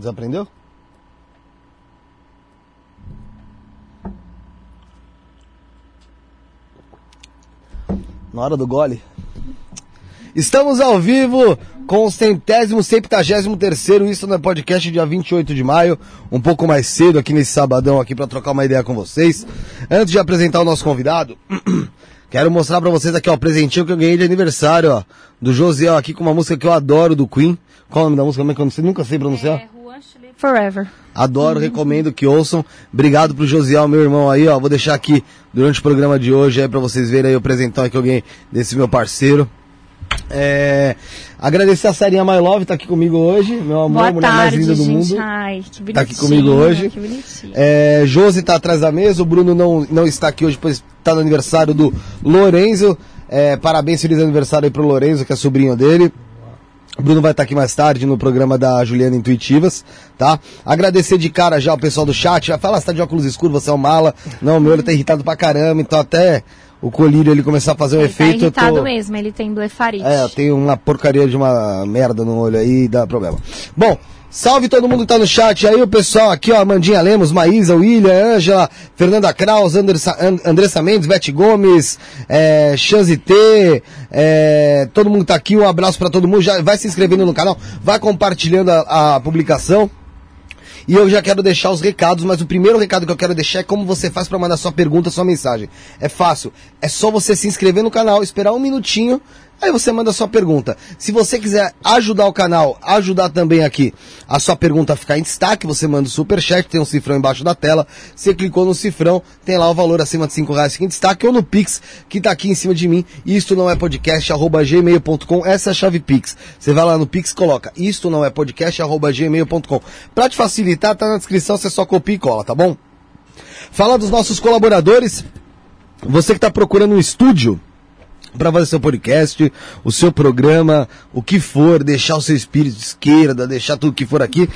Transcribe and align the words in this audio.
Desaprendeu? 0.00 0.48
Na 8.32 8.40
hora 8.40 8.56
do 8.56 8.66
gole. 8.66 9.02
Estamos 10.34 10.80
ao 10.80 10.98
vivo 10.98 11.58
com 11.86 12.06
o 12.06 12.10
centésimo, 12.10 12.82
septagésimo 12.82 13.58
terceiro, 13.58 14.06
isso 14.06 14.26
no 14.26 14.40
podcast 14.40 14.90
dia 14.90 15.04
28 15.04 15.54
de 15.54 15.62
maio, 15.62 15.98
um 16.32 16.40
pouco 16.40 16.66
mais 16.66 16.86
cedo 16.86 17.18
aqui 17.18 17.34
nesse 17.34 17.52
sabadão 17.52 18.00
aqui 18.00 18.14
para 18.14 18.26
trocar 18.26 18.52
uma 18.52 18.64
ideia 18.64 18.82
com 18.82 18.94
vocês. 18.94 19.46
Antes 19.90 20.12
de 20.12 20.18
apresentar 20.18 20.60
o 20.60 20.64
nosso 20.64 20.82
convidado, 20.82 21.36
quero 22.30 22.50
mostrar 22.50 22.80
para 22.80 22.88
vocês 22.88 23.14
aqui 23.14 23.28
ó, 23.28 23.34
o 23.34 23.38
presentinho 23.38 23.84
que 23.84 23.92
eu 23.92 23.96
ganhei 23.98 24.16
de 24.16 24.24
aniversário, 24.24 24.92
ó, 24.92 25.02
do 25.42 25.52
Josiel 25.52 25.96
aqui 25.96 26.14
com 26.14 26.22
uma 26.22 26.32
música 26.32 26.56
que 26.56 26.66
eu 26.66 26.72
adoro 26.72 27.14
do 27.14 27.28
Queen. 27.28 27.58
Qual 27.90 28.04
é 28.04 28.06
o 28.06 28.10
nome 28.10 28.16
da 28.16 28.24
música? 28.24 28.40
Como 28.40 28.52
é 28.52 28.54
que 28.54 28.60
eu 28.60 28.64
não 28.64 28.70
sei, 28.70 28.84
nunca 28.84 29.04
sei 29.04 29.18
pronunciar? 29.18 29.58
É, 29.58 29.68
Who 29.74 29.88
Wants 29.88 30.12
to 30.12 30.20
Live 30.20 30.29
Forever. 30.40 30.88
Adoro, 31.14 31.60
recomendo 31.60 32.10
que 32.10 32.26
ouçam. 32.26 32.64
Obrigado 32.90 33.34
pro 33.34 33.46
Josiel, 33.46 33.86
meu 33.86 34.00
irmão 34.00 34.30
aí, 34.30 34.48
ó. 34.48 34.58
Vou 34.58 34.70
deixar 34.70 34.94
aqui 34.94 35.22
durante 35.52 35.80
o 35.80 35.82
programa 35.82 36.18
de 36.18 36.32
hoje 36.32 36.62
aí 36.62 36.68
pra 36.68 36.80
vocês 36.80 37.10
verem 37.10 37.32
aí 37.32 37.36
o 37.36 37.42
presentão 37.42 37.86
que 37.90 37.96
eu 37.96 38.02
ganhei 38.02 38.24
desse 38.50 38.74
meu 38.74 38.88
parceiro. 38.88 39.46
É, 40.30 40.96
agradecer 41.38 41.88
a 41.88 41.92
Sarinha 41.92 42.24
My 42.24 42.38
Love, 42.38 42.64
tá 42.64 42.72
aqui 42.74 42.86
comigo 42.86 43.18
hoje, 43.18 43.54
meu 43.54 43.82
amor, 43.82 43.98
Boa 43.98 44.12
mulher 44.12 44.28
mais 44.28 44.42
tarde, 44.42 44.56
linda 44.56 44.74
do 44.74 44.82
gente. 44.82 45.10
mundo. 45.12 45.16
Ai, 45.20 45.62
que 45.70 45.82
bonitinho. 45.82 45.94
Tá 45.94 46.00
aqui 46.00 46.14
comigo 46.16 46.48
hoje. 46.48 46.90
É, 47.52 48.02
Josi 48.06 48.42
tá 48.42 48.54
atrás 48.54 48.80
da 48.80 48.90
mesa, 48.90 49.22
o 49.22 49.26
Bruno 49.26 49.54
não, 49.54 49.86
não 49.90 50.06
está 50.06 50.28
aqui 50.28 50.46
hoje, 50.46 50.58
pois 50.60 50.82
tá 51.04 51.14
no 51.14 51.20
aniversário 51.20 51.74
do 51.74 51.92
Lorenzo. 52.24 52.96
É, 53.28 53.56
parabéns, 53.56 54.00
feliz 54.00 54.18
aniversário 54.18 54.66
aí 54.66 54.70
pro 54.70 54.86
Lorenzo, 54.86 55.24
que 55.24 55.32
é 55.32 55.36
sobrinho 55.36 55.76
dele. 55.76 56.10
O 57.00 57.02
Bruno 57.02 57.22
vai 57.22 57.30
estar 57.30 57.44
aqui 57.44 57.54
mais 57.54 57.74
tarde 57.74 58.04
no 58.04 58.18
programa 58.18 58.58
da 58.58 58.84
Juliana 58.84 59.16
Intuitivas, 59.16 59.82
tá? 60.18 60.38
Agradecer 60.66 61.16
de 61.16 61.30
cara 61.30 61.58
já 61.58 61.72
o 61.72 61.78
pessoal 61.78 62.04
do 62.04 62.12
chat. 62.12 62.50
Vai 62.50 62.58
falar, 62.58 62.78
você 62.78 62.84
tá 62.84 62.92
de 62.92 63.00
óculos 63.00 63.24
escuros, 63.24 63.62
você 63.62 63.70
é 63.70 63.72
um 63.72 63.78
mala. 63.78 64.14
Não, 64.42 64.60
meu 64.60 64.72
olho 64.72 64.82
tá 64.82 64.92
irritado 64.92 65.24
pra 65.24 65.34
caramba, 65.34 65.80
então 65.80 65.98
até 65.98 66.42
o 66.78 66.90
colírio 66.90 67.32
ele 67.32 67.42
começar 67.42 67.72
a 67.72 67.74
fazer 67.74 67.96
um 67.96 68.00
ele 68.00 68.10
efeito. 68.10 68.40
tá 68.40 68.44
irritado 68.44 68.76
tô... 68.76 68.82
mesmo, 68.82 69.16
ele 69.16 69.32
tem 69.32 69.50
blefarite. 69.54 70.04
É, 70.04 70.22
eu 70.22 70.28
tenho 70.28 70.54
uma 70.54 70.76
porcaria 70.76 71.26
de 71.26 71.34
uma 71.34 71.86
merda 71.86 72.22
no 72.22 72.36
olho 72.36 72.58
aí, 72.58 72.86
dá 72.86 73.06
problema. 73.06 73.38
Bom, 73.74 73.96
salve 74.30 74.68
todo 74.68 74.88
mundo 74.88 75.00
que 75.00 75.06
tá 75.08 75.18
no 75.18 75.26
chat 75.26 75.66
aí, 75.66 75.82
o 75.82 75.88
pessoal 75.88 76.30
aqui, 76.30 76.52
ó, 76.52 76.60
Amandinha 76.60 77.00
Lemos, 77.02 77.32
Maísa, 77.32 77.74
William, 77.74 78.36
Ângela, 78.36 78.70
Fernanda 78.94 79.32
Kraus, 79.34 79.74
Andersa, 79.74 80.16
And, 80.20 80.38
Andressa 80.44 80.80
Mendes, 80.80 81.08
Beth 81.08 81.32
Gomes, 81.32 81.98
é, 82.28 82.76
T, 82.76 83.82
é, 84.10 84.88
todo 84.94 85.10
mundo 85.10 85.24
tá 85.24 85.34
aqui, 85.34 85.56
um 85.56 85.66
abraço 85.66 85.98
pra 85.98 86.08
todo 86.08 86.28
mundo, 86.28 86.40
já 86.40 86.62
vai 86.62 86.78
se 86.78 86.86
inscrevendo 86.86 87.26
no 87.26 87.34
canal, 87.34 87.58
vai 87.82 87.98
compartilhando 87.98 88.70
a, 88.70 89.16
a 89.16 89.20
publicação. 89.20 89.90
E 90.88 90.94
eu 90.94 91.08
já 91.08 91.22
quero 91.22 91.42
deixar 91.42 91.70
os 91.70 91.80
recados, 91.80 92.24
mas 92.24 92.40
o 92.40 92.46
primeiro 92.46 92.78
recado 92.78 93.06
que 93.06 93.12
eu 93.12 93.16
quero 93.16 93.34
deixar 93.34 93.60
é 93.60 93.62
como 93.62 93.84
você 93.84 94.10
faz 94.10 94.26
para 94.26 94.38
mandar 94.38 94.56
sua 94.56 94.72
pergunta, 94.72 95.10
sua 95.10 95.24
mensagem. 95.24 95.68
É 96.00 96.08
fácil. 96.08 96.52
É 96.80 96.88
só 96.88 97.10
você 97.10 97.36
se 97.36 97.46
inscrever 97.46 97.84
no 97.84 97.90
canal, 97.90 98.22
esperar 98.22 98.52
um 98.52 98.58
minutinho, 98.58 99.20
aí 99.60 99.70
você 99.70 99.92
manda 99.92 100.12
sua 100.12 100.28
pergunta. 100.28 100.76
Se 100.98 101.12
você 101.12 101.38
quiser 101.38 101.74
ajudar 101.84 102.26
o 102.26 102.32
canal, 102.32 102.78
ajudar 102.82 103.28
também 103.28 103.64
aqui 103.64 103.92
a 104.28 104.38
sua 104.38 104.56
pergunta 104.56 104.92
a 104.92 104.96
ficar 104.96 105.18
em 105.18 105.22
destaque, 105.22 105.66
você 105.66 105.86
manda 105.86 106.08
o 106.08 106.10
superchat, 106.10 106.68
tem 106.68 106.80
um 106.80 106.84
cifrão 106.84 107.16
embaixo 107.16 107.44
da 107.44 107.54
tela. 107.54 107.86
Você 108.14 108.34
clicou 108.34 108.64
no 108.64 108.74
cifrão, 108.74 109.22
tem 109.44 109.58
lá 109.58 109.68
o 109.68 109.74
valor 109.74 110.00
acima 110.00 110.26
de 110.26 110.32
5 110.32 110.52
reais 110.52 110.72
fica 110.72 110.84
em 110.84 110.88
destaque, 110.88 111.26
ou 111.26 111.32
no 111.32 111.42
Pix, 111.42 111.82
que 112.08 112.20
tá 112.20 112.30
aqui 112.30 112.48
em 112.48 112.54
cima 112.54 112.74
de 112.74 112.88
mim. 112.88 113.04
Isto 113.24 113.54
não 113.54 113.68
é 113.68 113.76
podcast, 113.76 114.32
arroba 114.32 114.64
gmail.com, 114.64 115.44
essa 115.44 115.70
é 115.70 115.72
a 115.72 115.74
chave 115.74 116.00
Pix. 116.00 116.36
Você 116.58 116.72
vai 116.72 116.84
lá 116.84 116.96
no 116.96 117.06
Pix, 117.06 117.32
coloca 117.32 117.72
isto 117.76 118.10
não 118.10 118.24
é 118.24 118.30
podcast, 118.30 118.80
arroba 118.82 119.12
gmail.com. 119.12 119.80
Pra 120.14 120.28
te 120.28 120.36
facilitar, 120.36 120.94
tá 120.94 121.08
na 121.08 121.16
descrição, 121.16 121.56
você 121.56 121.68
só 121.68 121.84
copia 121.84 122.14
e 122.14 122.18
cola, 122.18 122.44
tá 122.44 122.54
bom? 122.54 122.76
Fala 123.70 123.98
dos 123.98 124.10
nossos 124.10 124.40
colaboradores. 124.40 125.24
Você 126.02 126.32
que 126.32 126.38
está 126.38 126.50
procurando 126.50 126.94
um 126.94 126.98
estúdio 126.98 127.60
para 128.36 128.52
fazer 128.52 128.66
seu 128.66 128.80
podcast, 128.80 129.52
o 129.84 129.92
seu 129.92 130.12
programa, 130.12 130.88
o 131.12 131.22
que 131.22 131.40
for, 131.40 131.82
deixar 131.82 132.16
o 132.16 132.22
seu 132.22 132.36
espírito 132.36 132.76
de 132.76 132.84
esquerda, 132.84 133.46
deixar 133.46 133.76
tudo 133.76 133.92
que 133.92 134.06
for 134.06 134.22
aqui. 134.22 134.48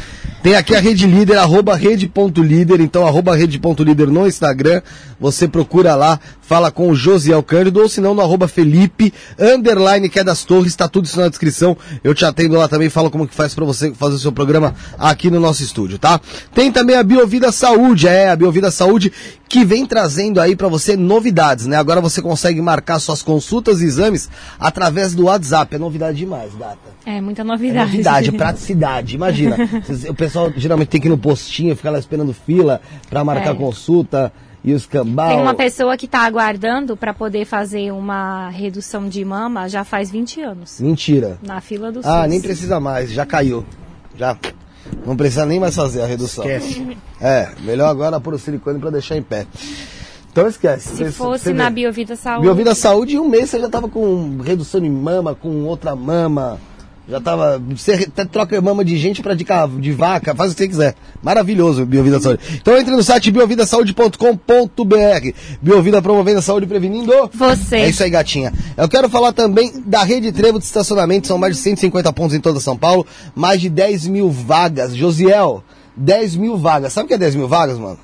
Tem 0.43 0.55
aqui 0.55 0.75
a 0.75 0.81
Rede 0.81 1.07
Líder, 1.07 1.39
arroba 1.39 1.75
rede.líder, 1.75 2.81
então 2.81 3.07
arroba 3.07 3.35
rede.líder 3.35 4.09
no 4.09 4.27
Instagram. 4.27 4.83
Você 5.19 5.49
procura 5.49 5.95
lá, 5.95 6.21
fala 6.43 6.71
com 6.71 6.91
o 6.91 6.95
Josiel 6.95 7.43
Cândido, 7.43 7.81
ou 7.81 7.89
se 7.89 8.01
não 8.01 8.15
no 8.15 8.21
arroba 8.21 8.47
Felipe, 8.47 9.13
underline 9.39 10.09
que 10.09 10.19
é 10.19 10.25
das 10.25 10.45
torres, 10.45 10.77
tá 10.77 10.87
tudo 10.87 11.07
isso 11.07 11.19
na 11.19 11.29
descrição. 11.29 11.77
Eu 12.03 12.15
te 12.15 12.25
atendo 12.25 12.57
lá 12.57 12.69
também, 12.69 12.91
falo 12.91 13.11
como 13.11 13.27
que 13.27 13.35
faz 13.35 13.55
para 13.55 13.65
você 13.65 13.93
fazer 13.95 14.17
o 14.17 14.19
seu 14.19 14.33
programa 14.33 14.75
aqui 14.99 15.31
no 15.31 15.41
nosso 15.41 15.63
estúdio, 15.63 15.99
tá? 15.99 16.21
Tem 16.55 16.71
também 16.71 16.97
a 16.97 17.03
Biovida 17.03 17.51
Saúde, 17.51 18.07
é, 18.07 18.31
a 18.31 18.37
Biovida 18.37 18.71
Saúde 18.71 19.13
que 19.59 19.65
vem 19.65 19.87
trazendo 19.87 20.41
aí 20.41 20.55
para 20.57 20.69
você 20.69 20.97
novidades, 20.97 21.67
né? 21.67 21.77
Agora 21.77 22.01
você 22.01 22.21
consegue 22.21 22.61
marcar 22.61 22.99
suas 22.99 23.23
consultas 23.23 23.81
e 23.81 23.85
exames 23.85 24.29
através 24.59 25.15
do 25.15 25.25
WhatsApp. 25.25 25.75
É 25.75 25.79
novidade 25.79 26.19
demais, 26.19 26.55
gata. 26.55 26.79
É, 27.07 27.21
muita 27.21 27.43
É 27.43 27.45
novidade. 27.45 27.91
novidade, 27.93 28.33
praticidade. 28.33 29.15
Imagina, 29.17 29.57
o 30.09 30.15
pessoal 30.15 30.53
geralmente 30.57 30.89
tem 30.89 31.01
que 31.01 31.09
ir 31.09 31.11
no 31.11 31.19
postinho, 31.19 31.77
ficar 31.77 31.91
lá 31.91 31.99
esperando 31.99 32.33
fila 32.35 32.81
para 33.09 33.23
marcar 33.25 33.51
É. 33.53 33.55
consulta 33.55 34.33
e 34.65 34.73
os 34.73 34.87
cambal. 34.87 35.29
Tem 35.29 35.41
uma 35.41 35.55
pessoa 35.55 35.97
que 35.97 36.09
tá 36.09 36.21
aguardando 36.21 36.97
para 36.97 37.13
poder 37.13 37.45
fazer 37.45 37.93
uma 37.93 38.49
redução 38.49 39.09
de 39.09 39.23
mama 39.25 39.69
já 39.69 39.85
faz 39.85 40.11
20 40.11 40.41
anos. 40.41 40.81
Mentira. 40.81 41.39
Na 41.43 41.61
fila 41.61 41.93
do 41.93 42.01
Ah, 42.03 42.23
SUS. 42.23 42.31
nem 42.31 42.41
precisa 42.41 42.81
mais, 42.81 43.11
já 43.13 43.27
caiu. 43.27 43.65
Já 44.17 44.37
não 45.07 45.17
precisa 45.17 45.47
nem 45.47 45.59
mais 45.61 45.75
fazer 45.75 46.03
a 46.03 46.07
redução. 46.07 46.45
Esquece. 46.49 46.97
É, 47.21 47.49
melhor 47.63 47.89
agora 47.89 48.21
pôr 48.21 48.35
o 48.35 48.39
silicone 48.39 48.79
para 48.79 48.91
deixar 48.91 49.17
em 49.17 49.23
pé. 49.23 49.47
Então 50.31 50.47
esquece. 50.49 50.89
Se 50.89 50.97
Você- 51.05 51.13
fosse 51.13 51.45
você 51.45 51.53
na. 51.53 51.71
Biovida 51.71 52.17
Saúde. 52.17 52.43
Biovida 52.43 52.75
Saúde, 52.75 53.15
em 53.15 53.19
um 53.21 53.29
mês 53.29 53.51
você 53.51 53.61
já 53.61 53.69
tava 53.69 53.89
com 53.89 54.39
redução 54.43 54.81
de 54.81 54.89
mama, 54.91 55.35
com 55.35 55.65
outra 55.65 55.95
mama. 55.95 56.59
Já 57.09 57.21
tava. 57.21 57.63
Você 57.71 58.07
troca 58.33 58.61
mama 58.61 58.85
de 58.85 58.97
gente 58.97 59.23
pra 59.23 59.35
de, 59.35 59.45
de 59.79 59.93
vaca, 59.93 60.35
faz 60.35 60.53
o 60.53 60.55
que 60.55 60.63
você 60.63 60.69
quiser. 60.69 60.95
Maravilhoso, 61.23 61.85
Biovida 61.85 62.19
Saúde. 62.19 62.41
Então 62.55 62.77
entre 62.79 62.95
no 62.95 63.03
site 63.03 63.31
biovidasaude.com.br. 63.31 65.29
Biovida 65.61 66.01
promovendo 66.01 66.39
a 66.39 66.43
saúde 66.43 66.65
e 66.65 66.69
prevenindo. 66.69 67.13
Você. 67.33 67.77
É 67.77 67.89
isso 67.89 68.03
aí, 68.03 68.11
gatinha. 68.11 68.53
Eu 68.77 68.89
quero 68.89 69.09
falar 69.11 69.33
também 69.33 69.83
da 69.85 70.03
Rede 70.03 70.33
Trevo 70.33 70.59
de 70.59 70.65
estacionamento. 70.65 71.27
São 71.27 71.37
mais 71.37 71.57
de 71.57 71.63
150 71.63 72.13
pontos 72.13 72.35
em 72.35 72.41
toda 72.41 72.59
São 72.59 72.77
Paulo. 72.77 73.07
Mais 73.35 73.61
de 73.61 73.69
10 73.69 74.07
mil 74.07 74.31
vagas. 74.31 74.95
Josiel, 74.95 75.63
10 75.97 76.37
mil 76.37 76.57
vagas. 76.57 76.93
Sabe 76.95 77.05
o 77.05 77.09
que 77.09 77.15
é 77.15 77.19
10 77.19 77.35
mil 77.35 77.49
vagas, 77.49 77.79
mano? 77.79 77.99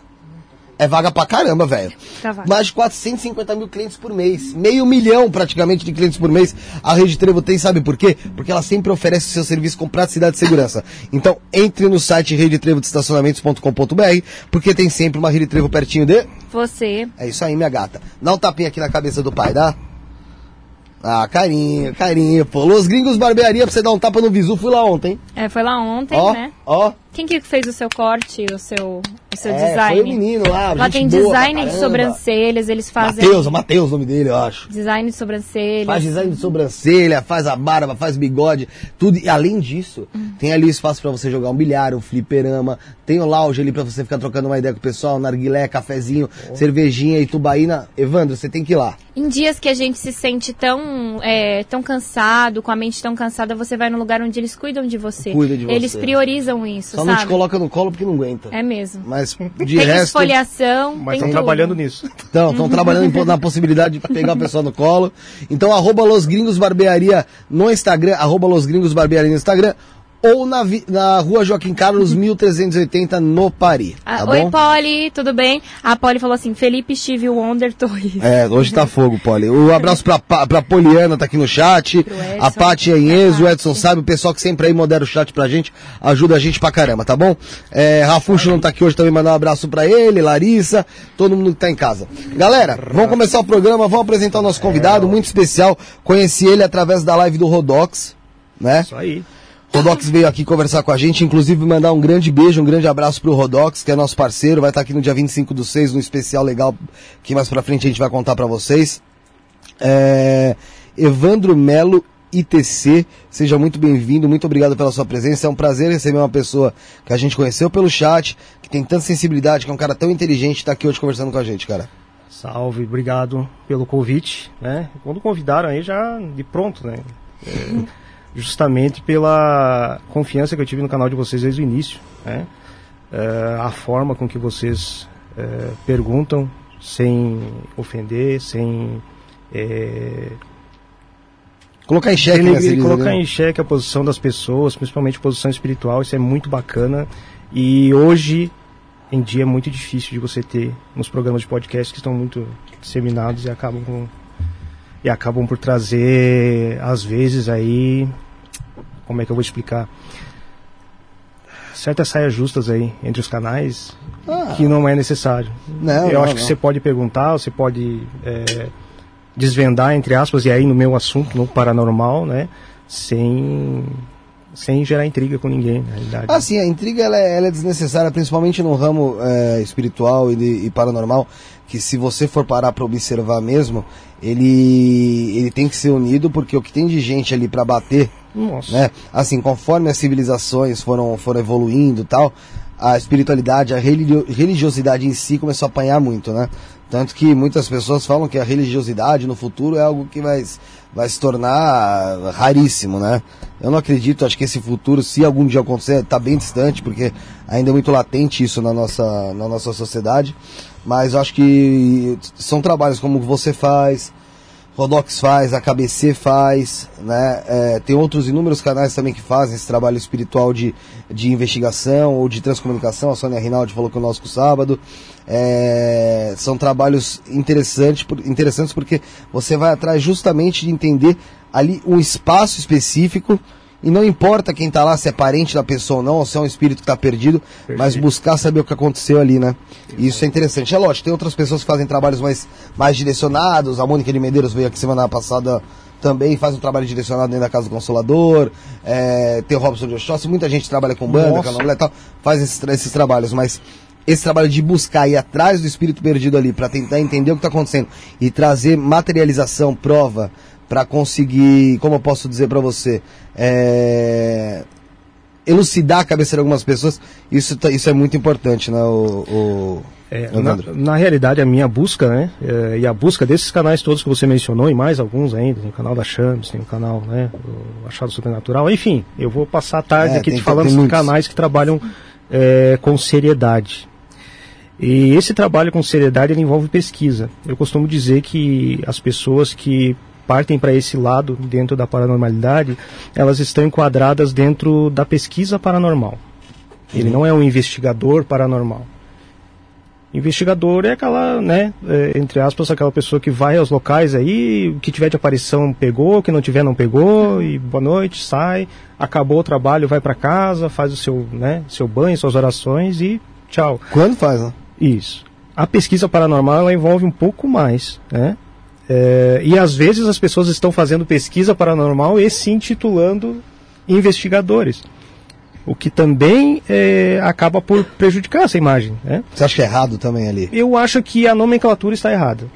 É 0.80 0.88
vaga 0.88 1.10
pra 1.12 1.26
caramba, 1.26 1.66
velho. 1.66 1.92
Tá. 2.22 2.34
Mais 2.48 2.68
de 2.68 2.72
450 2.72 3.54
mil 3.54 3.68
clientes 3.68 3.98
por 3.98 4.14
mês. 4.14 4.54
Meio 4.54 4.86
milhão, 4.86 5.30
praticamente, 5.30 5.84
de 5.84 5.92
clientes 5.92 6.18
por 6.18 6.30
mês. 6.30 6.56
A 6.82 6.94
Rede 6.94 7.18
Trevo 7.18 7.42
tem, 7.42 7.58
sabe 7.58 7.82
por 7.82 7.98
quê? 7.98 8.16
Porque 8.34 8.50
ela 8.50 8.62
sempre 8.62 8.90
oferece 8.90 9.26
o 9.26 9.30
seu 9.30 9.44
serviço 9.44 9.76
com 9.76 9.86
praticidade 9.86 10.36
e 10.36 10.38
segurança. 10.38 10.82
Então, 11.12 11.36
entre 11.52 11.86
no 11.86 12.00
site 12.00 12.34
redetrevo 12.34 12.80
de 12.80 12.86
estacionamentos.com.br, 12.86 14.24
porque 14.50 14.74
tem 14.74 14.88
sempre 14.88 15.18
uma 15.18 15.28
Rede 15.30 15.46
Trevo 15.46 15.68
pertinho 15.68 16.06
de... 16.06 16.26
Você. 16.50 17.06
É 17.18 17.28
isso 17.28 17.44
aí, 17.44 17.54
minha 17.54 17.68
gata. 17.68 18.00
Dá 18.20 18.32
um 18.32 18.38
tapinha 18.38 18.68
aqui 18.68 18.80
na 18.80 18.88
cabeça 18.88 19.22
do 19.22 19.30
pai, 19.30 19.52
dá? 19.52 19.74
Ah, 21.02 21.26
carinho, 21.28 21.94
carinho, 21.94 22.44
pô. 22.44 22.64
Los 22.64 22.86
Gringos 22.86 23.16
Barbearia 23.16 23.64
pra 23.64 23.70
você 23.72 23.82
dar 23.82 23.90
um 23.90 23.98
tapa 23.98 24.20
no 24.20 24.30
visu, 24.30 24.56
fui 24.56 24.70
lá 24.70 24.84
ontem. 24.84 25.18
É, 25.34 25.48
foi 25.48 25.62
lá 25.62 25.78
ontem, 25.78 26.14
Ó, 26.16 26.32
né? 26.32 26.52
ó. 26.66 26.92
Quem 27.12 27.26
que 27.26 27.40
fez 27.40 27.66
o 27.66 27.72
seu 27.72 27.88
corte, 27.88 28.44
o 28.52 28.58
seu, 28.58 29.00
o 29.32 29.36
seu 29.36 29.52
É, 29.52 29.68
design? 29.68 30.00
foi 30.00 30.04
o 30.04 30.18
menino 30.18 30.48
lá, 30.48 30.72
Lá 30.72 30.90
tem 30.90 31.06
design 31.06 31.64
de 31.66 31.72
sobrancelhas, 31.78 32.68
eles 32.68 32.90
fazem 32.90 33.24
Matheus, 33.24 33.46
Matheus 33.48 33.88
o 33.88 33.92
nome 33.92 34.06
dele, 34.06 34.28
eu 34.30 34.36
acho. 34.36 34.68
design 34.70 35.08
de 35.10 35.16
sobrancelhas. 35.16 35.86
Faz 35.86 36.02
design 36.02 36.30
de 36.32 36.36
sobrancelha, 36.36 37.22
faz 37.22 37.46
a 37.46 37.54
barba, 37.56 37.94
faz 37.94 38.16
bigode, 38.16 38.68
tudo. 38.98 39.18
E 39.18 39.28
além 39.28 39.60
disso, 39.60 40.06
tem 40.38 40.52
ali 40.52 40.68
espaço 40.68 41.00
pra 41.02 41.10
você 41.10 41.30
jogar 41.30 41.50
um 41.50 41.54
bilhar, 41.54 41.94
um 41.94 42.00
fliperama, 42.00 42.78
tem 43.06 43.20
o 43.20 43.26
lounge 43.26 43.60
ali 43.60 43.72
pra 43.72 43.82
você 43.82 44.02
ficar 44.04 44.18
trocando 44.18 44.48
uma 44.48 44.58
ideia 44.58 44.72
com 44.72 44.78
o 44.78 44.82
pessoal, 44.82 45.18
narguilé, 45.18 45.66
cafezinho, 45.68 46.28
cervejinha 46.54 47.18
e 47.20 47.26
tubaína. 47.26 47.88
Evandro, 47.96 48.36
você 48.36 48.48
tem 48.48 48.64
que 48.64 48.72
ir 48.72 48.76
lá. 48.76 48.96
Em 49.16 49.28
dias 49.28 49.58
que 49.58 49.68
a 49.68 49.74
gente 49.74 49.98
se 49.98 50.12
sente 50.12 50.52
tão, 50.52 51.18
é, 51.22 51.64
tão 51.64 51.82
cansado, 51.82 52.62
com 52.62 52.70
a 52.70 52.76
mente 52.76 53.02
tão 53.02 53.14
cansada, 53.14 53.54
você 53.54 53.76
vai 53.76 53.90
no 53.90 53.98
lugar 53.98 54.22
onde 54.22 54.38
eles 54.38 54.54
cuidam 54.54 54.86
de 54.86 54.96
você. 54.96 55.32
Cuida 55.32 55.56
de 55.56 55.68
Eles 55.68 55.92
você. 55.92 55.98
priorizam 55.98 56.64
isso, 56.66 56.96
Só 56.96 57.04
não 57.04 57.12
sabe? 57.14 57.26
te 57.26 57.28
coloca 57.28 57.58
no 57.58 57.68
colo 57.68 57.90
porque 57.90 58.04
não 58.04 58.14
aguenta. 58.14 58.48
É 58.52 58.62
mesmo. 58.62 59.02
Mas 59.04 59.19
de 59.26 59.76
tem 59.76 59.86
resto. 59.86 60.04
esfoliação, 60.04 60.96
Mas 60.96 61.16
estão 61.16 61.30
trabalhando 61.30 61.74
nisso. 61.74 62.08
Então, 62.28 62.50
estão 62.50 62.68
trabalhando 62.70 63.24
na 63.24 63.38
possibilidade 63.38 63.98
de 63.98 64.08
pegar 64.08 64.32
o 64.32 64.36
pessoal 64.36 64.62
no 64.62 64.72
colo. 64.72 65.12
Então, 65.50 65.72
arroba 65.72 66.04
Los 66.04 66.26
Gringos 66.26 66.58
Barbearia 66.58 67.26
no 67.48 67.70
Instagram, 67.70 68.16
arroba 68.16 68.46
Los 68.46 68.66
Gringos 68.66 68.92
Barbearia 68.92 69.30
no 69.30 69.36
Instagram, 69.36 69.74
ou 70.22 70.44
na, 70.46 70.62
na 70.88 71.18
rua 71.20 71.44
Joaquim 71.44 71.72
Carlos, 71.74 72.12
1380, 72.14 73.20
no 73.20 73.50
Paris. 73.50 73.94
Ah, 74.04 74.18
Tá 74.24 74.30
Oi, 74.30 74.40
bom? 74.42 74.50
Polly, 74.50 75.10
tudo 75.10 75.32
bem? 75.32 75.62
A 75.82 75.96
Polly 75.96 76.18
falou 76.18 76.34
assim, 76.34 76.54
Felipe 76.54 76.94
Steve 76.94 77.28
Wonder 77.28 77.72
Torres. 77.72 78.12
É, 78.22 78.46
hoje 78.48 78.72
tá 78.72 78.86
fogo, 78.86 79.18
Poli. 79.18 79.48
Um 79.48 79.74
abraço 79.74 80.04
pra, 80.04 80.18
pra 80.18 80.60
Poliana, 80.62 81.16
tá 81.16 81.24
aqui 81.24 81.36
no 81.36 81.48
chat. 81.48 82.04
A 82.38 82.50
Paty 82.50 82.90
Enhez, 82.90 83.40
o 83.40 83.48
Edson 83.48 83.74
sabe, 83.74 84.00
o 84.00 84.04
pessoal 84.04 84.34
que 84.34 84.40
sempre 84.40 84.66
aí 84.66 84.72
modera 84.74 85.02
o 85.02 85.06
chat 85.06 85.32
pra 85.32 85.48
gente, 85.48 85.72
ajuda 86.00 86.36
a 86.36 86.38
gente 86.38 86.60
pra 86.60 86.70
caramba, 86.70 87.04
tá 87.04 87.16
bom? 87.16 87.34
É, 87.70 88.02
Rafuxo 88.02 88.50
não 88.50 88.58
tá 88.60 88.68
aqui 88.68 88.84
hoje 88.84 88.94
também, 88.96 89.10
mandar 89.12 89.32
um 89.32 89.36
abraço 89.36 89.68
pra 89.68 89.86
ele, 89.86 90.20
Larissa, 90.20 90.84
todo 91.16 91.36
mundo 91.36 91.50
que 91.52 91.60
tá 91.60 91.70
em 91.70 91.74
casa. 91.74 92.06
Galera, 92.36 92.78
vamos 92.92 93.08
começar 93.10 93.40
o 93.40 93.44
programa, 93.44 93.88
vamos 93.88 94.04
apresentar 94.04 94.40
o 94.40 94.42
nosso 94.42 94.60
convidado, 94.60 95.08
muito 95.08 95.24
especial. 95.24 95.78
Conheci 96.04 96.46
ele 96.46 96.62
através 96.62 97.02
da 97.04 97.16
live 97.16 97.38
do 97.38 97.46
Rodox, 97.46 98.14
né? 98.60 98.82
Isso 98.82 98.94
aí. 98.96 99.22
Rodox 99.72 100.10
veio 100.10 100.26
aqui 100.26 100.44
conversar 100.44 100.82
com 100.82 100.90
a 100.90 100.96
gente, 100.96 101.24
inclusive 101.24 101.64
mandar 101.64 101.92
um 101.92 102.00
grande 102.00 102.30
beijo, 102.32 102.60
um 102.60 102.64
grande 102.64 102.88
abraço 102.88 103.22
pro 103.22 103.34
Rodox, 103.34 103.84
que 103.84 103.90
é 103.90 103.96
nosso 103.96 104.16
parceiro, 104.16 104.60
vai 104.60 104.70
estar 104.70 104.80
aqui 104.80 104.92
no 104.92 105.00
dia 105.00 105.14
25 105.14 105.54
do 105.54 105.64
6, 105.64 105.92
no 105.92 106.00
especial 106.00 106.42
legal, 106.42 106.74
que 107.22 107.34
mais 107.34 107.48
pra 107.48 107.62
frente 107.62 107.86
a 107.86 107.90
gente 107.90 108.00
vai 108.00 108.10
contar 108.10 108.34
pra 108.34 108.46
vocês. 108.46 109.00
É, 109.80 110.56
Evandro 110.98 111.56
Melo 111.56 112.04
ITC, 112.32 113.06
seja 113.30 113.58
muito 113.58 113.78
bem-vindo, 113.78 114.28
muito 114.28 114.44
obrigado 114.44 114.76
pela 114.76 114.90
sua 114.90 115.04
presença, 115.04 115.46
é 115.46 115.50
um 115.50 115.54
prazer 115.54 115.90
receber 115.90 116.18
uma 116.18 116.28
pessoa 116.28 116.74
que 117.04 117.12
a 117.12 117.16
gente 117.16 117.36
conheceu 117.36 117.70
pelo 117.70 117.88
chat, 117.88 118.36
que 118.60 118.68
tem 118.68 118.82
tanta 118.82 119.02
sensibilidade, 119.02 119.64
que 119.64 119.70
é 119.70 119.74
um 119.74 119.78
cara 119.78 119.94
tão 119.94 120.10
inteligente, 120.10 120.64
tá 120.64 120.72
aqui 120.72 120.86
hoje 120.88 120.98
conversando 120.98 121.30
com 121.30 121.38
a 121.38 121.44
gente, 121.44 121.66
cara. 121.66 121.88
Salve, 122.28 122.84
obrigado 122.84 123.48
pelo 123.68 123.86
convite, 123.86 124.50
né? 124.60 124.90
Quando 125.04 125.20
convidaram 125.20 125.68
aí 125.68 125.82
já 125.82 126.18
de 126.18 126.42
pronto, 126.42 126.86
né? 126.86 126.98
É, 127.46 127.84
justamente 128.34 129.02
pela 129.02 130.00
confiança 130.10 130.54
que 130.56 130.62
eu 130.62 130.66
tive 130.66 130.82
no 130.82 130.88
canal 130.88 131.08
de 131.08 131.16
vocês 131.16 131.42
desde 131.42 131.60
o 131.60 131.64
início, 131.64 132.00
né? 132.24 132.46
É, 133.12 133.58
a 133.60 133.70
forma 133.70 134.14
com 134.14 134.28
que 134.28 134.38
vocês 134.38 135.08
é, 135.36 135.70
perguntam 135.84 136.48
sem 136.80 137.40
ofender, 137.76 138.40
sem 138.40 139.02
é, 139.52 140.30
Colocar 141.90 142.12
em 142.12 142.16
xeque, 142.16 142.38
né, 142.38 142.52
denegrir, 142.52 142.80
colocar 142.80 143.04
né? 143.06 143.16
em 143.16 143.26
xeque 143.26 143.60
a 143.60 143.64
posição 143.64 144.04
das 144.04 144.16
pessoas, 144.16 144.76
principalmente 144.76 145.18
a 145.18 145.20
posição 145.20 145.50
espiritual, 145.50 146.02
isso 146.02 146.14
é 146.14 146.20
muito 146.20 146.48
bacana. 146.48 147.08
E 147.52 147.92
hoje 147.92 148.48
em 149.10 149.20
dia 149.20 149.42
é 149.42 149.44
muito 149.44 149.68
difícil 149.68 150.12
de 150.12 150.20
você 150.20 150.40
ter 150.40 150.72
nos 150.94 151.08
programas 151.08 151.40
de 151.40 151.48
podcast 151.48 151.92
que 151.92 151.98
estão 151.98 152.14
muito 152.14 152.46
disseminados 152.80 153.44
e 153.44 153.50
acabam 153.50 153.82
com 153.82 154.06
e 155.02 155.08
acabam 155.10 155.46
por 155.46 155.56
trazer 155.58 156.78
às 156.82 157.02
vezes 157.02 157.48
aí 157.48 158.06
como 159.06 159.20
é 159.22 159.24
que 159.26 159.32
eu 159.32 159.36
vou 159.36 159.40
explicar 159.40 159.88
certas 161.74 162.08
saias 162.08 162.32
justas 162.34 162.68
aí 162.68 162.92
entre 163.02 163.20
os 163.20 163.28
canais 163.28 163.96
Ah, 164.28 164.54
que 164.56 164.66
não 164.68 164.88
é 164.88 164.94
necessário. 164.94 165.50
Não, 165.80 166.08
eu 166.08 166.14
não, 166.14 166.24
acho 166.24 166.34
que 166.34 166.40
não. 166.40 166.46
você 166.46 166.56
pode 166.56 166.78
perguntar, 166.80 167.32
você 167.32 167.50
pode 167.50 168.02
é, 168.24 168.66
desvendar, 169.36 169.94
entre 169.94 170.14
aspas, 170.14 170.44
e 170.44 170.50
aí 170.50 170.66
no 170.66 170.74
meu 170.74 170.94
assunto, 170.94 171.36
no 171.36 171.46
paranormal, 171.46 172.26
né? 172.26 172.48
Sem, 172.86 173.84
sem 174.52 174.84
gerar 174.84 175.06
intriga 175.06 175.38
com 175.38 175.48
ninguém, 175.48 175.80
na 175.82 175.92
realidade. 175.92 176.26
Ah, 176.28 176.40
sim, 176.40 176.58
a 176.58 176.66
intriga 176.66 177.02
ela 177.04 177.16
é, 177.16 177.38
ela 177.38 177.46
é 177.46 177.50
desnecessária, 177.50 178.10
principalmente 178.10 178.62
no 178.62 178.74
ramo 178.74 179.16
é, 179.20 179.62
espiritual 179.62 180.30
e, 180.30 180.36
de- 180.36 180.66
e 180.66 180.70
paranormal, 180.70 181.26
que 181.70 181.80
se 181.80 181.96
você 181.96 182.26
for 182.26 182.44
parar 182.44 182.72
para 182.72 182.84
observar 182.84 183.40
mesmo, 183.40 183.84
ele, 184.20 185.36
ele 185.38 185.50
tem 185.52 185.68
que 185.68 185.76
ser 185.76 185.90
unido, 185.90 186.28
porque 186.28 186.56
o 186.56 186.60
que 186.60 186.72
tem 186.72 186.88
de 186.88 186.98
gente 187.00 187.32
ali 187.32 187.46
para 187.46 187.64
bater, 187.64 188.10
Nossa. 188.34 188.72
né? 188.72 188.90
Assim, 189.12 189.40
conforme 189.40 189.88
as 189.88 189.96
civilizações 189.96 190.82
foram, 190.82 191.16
foram 191.16 191.38
evoluindo 191.38 192.04
tal, 192.04 192.32
a 192.76 192.98
espiritualidade, 192.98 193.72
a 193.72 193.78
religio- 193.78 194.26
religiosidade 194.28 195.06
em 195.06 195.14
si 195.14 195.38
começou 195.38 195.66
a 195.66 195.68
apanhar 195.68 196.00
muito, 196.00 196.32
né? 196.32 196.48
Tanto 196.90 197.14
que 197.14 197.32
muitas 197.36 197.68
pessoas 197.68 198.04
falam 198.04 198.26
que 198.26 198.36
a 198.36 198.42
religiosidade 198.42 199.24
no 199.24 199.36
futuro 199.36 199.76
é 199.76 199.80
algo 199.80 200.06
que 200.06 200.20
vai, 200.20 200.44
vai 200.92 201.08
se 201.08 201.20
tornar 201.20 202.18
raríssimo, 202.32 202.98
né? 202.98 203.22
Eu 203.60 203.70
não 203.70 203.78
acredito, 203.78 204.26
acho 204.26 204.36
que 204.36 204.42
esse 204.42 204.60
futuro, 204.60 205.00
se 205.02 205.24
algum 205.24 205.46
dia 205.46 205.60
acontecer, 205.60 206.00
está 206.02 206.18
bem 206.18 206.36
distante, 206.36 206.82
porque 206.82 207.12
ainda 207.46 207.70
é 207.70 207.72
muito 207.72 207.92
latente 207.92 208.42
isso 208.42 208.60
na 208.60 208.72
nossa, 208.72 209.32
na 209.34 209.46
nossa 209.46 209.72
sociedade. 209.72 210.34
Mas 210.84 211.14
acho 211.14 211.34
que 211.34 212.18
são 212.34 212.62
trabalhos 212.62 212.98
como 212.98 213.20
você 213.20 213.52
faz, 213.52 214.12
Rodox 214.76 215.20
faz, 215.20 215.52
a 215.52 215.60
KBC 215.60 216.14
faz, 216.14 216.88
né? 217.00 217.42
É, 217.46 217.80
tem 217.80 217.94
outros 217.94 218.28
inúmeros 218.28 218.62
canais 218.62 218.94
também 218.94 219.12
que 219.12 219.20
fazem 219.20 219.54
esse 219.54 219.66
trabalho 219.66 219.98
espiritual 219.98 220.54
de, 220.54 220.74
de 221.10 221.30
investigação 221.30 222.14
ou 222.14 222.28
de 222.28 222.40
transcomunicação. 222.40 223.10
A 223.10 223.16
Sônia 223.16 223.38
Rinaldi 223.38 223.74
falou 223.74 223.90
conosco 223.90 224.26
sábado. 224.26 224.80
É, 225.26 226.34
são 226.38 226.56
trabalhos 226.56 227.20
interessantes, 227.28 228.06
interessantes 228.24 228.72
porque 228.72 229.02
você 229.30 229.56
vai 229.56 229.70
atrás 229.70 230.02
justamente 230.02 230.64
de 230.64 230.72
entender 230.72 231.16
ali 231.52 231.82
um 231.84 232.00
espaço 232.00 232.58
específico 232.58 233.38
e 233.82 233.90
não 233.90 234.04
importa 234.04 234.52
quem 234.52 234.68
está 234.68 234.84
lá, 234.84 234.96
se 234.96 235.08
é 235.08 235.12
parente 235.12 235.54
da 235.54 235.62
pessoa 235.62 235.98
ou 235.98 236.02
não, 236.02 236.16
ou 236.16 236.26
se 236.26 236.36
é 236.36 236.40
um 236.40 236.46
espírito 236.46 236.78
que 236.78 236.82
está 236.82 236.96
perdido, 236.96 237.40
mas 237.76 237.96
buscar 237.96 238.36
saber 238.36 238.60
o 238.60 238.64
que 238.64 238.72
aconteceu 238.72 239.18
ali, 239.18 239.38
né? 239.38 239.56
E 239.96 240.06
isso 240.06 240.22
é 240.24 240.28
interessante. 240.28 240.74
É 240.74 240.78
lógico, 240.78 241.04
tem 241.04 241.12
outras 241.12 241.34
pessoas 241.34 241.62
que 241.62 241.66
fazem 241.66 241.86
trabalhos 241.86 242.20
mais, 242.20 242.46
mais 242.76 242.96
direcionados. 242.96 243.80
A 243.80 243.86
Mônica 243.86 244.12
de 244.12 244.20
Medeiros 244.20 244.52
veio 244.52 244.66
aqui 244.68 244.78
semana 244.78 245.08
passada 245.08 245.62
também, 246.00 246.36
faz 246.36 246.54
um 246.54 246.58
trabalho 246.58 246.86
direcionado 246.86 247.28
dentro 247.28 247.42
da 247.42 247.48
Casa 247.48 247.68
do 247.68 247.74
Consolador. 247.74 248.50
É, 248.84 249.42
tem 249.48 249.56
o 249.56 249.60
Robson 249.60 249.86
de 249.86 249.94
Oxóssi, 249.94 250.28
muita 250.28 250.48
gente 250.48 250.68
trabalha 250.68 250.94
com 250.94 251.06
banda, 251.06 251.42
candomblé 251.42 251.72
e 251.72 251.76
tal, 251.76 251.90
faz 252.22 252.42
esses, 252.42 252.62
esses 252.68 252.92
trabalhos, 252.92 253.32
mas 253.32 253.60
esse 254.06 254.22
trabalho 254.22 254.48
de 254.48 254.60
buscar 254.60 255.08
ir 255.08 255.16
atrás 255.16 255.60
do 255.60 255.66
espírito 255.66 256.02
perdido 256.02 256.36
ali 256.36 256.52
para 256.52 256.68
tentar 256.68 257.00
entender 257.00 257.30
o 257.30 257.34
que 257.34 257.38
está 257.38 257.48
acontecendo 257.48 257.88
e 258.20 258.30
trazer 258.30 258.76
materialização, 258.76 259.74
prova 259.74 260.30
para 260.70 260.84
conseguir, 260.86 261.78
como 261.80 261.96
eu 261.96 262.00
posso 262.00 262.28
dizer 262.28 262.46
para 262.48 262.60
você, 262.60 263.02
é, 263.36 264.62
elucidar 265.46 265.98
a 266.00 266.04
cabeça 266.04 266.36
de 266.36 266.38
algumas 266.40 266.62
pessoas, 266.62 267.00
isso, 267.30 267.56
tá- 267.56 267.70
isso 267.70 267.90
é 267.90 267.92
muito 267.92 268.16
importante, 268.16 268.70
né, 268.70 268.80
o, 268.82 269.24
o 269.28 269.82
É, 270.12 270.30
na, 270.40 270.56
na 270.74 270.96
realidade, 270.96 271.40
a 271.40 271.44
minha 271.44 271.66
busca, 271.68 272.08
né? 272.08 272.30
é, 272.42 272.78
e 272.78 272.86
a 272.86 272.92
busca 272.92 273.26
desses 273.26 273.50
canais 273.50 273.82
todos 273.82 274.02
que 274.02 274.08
você 274.08 274.26
mencionou, 274.28 274.70
e 274.70 274.74
mais 274.74 275.00
alguns 275.00 275.34
ainda, 275.34 275.60
tem 275.60 275.70
o 275.70 275.72
canal 275.72 275.94
da 275.94 276.04
Chames, 276.04 276.50
tem 276.50 276.60
o 276.60 276.64
canal, 276.64 277.02
né? 277.06 277.30
O 277.84 277.88
Achado 277.88 278.10
Sobrenatural, 278.12 278.70
enfim, 278.70 279.04
eu 279.18 279.28
vou 279.28 279.44
passar 279.46 279.78
a 279.78 279.82
tarde 279.82 280.14
É, 280.14 280.18
aqui 280.18 280.30
te 280.32 280.40
falando 280.42 280.66
sobre 280.68 280.78
muitos. 280.82 280.98
canais 280.98 281.26
que 281.28 281.34
trabalham 281.34 281.80
é, 282.30 282.78
com 282.80 282.96
seriedade. 282.96 283.88
E 284.78 285.14
esse 285.14 285.34
trabalho 285.34 285.70
com 285.72 285.82
seriedade 285.82 286.32
envolve 286.40 286.68
pesquisa. 286.68 287.28
Eu 287.46 287.56
costumo 287.56 287.86
dizer 287.88 288.22
que 288.22 288.80
as 288.86 288.98
pessoas 289.00 289.52
que 289.52 289.94
partem 290.30 290.60
para 290.60 290.72
esse 290.72 290.96
lado 290.96 291.36
dentro 291.40 291.76
da 291.76 291.88
paranormalidade, 291.88 292.78
elas 293.16 293.40
estão 293.40 293.66
enquadradas 293.66 294.32
dentro 294.32 294.88
da 294.88 295.04
pesquisa 295.04 295.58
paranormal. 295.58 296.16
Ele 296.94 297.10
não 297.10 297.26
é 297.26 297.32
um 297.32 297.42
investigador 297.42 298.22
paranormal. 298.22 298.86
Investigador 300.14 300.84
é 300.84 300.92
aquela, 300.92 301.40
né, 301.40 301.74
é, 301.84 302.12
entre 302.16 302.38
aspas, 302.38 302.70
aquela 302.70 302.92
pessoa 302.92 303.18
que 303.18 303.28
vai 303.28 303.56
aos 303.56 303.70
locais 303.70 304.14
aí, 304.14 304.68
o 304.68 304.78
que 304.78 304.92
tiver 304.92 305.10
de 305.10 305.16
aparição 305.16 305.72
pegou, 305.72 306.18
o 306.18 306.22
que 306.22 306.30
não 306.30 306.40
tiver 306.40 306.62
não 306.62 306.76
pegou, 306.76 307.42
e 307.42 307.58
boa 307.58 307.82
noite, 307.82 308.22
sai, 308.22 308.68
acabou 308.96 309.40
o 309.40 309.44
trabalho, 309.44 309.88
vai 309.88 310.00
para 310.00 310.14
casa, 310.14 310.68
faz 310.68 310.92
o 310.92 310.96
seu, 310.96 311.26
né, 311.32 311.64
seu 311.66 311.88
banho, 311.88 312.16
suas 312.16 312.36
orações 312.36 313.00
e 313.00 313.20
tchau. 313.48 313.80
Quando 313.90 314.14
faz, 314.14 314.40
né? 314.40 314.52
Isso. 314.80 315.24
A 315.56 315.66
pesquisa 315.66 316.08
paranormal 316.08 316.60
ela 316.60 316.72
envolve 316.72 317.04
um 317.04 317.10
pouco 317.10 317.48
mais, 317.48 318.00
né? 318.12 318.36
É, 318.92 319.40
e 319.44 319.56
às 319.56 319.72
vezes 319.72 320.04
as 320.08 320.18
pessoas 320.18 320.48
estão 320.48 320.72
fazendo 320.72 321.06
pesquisa 321.06 321.54
paranormal 321.54 322.18
e 322.18 322.28
se 322.28 322.50
intitulando 322.50 323.40
investigadores. 323.86 324.82
O 325.64 325.76
que 325.76 325.88
também 325.88 326.60
é, 326.68 327.20
acaba 327.22 327.60
por 327.60 327.84
prejudicar 327.84 328.42
essa 328.42 328.58
imagem, 328.58 328.98
né? 329.04 329.22
Você 329.32 329.44
acha 329.44 329.54
que 329.54 329.62
é 329.62 329.64
errado 329.64 329.96
também 329.96 330.28
ali? 330.28 330.48
Eu 330.52 330.76
acho 330.76 331.00
que 331.04 331.28
a 331.28 331.36
nomenclatura 331.36 331.94
está 331.94 332.10
errada. 332.10 332.46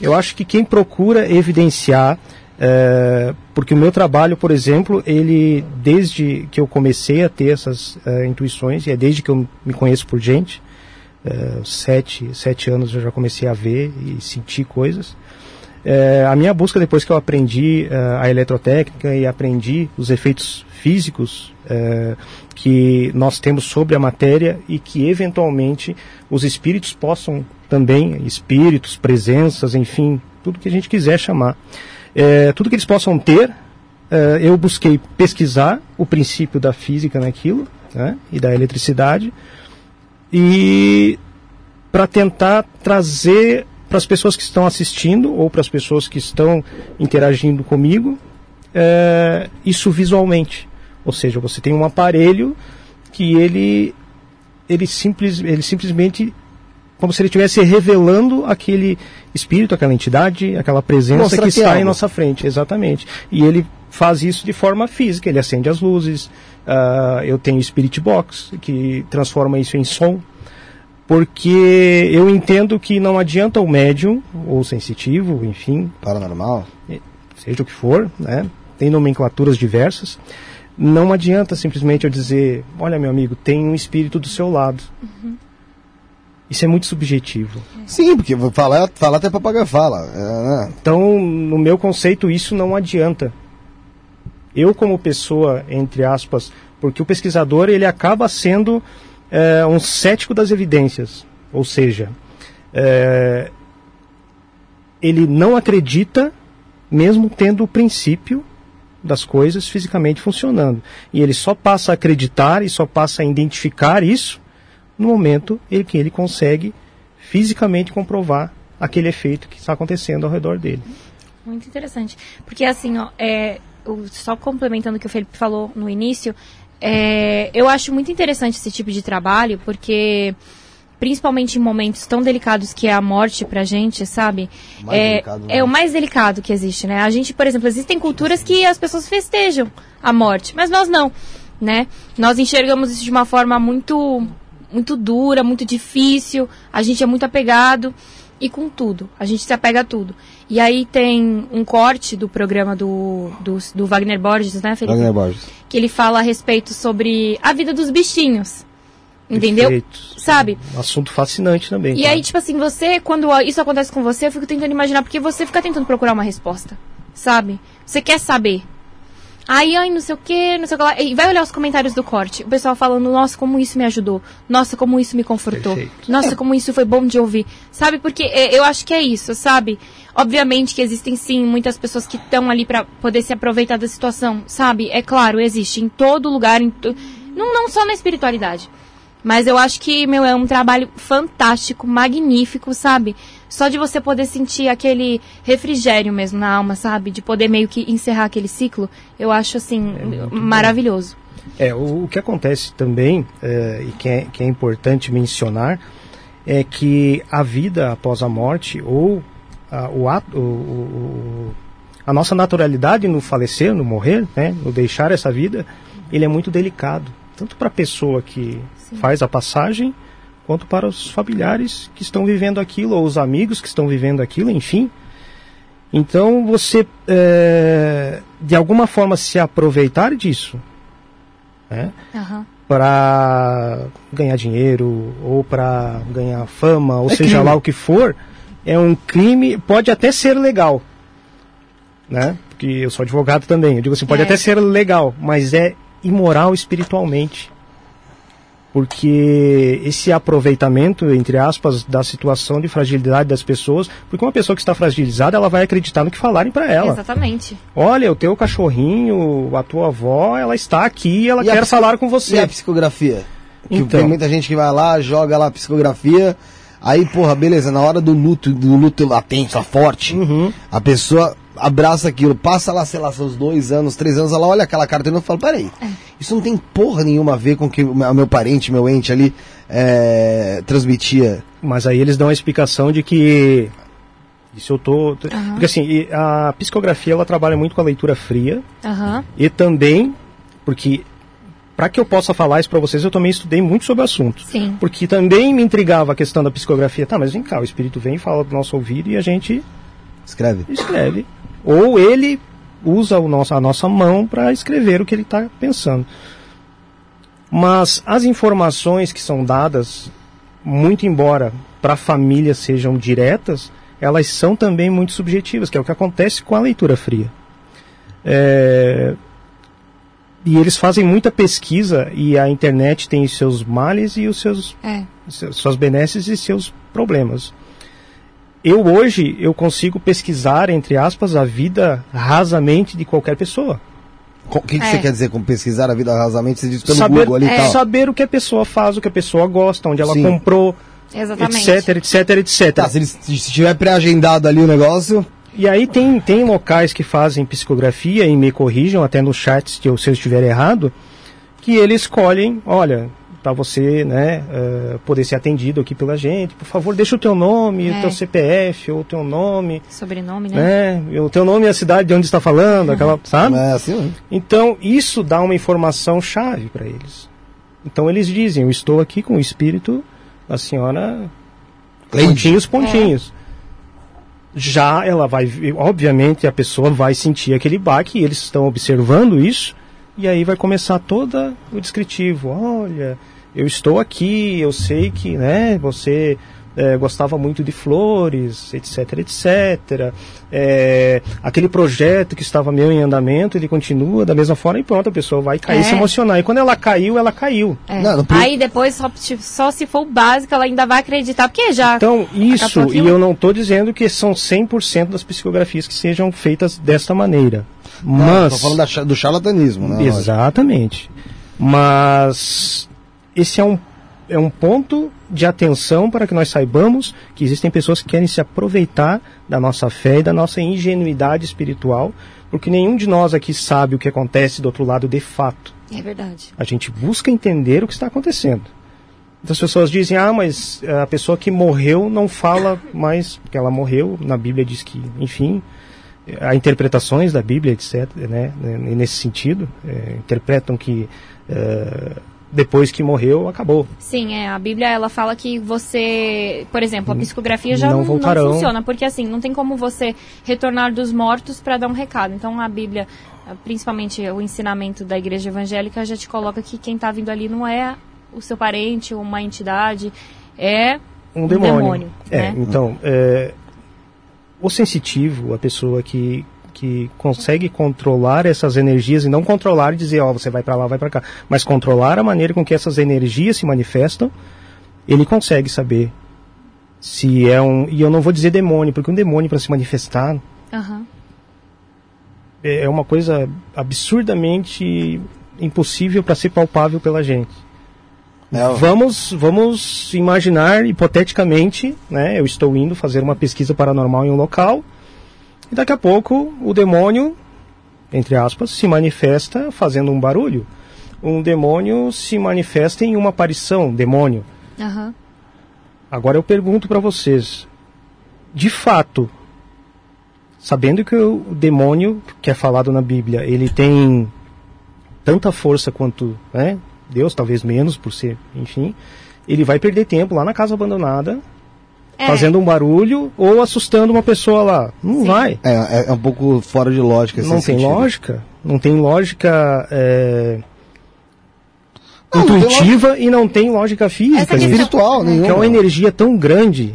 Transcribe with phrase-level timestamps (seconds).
[0.00, 2.18] Eu acho que quem procura evidenciar,
[2.58, 7.98] é, porque o meu trabalho, por exemplo, ele desde que eu comecei a ter essas
[8.06, 10.62] é, intuições, e é desde que eu me conheço por gente,
[11.22, 15.14] é, sete, sete anos eu já comecei a ver e sentir coisas.
[15.84, 20.64] É, a minha busca depois que eu aprendi é, a eletrotécnica e aprendi os efeitos
[20.80, 22.16] físicos é,
[22.54, 25.96] que nós temos sobre a matéria e que eventualmente
[26.30, 31.56] os espíritos possam também, espíritos, presenças, enfim, tudo que a gente quiser chamar,
[32.14, 33.52] é, tudo que eles possam ter
[34.12, 39.32] eh, eu busquei pesquisar o princípio da física naquilo né, e da eletricidade
[40.30, 41.18] e
[41.90, 46.64] para tentar trazer para as pessoas que estão assistindo ou para as pessoas que estão
[46.98, 48.18] interagindo comigo
[48.74, 50.66] é, isso visualmente.
[51.04, 52.56] Ou seja, você tem um aparelho
[53.12, 53.94] que ele
[54.66, 56.32] ele, simples, ele simplesmente
[56.98, 58.96] como se ele estivesse revelando aquele
[59.34, 63.06] espírito, aquela entidade, aquela presença Mostra que é está em nossa frente, exatamente.
[63.30, 66.30] E ele faz isso de forma física, ele acende as luzes,
[66.66, 70.18] ah, eu tenho Spirit Box, que transforma isso em som,
[71.06, 76.66] porque eu entendo que não adianta o médium, ou o sensitivo, enfim, Paranormal.
[77.36, 78.48] seja o que for, né?
[78.78, 80.18] tem nomenclaturas diversas,
[80.76, 84.82] não adianta simplesmente eu dizer, olha meu amigo, tem um espírito do seu lado.
[86.48, 87.60] Isso é muito subjetivo.
[87.86, 89.98] Sim, porque falar, falar até papagaio fala.
[90.14, 90.72] É, né?
[90.80, 93.32] Então, no meu conceito, isso não adianta.
[94.54, 98.82] Eu, como pessoa, entre aspas, porque o pesquisador ele acaba sendo
[99.32, 102.10] é, um cético das evidências, ou seja,
[102.74, 103.50] é,
[105.00, 106.30] ele não acredita,
[106.90, 108.44] mesmo tendo o princípio
[109.02, 114.02] das coisas fisicamente funcionando, e ele só passa a acreditar e só passa a identificar
[114.02, 114.38] isso
[114.98, 116.74] no momento em que ele consegue
[117.16, 120.82] fisicamente comprovar aquele efeito que está acontecendo ao redor dele.
[121.46, 122.18] Muito interessante.
[122.44, 123.58] Porque assim, ó, é,
[124.10, 126.34] só complementando o que o Felipe falou no início,
[126.84, 130.34] é, eu acho muito interessante esse tipo de trabalho, porque
[130.98, 134.50] principalmente em momentos tão delicados que é a morte pra gente, sabe?
[134.82, 135.56] Mais é, delicado, né?
[135.56, 137.00] é o mais delicado que existe, né?
[137.02, 139.70] A gente, por exemplo, existem culturas que as pessoas festejam
[140.02, 141.12] a morte, mas nós não,
[141.60, 141.86] né?
[142.18, 144.26] Nós enxergamos isso de uma forma muito
[144.72, 147.94] muito dura, muito difícil, a gente é muito apegado
[148.42, 150.16] e com tudo, a gente se apega a tudo.
[150.50, 154.96] E aí tem um corte do programa do, do, do Wagner Borges, né, Felipe?
[154.96, 155.46] Wagner Borges.
[155.68, 158.66] Que ele fala a respeito sobre a vida dos bichinhos.
[159.30, 159.68] Entendeu?
[159.68, 160.20] Perfeito.
[160.20, 160.58] Sabe?
[160.74, 161.96] Um assunto fascinante também.
[161.96, 162.14] E cara.
[162.14, 165.46] aí, tipo assim, você, quando isso acontece com você, eu fico tentando imaginar, porque você
[165.46, 166.76] fica tentando procurar uma resposta,
[167.14, 167.60] sabe?
[167.86, 168.62] Você quer saber.
[169.46, 171.00] Aí, ai, não sei o que, não sei o que lá.
[171.00, 172.44] E vai olhar os comentários do corte.
[172.44, 174.22] O pessoal falando, nossa, como isso me ajudou.
[174.48, 175.74] Nossa, como isso me confortou.
[175.74, 176.10] Perfeito.
[176.10, 177.44] Nossa, como isso foi bom de ouvir.
[177.70, 177.98] Sabe?
[177.98, 179.78] Porque é, eu acho que é isso, sabe?
[180.14, 184.42] Obviamente que existem sim muitas pessoas que estão ali pra poder se aproveitar da situação,
[184.46, 184.90] sabe?
[184.90, 186.94] É claro, existe em todo lugar, em to-
[187.34, 188.70] não, não só na espiritualidade.
[189.24, 193.14] Mas eu acho que, meu, é um trabalho fantástico, magnífico, sabe?
[193.52, 197.10] Só de você poder sentir aquele refrigério mesmo na alma, sabe?
[197.10, 198.88] De poder meio que encerrar aquele ciclo,
[199.18, 199.94] eu acho, assim,
[200.30, 200.34] bom.
[200.34, 201.16] maravilhoso.
[201.58, 205.78] É, o, o que acontece também, é, e que é, que é importante mencionar,
[206.46, 209.22] é que a vida após a morte, ou
[209.70, 211.54] a, o ato, o- o-
[212.06, 215.66] a nossa naturalidade no falecer, no morrer, né, no deixar essa vida,
[216.10, 217.12] ele é muito delicado.
[217.36, 218.58] Tanto para a pessoa que
[218.98, 219.94] faz a passagem,
[220.52, 224.50] quanto para os familiares que estão vivendo aquilo, ou os amigos que estão vivendo aquilo,
[224.50, 224.90] enfim.
[225.90, 230.60] Então você, é, de alguma forma, se aproveitar disso,
[231.70, 231.90] né?
[232.14, 232.44] Aham.
[232.68, 237.44] para ganhar dinheiro ou para ganhar fama, ou É seja crime.
[237.44, 238.14] lá o que for,
[238.64, 240.80] é um crime, pode até ser legal,
[242.08, 242.36] né?
[242.50, 244.24] Porque eu sou advogado também, eu digo assim, pode É.
[244.24, 247.50] até ser legal, mas é imoral espiritualmente.
[248.72, 254.62] Porque esse aproveitamento, entre aspas, da situação de fragilidade das pessoas, porque uma pessoa que
[254.62, 256.92] está fragilizada, ela vai acreditar no que falarem para ela.
[256.92, 257.56] Exatamente.
[257.76, 261.98] Olha, o teu cachorrinho, a tua avó, ela está aqui, ela E quer psico- falar
[261.98, 262.38] com E você.
[262.38, 263.22] a psicografia?
[263.68, 264.00] Que Então.
[264.00, 266.36] tem muita gente que vai lá, joga lá a psicografia.
[266.80, 270.52] Aí, porra, beleza, na hora do luto, do luto latente, lá forte, Uhum.
[270.70, 274.62] a pessoa abraça aquilo, passa lá, sei lá, seus dois anos, três anos, ela olha
[274.64, 275.70] aquela carta e não fala, peraí,
[276.18, 279.12] isso não tem porra nenhuma a ver com o que o meu parente, meu ente
[279.12, 279.34] ali
[279.68, 281.44] é, transmitia.
[281.62, 283.70] Mas aí eles dão a explicação de que
[284.56, 285.50] isso eu tô, tô- Aham.
[285.52, 289.24] porque assim, a psicografia ela trabalha muito com a leitura fria Aham.
[289.36, 290.14] e também
[290.64, 291.02] porque
[291.76, 294.42] para que eu possa falar isso para vocês, eu também estudei muito sobre o assunto.
[294.44, 294.76] Sim.
[294.78, 297.04] Porque também me intrigava a questão da psicografia.
[297.06, 299.62] Tá, mas vem cá, o espírito vem, fala do nosso ouvido e a gente
[300.24, 300.64] Escreve.
[300.68, 301.26] escreve.
[301.64, 302.40] Ou ele
[302.84, 306.04] usa o nosso, a nossa mão para escrever o que ele está pensando.
[307.50, 310.10] Mas as informações que são dadas,
[310.64, 313.70] muito embora para a família sejam diretas,
[314.00, 317.30] elas são também muito subjetivas, que é o que acontece com a leitura fria.
[318.24, 319.14] É,
[320.44, 324.76] E eles fazem muita pesquisa e a internet tem os seus males e os seus
[324.82, 325.04] É.
[325.28, 327.54] se- suas benesses e seus problemas.
[328.64, 333.80] Eu hoje eu consigo pesquisar entre aspas a vida rasamente de qualquer pessoa.
[334.50, 334.90] O que, que É.
[334.90, 336.60] você quer dizer com pesquisar a vida rasamente?
[336.60, 337.70] Você diz pelo saber, Google ali e é, tal.
[337.70, 340.22] saber o que a pessoa faz, o que a pessoa gosta, onde ela Sim.
[340.22, 340.74] comprou,
[341.14, 341.70] Exatamente.
[341.70, 342.74] etc, etc, etc.
[342.74, 345.24] Tá, se, ele, se tiver pré-agendado ali o negócio,
[345.56, 349.86] E aí tem, tem locais que fazem psicografia e me corrijam até no chat se
[349.88, 350.92] eu, se eu estiver errado,
[351.60, 353.08] que eles escolhem, olha,
[353.42, 357.34] para você né, eh, poder ser atendido aqui pela gente, por favor, deixa o teu
[357.34, 358.00] nome, o É.
[358.00, 361.02] teu CPF, ou o teu nome, Sobrenome, né?
[361.10, 363.56] né, o teu nome e a cidade de onde está falando, aquela, sabe?
[363.56, 364.12] é assim, né?
[364.30, 367.28] Então, isso dá uma informação chave para eles.
[367.84, 370.04] Então, eles dizem: Eu estou aqui com o espírito
[370.48, 371.28] da senhora.
[372.12, 372.28] Cleide.
[372.28, 373.32] Pontinhos, pontinhos.
[374.54, 379.74] Já ela vai, obviamente, a pessoa vai sentir aquele baque, e eles estão observando isso,
[380.16, 382.50] e aí vai começar todo o descritivo.
[382.50, 383.16] Olha,
[383.54, 386.38] eu estou aqui, eu sei que né, você
[386.74, 390.12] eh, gostava muito de flores, etc, etc.
[390.50, 395.08] Eh, aquele projeto que estava meio em andamento, ele continua da mesma forma e pronto,
[395.08, 395.82] a pessoa vai cair É.
[395.82, 396.38] se emocionar.
[396.38, 397.76] E quando ela caiu, ela caiu.
[397.86, 398.00] É.
[398.00, 401.72] Não, não Aí depois, só, só se for o básico, ela ainda vai acreditar, porque
[401.72, 401.96] já.
[401.96, 406.78] Então, isso, e eu não estou dizendo que são 100% das psicografias que sejam feitas
[406.78, 407.66] desta maneira.
[408.02, 408.54] Não, Mas.
[408.54, 410.04] tô falando da do charlatanismo, né?
[410.04, 411.10] Exatamente.
[411.58, 412.88] Mas
[413.34, 413.78] esse é um,
[414.28, 418.40] é um ponto de atenção para que nós saibamos que existem pessoas que querem se
[418.40, 422.12] aproveitar da nossa fé e da nossa ingenuidade espiritual,
[422.50, 425.74] porque nenhum de nós aqui sabe o que acontece do outro lado de fato.
[425.92, 426.52] É verdade.
[426.56, 428.62] A gente busca entender o que está acontecendo.
[429.42, 433.70] Então as pessoas dizem, ah, mas a pessoa que morreu não fala mais, porque ela
[433.70, 435.60] morreu, na Bíblia diz que, enfim,
[436.40, 441.08] há interpretações da Bíblia, etc., né, nesse sentido, é, interpretam que
[441.48, 442.16] é,
[442.52, 443.86] depois que morreu, acabou.
[443.98, 444.48] Sim, é.
[444.48, 449.06] A Bíblia ela fala que você, por exemplo, a psicografia já Não não, funciona, porque
[449.06, 452.34] assim, não tem como você retornar dos mortos para dar um recado.
[452.34, 453.08] Então a Bíblia,
[453.64, 457.66] principalmente o ensinamento da igreja evangélica, já te coloca que quem está vindo ali não
[457.66, 457.96] é
[458.34, 460.12] o seu parente ou uma entidade,
[460.58, 461.00] é
[461.34, 461.76] Um Um demônio.
[461.78, 462.54] demônio, é, né?
[462.58, 463.54] então, é,
[464.60, 466.44] o sensitivo, a pessoa que,
[466.82, 470.88] que consegue controlar essas energias e não controlar e dizer, ó, você vai para lá,
[470.88, 474.28] vai para cá, mas controlar a maneira com que essas energias se manifestam,
[475.06, 476.10] ele consegue saber
[477.00, 480.36] se é um, e eu não vou dizer demônio, porque um demônio para se manifestar
[480.72, 481.06] aham,
[482.64, 485.20] é é uma coisa absurdamente
[485.60, 487.54] impossível para ser palpável pela gente.
[488.52, 488.72] É, ó.
[488.72, 492.40] Vamos, vamos imaginar hipoteticamente, né?
[492.40, 494.82] Eu estou indo fazer uma pesquisa paranormal em um local
[495.72, 497.34] e daqui a pouco o demônio,
[498.12, 500.66] entre aspas, se manifesta fazendo um barulho.
[501.22, 504.44] Um demônio se manifesta em uma aparição, demônio.
[504.78, 505.14] aham.
[506.10, 507.66] Agora eu pergunto para vocês,
[508.52, 509.30] de fato,
[510.58, 514.30] sabendo que o demônio que é falado na Bíblia, ele tem
[515.24, 518.94] tanta força quanto, né, Deus, talvez menos por ser, enfim,
[519.48, 521.40] ele vai perder tempo lá na casa abandonada,
[522.18, 524.92] É, fazendo um barulho ou assustando uma pessoa lá.
[525.02, 525.24] Não Sim.
[525.26, 525.58] vai.
[525.64, 527.40] É, é, é um pouco fora de lógica.
[527.40, 527.88] esse não tem sentido.
[527.88, 528.42] lógica.
[528.64, 530.58] Não tem lógica é,
[532.32, 534.46] Não, não tem intuitiva e não tem lógica física.
[534.46, 535.24] Questão- Espiritual, É.
[535.24, 535.44] nenhuma.
[535.46, 536.94] que é uma energia tão grande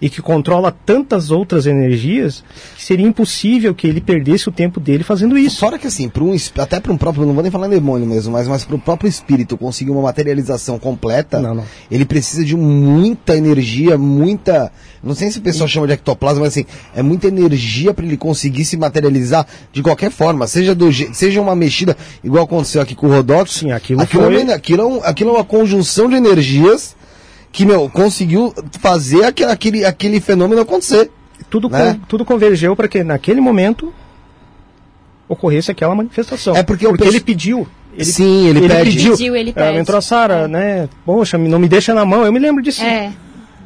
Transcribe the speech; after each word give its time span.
e 0.00 0.08
que 0.08 0.22
controla 0.22 0.74
tantas 0.84 1.30
outras 1.30 1.66
energias 1.66 2.42
que 2.76 2.82
seria 2.82 3.06
impossível 3.06 3.74
que 3.74 3.86
ele 3.86 4.00
perdesse 4.00 4.48
o 4.48 4.52
tempo 4.52 4.80
dele 4.80 5.04
fazendo 5.04 5.36
isso. 5.36 5.58
Fora 5.60 5.78
que 5.78 5.86
assim, 5.86 6.10
um, 6.20 6.34
até 6.60 6.80
para 6.80 6.92
um 6.92 6.96
próprio, 6.96 7.26
não 7.26 7.34
vou 7.34 7.42
nem 7.42 7.52
falar 7.52 7.68
demônio 7.68 8.06
mesmo, 8.06 8.32
mas, 8.32 8.48
mas 8.48 8.64
para 8.64 8.76
o 8.76 8.78
próprio 8.78 9.08
espírito 9.08 9.56
conseguir 9.58 9.90
uma 9.90 10.02
materialização 10.02 10.78
completa, 10.78 11.40
Não, 11.40 11.54
não. 11.54 11.64
ele 11.90 12.04
precisa 12.04 12.44
de 12.44 12.56
muita 12.56 13.36
energia, 13.36 13.98
muita. 13.98 14.72
Não 15.02 15.14
sei 15.14 15.30
se 15.30 15.38
o 15.38 15.42
pessoal 15.42 15.68
chama 15.68 15.86
de 15.86 15.92
ectoplasma, 15.94 16.40
mas 16.40 16.52
assim, 16.52 16.64
é 16.94 17.02
muita 17.02 17.28
energia 17.28 17.92
para 17.94 18.04
ele 18.04 18.16
conseguir 18.16 18.64
se 18.64 18.76
materializar 18.76 19.46
de 19.72 19.82
qualquer 19.82 20.10
forma, 20.10 20.46
seja, 20.46 20.74
do, 20.74 20.90
seja 21.14 21.40
uma 21.40 21.54
mexida, 21.56 21.96
igual 22.24 22.44
aconteceu 22.44 22.80
aqui 22.82 22.94
com 22.94 23.06
o 23.06 23.10
Rodox. 23.10 23.50
Sim, 23.52 23.72
aquilo 23.72 24.00
aquilo, 24.00 24.24
foi- 24.24 24.34
é, 24.40 24.44
uma- 24.44 24.54
aquilo, 24.54 24.96
é 25.04 25.08
aquilo 25.08 25.30
é 25.30 25.32
uma 25.34 25.44
conjunção 25.44 26.08
de 26.08 26.16
energias 26.16 26.94
que, 27.52 27.64
meu, 27.66 27.88
conseguiu 27.88 28.54
fazer 28.80 29.24
aque- 29.24 29.44
aquele, 29.44 29.84
aquele 29.84 30.20
fenômeno 30.20 30.60
acontecer. 30.62 31.10
Tudo, 31.48 31.68
Né? 31.68 31.94
con- 31.94 32.00
tudo 32.08 32.24
convergeu 32.24 32.76
para 32.76 32.86
que 32.86 33.02
naquele 33.02 33.40
momento 33.40 33.92
ocorresse 35.28 35.70
aquela 35.70 35.94
manifestação. 35.94 36.54
É 36.56 36.62
porque 36.62 36.86
porque 36.86 37.04
pesso- 37.04 37.16
ele 37.16 37.24
pediu. 37.24 37.66
Ele, 37.94 38.04
Sim, 38.04 38.46
ele 38.48 38.68
pede. 38.68 38.90
pediu. 38.92 39.12
Pediu, 39.12 39.36
ele 39.36 39.50
Ah, 39.50 39.60
pede. 39.60 39.78
entrou 39.78 39.98
a 39.98 40.00
Sara, 40.00 40.46
né? 40.46 40.88
Poxa, 41.04 41.36
não 41.38 41.58
me 41.58 41.68
deixa 41.68 41.92
na 41.92 42.04
mão. 42.04 42.24
Eu 42.24 42.32
me 42.32 42.38
lembro 42.38 42.62
disso. 42.62 42.82
É, 42.84 43.10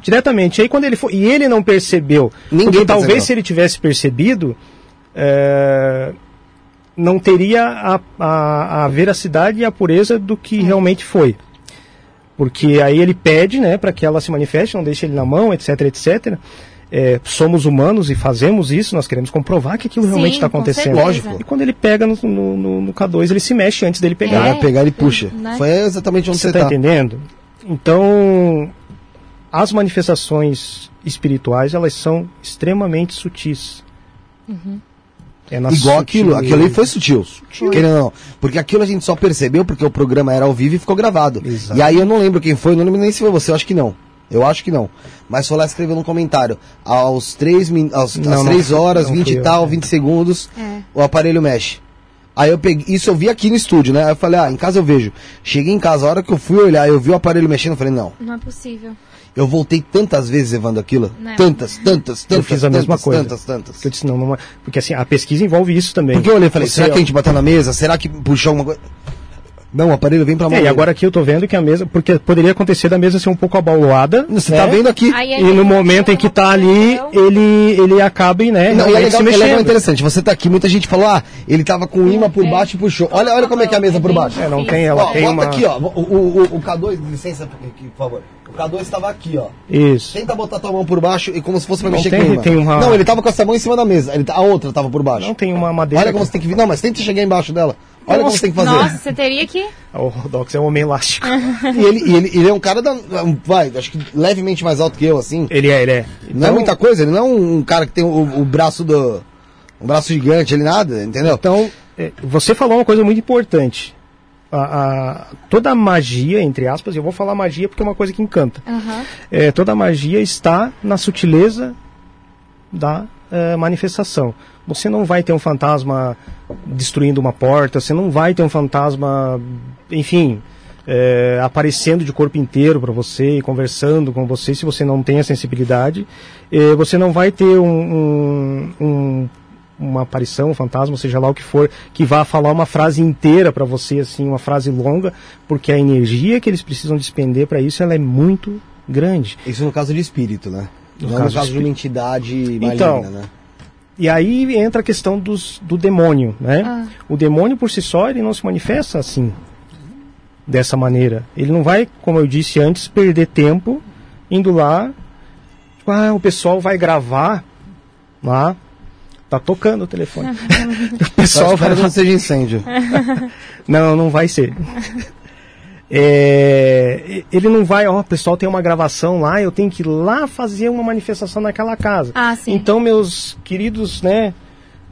diretamente. 0.01 0.61
Aí 0.61 0.69
quando 0.69 0.85
ele 0.85 0.95
foi, 0.95 1.13
e 1.13 1.25
ele 1.25 1.47
não 1.47 1.61
percebeu, 1.61 2.31
Ninguém 2.51 2.71
porque 2.71 2.85
talvez 2.85 3.23
se 3.23 3.31
ele 3.33 3.43
tivesse 3.43 3.79
percebido, 3.79 4.55
é, 5.13 6.11
não 6.97 7.19
teria 7.19 7.65
a, 7.67 7.99
a, 8.19 8.85
a 8.85 8.87
veracidade 8.87 9.59
e 9.59 9.65
a 9.65 9.71
pureza 9.71 10.17
do 10.17 10.35
que 10.35 10.61
realmente 10.61 11.03
foi. 11.05 11.35
Porque 12.37 12.81
aí 12.81 12.99
ele 12.99 13.13
pede, 13.13 13.59
né, 13.59 13.77
para 13.77 13.93
que 13.93 14.05
ela 14.05 14.19
se 14.19 14.29
manifeste, 14.31 14.75
não 14.75 14.83
deixe 14.83 15.05
ele 15.05 15.13
na 15.13 15.23
mão, 15.25 15.53
etc, 15.53 15.69
etc. 15.81 16.37
É, 16.91 17.19
somos 17.23 17.65
humanos 17.65 18.09
e 18.09 18.15
fazemos 18.15 18.71
isso, 18.71 18.93
nós 18.95 19.07
queremos 19.07 19.29
comprovar 19.29 19.77
que 19.77 19.87
aquilo 19.87 20.05
Sim, 20.05 20.11
realmente 20.11 20.33
está 20.35 20.47
acontecendo. 20.47 20.95
Lógico. 20.95 21.37
E 21.39 21.43
quando 21.43 21.61
ele 21.61 21.73
pega 21.73 22.05
no, 22.05 22.17
no, 22.21 22.57
no- 22.57 22.81
no 22.81 22.93
K2, 22.93 23.31
ele 23.31 23.39
se 23.39 23.53
mexe 23.53 23.85
antes 23.85 23.99
dele 24.01 24.15
Ele 24.19 24.29
pegar. 24.29 24.47
É. 24.47 24.51
vai 24.51 24.59
pegar 24.59 24.85
e 24.85 24.91
puxa. 24.91 25.29
Né? 25.33 25.55
Foi 25.57 25.69
exatamente 25.69 26.29
onde 26.29 26.37
Você 26.37 26.43
você 26.51 26.57
está 26.57 26.59
tá. 26.59 26.65
entendendo? 26.67 27.19
Então, 27.67 28.69
as 29.51 29.71
manifestações 29.71 30.91
espirituais, 31.05 31.73
elas 31.73 31.93
são 31.93 32.29
extremamente 32.43 33.13
sutis. 33.13 33.83
É 35.51 35.59
na 35.59 35.69
Igual 35.71 35.99
sutil- 35.99 36.01
aquilo, 36.01 36.35
aquilo 36.35 36.55
ali 36.63 36.69
foi 36.73 36.85
sutil. 36.87 37.25
Querendo 37.71 37.93
ou 37.93 37.99
não. 38.05 38.13
Porque 38.41 38.57
aquilo 38.57 38.81
a 38.81 38.85
gente 38.85 39.05
só 39.05 39.15
percebeu 39.15 39.63
porque 39.63 39.85
o 39.85 39.91
programa 39.91 40.33
era 40.33 40.45
ao 40.45 40.53
vivo 40.53 40.75
e 40.75 40.79
ficou 40.79 40.95
gravado. 40.95 41.41
Exato. 41.45 41.79
E 41.79 41.83
aí 41.83 41.97
eu 41.97 42.05
não 42.05 42.17
lembro 42.17 42.41
quem 42.41 42.55
foi, 42.55 42.75
não 42.75 42.83
lembro 42.83 42.99
nem 42.99 43.11
se 43.11 43.19
foi 43.19 43.29
você, 43.29 43.51
eu 43.51 43.55
acho 43.55 43.65
que 43.67 43.73
não. 43.73 43.95
Eu 44.31 44.43
acho 44.45 44.63
que 44.63 44.71
não. 44.71 44.89
Mas 45.29 45.47
foi 45.47 45.55
lá 45.55 45.65
escreveu 45.65 45.95
no 45.95 46.03
comentário. 46.03 46.57
Aos 46.83 47.35
3 47.35 47.69
min... 47.69 47.91
aos, 47.93 48.15
Não, 48.15 48.31
às 48.31 48.37
não 48.39 48.45
3 48.45 48.67
fui- 48.67 48.75
horas, 48.75 49.07
não 49.07 49.13
20 49.15 49.23
fui 49.25 49.33
e 49.33 49.37
eu. 49.37 49.43
tal, 49.43 49.67
20 49.67 49.85
segundos, 49.85 50.49
é. 50.57 50.79
o 50.95 51.01
aparelho 51.03 51.41
mexe. 51.43 51.77
Aí 52.35 52.49
eu 52.49 52.57
peguei, 52.57 52.93
isso 52.93 53.09
eu 53.11 53.15
vi 53.15 53.29
aqui 53.29 53.49
no 53.51 53.55
estúdio, 53.55 53.93
né? 53.93 54.03
Aí 54.03 54.11
eu 54.11 54.15
falei, 54.15 54.39
ah, 54.39 54.51
em 54.51 54.57
casa 54.57 54.79
eu 54.79 54.83
vejo. 54.83 55.11
Cheguei 55.43 55.71
em 55.73 55.79
casa, 55.79 56.05
a 56.05 56.09
hora 56.09 56.23
que 56.23 56.33
eu 56.33 56.37
fui 56.37 56.57
olhar, 56.57 56.87
eu 56.87 56.99
vi 56.99 57.11
o 57.11 57.15
aparelho 57.15 57.47
mexendo, 57.47 57.73
eu 57.73 57.77
falei, 57.77 57.93
não. 57.93 58.11
Não 58.19 58.33
é 58.33 58.37
possível. 58.39 58.91
Eu 59.35 59.45
voltei 59.47 59.81
tantas 59.81 60.29
vezes 60.29 60.53
levando 60.53 60.79
aquilo. 60.79 61.11
Não. 61.19 61.35
Tantas, 61.35 61.77
tantas, 61.77 62.23
tantas. 62.23 62.37
Eu 62.37 62.41
fiz 62.43 62.63
a 62.63 62.69
mesma 62.69 62.93
tantas, 62.95 63.03
coisa. 63.03 63.23
Tantas, 63.23 63.43
tantas. 63.43 63.83
Eu 63.83 63.91
disse, 63.91 64.07
não, 64.07 64.17
não 64.17 64.33
é- 64.33 64.37
porque 64.63 64.79
assim, 64.79 64.93
a 64.93 65.03
pesquisa 65.05 65.43
envolve 65.43 65.75
isso 65.75 65.93
também. 65.93 66.15
Porque 66.15 66.29
eu 66.29 66.35
olhei 66.35 66.47
e 66.47 66.51
falei, 66.51 66.67
Você- 66.67 66.75
será 66.75 66.87
que 66.89 66.95
a 66.95 66.99
gente 66.99 67.11
bateu 67.11 67.33
na 67.33 67.41
mesa? 67.41 67.73
Será 67.73 67.97
que 67.97 68.07
puxou 68.07 68.51
alguma 68.51 68.65
coisa? 68.65 68.79
Não, 69.75 69.89
o 69.89 69.91
aparelho 69.91 70.23
vem 70.25 70.37
pra 70.37 70.47
mão. 70.49 70.57
É, 70.57 70.61
e 70.63 70.67
agora 70.69 70.91
aqui 70.91 71.05
eu 71.05 71.11
tô 71.11 71.21
vendo 71.21 71.45
que 71.47 71.55
a 71.55 71.61
mesa, 71.61 71.85
porque 71.85 72.17
poderia 72.17 72.51
acontecer 72.51 72.87
da 72.87 72.97
mesa 72.97 73.19
ser 73.19 73.27
um 73.29 73.35
pouco 73.35 73.57
abaulada. 73.57 74.25
Você 74.29 74.53
né? 74.53 74.57
tá 74.57 74.65
vendo 74.67 74.87
aqui? 74.87 75.11
Aí 75.13 75.33
é 75.33 75.41
E 75.41 75.43
no 75.43 75.65
momento 75.65 76.11
em 76.11 76.15
que 76.15 76.29
tá 76.29 76.49
ali, 76.49 76.97
ele, 77.11 77.75
ele 77.81 78.01
acaba 78.01 78.41
e, 78.43 78.51
né, 78.51 78.73
Não, 78.73 78.87
e 78.89 78.95
é 78.95 78.99
legal, 78.99 79.11
se 79.11 79.17
é 79.17 79.19
legal 79.19 79.39
mexendo. 79.39 79.61
interessante. 79.61 80.01
Você 80.01 80.21
tá 80.21 80.31
aqui, 80.31 80.49
muita 80.49 80.69
gente 80.69 80.87
falou, 80.87 81.05
ah, 81.07 81.21
ele 81.45 81.63
tava 81.63 81.87
com 81.87 81.99
o 81.99 82.11
imã 82.13 82.29
por 82.29 82.45
é. 82.45 82.49
baixo 82.49 82.77
e 82.77 82.79
puxou. 82.79 83.09
Olha, 83.11 83.33
olha 83.35 83.47
como 83.49 83.63
é 83.63 83.67
que 83.67 83.75
é 83.75 83.77
a 83.77 83.81
mesa 83.81 83.99
por 83.99 84.13
baixo. 84.13 84.39
É, 84.39 84.47
não 84.47 84.63
tem, 84.63 84.85
ela 84.85 85.03
Ó, 85.03 85.11
tem 85.11 85.23
bota 85.23 85.33
uma... 85.33 85.43
aqui, 85.43 85.65
ó. 85.65 85.77
O, 85.77 85.83
o, 85.83 86.15
o, 86.39 86.43
o 86.55 86.61
K2, 86.61 86.97
licença 87.11 87.43
aqui, 87.43 87.87
por 87.89 87.97
favor. 87.97 88.21
O 88.47 88.57
K2 88.57 88.81
estava 88.81 89.09
aqui, 89.09 89.37
ó. 89.37 89.47
Isso. 89.69 90.13
Tenta 90.13 90.33
botar 90.35 90.59
tua 90.59 90.71
mão 90.71 90.85
por 90.85 91.01
baixo 91.01 91.31
e 91.35 91.41
como 91.41 91.59
se 91.59 91.67
fosse 91.67 91.81
pra 91.81 91.89
Não 91.91 91.97
mexer 91.97 92.11
tem- 92.11 92.21
com 92.21 92.29
o 92.29 92.33
imã. 92.35 92.41
tem 92.41 92.55
uma- 92.55 92.79
Não, 92.79 92.93
ele 92.93 93.03
tava 93.03 93.21
com 93.21 93.27
essa 93.27 93.43
mão 93.43 93.53
em 93.55 93.59
cima 93.59 93.75
da 93.75 93.83
mesa. 93.83 94.13
Ele, 94.15 94.23
a 94.29 94.39
outra 94.39 94.71
tava 94.71 94.89
por 94.89 95.03
baixo. 95.03 95.27
Não 95.27 95.33
tem 95.33 95.53
uma 95.53 95.73
madeira. 95.73 96.05
Olha 96.05 96.13
como 96.13 96.25
você 96.25 96.31
tem 96.31 96.39
que 96.39 96.47
vir. 96.47 96.55
Não, 96.55 96.65
mas 96.65 96.79
tenta 96.79 97.01
chegar 97.01 97.21
embaixo 97.21 97.51
dela. 97.51 97.75
Olha 98.07 98.19
como 98.19 98.31
você 98.31 98.41
tem 98.41 98.51
que 98.51 98.55
fazer. 98.55 98.69
Nossa, 98.69 98.97
você 98.97 99.13
teria 99.13 99.47
que. 99.47 99.67
O 99.93 100.07
Rodox 100.09 100.53
é 100.53 100.59
um 100.59 100.65
homem 100.65 100.83
elástico. 100.83 101.25
E 101.75 101.83
ele, 101.83 101.99
ele, 102.15 102.31
ele 102.39 102.47
é 102.49 102.53
um 102.53 102.59
cara 102.59 102.81
da. 102.81 102.95
Vai, 103.45 103.71
acho 103.75 103.91
que 103.91 103.99
levemente 104.13 104.63
mais 104.63 104.79
alto 104.79 104.97
que 104.97 105.05
eu, 105.05 105.17
assim. 105.17 105.47
ele 105.49 105.69
é, 105.69 105.81
ele 105.81 105.91
é. 105.91 106.05
Não 106.33 106.47
é 106.47 106.51
muita 106.51 106.75
coisa, 106.75 107.03
ele 107.03 107.11
não 107.11 107.17
é 107.17 107.21
um 107.23 107.63
cara 107.63 107.85
que 107.85 107.91
tem 107.93 108.03
o, 108.03 108.41
o 108.41 108.45
braço 108.45 108.83
do. 108.83 109.23
Um 109.81 109.87
braço 109.87 110.13
gigante, 110.13 110.53
ele 110.53 110.63
nada, 110.63 111.03
entendeu? 111.03 111.35
Então, 111.35 111.69
é, 111.97 112.11
você 112.23 112.53
falou 112.55 112.77
uma 112.77 112.85
coisa 112.85 113.03
muito 113.03 113.17
importante. 113.19 113.93
A, 114.51 114.61
a- 114.61 115.25
toda 115.49 115.71
a 115.71 115.75
magia, 115.75 116.41
entre 116.41 116.67
aspas, 116.67 116.95
eu 116.95 117.03
vou 117.03 117.11
falar 117.11 117.35
magia 117.35 117.67
porque 117.67 117.81
é 117.81 117.85
uma 117.85 117.95
coisa 117.95 118.13
que 118.13 118.21
encanta. 118.21 118.61
Aham. 118.65 119.03
É, 119.31 119.51
toda 119.51 119.71
a 119.73 119.75
magia 119.75 120.21
está 120.21 120.71
na 120.83 120.95
sutileza 120.97 121.75
da 122.71 123.05
é, 123.31 123.55
manifestação. 123.55 124.33
Você 124.67 124.89
não 124.89 125.05
vai 125.05 125.21
ter 125.23 125.33
um 125.33 125.39
fantasma 125.39 126.17
destruindo 126.65 127.19
uma 127.21 127.33
porta, 127.33 127.79
você 127.79 127.93
não 127.93 128.09
vai 128.11 128.33
ter 128.33 128.43
um 128.43 128.49
fantasma, 128.49 129.39
enfim, 129.91 130.41
é, 130.87 131.39
aparecendo 131.43 132.03
de 132.05 132.13
corpo 132.13 132.37
inteiro 132.37 132.79
para 132.79 132.91
você 132.91 133.37
e 133.37 133.41
conversando 133.41 134.11
com 134.11 134.25
você 134.27 134.53
se 134.53 134.65
você 134.65 134.83
não 134.85 135.01
tem 135.03 135.19
a 135.19 135.23
sensibilidade. 135.23 136.07
É, 136.51 136.75
você 136.75 136.97
não 136.97 137.11
vai 137.11 137.31
ter 137.31 137.45
um, 137.59 137.67
um- 137.93 138.73
um- 138.79 139.29
uma 139.77 140.03
aparição, 140.03 140.51
um 140.51 140.53
fantasma, 140.53 140.95
seja 140.95 141.19
lá 141.19 141.29
o 141.29 141.33
que 141.33 141.43
for, 141.43 141.69
que 141.93 142.05
vá 142.05 142.23
falar 142.23 142.49
uma 142.51 142.65
frase 142.65 143.01
inteira 143.01 143.51
para 143.51 143.65
você, 143.65 143.99
assim, 143.99 144.25
uma 144.25 144.39
frase 144.39 144.71
longa, 144.71 145.11
porque 145.49 145.69
a 145.71 145.77
energia 145.77 146.39
que 146.39 146.49
eles 146.49 146.61
precisam 146.61 146.95
despender 146.95 147.45
para 147.45 147.59
isso 147.59 147.83
ela 147.83 147.93
é 147.93 147.97
muito 147.97 148.61
grande. 148.87 149.37
Isso 149.45 149.65
no 149.65 149.71
caso 149.73 149.93
de 149.93 149.99
espírito, 149.99 150.49
né? 150.49 150.69
No 150.99 151.09
não 151.09 151.17
caso 151.17 151.23
no 151.23 151.29
de 151.29 151.35
caso 151.35 151.51
de 151.51 151.59
uma 151.59 151.67
entidade 151.69 152.35
maligna, 152.35 152.73
Então, 152.73 153.01
né? 153.01 153.23
E 153.97 154.09
aí 154.09 154.55
entra 154.55 154.81
a 154.81 154.83
questão 154.83 155.17
dos, 155.17 155.61
do 155.63 155.77
demônio, 155.77 156.35
né? 156.39 156.63
Ah. 156.65 156.85
O 157.07 157.15
demônio 157.15 157.55
por 157.55 157.71
si 157.71 157.81
só 157.81 158.09
ele 158.09 158.21
não 158.21 158.33
se 158.33 158.43
manifesta 158.45 158.99
assim, 158.99 159.31
dessa 160.45 160.75
maneira. 160.75 161.23
Ele 161.35 161.51
não 161.51 161.63
vai, 161.63 161.87
como 162.01 162.19
eu 162.19 162.27
disse 162.27 162.59
antes, 162.59 162.87
perder 162.87 163.27
tempo 163.27 163.81
indo 164.29 164.51
lá. 164.51 164.91
Tipo, 165.77 165.91
ah, 165.91 166.13
o 166.13 166.19
pessoal 166.19 166.59
vai 166.59 166.77
gravar 166.77 167.43
lá. 168.21 168.55
Tá 169.29 169.39
tocando 169.39 169.83
o 169.83 169.87
telefone. 169.87 170.29
o 171.01 171.11
pessoal 171.11 171.55
vai 171.55 171.69
espero 171.69 171.75
que 171.75 171.81
lá. 171.81 171.83
não 171.83 171.89
seja 171.89 172.11
incêndio. 172.11 172.63
Não, 173.67 173.95
não 173.95 174.11
vai 174.11 174.27
ser. 174.27 174.53
É, 175.89 177.23
ele 177.31 177.47
não 177.47 177.63
vai, 177.63 177.87
ó, 177.87 177.99
o 177.99 178.03
pessoal 178.03 178.35
tem 178.35 178.49
uma 178.49 178.61
gravação 178.61 179.21
lá, 179.21 179.41
eu 179.41 179.51
tenho 179.51 179.69
que 179.69 179.83
ir 179.83 179.87
lá 179.87 180.27
fazer 180.27 180.69
uma 180.69 180.83
manifestação 180.83 181.41
naquela 181.41 181.75
casa. 181.77 182.11
Ah, 182.15 182.35
sim. 182.35 182.53
Então, 182.53 182.79
meus 182.79 183.37
queridos, 183.43 184.01
né, 184.01 184.33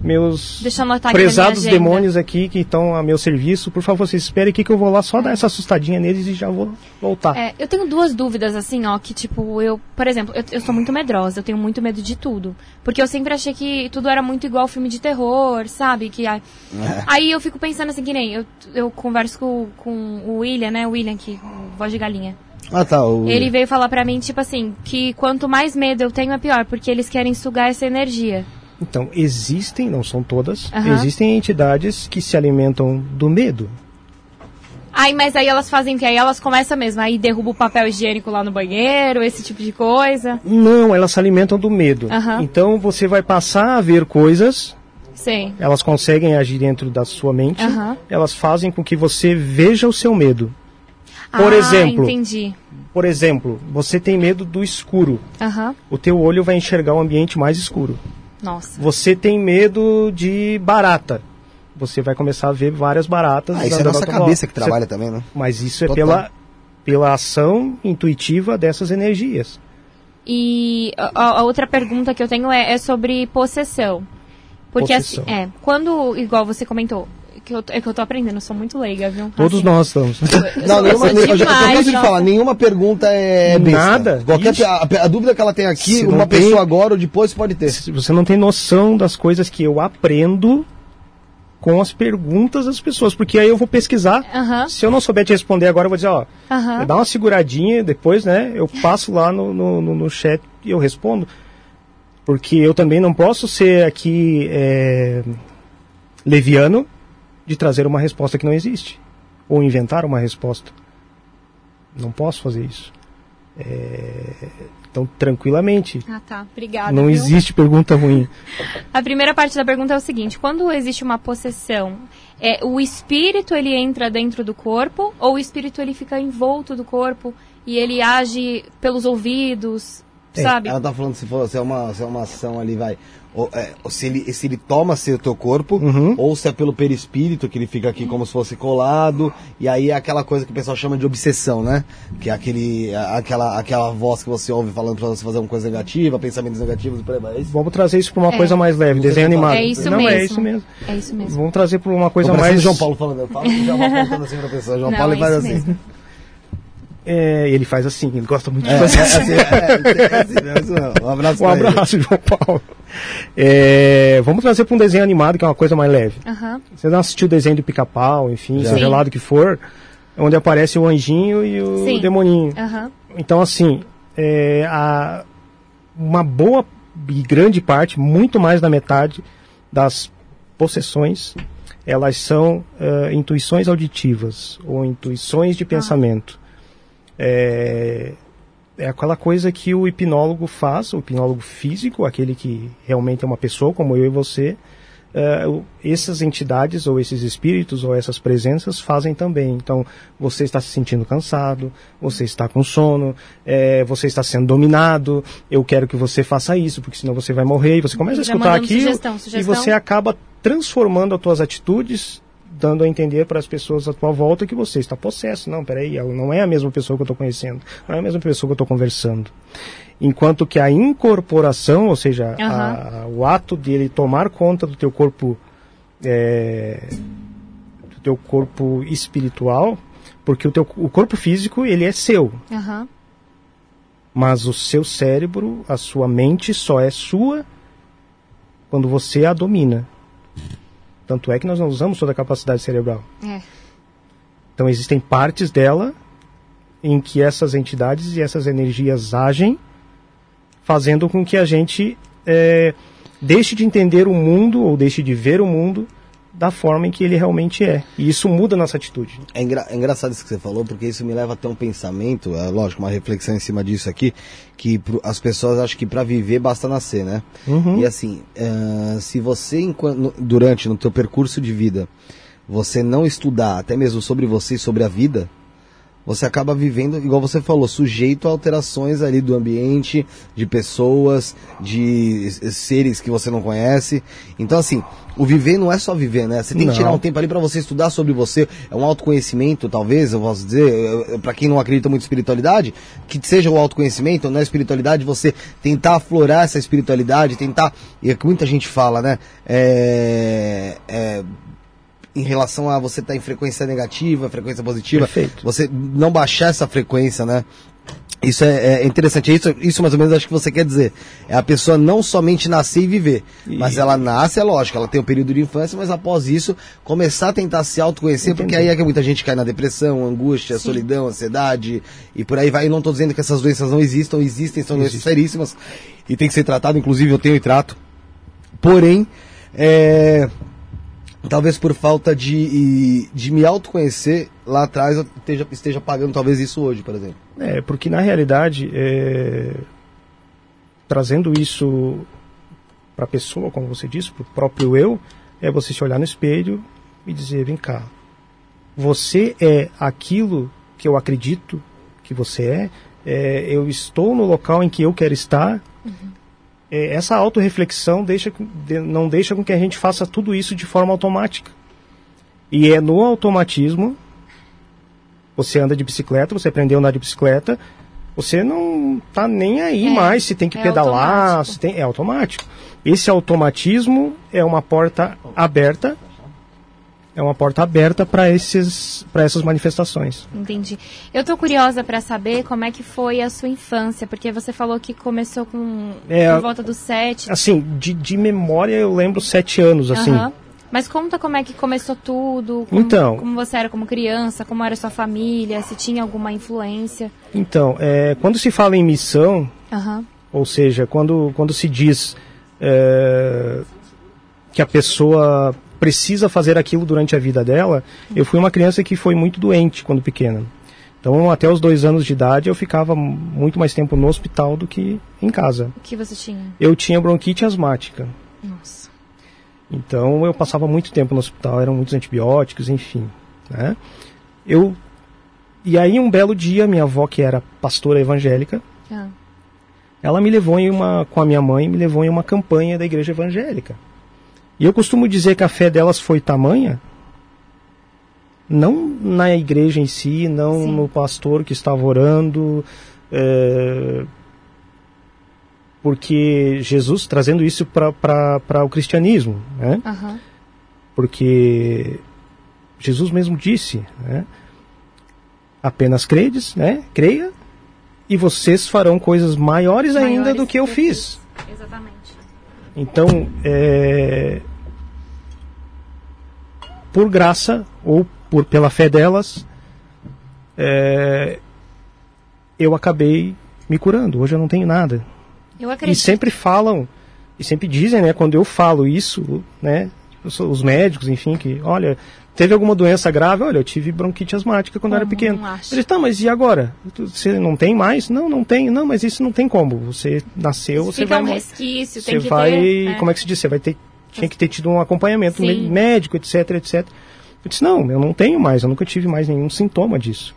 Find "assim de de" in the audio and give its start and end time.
387.31-388.17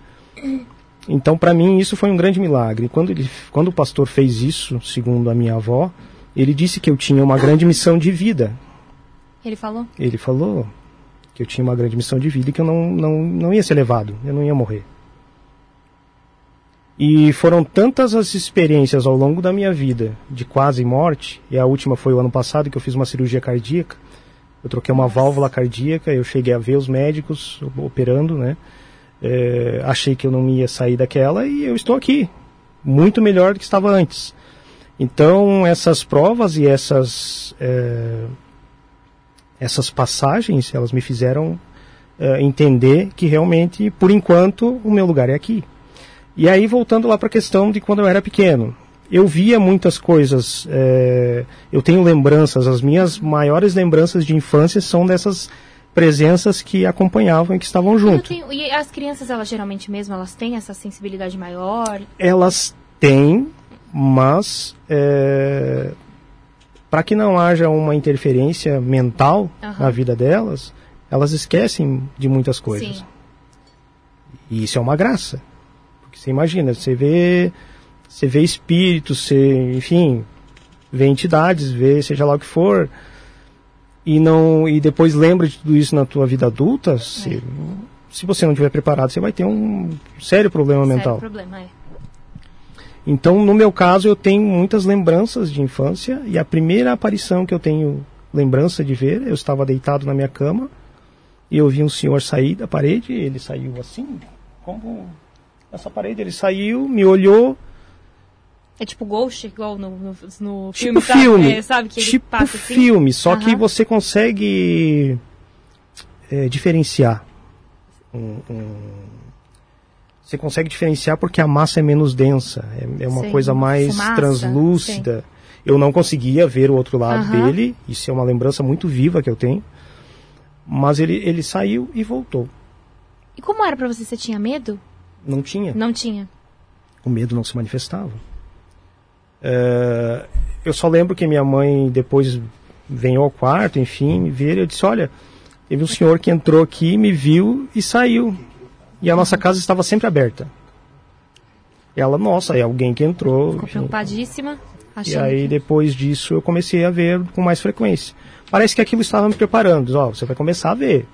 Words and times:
Então, 1.09 1.39
para 1.39 1.55
mim, 1.55 1.79
isso 1.79 1.97
foi 1.97 2.11
um 2.11 2.17
grande 2.17 2.41
milagre. 2.41 2.89
Quando, 2.89 3.11
ele, 3.11 3.31
quando 3.53 3.69
o 3.69 3.73
pastor 3.73 4.09
fez 4.09 4.43
isso, 4.43 4.81
segundo 4.83 5.31
a 5.31 5.35
minha 5.35 5.55
avó, 5.55 5.91
ele 6.37 6.53
disse 6.53 6.81
que 6.81 6.91
eu 6.91 6.97
tinha 6.97 7.23
uma 7.23 7.39
grande 7.39 7.65
missão 7.65 7.97
de 7.97 8.11
vida. 8.11 8.53
Ele 9.45 9.55
falou? 9.55 9.87
Ele 9.97 10.19
falou 10.19 10.67
que 11.37 11.43
eu 11.43 11.47
tinha 11.47 11.63
uma 11.63 11.77
grande 11.77 11.95
missão 11.95 12.19
de 12.19 12.31
vida 12.31 12.49
e 12.49 12.53
que 12.53 12.63
eu 12.63 12.65
não, 12.65 12.91
não, 12.91 13.23
não 13.23 13.55
ia 13.55 13.63
ser 13.63 13.75
levado, 13.75 14.17
eu 14.25 14.33
não 14.33 14.43
ia 14.43 14.55
morrer. 14.55 14.83
E 16.99 17.31
foram 17.35 17.63
tantas 17.63 18.15
as 18.15 18.35
experiências 18.35 19.07
ao 19.07 19.15
longo 19.15 19.43
da 19.43 19.53
minha 19.53 19.71
vida 19.71 20.17
de 20.31 20.47
quase 20.47 20.83
morte, 20.83 21.43
e 21.51 21.59
a 21.59 21.67
última 21.67 21.95
foi 21.95 22.15
o 22.15 22.19
ano 22.19 22.31
passado 22.31 22.71
que 22.71 22.79
eu 22.79 22.81
fiz 22.81 22.95
uma 22.95 23.05
cirurgia 23.05 23.39
cardíaca. 23.39 23.99
Eu 24.65 24.71
troquei 24.71 24.95
uma 24.95 25.07
válvula 25.07 25.51
cardíaca, 25.51 26.11
eu 26.11 26.25
cheguei 26.25 26.55
a 26.55 26.59
ver 26.59 26.77
os 26.77 26.89
médicos 26.89 27.61
operando, 27.77 28.39
né? 28.39 28.57
É, 29.23 29.83
achei 29.85 30.17
que 30.17 30.27
eu 30.27 30.31
não 30.31 30.49
ia 30.49 30.67
sair 30.67 30.97
daquela 30.97 31.47
e 31.47 31.65
eu 31.65 31.77
estou 31.77 31.95
aqui, 31.95 32.31
muito 32.83 33.21
melhor 33.21 33.53
do 33.53 33.59
que 33.59 33.65
estava 33.65 33.91
antes. 33.91 34.35
Então, 34.99 35.67
essas 35.67 36.03
provas 36.03 36.57
e 36.57 36.67
essas, 36.67 37.55
é, 37.61 38.25
essas 39.61 39.91
passagens, 39.91 40.75
elas 40.75 40.93
me 40.93 41.01
fizeram 41.01 41.59
é, 42.19 42.41
entender 42.41 43.09
que 43.15 43.27
realmente, 43.27 43.91
por 43.91 44.11
enquanto, 44.11 44.81
o 44.85 44.91
meu 44.91 45.05
lugar 45.07 45.29
é 45.29 45.35
aqui. 45.35 45.63
E 46.37 46.49
aí, 46.49 46.67
voltando 46.67 47.09
lá 47.09 47.17
para 47.17 47.27
a 47.27 47.31
questão 47.31 47.71
de 47.71 47.81
quando 47.81 48.01
eu 48.01 48.07
era 48.07 48.21
pequeno, 48.21 48.75
eu 49.11 49.27
via 49.27 49.59
muitas 49.61 49.99
coisas, 49.99 50.67
é, 50.71 51.45
eu 51.73 51.81
tenho 51.81 52.03
lembranças, 52.03 52.67
as 52.67 52.81
minhas 52.81 53.19
maiores 53.19 53.75
lembranças 53.75 54.25
de 54.25 54.35
infância 54.35 54.81
são 54.81 55.07
dessas 55.07 55.49
presenças 55.95 56.61
que 56.61 56.85
acompanhavam 56.85 57.57
e 57.57 57.59
que 57.59 57.65
estavam 57.65 57.99
junto. 57.99 58.29
tenho- 58.29 58.53
e 58.53 58.71
as 58.71 58.91
crianças, 58.91 59.31
elas 59.31 59.49
geralmente 59.49 59.91
mesmo, 59.91 60.13
elas 60.13 60.35
têm 60.35 60.57
essa 60.57 60.75
sensibilidade 60.75 61.39
maior? 61.39 62.03
Elas 62.19 62.75
têm, 63.01 63.49
mas 63.93 64.75
é, 64.91 65.93
para 66.91 67.03
que 67.03 67.15
não 67.15 67.39
haja 67.39 67.69
uma 67.69 67.95
interferência 67.95 68.81
mental 68.81 69.51
Aham. 69.63 69.77
na 69.79 69.91
vida 69.91 70.15
delas, 70.15 70.73
elas 71.11 71.33
esquecem 71.33 72.09
de 72.17 72.29
muitas 72.29 72.61
coisas. 72.61 72.99
Sim. 72.99 73.05
E 74.51 74.65
isso 74.65 74.79
é 74.79 74.81
uma 74.81 74.97
graça. 74.97 75.43
Porque 76.03 76.19
você 76.19 76.31
imagina, 76.31 76.73
você 76.73 76.95
vê, 76.95 77.53
você 78.09 78.27
vê 78.27 78.43
espíritos, 78.43 79.27
você, 79.27 79.73
enfim, 79.73 80.25
vê 80.93 81.07
entidades, 81.07 81.71
vê 81.71 82.03
seja 82.03 82.25
lá 82.25 82.35
o 82.35 82.39
que 82.39 82.47
for, 82.47 82.89
e 84.05 84.21
não 84.21 84.69
e 84.69 84.81
depois 84.81 85.15
lembra 85.15 85.49
de 85.49 85.59
tudo 85.59 85.77
isso 85.77 85.95
na 85.95 86.07
tua 86.07 86.27
vida 86.27 86.47
adulta, 86.47 86.97
se, 86.99 87.43
se 88.11 88.25
você 88.25 88.47
não 88.47 88.53
estiver 88.53 88.71
preparado, 88.71 89.11
você 89.11 89.19
vai 89.19 89.33
ter 89.33 89.45
um 89.45 89.91
sério 90.21 90.51
problema 90.51 90.85
Sério 90.85 90.97
mental. 90.97 91.19
problema, 91.19 91.61
é. 91.61 91.67
Então, 93.07 93.45
no 93.45 93.55
meu 93.55 93.71
caso, 93.71 94.09
eu 94.09 94.17
tenho 94.17 94.43
muitas 94.43 94.85
lembranças 94.85 95.51
de 95.51 95.63
infância 95.63 96.21
e 96.27 96.37
a 96.39 96.45
primeira 96.45 96.93
aparição 96.93 97.47
que 97.47 97.55
eu 97.55 97.59
tenho 97.61 98.05
lembrança 98.35 98.85
de 98.85 98.95
ver, 98.95 99.23
eu 99.27 99.35
estava 99.35 99.65
deitado 99.65 100.05
na 100.05 100.13
minha 100.13 100.29
cama 100.29 100.69
e 101.51 101.57
eu 101.59 101.69
vi 101.69 101.83
um 101.83 101.89
senhor 101.89 102.21
sair 102.21 102.57
da 102.57 102.67
parede, 102.67 103.13
ele 103.13 103.39
saiu 103.39 103.75
assim, 103.79 104.19
como 104.65 105.09
essa 105.73 105.89
parede, 105.89 106.21
ele 106.21 106.33
saiu, 106.33 106.89
me 106.89 107.05
olhou, 107.05 107.57
É 108.79 108.85
tipo 108.85 109.05
Ghost, 109.07 109.47
igual 109.47 109.79
no, 109.79 109.89
no, 109.91 110.17
no 110.41 110.73
tipo 110.73 111.01
filme, 111.01 111.01
sabe? 111.03 111.21
filme, 111.21 111.53
É, 111.53 111.63
sabe 111.63 111.89
que 111.89 112.01
tipo 112.01 112.27
passa 112.29 112.57
assim? 112.57 112.75
filme, 112.75 113.13
só 113.13 113.37
que 113.37 113.51
Aham. 113.51 113.57
você 113.59 113.85
consegue 113.85 115.17
é, 116.31 116.49
diferenciar. 116.49 117.25
um- 118.13 118.41
um- 118.51 118.77
você 120.27 120.37
consegue 120.37 120.69
diferenciar 120.69 121.17
porque 121.17 121.41
a 121.41 121.47
massa 121.47 121.79
é 121.79 121.83
menos 121.85 122.13
densa, 122.13 122.65
é, 122.81 123.05
é 123.05 123.09
uma 123.09 123.23
Sim, 123.23 123.31
coisa 123.31 123.55
mais 123.55 123.87
fumaça, 123.93 124.15
translúcida. 124.17 125.25
Eu 125.65 125.79
não 125.79 125.93
conseguia 125.93 126.49
ver 126.49 126.69
o 126.69 126.75
outro 126.75 126.99
lado 126.99 127.21
Aham. 127.21 127.31
dele, 127.31 127.77
isso 127.89 128.11
é 128.11 128.13
uma 128.15 128.25
lembrança 128.25 128.61
muito 128.61 128.89
viva 128.89 129.23
que 129.23 129.31
eu 129.31 129.37
tenho. 129.37 129.63
Mas 130.67 130.99
ele, 130.99 131.15
ele 131.25 131.45
saiu 131.45 131.89
e 131.95 132.03
voltou. 132.03 132.49
E 133.37 133.41
como 133.41 133.65
era 133.65 133.77
pra 133.77 133.87
você? 133.87 134.05
Você 134.05 134.17
tinha 134.17 134.37
medo? 134.37 134.81
Não 135.25 135.43
tinha. 135.43 135.73
Não 135.75 135.93
tinha. 135.93 136.29
o 137.05 137.11
medo 137.11 137.37
não 137.37 137.45
se 137.45 137.55
manifestava. 137.55 138.11
É, 139.41 140.25
eu 140.65 140.73
só 140.73 140.89
lembro 140.89 141.15
que 141.15 141.25
minha 141.25 141.45
mãe 141.45 141.89
depois 141.89 142.41
veio 142.91 143.23
ao 143.23 143.31
quarto, 143.31 143.79
enfim, 143.79 144.21
me 144.23 144.31
ver, 144.31 144.59
eu 144.59 144.67
disse, 144.67 144.85
olha, 144.85 145.09
teve 145.69 145.85
um 145.85 145.87
senhor 145.87 146.19
que 146.19 146.33
entrou 146.33 146.65
aqui, 146.65 146.97
me 146.97 147.13
viu 147.13 147.69
e 147.77 147.81
saiu. 147.81 148.37
E 149.01 149.11
a 149.11 149.17
nossa 149.17 149.37
casa 149.37 149.59
estava 149.59 149.83
sempre 149.83 150.07
aberta. 150.07 150.49
Ela, 151.95 152.19
nossa, 152.19 152.57
é 152.57 152.63
alguém 152.63 152.93
que 152.93 153.05
entrou. 153.05 153.53
Ficou 153.53 153.69
preocupadíssima. 153.69 154.59
E 155.05 155.17
aí 155.17 155.43
que... 155.43 155.49
depois 155.49 155.95
disso 155.95 156.35
eu 156.35 156.43
comecei 156.43 156.85
a 156.85 156.91
ver 156.91 157.21
com 157.35 157.43
mais 157.43 157.61
frequência. 157.61 158.15
Parece 158.51 158.75
que 158.75 158.81
aquilo 158.81 159.03
estava 159.03 159.29
me 159.29 159.35
preparando. 159.35 159.95
Ó, 159.97 160.09
você 160.09 160.25
vai 160.25 160.37
começar 160.37 160.71
a 160.71 160.75
ver. 160.75 161.07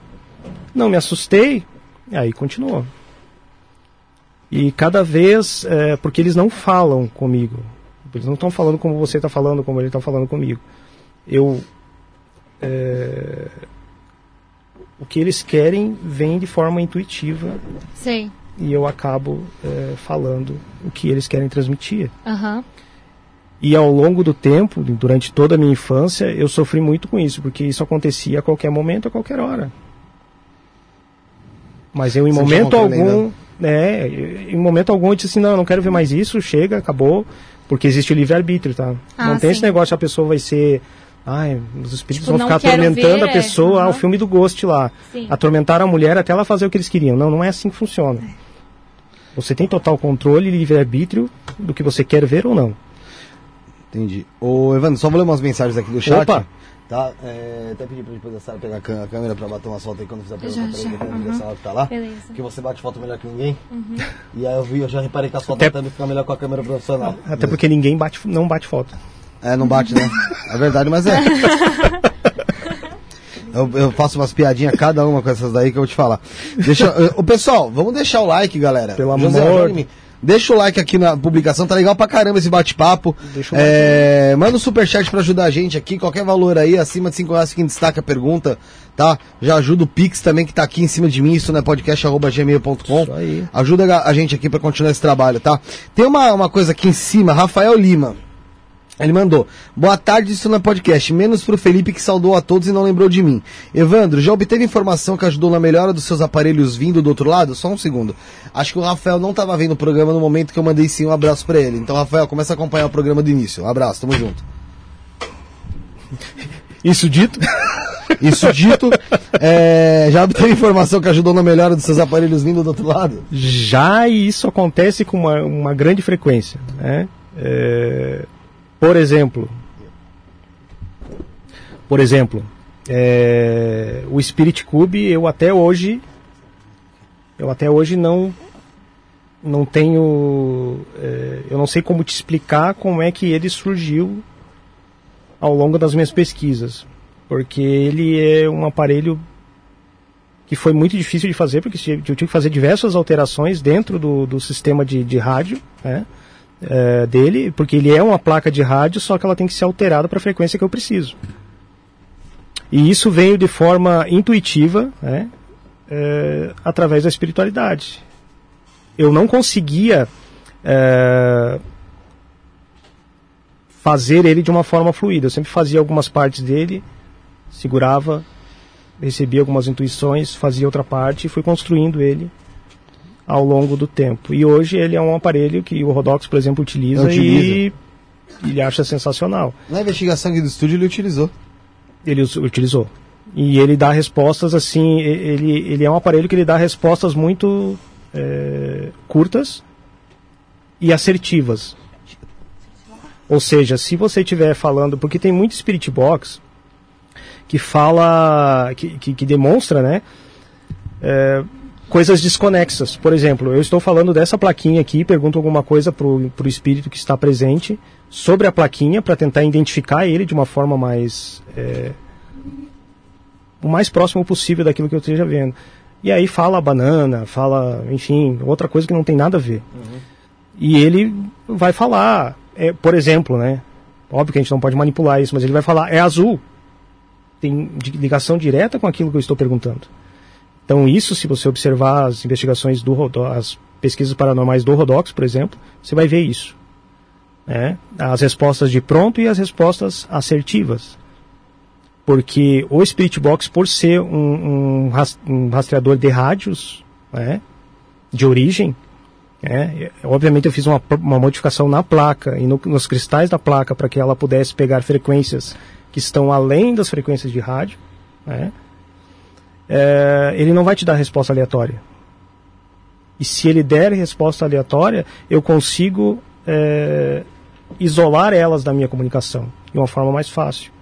Não 0.74 0.88
me 0.88 0.96
assustei, 0.96 1.64
e 2.10 2.16
aí 2.16 2.32
continuou. 2.32 2.84
E 4.50 4.70
cada 4.72 5.02
vez, 5.02 5.64
é, 5.64 5.96
porque 5.96 6.20
eles 6.20 6.36
não 6.36 6.50
falam 6.50 7.06
comigo. 7.08 7.58
Eles 8.14 8.26
não 8.26 8.34
estão 8.34 8.50
falando 8.50 8.78
como 8.78 8.98
você 8.98 9.16
está 9.16 9.28
falando, 9.28 9.64
como 9.64 9.80
ele 9.80 9.88
está 9.88 10.00
falando 10.00 10.28
comigo. 10.28 10.60
Eu. 11.26 11.60
é, 12.60 13.48
o 15.02 15.04
que 15.04 15.18
eles 15.18 15.42
querem 15.42 15.98
vem 16.00 16.38
de 16.38 16.46
forma 16.46 16.80
intuitiva 16.80 17.56
Sei. 17.92 18.30
e 18.56 18.72
eu 18.72 18.86
acabo 18.86 19.42
é, 19.64 19.94
falando 19.96 20.56
o 20.84 20.92
que 20.92 21.08
eles 21.08 21.26
querem 21.26 21.48
transmitir. 21.48 22.08
Aham. 22.24 22.62
E 23.60 23.74
ao 23.74 23.90
longo 23.90 24.22
do 24.22 24.32
tempo, 24.32 24.80
durante 24.80 25.32
toda 25.32 25.56
a 25.56 25.58
minha 25.58 25.72
infância, 25.72 26.26
eu 26.26 26.46
sofri 26.46 26.80
muito 26.80 27.08
com 27.08 27.18
isso, 27.18 27.42
porque 27.42 27.64
isso 27.64 27.82
acontecia 27.82 28.38
a 28.38 28.42
qualquer 28.42 28.70
momento, 28.70 29.08
a 29.08 29.10
qualquer 29.10 29.40
hora. 29.40 29.72
Mas 31.92 32.14
eu, 32.14 32.26
em 32.28 32.32
Você 32.32 32.40
momento 32.40 32.76
algum, 32.76 33.30
né, 33.58 34.08
em 34.08 34.56
momento 34.56 34.90
algum 34.90 35.08
eu 35.08 35.14
disse 35.16 35.28
assim, 35.28 35.40
não, 35.40 35.50
eu 35.50 35.56
não 35.56 35.64
quero 35.64 35.82
ver 35.82 35.90
mais 35.90 36.12
isso, 36.12 36.40
chega, 36.40 36.78
acabou, 36.78 37.26
porque 37.68 37.88
existe 37.88 38.12
o 38.12 38.16
livre-arbítrio, 38.16 38.74
tá? 38.74 38.94
Ah, 39.18 39.26
não 39.26 39.38
tem 39.38 39.50
sim. 39.50 39.56
esse 39.56 39.62
negócio, 39.62 39.94
a 39.94 39.98
pessoa 39.98 40.28
vai 40.28 40.38
ser, 40.38 40.80
ai, 41.24 41.60
os 41.82 41.92
espíritos 41.92 42.26
Tipo, 42.26 42.38
vão 42.38 42.38
não 42.38 42.46
ficar 42.46 42.68
atormentando 42.68 43.18
ver, 43.24 43.30
a 43.30 43.32
pessoa, 43.32 43.80
é, 43.80 43.84
ah, 43.84 43.88
o 43.88 43.92
filme 43.92 44.16
do 44.18 44.26
Ghost 44.26 44.64
lá. 44.66 44.90
Sim. 45.12 45.26
Atormentaram 45.30 45.86
a 45.86 45.88
mulher 45.88 46.16
até 46.18 46.32
ela 46.32 46.44
fazer 46.44 46.66
o 46.66 46.70
que 46.70 46.76
eles 46.76 46.88
queriam. 46.88 47.16
Não, 47.16 47.30
não 47.30 47.42
é 47.44 47.48
assim 47.48 47.70
que 47.70 47.76
funciona. 47.76 48.20
Você 49.34 49.54
tem 49.54 49.66
total 49.66 49.96
controle 49.96 50.48
e 50.48 50.50
livre-arbítrio 50.50 51.30
do 51.58 51.72
que 51.72 51.82
você 51.82 52.04
quer 52.04 52.24
ver 52.26 52.46
ou 52.46 52.54
não. 52.54 52.74
Entendi. 53.90 54.26
Ô, 54.40 54.74
Evandro, 54.74 54.98
só 54.98 55.08
vou 55.08 55.18
ler 55.18 55.24
umas 55.24 55.40
mensagens 55.40 55.76
aqui 55.76 55.90
do 55.90 56.00
chat. 56.00 56.22
Opa. 56.22 56.46
Tá? 56.88 57.10
É, 57.24 57.70
até 57.72 57.86
pedir 57.86 58.02
pra 58.02 58.12
depois 58.12 58.34
da 58.34 58.40
Sara 58.40 58.58
pegar 58.58 58.74
a 58.76 59.04
a 59.04 59.06
câmera 59.06 59.34
pra 59.34 59.48
bater 59.48 59.66
uma 59.66 59.80
foto 59.80 60.02
aí 60.02 60.06
quando 60.06 60.24
fizer 60.24 60.34
a 60.34 60.38
pergunta 60.38 60.76
já, 60.76 60.90
pra 60.90 61.06
ele, 61.06 61.14
uhum. 61.14 61.54
que 61.56 61.62
tá 61.62 61.72
lá. 61.72 61.84
Beleza. 61.86 62.34
Que 62.34 62.42
você 62.42 62.60
bate 62.60 62.82
foto 62.82 63.00
melhor 63.00 63.16
que 63.16 63.26
ninguém. 63.26 63.56
E 64.34 64.46
aí 64.46 64.54
eu 64.54 64.62
vi, 64.62 64.80
eu 64.80 64.88
já 64.90 65.00
reparei 65.00 65.30
que 65.30 65.36
as 65.36 65.42
fotos 65.42 65.66
Até- 65.66 65.70
também 65.70 65.90
ficam 65.90 66.06
melhor 66.06 66.24
com 66.24 66.34
a 66.34 66.36
câmera 66.36 66.62
profissional. 66.62 67.14
Até 67.24 67.46
porque 67.46 67.66
ninguém 67.66 67.96
bate, 67.96 68.20
não 68.28 68.46
bate 68.46 68.66
foto. 68.66 68.94
É, 69.42 69.56
não 69.56 69.66
bate, 69.66 69.94
né? 69.94 70.08
É 70.50 70.56
verdade, 70.56 70.88
mas 70.88 71.06
é. 71.06 71.18
Eu, 73.54 73.70
eu 73.74 73.92
faço 73.92 74.18
umas 74.18 74.32
piadinhas 74.32 74.74
cada 74.78 75.06
uma 75.06 75.20
com 75.20 75.28
essas 75.28 75.52
daí 75.52 75.70
que 75.70 75.76
eu 75.76 75.82
vou 75.82 75.86
te 75.86 75.94
falar. 75.94 76.20
Deixa, 76.56 76.86
eu- 76.86 77.22
pessoal, 77.22 77.70
vamos 77.70 77.92
deixar 77.92 78.20
o 78.22 78.26
like, 78.26 78.58
galera. 78.58 78.94
Pelo 78.94 79.18
José, 79.18 79.46
amor. 79.46 79.68
em 79.68 79.74
mim. 79.74 79.86
Deixa 80.22 80.54
o 80.54 80.56
like 80.56 80.78
aqui 80.80 80.96
na 80.96 81.16
publicação, 81.16 81.66
tá 81.66 81.74
legal 81.74 81.94
pra 81.94 82.06
caramba 82.06 82.38
esse 82.38 82.48
bate-papo. 82.48 83.14
Deixa 83.34 83.54
o 83.54 83.58
like 83.58 83.70
É, 83.70 84.34
manda 84.38 84.56
um 84.56 84.58
superchat 84.58 85.10
pra 85.10 85.20
ajudar 85.20 85.44
a 85.44 85.50
gente 85.50 85.76
aqui, 85.76 85.98
qualquer 85.98 86.24
valor 86.24 86.56
aí, 86.56 86.78
acima 86.78 87.10
de 87.10 87.16
5 87.16 87.32
reais, 87.32 87.52
quem 87.52 87.66
destaca 87.66 88.00
a 88.00 88.02
pergunta 88.02 88.56
tá? 88.96 89.18
Já 89.40 89.56
ajuda 89.56 89.84
o 89.84 89.86
Pix 89.86 90.20
também, 90.20 90.46
que 90.46 90.52
tá 90.54 90.62
aqui 90.62 90.82
em 90.82 90.88
cima 90.88 91.08
de 91.08 91.20
mim, 91.20 91.32
isso 91.32 91.52
não 91.52 91.58
é 91.60 91.62
podcast.gmail.com. 91.62 93.02
Isso 93.02 93.12
aí. 93.12 93.44
Ajuda 93.52 93.96
a 93.96 94.08
a 94.08 94.12
gente 94.14 94.34
aqui 94.34 94.48
pra 94.48 94.60
continuar 94.60 94.90
esse 94.90 95.00
trabalho, 95.00 95.40
tá? 95.40 95.58
Tem 95.94 96.04
uma, 96.06 96.32
uma 96.32 96.48
coisa 96.48 96.72
aqui 96.72 96.88
em 96.88 96.92
cima, 96.92 97.32
Rafael 97.32 97.74
Lima. 97.76 98.14
Ele 99.02 99.12
mandou, 99.12 99.48
boa 99.76 99.96
tarde, 99.96 100.32
isso 100.32 100.54
é 100.54 100.58
podcast, 100.60 101.12
menos 101.12 101.42
pro 101.42 101.58
Felipe 101.58 101.92
que 101.92 102.00
saudou 102.00 102.36
a 102.36 102.40
todos 102.40 102.68
e 102.68 102.72
não 102.72 102.84
lembrou 102.84 103.08
de 103.08 103.20
mim. 103.20 103.42
Evandro, 103.74 104.20
já 104.20 104.32
obteve 104.32 104.62
informação 104.62 105.16
que 105.16 105.24
ajudou 105.24 105.50
na 105.50 105.58
melhora 105.58 105.92
dos 105.92 106.04
seus 106.04 106.20
aparelhos 106.20 106.76
vindo 106.76 107.02
do 107.02 107.08
outro 107.08 107.28
lado? 107.28 107.52
Só 107.54 107.68
um 107.68 107.76
segundo. 107.76 108.14
Acho 108.54 108.74
que 108.74 108.78
o 108.78 108.82
Rafael 108.82 109.18
não 109.18 109.34
tava 109.34 109.56
vendo 109.56 109.72
o 109.72 109.76
programa 109.76 110.12
no 110.12 110.20
momento 110.20 110.52
que 110.52 110.58
eu 110.58 110.62
mandei 110.62 110.88
sim 110.88 111.04
um 111.04 111.10
abraço 111.10 111.44
pra 111.44 111.58
ele. 111.58 111.78
Então, 111.78 111.96
Rafael, 111.96 112.28
começa 112.28 112.52
a 112.52 112.54
acompanhar 112.54 112.86
o 112.86 112.90
programa 112.90 113.22
do 113.22 113.28
início. 113.28 113.64
Um 113.64 113.68
abraço, 113.68 114.02
tamo 114.02 114.12
junto. 114.12 114.44
Isso 116.84 117.10
dito, 117.10 117.40
Isso 118.20 118.52
dito, 118.52 118.90
é, 119.40 120.10
já 120.12 120.22
obteve 120.22 120.50
informação 120.50 121.00
que 121.00 121.08
ajudou 121.08 121.34
na 121.34 121.42
melhora 121.42 121.74
dos 121.74 121.84
seus 121.84 121.98
aparelhos 121.98 122.44
vindo 122.44 122.62
do 122.62 122.68
outro 122.68 122.86
lado? 122.86 123.24
já 123.32 124.06
isso 124.06 124.46
acontece 124.46 125.04
com 125.04 125.18
uma, 125.18 125.42
uma 125.42 125.74
grande 125.74 126.02
frequência. 126.02 126.60
Né? 126.78 127.08
É, 127.36 128.26
por 128.82 128.96
exemplo, 128.96 129.48
por 131.88 132.00
exemplo, 132.00 132.44
é, 132.88 134.02
o 134.10 134.20
Spirit 134.20 134.64
Cube 134.64 135.08
eu 135.08 135.28
até 135.28 135.54
hoje 135.54 136.00
eu 137.38 137.48
até 137.48 137.70
hoje 137.70 137.94
não 137.94 138.34
não 139.40 139.64
tenho 139.64 140.80
é, 141.00 141.42
eu 141.48 141.56
não 141.56 141.66
sei 141.68 141.80
como 141.80 142.02
te 142.02 142.12
explicar 142.12 142.74
como 142.74 143.00
é 143.00 143.12
que 143.12 143.26
ele 143.30 143.48
surgiu 143.48 144.20
ao 145.40 145.54
longo 145.54 145.78
das 145.78 145.94
minhas 145.94 146.10
pesquisas 146.10 146.84
porque 147.28 147.62
ele 147.62 148.20
é 148.20 148.50
um 148.50 148.66
aparelho 148.66 149.16
que 150.44 150.56
foi 150.56 150.72
muito 150.72 150.96
difícil 150.96 151.28
de 151.28 151.34
fazer, 151.34 151.60
porque 151.60 151.78
eu 151.92 152.02
tive 152.02 152.16
que 152.16 152.26
fazer 152.26 152.50
diversas 152.50 152.96
alterações 152.96 153.62
dentro 153.62 153.96
do, 153.96 154.26
do 154.26 154.40
sistema 154.40 154.84
de, 154.84 155.04
de 155.04 155.18
rádio 155.18 155.62
né, 155.84 156.04
é, 156.62 157.06
dele, 157.06 157.50
porque 157.50 157.76
ele 157.76 157.94
é 157.94 158.02
uma 158.02 158.18
placa 158.18 158.50
de 158.50 158.62
rádio, 158.62 159.00
só 159.00 159.18
que 159.18 159.26
ela 159.26 159.36
tem 159.36 159.46
que 159.46 159.54
ser 159.54 159.64
alterada 159.64 160.08
para 160.08 160.18
a 160.18 160.20
frequência 160.20 160.58
que 160.58 160.64
eu 160.64 160.68
preciso. 160.68 161.16
E 162.70 162.88
isso 162.88 163.10
veio 163.10 163.36
de 163.36 163.48
forma 163.48 164.06
intuitiva, 164.08 164.90
né, 165.02 165.28
é, 165.90 166.52
através 166.64 167.02
da 167.02 167.08
espiritualidade. 167.08 168.02
Eu 168.96 169.12
não 169.12 169.26
conseguia 169.26 170.08
é, 170.64 171.58
fazer 173.82 174.24
ele 174.24 174.42
de 174.42 174.50
uma 174.50 174.62
forma 174.62 174.92
fluida. 174.92 175.26
Eu 175.26 175.30
sempre 175.30 175.50
fazia 175.50 175.78
algumas 175.78 176.08
partes 176.08 176.42
dele, 176.42 176.82
segurava, 177.50 178.24
recebia 179.00 179.40
algumas 179.40 179.66
intuições, 179.66 180.34
fazia 180.34 180.66
outra 180.66 180.84
parte 180.84 181.26
e 181.26 181.30
fui 181.30 181.42
construindo 181.42 182.00
ele 182.00 182.30
ao 183.26 183.44
longo 183.44 183.76
do 183.76 183.86
tempo. 183.86 184.34
E 184.34 184.44
hoje 184.44 184.76
ele 184.76 184.96
é 184.96 185.00
um 185.00 185.14
aparelho 185.14 185.62
que 185.62 185.82
o 185.84 185.92
Rodox, 185.92 186.26
por 186.26 186.36
exemplo, 186.36 186.62
utiliza, 186.62 187.04
Utiliza. 187.04 187.46
e 187.46 187.72
ele 188.44 188.60
acha 188.60 188.84
sensacional. 188.84 189.54
Na 189.68 189.80
investigação 189.80 190.32
aqui 190.32 190.40
do 190.40 190.46
estúdio 190.46 190.76
ele 190.76 190.86
utilizou. 190.86 191.30
Ele 192.04 192.22
utilizou. 192.22 192.88
E 193.34 193.58
ele 193.58 193.76
dá 193.76 193.92
respostas 193.92 194.54
assim, 194.54 195.00
ele, 195.00 195.52
ele 195.52 195.84
é 195.84 195.90
um 195.90 195.96
aparelho 195.96 196.28
que 196.28 196.34
ele 196.34 196.44
dá 196.44 196.56
respostas 196.56 197.14
muito 197.14 197.78
é, 198.12 198.88
curtas 199.08 199.62
e 200.80 200.92
assertivas. 200.92 201.76
Ou 203.28 203.40
seja, 203.40 203.78
se 203.78 203.96
você 203.96 204.20
estiver 204.20 204.54
falando, 204.54 204.98
porque 204.98 205.18
tem 205.18 205.32
muito 205.32 205.54
Spirit 205.54 205.90
Box 205.90 206.40
que 207.48 207.58
fala, 207.58 208.72
que, 208.76 208.98
que, 208.98 209.14
que 209.14 209.26
demonstra, 209.26 209.82
né, 209.82 210.02
é, 211.00 211.42
coisas 211.92 212.22
desconexas. 212.22 212.96
Por 212.96 213.12
exemplo, 213.12 213.52
eu 213.52 213.60
estou 213.60 213.78
falando 213.78 214.14
dessa 214.14 214.38
plaquinha 214.38 214.80
aqui, 214.80 215.04
pergunto 215.04 215.38
alguma 215.38 215.62
coisa 215.62 215.92
pro, 215.92 216.32
pro 216.34 216.48
espírito 216.48 216.88
que 216.88 216.96
está 216.96 217.18
presente 217.18 217.78
sobre 218.08 218.46
a 218.46 218.52
plaquinha 218.52 219.02
para 219.02 219.14
tentar 219.14 219.44
identificar 219.44 220.06
ele 220.06 220.24
de 220.24 220.32
uma 220.32 220.46
forma 220.46 220.78
mais 220.78 221.42
é, 221.54 221.90
o 223.62 223.68
mais 223.68 223.90
próximo 223.90 224.24
possível 224.24 224.64
daquilo 224.64 224.88
que 224.88 224.94
eu 224.94 225.00
esteja 225.00 225.22
vendo. 225.26 225.54
E 226.02 226.10
aí 226.10 226.26
fala 226.26 226.62
banana, 226.62 227.26
fala, 227.26 227.84
enfim, 227.90 228.38
outra 228.42 228.68
coisa 228.68 228.88
que 228.88 228.94
não 228.94 229.04
tem 229.04 229.14
nada 229.14 229.36
a 229.36 229.40
ver. 229.40 229.62
E 230.58 230.82
ele 230.82 231.14
vai 231.46 231.74
falar, 231.74 232.38
é, 232.56 232.72
por 232.72 232.94
exemplo, 232.94 233.36
né? 233.36 233.60
Óbvio 234.10 234.32
que 234.32 234.38
a 234.38 234.42
gente 234.42 234.50
não 234.50 234.60
pode 234.60 234.74
manipular 234.74 235.20
isso, 235.20 235.34
mas 235.34 235.44
ele 235.44 235.52
vai 235.52 235.62
falar, 235.62 235.92
é 235.92 236.00
azul. 236.00 236.40
Tem 237.38 237.70
ligação 237.94 238.38
direta 238.38 238.78
com 238.78 238.86
aquilo 238.86 239.10
que 239.10 239.16
eu 239.18 239.20
estou 239.20 239.36
perguntando. 239.36 239.82
Então 240.64 240.88
isso, 240.88 241.14
se 241.14 241.26
você 241.26 241.48
observar 241.48 242.06
as 242.06 242.24
investigações 242.24 242.82
do 242.82 242.94
as 243.26 243.58
pesquisas 243.80 244.14
paranormais 244.14 244.62
do 244.64 244.74
Rodox, 244.74 245.10
por 245.12 245.24
exemplo, 245.24 245.58
você 245.82 245.94
vai 245.94 246.06
ver 246.06 246.20
isso. 246.22 246.56
né? 247.46 247.76
As 247.98 248.20
respostas 248.20 248.70
de 248.70 248.80
pronto 248.80 249.20
e 249.20 249.26
as 249.26 249.38
respostas 249.38 250.06
assertivas. 250.10 250.96
Porque 252.04 252.66
o 252.68 252.84
Spirit 252.84 253.20
Box, 253.20 253.48
por 253.48 253.68
ser 253.68 254.00
um, 254.00 254.86
um 254.86 254.88
ras- 254.88 255.18
rastreador 255.52 255.96
de 255.96 256.08
rádios, 256.08 256.84
né, 257.12 257.40
de 258.12 258.26
origem, 258.26 258.74
é, 259.42 259.90
obviamente 260.04 260.46
eu 260.46 260.52
fiz 260.52 260.66
uma, 260.66 260.80
uma 261.00 261.18
modificação 261.18 261.68
na 261.68 261.82
placa 261.82 262.38
e 262.38 262.46
no- 262.46 262.60
nos 262.66 262.86
cristais 262.86 263.30
da 263.30 263.38
placa 263.38 263.74
para 263.74 263.88
que 263.88 264.00
ela 264.00 264.14
pudesse 264.16 264.54
pegar 264.54 264.82
frequências 264.82 265.56
que 265.92 265.98
estão 265.98 266.32
além 266.32 266.74
das 266.74 266.88
frequências 266.88 267.32
de 267.32 267.38
rádio. 267.40 267.78
né, 268.26 268.52
é, 269.68 270.34
ele 270.36 270.52
não 270.52 270.64
vai 270.64 270.74
te 270.74 270.84
dar 270.84 270.94
resposta 270.94 271.32
aleatória. 271.32 271.80
E 273.18 273.24
se 273.24 273.48
ele 273.48 273.62
der 273.62 273.92
resposta 273.92 274.44
aleatória, 274.44 275.06
eu 275.30 275.40
consigo 275.40 276.22
é, 276.46 277.22
isolar 277.78 278.32
elas 278.32 278.64
da 278.64 278.72
minha 278.72 278.88
comunicação 278.88 279.50
de 279.72 279.78
uma 279.78 279.86
forma 279.86 280.12
mais 280.12 280.28
fácil. 280.28 280.72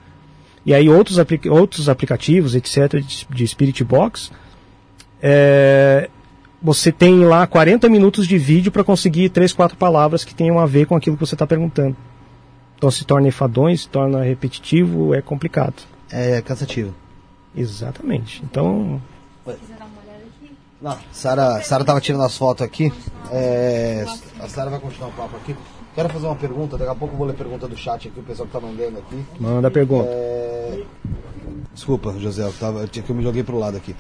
E 0.65 0.75
aí 0.75 0.89
outros, 0.89 1.19
outros 1.51 1.89
aplicativos, 1.89 2.55
etc., 2.55 3.01
de, 3.01 3.27
de 3.29 3.47
Spirit 3.47 3.83
Box, 3.85 4.31
é, 5.23 6.09
você 6.63 6.93
tem 6.93 7.25
lá 7.25 7.47
40 7.47 7.89
minutos 7.89 8.27
de 8.27 8.37
vídeo 8.37 8.71
para 8.71 8.85
conseguir 8.85 9.31
três, 9.31 9.53
quatro 9.53 9.77
palavras 9.77 10.25
que 10.25 10.35
tenham 10.35 10.59
a 10.59 10.67
ver 10.67 10.87
com 10.87 10.95
aquilo 10.95 11.17
que 11.17 11.27
você 11.27 11.35
está 11.35 11.47
perguntando. 11.47 11.97
Então 12.77 12.91
se 12.91 13.05
torna 13.05 13.29
enfadonho, 13.29 13.77
se 13.77 13.89
torna 13.89 14.23
repetitivo, 14.23 15.15
é 15.15 15.21
complicado. 15.21 15.83
É 16.11 16.41
cansativo. 16.43 16.95
Exatamente. 17.55 18.43
Então, 18.45 19.01
Não, 20.81 20.97
Sara, 21.13 21.61
Sara 21.63 21.85
tava 21.85 22.01
tirando 22.01 22.25
as 22.25 22.37
fotos 22.37 22.63
aqui. 22.65 22.93
É, 23.31 24.05
a 24.41 24.49
Sara 24.49 24.71
vai 24.71 24.81
continuar 24.81 25.09
o 25.09 25.13
papo 25.13 25.37
aqui. 25.37 25.55
Quero 25.95 26.09
fazer 26.09 26.27
uma 26.27 26.37
pergunta, 26.37 26.79
daqui 26.79 26.91
a 26.91 26.95
pouco 26.95 27.15
eu 27.15 27.19
vou 27.19 27.27
ler 27.27 27.35
pergunta 27.35 27.67
do 27.69 27.77
chat 27.77 28.09
aqui, 28.09 28.19
o 28.21 28.23
pessoal 28.23 28.47
que 28.47 28.53
tá 28.53 28.61
mandando 28.61 28.99
aqui. 28.99 29.25
manda 29.39 29.69
a 29.69 29.71
pergunta. 29.71 30.09
É, 30.09 30.83
Desculpa, 31.75 32.13
José, 32.19 32.43
eu, 32.45 32.53
tava, 32.53 32.81
eu 32.81 32.89
tinha- 32.89 33.03
que 33.03 33.11
eu 33.11 33.17
me 33.17 33.23
joguei 33.23 33.43
pro 33.43 33.59
lado 33.59 33.77
aqui. 33.77 33.95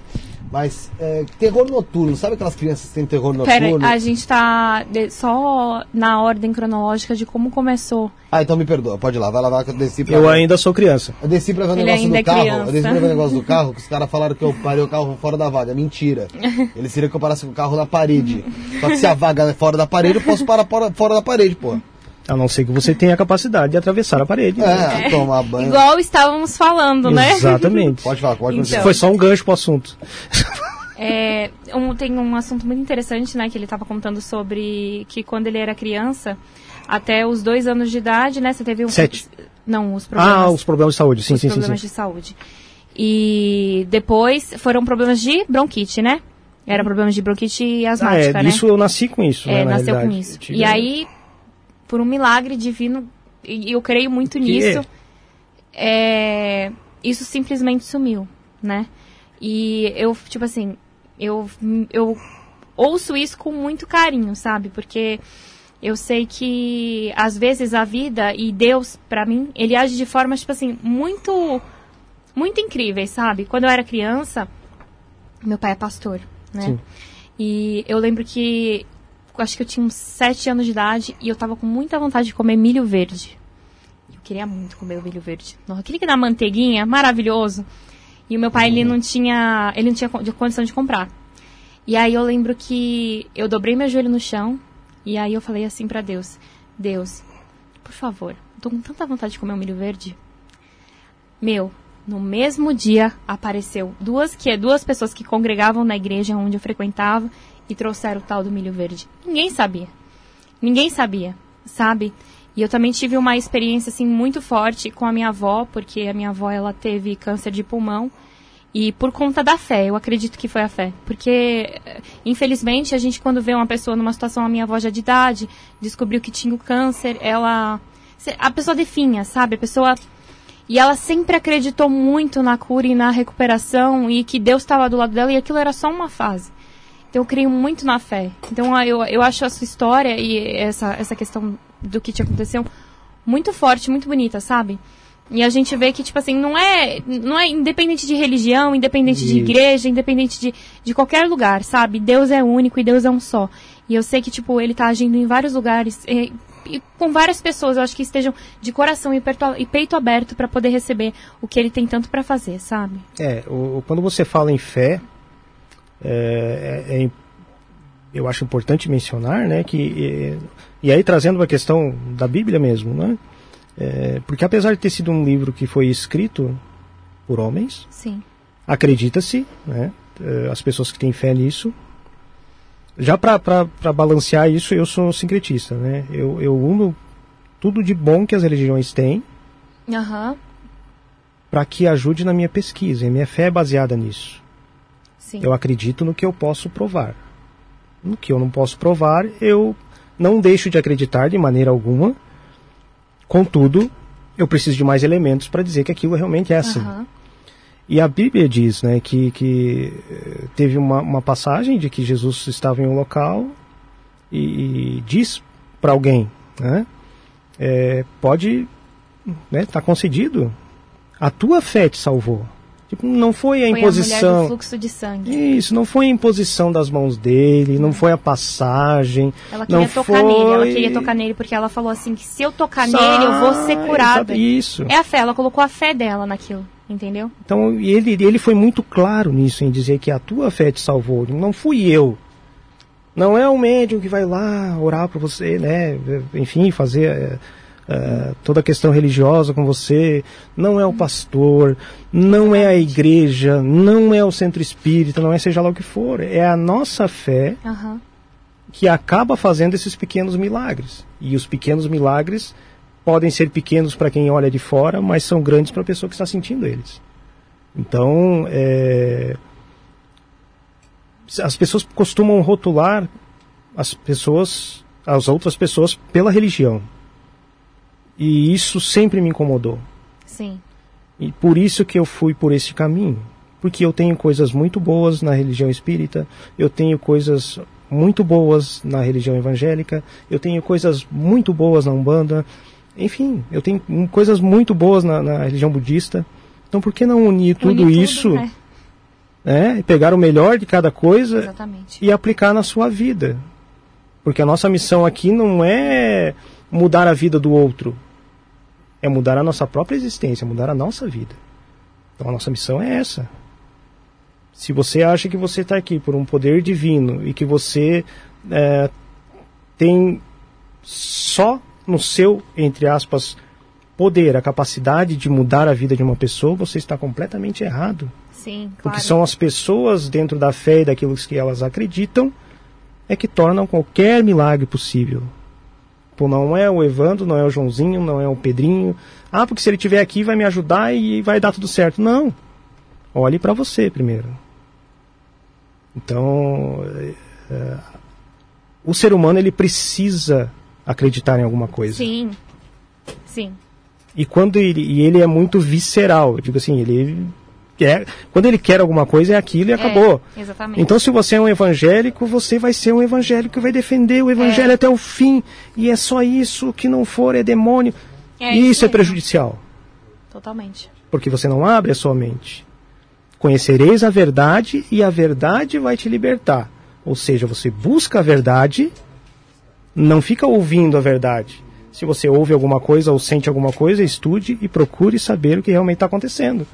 Mas, 0.52 0.90
é, 0.98 1.24
terror 1.38 1.64
noturno, 1.70 2.16
sabe 2.16 2.34
aquelas 2.34 2.56
crianças 2.56 2.88
que 2.88 2.94
têm 2.94 3.06
terror 3.06 3.32
Pera, 3.44 3.66
noturno? 3.66 3.86
a 3.86 3.96
gente 3.98 4.26
tá 4.26 4.82
de- 4.82 5.08
só 5.08 5.84
na 5.94 6.20
ordem 6.20 6.52
cronológica 6.52 7.14
de 7.14 7.24
como 7.24 7.50
começou. 7.50 8.10
Ah, 8.32 8.42
então 8.42 8.56
me 8.56 8.64
perdoa, 8.64 8.98
pode 8.98 9.16
ir 9.16 9.20
lá, 9.20 9.30
vai 9.30 9.40
lá, 9.42 9.48
vai 9.48 9.64
que 9.64 9.70
eu 9.70 9.74
desci 9.74 10.04
pra 10.04 10.16
Eu 10.16 10.28
ainda 10.28 10.56
sou 10.56 10.74
criança. 10.74 11.14
Eu 11.22 11.28
desci 11.28 11.54
pra 11.54 11.66
ver 11.66 11.72
o 11.72 11.76
negócio 11.76 12.08
do 12.08 12.16
é 12.16 12.22
carro. 12.24 12.40
criança. 12.40 12.60
Eu 12.68 12.72
desci 12.72 12.82
pra 12.88 12.92
ver 13.00 13.06
o 13.06 13.08
negócio 13.08 13.36
do 13.36 13.42
carro, 13.44 13.72
que 13.74 13.80
os 13.80 13.86
caras 13.86 14.10
falaram 14.10 14.34
que 14.34 14.42
eu 14.42 14.52
parei 14.62 14.82
o 14.82 14.88
carro 14.88 15.16
fora 15.20 15.36
da 15.36 15.48
vaga. 15.48 15.72
Mentira. 15.72 16.26
Eles 16.74 16.92
queriam 16.92 17.08
que 17.10 17.16
eu 17.16 17.20
parasse 17.20 17.44
com 17.46 17.52
o 17.52 17.54
carro 17.54 17.76
na 17.76 17.86
parede. 17.86 18.44
Só 18.80 18.88
que 18.88 18.96
se 18.96 19.06
a 19.06 19.14
vaga 19.14 19.44
é 19.44 19.54
fora 19.54 19.76
da 19.76 19.86
parede, 19.86 20.16
eu 20.18 20.22
posso 20.22 20.44
parar 20.44 20.64
fora, 20.66 20.90
fora 20.92 21.14
da 21.14 21.22
parede, 21.22 21.54
pô. 21.54 21.76
A 22.30 22.36
não 22.36 22.46
ser 22.48 22.64
que 22.64 22.70
você 22.70 22.94
tenha 22.94 23.14
a 23.14 23.16
capacidade 23.16 23.72
de 23.72 23.76
atravessar 23.76 24.22
a 24.22 24.26
parede. 24.26 24.60
né? 24.60 25.06
É, 25.06 25.10
tomar 25.10 25.42
banho. 25.42 25.66
Igual 25.68 25.98
estávamos 25.98 26.56
falando, 26.56 27.10
né? 27.10 27.32
Exatamente. 27.32 28.02
Pode 28.02 28.20
falar, 28.20 28.36
pode 28.36 28.58
Então. 28.58 28.82
Foi 28.82 28.94
só 28.94 29.10
um 29.10 29.16
gancho 29.16 29.44
pro 29.44 29.52
assunto. 29.54 29.98
É, 30.96 31.50
um- 31.74 31.94
tem 31.94 32.12
um 32.18 32.36
assunto 32.36 32.66
muito 32.66 32.80
interessante, 32.80 33.36
né, 33.36 33.48
que 33.48 33.56
ele 33.56 33.64
estava 33.64 33.84
contando 33.86 34.20
sobre 34.20 35.06
que 35.08 35.22
quando 35.22 35.46
ele 35.46 35.56
era 35.58 35.74
criança, 35.74 36.36
até 36.86 37.26
os 37.26 37.42
dois 37.42 37.66
anos 37.66 37.90
de 37.90 37.98
idade, 37.98 38.40
né, 38.40 38.52
você 38.52 38.62
teve 38.62 38.84
um... 38.84 38.88
Sete. 38.88 39.26
Não, 39.66 39.94
os 39.94 40.06
problemas. 40.06 40.34
Ah, 40.36 40.50
os 40.50 40.62
problemas 40.62 40.94
de 40.94 40.98
saúde. 40.98 41.22
Sim, 41.22 41.34
os 41.34 41.40
sim, 41.40 41.48
sim, 41.48 41.54
problemas 41.54 41.80
sim. 41.80 41.86
de 41.86 41.92
saúde. 41.92 42.36
E 42.96 43.86
depois 43.88 44.52
foram 44.58 44.84
problemas 44.84 45.20
de 45.20 45.44
bronquite, 45.48 46.02
né? 46.02 46.20
Era 46.66 46.84
problemas 46.84 47.14
de 47.14 47.22
bronquite 47.22 47.86
Ah, 47.86 47.92
asmática, 47.92 48.38
é, 48.40 48.42
né? 48.42 48.48
isso 48.50 48.66
eu 48.66 48.76
nasci 48.76 49.08
com 49.08 49.22
isso. 49.22 49.48
É, 49.48 49.52
né, 49.54 49.64
na 49.64 49.70
nasceu 49.78 49.94
com 50.00 50.10
isso. 50.10 50.38
E 50.50 50.62
aí, 50.64 51.06
por 51.90 52.00
um 52.00 52.04
milagre 52.04 52.56
divino, 52.56 53.10
e 53.42 53.72
eu 53.72 53.82
creio 53.82 54.08
muito 54.08 54.38
Que- 54.38 54.38
nisso, 54.38 54.80
é, 55.72 56.70
isso 57.02 57.24
simplesmente 57.24 57.84
sumiu, 57.84 58.28
né? 58.62 58.86
E 59.40 59.92
eu, 59.96 60.16
tipo 60.28 60.44
assim, 60.44 60.76
eu, 61.18 61.50
eu 61.92 62.16
ouço 62.76 63.16
isso 63.16 63.36
com 63.36 63.50
muito 63.52 63.86
carinho, 63.88 64.36
sabe? 64.36 64.68
Porque 64.68 65.18
eu 65.82 65.96
sei 65.96 66.26
que 66.26 67.12
às 67.16 67.36
vezes 67.36 67.74
a 67.74 67.84
vida 67.84 68.32
e 68.34 68.52
Deus, 68.52 68.96
pra 69.08 69.26
mim, 69.26 69.50
ele 69.54 69.74
age 69.74 69.96
de 69.96 70.06
forma, 70.06 70.36
tipo 70.36 70.52
assim, 70.52 70.78
muito 70.82 71.60
muito 72.36 72.60
incríveis, 72.60 73.10
sabe? 73.10 73.44
Quando 73.46 73.64
eu 73.64 73.70
era 73.70 73.82
criança, 73.82 74.46
meu 75.42 75.58
pai 75.58 75.72
é 75.72 75.74
pastor, 75.74 76.20
né? 76.54 76.60
Sim. 76.62 76.78
E 77.38 77.84
eu 77.88 77.98
lembro 77.98 78.24
que 78.24 78.86
acho 79.42 79.56
que 79.56 79.62
eu 79.62 79.66
tinha 79.66 79.84
uns 79.84 79.94
sete 79.94 80.48
anos 80.48 80.64
de 80.64 80.72
idade 80.72 81.16
e 81.20 81.28
eu 81.28 81.36
tava 81.36 81.56
com 81.56 81.66
muita 81.66 81.98
vontade 81.98 82.28
de 82.28 82.34
comer 82.34 82.56
milho 82.56 82.84
verde. 82.84 83.38
Eu 84.12 84.20
queria 84.22 84.46
muito 84.46 84.76
comer 84.76 84.98
o 84.98 85.02
milho 85.02 85.20
verde. 85.20 85.56
Nossa, 85.66 85.80
aquele 85.80 85.98
que 85.98 86.06
dá 86.06 86.16
manteiguinha, 86.16 86.84
maravilhoso. 86.86 87.64
E 88.28 88.36
o 88.36 88.40
meu 88.40 88.50
pai, 88.50 88.68
ele 88.68 88.84
não 88.84 89.00
tinha, 89.00 89.72
ele 89.74 89.88
não 89.88 89.94
tinha 89.94 90.08
condição 90.08 90.64
de 90.64 90.72
comprar. 90.72 91.08
E 91.86 91.96
aí 91.96 92.14
eu 92.14 92.22
lembro 92.22 92.54
que 92.54 93.26
eu 93.34 93.48
dobrei 93.48 93.74
meu 93.74 93.88
joelho 93.88 94.08
no 94.08 94.20
chão 94.20 94.60
e 95.04 95.16
aí 95.18 95.34
eu 95.34 95.40
falei 95.40 95.64
assim 95.64 95.88
pra 95.88 96.00
Deus: 96.00 96.38
Deus, 96.78 97.22
por 97.82 97.92
favor, 97.92 98.36
tô 98.60 98.70
com 98.70 98.80
tanta 98.80 99.06
vontade 99.06 99.32
de 99.32 99.38
comer 99.38 99.54
um 99.54 99.56
milho 99.56 99.74
verde. 99.74 100.16
Meu, 101.42 101.72
no 102.06 102.20
mesmo 102.20 102.72
dia 102.72 103.12
apareceu 103.26 103.94
duas 103.98 104.34
que 104.34 104.56
duas 104.56 104.84
pessoas 104.84 105.14
que 105.14 105.24
congregavam 105.24 105.84
na 105.84 105.96
igreja 105.96 106.36
onde 106.36 106.56
eu 106.56 106.60
frequentava 106.60 107.30
e 107.72 107.76
trouxeram 107.76 108.20
o 108.20 108.24
tal 108.24 108.42
do 108.42 108.50
milho 108.50 108.72
verde. 108.72 109.08
Ninguém 109.24 109.50
sabia. 109.50 109.88
Ninguém 110.60 110.90
sabia, 110.90 111.34
sabe? 111.64 112.12
E 112.56 112.62
eu 112.62 112.68
também 112.68 112.90
tive 112.90 113.16
uma 113.16 113.36
experiência 113.36 113.90
assim 113.90 114.06
muito 114.06 114.42
forte 114.42 114.90
com 114.90 115.06
a 115.06 115.12
minha 115.12 115.28
avó, 115.28 115.66
porque 115.72 116.02
a 116.02 116.12
minha 116.12 116.30
avó 116.30 116.50
ela 116.50 116.72
teve 116.72 117.16
câncer 117.16 117.50
de 117.50 117.62
pulmão 117.62 118.10
e 118.72 118.92
por 118.92 119.10
conta 119.10 119.42
da 119.42 119.58
fé, 119.58 119.86
eu 119.86 119.96
acredito 119.96 120.38
que 120.38 120.46
foi 120.46 120.62
a 120.62 120.68
fé, 120.68 120.92
porque 121.04 121.80
eh, 121.84 122.00
infelizmente 122.24 122.94
a 122.94 122.98
gente 122.98 123.20
quando 123.20 123.42
vê 123.42 123.52
uma 123.52 123.66
pessoa 123.66 123.96
numa 123.96 124.12
situação 124.12 124.44
a 124.44 124.48
minha 124.48 124.62
avó 124.62 124.78
já 124.78 124.90
de 124.90 125.00
idade, 125.00 125.48
descobriu 125.80 126.20
que 126.20 126.30
tinha 126.30 126.54
o 126.54 126.58
câncer, 126.58 127.16
ela 127.20 127.80
a 128.38 128.50
pessoa 128.50 128.74
definha, 128.74 129.24
sabe? 129.24 129.56
A 129.56 129.58
pessoa 129.58 129.94
e 130.68 130.78
ela 130.78 130.94
sempre 130.94 131.34
acreditou 131.34 131.88
muito 131.88 132.44
na 132.44 132.56
cura 132.56 132.86
e 132.86 132.94
na 132.94 133.10
recuperação 133.10 134.08
e 134.08 134.22
que 134.22 134.38
Deus 134.38 134.62
estava 134.62 134.88
do 134.88 134.96
lado 134.96 135.12
dela 135.12 135.32
e 135.32 135.36
aquilo 135.36 135.58
era 135.58 135.72
só 135.72 135.90
uma 135.90 136.08
fase. 136.08 136.52
Então 137.10 137.20
eu 137.22 137.26
creio 137.26 137.50
muito 137.50 137.84
na 137.84 137.98
fé. 137.98 138.30
Então 138.50 138.74
ah, 138.74 138.86
eu, 138.86 139.02
eu 139.04 139.20
acho 139.20 139.44
a 139.44 139.50
sua 139.50 139.64
história 139.64 140.18
e 140.18 140.38
essa, 140.56 140.94
essa 140.94 141.14
questão 141.16 141.58
do 141.82 142.00
que 142.00 142.12
te 142.12 142.22
aconteceu 142.22 142.64
muito 143.26 143.52
forte, 143.52 143.90
muito 143.90 144.08
bonita, 144.08 144.40
sabe? 144.40 144.78
E 145.32 145.44
a 145.44 145.48
gente 145.48 145.76
vê 145.76 145.92
que, 145.92 146.02
tipo 146.02 146.18
assim, 146.18 146.34
não 146.34 146.58
é, 146.58 146.98
não 147.06 147.38
é 147.38 147.46
independente 147.46 148.04
de 148.04 148.14
religião, 148.16 148.74
independente 148.74 149.20
de 149.20 149.26
Isso. 149.26 149.38
igreja, 149.38 149.88
independente 149.88 150.40
de, 150.40 150.52
de 150.82 150.92
qualquer 150.92 151.24
lugar, 151.28 151.62
sabe? 151.62 152.00
Deus 152.00 152.32
é 152.32 152.42
único 152.42 152.80
e 152.80 152.84
Deus 152.84 153.04
é 153.04 153.10
um 153.10 153.20
só. 153.20 153.48
E 153.88 153.94
eu 153.94 154.02
sei 154.02 154.20
que, 154.20 154.30
tipo, 154.30 154.60
ele 154.60 154.74
tá 154.74 154.86
agindo 154.88 155.16
em 155.16 155.26
vários 155.26 155.52
lugares 155.54 156.02
e, 156.08 156.32
e 156.66 156.82
com 156.98 157.12
várias 157.12 157.40
pessoas, 157.40 157.76
eu 157.76 157.82
acho 157.84 157.94
que 157.94 158.02
estejam 158.02 158.34
de 158.60 158.72
coração 158.72 159.14
e, 159.14 159.20
perto- 159.20 159.54
e 159.56 159.64
peito 159.66 159.94
aberto 159.94 160.34
para 160.34 160.48
poder 160.48 160.70
receber 160.70 161.12
o 161.40 161.46
que 161.46 161.60
ele 161.60 161.70
tem 161.70 161.86
tanto 161.86 162.08
para 162.10 162.24
fazer, 162.24 162.58
sabe? 162.60 162.98
É, 163.18 163.44
o- 163.46 163.84
quando 163.86 164.02
você 164.02 164.24
fala 164.24 164.50
em 164.50 164.58
fé, 164.58 165.00
é, 166.04 166.84
é- 166.88 167.04
é- 167.04 167.10
eu 168.12 168.26
acho 168.26 168.42
importante 168.44 168.90
mencionar, 168.90 169.46
né, 169.46 169.62
que 169.62 170.04
é, 170.04 170.38
e 170.82 170.90
aí 170.90 171.04
trazendo 171.04 171.36
uma 171.36 171.46
questão 171.46 171.94
da 172.16 172.26
Bíblia 172.26 172.58
mesmo, 172.58 172.92
né, 172.92 173.16
é, 173.78 174.20
porque 174.26 174.44
apesar 174.44 174.72
de 174.72 174.78
ter 174.78 174.90
sido 174.90 175.10
um 175.12 175.24
livro 175.24 175.52
que 175.52 175.66
foi 175.66 175.86
escrito 175.86 176.58
por 177.26 177.38
homens, 177.38 177.86
acredita-se, 178.66 179.46
né, 179.66 179.92
é, 180.20 180.48
as 180.50 180.60
pessoas 180.60 180.90
que 180.90 180.98
têm 180.98 181.12
fé 181.12 181.32
nisso. 181.32 181.72
Já 182.98 183.16
para 183.16 183.64
balancear 183.94 184.50
isso, 184.50 184.74
eu 184.74 184.84
sou 184.84 185.10
sincretista, 185.12 185.74
né? 185.74 186.04
Eu, 186.10 186.38
eu 186.42 186.54
uno 186.54 186.94
tudo 187.58 187.82
de 187.82 187.94
bom 187.94 188.26
que 188.26 188.34
as 188.34 188.42
religiões 188.42 188.92
têm 188.92 189.22
Aham. 189.90 190.36
para 191.50 191.64
que 191.64 191.86
ajude 191.86 192.24
na 192.26 192.34
minha 192.34 192.48
pesquisa. 192.48 193.06
E 193.06 193.10
minha 193.10 193.26
fé 193.26 193.44
é 193.44 193.50
baseada 193.50 193.96
nisso. 193.96 194.42
Sim. 195.20 195.40
Eu 195.42 195.52
acredito 195.52 196.04
no 196.04 196.14
que 196.14 196.26
eu 196.26 196.32
posso 196.32 196.68
provar. 196.68 197.14
No 198.02 198.16
que 198.16 198.32
eu 198.32 198.38
não 198.38 198.50
posso 198.50 198.76
provar, 198.78 199.24
eu 199.40 199.76
não 200.18 200.40
deixo 200.40 200.68
de 200.68 200.78
acreditar 200.78 201.28
de 201.28 201.38
maneira 201.38 201.70
alguma. 201.70 202.16
Contudo, 203.28 203.88
eu 204.36 204.48
preciso 204.48 204.76
de 204.76 204.82
mais 204.82 205.04
elementos 205.04 205.46
para 205.46 205.62
dizer 205.62 205.84
que 205.84 205.92
aquilo 205.92 206.16
realmente 206.16 206.52
é 206.52 206.56
assim. 206.56 206.80
Aham. 206.80 207.06
E 207.88 208.00
a 208.00 208.06
Bíblia 208.06 208.48
diz 208.48 208.82
né, 208.82 209.00
que, 209.00 209.32
que 209.32 209.92
eh, 210.08 210.44
teve 210.54 210.78
uma, 210.78 211.00
uma 211.00 211.20
passagem 211.20 211.76
de 211.76 211.90
que 211.90 212.04
Jesus 212.04 212.46
estava 212.46 212.80
em 212.80 212.86
um 212.86 212.94
local 212.94 213.48
e, 214.30 214.98
e 214.98 215.00
diz 215.00 215.42
para 215.80 215.90
alguém, 215.90 216.30
né, 216.58 216.86
eh, 217.58 218.04
pode 218.20 218.68
estar 219.52 219.66
tá 219.66 219.80
concedido, 219.80 220.52
a 221.18 221.30
tua 221.30 221.60
fé 221.60 221.88
te 221.88 221.98
salvou. 221.98 222.46
Tipo, 222.90 223.06
não 223.06 223.32
foi 223.32 223.58
a 223.58 223.60
Foi 223.60 223.66
a 223.68 223.70
mulher 223.70 223.80
imposição. 223.82 224.42
do 224.42 224.46
fluxo 224.48 224.76
de 224.76 224.88
sangue. 224.88 225.56
Isso, 225.56 225.72
não 225.72 225.84
foi 225.84 226.06
a 226.06 226.08
imposição 226.08 226.72
das 226.72 226.90
mãos 226.90 227.16
dele, 227.16 227.78
não 227.78 227.92
foi 227.92 228.10
a 228.10 228.18
passagem. 228.18 229.32
Ela 229.52 229.64
queria 229.64 229.88
tocar 229.88 230.22
nele, 230.24 230.40
ela 230.40 230.56
foi- 230.64 230.72
queria 230.74 230.92
tocar 230.92 231.14
nele 231.14 231.32
porque 231.34 231.54
ela 231.54 231.68
falou 231.68 231.88
assim 231.88 232.16
que 232.16 232.24
se 232.26 232.42
eu 232.42 232.50
tocar 232.50 232.88
Sa- 232.88 232.98
nele 233.00 233.24
eu 233.26 233.40
vou 233.40 233.54
ser 233.64 233.76
curada. 233.86 234.34
Isso. 234.36 234.84
É 234.88 234.96
a 234.96 235.04
fé, 235.04 235.18
ela 235.18 235.32
colocou 235.32 235.62
a 235.62 235.68
fé 235.68 235.94
dela 235.94 236.26
naquilo, 236.26 236.66
entendeu? 236.88 237.30
Então, 237.44 237.72
ele, 237.78 238.16
ele 238.20 238.38
foi 238.40 238.54
muito 238.54 238.82
claro 238.82 239.32
nisso, 239.32 239.62
em 239.64 239.70
dizer 239.70 240.00
que 240.00 240.10
a 240.10 240.18
tua 240.18 240.50
fé 240.50 240.72
te 240.72 240.80
salvou, 240.80 241.24
não 241.28 241.52
fui 241.52 241.86
eu. 241.88 242.18
Não 243.14 243.38
é 243.38 243.48
o 243.48 243.56
médium 243.56 244.00
que 244.00 244.08
vai 244.08 244.24
lá 244.24 244.76
orar 244.80 245.08
para 245.08 245.20
você, 245.20 245.58
né? 245.60 245.96
Enfim, 246.34 246.70
fazer 246.72 247.04
eh, 247.08 247.38
eh, 247.92 248.34
toda 248.44 248.60
a 248.60 248.62
questão 248.62 248.92
religiosa 248.92 249.52
com 249.52 249.66
você. 249.66 250.22
Não 250.56 250.78
é 250.78 250.86
o 250.86 250.92
pastor, 250.92 251.76
não 252.12 252.54
é 252.54 252.64
a 252.66 252.76
igreja, 252.76 253.60
não 253.60 254.14
é 254.14 254.24
o 254.24 254.30
centro 254.30 254.62
espírita, 254.62 255.20
não 255.20 255.32
é 255.32 255.38
seja 255.38 255.60
lá 255.60 255.70
o 255.70 255.74
que 255.74 255.82
for. 255.82 256.20
É 256.20 256.46
a 256.46 256.56
nossa 256.56 257.08
fé 257.08 257.56
Aham. 257.64 258.00
que 258.70 258.86
acaba 258.86 259.36
fazendo 259.36 259.74
esses 259.74 259.96
pequenos 259.96 260.36
milagres. 260.36 261.04
E 261.20 261.34
os 261.34 261.48
pequenos 261.48 261.88
milagres 261.88 262.54
podem 263.04 263.28
ser 263.28 263.50
pequenos 263.50 263.96
para 263.96 264.08
quem 264.08 264.30
olha 264.30 264.48
de 264.48 264.60
fora, 264.60 265.02
mas 265.02 265.24
são 265.24 265.42
grandes 265.42 265.72
para 265.72 265.82
a 265.82 265.86
pessoa 265.86 266.08
que 266.08 266.14
está 266.14 266.26
sentindo 266.26 266.64
eles. 266.64 267.02
Então, 267.74 268.46
é, 268.48 269.36
as 271.42 271.56
pessoas 271.56 271.82
costumam 271.92 272.40
rotular 272.40 273.08
as 273.76 273.94
pessoas, 273.94 274.84
as 275.04 275.26
outras 275.26 275.56
pessoas 275.56 275.98
pela 276.12 276.30
religião. 276.30 276.80
E 278.20 278.52
isso 278.52 278.78
sempre 278.78 279.18
me 279.22 279.30
incomodou. 279.30 279.78
Sim. 280.26 280.60
E 281.18 281.32
por 281.32 281.56
isso 281.56 281.86
que 281.86 281.98
eu 281.98 282.04
fui 282.04 282.34
por 282.34 282.52
esse 282.52 282.74
caminho. 282.74 283.18
Porque 283.62 283.82
eu 283.82 283.94
tenho 283.94 284.14
coisas 284.14 284.52
muito 284.52 284.78
boas 284.78 285.22
na 285.22 285.32
religião 285.32 285.70
espírita, 285.70 286.26
eu 286.58 286.68
tenho 286.68 286.98
coisas 286.98 287.58
muito 287.90 288.22
boas 288.22 288.82
na 288.84 289.00
religião 289.00 289.36
evangélica, 289.36 290.04
eu 290.30 290.38
tenho 290.38 290.62
coisas 290.62 291.06
muito 291.10 291.52
boas 291.52 291.86
na 291.86 291.92
Umbanda, 291.92 292.44
enfim, 292.96 293.42
eu 293.50 293.60
tenho 293.60 293.80
coisas 294.10 294.38
muito 294.38 294.74
boas 294.74 295.02
na, 295.02 295.22
na 295.22 295.44
religião 295.44 295.70
budista. 295.70 296.24
Então 296.68 296.80
por 296.80 296.92
que 296.92 297.04
não 297.04 297.26
unir 297.26 297.56
tudo 297.56 297.90
isso 297.90 298.30
né? 298.30 298.50
né, 299.44 299.78
e 299.78 299.82
pegar 299.82 300.14
o 300.14 300.18
melhor 300.18 300.58
de 300.58 300.66
cada 300.66 300.90
coisa 300.90 301.38
Exatamente. 301.38 301.98
e 302.04 302.12
aplicar 302.12 302.54
na 302.54 302.62
sua 302.62 302.88
vida? 302.88 303.36
Porque 304.22 304.40
a 304.42 304.46
nossa 304.46 304.68
missão 304.68 305.04
aqui 305.04 305.32
não 305.32 305.64
é 305.64 306.34
mudar 306.70 307.08
a 307.08 307.12
vida 307.12 307.40
do 307.40 307.50
outro, 307.50 307.96
é 309.02 309.08
mudar 309.08 309.38
a 309.38 309.42
nossa 309.42 309.66
própria 309.66 309.96
existência, 309.96 310.46
mudar 310.46 310.68
a 310.68 310.74
nossa 310.74 311.08
vida. 311.08 311.34
Então 312.14 312.28
a 312.28 312.32
nossa 312.32 312.50
missão 312.50 312.82
é 312.82 312.96
essa. 312.96 313.28
Se 314.52 314.72
você 314.72 315.02
acha 315.02 315.28
que 315.28 315.36
você 315.36 315.62
está 315.62 315.76
aqui 315.76 315.98
por 315.98 316.14
um 316.14 316.24
poder 316.24 316.60
divino 316.60 317.26
e 317.26 317.32
que 317.32 317.44
você 317.44 318.04
é, 318.50 318.90
tem 319.78 320.20
só 320.82 321.60
no 321.86 321.98
seu, 321.98 322.42
entre 322.56 322.86
aspas, 322.86 323.36
poder, 323.96 324.36
a 324.36 324.42
capacidade 324.42 325.16
de 325.16 325.28
mudar 325.28 325.68
a 325.68 325.74
vida 325.74 325.96
de 325.96 326.02
uma 326.02 326.16
pessoa, 326.16 326.54
você 326.54 326.78
está 326.78 326.96
completamente 326.96 327.64
errado. 327.64 328.10
Sim, 328.32 328.70
claro. 328.78 328.82
Porque 328.82 329.00
são 329.00 329.22
as 329.22 329.34
pessoas 329.34 330.08
dentro 330.08 330.38
da 330.38 330.52
fé 330.52 330.80
e 330.80 330.84
daquilo 330.84 331.14
que 331.14 331.36
elas 331.36 331.62
acreditam 331.62 332.32
é 333.08 333.16
que 333.16 333.28
tornam 333.28 333.66
qualquer 333.66 334.22
milagre 334.22 334.66
possível. 334.66 335.22
Pô, 336.20 336.28
não 336.28 336.54
é 336.54 336.70
o 336.70 336.84
Evandro, 336.84 337.24
não 337.24 337.34
é 337.34 337.42
o 337.42 337.48
Joãozinho, 337.48 337.98
não 338.02 338.20
é 338.20 338.28
o 338.28 338.36
Pedrinho. 338.36 338.94
Ah, 339.32 339.46
porque 339.46 339.62
se 339.62 339.70
ele 339.70 339.78
estiver 339.78 340.00
aqui 340.00 340.22
vai 340.22 340.36
me 340.36 340.44
ajudar 340.44 340.92
e 340.92 341.22
vai 341.22 341.40
dar 341.40 341.50
tudo 341.50 341.66
certo. 341.66 342.02
Não. 342.02 342.30
Olhe 343.14 343.38
para 343.38 343.54
você 343.54 343.88
primeiro. 343.88 344.28
Então, 345.96 346.84
é, 346.94 347.14
é, 347.54 347.78
o 348.84 348.92
ser 348.92 349.14
humano 349.14 349.38
ele 349.38 349.50
precisa 349.50 350.52
acreditar 350.84 351.40
em 351.40 351.42
alguma 351.42 351.66
coisa. 351.66 351.94
Sim. 351.94 352.32
Sim. 353.24 353.54
E 354.14 354.26
quando 354.26 354.56
ele, 354.56 354.82
e 354.82 355.00
ele 355.00 355.22
é 355.22 355.26
muito 355.26 355.58
visceral, 355.58 356.34
eu 356.34 356.42
digo 356.42 356.58
assim, 356.58 356.78
ele 356.80 357.26
quer, 357.80 358.06
quando 358.30 358.44
ele 358.44 358.58
quer 358.58 358.78
alguma 358.80 359.06
coisa 359.06 359.32
é 359.32 359.36
aquilo 359.36 359.70
e 359.70 359.72
acabou. 359.72 360.20
É, 360.36 360.42
exatamente. 360.42 360.82
Então, 360.82 360.98
se 360.98 361.10
você 361.10 361.36
é 361.36 361.40
um 361.40 361.48
evangélico, 361.48 362.26
você 362.26 362.58
vai 362.58 362.74
ser 362.74 362.92
um 362.92 363.02
evangélico 363.02 363.54
que 363.54 363.60
vai 363.60 363.72
defender 363.72 364.22
o 364.22 364.30
evangelho 364.30 364.70
É. 364.70 364.74
até 364.74 364.86
o 364.86 364.98
fim. 364.98 365.42
E 365.74 365.88
é 365.88 365.96
só 365.96 366.22
isso, 366.22 366.74
que 366.74 366.88
não 366.88 367.06
for 367.06 367.34
é 367.34 367.42
demônio. 367.42 367.94
É 368.38 368.54
e 368.54 368.60
isso 368.60 368.70
isso 368.70 368.84
é 368.84 368.88
prejudicial. 368.88 369.58
Totalmente. 370.30 370.90
Porque 371.10 371.30
você 371.30 371.48
não 371.48 371.64
abre 371.64 371.90
a 371.90 371.94
sua 371.94 372.14
mente. 372.14 372.66
Conhecereis 373.38 374.04
a 374.04 374.10
verdade 374.10 374.84
e 374.90 375.02
a 375.02 375.08
verdade 375.08 375.78
vai 375.78 375.96
te 375.96 376.06
libertar. 376.08 376.70
Ou 377.04 377.16
seja, 377.16 377.46
você 377.46 377.70
busca 377.70 378.18
a 378.18 378.22
verdade, 378.22 378.92
não 379.94 380.20
fica 380.20 380.46
ouvindo 380.46 380.98
a 380.98 381.00
verdade. 381.00 381.64
Se 381.90 382.04
você 382.04 382.28
ouve 382.28 382.52
alguma 382.52 382.78
coisa 382.78 383.10
ou 383.10 383.18
sente 383.18 383.48
alguma 383.48 383.72
coisa, 383.72 384.02
estude 384.02 384.58
e 384.60 384.68
procure 384.68 385.18
saber 385.18 385.58
o 385.58 385.62
que 385.62 385.70
realmente 385.70 385.96
está 385.96 386.06
acontecendo. 386.06 386.66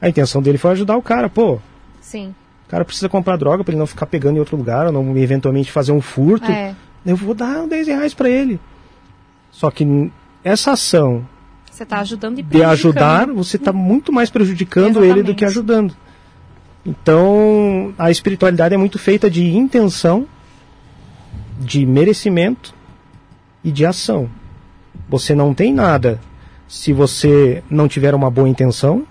A 0.02 0.10
intenção 0.10 0.42
dele 0.42 0.58
foi 0.58 0.72
ajudar 0.72 0.98
o 0.98 1.02
cara, 1.02 1.30
pô. 1.30 1.60
Sim. 2.02 2.36
O 2.68 2.70
cara 2.70 2.84
precisa 2.84 3.08
comprar 3.08 3.38
droga 3.38 3.64
para 3.64 3.72
ele 3.72 3.80
não 3.80 3.88
ficar 3.88 4.06
pegando 4.06 4.36
em 4.36 4.40
outro 4.40 4.58
lugar, 4.58 4.86
ou 4.86 4.92
não 4.92 5.18
eventualmente 5.18 5.72
fazer 5.72 5.94
um 5.94 6.02
furto. 6.02 6.52
É. 6.52 6.76
Eu 7.06 7.16
vou 7.16 7.34
dar 7.34 7.66
10 7.66 7.88
reais 7.88 8.14
para 8.14 8.30
ele. 8.30 8.60
Só 9.52 9.72
que 9.72 10.12
essa 10.44 10.72
ação 10.72 11.28
Você 11.72 11.86
tá 11.86 12.00
ajudando 12.00 12.40
e 12.40 12.44
de 12.44 12.64
ajudar, 12.64 13.28
você 13.28 13.58
está 13.58 13.72
muito 13.72 14.12
mais 14.12 14.30
prejudicando 14.30 15.04
ele 15.04 15.24
do 15.24 15.34
que 15.34 15.44
Exatamente. 15.44 15.92
ajudando. 15.92 15.96
Então, 16.86 17.94
a 17.98 18.12
espiritualidade 18.12 18.76
é 18.76 18.78
muito 18.78 19.00
feita 19.00 19.30
de 19.30 19.56
intenção, 19.56 20.28
de 21.58 21.86
merecimento 21.86 22.74
e 23.64 23.72
de 23.72 23.86
ação. 23.86 24.30
Você 25.08 25.34
não 25.34 25.54
tem 25.54 25.74
nada 25.74 26.20
se 26.68 26.92
você 26.92 27.64
não 27.70 27.88
tiver 27.88 28.14
uma 28.14 28.30
boa 28.30 28.50
intenção, 28.50 29.06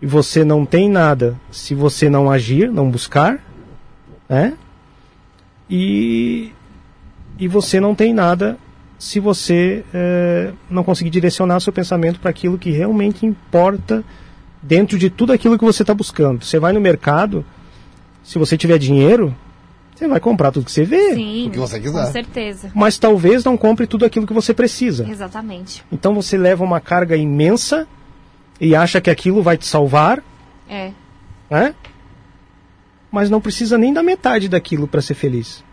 e 0.00 0.06
você 0.06 0.44
não 0.44 0.66
tem 0.66 0.88
nada 0.88 1.38
se 1.50 1.74
você 1.74 2.10
não 2.10 2.30
agir, 2.30 2.70
não 2.70 2.90
buscar, 2.90 3.38
né? 4.28 4.54
E, 5.70 6.52
e 7.38 7.46
você 7.46 7.78
não 7.78 7.94
tem 7.94 8.12
nada 8.12 8.58
se 9.02 9.18
você 9.18 9.84
eh, 9.92 10.52
não 10.70 10.84
conseguir 10.84 11.10
direcionar 11.10 11.58
seu 11.58 11.72
pensamento 11.72 12.20
para 12.20 12.30
aquilo 12.30 12.56
que 12.56 12.70
realmente 12.70 13.26
importa 13.26 14.04
dentro 14.62 14.96
de 14.96 15.10
tudo 15.10 15.32
aquilo 15.32 15.58
que 15.58 15.64
você 15.64 15.82
está 15.82 15.92
buscando. 15.92 16.44
Você 16.44 16.56
vai 16.60 16.72
no 16.72 16.80
mercado, 16.80 17.44
se 18.22 18.38
você 18.38 18.56
tiver 18.56 18.78
dinheiro, 18.78 19.34
você 19.92 20.06
vai 20.06 20.20
comprar 20.20 20.52
tudo 20.52 20.64
que 20.66 20.70
você 20.70 20.84
vê, 20.84 21.16
Sim. 21.16 21.48
O 21.48 21.50
que 21.50 21.58
você 21.58 21.80
quiser. 21.80 22.06
Com 22.06 22.12
certeza. 22.12 22.70
mas 22.76 22.96
talvez 22.96 23.42
não 23.42 23.56
compre 23.56 23.88
tudo 23.88 24.04
aquilo 24.04 24.24
que 24.24 24.32
você 24.32 24.54
precisa. 24.54 25.04
Exatamente. 25.10 25.82
Então 25.90 26.14
você 26.14 26.38
leva 26.38 26.62
uma 26.62 26.80
carga 26.80 27.16
imensa 27.16 27.88
e 28.60 28.76
acha 28.76 29.00
que 29.00 29.10
aquilo 29.10 29.42
vai 29.42 29.56
te 29.58 29.66
salvar, 29.66 30.22
É. 30.70 30.92
né? 31.50 31.74
Mas 33.10 33.28
não 33.28 33.40
precisa 33.40 33.76
nem 33.76 33.92
da 33.92 34.00
metade 34.04 34.48
daquilo 34.48 34.86
para 34.86 35.02
ser 35.02 35.14
feliz. 35.14 35.64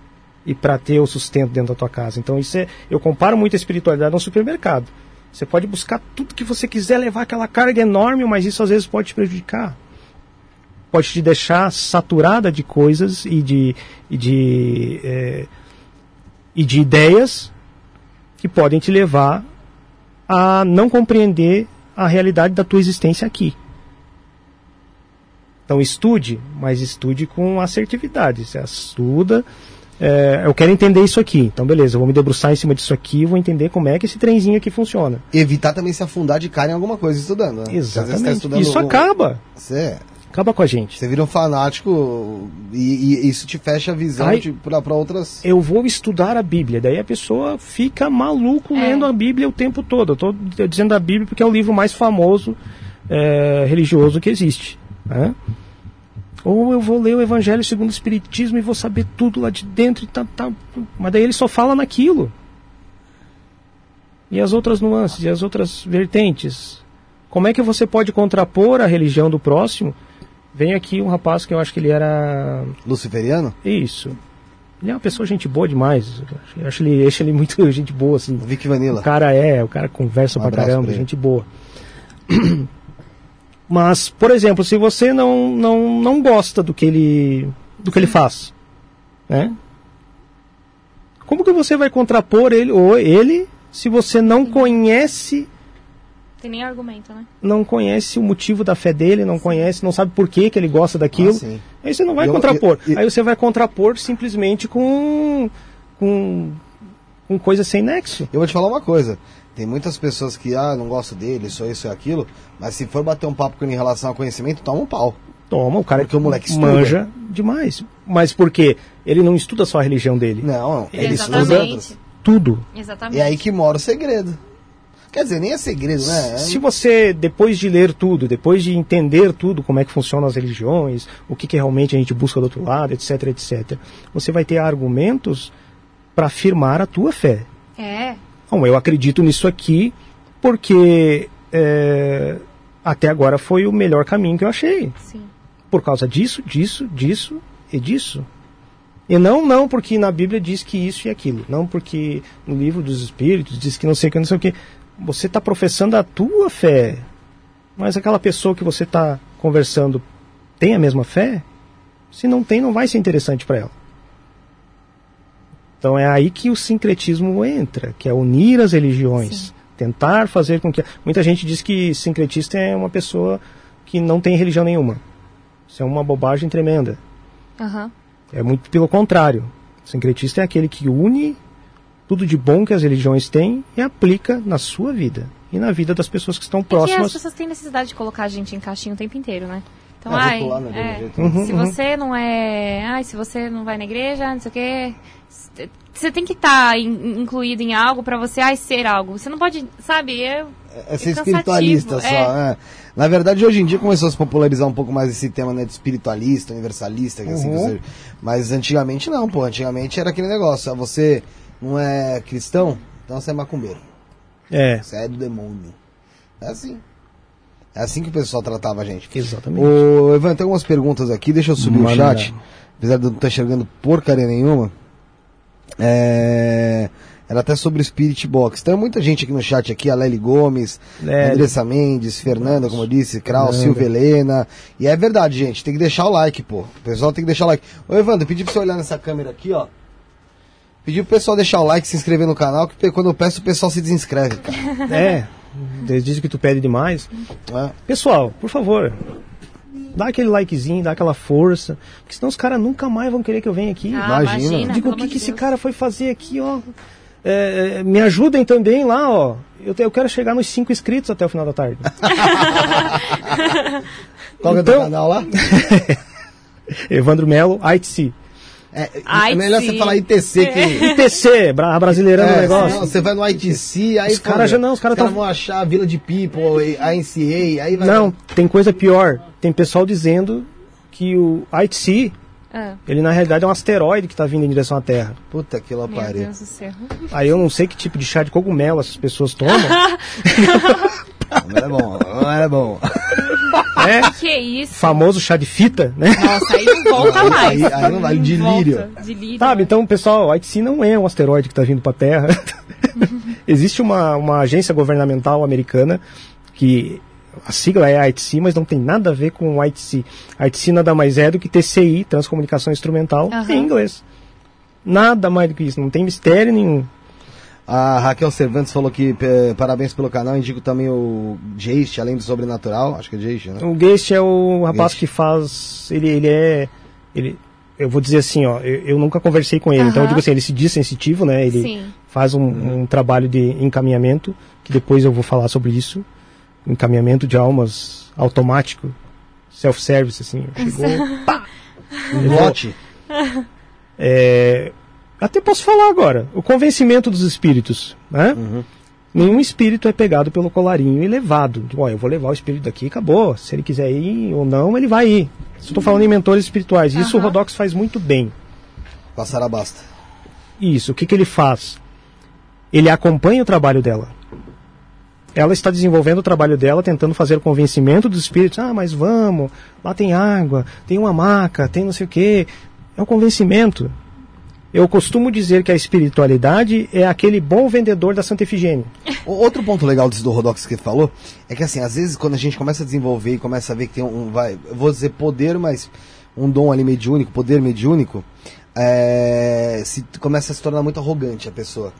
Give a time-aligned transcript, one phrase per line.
[0.49, 2.19] E para ter o sustento dentro da tua casa.
[2.19, 4.87] Então isso é, eu comparo muito a espiritualidade no supermercado.
[5.31, 8.87] Você pode buscar tudo que você quiser, levar aquela carga enorme, mas isso às vezes
[8.87, 9.77] pode te prejudicar.
[10.91, 13.75] Pode te deixar saturada de coisas e de,
[14.09, 15.45] e de, é,
[16.55, 17.51] e de ideias
[18.37, 19.45] que podem te levar
[20.27, 23.55] a não compreender a realidade da tua existência aqui.
[25.63, 28.45] Então estude, mas estude com assertividade.
[28.45, 29.45] Você estuda,
[29.99, 31.39] é, eu quero entender isso aqui.
[31.53, 34.05] Então, beleza, eu vou me debruçar em cima disso aqui, vou entender como é que
[34.05, 35.21] esse trenzinho aqui funciona.
[35.33, 37.67] Evitar também se afundar de cara em alguma coisa estudando.
[37.67, 37.75] Né?
[37.75, 38.23] Exatamente.
[38.23, 39.39] Tá estudando isso acaba.
[39.55, 39.97] Você
[40.31, 40.97] acaba com a gente.
[40.97, 44.29] Você vira um fanático e, e isso te fecha a visão
[44.63, 45.43] para outras.
[45.43, 48.89] Eu vou estudar a Bíblia, daí a pessoa fica maluco é.
[48.89, 50.11] lendo a Bíblia o tempo todo.
[50.11, 50.35] Eu estou
[50.67, 52.55] dizendo a Bíblia porque é o livro mais famoso
[53.09, 54.79] é, religioso que existe.
[55.05, 55.33] Né?
[56.43, 59.65] Ou eu vou ler o Evangelho segundo o Espiritismo e vou saber tudo lá de
[59.65, 60.51] dentro e tá, tá.
[60.97, 62.31] Mas daí ele só fala naquilo.
[64.31, 66.81] E as outras nuances, e as outras vertentes.
[67.29, 69.93] Como é que você pode contrapor a religião do próximo?
[70.53, 72.63] Vem aqui um rapaz que eu acho que ele era.
[72.85, 73.53] Luciferiano?
[73.63, 74.09] Isso.
[74.81, 76.23] Ele é uma pessoa gente boa demais.
[76.57, 78.37] Eu acho ele, acho ele muito gente boa, assim.
[78.37, 79.01] Vic Vanilla.
[79.01, 81.45] O cara é, o cara conversa um pra caramba, gente boa.
[83.69, 88.07] Mas, por exemplo, se você não, não, não gosta do que ele do que ele
[88.07, 88.53] faz,
[89.27, 89.53] né?
[91.25, 95.47] Como que você vai contrapor ele ou ele se você não conhece
[96.41, 97.25] tem nem argumento, né?
[97.41, 100.69] Não conhece o motivo da fé dele, não conhece, não sabe por que, que ele
[100.69, 101.37] gosta daquilo.
[101.43, 102.79] Ah, aí você não vai eu, contrapor.
[102.87, 105.49] Eu, eu, aí você vai contrapor simplesmente com,
[105.99, 106.53] com,
[107.27, 108.27] com coisa sem nexo.
[108.31, 109.19] Eu vou te falar uma coisa.
[109.55, 112.25] Tem muitas pessoas que, ah, não gosto dele, só isso e aquilo,
[112.59, 115.15] mas se for bater um papo com ele em relação ao conhecimento, toma um pau.
[115.49, 116.67] Toma, o cara que o moleque estuda.
[116.67, 117.83] manja demais.
[118.05, 118.77] Mas por quê?
[119.05, 120.43] Ele não estuda só a religião dele.
[120.43, 121.77] Não, ele Exatamente.
[121.77, 122.65] estuda tudo.
[122.75, 123.19] Exatamente.
[123.19, 124.37] É aí que mora o segredo.
[125.11, 126.37] Quer dizer, nem é segredo, né?
[126.37, 130.35] Se você, depois de ler tudo, depois de entender tudo, como é que funcionam as
[130.35, 133.77] religiões, o que, que realmente a gente busca do outro lado, etc, etc,
[134.13, 135.51] você vai ter argumentos
[136.15, 137.43] para afirmar a tua fé.
[137.75, 138.15] É.
[138.49, 139.93] Bom, eu acredito nisso aqui
[140.41, 142.37] porque é,
[142.83, 144.91] até agora foi o melhor caminho que eu achei.
[144.97, 145.23] Sim.
[145.69, 147.41] Por causa disso, disso, disso
[147.71, 148.25] e disso.
[149.07, 151.45] E não, não porque na Bíblia diz que isso e aquilo.
[151.49, 154.39] Não porque no livro dos Espíritos diz que não sei o que, não sei o
[154.39, 154.53] que.
[154.99, 156.97] Você está professando a tua fé.
[157.75, 160.01] Mas aquela pessoa que você está conversando
[160.59, 161.41] tem a mesma fé?
[162.11, 163.78] Se não tem, não vai ser interessante para ela.
[165.79, 169.53] Então é aí que o sincretismo entra, que é unir as religiões, Sim.
[169.77, 173.39] tentar fazer com que muita gente diz que sincretista é uma pessoa
[173.85, 174.97] que não tem religião nenhuma.
[175.67, 176.97] Isso é uma bobagem tremenda.
[177.59, 177.89] Uhum.
[178.33, 179.49] É muito pelo contrário.
[179.85, 181.35] O sincretista é aquele que une
[182.07, 185.93] tudo de bom que as religiões têm e aplica na sua vida e na vida
[185.93, 187.01] das pessoas que estão próximas.
[187.01, 189.63] É as pessoas têm necessidade de colocar a gente em caixinha o tempo inteiro, né?
[189.99, 191.65] Então, é, ai, é, uhum, se uhum.
[191.65, 194.95] você não é, ai, se você não vai na igreja, não sei o quê,
[195.93, 199.17] você tem que estar tá in, incluído em algo para você ai, ser algo.
[199.17, 200.23] Você não pode, sabe?
[200.23, 200.45] É,
[200.87, 202.07] é ser espiritualista só.
[202.07, 202.57] É.
[202.95, 205.65] Na verdade, hoje em dia começou a se popularizar um pouco mais esse tema né,
[205.65, 207.65] de espiritualista, universalista, que assim, uhum.
[207.65, 207.79] assim,
[208.21, 209.43] mas antigamente não, pô.
[209.43, 211.21] Antigamente era aquele negócio, você
[211.61, 213.79] não é cristão, então você é macumbeiro.
[214.49, 214.81] É.
[214.81, 215.73] Você é do demônio.
[216.41, 216.79] É assim.
[217.75, 219.09] É assim que o pessoal tratava a gente.
[219.13, 219.63] Exatamente.
[219.63, 222.33] Ô, Evan, tem algumas perguntas aqui, deixa eu subir Mano, o chat.
[222.77, 224.71] Apesar de eu não estar enxergando porcaria nenhuma.
[225.77, 226.89] É...
[227.29, 228.63] Era até sobre o Spirit Box.
[228.63, 231.33] Tem muita gente aqui no chat aqui, a Lely Gomes, Lely.
[231.33, 234.47] Andressa Mendes, Fernanda, como eu disse, Kraus, Silvia Helena.
[234.79, 236.61] E é verdade, gente, tem que deixar o like, pô.
[236.61, 237.63] O pessoal tem que deixar o like.
[237.87, 239.67] Ô, Evandro, pedi pra você olhar nessa câmera aqui, ó.
[240.83, 243.43] Pedi pro pessoal deixar o like, se inscrever no canal, que quando eu peço o
[243.43, 244.95] pessoal se desinscreve, cara.
[244.95, 245.27] É,
[245.85, 247.09] dizem que tu pede demais.
[247.53, 247.69] É.
[247.87, 248.93] Pessoal, por favor,
[249.95, 253.47] dá aquele likezinho, dá aquela força, porque senão os caras nunca mais vão querer que
[253.47, 253.93] eu venha aqui.
[253.93, 254.53] Ah, imagina.
[254.53, 254.73] imagina.
[254.73, 256.59] Digo, o que, que esse cara foi fazer aqui, ó.
[257.23, 259.35] É, é, me ajudem também lá, ó.
[259.59, 261.77] Eu, eu quero chegar nos 5 inscritos até o final da tarde.
[264.41, 265.23] Qual então, é o então, canal lá?
[266.89, 268.13] Evandro Melo, ITC.
[268.71, 268.89] É,
[269.31, 270.59] é melhor você falar ITC que.
[270.59, 272.79] ITC, bra brasileirando é, o negócio.
[272.79, 274.11] você vai no ITC, aí.
[274.11, 277.63] Os caras já não, os caras cara vão achar a Vila de People, a NCA,
[277.63, 277.87] aí vai.
[277.87, 279.19] Não, tem coisa pior.
[279.41, 280.45] Tem pessoal dizendo
[280.91, 282.11] que o ITC.
[282.51, 282.73] É.
[282.87, 285.15] Ele na realidade é um asteroide que está vindo em direção à Terra.
[285.29, 286.71] Puta que Meu Deus do céu.
[287.11, 289.55] Aí eu não sei que tipo de chá de cogumelo essas pessoas tomam.
[291.47, 292.79] não era bom, não era bom.
[293.87, 294.73] É, Que isso?
[294.73, 296.09] famoso chá de fita, né?
[296.21, 297.63] Nossa, aí não volta mais.
[297.63, 298.87] aí- aí não vai, de volta, lírio.
[299.03, 299.39] de lírio.
[299.39, 302.27] Sabe, então, pessoal, o ITC não é um asteroide que está vindo para a Terra.
[303.47, 305.99] Existe uma, uma agência governamental americana
[306.53, 307.01] que
[307.45, 310.03] a sigla é ITC, mas não tem nada a ver com o ITC.
[310.45, 313.51] ITC nada mais é do que TCI, Transcomunicação Instrumental, Aham.
[313.53, 314.03] em inglês.
[314.85, 316.83] Nada mais do que isso, não tem mistério nenhum.
[317.71, 322.23] A Raquel Cervantes falou que eh, parabéns pelo canal, indico também o Geist, além do
[322.23, 323.63] sobrenatural, acho que é Geist, né?
[323.63, 324.99] O Geist é o rapaz Geist.
[324.99, 325.87] que faz.
[325.91, 326.67] Ele, ele é.
[327.13, 327.37] Ele,
[327.77, 330.31] eu vou dizer assim, ó, eu, eu nunca conversei com ele, então eu digo assim,
[330.31, 331.45] ele se diz sensitivo, né?
[331.45, 331.85] Ele Sim.
[332.07, 336.03] faz um, um trabalho de encaminhamento, que depois eu vou falar sobre isso.
[336.65, 338.91] Encaminhamento de almas automático,
[339.51, 340.47] self-service, assim.
[340.55, 340.89] Chegou.
[341.23, 341.45] pá!
[342.15, 342.75] Um lote.
[344.01, 344.71] É,
[345.25, 346.27] até posso falar agora.
[346.33, 348.35] O convencimento dos espíritos, né?
[349.13, 351.65] Nenhum espírito é pegado pelo colarinho e levado.
[351.75, 353.35] Ó, eu vou levar o espírito daqui e acabou.
[353.35, 355.29] Se ele quiser ir ou não, ele vai ir.
[355.59, 356.93] Estou falando em mentores espirituais.
[356.93, 357.19] Isso o.
[357.19, 358.31] Rodox faz muito bem.
[359.15, 359.81] Passar a basta.
[360.61, 360.91] Isso.
[360.91, 361.79] O que, que ele faz?
[362.71, 364.09] Ele acompanha o trabalho dela.
[365.33, 368.59] Ela está desenvolvendo o trabalho dela, tentando fazer o convencimento dos espíritos.
[368.59, 369.51] Ah, mas vamos,
[369.83, 372.47] lá tem água, tem uma maca, tem não sei o quê.
[372.95, 373.91] É o convencimento.
[374.71, 378.85] Eu costumo dizer que a espiritualidade é aquele bom vendedor da Santa Efigênia.
[379.25, 381.11] Outro ponto legal disso do Rodox que ele falou
[381.49, 383.87] é que assim, às vezes quando a gente começa a desenvolver e começa a ver
[383.87, 385.89] que tem um, vai, vou dizer poder, mas
[386.37, 388.23] um dom ali mediúnico, poder mediúnico,
[388.75, 391.91] é, se começa a se tornar muito arrogante a pessoa.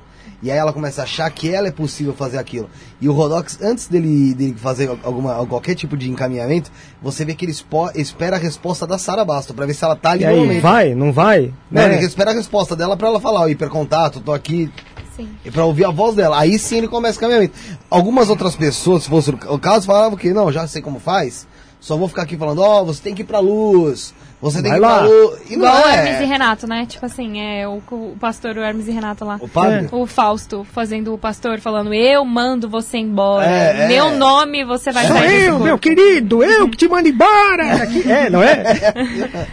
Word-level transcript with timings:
E 0.42 0.50
aí 0.50 0.58
ela 0.58 0.72
começa 0.72 1.02
a 1.02 1.04
achar 1.04 1.30
que 1.30 1.54
ela 1.54 1.68
é 1.68 1.72
possível 1.72 2.14
fazer 2.14 2.38
aquilo. 2.38 2.70
E 3.02 3.10
o 3.10 3.14
Rodox, 3.14 3.60
antes 3.62 3.88
dele, 3.88 4.34
dele 4.34 4.56
fazer 4.58 4.90
alguma, 5.04 5.46
qualquer 5.46 5.76
tipo 5.76 5.98
de 5.98 6.10
encaminhamento, 6.10 6.72
você 7.02 7.26
vê 7.26 7.36
que 7.36 7.44
ele 7.46 7.52
espo- 7.52 7.92
espera 7.96 8.38
a 8.38 8.40
resposta 8.40 8.88
da 8.88 8.98
Sara 8.98 9.26
Basto, 9.26 9.54
pra 9.54 9.66
ver 9.66 9.74
se 9.74 9.84
ela 9.84 9.96
tá 9.96 10.12
ali 10.12 10.24
E 10.24 10.28
no 10.28 10.32
aí, 10.34 10.40
momento. 10.40 10.62
vai, 10.62 10.96
não 10.96 11.12
vai? 11.12 11.54
Não, 11.70 11.88
Né? 11.88 11.96
ele 11.98 12.06
espera 12.06 12.32
a 12.32 12.34
resposta 12.34 12.76
dela 12.76 12.96
pra 12.96 13.08
ela 13.10 13.20
falar, 13.20 13.42
ó, 13.42 13.48
hipercontato, 13.50 14.22
tô 14.22 14.32
aqui, 14.32 14.72
Sim. 15.16 15.28
e 15.44 15.52
pra 15.52 15.66
ouvir 15.66 15.84
a 15.86 15.92
voz 15.92 16.16
dela. 16.16 16.40
Aí 16.40 16.58
sim 16.58 16.78
ele 16.78 16.88
começa 16.88 17.18
o 17.18 17.22
caminhamento. 17.22 17.54
Algumas 17.90 18.30
outras 18.30 18.56
pessoas, 18.56 19.04
se 19.04 19.10
fosse 19.10 19.30
o 19.32 19.60
caso, 19.60 19.86
falavam 19.86 20.18
que 20.18 20.32
não, 20.34 20.50
já 20.52 20.66
sei 20.68 20.82
como 20.82 21.00
faz. 21.00 21.46
Só 21.80 21.96
vou 21.96 22.08
ficar 22.08 22.24
aqui 22.24 22.36
falando, 22.36 22.62
ó, 22.62 22.84
você 22.84 23.02
tem 23.02 23.16
que 23.16 23.22
ir 23.22 23.26
pra 23.26 23.40
luz. 23.40 24.14
Você 24.42 24.62
tem 24.62 24.72
Vai 24.72 24.80
que 24.80 24.86
ir 24.86 24.88
pra 24.88 24.98
lá. 24.98 25.06
luz. 25.06 25.40
E 25.50 25.56
não 25.56 25.66
Igual 25.66 25.84
o 25.84 25.88
Hermes 25.90 26.20
e 26.20 26.24
é. 26.24 26.26
Renato, 26.26 26.68
né? 26.68 26.86
Tipo 26.86 27.06
assim, 27.06 27.42
é 27.42 27.68
o, 27.68 27.82
o 27.92 28.16
pastor 28.20 28.58
o 28.58 28.62
Hermes 28.62 28.88
e 28.88 28.92
Renato 28.92 29.24
lá. 29.26 29.38
O 29.40 29.48
padre? 29.48 29.88
O 29.92 30.06
Fausto 30.06 30.66
fazendo 30.74 31.14
o 31.14 31.18
pastor 31.18 31.60
falando, 31.60 31.94
eu 31.94 32.24
mando 32.26 32.70
você 32.70 32.98
embora. 32.98 33.46
É, 33.46 33.84
é. 33.84 33.88
Meu 33.88 34.12
nome 34.12 34.64
você 34.66 34.92
vai 34.92 35.08
Sou 35.08 35.16
sair 35.16 35.44
eu, 35.44 35.52
corpo." 35.52 35.66
meu 35.66 35.78
querido, 35.78 36.44
eu 36.44 36.70
que 36.70 36.78
te 36.78 36.88
mando 36.88 37.08
embora. 37.08 37.88
É, 38.10 38.30
não 38.30 38.42
é? 38.42 39.48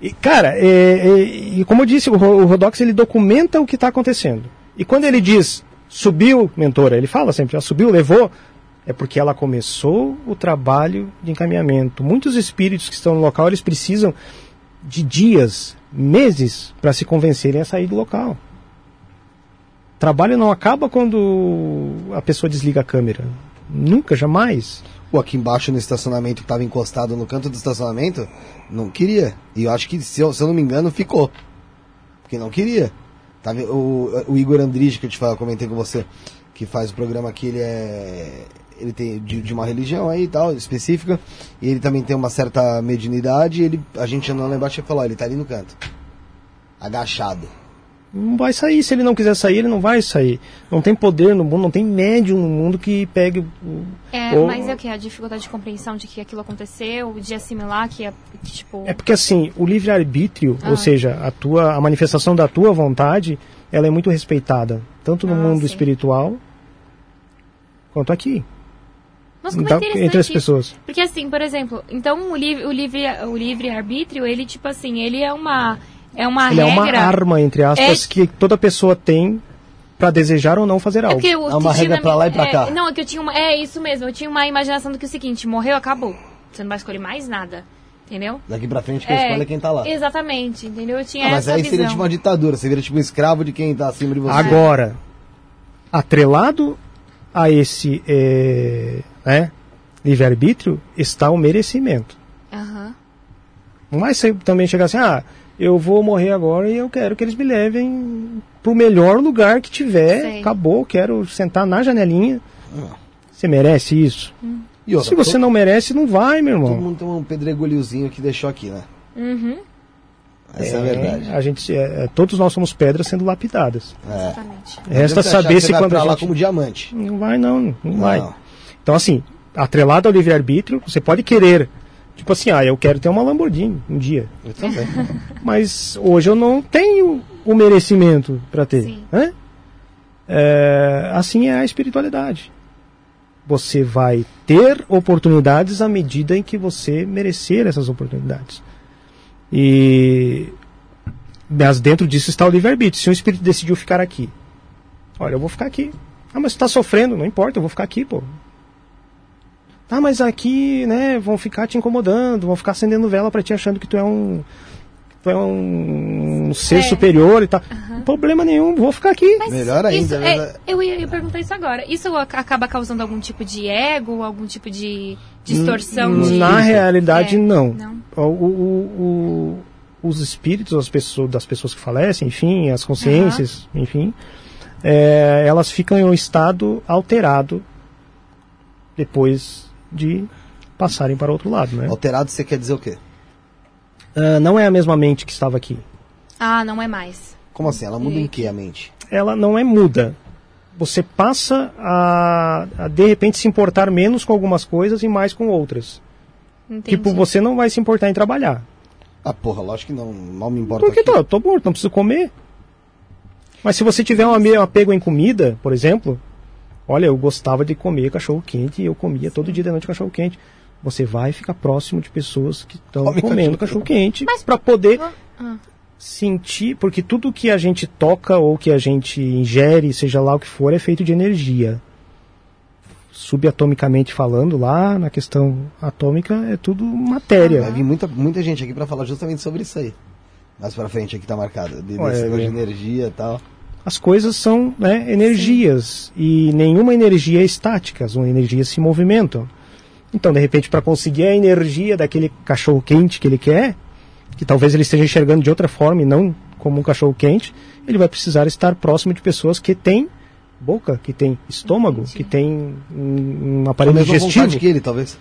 E, 0.00 0.12
cara, 0.12 0.54
é, 0.56 0.66
é, 0.66 1.18
e 1.58 1.64
como 1.64 1.82
eu 1.82 1.86
disse, 1.86 2.08
o, 2.08 2.14
o 2.14 2.46
Rodox 2.46 2.80
ele 2.80 2.92
documenta 2.92 3.60
o 3.60 3.66
que 3.66 3.74
está 3.74 3.88
acontecendo. 3.88 4.44
E 4.76 4.84
quando 4.84 5.04
ele 5.04 5.20
diz 5.20 5.62
subiu, 5.90 6.50
mentora, 6.56 6.96
ele 6.96 7.06
fala 7.06 7.32
sempre, 7.32 7.52
já 7.52 7.60
subiu, 7.60 7.90
levou, 7.90 8.30
é 8.86 8.92
porque 8.92 9.20
ela 9.20 9.34
começou 9.34 10.16
o 10.26 10.34
trabalho 10.34 11.12
de 11.22 11.30
encaminhamento. 11.30 12.02
Muitos 12.02 12.36
espíritos 12.36 12.88
que 12.88 12.94
estão 12.94 13.14
no 13.14 13.20
local, 13.20 13.48
eles 13.48 13.60
precisam 13.60 14.14
de 14.82 15.02
dias, 15.02 15.76
meses, 15.92 16.74
para 16.80 16.92
se 16.92 17.04
convencerem 17.04 17.60
a 17.60 17.64
sair 17.64 17.86
do 17.86 17.94
local. 17.96 18.36
Trabalho 19.98 20.38
não 20.38 20.50
acaba 20.50 20.88
quando 20.88 21.90
a 22.14 22.22
pessoa 22.22 22.48
desliga 22.48 22.80
a 22.80 22.84
câmera. 22.84 23.26
Nunca, 23.68 24.16
jamais. 24.16 24.82
Pô, 25.10 25.18
aqui 25.18 25.36
embaixo 25.36 25.70
no 25.70 25.78
estacionamento 25.78 26.42
que 26.42 26.48
tava 26.48 26.64
encostado 26.64 27.16
no 27.16 27.26
canto 27.26 27.50
do 27.50 27.56
estacionamento, 27.56 28.26
não 28.70 28.88
queria. 28.88 29.34
E 29.54 29.64
eu 29.64 29.70
acho 29.70 29.88
que, 29.88 30.00
se 30.00 30.20
eu, 30.20 30.32
se 30.32 30.42
eu 30.42 30.46
não 30.46 30.54
me 30.54 30.62
engano, 30.62 30.90
ficou. 30.90 31.30
Porque 32.22 32.38
não 32.38 32.48
queria. 32.48 32.90
Tava, 33.42 33.60
o, 33.62 34.24
o 34.28 34.38
Igor 34.38 34.60
Andrige, 34.60 34.98
que 34.98 35.06
eu 35.06 35.10
te 35.10 35.20
eu 35.20 35.36
comentei 35.36 35.68
com 35.68 35.74
você, 35.74 36.06
que 36.54 36.64
faz 36.64 36.90
o 36.90 36.94
programa 36.94 37.28
aqui, 37.28 37.48
ele 37.48 37.58
é. 37.58 38.46
Ele 38.80 38.92
tem 38.92 39.18
de, 39.20 39.42
de 39.42 39.52
uma 39.52 39.66
religião 39.66 40.08
aí 40.08 40.22
e 40.24 40.28
tal, 40.28 40.52
específica. 40.54 41.20
E 41.60 41.68
ele 41.68 41.80
também 41.80 42.02
tem 42.02 42.16
uma 42.16 42.30
certa 42.30 42.80
mediunidade. 42.82 43.62
E 43.62 43.64
ele, 43.66 43.80
a 43.96 44.06
gente 44.06 44.30
andando 44.32 44.50
lá 44.50 44.56
embaixo 44.56 44.80
e 44.80 44.82
falou: 44.82 45.02
ó, 45.02 45.06
ele 45.06 45.14
tá 45.16 45.24
ali 45.26 45.36
no 45.36 45.44
canto. 45.44 45.76
Agachado. 46.80 47.46
Não 48.12 48.36
vai 48.36 48.52
sair. 48.52 48.82
Se 48.82 48.92
ele 48.92 49.04
não 49.04 49.14
quiser 49.14 49.36
sair, 49.36 49.58
ele 49.58 49.68
não 49.68 49.80
vai 49.80 50.02
sair. 50.02 50.40
Não 50.68 50.82
tem 50.82 50.96
poder 50.96 51.32
no 51.32 51.44
mundo, 51.44 51.62
não 51.62 51.70
tem 51.70 51.84
médium 51.84 52.38
no 52.38 52.48
mundo 52.48 52.76
que 52.78 53.06
pegue. 53.06 53.38
o- 53.38 53.84
É, 54.10 54.36
Ou- 54.36 54.48
mas 54.48 54.66
é 54.68 54.74
o 54.74 54.76
que? 54.76 54.88
A 54.88 54.96
dificuldade 54.96 55.42
de 55.42 55.48
compreensão 55.48 55.96
de 55.96 56.08
que 56.08 56.20
aquilo 56.20 56.40
aconteceu, 56.40 57.14
de 57.20 57.34
assimilar 57.34 57.88
que, 57.88 58.04
é, 58.04 58.12
que 58.42 58.50
tipo... 58.50 58.82
É 58.84 58.92
porque 58.94 59.12
assim, 59.12 59.52
o 59.56 59.64
livre-arbítrio, 59.64 60.58
Ah. 60.62 60.70
ou 60.70 60.76
seja, 60.76 61.20
a, 61.22 61.30
tua, 61.30 61.74
a 61.74 61.80
manifestação 61.80 62.34
da 62.34 62.48
tua 62.48 62.72
vontade, 62.72 63.38
ela 63.70 63.86
é 63.86 63.90
muito 63.90 64.10
respeitada. 64.10 64.82
Tanto 65.04 65.24
no 65.28 65.34
Ah, 65.34 65.36
mundo 65.36 65.60
sim. 65.60 65.66
espiritual 65.66 66.34
quanto 67.92 68.12
aqui. 68.12 68.42
Nossa, 69.42 69.56
como 69.56 69.66
é 69.66 69.70
Então, 69.70 69.78
interessante 69.78 70.04
entre 70.06 70.18
as 70.20 70.28
pessoas. 70.28 70.76
Porque 70.84 71.00
assim, 71.00 71.30
por 71.30 71.40
exemplo, 71.40 71.82
então 71.88 72.30
o 72.32 72.36
livre, 72.36 72.66
o 72.66 72.72
livre, 72.72 73.02
o 73.26 73.36
livre 73.36 73.70
arbítrio, 73.70 74.26
ele 74.26 74.44
tipo 74.44 74.68
assim, 74.68 75.00
ele 75.00 75.22
é 75.22 75.32
uma 75.32 75.78
é 76.14 76.26
uma 76.28 76.50
Ele 76.50 76.60
é 76.60 76.64
regra. 76.64 76.82
uma 76.82 76.98
arma, 76.98 77.40
entre 77.40 77.62
aspas, 77.62 78.04
É- 78.04 78.08
que 78.08 78.26
toda 78.26 78.58
pessoa 78.58 78.94
tem 78.96 79.40
para 79.98 80.10
desejar 80.10 80.58
ou 80.58 80.66
não 80.66 80.78
fazer 80.78 81.04
É 81.04 81.06
algo. 81.06 81.16
porque 81.20 81.28
eu 81.34 81.48
É 81.48 81.54
uma 81.54 81.72
regra 81.72 81.96
na 81.96 82.02
pra 82.02 82.14
lá 82.14 82.26
e 82.26 82.30
minha- 82.30 82.42
pra 82.42 82.52
cá. 82.52 82.66
é, 82.68 82.70
não, 82.70 82.88
é 82.88 82.92
que 82.92 83.00
eu 83.00 83.04
tinha 83.04 83.22
uma, 83.22 83.32
é 83.34 83.56
isso 83.56 83.80
mesmo, 83.80 84.08
eu 84.08 84.12
tinha 84.12 84.28
uma 84.28 84.46
imaginação 84.46 84.90
do 84.92 84.98
que 84.98 85.04
é 85.04 85.08
o 85.08 85.10
seguinte, 85.10 85.46
morreu, 85.46 85.76
acabou. 85.76 86.14
Você 86.52 86.62
não 86.62 86.68
vai 86.68 86.78
escolher 86.78 86.98
mais 86.98 87.28
nada. 87.28 87.64
Entendeu? 88.06 88.40
Daqui 88.48 88.66
pra 88.66 88.82
frente 88.82 89.06
quem 89.06 89.14
escolhe 89.14 89.42
é 89.42 89.44
quem 89.44 89.60
tá 89.60 89.70
lá. 89.70 89.88
Exatamente, 89.88 90.66
entendeu? 90.66 90.98
Eu 90.98 91.04
tinha 91.04 91.28
Ah, 91.28 91.30
mas 91.30 91.46
essa 91.46 91.52
aí 91.56 91.62
visão. 91.62 91.70
seria 91.70 91.86
tipo 91.90 92.02
uma 92.02 92.08
ditadura, 92.08 92.56
você 92.56 92.68
vira 92.68 92.82
tipo 92.82 92.96
um 92.96 93.00
escravo 93.00 93.44
de 93.44 93.52
quem 93.52 93.72
tá 93.72 93.86
acima 93.88 94.12
de 94.14 94.18
você. 94.18 94.36
Agora, 94.36 94.96
atrelado 95.92 96.76
a 97.32 97.50
esse 97.50 98.02
é, 98.08 98.98
né, 99.24 99.50
livre-arbítrio 100.04 100.80
está 100.96 101.30
o 101.30 101.36
merecimento. 101.36 102.16
Não 103.90 103.98
vai 104.00 104.14
ser 104.14 104.34
também 104.36 104.66
chegar 104.66 104.84
assim, 104.84 104.98
ah, 104.98 105.24
eu 105.58 105.76
vou 105.76 106.02
morrer 106.02 106.30
agora 106.30 106.70
e 106.70 106.76
eu 106.76 106.88
quero 106.88 107.16
que 107.16 107.24
eles 107.24 107.34
me 107.34 107.44
levem 107.44 108.40
pro 108.62 108.74
melhor 108.74 109.18
lugar 109.18 109.60
que 109.60 109.70
tiver. 109.70 110.20
Sei. 110.22 110.40
Acabou, 110.40 110.84
quero 110.84 111.26
sentar 111.26 111.66
na 111.66 111.82
janelinha. 111.82 112.40
Você 113.32 113.48
merece 113.48 114.00
isso? 114.00 114.32
E 114.86 114.94
outra, 114.94 115.08
Se 115.10 115.14
você 115.16 115.32
todo, 115.32 115.40
não 115.42 115.50
merece, 115.50 115.92
não 115.92 116.06
vai, 116.06 116.40
meu 116.40 116.58
todo 116.58 116.66
irmão. 116.68 116.80
mundo 116.80 116.98
tem 116.98 117.08
um 117.08 117.24
pedregulhozinho 117.24 118.08
que 118.10 118.20
deixou 118.20 118.48
aqui, 118.48 118.70
né? 118.70 118.82
Uhum. 119.16 119.58
Essa 120.54 120.76
é, 120.76 120.78
a 120.78 120.82
verdade. 120.82 121.30
A 121.32 121.40
gente, 121.40 121.74
é, 121.74 122.04
é, 122.04 122.08
todos 122.14 122.38
nós 122.38 122.52
somos 122.52 122.72
pedras 122.72 123.06
sendo 123.06 123.24
lapidadas. 123.24 123.94
É. 124.08 124.14
Exatamente. 124.14 124.80
Resta 124.88 125.22
saber 125.22 125.60
se 125.60 125.66
você 125.66 125.72
vai 125.72 125.80
quando 125.82 125.96
a 125.96 126.04
lá 126.04 126.12
gente... 126.12 126.20
como 126.20 126.34
diamante. 126.34 126.94
Não 126.94 127.18
vai, 127.18 127.38
não, 127.38 127.60
não 127.60 127.76
Não. 127.84 127.98
vai. 127.98 128.28
Então, 128.82 128.94
assim, 128.94 129.22
atrelado 129.54 130.08
ao 130.08 130.12
livre-arbítrio, 130.12 130.82
você 130.86 131.00
pode 131.00 131.22
querer. 131.22 131.68
Tipo 132.16 132.32
assim, 132.32 132.50
ah, 132.50 132.64
eu 132.64 132.76
quero 132.76 132.98
ter 132.98 133.08
uma 133.08 133.22
Lamborghini 133.22 133.82
um 133.88 133.98
dia. 133.98 134.28
Eu 134.44 134.52
também. 134.52 134.86
Mas 135.42 135.96
hoje 135.96 136.28
eu 136.28 136.34
não 136.34 136.60
tenho 136.60 137.22
o 137.44 137.54
merecimento 137.54 138.40
para 138.50 138.66
ter. 138.66 138.82
Sim. 138.82 139.04
né? 139.10 139.32
É, 140.28 141.10
assim 141.12 141.48
é 141.48 141.58
a 141.58 141.64
espiritualidade. 141.64 142.52
Você 143.46 143.82
vai 143.82 144.24
ter 144.46 144.84
oportunidades 144.88 145.82
à 145.82 145.88
medida 145.88 146.36
em 146.36 146.42
que 146.42 146.56
você 146.56 147.04
merecer 147.04 147.66
essas 147.66 147.88
oportunidades. 147.88 148.62
E 149.52 150.52
mas 151.48 151.80
dentro 151.80 152.06
disso 152.06 152.30
está 152.30 152.46
o 152.46 152.50
livre-arbítrio. 152.50 153.02
Se 153.02 153.10
um 153.10 153.12
espírito 153.12 153.42
decidiu 153.42 153.74
ficar 153.74 154.00
aqui, 154.00 154.30
olha, 155.18 155.34
eu 155.34 155.40
vou 155.40 155.48
ficar 155.48 155.66
aqui. 155.66 155.90
Ah, 156.32 156.38
mas 156.38 156.52
você 156.52 156.56
está 156.56 156.68
sofrendo, 156.68 157.16
não 157.16 157.26
importa, 157.26 157.58
eu 157.58 157.62
vou 157.62 157.68
ficar 157.68 157.82
aqui, 157.82 158.04
pô. 158.04 158.22
Ah, 159.90 160.00
mas 160.00 160.20
aqui, 160.20 160.86
né, 160.86 161.18
vão 161.18 161.36
ficar 161.36 161.66
te 161.66 161.76
incomodando, 161.76 162.46
vão 162.46 162.54
ficar 162.56 162.72
acendendo 162.72 163.08
vela 163.08 163.30
para 163.30 163.42
ti 163.42 163.52
achando 163.52 163.80
que 163.80 163.86
tu 163.88 163.96
é 163.96 164.04
um 164.04 164.42
tu 165.22 165.28
é 165.28 165.36
um 165.36 166.50
ser 166.54 166.76
É. 166.78 166.82
superior 166.82 167.42
e 167.42 167.46
tal. 167.46 167.60
Problema 168.06 168.42
nenhum, 168.44 168.74
vou 168.74 168.90
ficar 168.90 169.10
aqui. 169.10 169.36
Mas 169.36 169.52
Melhor 169.52 169.84
ainda, 169.84 170.14
isso 170.16 170.18
né? 170.18 170.34
é- 170.38 170.54
eu 170.66 170.82
ia, 170.82 170.96
ia 170.98 171.06
perguntar 171.08 171.38
isso 171.40 171.52
agora. 171.52 171.84
Isso 171.86 172.16
ac- 172.16 172.36
acaba 172.36 172.66
causando 172.66 173.02
algum 173.02 173.20
tipo 173.20 173.44
de 173.44 173.68
ego, 173.68 174.22
algum 174.22 174.46
tipo 174.46 174.70
de 174.70 175.18
distorção 175.44 176.22
de. 176.22 176.38
Na 176.38 176.60
realidade, 176.60 177.36
É, 177.36 177.38
não. 177.38 177.74
não. 177.74 177.96
O- 178.16 178.22
o- 178.22 179.58
o- 180.02 180.08
os 180.08 180.20
espíritos 180.20 180.72
das 180.74 180.88
pessoas, 180.88 181.28
das 181.30 181.44
pessoas 181.44 181.74
que 181.74 181.80
falecem, 181.80 182.28
enfim, 182.28 182.70
as 182.70 182.82
consciências, 182.84 183.68
enfim, 183.74 184.14
é, 184.82 185.44
elas 185.46 185.70
ficam 185.70 185.98
em 185.98 186.04
um 186.04 186.14
estado 186.14 186.82
alterado 186.88 187.62
depois 188.96 189.69
de 189.92 190.24
passarem 190.78 191.16
para 191.16 191.30
outro 191.32 191.50
lado, 191.50 191.76
né? 191.76 191.86
Alterado 191.88 192.30
você 192.30 192.42
quer 192.44 192.58
dizer 192.58 192.72
o 192.72 192.78
quê? 192.78 192.96
Ah, 194.16 194.40
não 194.40 194.58
é 194.58 194.66
a 194.66 194.70
mesma 194.70 194.96
mente 194.96 195.24
que 195.26 195.32
estava 195.32 195.56
aqui. 195.56 195.78
Ah, 196.38 196.64
não 196.64 196.80
é 196.80 196.88
mais. 196.88 197.36
Como 197.52 197.68
assim? 197.68 197.84
Ela 197.84 197.98
muda 197.98 198.16
em 198.16 198.24
E- 198.24 198.28
que 198.28 198.46
a 198.46 198.52
mente? 198.52 198.92
Ela 199.10 199.36
não 199.36 199.58
é 199.58 199.64
muda. 199.64 200.14
Você 200.78 201.02
passa 201.02 201.72
a, 201.78 202.66
a, 202.78 202.88
de 202.88 203.06
repente 203.06 203.36
se 203.36 203.46
importar 203.46 203.90
menos 203.90 204.24
com 204.24 204.32
algumas 204.32 204.64
coisas 204.64 205.02
e 205.02 205.08
mais 205.08 205.32
com 205.32 205.48
outras. 205.48 206.00
Entendi. 206.68 206.96
Tipo, 206.96 207.12
você 207.12 207.40
não 207.40 207.56
vai 207.56 207.68
se 207.68 207.78
importar 207.80 208.08
em 208.08 208.14
trabalhar. 208.14 208.62
Ah, 209.24 209.34
porra, 209.34 209.60
lógico 209.60 209.92
que 209.92 209.98
não. 209.98 210.12
Mal 210.12 210.50
me 210.50 210.60
importa. 210.60 210.86
Porque 210.86 211.00
aqui. 211.00 211.10
tô, 211.10 211.16
eu 211.18 211.24
tô 211.24 211.40
morto, 211.40 211.64
não 211.66 211.72
preciso 211.72 211.90
comer. 211.90 212.30
Mas 213.62 213.76
se 213.76 213.84
você 213.84 214.02
tiver 214.02 214.26
um 214.26 214.30
um 214.34 214.62
apego 214.62 214.92
em 214.92 214.98
comida, 215.00 215.58
por 215.62 215.72
exemplo, 215.72 216.18
olha, 216.90 217.06
eu 217.06 217.16
gostava 217.16 217.64
de 217.64 217.74
comer 217.74 218.10
cachorro 218.10 218.42
quente 218.44 218.82
e 218.82 218.86
eu 218.86 218.94
comia 218.94 219.30
todo 219.30 219.52
dia 219.52 219.62
de 219.62 219.70
noite 219.70 219.86
cachorro 219.86 220.10
quente. 220.10 220.38
Você 220.82 221.04
vai 221.04 221.30
ficar 221.30 221.54
próximo 221.54 222.00
de 222.00 222.10
pessoas 222.10 222.64
que 222.64 222.76
estão 222.76 223.04
Come 223.04 223.20
comendo 223.20 223.56
cachorro 223.56 223.80
cachorro 223.80 223.84
quente 223.84 224.24
Mas- 224.24 224.42
para 224.42 224.58
poder 224.58 225.00
Ah, 225.38 225.56
sentir, 225.98 226.74
porque 226.76 227.02
tudo 227.02 227.32
que 227.32 227.50
a 227.50 227.58
gente 227.58 227.86
toca 227.86 228.38
ou 228.38 228.58
que 228.58 228.72
a 228.72 228.78
gente 228.78 229.22
ingere, 229.22 229.92
seja 229.92 230.20
lá 230.20 230.34
o 230.34 230.40
que 230.40 230.46
for, 230.46 230.72
é 230.72 230.78
feito 230.78 231.04
de 231.04 231.12
energia. 231.12 231.80
Subatomicamente 233.12 234.12
falando, 234.14 234.56
lá 234.56 234.98
na 234.98 235.10
questão 235.10 235.70
atômica, 235.80 236.34
é 236.50 236.56
tudo 236.56 236.84
matéria. 236.84 237.62
Vai 237.62 237.72
vir 237.72 237.84
muita, 237.84 238.06
muita 238.06 238.42
gente 238.42 238.64
aqui 238.64 238.72
pra 238.72 238.86
falar 238.86 239.04
justamente 239.04 239.42
sobre 239.42 239.62
isso 239.62 239.78
aí. 239.78 239.92
Mais 240.58 240.74
pra 240.74 240.88
frente 240.88 241.16
aqui 241.16 241.26
tá 241.26 241.36
marcado. 241.36 241.82
De, 241.82 241.96
desse 241.98 242.30
de 242.30 242.40
é. 242.42 242.44
energia 242.44 243.06
e 243.06 243.10
tal. 243.10 243.40
As 243.84 243.96
coisas 243.96 244.36
são 244.36 244.74
né, 244.78 245.10
energias 245.10 246.12
e 246.16 246.52
nenhuma 246.52 246.92
energia 246.92 247.40
é 247.40 247.44
estática, 247.44 248.04
as 248.04 248.14
energias 248.14 248.68
se 248.68 248.80
movimentam. 248.80 249.48
Então, 250.12 250.32
de 250.32 250.40
repente, 250.40 250.68
para 250.68 250.82
conseguir 250.82 251.24
a 251.24 251.36
energia 251.36 251.96
daquele 251.96 252.30
cachorro 252.44 252.82
quente 252.82 253.18
que 253.20 253.26
ele 253.26 253.38
quer, 253.38 253.74
que 254.36 254.44
talvez 254.44 254.74
ele 254.74 254.82
esteja 254.82 255.04
enxergando 255.04 255.42
de 255.42 255.50
outra 255.50 255.68
forma 255.68 256.02
e 256.02 256.04
não 256.04 256.34
como 256.58 256.80
um 256.80 256.82
cachorro 256.82 257.14
quente, 257.14 257.54
ele 257.86 257.96
vai 257.96 258.08
precisar 258.08 258.46
estar 258.46 258.74
próximo 258.74 259.14
de 259.14 259.22
pessoas 259.22 259.58
que 259.58 259.74
têm 259.74 260.08
boca, 260.60 261.00
que 261.02 261.12
têm 261.12 261.38
estômago, 261.48 262.02
Entendi. 262.02 262.16
que 262.16 262.24
têm 262.24 262.74
um, 262.94 263.64
um 263.64 263.70
aparelho 263.70 263.96
digestivo 263.98 264.44
vontade 264.44 264.58
que 264.58 264.66
ele, 264.66 264.80
talvez. 264.80 265.18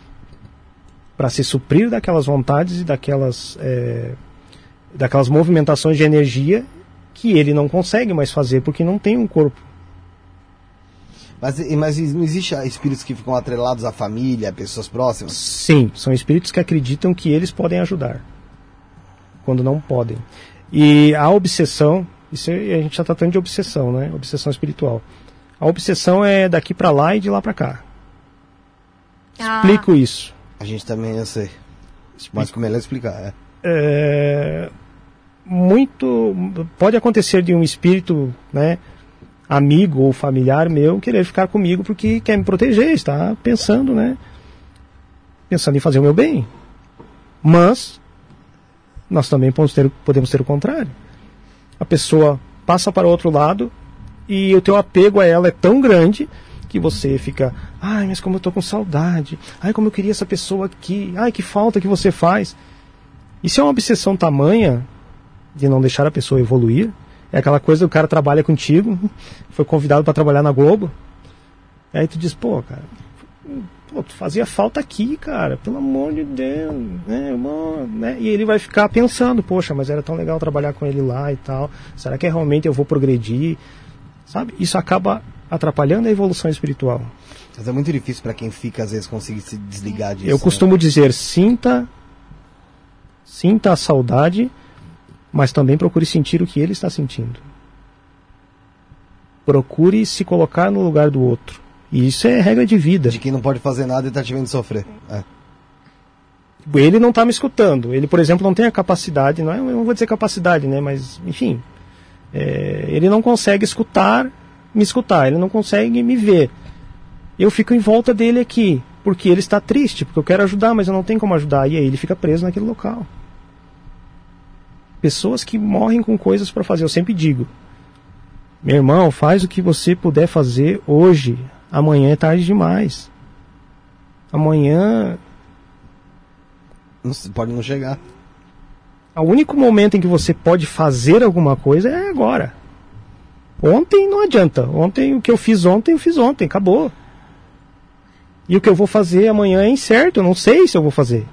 para 1.16 1.30
se 1.30 1.44
suprir 1.44 1.90
daquelas 1.90 2.26
vontades 2.26 2.82
e 2.82 2.84
daquelas, 2.84 3.58
é, 3.62 4.12
daquelas 4.94 5.30
movimentações 5.30 5.96
de 5.96 6.04
energia 6.04 6.66
que 7.20 7.38
ele 7.38 7.54
não 7.54 7.68
consegue 7.68 8.14
mais 8.14 8.32
fazer 8.32 8.62
porque 8.62 8.84
não 8.84 8.98
tem 8.98 9.18
um 9.18 9.28
corpo. 9.28 9.60
Mas, 11.42 11.60
mas 11.76 11.98
não 12.14 12.24
existe 12.24 12.54
espíritos 12.66 13.04
que 13.04 13.16
ficam 13.16 13.34
atrelados 13.36 13.86
à 13.86 13.92
família, 13.92 14.50
a 14.50 14.54
pessoas 14.54 14.88
próximas? 14.88 15.34
Sim, 15.34 15.92
são 15.96 16.12
espíritos 16.12 16.52
que 16.52 16.60
acreditam 16.60 17.14
que 17.14 17.30
eles 17.30 17.52
podem 17.52 17.80
ajudar, 17.80 18.22
quando 19.46 19.64
não 19.64 19.80
podem. 19.80 20.18
E 20.72 21.16
a 21.16 21.30
obsessão, 21.30 22.06
isso 22.32 22.52
a 22.52 22.54
gente 22.54 22.92
está 22.92 23.04
tratando 23.04 23.32
de 23.32 23.38
obsessão, 23.38 23.92
né? 23.92 24.12
Obsessão 24.14 24.52
espiritual. 24.52 25.02
A 25.60 25.66
obsessão 25.66 26.24
é 26.24 26.48
daqui 26.48 26.74
para 26.74 26.92
lá 26.92 27.16
e 27.16 27.20
de 27.20 27.30
lá 27.30 27.42
para 27.42 27.54
cá. 27.54 27.84
Ah, 29.40 29.58
Explico 29.60 29.96
isso. 29.96 30.34
A 30.60 30.66
gente 30.66 30.86
também, 30.86 31.18
eu 31.18 31.26
sei. 31.26 31.50
Mas 32.34 32.52
como 32.52 32.66
é 32.66 32.70
melhor 32.70 32.80
explicar, 32.80 33.14
é. 33.14 33.34
É, 33.64 34.70
muito 35.50 36.36
pode 36.78 36.96
acontecer 36.96 37.42
de 37.42 37.56
um 37.56 37.64
espírito, 37.64 38.34
né, 38.54 38.78
amigo 39.48 40.02
ou 40.02 40.14
familiar 40.14 40.70
meu 40.70 41.00
querer 41.00 41.26
ficar 41.26 41.48
comigo 41.48 41.84
porque 41.84 42.20
quer 42.20 42.38
me 42.38 42.44
proteger, 42.44 42.92
está 42.92 43.36
pensando, 43.42 43.96
né, 43.96 44.16
pensando 45.50 45.76
em 45.76 45.80
fazer 45.80 45.98
o 45.98 46.04
meu 46.04 46.14
bem. 46.14 46.48
Mas 47.42 48.00
nós 49.10 49.28
também 49.28 49.52
podemos 49.52 49.74
ter, 49.74 49.90
podemos 50.06 50.30
ter 50.30 50.40
o 50.40 50.46
contrário. 50.46 50.92
A 51.80 51.86
pessoa 51.86 52.40
passa 52.66 52.92
para 52.92 53.08
o 53.08 53.10
outro 53.10 53.32
lado 53.32 53.72
e 54.28 54.54
o 54.54 54.62
teu 54.62 54.76
apego 54.76 55.20
a 55.20 55.26
ela 55.26 55.48
é 55.48 55.52
tão 55.52 55.82
grande 55.82 56.30
que 56.68 56.80
você 56.80 57.18
fica, 57.18 57.56
ai, 57.82 58.06
mas 58.06 58.20
como 58.20 58.36
eu 58.36 58.40
tô 58.40 58.52
com 58.52 58.62
saudade, 58.62 59.40
ai, 59.60 59.74
como 59.74 59.88
eu 59.88 59.92
queria 59.92 60.12
essa 60.12 60.28
pessoa 60.28 60.68
aqui, 60.68 61.12
ai, 61.18 61.32
que 61.32 61.42
falta 61.42 61.82
que 61.82 61.88
você 61.88 62.12
faz. 62.12 62.56
Isso 63.42 63.60
é 63.60 63.64
uma 63.64 63.72
obsessão 63.72 64.16
tamanha 64.16 64.86
de 65.60 65.68
não 65.68 65.82
deixar 65.82 66.08
a 66.08 66.12
pessoa 66.12 66.40
evoluir. 66.40 66.90
É 67.32 67.38
aquela 67.38 67.60
coisa 67.60 67.86
do 67.86 67.90
cara 67.90 68.08
trabalha 68.08 68.44
contigo, 68.44 68.98
foi 69.52 69.64
convidado 69.66 70.04
para 70.04 70.14
trabalhar 70.14 70.42
na 70.42 70.52
Globo. 70.52 70.90
Aí 71.94 72.08
tu 72.08 72.18
diz, 72.18 72.34
pô, 72.34 72.62
cara, 72.64 72.84
pô, 73.92 74.02
tu 74.04 74.14
fazia 74.14 74.46
falta 74.46 74.80
aqui, 74.80 75.18
cara, 75.18 75.58
pelo 75.58 75.78
amor 75.78 76.14
de 76.14 76.24
Deus, 76.24 76.76
né, 77.08 77.30
irmão, 77.30 77.88
né? 77.88 78.18
E 78.20 78.28
ele 78.28 78.46
vai 78.46 78.60
ficar 78.60 78.90
pensando, 78.90 79.42
poxa, 79.44 79.74
mas 79.74 79.90
era 79.90 80.02
tão 80.02 80.16
legal 80.16 80.40
trabalhar 80.40 80.74
com 80.74 80.86
ele 80.86 81.02
lá 81.02 81.32
e 81.32 81.36
tal. 81.36 81.70
Será 81.96 82.18
que 82.18 82.28
realmente 82.28 82.68
eu 82.68 82.74
vou 82.74 82.86
progredir? 82.86 83.58
Sabe? 84.26 84.54
Isso 84.60 84.78
acaba 84.78 85.22
atrapalhando 85.50 86.08
a 86.08 86.12
evolução 86.12 86.50
espiritual. 86.50 87.02
Mas 87.58 87.68
é 87.68 87.72
muito 87.72 87.92
difícil 87.92 88.24
pra 88.24 88.34
quem 88.34 88.52
fica, 88.52 88.84
às 88.84 88.92
vezes, 88.92 89.08
conseguir 89.08 89.42
se 89.42 89.58
desligar 89.58 90.16
disso. 90.16 90.30
Eu 90.30 90.38
né? 90.38 90.44
costumo 90.44 90.78
dizer, 90.78 91.12
sinta 91.12 91.88
sinta 93.30 93.72
a 93.72 93.76
saudade, 93.76 94.50
mas 95.32 95.52
também 95.52 95.78
procure 95.78 96.06
sentir 96.06 96.42
o 96.42 96.48
que 96.48 96.60
ele 96.60 96.74
está 96.74 96.90
sentindo. 96.90 97.40
Procure 99.46 100.06
se 100.06 100.24
colocar 100.24 100.70
no 100.72 100.82
lugar 100.82 101.10
do 101.10 101.22
outro. 101.22 101.60
E 101.92 102.08
isso 102.08 102.28
é 102.28 102.40
regra 102.40 102.66
de 102.66 102.78
vida. 102.78 103.10
De 103.10 103.20
quem 103.20 103.32
não 103.32 103.42
pode 103.42 103.60
fazer 103.60 103.86
nada 103.86 104.08
e 104.08 104.12
tá 104.12 104.22
te 104.22 104.34
vendo 104.34 104.48
sofrer. 104.48 104.86
É. 105.10 105.24
Ele 106.76 107.00
não 107.00 107.10
está 107.10 107.26
me 107.26 107.32
escutando. 107.32 107.94
Ele, 107.94 108.06
por 108.06 108.20
exemplo, 108.20 108.46
não 108.46 108.54
tem 108.54 108.66
a 108.66 108.72
capacidade, 108.72 109.42
não, 109.42 109.52
é, 109.52 109.58
eu 109.58 109.64
não 109.64 109.84
vou 109.84 109.94
dizer 109.94 110.06
capacidade, 110.06 110.68
né? 110.68 110.80
Mas, 110.80 111.20
enfim, 111.26 111.62
é, 112.34 112.86
ele 112.90 113.10
não 113.10 113.22
consegue 113.22 113.64
escutar, 113.64 114.32
me 114.74 114.84
escutar. 114.84 115.28
Ele 115.28 115.38
não 115.38 115.50
consegue 115.50 116.04
me 116.04 116.16
ver. 116.16 116.52
Eu 117.40 117.50
fico 117.50 117.74
em 117.74 117.80
volta 117.80 118.14
dele 118.14 118.40
aqui, 118.40 118.84
porque 119.04 119.30
ele 119.30 119.40
está 119.40 119.60
triste, 119.60 120.06
porque 120.06 120.20
eu 120.20 120.24
quero 120.24 120.44
ajudar, 120.44 120.76
mas 120.76 120.88
eu 120.88 120.94
não 120.94 121.04
tenho 121.04 121.20
como 121.20 121.34
ajudar. 121.34 121.68
E 121.68 121.78
aí 121.78 121.86
ele 121.86 121.98
fica 121.98 122.16
preso 122.16 122.46
naquele 122.46 122.66
local. 122.66 123.06
Pessoas 125.02 125.44
que 125.44 125.58
morrem 125.58 126.02
com 126.02 126.18
coisas 126.18 126.52
para 126.52 126.64
fazer. 126.64 126.84
Eu 126.84 126.90
sempre 126.90 127.14
digo, 127.14 127.48
meu 128.62 128.76
irmão, 128.78 129.10
faz 129.12 129.44
o 129.44 129.48
que 129.48 129.62
você 129.62 129.96
puder 129.96 130.28
fazer 130.28 130.82
hoje. 130.86 131.38
Amanhã 131.72 132.10
é 132.12 132.16
tarde 132.16 132.44
demais. 132.46 133.10
Amanhã 134.32 135.18
Não 137.04 137.14
se- 137.14 137.30
pode 137.30 137.52
não 137.54 137.64
chegar. 137.64 137.98
O 139.16 139.22
único 139.22 139.56
momento 139.56 139.96
em 139.96 140.02
que 140.02 140.08
você 140.08 140.34
pode 140.34 140.66
fazer 140.66 141.24
alguma 141.24 141.56
coisa 141.56 141.90
é 141.90 142.10
agora. 142.10 142.54
Ontem 143.62 144.10
não 144.10 144.24
adianta. 144.24 144.68
Ontem 144.70 145.16
o 145.16 145.22
que 145.22 145.32
eu 145.32 145.38
fiz 145.38 145.66
ontem, 145.66 145.94
eu 145.94 145.98
fiz 146.00 146.18
ontem, 146.18 146.46
acabou. 146.46 146.92
E 148.48 148.56
o 148.58 148.62
que 148.62 148.68
eu 148.70 148.76
vou 148.76 148.88
fazer 148.88 149.28
amanhã 149.28 149.62
é 149.62 149.70
incerto, 149.70 150.20
eu 150.20 150.24
não 150.24 150.34
sei 150.36 150.68
se 150.68 150.78
eu 150.78 150.82
vou 150.82 150.92
fazer. 150.92 151.26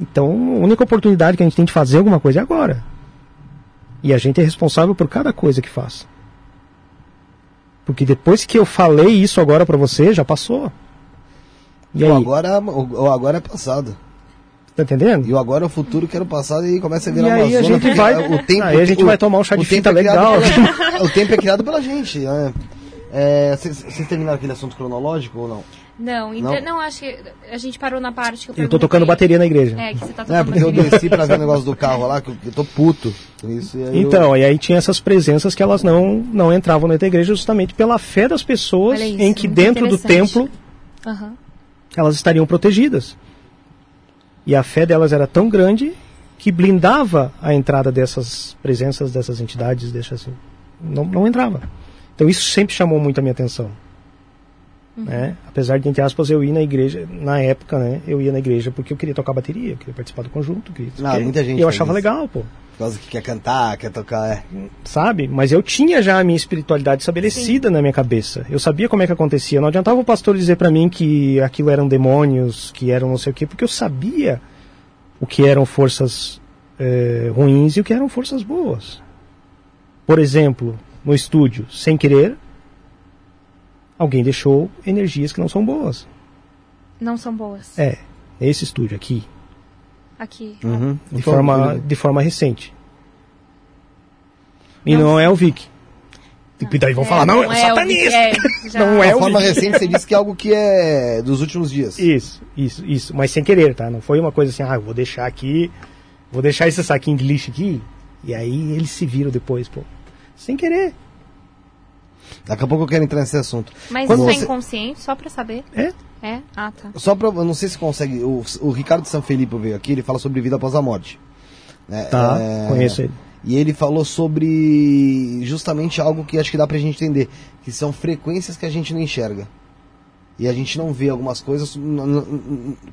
Então, 0.00 0.26
a 0.26 0.64
única 0.64 0.84
oportunidade 0.84 1.36
que 1.36 1.42
a 1.42 1.46
gente 1.46 1.56
tem 1.56 1.64
de 1.64 1.72
fazer 1.72 1.98
alguma 1.98 2.18
coisa 2.20 2.40
é 2.40 2.42
agora. 2.42 2.82
E 4.02 4.12
a 4.14 4.18
gente 4.18 4.40
é 4.40 4.44
responsável 4.44 4.94
por 4.94 5.08
cada 5.08 5.32
coisa 5.32 5.60
que 5.60 5.68
faz. 5.68 6.06
Porque 7.84 8.04
depois 8.04 8.44
que 8.44 8.58
eu 8.58 8.64
falei 8.64 9.08
isso 9.08 9.40
agora 9.40 9.66
pra 9.66 9.76
você, 9.76 10.12
já 10.14 10.24
passou. 10.24 10.70
E 11.94 12.04
O 12.04 12.14
agora, 12.14 12.60
o, 12.60 13.10
agora 13.10 13.38
é 13.38 13.40
passado. 13.40 13.96
tá 14.76 14.82
entendendo? 14.84 15.26
E 15.26 15.32
o 15.34 15.38
agora 15.38 15.64
é 15.64 15.66
o 15.66 15.68
futuro 15.68 16.06
que 16.06 16.16
era 16.16 16.22
o 16.22 16.26
passado 16.26 16.66
e 16.66 16.80
começa 16.80 17.10
a 17.10 17.12
virar 17.12 17.28
E 17.28 17.32
uma 17.32 17.44
aí 17.44 17.56
a 17.56 17.62
zona, 17.62 17.78
gente 17.80 17.94
vai- 17.96 18.14
O 18.34 18.42
tempo, 18.44 18.62
aí 18.62 18.80
a 18.80 18.84
gente 18.84 19.02
o- 19.02 19.06
vai 19.06 19.18
tomar 19.18 19.38
um 19.38 19.44
chá 19.44 19.56
de 19.56 19.64
fita 19.64 19.88
é 19.88 19.92
legal. 19.92 20.36
pela- 20.40 21.02
o 21.04 21.08
tempo 21.08 21.34
é 21.34 21.36
criado 21.36 21.64
pela 21.64 21.82
gente. 21.82 22.20
né? 22.20 22.54
É, 23.12 23.56
vocês 23.56 24.06
terminaram 24.08 24.36
aquele 24.36 24.52
assunto 24.52 24.76
cronológico 24.76 25.40
ou 25.40 25.48
não? 25.48 25.64
Não, 26.00 26.32
então, 26.34 26.54
Não? 26.54 26.60
não? 26.62 26.80
acho 26.80 27.00
que 27.00 27.18
a 27.52 27.58
gente 27.58 27.78
parou 27.78 28.00
na 28.00 28.10
parte 28.10 28.46
que 28.50 28.58
eu 28.58 28.64
Eu 28.64 28.68
tô 28.70 28.78
tocando 28.78 29.04
bateria 29.04 29.38
na 29.38 29.44
igreja. 29.44 29.78
É, 29.78 29.92
que 29.92 29.98
você 29.98 30.12
tá 30.14 30.22
É, 30.22 30.26
tocando 30.26 30.44
porque 30.46 30.58
eu 30.62 30.66
bateria. 30.72 30.90
desci 30.90 31.08
pra 31.10 31.26
ver 31.26 31.34
o 31.34 31.38
negócio 31.38 31.64
do 31.64 31.76
carro 31.76 32.06
lá, 32.06 32.22
que 32.22 32.30
eu, 32.30 32.36
eu 32.46 32.52
tô 32.52 32.64
puto 32.64 33.12
isso. 33.44 33.76
E 33.76 33.82
aí 33.82 33.88
eu- 33.88 34.08
Então, 34.08 34.34
e 34.36 34.42
aí 34.42 34.56
tinha 34.56 34.78
essas 34.78 34.98
presenças 34.98 35.54
que 35.54 35.62
elas 35.62 35.82
não, 35.82 36.16
não 36.32 36.50
entravam 36.54 36.88
na 36.88 36.94
igreja 36.94 37.34
justamente 37.34 37.74
pela 37.74 37.98
fé 37.98 38.26
das 38.26 38.42
pessoas 38.42 38.98
isso, 38.98 39.20
em 39.20 39.34
que 39.34 39.46
dentro 39.46 39.86
do 39.88 39.98
templo 39.98 40.48
Aham. 41.06 41.34
elas 41.94 42.14
estariam 42.14 42.46
protegidas. 42.46 43.14
E 44.46 44.56
a 44.56 44.62
fé 44.62 44.86
delas 44.86 45.12
era 45.12 45.26
tão 45.26 45.50
grande 45.50 45.92
que 46.38 46.50
blindava 46.50 47.30
a 47.42 47.52
entrada 47.52 47.92
dessas 47.92 48.56
presenças, 48.62 49.12
dessas 49.12 49.38
entidades, 49.38 49.92
dessas, 49.92 50.26
não, 50.80 51.04
não 51.04 51.26
entrava. 51.26 51.60
Então 52.14 52.26
isso 52.26 52.44
sempre 52.50 52.74
chamou 52.74 52.98
muito 52.98 53.18
a 53.18 53.22
minha 53.22 53.32
atenção. 53.32 53.70
Né? 54.96 55.36
Apesar 55.46 55.78
de, 55.78 55.88
entre 55.88 56.02
aspas, 56.02 56.28
eu 56.30 56.42
ir 56.44 56.52
na 56.52 56.60
igreja, 56.60 57.08
na 57.10 57.40
época, 57.40 57.78
né? 57.78 58.00
Eu 58.06 58.20
ia 58.20 58.32
na 58.32 58.38
igreja 58.38 58.70
porque 58.70 58.92
eu 58.92 58.96
queria 58.96 59.14
tocar 59.14 59.32
bateria, 59.32 59.70
eu 59.72 59.76
queria 59.76 59.94
participar 59.94 60.22
do 60.22 60.28
conjunto. 60.30 60.72
Queria, 60.72 60.90
queria- 60.90 61.20
muita 61.20 61.42
gente 61.44 61.58
E 61.58 61.62
eu 61.62 61.68
achava 61.68 61.90
isso. 61.90 61.94
legal, 61.94 62.28
pô. 62.28 62.40
Por 62.40 62.84
causa 62.84 62.98
que 62.98 63.08
quer 63.08 63.22
cantar, 63.22 63.76
quer 63.76 63.90
tocar. 63.90 64.26
É. 64.38 64.42
Sabe? 64.84 65.28
Mas 65.28 65.52
eu 65.52 65.62
tinha 65.62 66.02
já 66.02 66.18
a 66.18 66.24
minha 66.24 66.36
espiritualidade 66.36 67.02
estabelecida 67.02 67.70
na 67.70 67.80
minha 67.80 67.92
cabeça. 67.92 68.44
Eu 68.50 68.58
sabia 68.58 68.88
como 68.88 69.02
é 69.02 69.06
que 69.06 69.12
acontecia. 69.12 69.60
Não 69.60 69.68
adiantava 69.68 70.00
o 70.00 70.04
pastor 70.04 70.36
dizer 70.36 70.56
pra 70.56 70.70
mim 70.70 70.88
que 70.88 71.40
aquilo 71.40 71.70
eram 71.70 71.86
demônios, 71.86 72.70
que 72.72 72.90
eram 72.90 73.08
não 73.10 73.18
sei 73.18 73.30
o 73.32 73.34
quê, 73.34 73.46
porque 73.46 73.62
eu 73.64 73.68
sabia 73.68 74.40
o 75.20 75.26
que 75.26 75.46
eram 75.46 75.64
forças 75.66 76.40
eh, 76.78 77.30
ruins 77.34 77.76
e 77.76 77.80
o 77.80 77.84
que 77.84 77.92
eram 77.92 78.08
forças 78.08 78.42
boas. 78.42 79.00
Por 80.06 80.18
exemplo, 80.18 80.78
no 81.04 81.14
estúdio, 81.14 81.66
sem 81.70 81.96
querer, 81.98 82.36
alguém 84.00 84.22
deixou 84.24 84.70
energias 84.86 85.30
que 85.32 85.40
não 85.40 85.48
são 85.48 85.64
boas. 85.64 86.08
Não 87.00 87.16
são 87.16 87.34
boas. 87.34 87.78
É, 87.78 87.98
esse 88.40 88.64
estúdio 88.64 88.96
aqui, 88.96 89.22
Aqui. 90.18 90.56
Uhum. 90.64 90.98
de 91.12 91.22
forma, 91.22 91.78
de 91.78 91.94
forma 91.94 92.20
recente. 92.22 92.74
E 94.84 94.94
Não. 94.96 95.02
não, 95.12 95.20
é 95.20 95.28
o 95.28 95.34
Vic. 95.34 95.66
E 96.72 96.78
daí 96.78 96.92
vão 96.92 97.04
falar, 97.06 97.24
não, 97.24 97.42
é 97.42 97.48
um 97.48 97.50
o 97.50 97.54
satanista. 97.54 98.16
É, 98.16 98.32
já- 98.70 98.80
Não 98.80 99.00
De 99.00 99.06
é 99.08 99.14
o 99.16 99.18
forma 99.18 99.38
Vic. 99.40 99.48
recente, 99.48 99.78
você 99.78 99.88
disse 99.88 100.06
que 100.06 100.12
é 100.14 100.16
algo 100.16 100.34
que 100.36 100.52
é 100.52 101.22
dos 101.22 101.40
últimos 101.40 101.70
dias. 101.70 101.98
Isso, 101.98 102.42
isso, 102.56 102.84
isso. 102.84 103.16
Mas 103.16 103.30
sem 103.30 103.42
querer, 103.42 103.74
tá? 103.74 103.88
Não 103.90 104.00
foi 104.02 104.20
uma 104.20 104.30
coisa 104.30 104.50
assim, 104.52 104.62
ah, 104.62 104.78
vou 104.78 104.92
deixar 104.92 105.24
aqui, 105.26 105.70
vou 106.30 106.42
deixar 106.42 106.68
esse 106.68 106.82
saquinho 106.84 107.16
de 107.16 107.24
lixo 107.24 107.50
aqui, 107.50 107.80
e 108.22 108.34
aí 108.34 108.72
eles 108.72 108.90
se 108.90 109.06
viram 109.06 109.30
depois, 109.30 109.68
pô. 109.68 109.82
Sem 110.36 110.54
querer. 110.56 110.92
Daqui 112.46 112.64
a 112.64 112.66
pouco 112.66 112.84
eu 112.84 112.88
quero 112.88 113.04
entrar 113.04 113.20
nesse 113.20 113.36
assunto. 113.36 113.72
Mas 113.90 114.06
Quando 114.06 114.20
isso 114.20 114.30
é 114.30 114.34
você- 114.34 114.44
inconsciente, 114.44 115.00
só 115.00 115.14
pra 115.14 115.28
saber. 115.30 115.64
É? 115.74 115.92
É? 116.22 116.40
Ah, 116.56 116.70
tá. 116.70 116.90
Só 116.96 117.14
pra. 117.14 117.28
Eu 117.28 117.44
não 117.44 117.54
sei 117.54 117.68
se 117.68 117.78
consegue. 117.78 118.22
O, 118.22 118.44
o 118.60 118.70
Ricardo 118.70 119.06
San 119.06 119.22
Felipe 119.22 119.56
veio 119.56 119.74
aqui, 119.76 119.92
ele 119.92 120.02
fala 120.02 120.18
sobre 120.18 120.40
vida 120.40 120.56
após 120.56 120.74
a 120.74 120.82
morte. 120.82 121.18
né? 121.88 122.04
Tá, 122.04 122.36
É, 122.40 122.68
conheço 122.68 123.02
ele. 123.02 123.12
E 123.42 123.56
ele 123.56 123.72
falou 123.72 124.04
sobre 124.04 125.40
justamente 125.44 126.00
algo 126.00 126.24
que 126.24 126.38
acho 126.38 126.50
que 126.50 126.56
dá 126.58 126.66
pra 126.66 126.76
gente 126.78 126.96
entender, 127.02 127.28
que 127.64 127.72
são 127.72 127.90
frequências 127.92 128.56
que 128.56 128.66
a 128.66 128.70
gente 128.70 128.92
não 128.92 129.00
enxerga. 129.00 129.48
E 130.38 130.48
a 130.48 130.52
gente 130.52 130.78
não 130.78 130.92
vê 130.92 131.08
algumas 131.10 131.40
coisas 131.40 131.74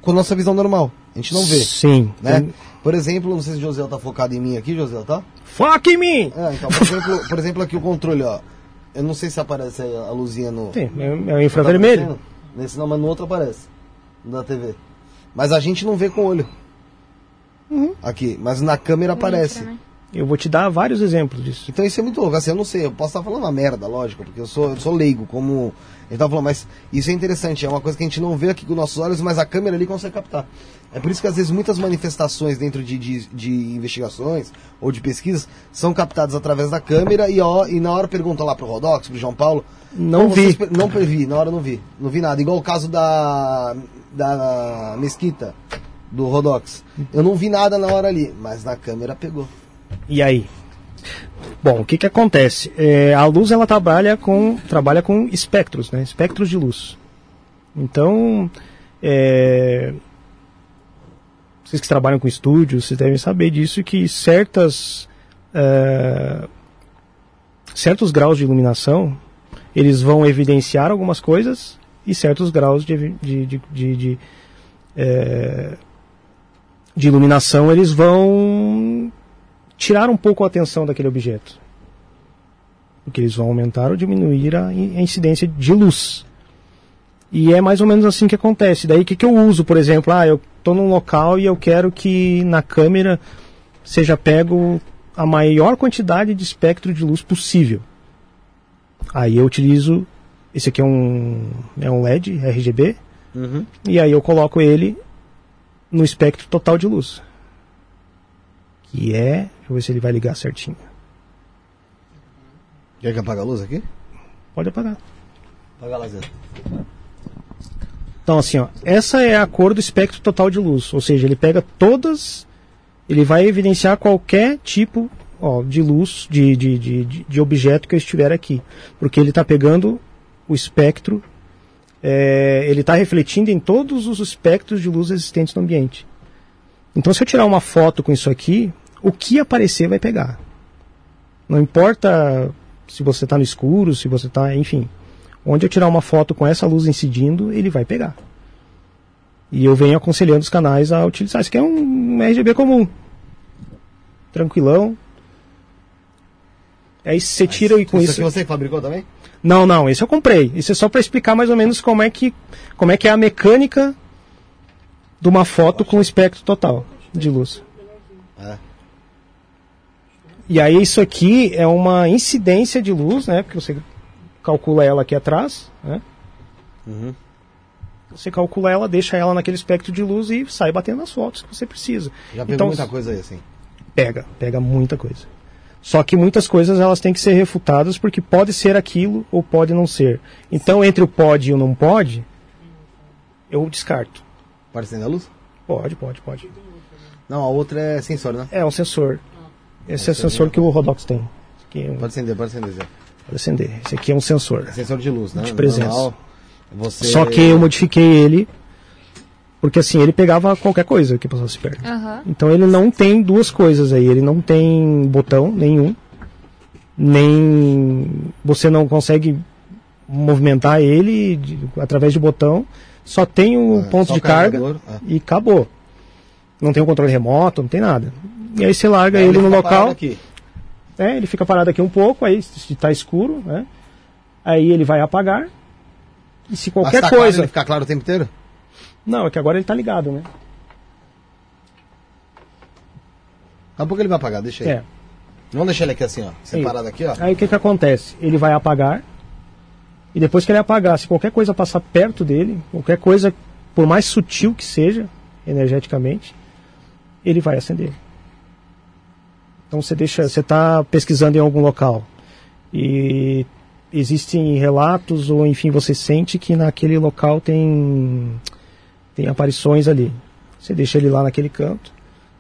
com 0.02 0.12
a 0.12 0.14
nossa 0.14 0.36
visão 0.36 0.54
normal. 0.54 0.92
A 1.16 1.18
gente 1.18 1.34
não 1.34 1.46
vê. 1.46 1.60
Sim. 1.60 2.12
Né? 2.22 2.42
Tem- 2.42 2.54
Por 2.84 2.94
exemplo, 2.94 3.30
não 3.30 3.42
sei 3.42 3.54
se 3.54 3.60
o 3.60 3.62
José 3.62 3.86
tá 3.88 3.98
focado 3.98 4.34
em 4.36 4.40
mim 4.40 4.58
aqui, 4.58 4.76
José, 4.76 5.02
tá? 5.06 5.22
Fuck 5.46 5.90
em 5.90 5.98
mim! 5.98 6.32
É, 6.36 6.54
então, 6.54 6.70
por 6.70 6.82
exemplo, 6.82 7.28
por 7.30 7.40
exemplo, 7.40 7.64
aqui 7.64 7.76
o 7.76 7.82
controle, 7.82 8.22
ó. 8.24 8.40
Eu 8.98 9.04
não 9.04 9.14
sei 9.14 9.30
se 9.30 9.40
aparece 9.40 9.82
aí 9.84 9.96
a 9.96 10.10
luzinha 10.12 10.50
no. 10.52 10.74
Sim, 10.74 10.90
é, 10.98 11.06
é 11.06 11.14
o 11.14 11.26
Tá 11.26 11.44
infravermelho. 11.44 12.02
aparecendo? 12.04 12.20
Nesse 12.56 12.78
não, 12.80 12.88
mas 12.88 13.00
no 13.00 13.06
outro 13.08 13.26
aparece. 13.26 13.68
Da 14.26 14.44
TV. 14.44 14.74
Mas 15.36 15.52
a 15.52 15.60
gente 15.60 15.86
não 15.86 15.96
vê 15.96 16.10
com 16.10 16.22
o 16.22 16.26
olho. 16.26 16.48
Aqui, 18.02 18.40
mas 18.42 18.62
na 18.62 18.78
câmera 18.78 19.14
aparece. 19.14 19.60
Entra, 19.60 19.72
né? 19.74 19.78
Eu 20.14 20.26
vou 20.26 20.38
te 20.38 20.48
dar 20.48 20.70
vários 20.70 21.02
exemplos 21.02 21.44
disso. 21.44 21.66
Então 21.70 21.84
isso 21.86 22.00
é 22.00 22.04
muito 22.04 22.20
louco. 22.22 22.36
Assim, 22.36 22.50
eu 22.50 22.56
não 22.56 22.64
sei, 22.64 22.86
eu 22.86 22.92
posso 22.92 23.10
estar 23.10 23.22
falando 23.24 23.44
uma 23.44 23.52
merda, 23.52 23.86
lógico, 23.88 24.24
porque 24.24 24.40
eu 24.40 24.48
sou, 24.48 24.70
eu 24.72 24.78
sou 24.78 24.94
leigo, 24.96 25.26
como. 25.28 25.74
Ele 26.10 26.18
tava 26.18 26.30
falando, 26.30 26.46
mas 26.46 26.68
isso 26.92 27.10
é 27.10 27.14
interessante, 27.14 27.66
é 27.66 27.70
uma 27.70 27.82
coisa 27.82 27.98
que 27.98 28.04
a 28.04 28.08
gente 28.08 28.22
não 28.22 28.38
vê 28.38 28.50
aqui 28.50 28.66
com 28.66 28.74
nossos 28.74 28.98
olhos, 28.98 29.20
mas 29.20 29.38
a 29.38 29.46
câmera 29.46 29.76
ali 29.76 29.86
consegue 29.86 30.14
captar. 30.14 30.48
É 30.94 31.00
por 31.00 31.12
isso 31.12 31.20
que 31.20 31.28
às 31.28 31.36
vezes 31.36 31.52
muitas 31.52 31.78
manifestações 31.78 32.58
dentro 32.58 32.82
de, 32.82 32.98
de, 32.98 33.28
de 33.28 33.52
investigações 33.52 34.54
ou 34.80 34.90
de 34.92 35.02
pesquisas 35.02 35.48
são 35.72 35.94
captadas 35.94 36.34
através 36.34 36.70
da 36.70 36.80
câmera 36.80 37.30
e, 37.30 37.42
ó, 37.42 37.68
e 37.68 37.80
na 37.80 37.92
hora 37.92 38.08
pergunta 38.08 38.44
lá 38.44 38.56
pro 38.56 38.66
Rodox, 38.66 39.10
pro 39.10 39.18
João 39.18 39.34
Paulo. 39.34 39.66
Não 39.94 40.30
"Pô, 40.30 40.36
vocês 40.36 40.56
vi." 40.56 40.68
Não 40.72 40.88
vi, 40.88 41.28
na 41.28 41.36
hora 41.38 41.52
não 41.52 41.60
vi. 41.60 41.82
Não 42.00 42.10
vi 42.10 42.22
nada. 42.22 42.42
Igual 42.42 42.58
o 42.58 42.62
caso 42.62 42.88
da, 42.88 43.76
da 44.14 44.96
Mesquita, 44.98 45.54
do 46.10 46.26
Rodox. 46.28 46.84
Eu 47.14 47.22
não 47.22 47.36
vi 47.36 47.50
nada 47.50 47.78
na 47.78 47.88
hora 47.88 48.08
ali, 48.08 48.34
mas 48.40 48.64
na 48.64 48.78
câmera 48.78 49.14
pegou. 49.14 49.48
E 50.08 50.22
aí? 50.22 50.46
Bom, 51.62 51.82
o 51.82 51.86
que 51.86 51.98
que 51.98 52.06
acontece? 52.06 52.72
É, 52.78 53.14
a 53.14 53.26
luz 53.26 53.52
ela 53.52 53.68
trabalha 53.68 54.16
com 54.16 54.58
trabalha 54.68 55.02
com 55.02 55.28
espectros, 55.32 55.92
né? 55.92 56.02
Espectros 56.02 56.50
de 56.50 56.58
luz. 56.58 56.98
Então, 57.76 58.50
é, 59.02 59.94
vocês 61.64 61.82
que 61.82 61.88
trabalham 61.88 62.20
com 62.20 62.28
estúdios, 62.28 62.86
vocês 62.86 62.98
devem 62.98 63.18
saber 63.18 63.50
disso 63.52 63.84
que 63.84 64.08
certas 64.08 65.08
é, 65.54 66.48
certos 67.76 68.12
graus 68.12 68.38
de 68.38 68.44
iluminação 68.44 69.18
eles 69.76 70.02
vão 70.02 70.26
evidenciar 70.26 70.90
algumas 70.90 71.20
coisas 71.20 71.78
e 72.06 72.16
certos 72.16 72.50
graus 72.50 72.84
de, 72.84 73.14
de, 73.22 73.46
de, 73.46 73.62
de, 73.72 73.96
de, 73.96 74.20
é, 74.96 75.78
de 76.96 77.08
iluminação 77.08 77.72
eles 77.72 77.92
vão 77.92 79.12
tirar 79.78 80.10
um 80.10 80.18
pouco 80.18 80.44
a 80.44 80.48
atenção 80.48 80.86
daquele 80.86 81.08
objeto. 81.08 81.60
Porque 83.06 83.22
eles 83.22 83.36
vão 83.36 83.48
aumentar 83.48 83.90
ou 83.90 83.96
diminuir 83.96 84.56
a, 84.56 84.74
in- 84.74 84.98
a 84.98 85.02
incidência 85.02 85.48
de 85.48 85.74
luz. 85.74 86.26
E 87.32 87.54
é 87.54 87.62
mais 87.62 87.80
ou 87.82 87.88
menos 87.88 88.04
assim 88.06 88.28
que 88.28 88.36
acontece. 88.36 88.88
Daí 88.88 89.02
o 89.02 89.06
que, 89.06 89.16
que 89.16 89.26
eu 89.26 89.34
uso, 89.34 89.64
por 89.64 89.78
exemplo? 89.78 90.12
Ah, 90.14 90.26
eu 90.28 90.40
estou 90.58 90.74
num 90.74 90.90
local 90.90 91.38
e 91.40 91.46
eu 91.46 91.56
quero 91.56 91.92
que 91.92 92.44
na 92.44 92.62
câmera 92.62 93.20
seja 93.84 94.18
pego 94.18 94.82
a 95.16 95.26
maior 95.26 95.76
quantidade 95.78 96.34
de 96.34 96.44
espectro 96.44 96.94
de 96.94 97.04
luz 97.04 97.22
possível. 97.22 97.82
Aí 99.14 99.38
eu 99.38 99.46
utilizo. 99.46 100.06
Esse 100.54 100.70
aqui 100.70 100.82
é 100.82 100.84
um, 100.84 101.50
é 101.80 101.90
um 101.92 102.02
LED 102.02 102.38
RGB. 102.40 102.96
E 103.88 104.00
aí 104.00 104.12
eu 104.12 104.22
coloco 104.22 104.60
ele 104.60 104.98
no 105.92 106.04
espectro 106.04 106.48
total 106.50 106.78
de 106.78 106.88
luz. 106.88 107.22
Que 108.98 109.14
é. 109.14 109.32
Deixa 109.36 109.50
eu 109.70 109.76
ver 109.76 109.82
se 109.84 109.92
ele 109.92 110.00
vai 110.00 110.12
ligar 110.12 110.36
certinho. 110.36 110.76
Quer 113.00 113.14
que 113.14 113.20
apague 113.20 113.40
a 113.40 113.44
luz 113.44 113.62
aqui? 113.62 113.84
Pode 114.56 114.70
apagar. 114.70 114.98
Apaga 115.80 115.98
lá, 115.98 116.08
Zé. 116.08 116.20
Então, 118.24 118.40
assim, 118.40 118.58
ó, 118.58 118.68
essa 118.84 119.22
é 119.22 119.38
a 119.38 119.46
cor 119.46 119.74
do 119.76 119.80
espectro 119.80 120.20
total 120.20 120.50
de 120.50 120.58
luz. 120.58 120.92
Ou 120.94 121.00
seja, 121.00 121.28
ele 121.28 121.36
pega 121.36 121.64
todas. 121.78 122.48
Ele 123.08 123.24
vai 123.24 123.46
evidenciar 123.46 123.98
qualquer 123.98 124.58
tipo 124.64 125.10
ó, 125.40 125.62
de 125.62 125.82
luz, 125.82 126.28
de, 126.30 126.56
de, 126.56 126.80
de, 126.80 127.06
de- 127.06 127.24
de 127.24 127.40
objeto 127.42 127.88
que 127.88 127.94
eu 127.94 127.98
estiver 128.00 128.32
aqui. 128.32 128.62
Porque 129.00 129.20
ele 129.20 129.30
está 129.30 129.46
pegando 129.46 130.00
o 130.48 130.56
espectro. 130.56 131.24
é, 132.02 132.66
ele 132.68 132.82
está 132.82 132.96
refletindo 132.96 133.52
em 133.52 133.60
todos 133.60 134.08
os 134.08 134.20
espectros 134.20 134.82
de 134.82 134.90
luz 134.90 135.12
existentes 135.12 135.54
no 135.54 135.62
ambiente. 135.62 136.06
Então, 136.96 137.14
se 137.14 137.22
eu 137.22 137.28
tirar 137.28 137.46
uma 137.46 137.60
foto 137.62 138.02
com 138.02 138.12
isso 138.12 138.28
aqui, 138.30 138.74
o 139.02 139.12
que 139.12 139.40
aparecer 139.40 139.88
vai 139.88 140.00
pegar. 140.00 140.40
Não 141.48 141.62
importa 141.62 142.52
se 142.88 143.04
você 143.04 143.26
está 143.26 143.38
no 143.38 143.44
escuro, 143.44 143.96
se 143.96 144.08
você 144.08 144.28
está, 144.28 144.56
enfim. 144.56 144.88
Onde 145.46 145.66
eu 145.66 145.70
tirar 145.70 145.88
uma 145.88 146.02
foto 146.02 146.34
com 146.34 146.46
essa 146.46 146.68
luz 146.68 146.88
incidindo, 146.88 147.52
ele 147.54 147.70
vai 147.70 147.86
pegar. 147.86 148.16
E 149.52 149.64
eu 149.64 149.76
venho 149.76 149.98
aconselhando 149.98 150.40
os 150.40 150.50
canais 150.50 150.92
a 150.92 151.06
utilizar. 151.06 151.42
Isso 151.42 151.50
aqui 151.50 151.58
é 151.58 151.62
um 151.62 152.22
RGB 152.22 152.54
comum. 152.54 152.88
Tranquilão. 154.34 154.98
Aí 157.06 157.22
você 157.22 157.48
tira 157.48 157.80
e 157.80 157.86
com 157.86 157.98
isso 157.98 158.12
isso. 158.12 158.22
aqui 158.22 158.32
você 158.32 158.44
fabricou 158.44 158.82
também? 158.82 159.06
Não, 159.42 159.66
não, 159.66 159.90
esse 159.90 160.02
eu 160.02 160.08
comprei. 160.08 160.52
Isso 160.54 160.74
é 160.74 160.76
só 160.76 160.90
para 160.90 161.00
explicar 161.00 161.36
mais 161.36 161.50
ou 161.50 161.56
menos 161.56 161.80
como 161.80 162.02
é 162.02 162.10
que 162.10 162.34
como 162.76 162.92
é 162.92 162.98
que 162.98 163.08
é 163.08 163.12
a 163.12 163.18
mecânica 163.18 163.96
de 165.22 165.30
uma 165.30 165.46
foto 165.46 165.86
com 165.86 166.02
espectro 166.02 166.44
total 166.44 166.86
de 167.14 167.30
luz. 167.30 167.64
É. 168.38 168.58
E 170.50 170.62
aí 170.62 170.82
isso 170.82 171.02
aqui 171.02 171.54
é 171.56 171.68
uma 171.68 172.08
incidência 172.08 172.82
de 172.82 172.92
luz, 172.92 173.28
né? 173.28 173.44
Porque 173.44 173.60
você 173.60 173.78
calcula 174.44 174.84
ela 174.84 175.02
aqui 175.02 175.14
atrás, 175.14 175.70
né? 175.84 176.02
Uhum. 176.86 177.14
Você 178.12 178.32
calcula 178.32 178.72
ela, 178.72 178.88
deixa 178.88 179.18
ela 179.18 179.34
naquele 179.34 179.56
espectro 179.56 179.92
de 179.92 180.02
luz 180.02 180.30
e 180.30 180.46
sai 180.48 180.72
batendo 180.72 181.02
as 181.02 181.12
fotos 181.12 181.42
que 181.42 181.54
você 181.54 181.66
precisa. 181.66 182.10
Já 182.34 182.46
pegou 182.46 182.56
Então, 182.56 182.68
muita 182.68 182.88
coisa 182.88 183.12
aí, 183.12 183.20
assim. 183.20 183.40
Pega, 183.94 184.26
pega 184.40 184.60
muita 184.62 184.96
coisa. 184.96 185.26
Só 185.82 186.02
que 186.04 186.16
muitas 186.16 186.48
coisas 186.48 186.80
elas 186.80 187.00
têm 187.00 187.14
que 187.14 187.20
ser 187.20 187.34
refutadas 187.34 187.98
porque 187.98 188.22
pode 188.22 188.54
ser 188.54 188.76
aquilo 188.76 189.26
ou 189.32 189.44
pode 189.44 189.74
não 189.74 189.86
ser. 189.86 190.20
Então 190.52 190.84
entre 190.84 191.04
o 191.04 191.08
pode 191.08 191.50
e 191.50 191.54
o 191.54 191.58
não 191.58 191.74
pode, 191.74 192.26
eu 193.50 193.70
descarto. 193.70 194.24
Pode 194.72 194.86
acender 194.86 195.06
a 195.06 195.10
luz? 195.10 195.30
Pode, 195.66 195.96
pode, 195.96 196.22
pode. 196.22 196.50
Não, 197.30 197.44
a 197.44 197.48
outra 197.48 197.80
é 197.80 198.02
sensor, 198.02 198.34
né? 198.34 198.48
É 198.52 198.66
um 198.66 198.72
sensor. 198.72 199.20
Esse 199.88 200.10
é 200.10 200.12
o 200.12 200.16
sensor 200.16 200.50
que 200.50 200.60
o 200.60 200.70
Rodox 200.70 201.06
tem. 201.06 201.22
É 201.76 201.80
um- 201.92 201.96
Pode 201.96 202.06
acender, 202.06 202.36
pode 202.36 202.50
acender, 202.52 202.72
Zé. 202.74 202.82
pode 203.26 203.36
acender. 203.36 203.72
Esse 203.86 203.96
aqui 203.96 204.12
é 204.12 204.16
um 204.16 204.22
sensor. 204.22 204.66
É 204.68 204.72
sensor 204.72 204.98
de 204.98 205.10
luz, 205.10 205.34
né? 205.34 205.44
De 205.44 205.54
presença. 205.54 205.88
Normal. 205.90 206.14
Você... 206.72 207.06
Só 207.06 207.26
que 207.26 207.40
eu 207.42 207.58
modifiquei 207.60 208.04
ele 208.04 208.48
Porque 209.62 209.80
assim, 209.80 210.00
ele 210.02 210.12
pegava 210.14 210.56
qualquer 210.56 210.86
coisa 210.86 211.18
que 211.18 211.28
passasse 211.28 211.58
perto. 211.58 211.84
Aham. 211.86 212.22
Então 212.28 212.52
ele 212.52 212.66
não 212.68 212.92
tem 212.92 213.22
duas 213.24 213.50
coisas 213.50 213.92
aí. 213.92 214.06
Ele 214.06 214.22
não 214.22 214.40
tem 214.40 215.04
botão 215.08 215.52
nenhum. 215.52 215.96
Nem. 216.98 218.08
Você 218.44 218.70
não 218.70 218.88
consegue 218.88 219.38
movimentar 220.08 220.82
ele 220.82 221.36
de- 221.38 221.60
através 221.80 222.14
de 222.14 222.20
botão. 222.20 222.66
Só 223.04 223.26
tem 223.26 223.58
o 223.58 223.80
É, 223.80 223.84
ponto 223.84 224.10
só 224.10 224.14
de 224.14 224.22
carga 224.22 224.58
é. 224.88 224.96
e 225.08 225.18
acabou. 225.18 225.68
Não 226.62 226.74
tem 226.74 226.82
o 226.84 226.86
controle 226.86 227.12
remoto, 227.12 227.62
não 227.62 227.70
tem 227.70 227.80
nada. 227.82 228.12
E 228.56 228.66
aí 228.66 228.74
você 228.74 228.88
larga 228.88 229.20
ele, 229.20 229.38
no 229.38 229.46
fica 229.46 229.62
parado 229.62 229.80
local. 229.80 229.90
Aqui. 229.92 230.18
É, 230.98 231.18
ele 231.18 231.28
fica 231.28 231.46
parado 231.46 231.70
aqui 231.70 231.82
um 231.82 231.90
pouco, 231.90 232.26
aí 232.26 232.42
se 232.42 232.76
tá 232.76 232.92
escuro, 232.92 233.44
né? 233.46 233.66
Aí 234.44 234.72
ele 234.72 234.84
vai 234.84 235.00
apagar. 235.00 235.48
E 236.50 236.56
se 236.56 236.72
qualquer 236.72 237.02
tá 237.02 237.10
claro, 237.10 237.24
coisa. 237.24 237.42
Ele 237.42 237.48
fica 237.48 237.66
claro 237.66 237.84
o 237.84 237.88
tempo 237.88 238.02
inteiro? 238.02 238.28
Não, 239.06 239.28
é 239.28 239.30
que 239.30 239.38
agora 239.38 239.58
ele 239.58 239.66
tá 239.66 239.76
ligado, 239.76 240.12
né? 240.12 240.22
Daqui 243.78 243.84
a 243.84 243.86
pouco 243.86 244.02
ele 244.02 244.10
vai 244.10 244.16
apagar, 244.16 244.42
deixa 244.42 244.64
aí. 244.64 244.70
É. 244.72 244.84
Vamos 245.52 245.68
deixar 245.68 245.86
ele 245.86 245.92
aqui 245.94 246.04
assim, 246.04 246.24
ó. 246.24 246.32
Separado 246.44 246.88
aqui, 246.88 247.06
ó. 247.06 247.16
Aí 247.20 247.34
o 247.34 247.36
que 247.36 247.48
que 247.48 247.56
acontece? 247.56 248.16
Ele 248.20 248.38
vai 248.38 248.54
apagar. 248.54 249.04
E 250.16 250.20
depois 250.20 250.46
que 250.46 250.52
ele 250.52 250.60
apagar, 250.60 250.98
se 250.98 251.08
qualquer 251.08 251.32
coisa 251.32 251.54
passar 251.54 251.80
perto 251.80 252.26
dele, 252.26 252.60
qualquer 252.72 252.98
coisa, 252.98 253.34
por 253.76 253.86
mais 253.86 254.06
sutil 254.06 254.54
que 254.56 254.66
seja, 254.66 255.08
energeticamente, 255.46 256.34
ele 257.24 257.40
vai 257.40 257.58
acender. 257.58 257.94
Então 259.68 259.82
você 259.82 259.96
deixa, 259.96 260.28
você 260.28 260.40
está 260.40 260.84
pesquisando 260.84 261.38
em 261.38 261.42
algum 261.42 261.62
local 261.62 262.06
e 262.74 263.46
existem 263.92 264.58
relatos 264.58 265.30
ou 265.30 265.46
enfim 265.46 265.72
você 265.72 265.94
sente 265.94 266.38
que 266.38 266.56
naquele 266.56 266.98
local 266.98 267.40
tem 267.40 268.32
tem 269.16 269.28
aparições 269.28 269.88
ali. 269.88 270.12
Você 270.60 270.74
deixa 270.74 270.98
ele 270.98 271.10
lá 271.10 271.24
naquele 271.24 271.50
canto. 271.50 271.92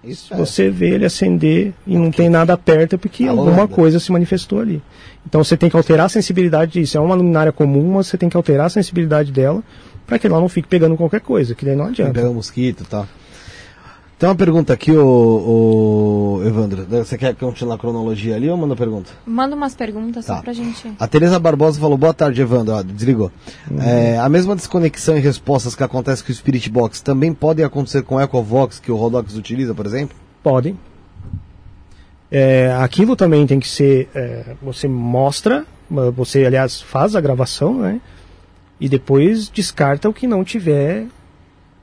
Isso 0.04 0.34
é. 0.34 0.38
Você 0.38 0.70
vê 0.70 0.92
ele 0.92 1.06
acender 1.06 1.74
e 1.86 1.98
não 1.98 2.12
tem 2.12 2.30
nada 2.30 2.58
perto 2.58 2.96
é 2.96 2.98
porque 2.98 3.26
Alô, 3.26 3.42
alguma 3.42 3.64
nada. 3.64 3.74
coisa 3.74 4.00
se 4.00 4.12
manifestou 4.12 4.60
ali. 4.60 4.82
Então 5.26 5.44
você 5.44 5.58
tem 5.58 5.70
que 5.70 5.76
alterar 5.76 6.06
a 6.06 6.10
sensibilidade 6.10 6.74
disso. 6.74 6.98
É 6.98 7.02
uma 7.02 7.16
luminária 7.16 7.52
comum, 7.52 7.94
mas 7.94 8.08
você 8.08 8.18
tem 8.18 8.30
que 8.30 8.38
alterar 8.38 8.68
a 8.68 8.70
sensibilidade 8.70 9.32
dela 9.32 9.64
para 10.06 10.18
que 10.18 10.28
ela 10.28 10.40
não 10.40 10.48
fique 10.48 10.68
pegando 10.68 10.96
qualquer 10.96 11.20
coisa, 11.20 11.54
que 11.54 11.66
daí 11.66 11.76
não 11.76 11.88
adianta. 11.88 12.14
Pegar 12.14 12.30
um 12.30 12.36
mosquito 12.36 12.84
e 12.84 12.88
tal. 12.88 13.08
Tem 14.20 14.28
uma 14.28 14.34
pergunta 14.36 14.74
aqui, 14.74 14.92
ô, 14.98 16.42
Evandro. 16.44 16.86
Você 16.90 17.16
quer 17.20 17.36
continuar 17.36 17.76
a 17.76 17.78
cronologia 17.78 18.36
ali 18.36 18.50
ou 18.50 18.58
manda 18.58 18.76
pergunta? 18.76 19.12
Manda 19.28 19.56
umas 19.56 19.76
perguntas 19.76 20.26
Tá. 20.26 20.38
só 20.38 20.42
pra 20.42 20.54
gente. 20.54 20.92
A 21.00 21.08
Tereza 21.08 21.38
Barbosa 21.38 21.80
falou, 21.80 22.00
boa 22.00 22.16
tarde, 22.16 22.42
Evandro. 22.42 22.74
Ó, 22.74 22.82
desligou. 22.82 23.32
Uhum. 23.70 23.80
É, 23.80 24.18
a 24.18 24.28
mesma 24.28 24.56
desconexão 24.56 25.16
e 25.16 25.20
respostas 25.20 25.76
que 25.76 25.84
acontece 25.84 26.24
com 26.24 26.32
o 26.32 26.36
Spirit 26.36 26.68
Box 26.68 27.00
também 27.02 27.32
podem 27.32 27.64
acontecer 27.64 28.02
com 28.02 28.16
o 28.16 28.22
Ecovox 28.22 28.80
que 28.80 28.92
o 28.92 28.96
Rodox 28.96 29.36
utiliza, 29.36 29.76
por 29.76 29.86
exemplo? 29.86 30.18
Podem. 30.42 30.76
É, 32.32 32.74
aquilo 32.82 33.16
também 33.16 33.46
tem 33.46 33.60
que 33.60 33.68
ser. 33.70 34.10
é, 34.16 34.56
você 34.64 34.88
mostra, 34.88 35.64
você 36.16 36.44
aliás 36.44 36.82
faz 36.82 37.16
a 37.16 37.22
gravação, 37.22 37.76
né? 37.76 38.02
E 38.82 38.90
depois 38.90 39.48
descarta 39.48 40.10
o 40.10 40.14
que 40.14 40.26
não 40.26 40.44
tiver 40.44 41.06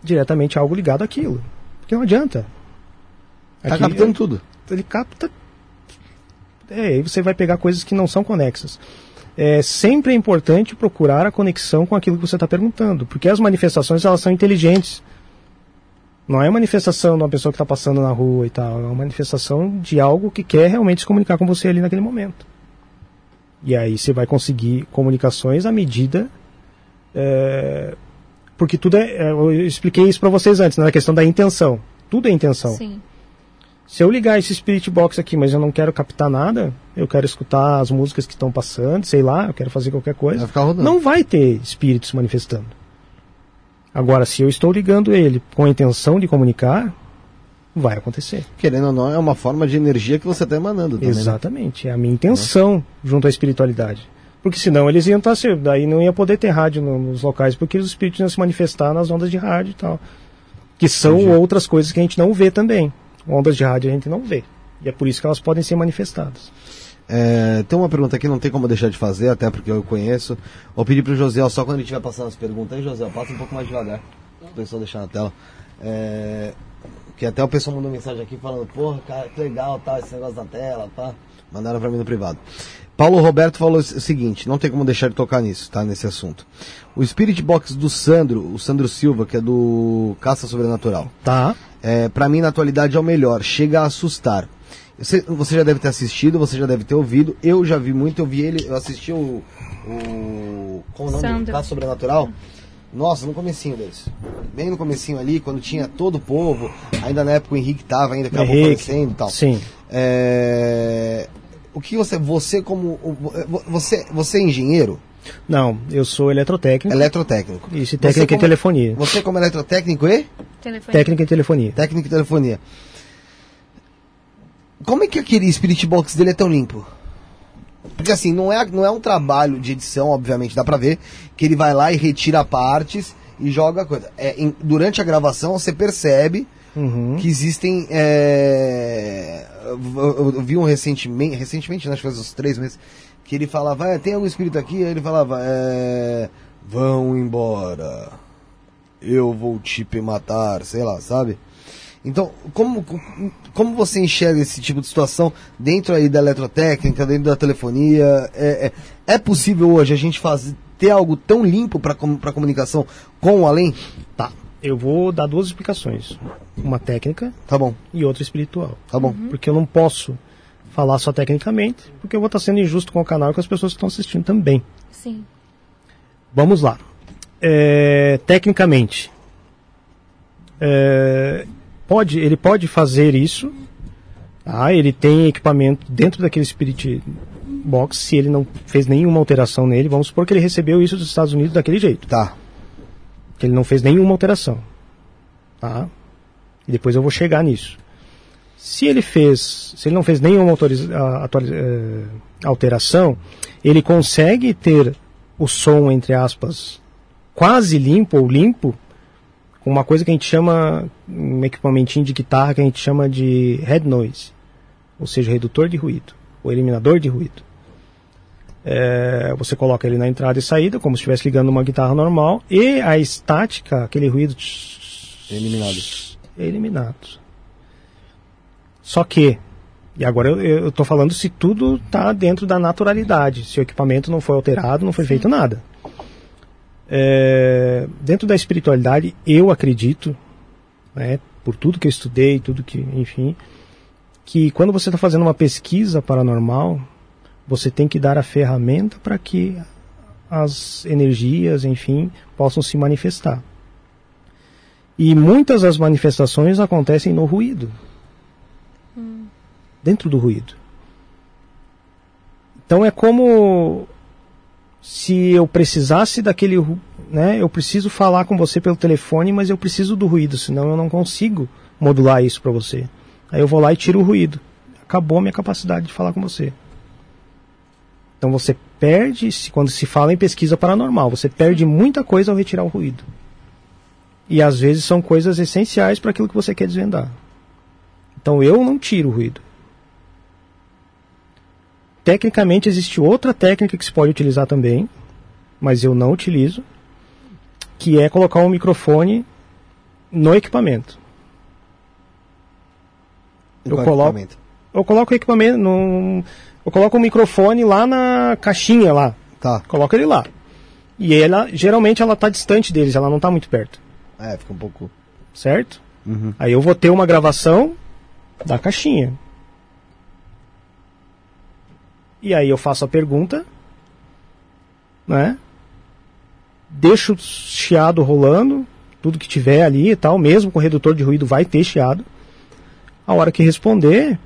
diretamente 0.02 0.58
algo 0.58 0.74
ligado 0.74 1.02
àquilo. 1.02 1.40
Porque 1.84 1.94
não 1.94 2.02
adianta. 2.02 2.46
Tá 3.62 3.74
Aqui- 3.74 3.78
captando 3.80 4.12
tudo. 4.14 4.40
ele 4.70 4.82
capta. 4.82 5.30
É, 6.70 6.80
aí 6.86 7.02
você 7.02 7.20
vai 7.20 7.34
pegar 7.34 7.58
coisas 7.58 7.84
que 7.84 7.94
não 7.94 8.06
são 8.06 8.24
conexas. 8.24 8.80
É 9.36 9.60
sempre 9.60 10.12
é 10.12 10.14
importante 10.16 10.74
procurar 10.74 11.26
a 11.26 11.30
conexão 11.30 11.84
com 11.84 11.94
aquilo 11.94 12.16
que 12.16 12.26
você 12.26 12.36
está 12.36 12.48
perguntando, 12.48 13.04
porque 13.04 13.28
as 13.28 13.38
manifestações 13.38 14.04
elas 14.04 14.20
são 14.20 14.32
inteligentes. 14.32 15.02
Não 16.26 16.42
é 16.42 16.48
manifestação 16.48 17.18
de 17.18 17.22
uma 17.22 17.28
pessoa 17.28 17.52
que 17.52 17.56
está 17.56 17.66
passando 17.66 18.00
na 18.00 18.10
rua 18.10 18.46
e 18.46 18.50
tal, 18.50 18.80
é 18.80 18.84
uma 18.84 18.94
manifestação 18.94 19.78
de 19.80 20.00
algo 20.00 20.30
que 20.30 20.42
quer 20.42 20.70
realmente 20.70 21.00
se 21.02 21.06
comunicar 21.06 21.36
com 21.36 21.46
você 21.46 21.68
ali 21.68 21.80
naquele 21.82 22.00
momento. 22.00 22.46
E 23.62 23.76
aí 23.76 23.98
você 23.98 24.12
vai 24.12 24.26
conseguir 24.26 24.86
comunicações 24.90 25.66
à 25.66 25.72
medida. 25.72 26.28
é, 27.14 27.94
porque 28.56 28.78
tudo 28.78 28.96
é. 28.96 29.10
é, 29.10 29.30
Eu 29.30 29.52
expliquei 29.66 30.04
isso 30.08 30.20
para 30.20 30.28
vocês 30.28 30.60
antes, 30.60 30.78
na 30.78 30.90
questão 30.90 31.14
da 31.14 31.24
intenção. 31.24 31.80
Tudo 32.10 32.28
é 32.28 32.30
intenção. 32.30 32.76
Sim. 32.76 33.00
Se 33.86 34.02
eu 34.02 34.10
ligar 34.10 34.38
esse 34.38 34.54
Spirit 34.54 34.90
Box 34.90 35.20
aqui, 35.20 35.36
mas 35.36 35.52
eu 35.52 35.60
não 35.60 35.70
quero 35.70 35.92
captar 35.92 36.30
nada, 36.30 36.72
eu 36.96 37.06
quero 37.06 37.26
escutar 37.26 37.80
as 37.80 37.90
músicas 37.90 38.26
que 38.26 38.32
estão 38.32 38.50
passando, 38.50 39.04
sei 39.04 39.22
lá, 39.22 39.46
eu 39.46 39.54
quero 39.54 39.68
fazer 39.68 39.90
qualquer 39.90 40.14
coisa, 40.14 40.38
Vai 40.40 40.48
ficar 40.48 40.62
rodando. 40.62 40.82
não 40.82 41.00
vai 41.00 41.22
ter 41.22 41.60
espíritos 41.62 42.12
manifestando. 42.12 42.64
Agora, 43.92 44.24
se 44.24 44.42
eu 44.42 44.48
estou 44.48 44.72
ligando 44.72 45.14
ele 45.14 45.40
com 45.54 45.64
a 45.64 45.68
intenção 45.68 46.18
de 46.18 46.26
comunicar, 46.26 46.92
vai 47.76 47.96
acontecer. 47.98 48.44
Querendo 48.56 48.86
ou 48.86 48.92
não, 48.92 49.12
é 49.12 49.18
uma 49.18 49.34
forma 49.34 49.66
de 49.66 49.76
energia 49.76 50.18
que 50.18 50.26
você 50.26 50.44
está 50.44 50.56
emanando. 50.56 50.96
Também, 50.96 51.12
né? 51.12 51.20
Exatamente, 51.20 51.86
é 51.86 51.92
a 51.92 51.96
minha 51.96 52.14
intenção 52.14 52.82
junto 53.04 53.26
à 53.26 53.30
espiritualidade. 53.30 54.08
Porque 54.44 54.58
senão 54.58 54.88
eles 54.90 55.06
iam 55.06 55.18
estar, 55.18 55.34
se- 55.34 55.56
daí 55.56 55.86
não 55.86 56.00
ia 56.02 56.12
poder 56.12 56.36
ter 56.36 56.50
rádio 56.50 56.82
no- 56.82 56.98
nos 56.98 57.22
locais, 57.22 57.54
porque 57.56 57.78
os 57.78 57.86
espíritos 57.86 58.20
iam 58.20 58.28
se 58.28 58.38
manifestar 58.38 58.92
nas 58.94 59.10
ondas 59.10 59.30
de 59.30 59.38
rádio 59.38 59.70
e 59.70 59.74
tal. 59.74 59.98
Que 60.78 60.86
são 60.88 61.18
Entendi. 61.18 61.30
outras 61.36 61.66
coisas 61.66 61.90
que 61.90 61.98
a 61.98 62.02
gente 62.02 62.18
não 62.18 62.32
vê 62.32 62.50
também. 62.50 62.92
Ondas 63.26 63.56
de 63.56 63.64
rádio 63.64 63.90
a 63.90 63.92
gente 63.94 64.06
não 64.08 64.20
vê. 64.20 64.44
E 64.82 64.88
é 64.88 64.92
por 64.92 65.08
isso 65.08 65.18
que 65.20 65.26
elas 65.26 65.40
podem 65.40 65.62
ser 65.62 65.76
manifestadas. 65.76 66.52
É, 67.08 67.64
tem 67.66 67.78
uma 67.78 67.88
pergunta 67.88 68.16
aqui, 68.16 68.28
não 68.28 68.38
tem 68.38 68.50
como 68.50 68.68
deixar 68.68 68.90
de 68.90 68.98
fazer, 68.98 69.30
até 69.30 69.48
porque 69.50 69.70
eu 69.70 69.82
conheço. 69.82 70.36
Vou 70.76 70.84
pedir 70.84 71.02
pro 71.02 71.16
José, 71.16 71.46
só 71.48 71.64
quando 71.64 71.76
ele 71.76 71.84
estiver 71.84 72.00
passando 72.00 72.28
as 72.28 72.36
perguntas. 72.36 72.76
Aí, 72.76 72.84
José, 72.84 73.06
passa 73.14 73.32
um 73.32 73.38
pouco 73.38 73.54
mais 73.54 73.66
devagar. 73.66 74.00
O 74.42 74.54
pessoal 74.54 74.78
deixar 74.80 75.00
na 75.00 75.08
tela. 75.08 75.32
É, 75.82 76.52
que 77.16 77.24
até 77.24 77.42
o 77.42 77.48
pessoal 77.48 77.76
mandou 77.76 77.90
mensagem 77.90 78.22
aqui 78.22 78.36
falando, 78.36 78.66
porra, 78.66 79.00
cara, 79.06 79.28
que 79.28 79.40
legal, 79.40 79.80
tá, 79.82 79.98
esse 80.00 80.12
negócio 80.14 80.34
da 80.34 80.44
tela, 80.44 80.88
pá. 80.94 81.14
Mandaram 81.52 81.78
pra 81.80 81.88
mim 81.88 81.96
no 81.98 82.04
privado. 82.04 82.38
Paulo 82.96 83.20
Roberto 83.20 83.58
falou 83.58 83.78
o 83.78 83.82
seguinte, 83.82 84.48
não 84.48 84.56
tem 84.56 84.70
como 84.70 84.84
deixar 84.84 85.08
de 85.08 85.16
tocar 85.16 85.42
nisso, 85.42 85.70
tá, 85.70 85.84
nesse 85.84 86.06
assunto. 86.06 86.46
O 86.94 87.04
Spirit 87.04 87.42
Box 87.42 87.74
do 87.74 87.90
Sandro, 87.90 88.52
o 88.54 88.58
Sandro 88.58 88.86
Silva, 88.86 89.26
que 89.26 89.36
é 89.36 89.40
do 89.40 90.16
Caça 90.20 90.46
Sobrenatural. 90.46 91.10
Tá? 91.24 91.56
É, 91.82 92.08
para 92.08 92.28
mim, 92.28 92.40
na 92.40 92.48
atualidade, 92.48 92.96
é 92.96 93.00
o 93.00 93.02
melhor. 93.02 93.42
Chega 93.42 93.80
a 93.80 93.86
assustar. 93.86 94.48
Você, 94.96 95.22
você 95.22 95.56
já 95.56 95.64
deve 95.64 95.80
ter 95.80 95.88
assistido, 95.88 96.38
você 96.38 96.56
já 96.56 96.66
deve 96.66 96.84
ter 96.84 96.94
ouvido. 96.94 97.36
Eu 97.42 97.64
já 97.64 97.78
vi 97.78 97.92
muito, 97.92 98.22
eu 98.22 98.26
vi 98.26 98.42
ele, 98.42 98.64
eu 98.64 98.76
assisti 98.76 99.12
o. 99.12 99.42
o 99.86 100.84
qual 100.94 101.08
o 101.08 101.10
nome? 101.10 101.26
Sandro. 101.26 101.52
Caso 101.52 101.68
Sobrenatural. 101.68 102.28
Nossa, 102.92 103.26
no 103.26 103.34
comecinho 103.34 103.76
deles. 103.76 104.06
Bem 104.54 104.70
no 104.70 104.76
comecinho 104.76 105.18
ali, 105.18 105.40
quando 105.40 105.60
tinha 105.60 105.88
todo 105.88 106.14
o 106.14 106.20
povo, 106.20 106.70
ainda 107.02 107.24
na 107.24 107.32
época 107.32 107.56
o 107.56 107.58
Henrique 107.58 107.82
tava, 107.82 108.14
ainda 108.14 108.28
acabou 108.28 108.54
Henrique, 108.54 108.84
falecendo 108.84 109.10
e 109.10 109.14
tal. 109.14 109.30
Sim. 109.30 109.60
É, 109.90 111.28
o 111.74 111.80
que 111.80 111.96
você, 111.96 112.16
você 112.18 112.62
como, 112.62 112.92
o- 113.02 113.62
você, 113.68 114.06
você 114.12 114.38
é 114.38 114.42
engenheiro, 114.42 114.98
Não, 115.48 115.78
eu 115.90 116.04
sou 116.04 116.30
eletrotécnico. 116.30 116.96
eletrotécnico. 116.96 117.68
Isso, 117.76 117.94
e 117.94 117.96
Você 117.96 117.98
técnica 117.98 118.34
em 118.34 118.36
como- 118.36 118.40
telefonia. 118.40 118.94
Você 118.94 119.22
como 119.22 119.38
eletrotécnico 119.38 120.06
e? 120.06 120.26
Telefone. 120.62 120.92
Técnica 120.92 121.22
em 121.22 121.26
telefonia. 121.26 121.72
Técnico 121.72 122.04
de 122.04 122.10
telefonia. 122.10 122.60
Como 124.84 125.02
é 125.04 125.06
que 125.06 125.18
aquele 125.18 125.50
Spirit 125.52 125.86
Box 125.86 126.16
dele 126.16 126.30
é 126.30 126.34
tão 126.34 126.48
limpo? 126.48 126.86
Porque 127.96 128.12
assim, 128.12 128.32
não 128.32 128.52
é, 128.52 128.64
não 128.66 128.84
é 128.84 128.90
um 128.90 129.00
trabalho 129.00 129.58
de 129.58 129.72
edição, 129.72 130.08
obviamente, 130.08 130.54
dá 130.54 130.64
pra 130.64 130.76
ver 130.76 130.98
que 131.36 131.44
ele 131.44 131.56
vai 131.56 131.72
lá 131.74 131.92
e 131.92 131.96
retira 131.96 132.44
partes 132.44 133.14
e 133.40 133.50
joga 133.50 133.82
a 133.82 133.84
coisa. 133.84 134.10
É, 134.16 134.34
em- 134.40 134.54
durante 134.62 135.00
a 135.00 135.04
gravação 135.04 135.52
você 135.58 135.72
percebe 135.72 136.46
Uhum. 136.76 137.16
que 137.16 137.28
existem. 137.28 137.86
é, 137.90 139.46
eu, 139.64 140.42
vi 140.42 140.56
um 140.56 140.64
recentemente, 140.64 141.36
recentemente, 141.36 141.86
né, 141.86 141.94
acho 141.94 142.02
que 142.02 142.08
faz 142.08 142.18
uns 142.18 142.32
três 142.32 142.58
meses, 142.58 142.78
que 143.24 143.34
ele 143.34 143.46
falava, 143.46 143.94
"Ah, 143.94 143.98
tem 143.98 144.14
algum 144.14 144.26
espírito 144.26 144.58
aqui? 144.58 144.76
Aí 144.84 144.90
ele 144.90 145.00
falava, 145.00 145.38
é, 145.42 146.28
vão 146.68 147.16
embora, 147.16 148.12
eu 149.00 149.32
vou 149.32 149.58
te 149.58 149.86
matar, 150.00 150.64
sei 150.64 150.82
lá, 150.82 151.00
sabe? 151.00 151.38
Então, 152.04 152.32
como, 152.52 152.84
como 153.54 153.74
você 153.74 153.98
enxerga 154.00 154.38
esse 154.40 154.60
tipo 154.60 154.80
de 154.80 154.86
situação 154.86 155.32
dentro 155.58 155.94
aí 155.94 156.08
da 156.08 156.18
eletrotécnica, 156.18 157.06
dentro 157.06 157.24
da 157.24 157.36
telefonia? 157.36 158.30
É, 158.34 158.72
é, 159.06 159.14
é 159.14 159.18
possível 159.18 159.72
hoje 159.72 159.94
a 159.94 159.96
gente 159.96 160.20
fazer, 160.20 160.54
ter 160.78 160.90
algo 160.90 161.16
tão 161.16 161.42
limpo 161.42 161.80
para 161.80 161.92
a 161.94 162.32
comunicação 162.32 162.86
com 163.20 163.40
o 163.40 163.46
além? 163.46 163.74
Tá. 164.14 164.30
Eu 164.64 164.78
vou 164.78 165.12
dar 165.12 165.26
duas 165.26 165.48
explicações. 165.48 166.18
Uma 166.56 166.78
técnica 166.78 167.30
Tá 167.46 167.58
bom, 167.58 167.74
e 167.92 168.02
outra 168.02 168.22
espiritual. 168.22 168.78
tá 168.90 168.98
bom. 168.98 169.12
Porque 169.28 169.50
eu 169.50 169.54
não 169.54 169.66
posso 169.66 170.16
falar 170.70 170.98
só 170.98 171.12
tecnicamente, 171.12 171.84
porque 172.00 172.16
eu 172.16 172.20
vou 172.20 172.26
estar 172.28 172.38
sendo 172.38 172.58
injusto 172.60 172.90
com 172.90 173.00
o 173.00 173.04
canal 173.04 173.30
e 173.30 173.34
com 173.34 173.40
as 173.40 173.46
pessoas 173.46 173.72
que 173.72 173.76
estão 173.76 173.86
assistindo 173.86 174.24
também. 174.24 174.62
Sim. 174.90 175.22
Vamos 176.32 176.62
lá. 176.62 176.78
É, 177.42 178.18
tecnicamente, 178.26 179.12
é, 180.58 181.46
pode, 181.86 182.18
ele 182.18 182.36
pode 182.36 182.66
fazer 182.66 183.14
isso. 183.14 183.52
Tá? 184.44 184.72
Ele 184.72 184.92
tem 184.92 185.26
equipamento 185.26 185.92
dentro 185.92 186.22
daquele 186.22 186.44
Spirit 186.44 187.02
Box. 187.46 187.98
Se 187.98 188.16
ele 188.16 188.30
não 188.30 188.46
fez 188.66 188.86
nenhuma 188.86 189.18
alteração 189.18 189.66
nele, 189.66 189.88
vamos 189.90 190.06
supor 190.06 190.26
que 190.26 190.32
ele 190.32 190.40
recebeu 190.40 190.82
isso 190.82 190.96
dos 190.96 191.08
Estados 191.08 191.34
Unidos 191.34 191.52
daquele 191.52 191.78
jeito. 191.78 192.06
Tá. 192.08 192.34
Que 193.38 193.46
ele 193.46 193.54
não 193.54 193.64
fez 193.64 193.82
nenhuma 193.82 194.12
alteração. 194.12 194.58
Tá? 195.60 195.88
E 196.66 196.72
depois 196.72 196.94
eu 196.94 197.02
vou 197.02 197.10
chegar 197.10 197.42
nisso. 197.42 197.78
Se 198.56 198.86
ele 198.86 199.02
fez, 199.02 199.74
se 199.76 199.88
ele 199.88 199.94
não 199.94 200.02
fez 200.02 200.20
nenhuma 200.20 200.52
eh, 200.52 202.04
alteração, 202.44 203.16
ele 203.62 203.82
consegue 203.82 204.54
ter 204.54 204.96
o 205.38 205.46
som, 205.46 205.90
entre 205.90 206.14
aspas, 206.14 206.80
quase 207.34 207.78
limpo 207.78 208.18
ou 208.18 208.28
limpo, 208.28 208.74
com 209.60 209.70
uma 209.70 209.84
coisa 209.84 210.04
que 210.04 210.10
a 210.10 210.14
gente 210.14 210.26
chama, 210.26 210.88
um 211.08 211.44
equipamentinho 211.44 212.04
de 212.04 212.12
guitarra 212.12 212.54
que 212.54 212.60
a 212.60 212.64
gente 212.64 212.78
chama 212.78 213.08
de 213.08 213.60
head 213.64 213.86
noise, 213.86 214.32
ou 214.98 215.06
seja, 215.06 215.32
redutor 215.32 215.68
de 215.68 215.76
ruído, 215.76 216.14
ou 216.42 216.52
eliminador 216.52 217.00
de 217.00 217.08
ruído. 217.08 217.42
É, 218.64 219.34
você 219.36 219.54
coloca 219.54 219.86
ele 219.86 219.98
na 219.98 220.08
entrada 220.08 220.38
e 220.38 220.42
saída, 220.42 220.80
como 220.80 220.96
se 220.96 221.00
estivesse 221.00 221.24
ligando 221.24 221.50
uma 221.50 221.62
guitarra 221.62 221.94
normal, 221.94 222.42
e 222.50 222.80
a 222.80 222.96
estática, 222.98 223.84
aquele 223.84 224.08
ruído 224.08 224.34
Eliminado. 225.30 225.76
eliminado. 226.38 227.20
Só 228.82 229.04
que, 229.04 229.38
e 229.96 230.04
agora 230.04 230.30
eu 230.30 230.68
estou 230.68 230.84
falando 230.84 231.12
se 231.12 231.28
tudo 231.28 231.76
está 231.76 232.12
dentro 232.12 232.46
da 232.46 232.58
naturalidade, 232.58 233.44
se 233.44 233.60
o 233.60 233.62
equipamento 233.62 234.10
não 234.10 234.20
foi 234.20 234.36
alterado, 234.36 234.84
não 234.84 234.92
foi 234.92 235.04
feito 235.04 235.28
nada. 235.28 235.62
É, 236.88 237.86
dentro 238.00 238.26
da 238.26 238.34
espiritualidade, 238.34 239.14
eu 239.26 239.50
acredito, 239.50 240.16
né, 240.94 241.18
por 241.42 241.56
tudo 241.56 241.78
que 241.78 241.86
eu 241.86 241.90
estudei, 241.90 242.38
tudo 242.38 242.62
que, 242.62 242.78
enfim, 242.94 243.34
que 244.24 244.50
quando 244.50 244.72
você 244.72 244.88
está 244.88 244.98
fazendo 244.98 245.22
uma 245.22 245.34
pesquisa 245.34 246.00
paranormal, 246.00 246.80
você 247.46 247.70
tem 247.70 247.86
que 247.86 247.98
dar 247.98 248.16
a 248.16 248.22
ferramenta 248.22 248.98
para 249.02 249.18
que 249.18 249.56
as 250.30 250.84
energias, 250.86 251.64
enfim, 251.64 252.10
possam 252.36 252.62
se 252.62 252.76
manifestar. 252.76 253.42
E 254.98 255.14
muitas 255.14 255.62
das 255.62 255.76
manifestações 255.76 256.58
acontecem 256.58 257.12
no 257.12 257.24
ruído. 257.24 257.70
Dentro 259.82 260.08
do 260.08 260.18
ruído. 260.18 260.54
Então 262.64 262.84
é 262.84 262.90
como 262.90 263.86
se 264.80 265.30
eu 265.30 265.46
precisasse 265.46 266.22
daquele, 266.22 266.56
né, 267.10 267.40
eu 267.40 267.48
preciso 267.48 267.90
falar 267.90 268.24
com 268.24 268.36
você 268.36 268.60
pelo 268.60 268.76
telefone, 268.76 269.32
mas 269.32 269.50
eu 269.50 269.56
preciso 269.56 269.96
do 269.96 270.06
ruído, 270.06 270.38
senão 270.38 270.70
eu 270.70 270.76
não 270.76 270.88
consigo 270.88 271.48
modular 271.78 272.24
isso 272.24 272.40
para 272.40 272.52
você. 272.52 272.88
Aí 273.30 273.40
eu 273.40 273.46
vou 273.46 273.60
lá 273.60 273.72
e 273.72 273.76
tiro 273.76 274.00
o 274.00 274.02
ruído. 274.02 274.40
Acabou 274.82 275.18
a 275.18 275.20
minha 275.20 275.32
capacidade 275.32 275.86
de 275.86 275.92
falar 275.92 276.12
com 276.12 276.20
você. 276.20 276.52
Então 278.18 278.30
você 278.32 278.56
perde, 278.80 279.28
quando 279.52 279.70
se 279.70 279.86
fala 279.86 280.12
em 280.12 280.16
pesquisa 280.16 280.56
paranormal, 280.56 281.10
você 281.10 281.28
perde 281.28 281.64
muita 281.66 282.02
coisa 282.02 282.32
ao 282.32 282.38
retirar 282.38 282.62
o 282.64 282.68
ruído. 282.68 283.04
E 284.28 284.40
às 284.40 284.60
vezes 284.60 284.84
são 284.84 285.02
coisas 285.02 285.38
essenciais 285.38 285.98
para 285.98 286.10
aquilo 286.10 286.28
que 286.28 286.34
você 286.34 286.54
quer 286.54 286.66
desvendar. 286.66 287.10
Então 288.20 288.42
eu 288.42 288.64
não 288.64 288.78
tiro 288.78 289.10
o 289.10 289.12
ruído. 289.12 289.40
Tecnicamente 292.02 292.68
existe 292.68 293.00
outra 293.00 293.32
técnica 293.32 293.76
que 293.76 293.84
se 293.84 293.92
pode 293.92 294.10
utilizar 294.10 294.46
também, 294.46 294.88
mas 295.60 295.82
eu 295.84 295.94
não 295.94 296.12
utilizo, 296.12 296.62
que 297.78 297.98
é 297.98 298.08
colocar 298.08 298.40
um 298.40 298.48
microfone 298.48 299.24
no 300.12 300.34
equipamento. 300.34 300.98
Eu 303.64 303.76
coloco- 303.76 304.02
equipamento? 304.10 304.38
Eu 304.72 304.84
coloco 304.84 305.12
o 305.12 305.16
equipamento, 305.16 305.56
num, 305.56 306.22
eu 306.64 306.72
coloco 306.72 306.96
o 306.96 307.00
microfone 307.00 307.64
lá 307.64 307.86
na 307.86 308.36
caixinha 308.40 308.92
lá, 308.92 309.14
Tá. 309.40 309.60
coloco 309.68 309.94
ele 309.94 310.06
lá. 310.06 310.24
E 310.98 311.14
ela, 311.14 311.48
geralmente 311.52 312.00
ela 312.02 312.14
está 312.14 312.28
distante 312.28 312.72
deles, 312.72 312.94
ela 312.94 313.08
não 313.10 313.16
está 313.16 313.30
muito 313.30 313.48
perto, 313.48 313.80
É, 314.18 314.36
fica 314.36 314.52
um 314.52 314.56
pouco. 314.56 314.90
certo? 315.34 315.80
Uhum. 316.06 316.32
Aí 316.38 316.52
eu 316.52 316.60
vou 316.60 316.74
ter 316.74 316.90
uma 316.90 317.06
gravação 317.06 317.74
da 318.46 318.58
caixinha. 318.58 319.12
E 322.22 322.32
aí 322.34 322.48
eu 322.48 322.56
faço 322.56 322.84
a 322.84 322.88
pergunta, 322.88 323.44
né? 325.06 325.36
Deixo 326.70 327.12
o 327.12 327.18
chiado 327.18 328.02
rolando, 328.02 328.66
tudo 329.02 329.18
que 329.18 329.28
tiver 329.28 329.62
ali 329.62 329.90
e 329.90 329.96
tal, 329.96 330.18
mesmo 330.18 330.50
com 330.50 330.58
redutor 330.58 330.94
de 330.94 331.02
ruído 331.02 331.26
vai 331.26 331.44
ter 331.44 331.62
chiado. 331.62 332.04
A 333.06 333.12
hora 333.12 333.30
que 333.30 333.42
responder, 333.42 334.18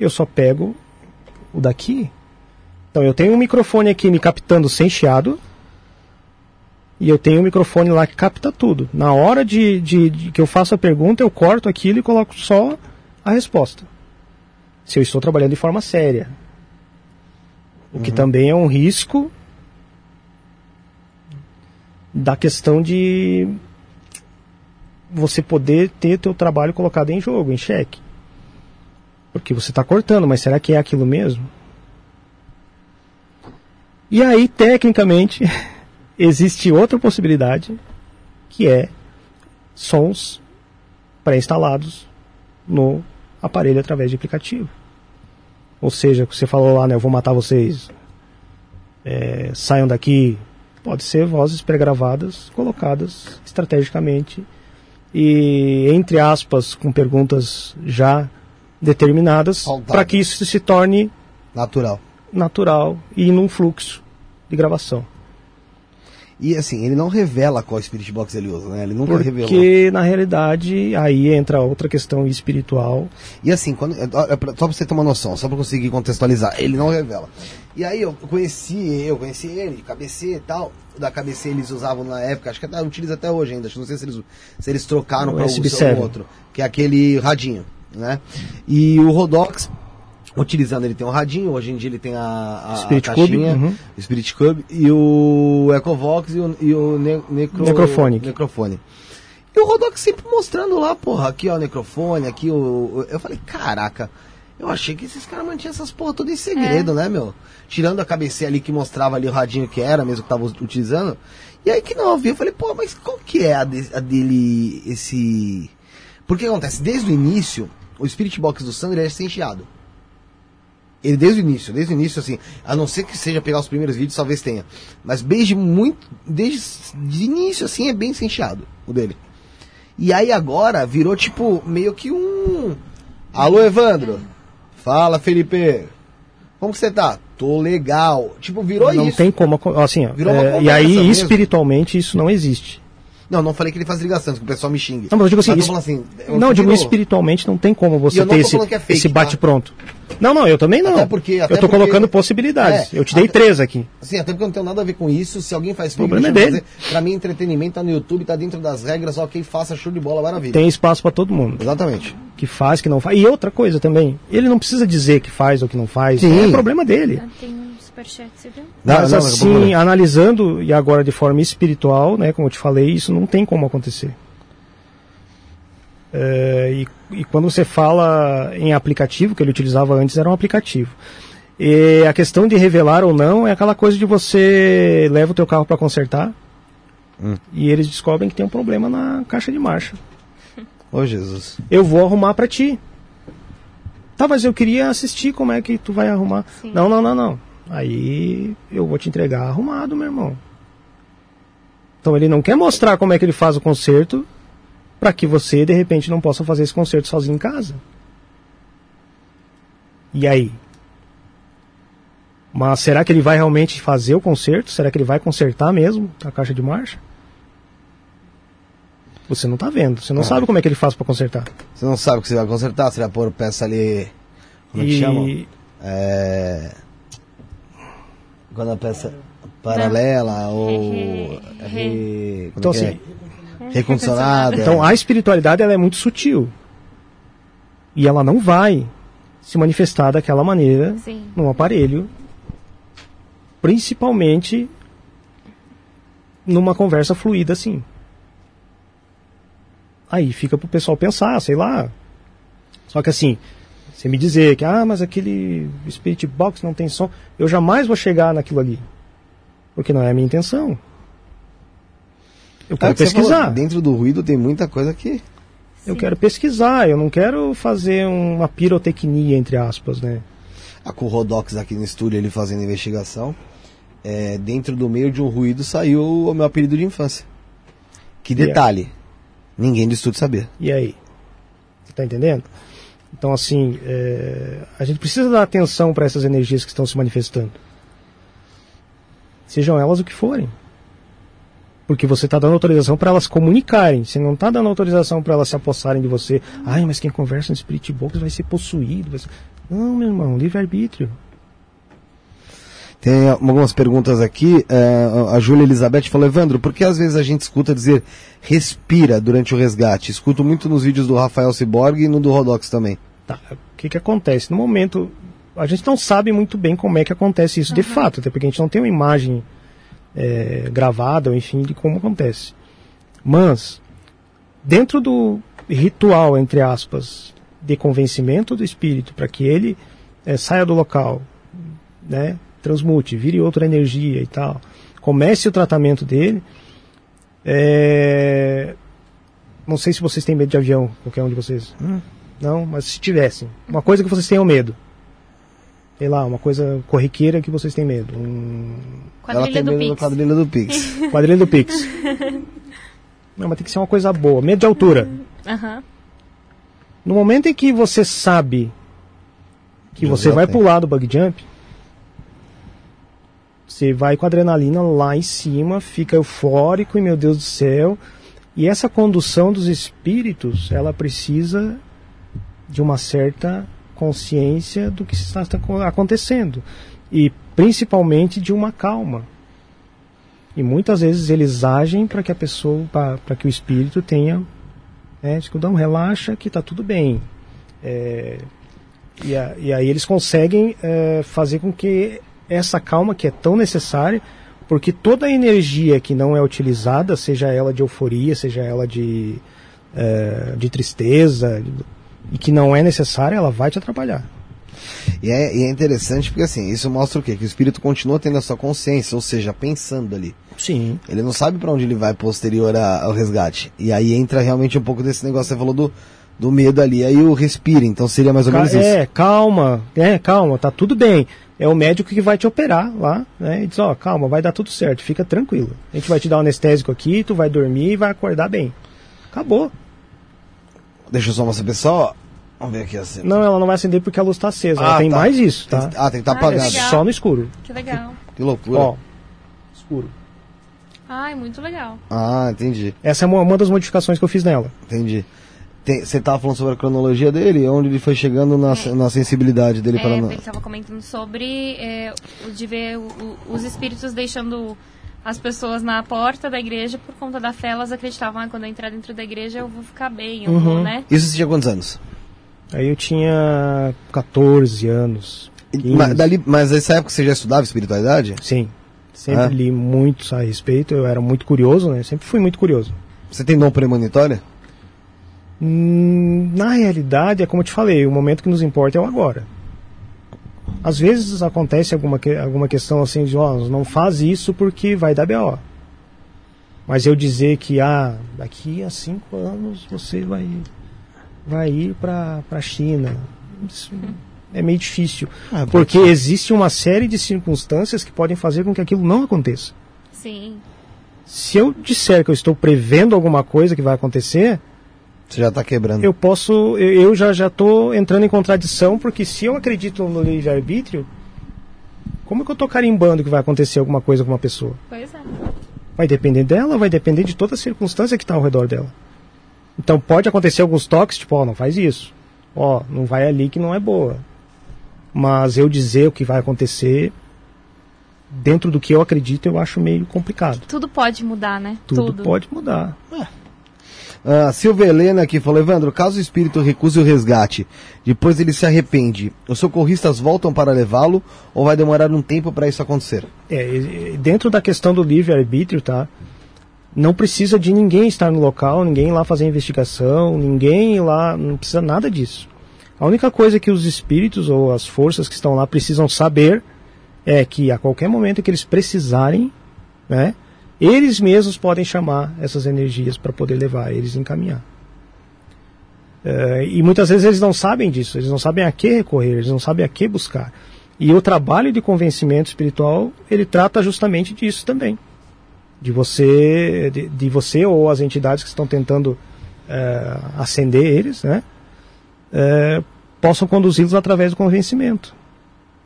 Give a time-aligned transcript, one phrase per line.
[0.00, 0.74] eu só pego
[1.52, 2.10] o daqui.
[2.90, 5.38] Então eu tenho um microfone aqui me captando sem chiado.
[6.98, 8.88] E eu tenho um microfone lá que capta tudo.
[8.92, 12.34] Na hora de, de- de que eu faço a pergunta, eu corto aquilo e coloco
[12.34, 12.76] só
[13.24, 13.84] a resposta.
[14.84, 16.28] Se eu estou trabalhando de forma séria.
[17.92, 19.30] O que também é um risco
[22.12, 23.48] da questão de
[25.10, 28.00] você poder ter teu trabalho colocado em jogo, em xeque.
[29.32, 31.48] Porque você está cortando, mas será que é aquilo mesmo?
[34.10, 35.44] E aí, tecnicamente,
[36.18, 37.78] existe outra possibilidade,
[38.48, 38.88] que é
[39.74, 40.40] sons
[41.22, 42.08] pré-instalados
[42.66, 43.04] no
[43.40, 44.68] aparelho através de aplicativo.
[45.80, 47.90] Ou seja, você falou lá, né, eu vou matar vocês,
[49.04, 50.36] é, saiam daqui.
[50.82, 54.44] Pode ser vozes pré-gravadas, colocadas estrategicamente
[55.12, 58.28] e, entre aspas, com perguntas já
[58.80, 61.10] determinadas, para que isso se torne
[61.54, 62.00] Natural.
[62.32, 64.02] natural e num fluxo
[64.48, 65.04] de gravação.
[66.42, 68.82] E assim, ele não revela qual Spirit Box ele usa, né?
[68.84, 69.46] Ele nunca revelou.
[69.46, 73.08] Porque, na realidade, aí entra outra questão espiritual.
[73.44, 76.54] E assim, quando, é, é só pra você ter uma noção, só pra conseguir contextualizar,
[76.58, 77.28] ele não revela.
[77.76, 80.72] E aí eu conheci, eu conheci ele, de e tal.
[80.98, 83.80] Da KBC eles usavam na época, acho que até utiliza até hoje ainda, acho que
[83.80, 84.20] não sei se eles,
[84.58, 85.96] se eles trocaram para SB7.
[85.96, 88.20] um outro, que é aquele radinho, né?
[88.66, 89.70] E o Rodox,
[90.36, 93.20] utilizando, ele tem um radinho, hoje em dia ele tem a, a, a Spirit Cube,
[93.20, 93.74] caixinha, uhum.
[93.96, 98.26] o Spirit Cube, e o Ecovox e o, e o ne, necro, Necrophonic.
[98.26, 98.80] Necrofone.
[99.54, 103.04] E o Rodox sempre mostrando lá, porra, aqui ó, o necrofone, aqui o.
[103.08, 104.08] Eu falei, caraca,
[104.60, 107.34] eu achei que esses caras mantinham essas porra tudo em segredo, né, meu?
[107.66, 111.16] Tirando a cabeceira ali que mostrava ali o radinho que era, mesmo que tava utilizando.
[111.64, 113.90] E aí que não eu vi, eu falei, pô, mas qual que é a, de-
[113.94, 115.68] a dele, esse.
[116.26, 117.68] Porque acontece, desde o início,
[118.00, 119.66] o Spirit Box do Sandro ele é chiado.
[121.02, 123.68] Ele desde o início, desde o início, assim, a não ser que seja pegar os
[123.68, 124.66] primeiros vídeos, talvez tenha.
[125.04, 126.60] Mas desde muito, desde
[126.94, 129.16] de início, assim, é bem chiado, o dele.
[129.98, 132.74] E aí agora virou tipo meio que um.
[133.32, 134.20] Alô, Evandro.
[134.76, 135.84] Fala, Felipe.
[136.58, 137.18] Como que você tá?
[137.36, 138.36] Tô legal.
[138.40, 139.16] Tipo, virou não isso.
[139.16, 139.60] tem como.
[139.76, 141.12] Assim, ó, Virou uma é, e aí, mesmo.
[141.12, 142.80] espiritualmente, isso não existe.
[143.30, 145.06] Não, não falei que ele faz ligações, que o pessoal me xingue.
[145.10, 147.96] Não, mas eu digo assim, falando assim, eu não, eu digo espiritualmente não tem como
[147.98, 149.14] você ter esse, é fake, esse tá?
[149.14, 149.72] bate-pronto.
[150.20, 150.94] Não, não, eu também não.
[150.94, 152.92] Até porque- até eu tô porque- colocando possibilidades.
[152.92, 153.86] É, eu te dei até- três aqui.
[154.02, 155.40] Assim, até porque eu não tenho nada a ver com isso.
[155.40, 156.46] Se alguém faz O problema é dele.
[156.46, 156.64] fazer.
[156.90, 160.20] Pra mim, entretenimento tá no YouTube, tá dentro das regras, ok, faça show de bola,
[160.22, 160.52] maravilha.
[160.52, 161.58] Tem espaço pra todo mundo.
[161.60, 162.16] Exatamente.
[162.36, 163.16] Que faz, que não faz.
[163.16, 166.20] E outra coisa também, ele não precisa dizer que faz ou que não faz.
[166.20, 166.46] Sim.
[166.46, 167.22] É problema dele.
[167.40, 167.54] Tem
[167.90, 168.64] superchat, você viu?
[168.84, 173.26] Mas assim, analisando, e agora de forma espiritual, né, como eu te falei, isso não
[173.26, 174.14] tem como acontecer.
[176.12, 180.94] É, e, e quando você fala em aplicativo, que ele utilizava antes era um aplicativo.
[181.58, 185.46] E a questão de revelar ou não é aquela coisa de você leva o teu
[185.46, 186.32] carro para consertar
[187.22, 187.36] Hum.
[187.52, 189.94] e eles descobrem que tem um problema na caixa de marcha.
[190.90, 191.58] Ô, Jesus.
[191.70, 192.78] Eu vou arrumar para ti.
[194.16, 196.46] Tá, mas eu queria assistir como é que tu vai arrumar.
[196.62, 196.72] Sim.
[196.74, 197.38] Não, não, não, não.
[197.70, 200.36] Aí eu vou te entregar arrumado, meu irmão.
[202.00, 204.26] Então ele não quer mostrar como é que ele faz o conserto
[204.98, 207.74] para que você de repente não possa fazer esse conserto sozinho em casa.
[210.12, 210.52] E aí?
[212.52, 214.70] Mas será que ele vai realmente fazer o conserto?
[214.72, 216.98] Será que ele vai consertar mesmo a caixa de marcha?
[219.28, 220.24] Você não tá vendo, você não Ah.
[220.24, 221.44] sabe como é que ele faz para consertar.
[221.72, 224.08] Você não sabe o que você vai consertar, você vai pôr peça ali.
[224.72, 225.46] Como é que E- chama?
[225.80, 226.74] É.
[228.60, 229.14] Quando a peça
[229.62, 230.68] paralela ou.
[230.90, 232.88] Re- re- como Então, que é?
[232.90, 233.00] assim,
[233.70, 234.54] Recondicionada.
[234.56, 236.46] Então a espiritualidade ela é muito sutil.
[237.96, 238.86] E ela não vai
[239.40, 241.24] se manifestar daquela maneira Sim.
[241.34, 242.06] num aparelho,
[243.62, 244.68] principalmente
[246.44, 247.82] numa conversa fluida assim.
[250.10, 251.90] Aí fica pro pessoal pensar, sei lá.
[252.88, 253.38] Só que assim,
[254.00, 257.94] você me dizer que, ah, mas aquele Spirit Box não tem som, eu jamais vou
[257.94, 258.78] chegar naquilo ali.
[259.74, 260.78] Porque não é a minha intenção.
[262.68, 263.38] Eu É quero o que pesquisar.
[263.40, 265.20] falou, dentro do ruído tem muita coisa que.
[265.86, 270.20] Eu quero pesquisar, eu não quero fazer uma pirotecnia, entre aspas, né?
[270.84, 273.34] A com o Rodox aqui no estúdio, ele fazendo investigação.
[274.02, 277.26] é, dentro do meio de um ruído saiu o meu apelido de infância.
[278.22, 278.88] Que detalhe.
[279.58, 280.48] Ninguém do estúdio sabia.
[280.58, 280.94] E aí?
[281.84, 282.44] Você tá entendendo?
[283.12, 287.50] Então, assim, é, a gente precisa dar atenção para essas energias que estão se manifestando.
[289.46, 290.48] Sejam elas o que forem.
[291.86, 294.04] Porque você está dando autorização para elas comunicarem.
[294.04, 296.40] Você não está dando autorização para elas se apossarem de você.
[296.64, 299.10] Ai, mas quem conversa no Spirit Box vai ser possuído.
[299.10, 299.28] Vai ser...
[299.68, 301.10] Não, meu irmão, livre-arbítrio.
[303.00, 304.64] Tem algumas perguntas aqui.
[304.68, 308.02] é, a Júlia Elizabeth falou, Evandro, por que às vezes a gente escuta dizer
[308.42, 310.10] respira durante o resgate?
[310.10, 312.98] Escuto muito nos vídeos do Rafael Ciborgue e no do Rodox também.
[313.26, 314.50] Tá, o que que acontece?
[314.50, 315.10] No momento,
[315.56, 318.46] a gente não sabe muito bem como é que acontece isso de fato, até porque
[318.46, 319.42] a gente não tem uma imagem
[320.14, 322.52] é, gravada, ou enfim, de como acontece.
[323.24, 323.80] Mas,
[324.62, 329.76] dentro do ritual, entre aspas, de convencimento do espírito para que ele
[330.26, 331.22] é, saia do local,
[332.06, 334.60] né, transmute, vire outra energia e tal,
[335.00, 336.42] comece o tratamento dele,
[337.44, 338.74] é,
[339.66, 341.74] não sei se vocês têm medo de avião, qualquer um de vocês.
[342.40, 343.48] Não, mas se tivessem.
[343.68, 344.74] Uma coisa que vocês tenham medo.
[345.98, 348.16] Sei lá, uma coisa corriqueira que vocês têm medo.
[348.16, 348.74] Um
[349.28, 350.00] Ela Quadrilha tem do medo do Pix.
[350.00, 350.98] quadrilha do Pix.
[351.12, 351.88] quadrilha do Pix.
[353.36, 354.40] Não, mas tem que ser uma coisa boa.
[354.40, 355.08] Medo de altura.
[355.46, 355.82] Aham.
[357.04, 358.72] No momento em que você sabe
[359.94, 360.54] que você vai tem.
[360.54, 361.44] pular do bug jump,
[363.70, 367.96] você vai com adrenalina lá em cima, fica eufórico e meu Deus do céu.
[368.56, 371.78] E essa condução dos espíritos, ela precisa
[372.68, 373.64] de uma certa
[373.94, 375.44] consciência do que está
[375.86, 376.60] acontecendo
[377.12, 379.24] e principalmente de uma calma.
[380.56, 382.84] E muitas vezes eles agem para que a pessoa,
[383.24, 384.42] para que o espírito tenha,
[385.22, 387.22] né, escudão, relaxa que está tudo bem.
[387.84, 388.38] É,
[389.24, 392.20] e, a- e aí eles conseguem é, fazer com que
[392.50, 394.20] essa calma que é tão necessária,
[394.68, 399.36] porque toda a energia que não é utilizada, seja ela de euforia, seja ela de,
[399.96, 401.62] é, de tristeza,
[402.32, 404.24] e que não é necessária, ela vai te atrapalhar.
[405.22, 407.36] E é, e é interessante porque assim, isso mostra o quê?
[407.36, 410.34] Que o espírito continua tendo a sua consciência, ou seja, pensando ali.
[410.56, 410.98] Sim.
[411.08, 413.72] Ele não sabe para onde ele vai posterior a- ao resgate.
[413.78, 415.92] E aí entra realmente um pouco desse negócio que você falou do,
[416.38, 417.04] do medo ali.
[417.04, 418.78] Aí o respira, então seria mais ou menos isso.
[418.78, 421.26] É, calma, é, calma, tá tudo bem.
[421.60, 423.62] É o médico que vai te operar lá, né?
[423.64, 425.76] E diz, ó, calma, vai dar tudo certo, fica tranquilo.
[425.92, 428.72] A gente vai te dar um anestésico aqui, tu vai dormir e vai acordar bem.
[429.30, 429.70] Acabou.
[431.12, 432.16] Deixa eu só mostrar pessoal.
[432.58, 433.22] Vamos ver aqui assim.
[433.22, 434.80] Não, ela não vai acender porque a luz tá acesa.
[434.80, 435.16] ela Ah, tem tá.
[435.16, 435.90] mais isso, tá?
[435.96, 436.62] Ah, tem que estar Ah, apagado.
[436.62, 436.90] É legal.
[436.90, 437.50] só no escuro.
[437.62, 438.14] Que legal.
[438.34, 438.78] Que loucura.
[438.80, 438.96] Ó,
[439.74, 440.10] escuro.
[441.08, 441.98] Ai, muito legal.
[442.08, 444.70] Ah, entendi, Essa é uma, uma das modificações que eu fiz nela.
[444.86, 445.24] entendi.
[445.84, 449.98] Você tava falando sobre a cronologia dele, onde ele foi chegando na, na sensibilidade dele
[449.98, 450.12] É, para...
[450.16, 452.12] ele estava comentando sobre é,
[452.46, 453.02] o de ver o-
[453.48, 454.76] o- os espíritos deixando
[455.24, 457.68] as pessoas na porta da igreja por conta da fé.
[457.68, 460.82] Elas acreditavam, ah, quando eu entrar dentro da igreja eu vou ficar bem, eu vou,
[460.82, 461.02] né?
[461.10, 461.98] Isso você tinha quantos anos?
[462.72, 465.50] Aí eu tinha 14 anos.
[465.72, 465.88] 15.
[465.96, 468.34] Mas, dali, mas nessa época você já estudava espiritualidade?
[468.42, 468.68] Sim.
[469.12, 469.48] Sempre Ah.
[469.48, 472.02] li muito a respeito, eu era muito curioso, né?
[472.02, 472.92] Sempre fui muito curioso.
[473.30, 474.40] Você tem dom premonitório?
[475.60, 479.04] Hum, Na realidade, é como eu te falei, o momento que nos importa é o
[479.04, 479.44] agora.
[480.82, 485.14] Às vezes acontece alguma, que- alguma questão assim de, ó, não faz isso porque vai
[485.14, 485.58] dar B.O.
[486.86, 490.48] Mas eu dizer que, ah, daqui a cinco anos você vai,
[491.46, 493.14] vai ir para a China,
[493.68, 493.92] isso
[494.54, 495.28] é meio difícil.
[495.52, 499.72] Ah, Porque existe uma série de circunstâncias que podem fazer com que aquilo não aconteça.
[500.12, 500.56] Sim.
[501.26, 504.58] Se eu disser que eu estou prevendo alguma coisa que vai acontecer,
[505.30, 506.02] Você já tá quebrando.
[506.02, 511.06] eu posso, eu já já estou entrando em contradição, porque se eu acredito no livre-arbítrio,
[512.24, 514.74] como que eu estou carimbando que vai acontecer alguma coisa com uma pessoa?
[514.88, 515.20] Pois é.
[515.96, 518.92] Vai depender dela, vai depender de toda a circunstância que está ao redor dela.
[519.78, 522.12] Então pode acontecer alguns toques, tipo, ó, não faz isso.
[522.54, 524.18] Ó, não vai ali que não é boa.
[525.14, 527.12] Mas eu dizer o que vai acontecer
[528.30, 530.60] dentro do que eu acredito, eu acho meio complicado.
[530.66, 531.78] Tudo pode mudar, né?
[531.86, 532.96] Tudo, pode mudar.
[534.24, 537.66] Ah, Silvia Helena aqui falou, Evandro, caso o espírito recuse o resgate,
[538.04, 541.22] depois ele se arrepende, os socorristas voltam para levá-lo
[541.54, 543.24] ou vai demorar um tempo para isso acontecer?
[543.48, 546.06] É, dentro da questão do livre-arbítrio, tá?
[546.94, 551.80] Não precisa de ninguém estar no local, ninguém lá fazer investigação, ninguém lá, não precisa
[551.80, 552.48] nada disso.
[552.98, 556.62] A única coisa que os espíritos ou as forças que estão lá precisam saber
[557.24, 559.50] é que a qualquer momento que eles precisarem,
[560.06, 560.34] né,
[560.80, 564.64] eles mesmos podem chamar essas energias para poder levar eles encaminhar.
[566.24, 569.48] É, e muitas vezes eles não sabem disso, eles não sabem a que recorrer, eles
[569.48, 570.52] não sabem a que buscar.
[570.98, 574.98] E o trabalho de convencimento espiritual, ele trata justamente disso também.
[575.80, 579.16] De você, de, de você ou as entidades que estão tentando
[579.66, 581.42] é, acender eles, né?
[582.32, 582.82] é,
[583.20, 585.14] possam conduzi-los através do convencimento.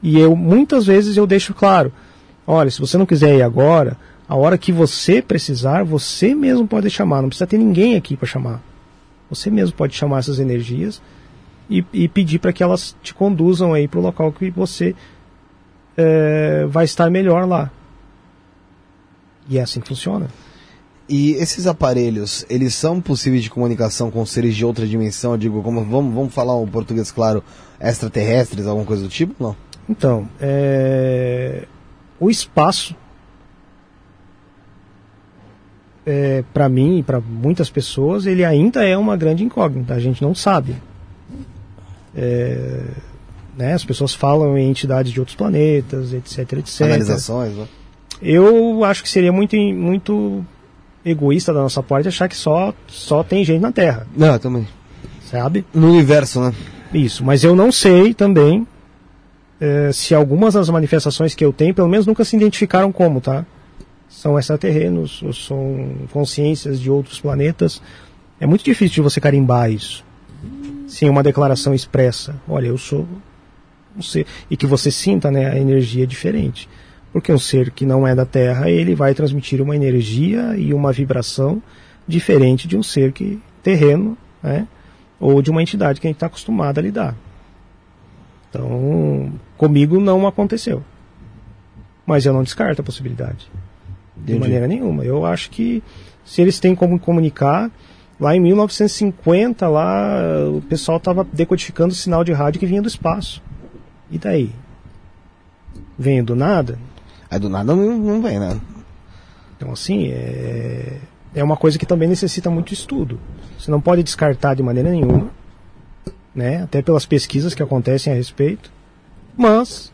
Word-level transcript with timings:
E 0.02 0.18
eu, 0.18 0.36
muitas 0.36 0.86
vezes, 0.86 1.16
eu 1.16 1.26
deixo 1.26 1.54
claro, 1.54 1.92
olha, 2.46 2.70
se 2.70 2.80
você 2.80 2.98
não 2.98 3.06
quiser 3.06 3.36
ir 3.36 3.42
agora, 3.42 3.96
a 4.28 4.36
hora 4.36 4.56
que 4.56 4.72
você 4.72 5.20
precisar, 5.20 5.84
você 5.84 6.34
mesmo 6.34 6.66
pode 6.66 6.88
chamar, 6.90 7.22
não 7.22 7.28
precisa 7.28 7.46
ter 7.46 7.58
ninguém 7.58 7.96
aqui 7.96 8.16
para 8.16 8.26
chamar. 8.26 8.62
Você 9.28 9.50
mesmo 9.50 9.76
pode 9.76 9.94
chamar 9.94 10.18
essas 10.18 10.38
energias 10.38 11.00
e, 11.68 11.84
e 11.92 12.08
pedir 12.08 12.38
para 12.38 12.52
que 12.52 12.62
elas 12.62 12.96
te 13.02 13.12
conduzam 13.14 13.72
aí 13.72 13.86
para 13.86 14.00
o 14.00 14.02
local 14.02 14.32
que 14.32 14.50
você 14.50 14.94
é, 15.96 16.66
vai 16.68 16.84
estar 16.84 17.10
melhor 17.10 17.46
lá. 17.46 17.70
E 19.48 19.58
é 19.58 19.62
assim 19.62 19.80
que 19.80 19.88
funciona. 19.88 20.28
E 21.06 21.32
esses 21.32 21.66
aparelhos, 21.66 22.46
eles 22.48 22.74
são 22.74 23.00
possíveis 23.00 23.42
de 23.42 23.50
comunicação 23.50 24.10
com 24.10 24.24
seres 24.24 24.56
de 24.56 24.64
outra 24.64 24.86
dimensão? 24.86 25.32
Eu 25.32 25.38
digo, 25.38 25.62
como, 25.62 25.84
vamos, 25.84 26.14
vamos 26.14 26.34
falar 26.34 26.56
um 26.56 26.66
português 26.66 27.10
claro, 27.10 27.44
extraterrestres, 27.78 28.66
alguma 28.66 28.86
coisa 28.86 29.02
do 29.02 29.08
tipo? 29.10 29.34
Não. 29.38 29.54
Então, 29.86 30.26
é, 30.40 31.66
o 32.18 32.30
espaço, 32.30 32.96
é, 36.06 36.44
para 36.52 36.68
mim 36.68 36.98
e 36.98 37.02
para 37.02 37.20
muitas 37.20 37.70
pessoas, 37.70 38.26
ele 38.26 38.44
ainda 38.44 38.84
é 38.84 38.96
uma 38.96 39.16
grande 39.16 39.44
incógnita. 39.44 39.94
A 39.94 40.00
gente 40.00 40.22
não 40.22 40.34
sabe. 40.34 40.76
É, 42.14 42.82
né, 43.56 43.72
as 43.72 43.84
pessoas 43.84 44.14
falam 44.14 44.56
em 44.58 44.68
entidades 44.70 45.12
de 45.12 45.20
outros 45.20 45.36
planetas, 45.36 46.12
etc, 46.12 46.54
etc. 46.54 46.82
Analisações, 46.82 47.54
né? 47.54 47.66
Eu 48.22 48.84
acho 48.84 49.02
que 49.02 49.08
seria 49.08 49.32
muito, 49.32 49.56
muito 49.56 50.44
egoísta 51.04 51.52
da 51.52 51.60
nossa 51.60 51.82
parte 51.82 52.08
achar 52.08 52.28
que 52.28 52.36
só, 52.36 52.72
só 52.86 53.22
tem 53.22 53.44
gente 53.44 53.60
na 53.60 53.72
Terra, 53.72 54.06
Não, 54.16 54.38
também. 54.38 54.66
sabe? 55.30 55.64
No 55.74 55.90
universo, 55.90 56.40
né? 56.40 56.52
Isso, 56.92 57.24
mas 57.24 57.42
eu 57.42 57.56
não 57.56 57.72
sei 57.72 58.14
também 58.14 58.66
eh, 59.60 59.90
se 59.92 60.14
algumas 60.14 60.54
das 60.54 60.68
manifestações 60.68 61.34
que 61.34 61.44
eu 61.44 61.52
tenho, 61.52 61.74
pelo 61.74 61.88
menos 61.88 62.06
nunca 62.06 62.24
se 62.24 62.36
identificaram 62.36 62.92
como, 62.92 63.20
tá? 63.20 63.44
São 64.14 64.38
extraterrenos, 64.38 65.22
ou 65.22 65.32
são 65.32 65.92
consciências 66.12 66.80
de 66.80 66.88
outros 66.88 67.20
planetas. 67.20 67.82
É 68.40 68.46
muito 68.46 68.64
difícil 68.64 68.94
de 68.94 69.00
você 69.00 69.20
carimbar 69.20 69.70
isso. 69.70 70.04
Sem 70.86 71.10
uma 71.10 71.22
declaração 71.22 71.74
expressa. 71.74 72.36
Olha, 72.48 72.68
eu 72.68 72.78
sou 72.78 73.06
um 73.96 74.00
ser. 74.00 74.24
E 74.48 74.56
que 74.56 74.66
você 74.66 74.90
sinta 74.90 75.30
né, 75.30 75.50
a 75.50 75.58
energia 75.58 76.06
diferente. 76.06 76.68
Porque 77.12 77.32
um 77.32 77.38
ser 77.38 77.70
que 77.70 77.84
não 77.84 78.06
é 78.06 78.14
da 78.14 78.24
Terra, 78.24 78.70
ele 78.70 78.94
vai 78.94 79.14
transmitir 79.14 79.60
uma 79.60 79.74
energia 79.74 80.56
e 80.56 80.72
uma 80.72 80.92
vibração 80.92 81.62
diferente 82.06 82.68
de 82.68 82.76
um 82.76 82.82
ser 82.82 83.12
que 83.12 83.40
terreno, 83.62 84.16
né? 84.42 84.68
ou 85.18 85.42
de 85.42 85.50
uma 85.50 85.62
entidade 85.62 86.00
que 86.00 86.06
a 86.06 86.08
gente 86.08 86.16
está 86.16 86.26
acostumado 86.26 86.78
a 86.78 86.82
lidar. 86.82 87.16
Então, 88.48 89.32
comigo 89.56 89.98
não 89.98 90.26
aconteceu. 90.26 90.84
Mas 92.06 92.26
eu 92.26 92.32
não 92.32 92.44
descarto 92.44 92.80
a 92.80 92.84
possibilidade. 92.84 93.50
De 94.16 94.32
Entendi. 94.32 94.40
maneira 94.40 94.66
nenhuma. 94.66 95.04
Eu 95.04 95.24
acho 95.26 95.50
que 95.50 95.82
se 96.24 96.40
eles 96.40 96.58
têm 96.58 96.74
como 96.74 96.98
comunicar, 96.98 97.70
lá 98.18 98.34
em 98.34 98.40
1950, 98.40 99.68
lá 99.68 100.48
o 100.48 100.62
pessoal 100.62 100.98
estava 100.98 101.26
decodificando 101.32 101.92
o 101.92 101.96
sinal 101.96 102.24
de 102.24 102.32
rádio 102.32 102.60
que 102.60 102.66
vinha 102.66 102.82
do 102.82 102.88
espaço. 102.88 103.42
E 104.10 104.18
daí? 104.18 104.50
Vem 105.98 106.22
do 106.22 106.34
nada? 106.34 106.78
Aí 107.30 107.38
do 107.38 107.48
nada 107.48 107.74
não, 107.74 107.98
não 107.98 108.22
vem, 108.22 108.38
né? 108.38 108.60
Então, 109.56 109.72
assim, 109.72 110.08
é, 110.08 110.98
é 111.34 111.42
uma 111.42 111.56
coisa 111.56 111.78
que 111.78 111.86
também 111.86 112.08
necessita 112.08 112.50
muito 112.50 112.72
estudo. 112.72 113.18
Você 113.58 113.70
não 113.70 113.80
pode 113.80 114.02
descartar 114.02 114.54
de 114.54 114.62
maneira 114.62 114.90
nenhuma, 114.90 115.30
né? 116.34 116.62
até 116.62 116.82
pelas 116.82 117.06
pesquisas 117.06 117.54
que 117.54 117.62
acontecem 117.62 118.12
a 118.12 118.16
respeito, 118.16 118.70
mas 119.36 119.92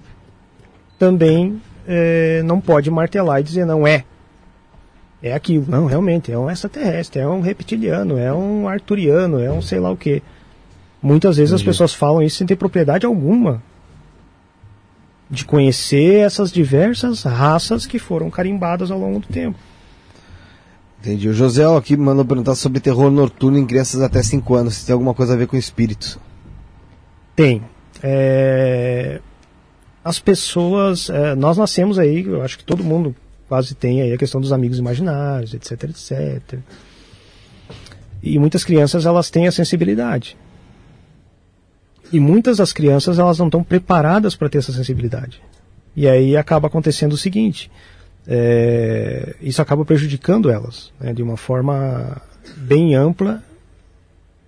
também 0.99 1.61
é, 1.93 2.43
não 2.45 2.61
pode 2.61 2.89
martelar 2.89 3.41
e 3.41 3.43
dizer 3.43 3.67
não 3.67 3.85
é. 3.85 4.05
É 5.21 5.35
aquilo. 5.35 5.67
Não, 5.69 5.87
realmente, 5.87 6.31
é 6.31 6.39
um 6.39 6.49
extraterrestre, 6.49 7.21
é 7.21 7.27
um 7.27 7.41
reptiliano, 7.41 8.17
é 8.17 8.33
um 8.33 8.69
arturiano, 8.69 9.41
é 9.41 9.51
um 9.51 9.61
sei 9.61 9.81
lá 9.81 9.91
o 9.91 9.97
que. 9.97 10.23
Muitas 11.03 11.37
vezes 11.37 11.53
as 11.53 11.61
Entendi. 11.61 11.73
pessoas 11.73 11.93
falam 11.93 12.23
isso 12.23 12.37
sem 12.37 12.47
ter 12.47 12.57
propriedade 12.57 13.05
alguma 13.05 13.63
de 15.29 15.45
conhecer 15.45 16.25
essas 16.25 16.53
diversas 16.53 17.23
raças 17.23 17.87
que 17.87 17.99
foram 17.99 18.31
carimbadas 18.31 18.91
ao 18.91 18.99
longo 18.99 19.21
do 19.21 19.27
tempo. 19.27 19.59
Entendi. 21.01 21.29
O 21.29 21.33
José 21.33 21.65
aqui 21.65 21.97
mandou 21.97 22.25
perguntar 22.25 22.55
sobre 22.55 22.81
terror 22.81 23.11
noturno 23.11 23.59
em 23.59 23.67
crianças 23.67 24.03
até 24.03 24.23
5 24.23 24.55
anos, 24.55 24.75
se 24.75 24.87
tem 24.87 24.93
alguma 24.93 25.15
coisa 25.15 25.35
a 25.35 25.37
ver 25.37 25.47
com 25.47 25.57
espíritos. 25.57 26.19
Tem. 27.35 27.63
É, 28.03 29.21
As 30.05 30.19
pessoas. 30.19 31.11
é, 31.11 31.35
Nós 31.35 31.57
nascemos 31.57 31.99
aí, 31.99 32.25
eu 32.25 32.43
acho 32.43 32.59
que 32.59 32.65
todo 32.65 32.83
mundo 32.83 33.15
quase 33.49 33.75
tem 33.75 34.01
aí 34.01 34.13
a 34.13 34.19
questão 34.19 34.41
dos 34.41 34.53
amigos 34.53 34.79
imaginários, 34.79 35.55
etc, 35.55 35.85
etc. 35.85 36.61
E 38.23 38.39
muitas 38.39 38.65
crianças 38.65 39.07
elas 39.07 39.31
têm 39.31 39.47
a 39.47 39.53
sensibilidade. 39.53 40.37
E 42.13 42.19
muitas 42.19 42.59
das 42.59 42.73
crianças 42.73 43.19
elas 43.19 43.39
não 43.39 43.47
estão 43.47 43.63
preparadas 43.63 44.35
para 44.35 44.49
ter 44.49 44.59
essa 44.59 44.73
sensibilidade. 44.73 45.41
E 45.95 46.09
aí 46.09 46.37
acaba 46.37 46.69
acontecendo 46.69 47.13
o 47.13 47.19
seguinte: 47.19 47.71
é, 48.27 49.35
isso 49.41 49.61
acaba 49.61 49.85
prejudicando 49.85 50.51
elas 50.51 50.93
né, 51.01 51.13
de 51.13 51.23
uma 51.23 51.37
forma 51.37 52.21
bem 52.57 52.95
ampla 52.95 53.43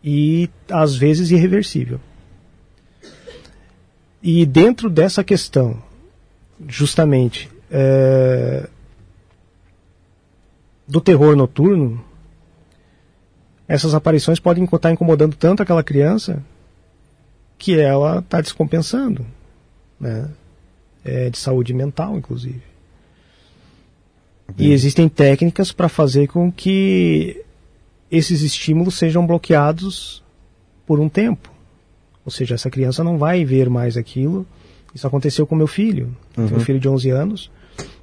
e 0.02 0.48
às 0.70 0.94
vezes 0.94 1.30
irreversível. 1.30 2.00
E 4.22 4.46
dentro 4.46 4.88
dessa 4.88 5.24
questão, 5.24 5.82
justamente, 6.68 7.50
é, 7.70 8.68
do 10.86 11.00
terror 11.00 11.34
noturno, 11.34 12.04
essas 13.66 13.94
aparições 13.94 14.38
podem 14.38 14.64
estar 14.64 14.92
incomodando 14.92 15.34
tanto 15.34 15.62
aquela 15.62 15.82
criança 15.82 16.42
que 17.58 17.78
ela 17.78 18.18
está 18.18 18.40
descompensando, 18.40 19.26
né? 19.98 20.30
É, 21.04 21.30
de 21.30 21.38
saúde 21.38 21.74
mental, 21.74 22.16
inclusive. 22.16 22.62
E 24.58 24.72
existem 24.72 25.08
técnicas 25.08 25.72
para 25.72 25.88
fazer 25.88 26.28
com 26.28 26.50
que 26.52 27.44
esses 28.10 28.42
estímulos 28.42 28.94
sejam 28.94 29.26
bloqueados 29.26 30.22
por 30.86 31.00
um 31.00 31.08
tempo. 31.08 31.51
Ou 32.24 32.30
seja, 32.30 32.54
essa 32.54 32.70
criança 32.70 33.02
não 33.02 33.18
vai 33.18 33.44
ver 33.44 33.68
mais 33.68 33.96
aquilo. 33.96 34.46
Isso 34.94 35.06
aconteceu 35.06 35.46
com 35.46 35.54
meu 35.54 35.66
filho. 35.66 36.14
Uhum. 36.36 36.46
Tenho 36.46 36.60
um 36.60 36.64
filho 36.64 36.80
de 36.80 36.88
11 36.88 37.10
anos. 37.10 37.50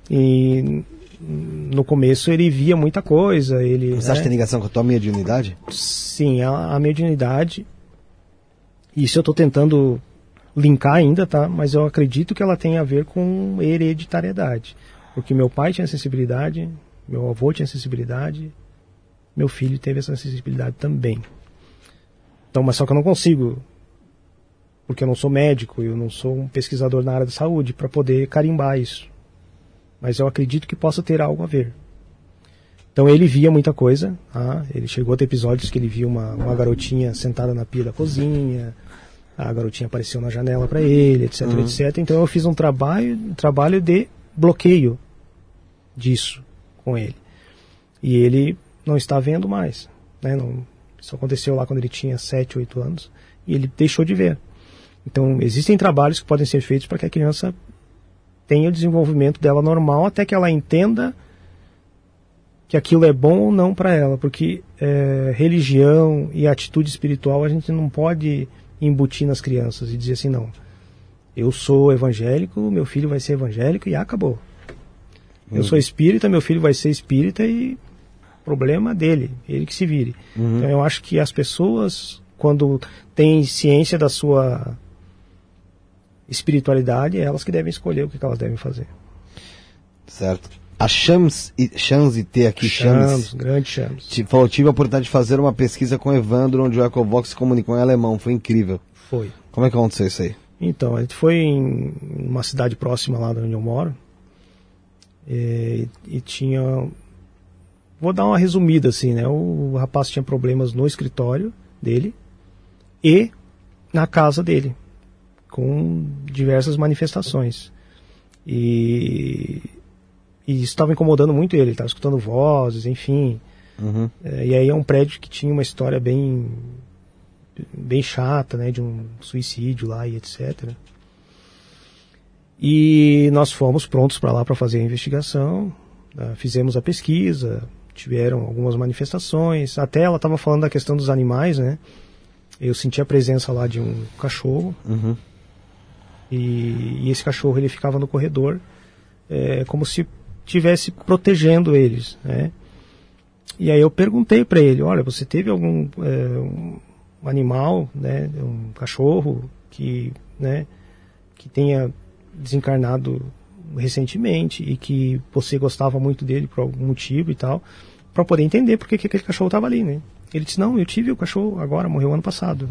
E 0.10 0.84
no 1.22 1.84
começo 1.84 2.32
ele 2.32 2.50
via 2.50 2.76
muita 2.76 3.02
coisa. 3.02 3.64
Ele, 3.64 3.96
Você 3.96 4.12
acha 4.12 4.22
que 4.22 4.28
tem 4.28 4.32
ligação 4.32 4.60
com 4.60 4.66
a 4.66 4.70
tua 4.70 4.84
mediunidade? 4.84 5.58
Sim, 5.70 6.41
a, 6.41 6.76
a 6.76 6.80
mediunidade 6.80 7.66
isso 8.96 9.18
eu 9.18 9.22
estou 9.22 9.34
tentando 9.34 10.02
linkar 10.56 10.96
ainda, 10.96 11.26
tá? 11.26 11.48
Mas 11.48 11.74
eu 11.74 11.86
acredito 11.86 12.34
que 12.34 12.44
ela 12.44 12.58
tem 12.58 12.78
a 12.78 12.84
ver 12.84 13.06
com 13.06 13.58
hereditariedade. 13.62 14.76
Porque 15.14 15.34
meu 15.34 15.50
pai 15.50 15.74
tinha 15.74 15.88
sensibilidade, 15.88 16.70
meu 17.08 17.30
avô 17.30 17.54
tinha 17.54 17.68
sensibilidade, 17.68 18.52
meu 19.36 19.48
filho 19.48 19.80
teve 19.80 20.00
essa 20.00 20.16
sensibilidade 20.16 20.76
também. 20.78 21.22
Então, 22.50 22.64
mas 22.64 22.76
só 22.76 22.86
que 22.86 22.91
eu 22.91 22.96
não 22.96 23.04
consigo, 23.04 23.62
porque 24.90 25.03
eu 25.03 25.07
não 25.07 25.14
sou 25.14 25.30
médico, 25.30 25.84
eu 25.84 25.95
não 25.95 26.10
sou 26.10 26.36
um 26.36 26.48
pesquisador 26.48 27.03
na 27.03 27.14
área 27.14 27.26
da 27.28 27.32
saúde, 27.32 27.74
para 27.74 27.88
poder 27.88 28.28
carimbar 28.28 28.80
isso. 28.80 29.07
Mas 30.02 30.18
eu 30.18 30.26
acredito 30.26 30.68
que 30.68 30.76
possa 30.76 31.03
ter 31.03 31.22
algo 31.22 31.44
a 31.44 31.45
ver. 31.45 31.72
Então 32.91 33.07
ele 33.07 33.28
via 33.28 33.52
muita 33.52 33.72
coisa. 33.72 34.18
Tá? 34.34 34.66
Ele 34.74 34.88
chegou 34.88 35.14
a 35.14 35.18
ter 35.18 35.26
episódios 35.26 35.70
que 35.70 35.78
ele 35.78 35.88
via 35.88 36.07
uma, 36.07 36.34
uma 36.34 36.56
garotinha 36.56 37.14
sentada 37.14 37.53
na 37.53 37.66
pia 37.66 37.84
da 37.84 37.94
cozinha, 37.94 38.76
a 39.38 39.53
garotinha 39.53 39.86
apareceu 39.86 40.20
na 40.20 40.32
janela 40.32 40.68
para 40.68 40.82
ele, 40.82 41.26
etc, 41.26 41.41
uhum. 41.41 41.60
etc. 41.60 41.95
Então 41.99 42.20
eu 42.20 42.26
fiz 42.26 42.45
um 42.45 42.53
trabalho, 42.56 43.14
um 43.14 43.36
trabalho 43.36 43.80
de 43.80 44.07
bloqueio 44.36 44.98
disso 45.95 46.44
com 46.84 46.98
ele. 46.98 47.16
E 48.02 48.16
ele 48.16 48.57
não 48.84 48.98
está 48.98 49.20
vendo 49.20 49.48
mais. 49.48 49.88
Né? 50.20 50.36
Não, 50.36 50.66
isso 50.99 51.16
aconteceu 51.16 51.53
lá 51.53 51.68
quando 51.68 51.78
ele 51.78 51.90
tinha 51.90 52.18
7, 52.18 52.57
8 52.57 52.82
anos. 52.82 53.11
E 53.45 53.53
ele 53.53 53.72
deixou 53.78 54.03
de 54.03 54.16
ver. 54.16 54.40
Então 55.11 55.40
existem 55.41 55.77
trabalhos 55.77 56.19
que 56.19 56.26
podem 56.26 56.45
ser 56.45 56.61
feitos 56.61 56.88
para 56.88 56.98
que 56.98 57.06
a 57.06 57.10
criança 57.10 57.53
tenha 58.48 58.69
o 58.69 58.72
desenvolvimento 58.72 59.40
dela 59.41 59.61
normal 59.61 60.06
até 60.06 60.26
que 60.26 60.34
ela 60.34 60.49
entenda 60.49 61.14
que 62.68 62.77
aquilo 62.77 63.03
é 63.03 63.11
bom 63.11 63.40
ou 63.40 63.52
não 63.52 63.73
para 63.73 63.94
ela, 63.94 64.15
porque 64.18 64.61
é, 64.80 65.34
religião 65.36 66.30
e 66.31 66.48
atitude 66.48 66.88
espiritual 66.88 67.44
a 67.44 67.49
gente 67.49 67.72
não 67.72 67.90
pode 67.90 68.48
embutir 68.80 69.27
nas 69.27 69.41
crianças 69.41 69.91
e 69.91 69.98
dizer 69.98 70.14
assim, 70.14 70.30
não, 70.30 70.49
eu 71.36 71.52
sou 71.52 71.91
evangélico, 71.91 72.60
meu 72.69 72.86
filho 72.86 73.10
vai 73.10 73.19
ser 73.19 73.34
evangélico 73.34 73.90
e 73.90 73.95
acabou. 73.95 74.38
Uhum. 75.49 75.57
Eu 75.57 75.64
sou 75.64 75.76
uhum. 75.76 75.80
espírita, 75.80 76.30
meu 76.30 76.41
filho 76.41 76.61
vai 76.61 76.73
ser 76.76 76.91
espírita 76.91 77.44
e 77.44 77.76
problema 78.45 78.94
dele, 78.94 79.31
ele 79.48 79.65
que 79.65 79.73
se 79.73 79.86
vire. 79.88 80.15
Uhum. 80.36 80.57
Então 80.57 80.69
eu 80.69 80.84
acho 80.84 81.02
que 81.02 81.19
as 81.19 81.31
pessoas, 81.31 82.22
quando 82.38 82.80
têm 83.15 83.44
ciência 83.44 83.98
da 83.98 84.10
sua 84.10 84.77
espiritualidade, 86.30 87.18
é 87.18 87.23
elas 87.23 87.43
que 87.43 87.51
devem 87.51 87.69
escolher 87.69 88.06
o 88.06 88.10
que 88.10 88.23
elas 88.23 88.38
devem 88.38 88.57
fazer. 88.57 88.88
Certo. 90.07 90.49
A 90.77 90.88
Shams, 90.88 91.53
Shams 91.76 92.15
IT 92.15 92.47
aqui, 92.47 92.69
Shams, 92.69 93.11
Shams, 93.11 93.34
grande 93.34 93.69
Shams. 93.69 94.22
Falou, 94.27 94.47
tive 94.47 94.69
a 94.69 94.72
oportunidade 94.72 95.06
de 95.06 95.10
fazer 95.10 95.39
uma 95.39 95.51
pesquisa 95.51 95.97
com 95.97 96.10
o 96.10 96.15
Evandro, 96.15 96.64
onde 96.64 96.80
o 96.80 96.85
Ecovox 96.85 97.30
se 97.30 97.35
comunicou 97.35 97.77
em 97.77 97.81
alemão. 97.81 98.18
Foi 98.18 98.31
incrível. 98.31 98.80
Foi. 99.10 99.30
Como 99.51 99.65
é 99.65 99.69
que 99.69 99.76
aconteceu 99.76 100.07
isso 100.07 100.22
aí? 100.22 100.35
Então, 100.61 100.95
a 100.95 101.01
gente 101.01 101.14
foi 101.14 101.35
em 101.35 101.93
uma 102.18 102.43
cidade 102.43 102.77
próxima 102.77 103.18
lá 103.18 103.34
de 103.34 103.39
onde 103.41 103.51
eu 103.51 103.61
moro. 103.61 103.93
E, 105.27 105.88
e 106.07 106.22
tinha. 106.22 106.61
Vou 107.99 108.14
dar 108.14 108.26
uma 108.26 108.38
resumida 108.38 108.88
assim, 108.88 109.14
né? 109.14 109.27
O 109.27 109.76
rapaz 109.77 110.10
tinha 110.10 110.23
problemas 110.23 110.72
no 110.72 110.88
escritório 110.88 111.53
dele 111.81 112.14
e 113.03 113.31
na 113.91 114.07
casa 114.07 114.41
dele, 114.41 114.76
com 115.50 116.06
diversas 116.26 116.78
manifestações. 116.78 117.72
E 118.46 119.62
e 120.50 120.56
isso 120.56 120.72
estava 120.72 120.92
incomodando 120.92 121.32
muito 121.32 121.56
ele, 121.56 121.72
estava 121.72 121.88
escutando 121.88 122.18
vozes, 122.18 122.88
enfim. 122.88 123.40
Uhum. 123.78 124.10
É, 124.24 124.48
e 124.48 124.56
aí 124.56 124.68
é 124.68 124.74
um 124.74 124.82
prédio 124.82 125.20
que 125.20 125.30
tinha 125.30 125.54
uma 125.54 125.62
história 125.62 126.00
bem 126.00 126.50
bem 127.72 128.02
chata, 128.02 128.58
né, 128.58 128.72
de 128.72 128.82
um 128.82 129.06
suicídio 129.22 129.88
lá 129.88 130.08
e 130.08 130.16
etc. 130.16 130.70
E 132.60 133.30
nós 133.32 133.52
fomos 133.52 133.86
prontos 133.86 134.18
para 134.18 134.32
lá 134.32 134.44
para 134.44 134.56
fazer 134.56 134.80
a 134.80 134.84
investigação, 134.84 135.72
uh, 136.16 136.36
fizemos 136.36 136.76
a 136.76 136.82
pesquisa, 136.82 137.64
tiveram 137.94 138.40
algumas 138.40 138.76
manifestações, 138.76 139.78
até 139.78 140.02
ela 140.02 140.16
estava 140.16 140.38
falando 140.38 140.62
da 140.62 140.70
questão 140.70 140.98
dos 140.98 141.10
animais, 141.12 141.60
né? 141.60 141.78
Eu 142.60 142.74
senti 142.74 143.00
a 143.00 143.06
presença 143.06 143.52
lá 143.52 143.68
de 143.68 143.80
um 143.80 144.04
cachorro 144.20 144.76
uhum. 144.84 145.16
E, 146.31 147.06
e, 147.06 147.10
esse 147.10 147.23
cachorro 147.23 147.57
ele 147.57 147.69
ficava 147.69 147.97
no 147.97 148.07
corredor, 148.07 148.60
é, 149.30 149.64
como 149.65 149.85
se 149.85 150.07
tivesse 150.45 150.91
protegendo 150.91 151.76
eles, 151.76 152.18
né? 152.23 152.51
E 153.57 153.69
aí 153.72 153.81
eu 153.81 153.91
perguntei 153.91 154.45
para 154.45 154.60
ele, 154.60 154.81
olha, 154.81 155.03
você 155.03 155.26
teve 155.26 155.49
algum 155.49 155.89
é, 156.01 156.80
um 157.22 157.27
animal, 157.27 157.89
né, 157.93 158.30
um 158.38 158.72
cachorro 158.73 159.49
que, 159.69 160.14
né, 160.39 160.65
que 161.35 161.49
tenha 161.49 161.93
desencarnado 162.34 163.22
recentemente 163.77 164.64
e 164.64 164.77
que 164.77 165.22
você 165.31 165.57
gostava 165.57 165.99
muito 165.99 166.26
dele 166.26 166.47
por 166.47 166.61
algum 166.61 166.88
motivo 166.88 167.31
e 167.31 167.35
tal, 167.35 167.61
para 168.14 168.26
poder 168.26 168.43
entender 168.43 168.77
por 168.77 168.88
que 168.88 168.95
aquele 168.95 169.23
cachorro 169.23 169.49
estava 169.49 169.68
ali, 169.68 169.84
né? 169.84 170.01
Ele 170.34 170.45
disse, 170.45 170.60
não, 170.60 170.77
eu 170.77 170.85
tive 170.85 171.11
o 171.11 171.15
cachorro 171.15 171.60
agora, 171.60 171.89
morreu 171.89 172.14
ano 172.14 172.22
passado. 172.22 172.69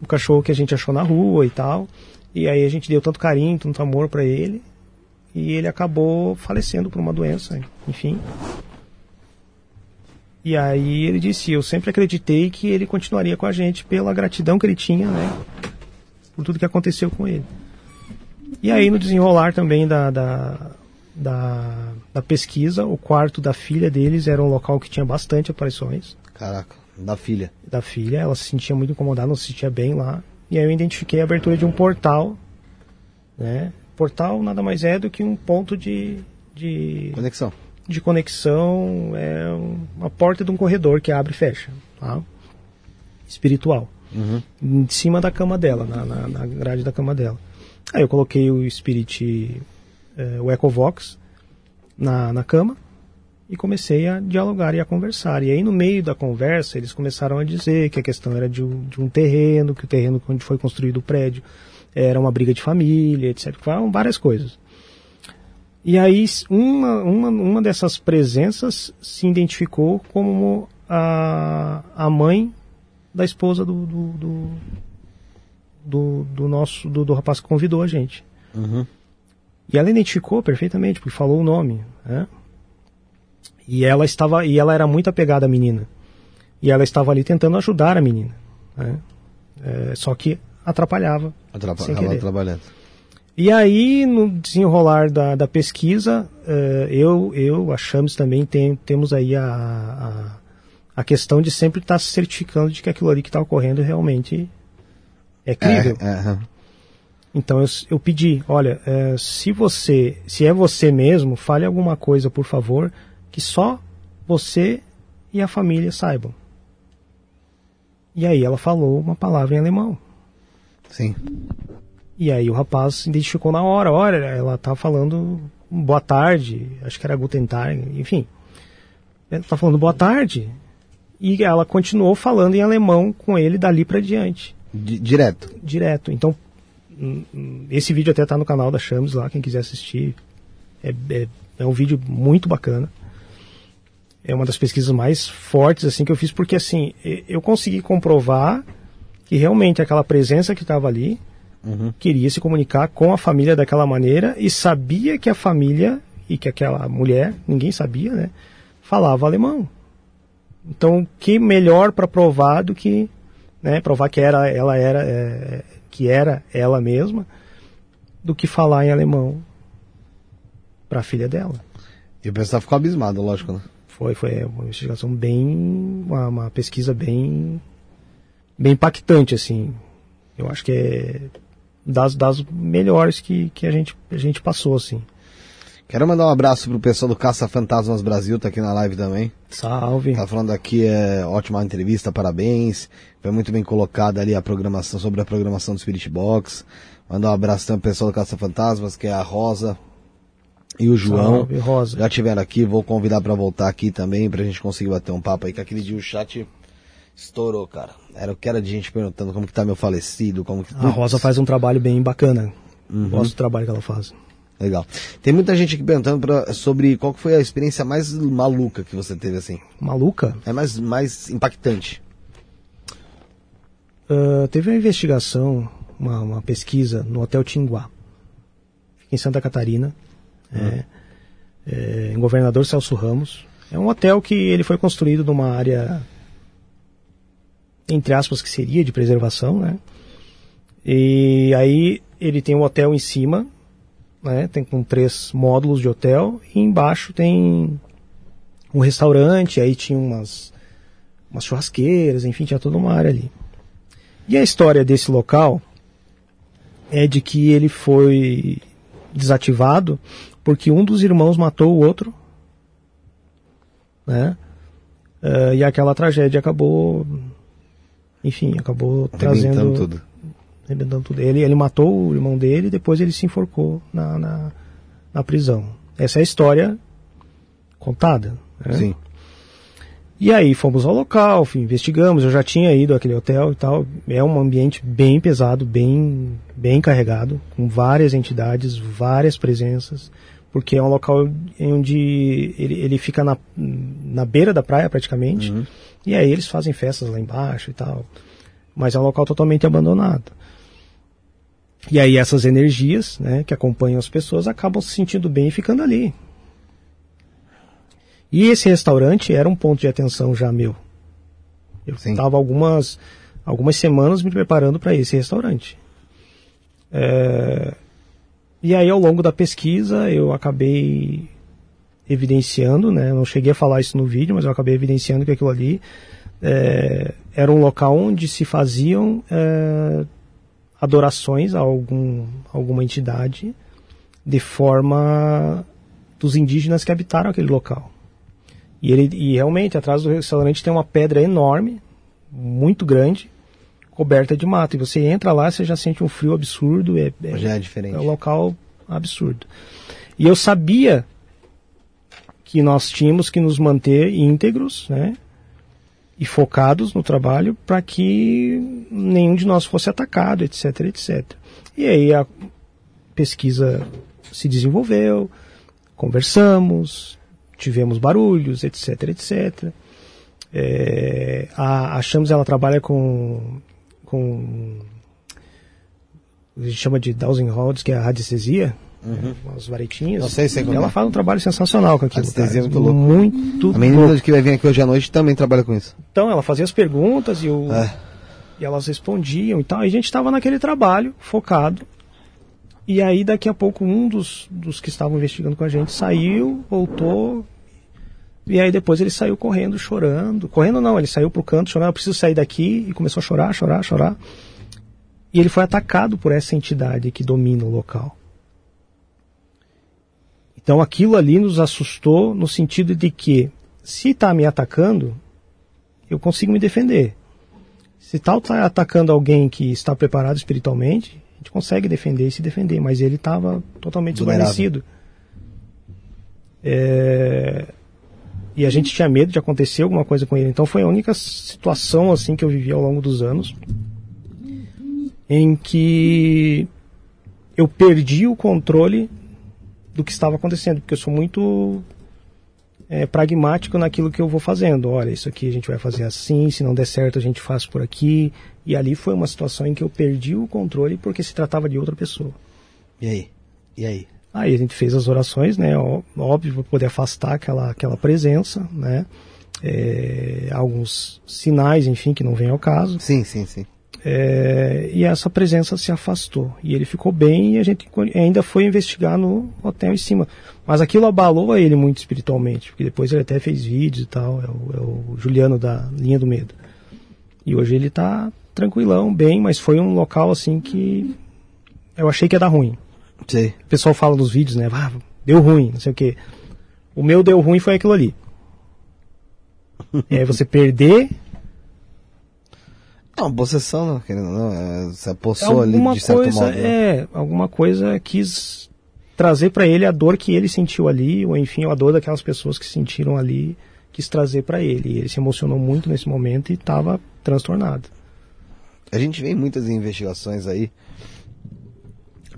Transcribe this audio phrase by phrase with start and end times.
[0.00, 1.88] O cachorro que a gente achou na rua e tal.
[2.36, 4.60] E aí a gente deu tanto carinho, tanto amor para ele
[5.34, 7.58] e ele acabou falecendo por uma doença,
[7.88, 8.20] enfim.
[10.44, 14.58] E aí ele disse: Eu sempre acreditei que ele continuaria com a gente pela gratidão
[14.58, 15.34] que ele tinha, né?
[16.36, 17.44] Por tudo que aconteceu com ele.
[18.62, 20.58] E aí, no desenrolar também da, da,
[21.14, 26.14] da, da pesquisa, o quarto da filha deles era um local que tinha bastante aparições.
[26.34, 27.50] Caraca, da filha.
[27.66, 30.22] Da filha, ela se sentia muito incomodada, não se sentia bem lá.
[30.50, 32.36] E aí eu identifiquei a abertura de um portal,
[33.36, 33.72] né?
[33.96, 36.18] Portal nada mais é do que um ponto de,
[36.54, 37.52] de conexão.
[37.88, 39.46] De conexão, é
[39.96, 42.20] uma porta de um corredor que abre e fecha, tá?
[43.26, 43.88] espiritual.
[44.14, 44.42] Uhum.
[44.62, 47.38] Em cima da cama dela, na, na, na, grade da cama dela.
[47.92, 49.60] Aí eu coloquei o Spirit,
[50.16, 51.18] é, o Ecovox,
[51.98, 52.76] na, na cama
[53.48, 55.42] e comecei a dialogar e a conversar.
[55.42, 58.62] E aí, no meio da conversa, eles começaram a dizer que a questão era de
[58.62, 61.42] um, de um terreno, que o terreno onde foi construído o prédio
[61.94, 63.54] era uma briga de família, etc.
[63.58, 64.58] Falaram várias coisas.
[65.82, 72.52] E aí uma, uma, uma dessas presenças se identificou como a, a mãe
[73.14, 74.50] da esposa do, do, do,
[75.84, 78.22] do, do nosso do, do, rapaz que convidou a gente.
[78.54, 78.86] Uhum.
[79.72, 81.80] E ela identificou perfeitamente, porque falou o nome.
[82.04, 82.26] Né?
[83.66, 85.88] E ela estava e ela era muito apegada à menina.
[86.62, 88.34] E ela estava ali tentando ajudar a menina.
[88.76, 88.98] Né?
[89.62, 91.32] É, só que atrapalhava.
[91.52, 92.60] Atrapalhava trabalhando.
[93.36, 99.12] E aí, no desenrolar da, da pesquisa, uh, eu, eu, a Chames também tem, temos
[99.12, 103.28] aí a, a, a, questão de sempre estar se certificando de que aquilo ali que
[103.28, 104.48] está ocorrendo realmente
[105.44, 105.98] é crível.
[106.00, 106.38] É, é,
[107.34, 112.30] então eu, eu pedi, olha, uh, se você, se é você mesmo, fale alguma coisa,
[112.30, 112.90] por favor,
[113.36, 113.78] que só
[114.26, 114.80] você
[115.30, 116.32] e a família saibam.
[118.14, 119.98] E aí ela falou uma palavra em alemão.
[120.88, 121.14] Sim.
[122.18, 125.38] E aí o rapaz se identificou na hora, olha, ela tá falando
[125.70, 128.26] boa tarde, acho que era Guten Tag, enfim.
[129.30, 130.48] Ela tá falando boa tarde.
[131.20, 134.56] E ela continuou falando em alemão com ele dali para diante.
[134.72, 135.54] D direto.
[135.62, 136.10] Direto.
[136.10, 136.34] Então,
[136.98, 140.14] hum, hum, esse vídeo até tá no canal da Chames lá, quem quiser assistir.
[140.82, 142.90] É, é, é um vídeo muito bacana.
[144.26, 146.92] É uma das pesquisas mais fortes assim que eu fiz, porque assim,
[147.28, 148.64] eu consegui comprovar
[149.24, 151.20] que realmente aquela presença que estava ali
[151.64, 151.92] uhum.
[151.98, 156.48] queria se comunicar com a família daquela maneira e sabia que a família e que
[156.48, 158.30] aquela mulher, ninguém sabia, né,
[158.82, 159.68] falava alemão.
[160.68, 163.08] Então, que melhor para provar do que,
[163.62, 167.24] né, provar que era, ela era, é, que era ela mesma,
[168.24, 169.40] do que falar em alemão
[170.88, 171.54] para a filha dela.
[172.24, 173.60] E o pessoal ficou abismado, lógico, né?
[173.96, 177.58] Foi, foi uma investigação bem, uma, uma pesquisa bem,
[178.58, 179.74] bem impactante, assim.
[180.36, 181.20] Eu acho que é
[181.84, 185.02] das, das melhores que, que a, gente, a gente passou, assim.
[185.88, 189.32] Quero mandar um abraço pro pessoal do Caça Fantasmas Brasil, tá aqui na live também.
[189.48, 190.14] Salve.
[190.14, 192.90] Tá falando aqui, é ótima entrevista, parabéns.
[193.22, 196.66] Foi muito bem colocada ali a programação, sobre a programação do Spirit Box.
[197.08, 199.78] Mandar um abraço também pro pessoal do Caça Fantasmas, que é a Rosa
[200.78, 201.38] e o João.
[201.38, 201.98] Salve, Rosa.
[201.98, 205.46] Já tiveram aqui, vou convidar para voltar aqui também, pra gente conseguir bater um papo
[205.46, 206.46] aí, que aquele dia o chat
[207.16, 207.92] Estourou, cara.
[208.14, 210.74] Era o que era de gente perguntando como que tá meu falecido, como que...
[210.74, 212.52] A Rosa faz um trabalho bem bacana.
[212.90, 213.08] Uhum.
[213.08, 214.12] Gosto do trabalho que ela faz.
[214.60, 214.86] Legal.
[215.22, 219.16] Tem muita gente aqui perguntando pra, sobre qual foi a experiência mais maluca que você
[219.16, 219.58] teve, assim.
[219.80, 220.36] Maluca?
[220.44, 222.02] É mais, mais impactante.
[224.08, 227.88] Uh, teve uma investigação, uma, uma, pesquisa no Hotel Tinguá.
[228.98, 229.94] Fica em Santa Catarina.
[230.54, 230.84] É,
[231.66, 233.46] é, em Governador Celso Ramos.
[233.70, 236.02] É um hotel que ele foi construído numa área
[237.88, 239.78] entre aspas, que seria de preservação, né?
[240.84, 243.46] E aí ele tem um hotel em cima,
[244.22, 244.48] né?
[244.48, 247.80] Tem com três módulos de hotel e embaixo tem
[248.74, 250.52] um restaurante, aí tinha umas,
[251.30, 253.30] umas churrasqueiras, enfim, tinha toda uma área ali.
[254.28, 255.62] E a história desse local
[256.90, 258.58] é de que ele foi
[259.12, 259.98] desativado
[260.46, 262.14] porque um dos irmãos matou o outro,
[264.06, 264.36] né?
[265.20, 267.04] Uh, e aquela tragédia acabou
[268.22, 269.74] enfim, acabou trazendo.
[269.74, 270.00] tudo.
[270.66, 271.20] Arrebentando tudo.
[271.20, 274.52] Ele, ele matou o irmão dele e depois ele se enforcou na, na,
[275.12, 275.64] na prisão.
[275.98, 276.78] Essa é a história
[277.76, 278.38] contada.
[278.64, 278.72] Né?
[278.72, 278.94] Sim.
[280.18, 283.86] E aí fomos ao local, enfim, investigamos, eu já tinha ido àquele hotel e tal.
[284.08, 290.10] É um ambiente bem pesado, bem, bem carregado, com várias entidades, várias presenças,
[290.56, 291.28] porque é um local
[291.60, 295.52] onde ele, ele fica na, na beira da praia praticamente.
[295.52, 295.66] Uhum.
[296.06, 298.06] E aí eles fazem festas lá embaixo e tal.
[298.74, 300.32] Mas é um local totalmente abandonado.
[301.90, 305.82] E aí essas energias, né, que acompanham as pessoas acabam se sentindo bem e ficando
[305.82, 306.14] ali.
[308.32, 310.74] E esse restaurante era um ponto de atenção já meu.
[311.86, 312.98] Eu estava algumas
[313.44, 315.76] algumas semanas me preparando para esse restaurante.
[316.90, 317.74] É...
[318.66, 321.28] E aí ao longo da pesquisa eu acabei
[322.10, 323.12] evidenciando, né?
[323.12, 325.80] não cheguei a falar isso no vídeo, mas eu acabei evidenciando que aquilo ali
[326.42, 330.04] é, era um local onde se faziam é,
[330.80, 333.54] adorações a algum, alguma entidade
[334.26, 335.64] de forma
[336.18, 337.92] dos indígenas que habitaram aquele local.
[338.82, 341.80] E, ele, e realmente, atrás do restaurante tem uma pedra enorme,
[342.32, 343.30] muito grande,
[343.96, 344.76] coberta de mato.
[344.76, 346.98] E você entra lá, você já sente um frio absurdo.
[346.98, 347.94] É, é, já é diferente.
[347.94, 348.54] É um local
[348.88, 349.46] absurdo.
[350.18, 351.04] E eu sabia
[352.44, 355.16] que nós tínhamos que nos manter íntegros, né?
[356.18, 361.24] E focados no trabalho para que nenhum de nós fosse atacado, etc, etc.
[361.76, 362.26] E aí a
[363.14, 363.86] pesquisa
[364.32, 365.30] se desenvolveu
[365.96, 367.18] conversamos,
[367.56, 369.72] tivemos barulhos, etc, etc.
[370.52, 373.60] É, a, a Chamos ela trabalha com,
[374.16, 374.78] com
[376.58, 378.74] a gente chama de dowsing rods, que é a radiestesia,
[379.04, 379.34] uhum.
[379.54, 380.22] as varetinhas.
[380.22, 380.90] Não sei, sei e ela é.
[380.90, 382.24] faz um trabalho sensacional com aquilo.
[382.24, 382.94] Radiestesia é muito louco.
[382.94, 384.22] Muito A menina louco.
[384.22, 385.94] que vai vir aqui hoje à noite também trabalha com isso.
[386.10, 387.94] Então, ela fazia as perguntas e, o, é.
[388.58, 389.84] e elas respondiam e tal.
[389.84, 391.82] E a gente estava naquele trabalho, focado.
[392.88, 396.64] E aí, daqui a pouco, um dos, dos que estavam investigando com a gente saiu,
[396.70, 397.44] voltou,
[398.46, 400.48] e aí depois ele saiu correndo, chorando.
[400.48, 403.52] Correndo não, ele saiu pro canto chorando, eu preciso sair daqui, e começou a chorar,
[403.52, 404.16] chorar, chorar.
[405.32, 408.16] E ele foi atacado por essa entidade que domina o local.
[410.56, 413.50] Então aquilo ali nos assustou no sentido de que,
[413.82, 415.16] se está me atacando,
[416.08, 417.14] eu consigo me defender.
[417.98, 422.42] Se tal está atacando alguém que está preparado espiritualmente, a gente consegue defender e se
[422.42, 424.84] defender, mas ele estava totalmente desvanecido.
[426.62, 427.66] É...
[428.56, 430.48] E a gente tinha medo de acontecer alguma coisa com ele.
[430.48, 433.54] Então foi a única situação assim que eu vivi ao longo dos anos
[435.28, 436.66] em que
[437.56, 439.10] eu perdi o controle
[439.94, 441.82] do que estava acontecendo, porque eu sou muito
[442.88, 444.90] é, pragmático naquilo que eu vou fazendo.
[444.90, 447.66] Olha, isso aqui a gente vai fazer assim, se não der certo a gente faz
[447.66, 448.32] por aqui.
[448.64, 451.78] E ali foi uma situação em que eu perdi o controle porque se tratava de
[451.78, 452.32] outra pessoa.
[453.00, 453.28] E aí?
[453.76, 454.06] E aí?
[454.36, 455.72] Aí a gente fez as orações, né?
[456.18, 459.06] Óbvio, para poder afastar aquela, aquela presença, né?
[459.62, 463.00] É, alguns sinais, enfim, que não vem ao caso.
[463.00, 463.64] Sim, sim, sim.
[464.04, 466.54] É, e essa presença se afastou.
[466.62, 470.28] E ele ficou bem e a gente ainda foi investigar no hotel em cima.
[470.66, 474.42] Mas aquilo abalou a ele muito espiritualmente, porque depois ele até fez vídeos e tal.
[474.42, 476.54] É o, é o Juliano da Linha do Medo.
[477.46, 481.16] E hoje ele tá tranquilão, bem, mas foi um local assim que
[481.96, 482.76] eu achei que ia dar ruim.
[483.26, 483.48] Sim.
[483.48, 484.68] O pessoal fala nos vídeos, né?
[484.72, 484.92] Ah,
[485.24, 486.16] deu ruim, não sei o quê.
[486.94, 488.14] O meu deu ruim foi aquilo ali.
[490.10, 491.10] é você perder.
[493.16, 494.52] Não, possessão, não, querendo não.
[494.52, 496.56] É, você apossou ali de certo coisa, modo.
[496.56, 496.66] Né?
[496.66, 498.68] É, alguma coisa quis
[499.16, 502.58] trazer para ele a dor que ele sentiu ali, ou enfim, a dor daquelas pessoas
[502.58, 503.56] que sentiram ali,
[503.90, 504.90] quis trazer para ele.
[504.90, 507.88] E ele se emocionou muito nesse momento e estava transtornado.
[508.92, 510.70] A gente vê muitas investigações aí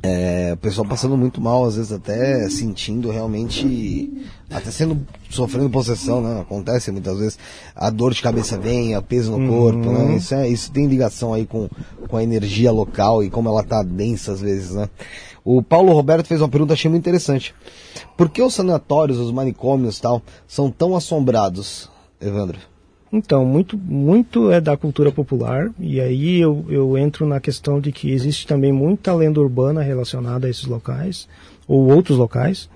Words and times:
é, 0.03 0.53
o 0.55 0.57
pessoal 0.57 0.87
passando 0.87 1.17
muito 1.17 1.41
mal, 1.41 1.65
às 1.65 1.77
vezes 1.77 1.93
até 1.93 2.49
sentindo 2.49 3.11
realmente, 3.11 4.13
até 4.51 4.71
sendo, 4.71 5.05
sofrendo 5.29 5.69
possessão, 5.71 6.21
né? 6.21 6.41
Acontece 6.41 6.93
muitas 6.93 7.19
vezes, 7.19 7.39
a 7.75 7.91
dor 7.91 8.15
de 8.15 8.23
cabeça 8.23 8.57
vem, 8.57 8.97
o 8.97 9.03
peso 9.03 9.33
no 9.33 9.39
uhum. 9.39 9.49
corpo, 9.49 9.91
né? 9.91 10.17
Isso, 10.17 10.35
é, 10.35 10.49
isso 10.49 10.71
tem 10.71 10.87
ligação 10.87 11.35
aí 11.35 11.47
com, 11.47 11.69
com 12.09 12.17
a 12.17 12.23
energia 12.23 12.71
local 12.71 13.25
e 13.25 13.31
como 13.31 13.49
ela 13.49 13.65
tá 13.65 13.83
densa 13.83 14.33
às 14.33 14.41
vezes, 14.41 14.73
né? 14.73 14.89
O 15.45 15.63
Paulo 15.63 15.93
Roberto 15.93 16.27
fez 16.27 16.41
uma 16.41 16.49
pergunta, 16.49 16.75
achei 16.75 16.91
muito 16.91 17.03
interessante. 17.03 17.55
Por 18.17 18.29
que 18.29 18.43
os 18.43 18.55
sanatórios, 18.55 19.19
os 19.19 19.33
manicômios 19.33 19.99
tal, 19.99 20.23
são 20.47 20.71
tão 20.71 20.95
assombrados, 20.95 21.91
Evandro? 22.21 22.59
Então, 23.13 23.45
muito, 23.45 23.77
muito 23.77 24.51
é 24.51 24.61
da 24.61 24.77
cultura 24.77 25.11
popular, 25.11 25.71
e 25.79 26.01
aí 26.01 26.39
eu, 26.39 26.65
eu 26.69 26.99
entro 26.99 27.27
na 27.27 27.41
questão 27.41 27.81
de 27.81 27.91
que 27.91 28.11
existe 28.11 28.47
também 28.47 28.71
muita 28.71 29.15
lenda 29.15 29.41
urbana 29.41 29.83
relacionada 29.83 30.47
a 30.47 30.51
esses 30.51 30.67
locais, 30.67 31.27
ou 31.67 31.91
outros 31.91 32.19
locais, 32.19 32.69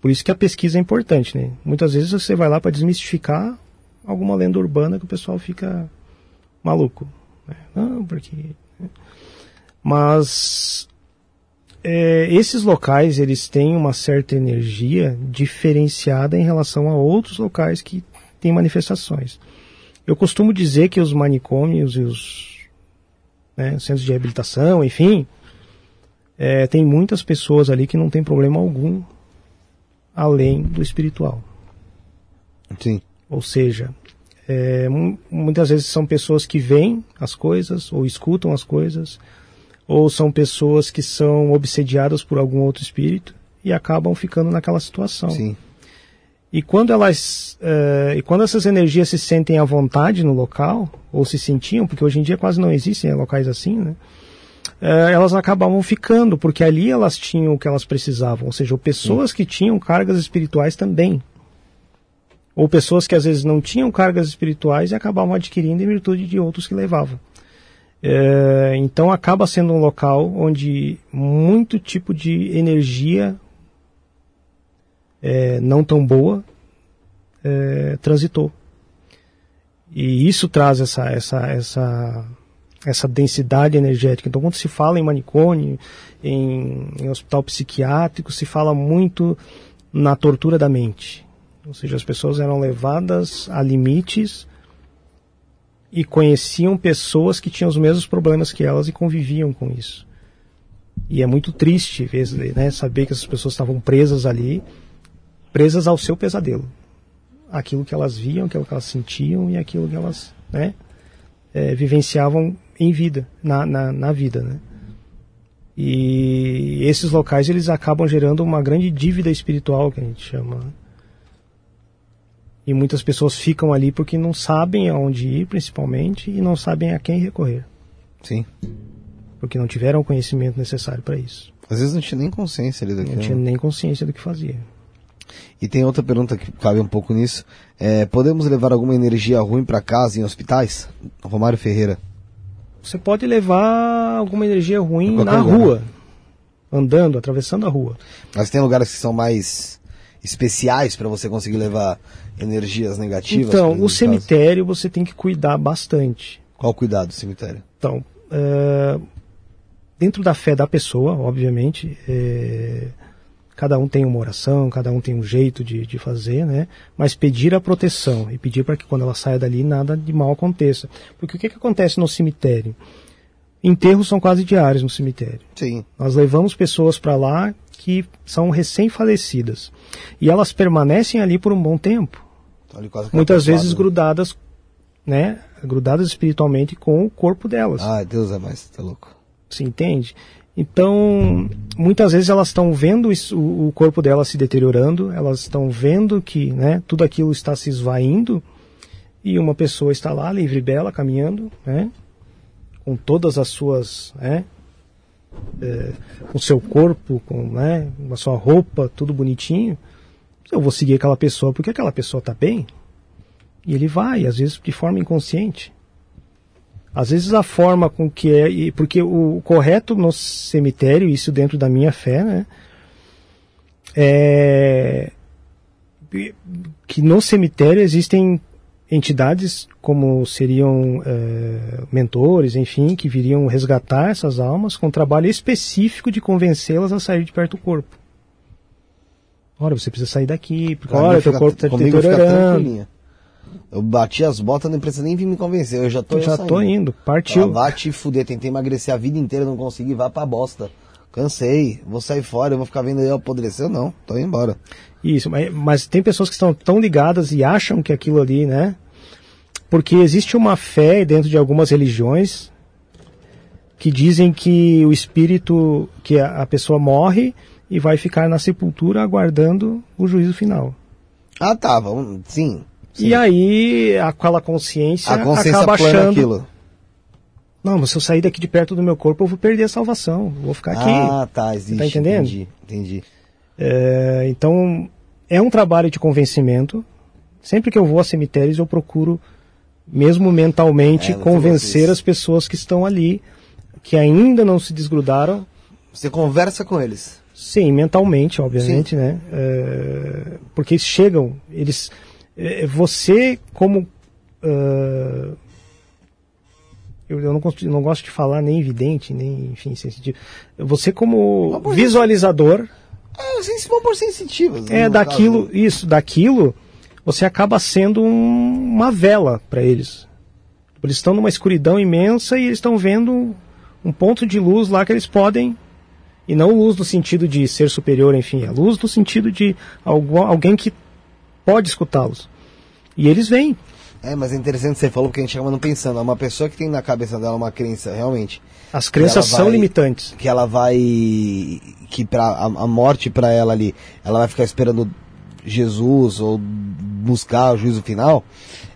por 0.00 0.10
isso 0.10 0.24
que 0.24 0.30
a 0.30 0.34
pesquisa 0.34 0.78
é 0.78 0.80
importante, 0.80 1.36
né? 1.36 1.50
Muitas 1.64 1.94
vezes 1.94 2.12
você 2.12 2.34
vai 2.34 2.48
lá 2.48 2.60
para 2.60 2.70
desmistificar 2.70 3.58
alguma 4.06 4.34
lenda 4.34 4.58
urbana 4.58 4.98
que 4.98 5.04
o 5.04 5.08
pessoal 5.08 5.38
fica 5.38 5.90
maluco. 6.62 7.06
Né? 7.46 7.56
Não, 7.74 8.04
porque... 8.04 8.36
Né? 8.78 8.88
Mas 9.82 10.88
é, 11.82 12.26
esses 12.30 12.62
locais 12.62 13.18
eles 13.18 13.48
têm 13.48 13.76
uma 13.76 13.92
certa 13.92 14.34
energia 14.34 15.18
diferenciada 15.20 16.38
em 16.38 16.42
relação 16.42 16.88
a 16.88 16.94
outros 16.94 17.38
locais 17.38 17.82
que 17.82 18.02
têm 18.40 18.52
manifestações. 18.52 19.38
Eu 20.06 20.14
costumo 20.14 20.52
dizer 20.52 20.88
que 20.88 21.00
os 21.00 21.12
manicômios 21.12 21.96
e 21.96 22.00
os 22.00 22.58
né, 23.56 23.78
centros 23.78 24.02
de 24.02 24.10
reabilitação, 24.10 24.84
enfim, 24.84 25.26
é, 26.36 26.66
tem 26.66 26.84
muitas 26.84 27.22
pessoas 27.22 27.70
ali 27.70 27.86
que 27.86 27.96
não 27.96 28.10
tem 28.10 28.22
problema 28.22 28.58
algum 28.58 29.02
além 30.14 30.62
do 30.62 30.82
espiritual. 30.82 31.42
Sim. 32.78 33.00
Ou 33.28 33.40
seja, 33.40 33.90
é, 34.48 34.88
muitas 35.30 35.70
vezes 35.70 35.86
são 35.86 36.06
pessoas 36.06 36.44
que 36.44 36.58
veem 36.58 37.04
as 37.18 37.34
coisas 37.34 37.92
ou 37.92 38.04
escutam 38.04 38.52
as 38.52 38.62
coisas, 38.62 39.18
ou 39.86 40.08
são 40.08 40.30
pessoas 40.30 40.90
que 40.90 41.02
são 41.02 41.52
obsediadas 41.52 42.22
por 42.22 42.38
algum 42.38 42.60
outro 42.60 42.82
espírito 42.82 43.34
e 43.64 43.72
acabam 43.72 44.14
ficando 44.14 44.50
naquela 44.50 44.80
situação. 44.80 45.30
Sim. 45.30 45.56
E 46.54 46.62
quando 46.62 46.92
elas, 46.92 47.58
uh, 47.60 48.16
e 48.16 48.22
quando 48.22 48.44
essas 48.44 48.64
energias 48.64 49.08
se 49.08 49.18
sentem 49.18 49.58
à 49.58 49.64
vontade 49.64 50.22
no 50.22 50.32
local, 50.32 50.88
ou 51.12 51.24
se 51.24 51.36
sentiam, 51.36 51.84
porque 51.84 52.04
hoje 52.04 52.20
em 52.20 52.22
dia 52.22 52.36
quase 52.36 52.60
não 52.60 52.70
existem 52.70 53.12
locais 53.12 53.48
assim, 53.48 53.76
né? 53.76 53.96
Uh, 54.80 55.10
elas 55.10 55.34
acabavam 55.34 55.82
ficando, 55.82 56.38
porque 56.38 56.62
ali 56.62 56.88
elas 56.88 57.18
tinham 57.18 57.54
o 57.54 57.58
que 57.58 57.66
elas 57.66 57.84
precisavam, 57.84 58.46
ou 58.46 58.52
seja, 58.52 58.78
pessoas 58.78 59.30
Sim. 59.30 59.36
que 59.38 59.44
tinham 59.44 59.76
cargas 59.80 60.16
espirituais 60.16 60.76
também. 60.76 61.20
Ou 62.54 62.68
pessoas 62.68 63.08
que 63.08 63.16
às 63.16 63.24
vezes 63.24 63.42
não 63.42 63.60
tinham 63.60 63.90
cargas 63.90 64.28
espirituais 64.28 64.92
e 64.92 64.94
acabavam 64.94 65.34
adquirindo 65.34 65.82
em 65.82 65.86
virtude 65.88 66.24
de 66.24 66.38
outros 66.38 66.68
que 66.68 66.74
levavam. 66.74 67.18
Uh, 68.00 68.76
então 68.76 69.10
acaba 69.10 69.44
sendo 69.48 69.72
um 69.72 69.80
local 69.80 70.32
onde 70.36 71.00
muito 71.12 71.80
tipo 71.80 72.14
de 72.14 72.56
energia 72.56 73.34
é, 75.24 75.58
não 75.58 75.82
tão 75.82 76.06
boa 76.06 76.44
é, 77.42 77.96
transitou. 78.02 78.52
E 79.90 80.28
isso 80.28 80.48
traz 80.50 80.80
essa, 80.80 81.08
essa, 81.08 81.46
essa, 81.46 82.28
essa 82.84 83.08
densidade 83.08 83.78
energética. 83.78 84.28
Então, 84.28 84.42
quando 84.42 84.54
se 84.54 84.68
fala 84.68 85.00
em 85.00 85.02
manicômio, 85.02 85.78
em, 86.22 86.88
em 87.00 87.08
hospital 87.08 87.42
psiquiátrico, 87.42 88.30
se 88.30 88.44
fala 88.44 88.74
muito 88.74 89.36
na 89.90 90.14
tortura 90.14 90.58
da 90.58 90.68
mente. 90.68 91.24
Ou 91.66 91.72
seja, 91.72 91.96
as 91.96 92.04
pessoas 92.04 92.38
eram 92.38 92.60
levadas 92.60 93.48
a 93.50 93.62
limites 93.62 94.46
e 95.90 96.04
conheciam 96.04 96.76
pessoas 96.76 97.40
que 97.40 97.48
tinham 97.48 97.70
os 97.70 97.78
mesmos 97.78 98.06
problemas 98.06 98.52
que 98.52 98.62
elas 98.62 98.88
e 98.88 98.92
conviviam 98.92 99.54
com 99.54 99.70
isso. 99.70 100.06
E 101.08 101.22
é 101.22 101.26
muito 101.26 101.50
triste 101.50 102.10
né, 102.54 102.70
saber 102.70 103.06
que 103.06 103.12
essas 103.12 103.26
pessoas 103.26 103.54
estavam 103.54 103.80
presas 103.80 104.26
ali 104.26 104.62
presas 105.54 105.86
ao 105.86 105.96
seu 105.96 106.16
pesadelo. 106.16 106.68
Aquilo 107.50 107.84
que 107.84 107.94
elas 107.94 108.18
viam, 108.18 108.46
aquilo 108.46 108.64
que 108.64 108.74
elas 108.74 108.84
sentiam 108.84 109.48
e 109.48 109.56
aquilo 109.56 109.88
que 109.88 109.94
elas 109.94 110.34
né, 110.52 110.74
é, 111.54 111.74
vivenciavam 111.76 112.56
em 112.78 112.90
vida, 112.90 113.28
na, 113.40 113.64
na, 113.64 113.92
na 113.92 114.10
vida. 114.10 114.42
Né? 114.42 114.58
E 115.76 116.80
esses 116.82 117.12
locais 117.12 117.48
eles 117.48 117.68
acabam 117.68 118.06
gerando 118.08 118.42
uma 118.42 118.60
grande 118.60 118.90
dívida 118.90 119.30
espiritual, 119.30 119.92
que 119.92 120.00
a 120.00 120.04
gente 120.04 120.22
chama. 120.22 120.56
né? 120.56 120.70
E 122.66 122.74
muitas 122.74 123.02
pessoas 123.02 123.36
ficam 123.38 123.72
ali 123.72 123.92
porque 123.92 124.18
não 124.18 124.34
sabem 124.34 124.88
aonde 124.88 125.28
ir, 125.28 125.46
principalmente, 125.46 126.30
e 126.30 126.40
não 126.40 126.56
sabem 126.56 126.92
a 126.94 126.98
quem 126.98 127.20
recorrer, 127.20 127.64
Sim. 128.22 128.44
porque 129.38 129.58
não 129.58 129.66
tiveram 129.68 130.00
o 130.00 130.04
conhecimento 130.04 130.58
necessário 130.58 131.02
para 131.02 131.16
isso. 131.16 131.52
Às 131.70 131.78
vezes 131.78 131.94
não 131.94 132.00
tinha 132.00 132.18
nem 132.18 132.30
consciência 132.30 132.84
ali 132.84 132.94
Não 132.94 133.04
daquilo. 133.04 133.22
tinha 133.22 133.36
nem 133.36 133.56
consciência 133.56 134.04
do 134.06 134.12
que 134.12 134.20
fazia. 134.20 134.56
E 135.60 135.68
tem 135.68 135.84
outra 135.84 136.02
pergunta 136.02 136.36
que 136.36 136.50
cabe 136.52 136.80
um 136.80 136.86
pouco 136.86 137.14
nisso. 137.14 137.44
É, 137.78 138.06
podemos 138.06 138.46
levar 138.46 138.72
alguma 138.72 138.94
energia 138.94 139.40
ruim 139.40 139.64
para 139.64 139.80
casa 139.80 140.20
em 140.20 140.24
hospitais? 140.24 140.88
Romário 141.22 141.58
Ferreira. 141.58 141.98
Você 142.82 142.98
pode 142.98 143.26
levar 143.26 144.16
alguma 144.18 144.44
energia 144.44 144.80
ruim 144.80 145.16
na 145.16 145.38
lugar, 145.38 145.40
rua, 145.40 145.82
andando, 146.70 147.16
atravessando 147.16 147.66
a 147.66 147.68
rua. 147.70 147.96
Mas 148.34 148.50
tem 148.50 148.60
lugares 148.60 148.90
que 148.90 148.98
são 148.98 149.12
mais 149.12 149.80
especiais 150.22 150.96
para 150.96 151.08
você 151.08 151.28
conseguir 151.28 151.56
levar 151.56 151.98
energias 152.38 152.98
negativas? 152.98 153.48
Então, 153.48 153.68
exemplo, 153.68 153.84
o 153.86 153.88
cemitério 153.88 154.64
você 154.64 154.88
tem 154.88 155.04
que 155.04 155.14
cuidar 155.14 155.56
bastante. 155.56 156.42
Qual 156.56 156.72
o 156.72 156.74
cuidado 156.74 157.08
do 157.08 157.14
cemitério? 157.14 157.62
Então, 157.78 158.04
é, 158.30 158.98
dentro 159.98 160.22
da 160.22 160.34
fé 160.34 160.54
da 160.54 160.66
pessoa, 160.66 161.12
obviamente, 161.12 161.98
é, 162.08 162.88
cada 163.56 163.78
um 163.78 163.88
tem 163.88 164.04
uma 164.04 164.18
oração, 164.18 164.68
cada 164.70 164.90
um 164.90 165.00
tem 165.00 165.14
um 165.14 165.22
jeito 165.22 165.62
de, 165.62 165.86
de 165.86 165.98
fazer, 165.98 166.44
né? 166.44 166.68
Mas 166.96 167.14
pedir 167.14 167.54
a 167.54 167.60
proteção 167.60 168.30
e 168.30 168.38
pedir 168.38 168.64
para 168.64 168.76
que 168.76 168.84
quando 168.84 169.02
ela 169.02 169.14
saia 169.14 169.38
dali 169.38 169.62
nada 169.62 169.96
de 169.96 170.12
mal 170.12 170.32
aconteça. 170.32 170.88
Porque 171.18 171.36
o 171.36 171.40
que, 171.40 171.48
que 171.48 171.56
acontece 171.56 171.98
no 171.98 172.08
cemitério? 172.08 172.74
Enterros 173.62 174.08
são 174.08 174.20
quase 174.20 174.44
diários 174.44 174.82
no 174.82 174.90
cemitério. 174.90 175.40
Sim. 175.54 175.84
Nós 175.98 176.14
levamos 176.14 176.54
pessoas 176.54 176.98
para 176.98 177.16
lá 177.16 177.54
que 177.72 178.04
são 178.26 178.50
recém-falecidas. 178.50 179.72
E 180.20 180.28
elas 180.28 180.52
permanecem 180.52 181.20
ali 181.20 181.38
por 181.38 181.52
um 181.52 181.62
bom 181.62 181.78
tempo 181.78 182.24
que 183.10 183.16
muitas 183.16 183.46
vezes 183.46 183.70
né? 183.70 183.76
grudadas, 183.76 184.36
né, 185.06 185.40
grudadas 185.62 186.08
espiritualmente 186.08 186.74
com 186.74 187.04
o 187.04 187.10
corpo 187.10 187.48
delas. 187.48 187.82
Ai, 187.82 188.04
Deus 188.04 188.30
é 188.30 188.38
mais, 188.38 188.68
tá 188.68 188.82
louco. 188.82 189.14
Você 189.48 189.62
entende? 189.62 190.14
Então, 190.56 191.50
muitas 191.76 192.12
vezes 192.12 192.28
elas 192.28 192.48
estão 192.48 192.72
vendo 192.72 193.10
isso- 193.10 193.36
o, 193.38 193.68
o 193.68 193.72
corpo 193.72 194.00
delas 194.00 194.28
se 194.28 194.36
deteriorando, 194.36 195.10
elas 195.10 195.40
estão 195.40 195.68
vendo 195.68 196.22
que, 196.22 196.52
né, 196.52 196.82
tudo 196.86 197.02
aquilo 197.02 197.32
está 197.32 197.56
se 197.56 197.68
esvaindo 197.68 198.42
e 199.24 199.38
uma 199.38 199.54
pessoa 199.54 199.90
está 199.90 200.12
lá 200.12 200.30
livre 200.32 200.58
e 200.58 200.62
bela 200.62 200.92
caminhando, 200.92 201.50
né, 201.66 201.90
com 202.84 202.94
todas 202.96 203.36
as 203.36 203.48
suas, 203.48 204.14
né, 204.14 204.44
é, 205.60 205.92
com 206.30 206.38
seu 206.38 206.60
corpo, 206.60 207.20
com, 207.26 207.42
né, 207.48 207.88
a 208.10 208.16
sua 208.16 208.36
roupa, 208.36 208.88
tudo 208.94 209.12
bonitinho. 209.12 209.76
Eu 210.52 210.60
vou 210.60 210.70
seguir 210.70 210.94
aquela 210.94 211.16
pessoa 211.16 211.52
porque 211.52 211.70
aquela 211.70 211.90
pessoa 211.90 212.20
está 212.20 212.32
bem. 212.32 212.64
E 213.66 213.74
ele 213.74 213.88
vai, 213.88 214.24
às 214.26 214.38
vezes 214.38 214.60
de 214.62 214.70
forma 214.70 215.00
inconsciente. 215.00 215.72
Às 216.94 217.10
vezes 217.10 217.34
a 217.34 217.42
forma 217.42 217.90
com 217.90 218.08
que 218.08 218.32
é, 218.32 218.48
e- 218.48 218.70
porque 218.72 219.02
o 219.02 219.40
correto 219.44 219.94
no 219.96 220.12
cemitério, 220.12 221.08
isso 221.08 221.32
dentro 221.32 221.58
da 221.58 221.68
minha 221.68 221.90
fé, 221.90 222.22
né, 222.22 222.46
é 223.96 225.10
que 226.86 227.02
no 227.02 227.20
cemitério 227.20 227.82
existem 227.82 228.40
entidades 228.88 229.66
como 229.82 230.24
seriam 230.24 231.02
é, 231.04 231.82
mentores, 231.90 232.54
enfim, 232.54 232.94
que 232.94 233.08
viriam 233.08 233.46
resgatar 233.46 234.10
essas 234.10 234.38
almas 234.38 234.76
com 234.76 234.86
um 234.86 234.90
trabalho 234.90 235.26
específico 235.28 236.12
de 236.12 236.20
convencê-las 236.20 236.92
a 236.92 237.00
sair 237.00 237.24
de 237.24 237.32
perto 237.32 237.52
do 237.52 237.58
corpo. 237.62 237.98
Olha, 239.58 239.76
você 239.76 239.90
precisa 239.90 240.10
sair 240.10 240.26
daqui, 240.26 240.76
porque 240.76 240.94
olha, 240.94 241.20
teu 241.22 241.32
corpo 241.32 241.56
está 241.56 241.68
deteriorando. 241.84 242.86
Eu 243.70 243.82
bati 243.82 244.24
as 244.24 244.38
botas, 244.40 244.70
não 244.70 244.78
precisa 244.78 245.02
nem 245.02 245.16
vir 245.16 245.26
me 245.26 245.36
convencer. 245.36 245.82
Eu 245.82 245.90
já 245.90 246.02
tô 246.02 246.20
Já 246.20 246.36
saindo. 246.36 246.48
tô 246.48 246.60
indo, 246.62 246.94
Ah, 246.96 247.02
partiu. 247.04 247.52
vá 247.52 247.70
te 247.72 247.90
fuder, 247.90 248.24
tentei 248.24 248.48
emagrecer 248.48 248.94
a 248.94 248.96
vida 248.96 249.18
inteira, 249.18 249.44
não 249.44 249.56
consegui, 249.56 249.94
vá 249.94 250.08
pra 250.08 250.24
bosta. 250.24 250.70
Cansei, 251.10 251.80
vou 251.86 252.00
sair 252.00 252.22
fora, 252.22 252.54
eu 252.54 252.58
vou 252.58 252.66
ficar 252.66 252.82
vendo 252.82 253.00
aí 253.00 253.08
apodrecer, 253.10 253.68
não, 253.68 253.92
tô 254.06 254.16
indo 254.16 254.26
embora. 254.26 254.56
Isso, 255.02 255.30
mas, 255.30 255.52
mas 255.52 255.86
tem 255.86 256.02
pessoas 256.02 256.28
que 256.28 256.34
estão 256.34 256.52
tão 256.52 256.80
ligadas 256.80 257.30
e 257.30 257.44
acham 257.44 257.82
que 257.82 257.92
aquilo 257.92 258.20
ali, 258.20 258.46
né? 258.46 258.74
Porque 259.70 259.94
existe 259.96 260.36
uma 260.36 260.56
fé 260.56 261.04
dentro 261.04 261.28
de 261.28 261.36
algumas 261.36 261.70
religiões 261.70 262.50
que 263.78 263.90
dizem 263.90 264.32
que 264.32 264.84
o 264.86 264.92
espírito, 264.92 265.88
que 266.02 266.18
a, 266.18 266.42
a 266.42 266.46
pessoa 266.46 266.78
morre 266.78 267.34
e 267.70 267.78
vai 267.78 267.96
ficar 267.96 268.28
na 268.28 268.38
sepultura 268.38 269.02
aguardando 269.02 269.82
o 269.98 270.06
juízo 270.06 270.32
final. 270.32 270.74
Ah, 271.40 271.54
tá, 271.56 271.78
vamos, 271.80 272.20
sim. 272.26 272.62
Sim. 272.94 273.08
E 273.08 273.14
aí 273.14 273.98
aquela 273.98 274.40
consciência, 274.40 275.12
a 275.12 275.18
consciência 275.18 275.58
acaba 275.60 275.76
plana 275.76 275.98
achando, 275.98 276.10
aquilo. 276.12 276.46
não, 277.62 277.78
mas 277.78 277.90
se 277.90 277.96
eu 277.96 278.00
sair 278.00 278.22
daqui 278.22 278.40
de 278.40 278.48
perto 278.48 278.74
do 278.74 278.82
meu 278.82 278.96
corpo, 278.96 279.24
eu 279.24 279.28
vou 279.28 279.36
perder 279.36 279.64
a 279.64 279.68
salvação, 279.68 280.30
vou 280.42 280.54
ficar 280.54 280.72
aqui. 280.72 280.88
Ah, 280.88 281.28
tá, 281.32 281.54
existe. 281.54 281.76
Tá 281.76 281.86
entendendo? 281.86 282.24
Entendi, 282.26 282.48
entendi. 282.64 283.04
É, 283.58 284.26
então, 284.28 284.88
é 285.28 285.40
um 285.42 285.50
trabalho 285.50 285.90
de 285.90 285.98
convencimento. 285.98 286.84
Sempre 287.42 287.70
que 287.70 287.78
eu 287.78 287.84
vou 287.84 288.00
a 288.00 288.04
cemitérios, 288.04 288.58
eu 288.58 288.66
procuro, 288.66 289.20
mesmo 289.86 290.32
mentalmente, 290.32 291.12
É, 291.12 291.14
convencer 291.14 291.90
as 291.90 292.00
pessoas 292.00 292.48
que 292.48 292.54
estão 292.54 292.86
ali, 292.86 293.20
que 293.82 293.96
ainda 293.96 294.44
não 294.44 294.58
se 294.58 294.72
desgrudaram. 294.72 295.46
Você 295.92 296.08
conversa 296.08 296.64
com 296.64 296.80
eles. 296.80 297.22
Sim, 297.34 297.70
mentalmente, 297.72 298.40
obviamente, 298.40 298.96
né? 298.96 299.20
É, 299.32 300.38
porque 300.54 300.74
eles 300.74 300.84
chegam, 300.84 301.34
eles. 301.50 301.90
É, 302.36 302.66
você, 302.66 303.38
como. 303.52 303.86
ah, 304.42 305.32
eu, 307.08 307.20
eu 307.20 307.32
não, 307.32 307.40
gosto, 307.40 307.68
não 307.68 307.82
gosto 307.82 308.04
de 308.04 308.10
falar 308.10 308.40
nem 308.40 308.58
evidente, 308.60 309.12
nem, 309.12 309.50
enfim, 309.52 309.74
sensitivo. 309.74 310.16
Você, 310.58 310.90
como 310.90 311.50
visualizador. 311.74 312.66
É, 314.60 314.62
por. 314.62 314.72
É 314.72 314.88
daquilo, 314.88 315.46
caso. 315.46 315.56
isso, 315.56 315.86
daquilo, 315.86 316.54
você 317.04 317.24
acaba 317.24 317.58
sendo 317.58 318.02
um- 318.02 318.54
uma 318.74 318.90
vela 318.90 319.40
para 319.50 319.62
eles. 319.62 320.08
Eles 320.82 320.96
estão 320.96 321.14
numa 321.14 321.28
escuridão 321.28 321.78
imensa 321.78 322.38
e 322.38 322.44
eles 322.46 322.58
estão 322.58 322.76
vendo 322.76 323.34
um 323.84 323.92
ponto 323.92 324.26
de 324.26 324.40
luz 324.40 324.68
lá 324.68 324.84
que 324.84 324.92
eles 324.92 325.06
podem, 325.06 325.56
e 326.26 326.34
não 326.34 326.50
luz 326.56 326.76
no 326.76 326.84
sentido 326.84 327.28
de 327.28 327.46
ser 327.46 327.68
superior, 327.70 328.14
enfim, 328.14 328.46
a 328.46 328.50
luz 328.50 328.78
no 328.78 328.88
sentido 328.88 329.30
de 329.30 329.54
algu- 329.84 330.18
alguém 330.18 330.56
que 330.56 330.72
pode 331.44 331.68
escutá-los. 331.68 332.28
E 332.96 333.08
eles 333.08 333.28
vêm. 333.28 333.56
É, 334.02 334.14
mas 334.14 334.32
é 334.32 334.36
interessante 334.36 334.78
você 334.78 334.90
falou 334.90 335.08
porque 335.08 335.20
a 335.20 335.22
gente 335.24 335.36
acaba 335.36 335.50
não 335.50 335.58
pensando. 335.58 335.98
É 335.98 336.02
uma 336.02 336.14
pessoa 336.16 336.48
que 336.50 336.56
tem 336.56 336.68
na 336.68 336.82
cabeça 336.82 337.18
dela 337.18 337.34
uma 337.34 337.50
crença, 337.50 337.92
realmente, 337.94 338.40
As 338.72 338.88
crenças 338.90 339.24
são 339.26 339.44
vai- 339.44 339.52
limitantes. 339.52 340.14
que 340.18 340.28
ela 340.28 340.46
vai. 340.46 340.74
que 341.90 342.04
pra, 342.04 342.24
a, 342.24 342.44
a 342.44 342.66
morte 342.66 343.08
pra 343.08 343.30
ela 343.32 343.52
ali, 343.52 343.74
ela 344.04 344.18
vai 344.20 344.28
ficar 344.28 344.44
esperando 344.44 344.90
Jesus 345.44 346.20
ou 346.20 346.38
buscar 346.38 347.52
o 347.54 347.56
juízo 347.56 347.82
final. 347.82 348.22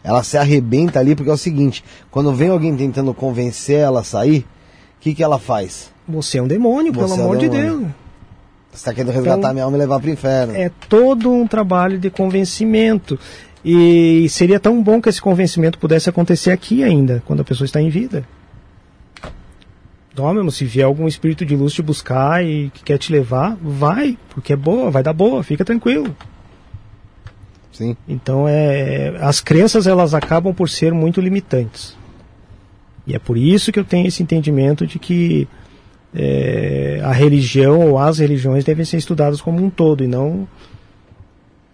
Ela 0.02 0.22
se 0.22 0.38
arrebenta 0.38 0.98
ali 0.98 1.14
porque 1.14 1.30
é 1.30 1.34
o 1.34 1.38
seguinte: 1.38 1.84
quando 2.10 2.32
vem 2.32 2.48
alguém 2.48 2.74
tentando 2.76 3.12
convencer 3.12 3.80
ela 3.80 4.00
a 4.00 4.04
sair, 4.04 4.40
o 4.96 5.00
que, 5.00 5.14
que 5.14 5.22
ela 5.22 5.38
faz? 5.38 5.90
Você 6.08 6.38
é 6.38 6.42
um 6.42 6.48
demônio, 6.48 6.90
pelo 6.92 7.06
Você 7.06 7.14
é 7.14 7.22
um 7.22 7.24
amor 7.24 7.36
de 7.38 7.48
demônio. 7.50 7.78
Deus. 7.80 7.90
Você 8.72 8.84
tá 8.84 8.94
querendo 8.94 9.12
resgatar 9.12 9.38
Então, 9.38 9.52
minha 9.52 9.64
alma 9.64 9.76
e 9.76 9.80
levar 9.80 10.00
pro 10.00 10.10
inferno. 10.10 10.54
é 10.54 10.70
todo 10.88 11.32
um 11.32 11.46
trabalho 11.46 11.98
de 11.98 12.10
convencimento. 12.10 13.18
E 13.64 14.28
seria 14.28 14.60
tão 14.60 14.82
bom 14.82 15.00
que 15.00 15.08
esse 15.08 15.20
convencimento 15.20 15.78
pudesse 15.78 16.08
acontecer 16.08 16.52
aqui 16.52 16.84
ainda, 16.84 17.22
quando 17.26 17.40
a 17.40 17.44
pessoa 17.44 17.64
está 17.64 17.80
em 17.80 17.88
vida. 17.88 18.24
Então, 20.12 20.32
mesmo, 20.32 20.50
se 20.50 20.64
vier 20.64 20.84
algum 20.84 21.06
espírito 21.06 21.44
de 21.44 21.54
luz 21.54 21.72
te 21.72 21.82
buscar 21.82 22.44
e 22.44 22.70
que 22.74 22.82
quer 22.82 22.98
te 22.98 23.12
levar, 23.12 23.56
vai, 23.60 24.18
porque 24.30 24.52
é 24.52 24.56
boa, 24.56 24.90
vai 24.90 25.02
dar 25.02 25.12
boa, 25.12 25.42
fica 25.42 25.64
tranquilo. 25.64 26.16
Sim. 27.70 27.96
Então, 28.08 28.46
é, 28.48 29.16
as 29.20 29.40
crenças 29.40 29.86
elas 29.86 30.14
acabam 30.14 30.52
por 30.52 30.68
ser 30.68 30.92
muito 30.92 31.20
limitantes. 31.20 31.96
E 33.06 33.14
é 33.14 33.18
por 33.18 33.38
isso 33.38 33.70
que 33.70 33.78
eu 33.78 33.84
tenho 33.84 34.08
esse 34.08 34.20
entendimento 34.22 34.86
de 34.86 34.98
que 34.98 35.46
é, 36.14 37.00
a 37.04 37.12
religião 37.12 37.90
ou 37.90 37.98
as 37.98 38.18
religiões 38.18 38.64
devem 38.64 38.84
ser 38.84 38.96
estudadas 38.96 39.40
como 39.40 39.62
um 39.62 39.70
todo 39.70 40.02
e 40.02 40.06
não 40.06 40.48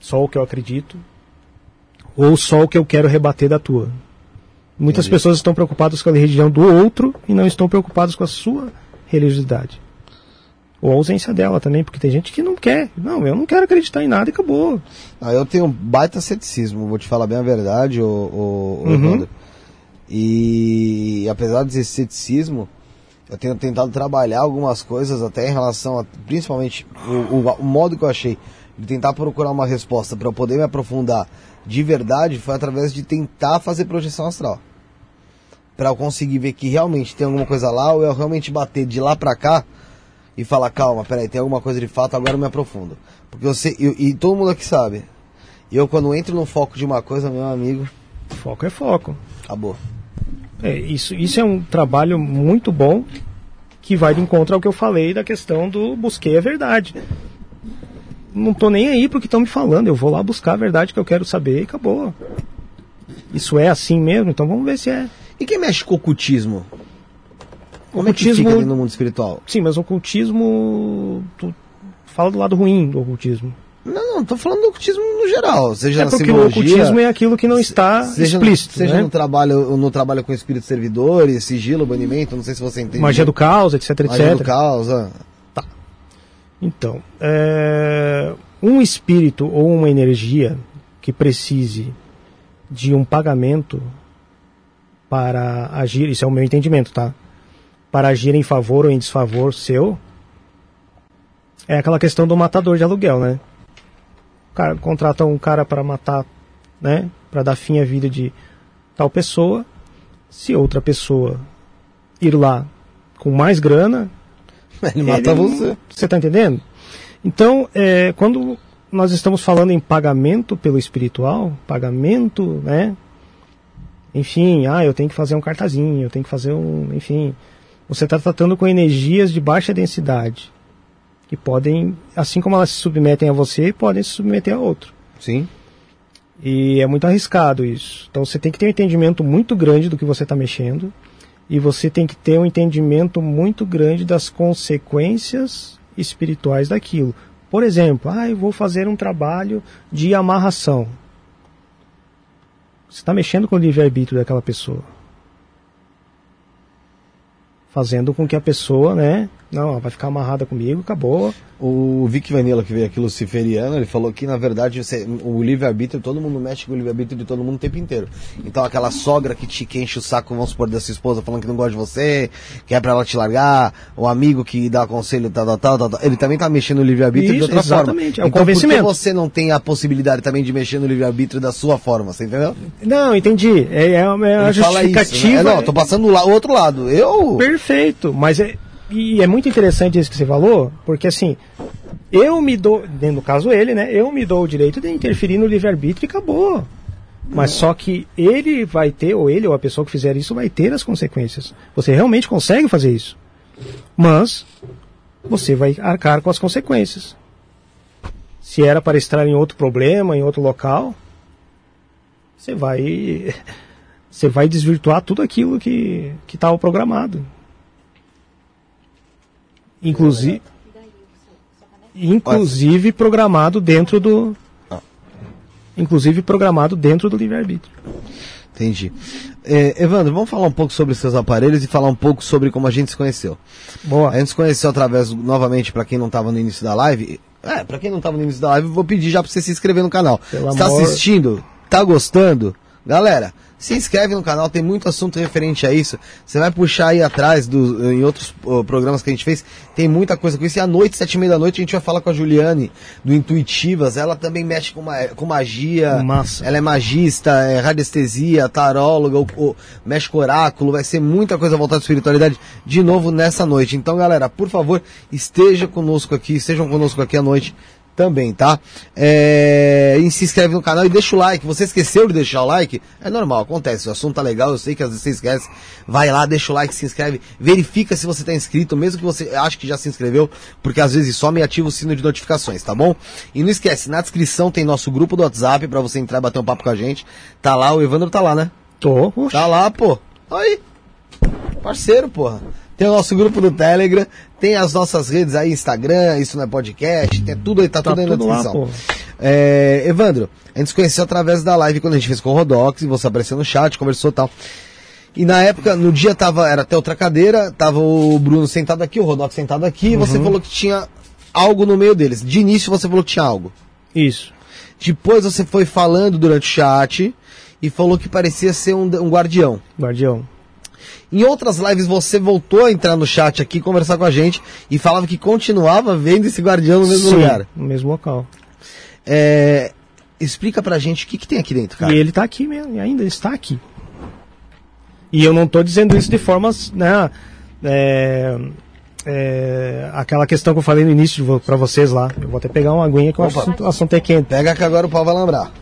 só 0.01 0.23
o 0.23 0.29
que 0.29 0.37
eu 0.37 0.43
acredito 0.43 0.97
ou 2.17 2.37
só 2.37 2.63
o 2.63 2.69
que 2.69 2.79
eu 2.79 2.85
quero 2.85 3.09
rebater 3.09 3.49
da 3.49 3.59
tua. 3.59 3.89
Muitas 4.79 5.07
Entendi. 5.07 5.17
pessoas 5.17 5.37
estão 5.37 5.55
preocupadas 5.55 6.03
com 6.03 6.11
a 6.11 6.13
religião 6.13 6.51
do 6.51 6.63
outro 6.63 7.15
e 7.29 7.35
não 7.35 7.47
estão 7.47 7.69
preocupadas 7.69 8.15
com 8.15 8.25
a 8.25 8.27
sua 8.27 8.73
religiosidade. 9.07 9.81
Ou 10.83 10.93
a 10.93 10.95
ausência 10.95 11.33
dela 11.33 11.61
também, 11.61 11.83
porque 11.83 11.99
tem 11.99 12.11
gente 12.11 12.33
que 12.33 12.43
não 12.43 12.55
quer. 12.55 12.91
Não, 12.97 13.27
eu 13.27 13.35
não 13.35 13.47
quero 13.47 13.65
acreditar 13.65 14.03
em 14.03 14.09
nada 14.09 14.29
e 14.29 14.33
acabou. 14.33 14.81
Ah, 15.21 15.33
eu 15.33 15.47
tenho 15.47 15.65
um 15.65 15.71
baita 15.71 16.21
ceticismo, 16.21 16.87
vou 16.87 16.99
te 16.99 17.09
falar 17.09 17.27
bem 17.27 17.39
a 17.39 17.43
verdade, 17.43 18.03
ô, 18.03 18.07
ô 18.07 18.85
Uhum. 18.87 19.27
E 20.09 21.27
apesar 21.31 21.65
desse 21.65 21.87
ceticismo, 21.87 22.69
Eu 23.29 23.39
tenho 23.39 23.55
tentado 23.55 23.91
trabalhar 23.91 24.41
algumas 24.41 24.83
coisas 24.83 25.23
até 25.23 25.49
em 25.49 25.53
relação 25.53 25.99
a, 25.99 26.05
principalmente, 26.27 26.87
o, 27.07 27.37
o, 27.37 27.51
o 27.59 27.65
modo 27.65 27.97
que 27.97 28.05
eu 28.05 28.09
achei 28.09 28.39
de 28.77 28.87
tentar 28.87 29.13
procurar 29.13 29.51
uma 29.51 29.67
resposta 29.67 30.17
para 30.17 30.29
eu 30.29 30.33
poder 30.33 30.57
me 30.57 30.63
aprofundar 30.63 31.29
de 31.67 31.83
verdade 31.83 32.39
foi 32.39 32.55
através 32.55 32.93
de 32.93 33.03
tentar 33.03 33.61
fazer 33.61 33.87
projeção 33.87 34.27
astral. 34.27 34.59
Para 35.77 35.89
eu 35.89 35.97
conseguir 35.97 36.39
ver 36.39 36.53
que 36.53 36.69
realmente 36.69 37.17
tem 37.17 37.25
alguma 37.25 37.47
coisa 37.47 37.71
lá, 37.71 37.93
ou 37.93 38.03
eu 38.03 38.15
realmente 38.15 38.51
bater 38.51 38.87
de 38.87 39.01
lá 39.01 39.17
para 39.17 39.35
cá 39.35 39.65
e 40.37 40.45
falar, 40.45 40.71
calma, 40.71 41.05
peraí, 41.05 41.29
tem 41.29 41.41
alguma 41.41 41.61
coisa 41.61 41.81
de 41.81 41.89
fato, 41.89 42.15
agora 42.15 42.33
eu 42.33 42.39
me 42.39 42.47
aprofundo. 42.47 42.97
Porque 43.31 43.53
sei, 43.55 43.75
eu, 43.79 43.95
e 43.99 44.15
todo 44.15 44.37
mundo 44.37 44.51
aqui 44.51 44.65
sabe, 44.65 45.05
eu 45.73 45.89
quando 45.89 46.15
entro 46.15 46.35
no 46.35 46.47
foco 46.47 46.77
de 46.77 46.85
uma 46.85 47.03
coisa, 47.03 47.31
meu 47.31 47.45
amigo. 47.45 47.89
Foco 48.29 48.67
é 48.67 48.71
foco. 48.71 49.17
Acabou. 49.43 49.77
É, 50.65 50.79
isso, 50.79 51.15
isso 51.15 51.39
é 51.39 51.45
um 51.45 51.61
trabalho 51.61 52.19
muito 52.19 52.73
bom 52.73 53.05
que 53.83 53.95
vai 53.95 54.15
de 54.15 54.23
encontro 54.23 54.55
ao 54.55 54.61
que 54.63 54.67
eu 54.67 54.73
falei 54.73 55.13
da 55.13 55.23
questão 55.23 55.69
do 55.69 55.95
busquei 55.95 56.39
a 56.39 56.41
verdade. 56.41 56.95
Não 58.35 58.55
tô 58.55 58.71
nem 58.71 58.89
aí 58.89 59.07
porque 59.07 59.27
estão 59.27 59.41
me 59.41 59.47
falando, 59.47 59.89
eu 59.89 59.95
vou 59.95 60.09
lá 60.09 60.23
buscar 60.23 60.55
a 60.55 60.57
verdade 60.57 60.95
que 60.95 60.99
eu 60.99 61.05
quero 61.05 61.23
saber 61.23 61.61
e 61.61 61.65
acabou. 61.65 62.15
Isso 63.35 63.59
é 63.59 63.69
assim 63.69 64.01
mesmo, 64.01 64.31
então 64.31 64.49
vamos 64.49 64.65
ver 64.65 64.79
se 64.79 64.89
é. 64.89 65.07
E 65.39 65.45
quem 65.45 65.59
mexe 65.59 65.85
com 65.85 65.93
o 65.93 65.97
ocultismo? 65.99 66.65
Como 67.93 68.09
ocultismo, 68.09 68.33
é 68.33 68.37
fica 68.37 68.57
ali 68.57 68.65
no 68.65 68.75
mundo 68.75 68.89
espiritual? 68.89 69.43
Sim, 69.47 69.61
mas 69.61 69.77
o 69.77 69.83
ocultismo. 69.83 71.23
Tu 71.37 71.55
fala 72.07 72.31
do 72.31 72.39
lado 72.39 72.57
ruim 72.57 72.89
do 72.89 73.03
ocultismo. 73.03 73.55
Não, 73.85 74.17
não, 74.17 74.25
tô 74.25 74.37
falando 74.37 74.63
do 74.63 74.69
ocultismo 74.69 75.03
no 75.03 75.29
geral. 75.29 75.75
Seja 75.75 76.03
é 76.03 76.05
na 76.05 76.11
porque 76.11 76.31
o 76.31 76.47
ocultismo 76.47 76.99
é 76.99 77.07
aquilo 77.07 77.37
que 77.37 77.47
não 77.47 77.59
está 77.59 78.05
seja, 78.05 78.39
explícito. 78.39 78.75
Seja 78.75 78.95
né? 78.95 79.03
no 79.03 79.11
trabalho, 79.11 79.77
no 79.77 79.91
trabalho 79.91 80.25
com 80.25 80.33
espíritos 80.33 80.67
servidores, 80.67 81.45
sigilo, 81.45 81.85
banimento, 81.85 82.35
não 82.35 82.43
sei 82.43 82.55
se 82.55 82.63
você 82.63 82.81
entende. 82.81 82.99
Magia 82.99 83.25
do 83.25 83.33
caos, 83.33 83.75
etc, 83.75 83.91
etc. 83.91 84.07
Magia 84.07 84.37
do 84.37 84.45
caos, 84.45 84.91
ah. 84.91 85.11
Então, 86.63 87.03
é, 87.21 88.33
um 88.63 88.81
espírito 88.81 89.47
ou 89.47 89.75
uma 89.75 89.91
energia 89.91 90.57
que 91.03 91.13
precise 91.13 91.93
de 92.71 92.95
um 92.95 93.05
pagamento 93.05 93.83
para 95.11 95.69
agir, 95.75 96.09
isso 96.09 96.25
é 96.25 96.29
o 96.29 96.31
meu 96.31 96.43
entendimento, 96.43 96.91
tá? 96.91 97.15
Para 97.93 98.09
agir 98.09 98.35
em 98.35 98.43
favor 98.43 98.87
ou 98.87 98.91
em 98.91 98.99
desfavor 98.99 99.53
seu, 99.53 99.99
é 101.69 101.77
aquela 101.77 101.99
questão 101.99 102.27
do 102.27 102.35
matador 102.35 102.79
de 102.79 102.83
aluguel, 102.83 103.21
né? 103.21 103.39
Cara 104.55 104.77
contrata 104.77 105.25
um 105.25 105.39
cara 105.39 105.65
para 105.65 105.83
matar, 105.83 106.25
né? 106.81 107.11
Para 107.31 107.43
dar 107.43 107.57
fim 107.57 107.81
à 107.81 107.85
vida 107.85 108.09
de 108.09 108.33
tal 108.97 109.11
pessoa. 109.11 109.65
Se 110.31 110.55
outra 110.55 110.81
pessoa 110.81 111.41
ir 112.21 112.35
lá 112.35 112.67
com 113.19 113.31
mais 113.31 113.59
grana, 113.59 114.11
Ele 114.95 115.03
mata 115.03 115.35
você. 115.35 115.77
Você 115.89 116.05
está 116.05 116.17
entendendo? 116.17 116.61
Então, 117.25 117.69
é, 117.75 118.13
quando 118.17 118.59
nós 118.91 119.13
estamos 119.13 119.43
falando 119.43 119.71
em 119.71 119.81
pagamento 119.81 120.57
pelo 120.57 120.79
espiritual, 120.79 121.53
pagamento, 121.67 122.61
né? 122.65 122.97
Enfim, 124.15 124.67
ah, 124.67 124.85
eu 124.85 124.95
tenho 124.95 125.09
que 125.09 125.15
fazer 125.15 125.35
um 125.35 125.41
cartazinho, 125.41 126.03
eu 126.03 126.11
tenho 126.11 126.25
que 126.25 126.31
fazer 126.31 126.53
um. 126.53 126.91
Enfim. 126.95 127.35
Você 127.89 128.05
está 128.05 128.19
tratando 128.19 128.57
com 128.57 128.67
energias 128.67 129.33
de 129.33 129.41
baixa 129.41 129.75
densidade. 129.75 130.51
Que 131.35 131.37
podem, 131.37 131.97
assim 132.15 132.41
como 132.41 132.55
elas 132.55 132.71
se 132.71 132.77
submetem 132.77 133.29
a 133.29 133.33
você, 133.33 133.73
podem 133.73 134.05
se 134.05 134.11
submeter 134.11 134.55
a 134.55 134.59
outro. 134.59 134.95
Sim. 135.19 135.49
E 136.41 136.81
é 136.81 136.87
muito 136.87 137.09
arriscado 137.09 137.65
isso. 137.65 138.07
Então 138.09 138.25
você 138.25 138.39
tem 138.39 138.53
que 138.53 138.59
ter 138.59 138.67
um 138.67 138.71
entendimento 138.71 139.25
muito 139.25 139.57
grande 139.57 139.89
do 139.89 139.99
que 139.99 140.05
você 140.05 140.23
está 140.23 140.37
mexendo. 140.37 140.93
E 141.51 141.59
você 141.59 141.91
tem 141.91 142.07
que 142.07 142.15
ter 142.15 142.39
um 142.39 142.47
entendimento 142.47 143.21
muito 143.21 143.67
grande 143.67 144.05
das 144.05 144.29
consequências 144.31 145.77
espirituais 145.99 146.69
daquilo. 146.69 147.13
Por 147.51 147.65
exemplo, 147.65 148.09
ah, 148.13 148.31
eu 148.31 148.37
vou 148.37 148.53
fazer 148.53 148.87
um 148.87 148.95
trabalho 148.95 149.61
de 149.91 150.15
amarração. 150.15 150.87
Você 152.89 153.01
está 153.01 153.13
mexendo 153.13 153.49
com 153.49 153.57
o 153.57 153.59
livre-arbítrio 153.59 154.21
daquela 154.21 154.41
pessoa. 154.41 154.85
Fazendo 157.71 158.15
com 158.15 158.25
que 158.25 158.37
a 158.37 158.41
pessoa, 158.41 158.95
né? 158.95 159.29
Não, 159.55 159.79
vai 159.81 159.91
ficar 159.91 160.09
amarrada 160.09 160.45
comigo, 160.45 160.81
acabou. 160.81 161.33
O 161.61 162.07
Vic 162.09 162.33
Vanilla, 162.33 162.65
que 162.65 162.73
veio 162.73 162.85
aqui 162.85 162.99
luciferiano, 162.99 163.77
ele 163.77 163.87
falou 163.87 164.13
que, 164.13 164.27
na 164.27 164.37
verdade, 164.37 164.83
você, 164.83 165.07
o 165.25 165.43
livre-arbítrio, 165.43 166.01
todo 166.01 166.21
mundo 166.21 166.41
mexe 166.41 166.67
com 166.67 166.73
o 166.73 166.75
livre-arbítrio 166.75 167.17
de 167.17 167.25
todo 167.25 167.45
mundo 167.45 167.55
o 167.55 167.59
tempo 167.59 167.79
inteiro. 167.79 168.09
Então, 168.45 168.65
aquela 168.65 168.91
sogra 168.91 169.35
que 169.35 169.47
te 169.47 169.65
que 169.65 169.81
enche 169.81 169.99
o 169.99 170.03
saco, 170.03 170.35
vamos 170.35 170.51
supor, 170.51 170.69
da 170.69 170.81
sua 170.81 170.93
esposa, 170.93 171.23
falando 171.23 171.41
que 171.43 171.47
não 171.47 171.55
gosta 171.55 171.71
de 171.71 171.77
você, 171.77 172.29
que 172.67 172.75
é 172.75 172.81
pra 172.81 172.91
ela 172.91 173.05
te 173.05 173.17
largar, 173.17 173.73
o 173.97 174.07
amigo 174.09 174.45
que 174.45 174.69
dá 174.69 174.87
conselho, 174.87 175.31
tal, 175.31 175.47
tal, 175.47 175.59
tal, 175.59 175.79
tal, 175.79 175.91
tal, 175.91 176.01
ele 176.03 176.17
também 176.17 176.37
tá 176.37 176.49
mexendo 176.49 176.79
no 176.79 176.85
livre-arbítrio 176.85 177.35
de 177.37 177.43
outra 177.43 177.61
exatamente, 177.61 177.87
forma. 177.87 178.03
é 178.03 178.05
um 178.05 178.09
então, 178.09 178.25
por 178.25 178.33
que 178.33 178.39
convencimento. 178.41 178.83
você 178.83 179.13
não 179.13 179.29
tem 179.29 179.53
a 179.53 179.61
possibilidade 179.61 180.23
também 180.23 180.43
de 180.43 180.53
mexer 180.53 180.81
no 180.81 180.87
livre-arbítrio 180.87 181.41
da 181.41 181.53
sua 181.53 181.79
forma, 181.79 182.13
você 182.13 182.25
entendeu? 182.25 182.55
Não, 182.83 183.15
entendi. 183.15 183.67
É, 183.71 183.93
é 183.93 184.09
uma 184.09 184.29
Ele 184.29 184.53
fala 184.55 184.83
isso, 184.83 184.93
justificativa. 184.93 185.43
né? 185.45 185.53
É, 185.53 185.57
não, 185.57 185.63
tô 185.63 185.73
passando 185.73 186.09
o 186.09 186.31
outro 186.31 186.53
lado. 186.53 186.91
Eu... 186.91 187.37
Perfeito, 187.37 188.13
mas 188.13 188.41
é, 188.41 188.57
e 188.91 189.23
é 189.23 189.27
muito 189.27 189.49
interessante 189.49 189.99
isso 189.99 190.11
que 190.11 190.17
você 190.17 190.27
falou, 190.27 190.71
porque 190.85 191.07
assim, 191.07 191.37
eu 192.13 192.41
me 192.41 192.57
dou, 192.57 192.85
no 193.13 193.23
caso 193.23 193.51
ele, 193.51 193.75
né? 193.75 193.93
Eu 193.93 194.13
me 194.13 194.25
dou 194.27 194.45
o 194.45 194.49
direito 194.49 194.81
de 194.81 194.91
interferir 194.91 195.39
no 195.39 195.47
livre-arbítrio 195.47 196.07
e 196.07 196.11
acabou. 196.11 196.65
Mas 197.29 197.53
só 197.53 197.73
que 197.73 198.07
ele 198.17 198.65
vai 198.65 198.91
ter, 198.91 199.15
ou 199.15 199.31
ele 199.31 199.47
ou 199.47 199.55
a 199.55 199.59
pessoa 199.59 199.85
que 199.85 199.91
fizer 199.91 200.17
isso 200.17 200.35
vai 200.35 200.51
ter 200.51 200.73
as 200.73 200.83
consequências. 200.83 201.55
Você 201.75 201.95
realmente 201.95 202.29
consegue 202.29 202.69
fazer 202.69 202.93
isso. 202.93 203.17
Mas 203.97 204.45
você 205.25 205.55
vai 205.55 205.75
arcar 205.81 206.21
com 206.21 206.29
as 206.29 206.39
consequências. 206.39 207.17
Se 208.41 208.63
era 208.63 208.83
para 208.83 208.99
estar 208.99 209.27
em 209.27 209.35
outro 209.35 209.57
problema, 209.57 210.17
em 210.17 210.23
outro 210.23 210.43
local, 210.43 210.95
você 212.37 212.55
vai 212.55 213.35
você 214.11 214.29
vai 214.29 214.47
desvirtuar 214.47 215.01
tudo 215.01 215.23
aquilo 215.23 215.59
que 215.59 216.13
que 216.27 216.37
estava 216.37 216.59
programado. 216.59 217.25
Inclusive 219.85 220.41
inclusive 221.95 222.91
programado 222.93 223.61
dentro 223.61 224.01
do 224.01 224.37
inclusive 225.77 226.23
programado 226.23 226.75
dentro 226.77 227.09
do 227.11 227.17
livre-arbítrio. 227.17 227.73
Entendi. 228.55 228.93
É, 229.45 229.83
Evandro, 229.83 230.15
vamos 230.15 230.31
falar 230.31 230.47
um 230.47 230.53
pouco 230.53 230.73
sobre 230.73 230.95
seus 230.95 231.15
aparelhos 231.15 231.63
e 231.65 231.67
falar 231.67 231.89
um 231.89 231.95
pouco 231.95 232.23
sobre 232.23 232.51
como 232.53 232.67
a 232.69 232.71
gente 232.71 232.93
se 232.93 232.97
conheceu. 232.97 233.37
Boa. 233.83 234.11
A 234.11 234.19
gente 234.19 234.29
se 234.29 234.35
conheceu 234.37 234.71
através, 234.71 235.11
novamente, 235.11 235.73
para 235.73 235.85
quem 235.85 235.99
não 235.99 236.07
estava 236.07 236.31
no 236.31 236.39
início 236.39 236.63
da 236.63 236.75
live. 236.75 237.21
É, 237.43 237.65
para 237.65 237.79
quem 237.81 237.91
não 237.91 237.99
estava 237.99 238.17
no 238.17 238.23
início 238.23 238.41
da 238.41 238.51
live, 238.51 238.69
eu 238.69 238.73
vou 238.73 238.85
pedir 238.85 239.11
já 239.11 239.21
para 239.23 239.31
você 239.31 239.43
se 239.43 239.51
inscrever 239.51 239.83
no 239.83 239.91
canal. 239.91 240.21
Pelo 240.31 240.51
Está 240.51 240.67
amor- 240.67 240.83
assistindo? 240.83 241.45
Tá 241.69 241.83
gostando? 241.83 242.55
Galera, 242.87 243.35
se 243.65 243.73
inscreve 243.73 244.15
no 244.15 244.23
canal, 244.23 244.51
tem 244.51 244.63
muito 244.63 244.87
assunto 244.91 245.19
referente 245.19 245.67
a 245.67 245.73
isso. 245.73 245.99
Você 246.27 246.39
vai 246.39 246.51
puxar 246.51 246.89
aí 246.89 247.03
atrás 247.03 247.47
do, 247.47 247.91
em 247.91 248.05
outros 248.05 248.35
ó, 248.45 248.63
programas 248.63 249.01
que 249.03 249.09
a 249.09 249.13
gente 249.15 249.25
fez, 249.25 249.43
tem 249.75 249.89
muita 249.89 250.19
coisa 250.19 250.37
com 250.37 250.45
isso. 250.45 250.59
E 250.59 250.61
à 250.61 250.67
noite, 250.67 250.99
sete 250.99 251.15
e 251.15 251.19
meia 251.19 251.33
da 251.33 251.39
noite, 251.39 251.61
a 251.61 251.63
gente 251.63 251.73
vai 251.73 251.81
falar 251.81 252.03
com 252.03 252.11
a 252.11 252.13
Juliane, 252.13 252.71
do 253.03 253.15
Intuitivas. 253.15 253.97
Ela 253.97 254.17
também 254.17 254.45
mexe 254.45 254.71
com, 254.75 254.83
ma- 254.83 255.09
com 255.17 255.25
magia. 255.25 256.03
Massa. 256.03 256.45
Ela 256.45 256.59
é 256.59 256.61
magista, 256.61 257.31
é 257.31 257.59
radiestesia, 257.59 258.51
taróloga, 258.51 259.17
mexe 259.87 260.11
com 260.11 260.19
oráculo, 260.19 260.71
vai 260.73 260.85
ser 260.85 261.01
muita 261.01 261.39
coisa 261.39 261.57
voltada 261.57 261.79
à 261.79 261.83
espiritualidade 261.83 262.39
de 262.67 262.83
novo 262.83 263.11
nessa 263.11 263.47
noite. 263.47 263.77
Então, 263.77 263.97
galera, 263.97 264.29
por 264.29 264.51
favor, 264.51 264.83
esteja 265.11 265.67
conosco 265.67 266.15
aqui, 266.15 266.35
estejam 266.35 266.69
conosco 266.69 267.01
aqui 267.01 267.17
à 267.17 267.23
noite 267.23 267.55
também, 267.95 268.33
tá? 268.33 268.59
É, 268.95 269.97
e 270.01 270.11
se 270.11 270.25
inscreve 270.25 270.55
no 270.55 270.63
canal 270.63 270.85
e 270.85 270.89
deixa 270.89 271.15
o 271.15 271.19
like. 271.19 271.47
Você 271.47 271.65
esqueceu 271.65 272.07
de 272.07 272.13
deixar 272.13 272.43
o 272.43 272.47
like? 272.47 272.81
É 273.01 273.11
normal, 273.11 273.41
acontece. 273.41 273.89
O 273.89 273.93
assunto 273.93 274.15
tá 274.15 274.23
legal, 274.23 274.51
eu 274.51 274.59
sei 274.59 274.75
que 274.75 274.83
às 274.83 274.91
vezes 274.91 275.03
você 275.03 275.11
esquece. 275.11 275.49
Vai 275.87 276.11
lá, 276.11 276.27
deixa 276.27 276.53
o 276.53 276.55
like, 276.55 276.75
se 276.75 276.85
inscreve. 276.85 277.21
Verifica 277.39 277.97
se 277.97 278.07
você 278.07 278.25
tá 278.25 278.35
inscrito, 278.35 278.77
mesmo 278.77 278.99
que 278.99 279.05
você 279.05 279.35
ache 279.35 279.57
que 279.57 279.67
já 279.67 279.77
se 279.77 279.89
inscreveu, 279.89 280.29
porque 280.63 280.81
às 280.81 280.95
vezes 280.95 281.17
some 281.17 281.41
e 281.41 281.43
ativa 281.43 281.69
o 281.69 281.73
sino 281.73 281.95
de 281.95 282.03
notificações, 282.03 282.63
tá 282.63 282.75
bom? 282.75 282.95
E 283.35 283.43
não 283.43 283.51
esquece, 283.51 283.89
na 283.91 284.01
descrição 284.01 284.51
tem 284.51 284.65
nosso 284.65 284.91
grupo 284.91 285.17
do 285.17 285.23
WhatsApp 285.23 285.69
pra 285.69 285.81
você 285.81 285.99
entrar 285.99 286.19
e 286.19 286.21
bater 286.21 286.39
um 286.39 286.45
papo 286.45 286.65
com 286.65 286.71
a 286.71 286.77
gente. 286.77 287.07
Tá 287.41 287.55
lá, 287.55 287.75
o 287.75 287.83
Evandro 287.83 288.11
tá 288.11 288.21
lá, 288.21 288.35
né? 288.35 288.51
Tô, 288.81 289.13
Tá 289.31 289.47
lá, 289.47 289.71
pô. 289.71 289.99
Aí. 290.31 290.61
Parceiro, 291.63 292.09
porra. 292.09 292.41
Tem 292.77 292.89
o 292.89 292.93
nosso 292.93 293.15
grupo 293.15 293.41
do 293.41 293.51
Telegram, 293.53 294.05
tem 294.41 294.57
as 294.57 294.73
nossas 294.73 295.09
redes 295.09 295.35
aí, 295.37 295.53
Instagram, 295.53 296.19
isso 296.19 296.37
não 296.37 296.45
é 296.45 296.47
podcast, 296.47 297.23
tem 297.23 297.37
tudo 297.37 297.63
aí, 297.63 297.69
tá, 297.69 297.81
Tá 297.81 297.91
tudo 297.91 298.01
aí 298.01 298.07
na 298.07 298.17
tudo 298.17 298.27
descrição. 298.27 298.69
É, 299.21 299.85
Evandro, 299.87 300.29
a 300.55 300.59
gente 300.59 300.69
se 300.69 300.75
conheceu 300.75 301.05
através 301.05 301.45
da 301.45 301.55
live 301.57 301.81
quando 301.81 301.95
a 301.95 301.99
gente 301.99 302.09
fez 302.09 302.21
com 302.21 302.31
o 302.31 302.35
Rodox, 302.35 302.83
e 302.83 302.87
você 302.87 303.07
apareceu 303.07 303.37
no 303.37 303.45
chat, 303.45 303.79
conversou 303.79 304.11
e 304.11 304.15
tal. 304.15 304.29
E 305.17 305.25
na 305.25 305.41
época, 305.43 305.77
no 305.77 305.93
dia 305.93 306.13
tava, 306.15 306.49
era 306.49 306.63
até 306.63 306.75
outra 306.75 306.97
cadeira, 306.97 307.53
tava 307.53 307.79
o 307.79 308.19
Bruno 308.19 308.49
sentado 308.49 308.83
aqui, 308.83 308.99
o 308.99 309.05
Rodox 309.05 309.33
sentado 309.35 309.65
aqui, 309.65 309.91
e 309.91 309.97
Uhum. 309.97 310.05
você 310.05 310.19
falou 310.19 310.41
que 310.41 310.49
tinha 310.51 310.89
algo 311.33 311.65
no 311.65 311.77
meio 311.77 311.95
deles. 311.95 312.21
De 312.25 312.41
início 312.41 312.71
você 312.71 312.89
falou 312.89 313.05
que 313.05 313.13
tinha 313.13 313.25
algo. 313.25 313.53
isso. 313.95 314.33
Depois 314.85 315.23
você 315.25 315.45
foi 315.45 315.65
falando 315.65 316.19
durante 316.19 316.43
o 316.43 316.51
chat 316.51 317.15
e 317.63 317.71
falou 317.71 317.97
que 317.97 318.09
parecia 318.09 318.53
ser 318.53 318.75
um, 318.75 318.83
um 319.01 319.09
guardião. 319.09 319.63
Guardião. 319.81 320.27
Em 321.13 321.25
outras 321.25 321.59
lives 321.59 321.87
você 321.87 322.19
voltou 322.19 322.67
a 322.67 322.73
entrar 322.73 322.97
no 322.97 323.07
chat 323.07 323.41
aqui, 323.41 323.61
conversar 323.61 323.97
com 323.97 324.05
a 324.05 324.11
gente 324.11 324.43
e 324.71 324.79
falava 324.79 325.07
que 325.07 325.19
continuava 325.19 325.97
vendo 325.97 326.27
esse 326.27 326.41
guardião 326.41 326.81
no 326.81 326.87
mesmo 326.87 327.11
Sim, 327.11 327.17
lugar. 327.17 327.47
no 327.55 327.65
mesmo 327.65 327.91
local. 327.91 328.27
É, 329.07 329.73
explica 330.19 330.63
pra 330.63 330.79
gente 330.79 331.05
o 331.05 331.09
que, 331.09 331.19
que 331.19 331.29
tem 331.29 331.39
aqui 331.39 331.55
dentro, 331.55 331.79
cara. 331.79 331.95
E 331.95 331.99
ele 331.99 332.09
está 332.09 332.23
aqui 332.23 332.47
mesmo, 332.47 332.75
e 332.75 332.81
ainda 332.81 333.05
está 333.05 333.33
aqui. 333.33 333.59
E 335.13 335.25
eu 335.25 335.33
não 335.33 335.45
estou 335.45 335.63
dizendo 335.63 335.97
isso 335.97 336.11
de 336.11 336.19
formas, 336.19 336.73
né, 336.73 337.11
é, 337.63 338.37
é, 339.07 339.91
aquela 339.93 340.27
questão 340.27 340.53
que 340.53 340.59
eu 340.59 340.63
falei 340.63 340.85
no 340.85 340.91
início 340.91 341.41
para 341.45 341.57
vocês 341.57 341.91
lá. 341.91 342.11
Eu 342.21 342.29
vou 342.29 342.39
até 342.39 342.49
pegar 342.49 342.73
uma 342.73 342.85
aguinha 342.85 343.13
que 343.13 343.21
o 343.21 343.25
assunto, 343.25 343.67
assunto 343.67 343.95
é 343.95 344.01
quente. 344.01 344.27
Pega 344.27 344.55
que 344.55 344.65
agora 344.65 344.87
o 344.87 344.91
pau 344.91 345.05
vai 345.05 345.15
lembrar. 345.15 345.53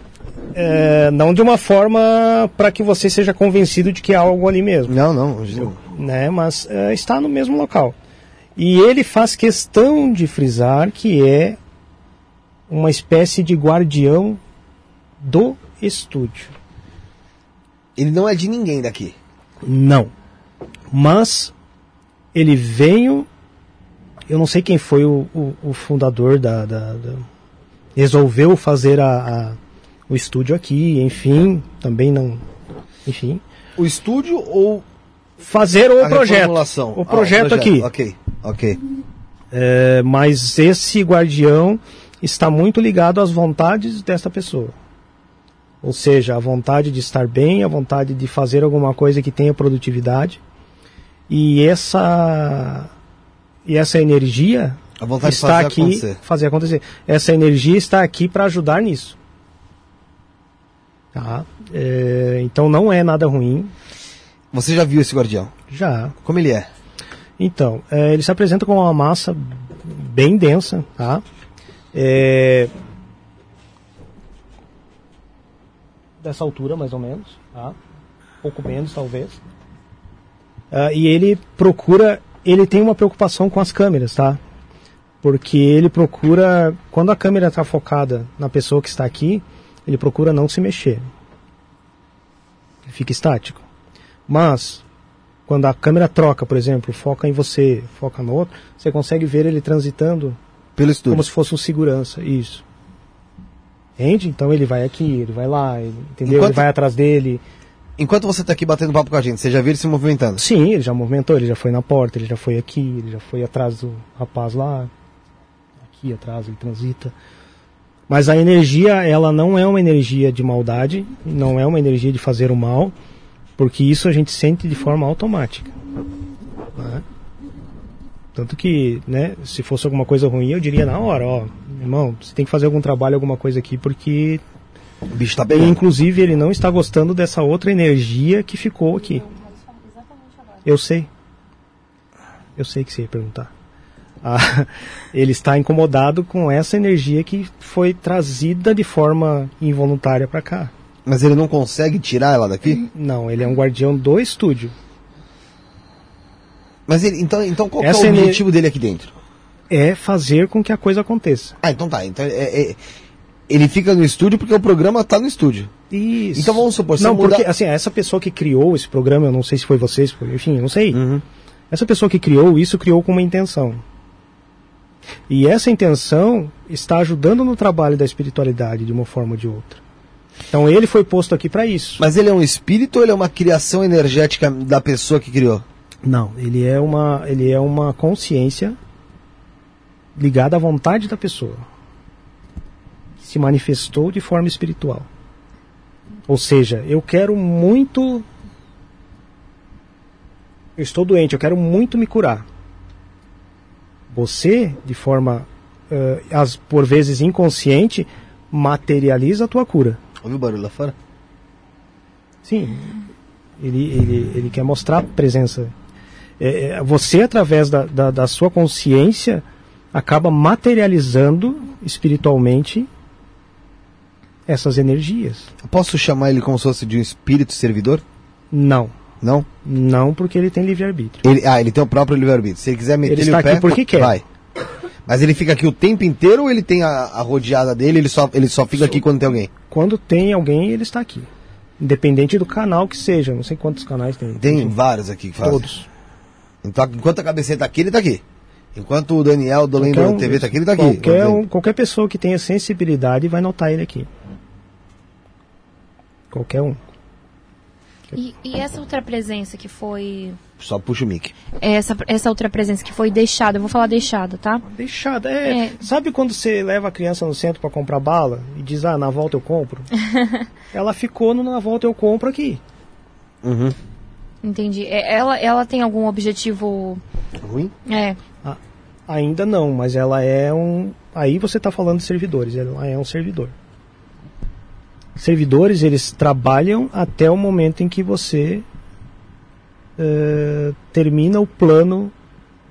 É, 0.54 1.10
não 1.10 1.32
de 1.34 1.40
uma 1.42 1.56
forma 1.58 2.50
para 2.56 2.70
que 2.72 2.82
você 2.82 3.08
seja 3.10 3.32
convencido 3.34 3.92
de 3.92 4.00
que 4.02 4.14
há 4.14 4.20
algo 4.20 4.48
ali 4.48 4.62
mesmo, 4.62 4.94
Não, 4.94 5.12
não. 5.12 5.40
não. 5.44 5.72
né? 5.98 6.30
Mas 6.30 6.66
é, 6.70 6.92
está 6.92 7.20
no 7.20 7.28
mesmo 7.28 7.56
local. 7.56 7.94
E 8.56 8.78
ele 8.80 9.02
faz 9.02 9.34
questão 9.34 10.12
de 10.12 10.26
frisar 10.26 10.90
que 10.90 11.26
é 11.26 11.56
uma 12.70 12.90
espécie 12.90 13.42
de 13.42 13.54
guardião 13.54 14.38
do 15.20 15.56
estúdio. 15.80 16.46
Ele 17.96 18.10
não 18.10 18.28
é 18.28 18.34
de 18.34 18.48
ninguém 18.48 18.80
daqui. 18.82 19.14
Não. 19.62 20.08
Mas 20.92 21.52
ele 22.34 22.56
veio. 22.56 23.26
Eu 24.28 24.38
não 24.38 24.46
sei 24.46 24.62
quem 24.62 24.78
foi 24.78 25.04
o, 25.04 25.26
o, 25.34 25.54
o 25.62 25.72
fundador 25.72 26.38
da, 26.38 26.64
da- 26.64 26.94
da- 26.94 27.14
Resolveu 27.94 28.56
fazer 28.56 28.98
a, 29.00 29.06
a- 29.50 29.52
o 30.08 30.14
estúdio 30.16 30.54
aqui, 30.54 31.00
enfim. 31.00 31.62
Também 31.80 32.10
não. 32.12 32.38
Enfim. 33.06 33.40
O 33.76 33.84
estúdio 33.84 34.38
ou 34.38 34.82
Fazer 35.38 35.90
o 35.90 36.04
a 36.04 36.08
projeto. 36.08 36.36
reformulação? 36.38 36.94
O 36.96 37.00
Ah, 37.02 37.04
projeto 37.04 37.54
aqui. 37.54 37.80
Ok, 37.82 38.14
ok. 38.44 38.78
É, 39.50 40.00
mas 40.04 40.56
esse 40.58 41.02
guardião 41.02 41.78
está 42.22 42.48
muito 42.48 42.80
ligado 42.80 43.20
às 43.20 43.30
vontades 43.30 44.02
desta 44.02 44.30
pessoa. 44.30 44.68
Ou 45.82 45.92
seja, 45.92 46.36
a 46.36 46.38
vontade 46.38 46.92
de 46.92 47.00
estar 47.00 47.26
bem, 47.26 47.64
a 47.64 47.68
vontade 47.68 48.14
de 48.14 48.26
fazer 48.28 48.62
alguma 48.62 48.94
coisa 48.94 49.20
que 49.20 49.32
tenha 49.32 49.52
produtividade. 49.52 50.40
E 51.28 51.64
essa 51.66 52.88
e 53.66 53.76
essa 53.76 54.00
energia 54.00 54.76
A 55.00 55.04
vontade 55.04 55.30
de 55.32 55.34
está 55.36 55.48
fazer 55.48 55.66
aqui 55.66 55.80
acontecer. 55.82 56.16
fazer 56.22 56.46
acontecer. 56.46 56.82
Essa 57.06 57.32
energia 57.34 57.76
está 57.76 58.00
aqui 58.02 58.28
para 58.28 58.44
ajudar 58.44 58.80
nisso. 58.80 59.18
Tá? 61.12 61.44
É, 61.72 62.40
então 62.42 62.68
não 62.68 62.92
é 62.92 63.02
nada 63.02 63.26
ruim. 63.26 63.68
Você 64.52 64.74
já 64.74 64.84
viu 64.84 65.00
esse 65.00 65.14
guardião? 65.14 65.48
Já 65.70 66.10
Como 66.24 66.38
ele 66.38 66.52
é? 66.52 66.68
Então, 67.38 67.82
é, 67.90 68.12
ele 68.12 68.22
se 68.22 68.30
apresenta 68.30 68.64
com 68.64 68.76
uma 68.76 68.92
massa 68.92 69.36
bem 69.84 70.36
densa, 70.36 70.84
tá? 70.96 71.22
É, 71.94 72.68
dessa 76.22 76.44
altura, 76.44 76.76
mais 76.76 76.92
ou 76.92 76.98
menos, 76.98 77.26
tá? 77.52 77.74
Pouco 78.40 78.66
menos, 78.66 78.94
talvez. 78.94 79.28
Ah, 80.70 80.92
e 80.92 81.06
ele 81.06 81.38
procura, 81.56 82.22
ele 82.44 82.66
tem 82.66 82.80
uma 82.80 82.94
preocupação 82.94 83.50
com 83.50 83.60
as 83.60 83.72
câmeras, 83.72 84.14
tá? 84.14 84.38
Porque 85.20 85.58
ele 85.58 85.88
procura, 85.88 86.74
quando 86.90 87.10
a 87.10 87.16
câmera 87.16 87.48
está 87.48 87.64
focada 87.64 88.26
na 88.38 88.48
pessoa 88.48 88.80
que 88.80 88.88
está 88.88 89.04
aqui, 89.04 89.42
ele 89.86 89.96
procura 89.98 90.32
não 90.32 90.48
se 90.48 90.60
mexer. 90.60 91.00
Ele 92.84 92.92
fica 92.92 93.12
estático. 93.12 93.60
Mas, 94.26 94.82
quando 95.46 95.66
a 95.66 95.74
câmera 95.74 96.08
troca, 96.08 96.44
por 96.46 96.56
exemplo, 96.56 96.92
foca 96.92 97.28
em 97.28 97.32
você, 97.32 97.82
foca 97.98 98.22
no 98.22 98.32
outro, 98.34 98.56
você 98.76 98.90
consegue 98.90 99.24
ver 99.26 99.46
ele 99.46 99.60
transitando 99.60 100.36
Pelo 100.74 100.90
estúdio. 100.90 101.12
como 101.12 101.24
se 101.24 101.30
fosse 101.30 101.54
um 101.54 101.58
segurança. 101.58 102.22
Isso. 102.22 102.64
Entende? 103.94 104.28
Então 104.28 104.52
ele 104.52 104.64
vai 104.64 104.84
aqui, 104.84 105.20
ele 105.20 105.32
vai 105.32 105.46
lá, 105.46 105.80
ele- 105.80 105.94
entendeu? 106.12 106.36
Enquanto- 106.38 106.50
Ele 106.50 106.56
vai 106.56 106.68
atrás 106.68 106.94
dele. 106.94 107.40
Enquanto 107.98 108.26
você 108.26 108.42
tá 108.42 108.52
aqui 108.54 108.64
batendo 108.64 108.92
papo 108.92 109.10
com 109.10 109.16
a 109.16 109.20
gente, 109.20 109.38
você 109.38 109.50
já 109.50 109.60
viu 109.60 109.70
ele 109.70 109.76
se 109.76 109.86
movimentando? 109.86 110.40
Sim, 110.40 110.72
ele 110.72 110.80
já 110.82 110.94
movimentou, 110.94 111.36
ele 111.36 111.46
já 111.46 111.54
foi 111.54 111.70
na 111.70 111.82
porta, 111.82 112.18
ele 112.18 112.24
já 112.26 112.36
foi 112.36 112.56
aqui, 112.56 112.80
ele 112.80 113.10
já 113.12 113.20
foi 113.20 113.42
atrás 113.44 113.80
do 113.80 113.94
rapaz 114.18 114.54
lá. 114.54 114.88
Aqui 115.84 116.12
atrás 116.12 116.48
ele 116.48 116.56
transita. 116.58 117.12
Mas 118.08 118.28
a 118.28 118.36
energia, 118.36 119.02
ela 119.04 119.32
não 119.32 119.58
é 119.58 119.66
uma 119.66 119.80
energia 119.80 120.30
de 120.30 120.42
maldade, 120.42 121.06
não 121.24 121.58
é 121.58 121.66
uma 121.66 121.78
energia 121.78 122.12
de 122.12 122.18
fazer 122.18 122.50
o 122.50 122.56
mal, 122.56 122.92
porque 123.56 123.82
isso 123.84 124.08
a 124.08 124.12
gente 124.12 124.30
sente 124.30 124.68
de 124.68 124.74
forma 124.74 125.06
automática. 125.06 125.70
né? 126.76 127.02
Tanto 128.34 128.56
que, 128.56 129.00
né, 129.06 129.34
se 129.44 129.62
fosse 129.62 129.86
alguma 129.86 130.04
coisa 130.04 130.26
ruim, 130.28 130.50
eu 130.50 130.60
diria 130.60 130.86
na 130.86 130.98
hora, 130.98 131.26
ó, 131.26 131.44
irmão, 131.80 132.16
você 132.20 132.34
tem 132.34 132.44
que 132.44 132.50
fazer 132.50 132.66
algum 132.66 132.80
trabalho, 132.80 133.14
alguma 133.14 133.36
coisa 133.36 133.58
aqui, 133.58 133.76
porque 133.76 134.40
O 135.00 135.06
bicho 135.06 135.36
tá 135.36 135.44
pegando. 135.44 135.68
inclusive 135.68 136.20
ele 136.22 136.36
não 136.36 136.50
está 136.50 136.70
gostando 136.70 137.12
dessa 137.14 137.42
outra 137.42 137.70
energia 137.70 138.42
que 138.42 138.56
ficou 138.56 138.96
aqui. 138.96 139.22
Eu 140.64 140.78
sei. 140.78 141.06
Eu 142.56 142.64
sei 142.64 142.84
que 142.84 142.92
você 142.92 143.02
ia 143.02 143.08
perguntar. 143.08 143.52
Ah, 144.24 144.66
ele 145.12 145.32
está 145.32 145.58
incomodado 145.58 146.22
com 146.22 146.50
essa 146.50 146.76
energia 146.76 147.22
que 147.24 147.48
foi 147.58 147.92
trazida 147.92 148.74
de 148.74 148.84
forma 148.84 149.50
involuntária 149.60 150.28
para 150.28 150.40
cá. 150.42 150.70
Mas 151.04 151.22
ele 151.24 151.34
não 151.34 151.48
consegue 151.48 151.98
tirar 151.98 152.34
ela 152.34 152.48
daqui? 152.48 152.88
Não, 152.94 153.30
ele 153.30 153.42
é 153.42 153.46
um 153.48 153.54
guardião 153.54 153.96
do 153.96 154.20
estúdio. 154.20 154.70
Mas 156.86 157.04
ele, 157.04 157.20
então, 157.20 157.44
então 157.44 157.68
qual 157.68 157.82
que 157.82 157.86
é 157.88 157.90
Essa 157.90 158.02
o 158.02 158.06
ener- 158.06 158.20
objetivo 158.20 158.50
dele 158.52 158.66
aqui 158.66 158.78
dentro? 158.78 159.12
É 159.70 159.94
fazer 159.94 160.48
com 160.48 160.62
que 160.62 160.72
a 160.72 160.76
coisa 160.76 161.00
aconteça. 161.00 161.54
Ah, 161.62 161.70
então 161.70 161.88
tá. 161.88 162.04
Então 162.04 162.24
é- 162.24 162.30
é- 162.70 162.76
ele 163.48 163.68
fica 163.68 163.94
no 163.94 164.04
estúdio 164.04 164.38
porque 164.38 164.54
o 164.54 164.60
programa 164.60 165.02
tá 165.02 165.18
no 165.18 165.26
estúdio. 165.26 165.68
Isso. 165.90 166.40
Então 166.40 166.54
vamos 166.54 166.74
supor, 166.74 166.96
se 166.98 167.04
Não, 167.04 167.16
porque 167.16 167.42
assim, 167.44 167.64
essa 167.64 167.90
pessoa 167.90 168.20
que 168.20 168.30
criou 168.30 168.74
esse 168.74 168.88
programa, 168.88 169.26
eu 169.26 169.32
não 169.32 169.42
sei 169.42 169.58
se 169.58 169.66
foi 169.66 169.76
vocês, 169.76 170.14
enfim, 170.32 170.56
eu 170.56 170.62
não 170.62 170.68
sei. 170.68 170.94
Uhum. 170.94 171.20
Essa 171.70 171.86
pessoa 171.86 172.08
que 172.08 172.18
criou 172.18 172.58
isso 172.58 172.78
criou 172.78 173.02
com 173.02 173.12
uma 173.12 173.22
intenção. 173.22 173.74
E 175.28 175.46
essa 175.46 175.70
intenção 175.70 176.50
está 176.68 176.98
ajudando 176.98 177.44
no 177.44 177.56
trabalho 177.56 177.96
da 177.96 178.04
espiritualidade 178.04 178.84
de 178.84 178.92
uma 178.92 179.04
forma 179.04 179.32
ou 179.32 179.36
de 179.36 179.48
outra. 179.48 179.80
Então 180.48 180.68
ele 180.68 180.86
foi 180.86 181.04
posto 181.04 181.34
aqui 181.34 181.48
para 181.48 181.66
isso. 181.66 181.98
Mas 182.00 182.16
ele 182.16 182.28
é 182.28 182.32
um 182.32 182.42
espírito 182.42 182.96
ou 182.96 183.02
ele 183.02 183.12
é 183.12 183.14
uma 183.14 183.28
criação 183.28 183.84
energética 183.84 184.50
da 184.50 184.80
pessoa 184.80 185.20
que 185.20 185.30
criou? 185.30 185.62
Não, 186.04 186.32
ele 186.36 186.64
é 186.64 186.80
uma, 186.80 187.22
ele 187.26 187.50
é 187.50 187.60
uma 187.60 187.92
consciência 187.92 188.74
ligada 190.16 190.56
à 190.56 190.58
vontade 190.58 191.08
da 191.08 191.16
pessoa. 191.16 191.56
Que 193.18 193.26
se 193.26 193.38
manifestou 193.38 194.10
de 194.10 194.20
forma 194.20 194.48
espiritual. 194.48 195.02
Ou 196.26 196.36
seja, 196.36 196.84
eu 196.86 197.00
quero 197.00 197.36
muito. 197.36 198.22
Eu 200.76 200.82
estou 200.82 201.04
doente, 201.04 201.34
eu 201.34 201.38
quero 201.38 201.56
muito 201.56 201.98
me 201.98 202.06
curar. 202.06 202.44
Você, 204.14 204.74
de 204.84 204.94
forma, 204.94 205.46
eh, 205.90 206.22
as, 206.30 206.56
por 206.56 206.84
vezes 206.84 207.20
inconsciente, 207.20 208.06
materializa 208.50 209.46
a 209.46 209.48
tua 209.48 209.64
cura. 209.64 209.98
Ouviu 210.22 210.36
o 210.36 210.38
barulho 210.38 210.62
lá 210.62 210.68
fora? 210.68 210.94
Sim. 212.42 212.76
Ele, 213.62 213.92
ele, 213.92 214.32
ele 214.34 214.50
quer 214.50 214.62
mostrar 214.62 214.98
a 214.98 215.02
presença. 215.02 215.68
É, 216.38 216.64
é, 216.64 216.82
você, 216.82 217.22
através 217.22 217.70
da, 217.70 217.86
da, 217.86 218.10
da 218.10 218.26
sua 218.26 218.50
consciência, 218.50 219.42
acaba 219.92 220.30
materializando 220.30 221.60
espiritualmente 221.82 222.88
essas 224.46 224.78
energias. 224.78 225.46
Eu 225.62 225.68
posso 225.68 225.96
chamar 225.96 226.30
ele 226.30 226.40
como 226.40 226.58
se 226.58 226.64
fosse 226.64 226.84
de 226.84 226.98
um 226.98 227.00
espírito 227.00 227.52
servidor? 227.52 228.00
Não. 228.50 228.90
Não? 229.22 229.46
Não 229.64 230.12
porque 230.12 230.36
ele 230.36 230.50
tem 230.50 230.64
livre-arbítrio. 230.64 231.22
Ele, 231.30 231.46
ah, 231.46 231.60
ele 231.60 231.70
tem 231.70 231.82
o 231.82 231.86
próprio 231.86 232.16
livre-arbítrio. 232.16 232.56
Se 232.60 232.70
ele 232.70 232.76
quiser 232.76 232.98
meter 232.98 233.12
Ele 233.12 233.22
ele 233.22 233.30
está 233.30 233.38
o 233.38 233.42
pé, 233.42 233.52
aqui 233.52 233.60
porque 233.60 233.84
quer. 233.84 234.00
vai. 234.00 234.22
Mas 235.06 235.22
ele 235.22 235.32
fica 235.34 235.52
aqui 235.52 235.66
o 235.66 235.72
tempo 235.72 236.04
inteiro 236.04 236.42
ou 236.42 236.50
ele 236.50 236.62
tem 236.62 236.82
a, 236.82 236.88
a 236.88 237.22
rodeada 237.22 237.74
dele 237.74 237.98
ele 237.98 238.08
só, 238.08 238.28
ele 238.34 238.48
só 238.48 238.66
fica 238.66 238.84
aqui 238.84 239.00
quando 239.00 239.18
tem 239.20 239.26
alguém? 239.26 239.48
Quando 239.70 239.96
tem 239.96 240.32
alguém, 240.32 240.70
ele 240.70 240.82
está 240.82 241.00
aqui. 241.00 241.22
Independente 241.80 242.38
do 242.38 242.46
canal 242.46 242.86
que 242.86 242.96
seja. 242.96 243.34
Não 243.34 243.42
sei 243.42 243.56
quantos 243.56 243.84
canais 243.84 244.16
tem. 244.16 244.34
Tem 244.34 244.68
vários 244.68 245.08
aqui 245.10 245.30
que 245.30 245.36
fazem. 245.36 245.52
todos. 245.52 245.88
Então, 246.64 246.88
enquanto 246.94 247.18
a 247.18 247.24
cabeceira 247.24 247.60
tá 247.60 247.64
aqui, 247.64 247.80
ele 247.80 247.90
tá 247.90 247.98
aqui. 247.98 248.20
Enquanto 248.76 249.16
o 249.18 249.24
Daniel 249.24 249.66
do 249.66 249.78
Lembra 249.78 250.08
um- 250.08 250.16
TV 250.16 250.38
tá 250.38 250.46
aqui, 250.46 250.56
ele 250.56 250.64
tá 250.64 250.72
aqui. 250.72 250.82
Qualquer, 250.82 251.26
um- 251.26 251.46
qualquer 251.46 251.74
pessoa 251.74 252.08
que 252.08 252.16
tenha 252.16 252.38
sensibilidade 252.38 253.26
vai 253.28 253.40
notar 253.40 253.72
ele 253.72 253.82
aqui. 253.82 254.06
Qualquer 256.30 256.62
um. 256.62 256.74
E, 258.14 258.34
e 258.44 258.56
essa 258.56 258.80
outra 258.80 259.00
presença 259.00 259.56
que 259.56 259.68
foi. 259.68 260.32
Só 260.58 260.78
puxa 260.78 261.04
o 261.04 261.08
mic. 261.08 261.32
Essa, 261.60 261.96
essa 262.06 262.28
outra 262.28 262.48
presença 262.48 262.84
que 262.84 262.92
foi 262.92 263.10
deixada, 263.10 263.58
eu 263.58 263.60
vou 263.62 263.68
falar 263.68 263.86
deixada, 263.86 264.38
tá? 264.38 264.60
Deixada. 264.76 265.30
É, 265.30 265.66
É. 265.66 265.72
Sabe 265.80 266.12
quando 266.12 266.32
você 266.32 266.62
leva 266.62 266.88
a 266.88 266.92
criança 266.92 267.26
no 267.26 267.34
centro 267.34 267.60
para 267.60 267.70
comprar 267.70 267.98
bala 268.00 268.42
e 268.56 268.62
diz, 268.62 268.84
ah, 268.84 268.98
na 268.98 269.10
volta 269.10 269.36
eu 269.36 269.40
compro? 269.40 269.80
Ela 270.72 270.92
ficou 270.92 271.34
no 271.34 271.42
na 271.42 271.58
volta 271.58 271.86
eu 271.86 271.94
compro 271.94 272.28
aqui. 272.28 272.60
Uhum. 273.42 273.72
Entendi. 274.42 274.86
É, 274.86 275.14
ela, 275.14 275.38
ela 275.38 275.64
tem 275.64 275.82
algum 275.82 276.06
objetivo. 276.06 276.98
Ruim? 277.42 277.70
É. 277.88 278.16
Ainda 279.06 279.44
não, 279.44 279.72
mas 279.72 279.96
ela 279.96 280.22
é 280.22 280.52
um. 280.52 280.92
Aí 281.14 281.38
você 281.38 281.58
está 281.58 281.70
falando 281.70 281.98
de 281.98 282.04
servidores, 282.04 282.56
ela 282.56 282.86
é 282.86 282.96
um 282.96 283.04
servidor. 283.04 283.48
Servidores, 285.14 285.82
eles 285.82 286.10
trabalham 286.10 286.88
até 286.92 287.30
o 287.30 287.36
momento 287.36 287.82
em 287.82 287.88
que 287.88 288.02
você 288.02 288.62
eh, 289.98 290.72
termina 290.92 291.38
o 291.40 291.46
plano 291.46 292.10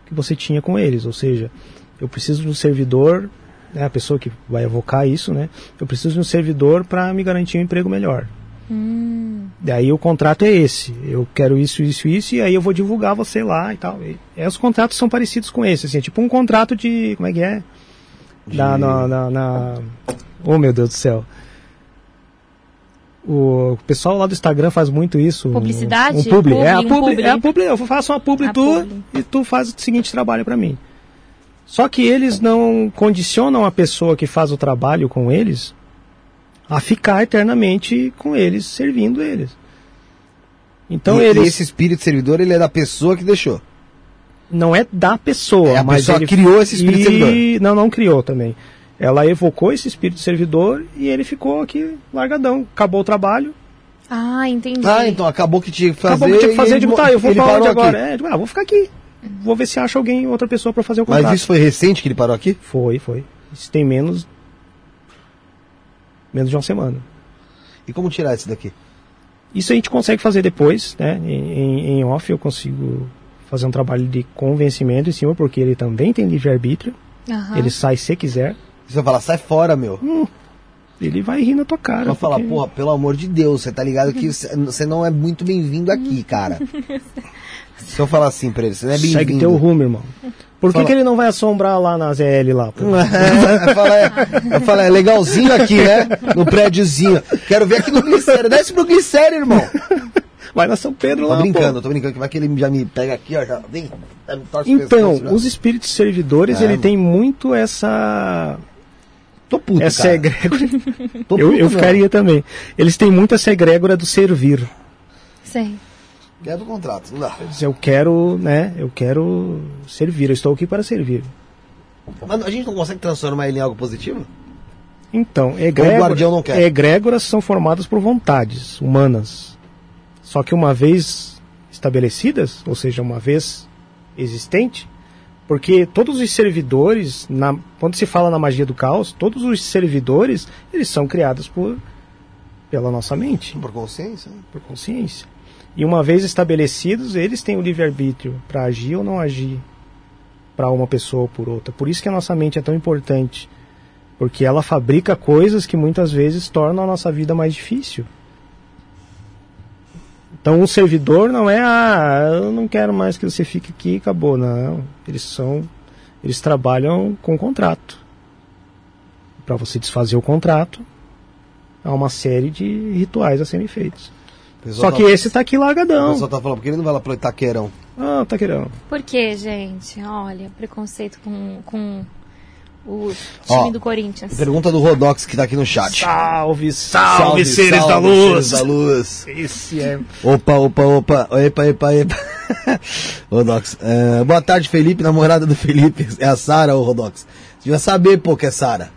que 0.06 0.14
você 0.14 0.36
tinha 0.36 0.62
com 0.62 0.78
eles. 0.78 1.06
Ou 1.06 1.14
seja, 1.14 1.52
eu 2.00 2.08
preciso 2.08 2.42
de 2.42 2.48
um 2.48 2.54
servidor, 2.54 3.30
né, 3.74 3.86
a 3.86 3.90
pessoa 3.90 4.20
que 4.20 4.32
vai 4.50 4.64
evocar 4.64 5.08
isso, 5.08 5.34
né? 5.34 5.50
Eu 5.80 5.86
preciso 5.86 6.16
de 6.16 6.20
um 6.20 6.24
servidor 6.24 6.84
para 6.84 7.14
me 7.14 7.24
garantir 7.24 7.58
um 7.58 7.62
emprego 7.62 7.88
melhor. 7.90 8.28
Hum, 8.70 9.48
Daí 9.60 9.92
o 9.92 9.98
contrato 9.98 10.44
é 10.44 10.50
esse. 10.52 10.96
Eu 11.04 11.28
quero 11.36 11.58
isso, 11.58 11.84
isso, 11.84 12.08
isso, 12.08 12.34
e 12.36 12.42
aí 12.42 12.56
eu 12.56 12.62
vou 12.62 12.74
divulgar 12.74 13.14
você 13.16 13.44
lá 13.44 13.72
e 13.74 13.78
tal. 13.78 14.02
E, 14.02 14.18
é, 14.36 14.48
os 14.48 14.58
contratos 14.58 14.98
são 14.98 15.08
parecidos 15.08 15.50
com 15.52 15.64
esse, 15.64 15.86
assim, 15.86 16.00
é 16.00 16.02
tipo 16.02 16.20
um 16.22 16.28
contrato 16.28 16.76
de. 16.76 17.16
Como 17.18 17.28
é 17.28 17.34
que 17.34 17.42
é? 17.44 17.62
Na, 18.48 18.78
na, 18.78 19.08
na, 19.08 19.30
na- 19.30 19.76
Oh 20.44 20.58
meu 20.58 20.74
Deus 20.74 20.90
do 20.90 20.96
céu. 20.96 21.24
O 23.28 23.78
pessoal 23.86 24.18
lá 24.18 24.26
do 24.26 24.34
Instagram 24.34 24.72
faz 24.72 24.90
muito 24.90 25.20
isso. 25.20 25.50
um- 25.50 25.54
Publicidade? 25.54 26.18
Um, 26.18 26.24
publi. 26.24 26.56
É 26.56 26.72
a 26.72 26.78
Publi, 26.78 26.86
um 26.92 27.00
publi, 27.00 27.10
publi. 27.16 27.24
é 27.24 27.30
a 27.30 27.38
publi. 27.38 27.64
Eu 27.66 27.78
faço 27.78 28.12
uma 28.12 28.20
publi 28.20 28.48
A 28.48 28.54
tu 28.54 28.64
publi. 28.66 29.04
e 29.14 29.24
tu 29.24 29.44
faz 29.44 29.70
o 29.70 29.74
seguinte 29.78 30.12
trabalho 30.12 30.44
para 30.44 30.58
mim. 30.58 30.78
Só 31.66 31.88
que 31.88 32.02
eles 32.06 32.40
não 32.40 32.92
condicionam 32.96 33.64
a 33.64 33.72
pessoa 33.72 34.16
que 34.18 34.26
faz 34.28 34.52
o 34.52 34.58
trabalho 34.58 35.08
com 35.08 35.32
eles 35.32 35.74
a 36.70 36.80
ficar 36.80 37.22
eternamente 37.24 38.12
com 38.18 38.36
eles, 38.36 38.66
servindo 38.66 39.22
eles. 39.22 39.56
Então 40.90 41.22
e, 41.22 41.26
eles 41.26 41.44
e 41.46 41.48
esse 41.48 41.64
espírito 41.64 42.04
servidor, 42.04 42.40
ele 42.42 42.54
é 42.54 42.60
da 42.60 42.68
pessoa 42.70 43.16
que 43.16 43.24
deixou. 43.24 43.62
não 44.50 44.76
é 44.76 44.86
da 44.92 45.18
pessoa, 45.18 45.70
É, 45.70 45.78
a 45.78 45.84
mas 45.84 45.98
pessoa 45.98 46.18
ele 46.18 46.28
criou 46.28 46.62
esse 46.62 46.76
espírito 46.76 47.00
e... 47.00 47.04
servidor. 47.04 47.62
Não, 47.62 47.76
não 47.76 47.90
criou 47.90 48.22
também. 48.24 48.56
Ela 49.04 49.26
evocou 49.26 49.74
esse 49.74 49.88
espírito 49.88 50.20
servidor 50.22 50.86
e 50.96 51.08
ele 51.08 51.24
ficou 51.24 51.62
aqui 51.62 51.98
largadão. 52.14 52.68
Acabou 52.74 53.02
o 53.02 53.04
trabalho, 53.04 53.54
Ah, 54.10 54.48
entendi. 54.48 54.82
Ah, 54.86 55.08
então 55.08 55.26
acabou 55.26 55.60
que 55.62 55.72
tinha 55.72 55.94
que 55.94 56.00
fazer. 56.00 56.14
acabou 56.16 56.34
que 56.34 56.40
tinha 56.40 56.50
que 56.52 56.56
fazer. 56.56 56.80
Digo, 56.80 56.94
tá, 56.96 57.12
eu 57.12 57.18
vou 57.18 57.34
pra 57.34 57.46
onde 57.58 57.68
agora? 57.68 57.98
É, 57.98 58.18
digo, 58.18 58.28
ah, 58.30 58.38
vou 58.38 58.46
ficar 58.46 58.62
aqui. 58.62 58.90
Vou 59.44 59.56
ver 59.56 59.66
se 59.68 59.80
acha 59.80 59.98
alguém, 59.98 60.28
outra 60.28 60.48
pessoa 60.48 60.72
para 60.74 60.84
fazer 60.84 61.02
o 61.02 61.06
contrato. 61.06 61.24
Mas 61.24 61.36
isso 61.40 61.48
foi 61.48 61.58
recente 61.60 62.02
que 62.02 62.08
ele 62.08 62.16
parou 62.16 62.36
aqui? 62.36 62.56
Foi, 62.62 63.00
foi. 63.00 63.24
Isso 63.54 63.72
tem 63.72 63.84
menos. 63.86 64.28
Menos 66.34 66.50
de 66.50 66.56
uma 66.56 66.62
semana. 66.62 66.98
E 67.88 67.94
como 67.94 68.10
tirar 68.10 68.36
isso 68.36 68.48
daqui? 68.48 68.72
Isso 69.54 69.72
a 69.74 69.76
gente 69.76 69.90
consegue 69.90 70.22
fazer 70.22 70.42
depois, 70.42 70.96
né? 70.98 71.20
Em, 71.26 72.00
em- 72.00 72.04
off 72.06 72.32
eu 72.32 72.38
consigo 72.38 73.08
fazer 73.50 73.66
um 73.66 73.72
trabalho 73.72 74.06
de 74.08 74.24
convencimento 74.36 75.10
em 75.10 75.14
cima, 75.14 75.36
porque 75.36 75.60
ele 75.60 75.76
também 75.76 76.14
tem 76.14 76.26
livre-arbítrio. 76.28 76.94
Aham. 77.30 77.58
Ele 77.58 77.70
sai 77.70 77.98
se 77.98 78.16
quiser. 78.16 78.56
Você 78.92 78.96
vai 78.96 79.04
falar, 79.06 79.22
sai 79.22 79.38
fora, 79.38 79.76
meu. 79.76 80.00
Ele 81.00 81.22
vai 81.22 81.42
rir 81.42 81.56
na 81.56 81.66
tua 81.66 81.78
cara. 81.78 82.06
Vai 82.06 82.16
falar, 82.16 82.36
porque- 82.36 82.50
porra, 82.50 82.68
pelo 82.68 82.92
amor 82.92 83.16
de 83.16 83.28
Deus, 83.28 83.62
você 83.64 83.72
tá 83.72 83.84
ligado 83.84 84.14
que 84.14 84.32
você- 84.32 84.86
não 84.86 85.06
é 85.06 85.10
muito 85.10 85.44
bem-vindo 85.44 85.92
aqui, 85.92 86.24
cara. 86.24 86.60
Se 87.78 88.00
eu 88.00 88.06
falar 88.06 88.28
assim 88.28 88.52
pra 88.52 88.64
ele, 88.66 88.76
você 88.76 88.86
não 88.86 88.94
é 88.94 88.98
Segue 88.98 89.16
bem-vindo. 89.16 89.40
teu 89.40 89.56
rumo, 89.56 89.82
irmão. 89.82 90.02
Por 90.60 90.70
que, 90.70 90.74
Fala. 90.74 90.86
que 90.86 90.92
ele 90.92 91.04
não 91.04 91.16
vai 91.16 91.28
assombrar 91.28 91.80
lá 91.82 91.98
na 91.98 92.14
ZL 92.14 92.54
lá? 92.54 92.72
pô? 92.72 92.84
É, 92.96 93.74
fala, 93.74 93.98
é, 93.98 94.12
eu 94.58 94.62
falo, 94.62 94.82
é 94.82 94.90
legalzinho 94.90 95.52
aqui, 95.52 95.76
né? 95.84 96.08
No 96.36 96.46
prédiozinho. 96.46 97.20
Quero 97.48 97.66
ver 97.66 97.78
aqui 97.78 97.90
no 97.90 98.04
Glicério. 98.04 98.48
Desce 98.48 98.72
pro 98.72 98.86
Glicério, 98.86 99.40
irmão. 99.40 99.60
Vai 100.54 100.68
na 100.68 100.76
São 100.76 100.94
Pedro 100.94 101.26
Tô 101.26 101.34
lá. 101.34 101.40
brincando, 101.40 101.76
pô. 101.76 101.82
tô 101.82 101.90
brincando, 101.90 102.14
que 102.14 102.20
vai 102.20 102.28
que 102.30 102.38
ele 102.38 102.60
já 102.60 102.70
me 102.70 102.86
pega 102.86 103.14
aqui, 103.14 103.36
ó. 103.38 103.44
Já, 103.46 103.62
vem, 103.72 103.90
torce 104.52 104.70
o 104.70 104.74
Então, 104.84 105.12
pescoço, 105.14 105.34
os 105.34 105.46
espíritos 105.46 105.90
servidores, 105.94 106.58
É, 106.58 106.66
ele 106.66 106.74
mano. 106.74 106.82
tem 106.84 106.98
muito 106.98 107.56
essa 107.56 108.58
Tô 109.52 109.60
puto, 109.60 109.84
essa 109.84 110.04
cara. 110.04 110.16
egrégora. 110.16 110.68
Tô 111.28 111.38
eu, 111.38 111.50
puto, 111.50 111.60
eu 111.60 111.70
ficaria 111.70 112.08
também. 112.08 112.42
Eles 112.78 112.96
têm 112.96 113.12
muito 113.12 113.36
essa 113.36 113.52
egrégora 113.52 113.98
do 113.98 114.06
servir. 114.06 114.66
Sei. 115.44 115.76
Quer 116.42 116.56
do 116.58 116.64
contrato, 116.64 117.12
não 117.12 117.20
dá. 117.20 117.36
Eu 117.62 117.74
quero, 117.74 118.38
né? 118.38 118.74
Eu 118.78 118.90
quero 118.96 119.62
servir. 119.86 120.30
Eu 120.30 120.34
estou 120.34 120.54
aqui 120.54 120.66
para 120.66 120.82
servir. 120.84 121.22
Mas 122.26 122.42
a 122.46 122.50
gente 122.50 122.66
não 122.66 122.74
consegue 122.74 123.02
transformar 123.02 123.50
ele 123.50 123.60
em 123.60 123.62
algo 123.62 123.76
positivo? 123.76 124.26
Então, 125.12 125.50
o 125.50 126.00
guardião 126.00 126.32
não 126.32 126.40
egrégora, 126.40 126.44
quer. 126.44 126.62
egrégoras 126.62 127.24
são 127.24 127.42
formadas 127.42 127.86
por 127.86 128.00
vontades 128.00 128.80
humanas. 128.80 129.58
Só 130.22 130.42
que 130.42 130.56
uma 130.56 130.74
vez 130.74 131.42
estabelecidas, 131.70 132.64
ou 132.66 132.74
seja, 132.74 133.02
uma 133.02 133.20
vez 133.20 133.68
existente, 134.18 134.88
porque 135.52 135.86
todos 135.86 136.22
os 136.22 136.32
servidores, 136.32 137.28
na- 137.30 137.58
quando 137.78 137.98
se 137.98 138.06
fala 138.06 138.30
na 138.30 138.40
magia 138.40 138.66
do 138.66 138.74
caos, 138.74 139.12
todos 139.12 139.44
os 139.44 139.62
servidores, 139.62 140.48
eles 140.74 140.88
são 140.88 141.06
criados 141.06 141.50
por 141.50 141.78
pela 142.70 142.90
nossa 142.90 143.18
mente, 143.18 143.58
Por 143.58 143.70
consciência? 143.70 144.32
né? 144.32 144.38
por 144.50 144.62
consciência. 144.62 145.28
E 145.76 145.84
uma 145.84 146.02
vez 146.02 146.24
estabelecidos, 146.24 147.18
eles 147.18 147.42
têm 147.44 147.58
o 147.58 147.62
livre-arbítrio 147.62 148.42
para 148.48 148.64
agir 148.64 148.96
ou 148.96 149.04
não 149.04 149.20
agir 149.20 149.60
para 150.56 150.72
uma 150.72 150.88
pessoa 150.88 151.24
ou 151.24 151.28
por 151.28 151.50
outra. 151.50 151.74
Por 151.74 151.90
isso 151.90 152.02
que 152.02 152.08
a 152.08 152.14
nossa 152.14 152.34
mente 152.34 152.58
é 152.58 152.62
tão 152.62 152.74
importante, 152.74 153.50
porque 154.18 154.46
ela 154.46 154.62
fabrica 154.64 155.18
coisas 155.18 155.66
que 155.66 155.76
muitas 155.76 156.14
vezes 156.14 156.48
tornam 156.48 156.86
a 156.86 156.88
nossa 156.88 157.12
vida 157.12 157.36
mais 157.36 157.54
difícil. 157.54 158.06
Então, 160.42 160.60
o 160.62 160.68
servidor 160.68 161.30
não 161.32 161.48
é, 161.50 161.60
ah, 161.62 162.32
eu 162.44 162.52
não 162.52 162.68
quero 162.68 162.92
mais 162.94 163.16
que 163.18 163.30
você 163.30 163.44
fique 163.44 163.72
aqui, 163.78 163.98
acabou. 163.98 164.38
Não, 164.38 164.84
eles 165.08 165.22
são, 165.22 165.64
eles 166.24 166.42
trabalham 166.42 167.16
com 167.22 167.38
contrato. 167.38 168.00
Para 169.46 169.56
você 169.56 169.78
desfazer 169.78 170.16
o 170.16 170.22
contrato, 170.22 170.82
há 171.84 171.94
uma 171.94 172.10
série 172.10 172.50
de 172.50 172.92
rituais 172.92 173.40
a 173.40 173.46
serem 173.46 173.68
feitos. 173.68 174.12
O 174.66 174.72
Só 174.74 174.92
que 174.92 175.04
tá- 175.04 175.10
esse 175.12 175.30
tá 175.30 175.40
aqui 175.40 175.58
O 175.58 175.62
largadão. 175.62 176.14
pessoal 176.14 176.30
tá 176.30 176.40
falando, 176.42 176.58
porque 176.58 176.70
ele 176.70 176.78
não 176.78 176.84
vai 176.84 176.94
lá 176.94 177.00
pro 177.00 177.14
Itaquerão? 177.14 177.72
Ah, 177.98 178.26
querendo. 178.38 178.72
Por 178.90 179.02
que, 179.02 179.36
gente? 179.36 180.02
Olha, 180.04 180.50
preconceito 180.58 181.20
com, 181.24 181.60
com 181.66 182.04
o 182.86 183.12
time 183.46 183.70
Ó, 183.70 183.72
do 183.72 183.80
Corinthians. 183.80 184.34
Pergunta 184.34 184.72
do 184.72 184.80
Rodox 184.80 185.26
que 185.26 185.38
tá 185.38 185.44
aqui 185.44 185.56
no 185.56 185.66
chat. 185.66 186.02
Salve, 186.02 186.74
salve, 186.74 187.46
seres 187.46 187.72
da 187.72 187.88
salve, 187.88 188.08
luz. 188.08 188.48
seres 188.48 188.52
da 188.52 188.62
luz. 188.62 189.28
Esse 189.28 189.80
é. 189.82 190.00
Opa, 190.24 190.54
opa, 190.56 190.84
opa. 190.84 191.30
Epa, 191.44 191.68
epa, 191.68 191.94
epa. 191.94 192.16
Rodox. 193.32 193.78
é, 193.82 194.24
boa 194.24 194.42
tarde, 194.42 194.68
Felipe. 194.68 195.04
Namorada 195.04 195.46
do 195.46 195.56
Felipe. 195.56 196.08
É 196.20 196.28
a 196.28 196.36
Sara, 196.36 196.76
ô 196.76 196.82
Rodox. 196.82 197.22
Você 197.22 197.66
devia 197.66 197.80
saber, 197.80 198.18
pô, 198.18 198.36
que 198.36 198.48
é 198.48 198.52
Sara. 198.52 198.90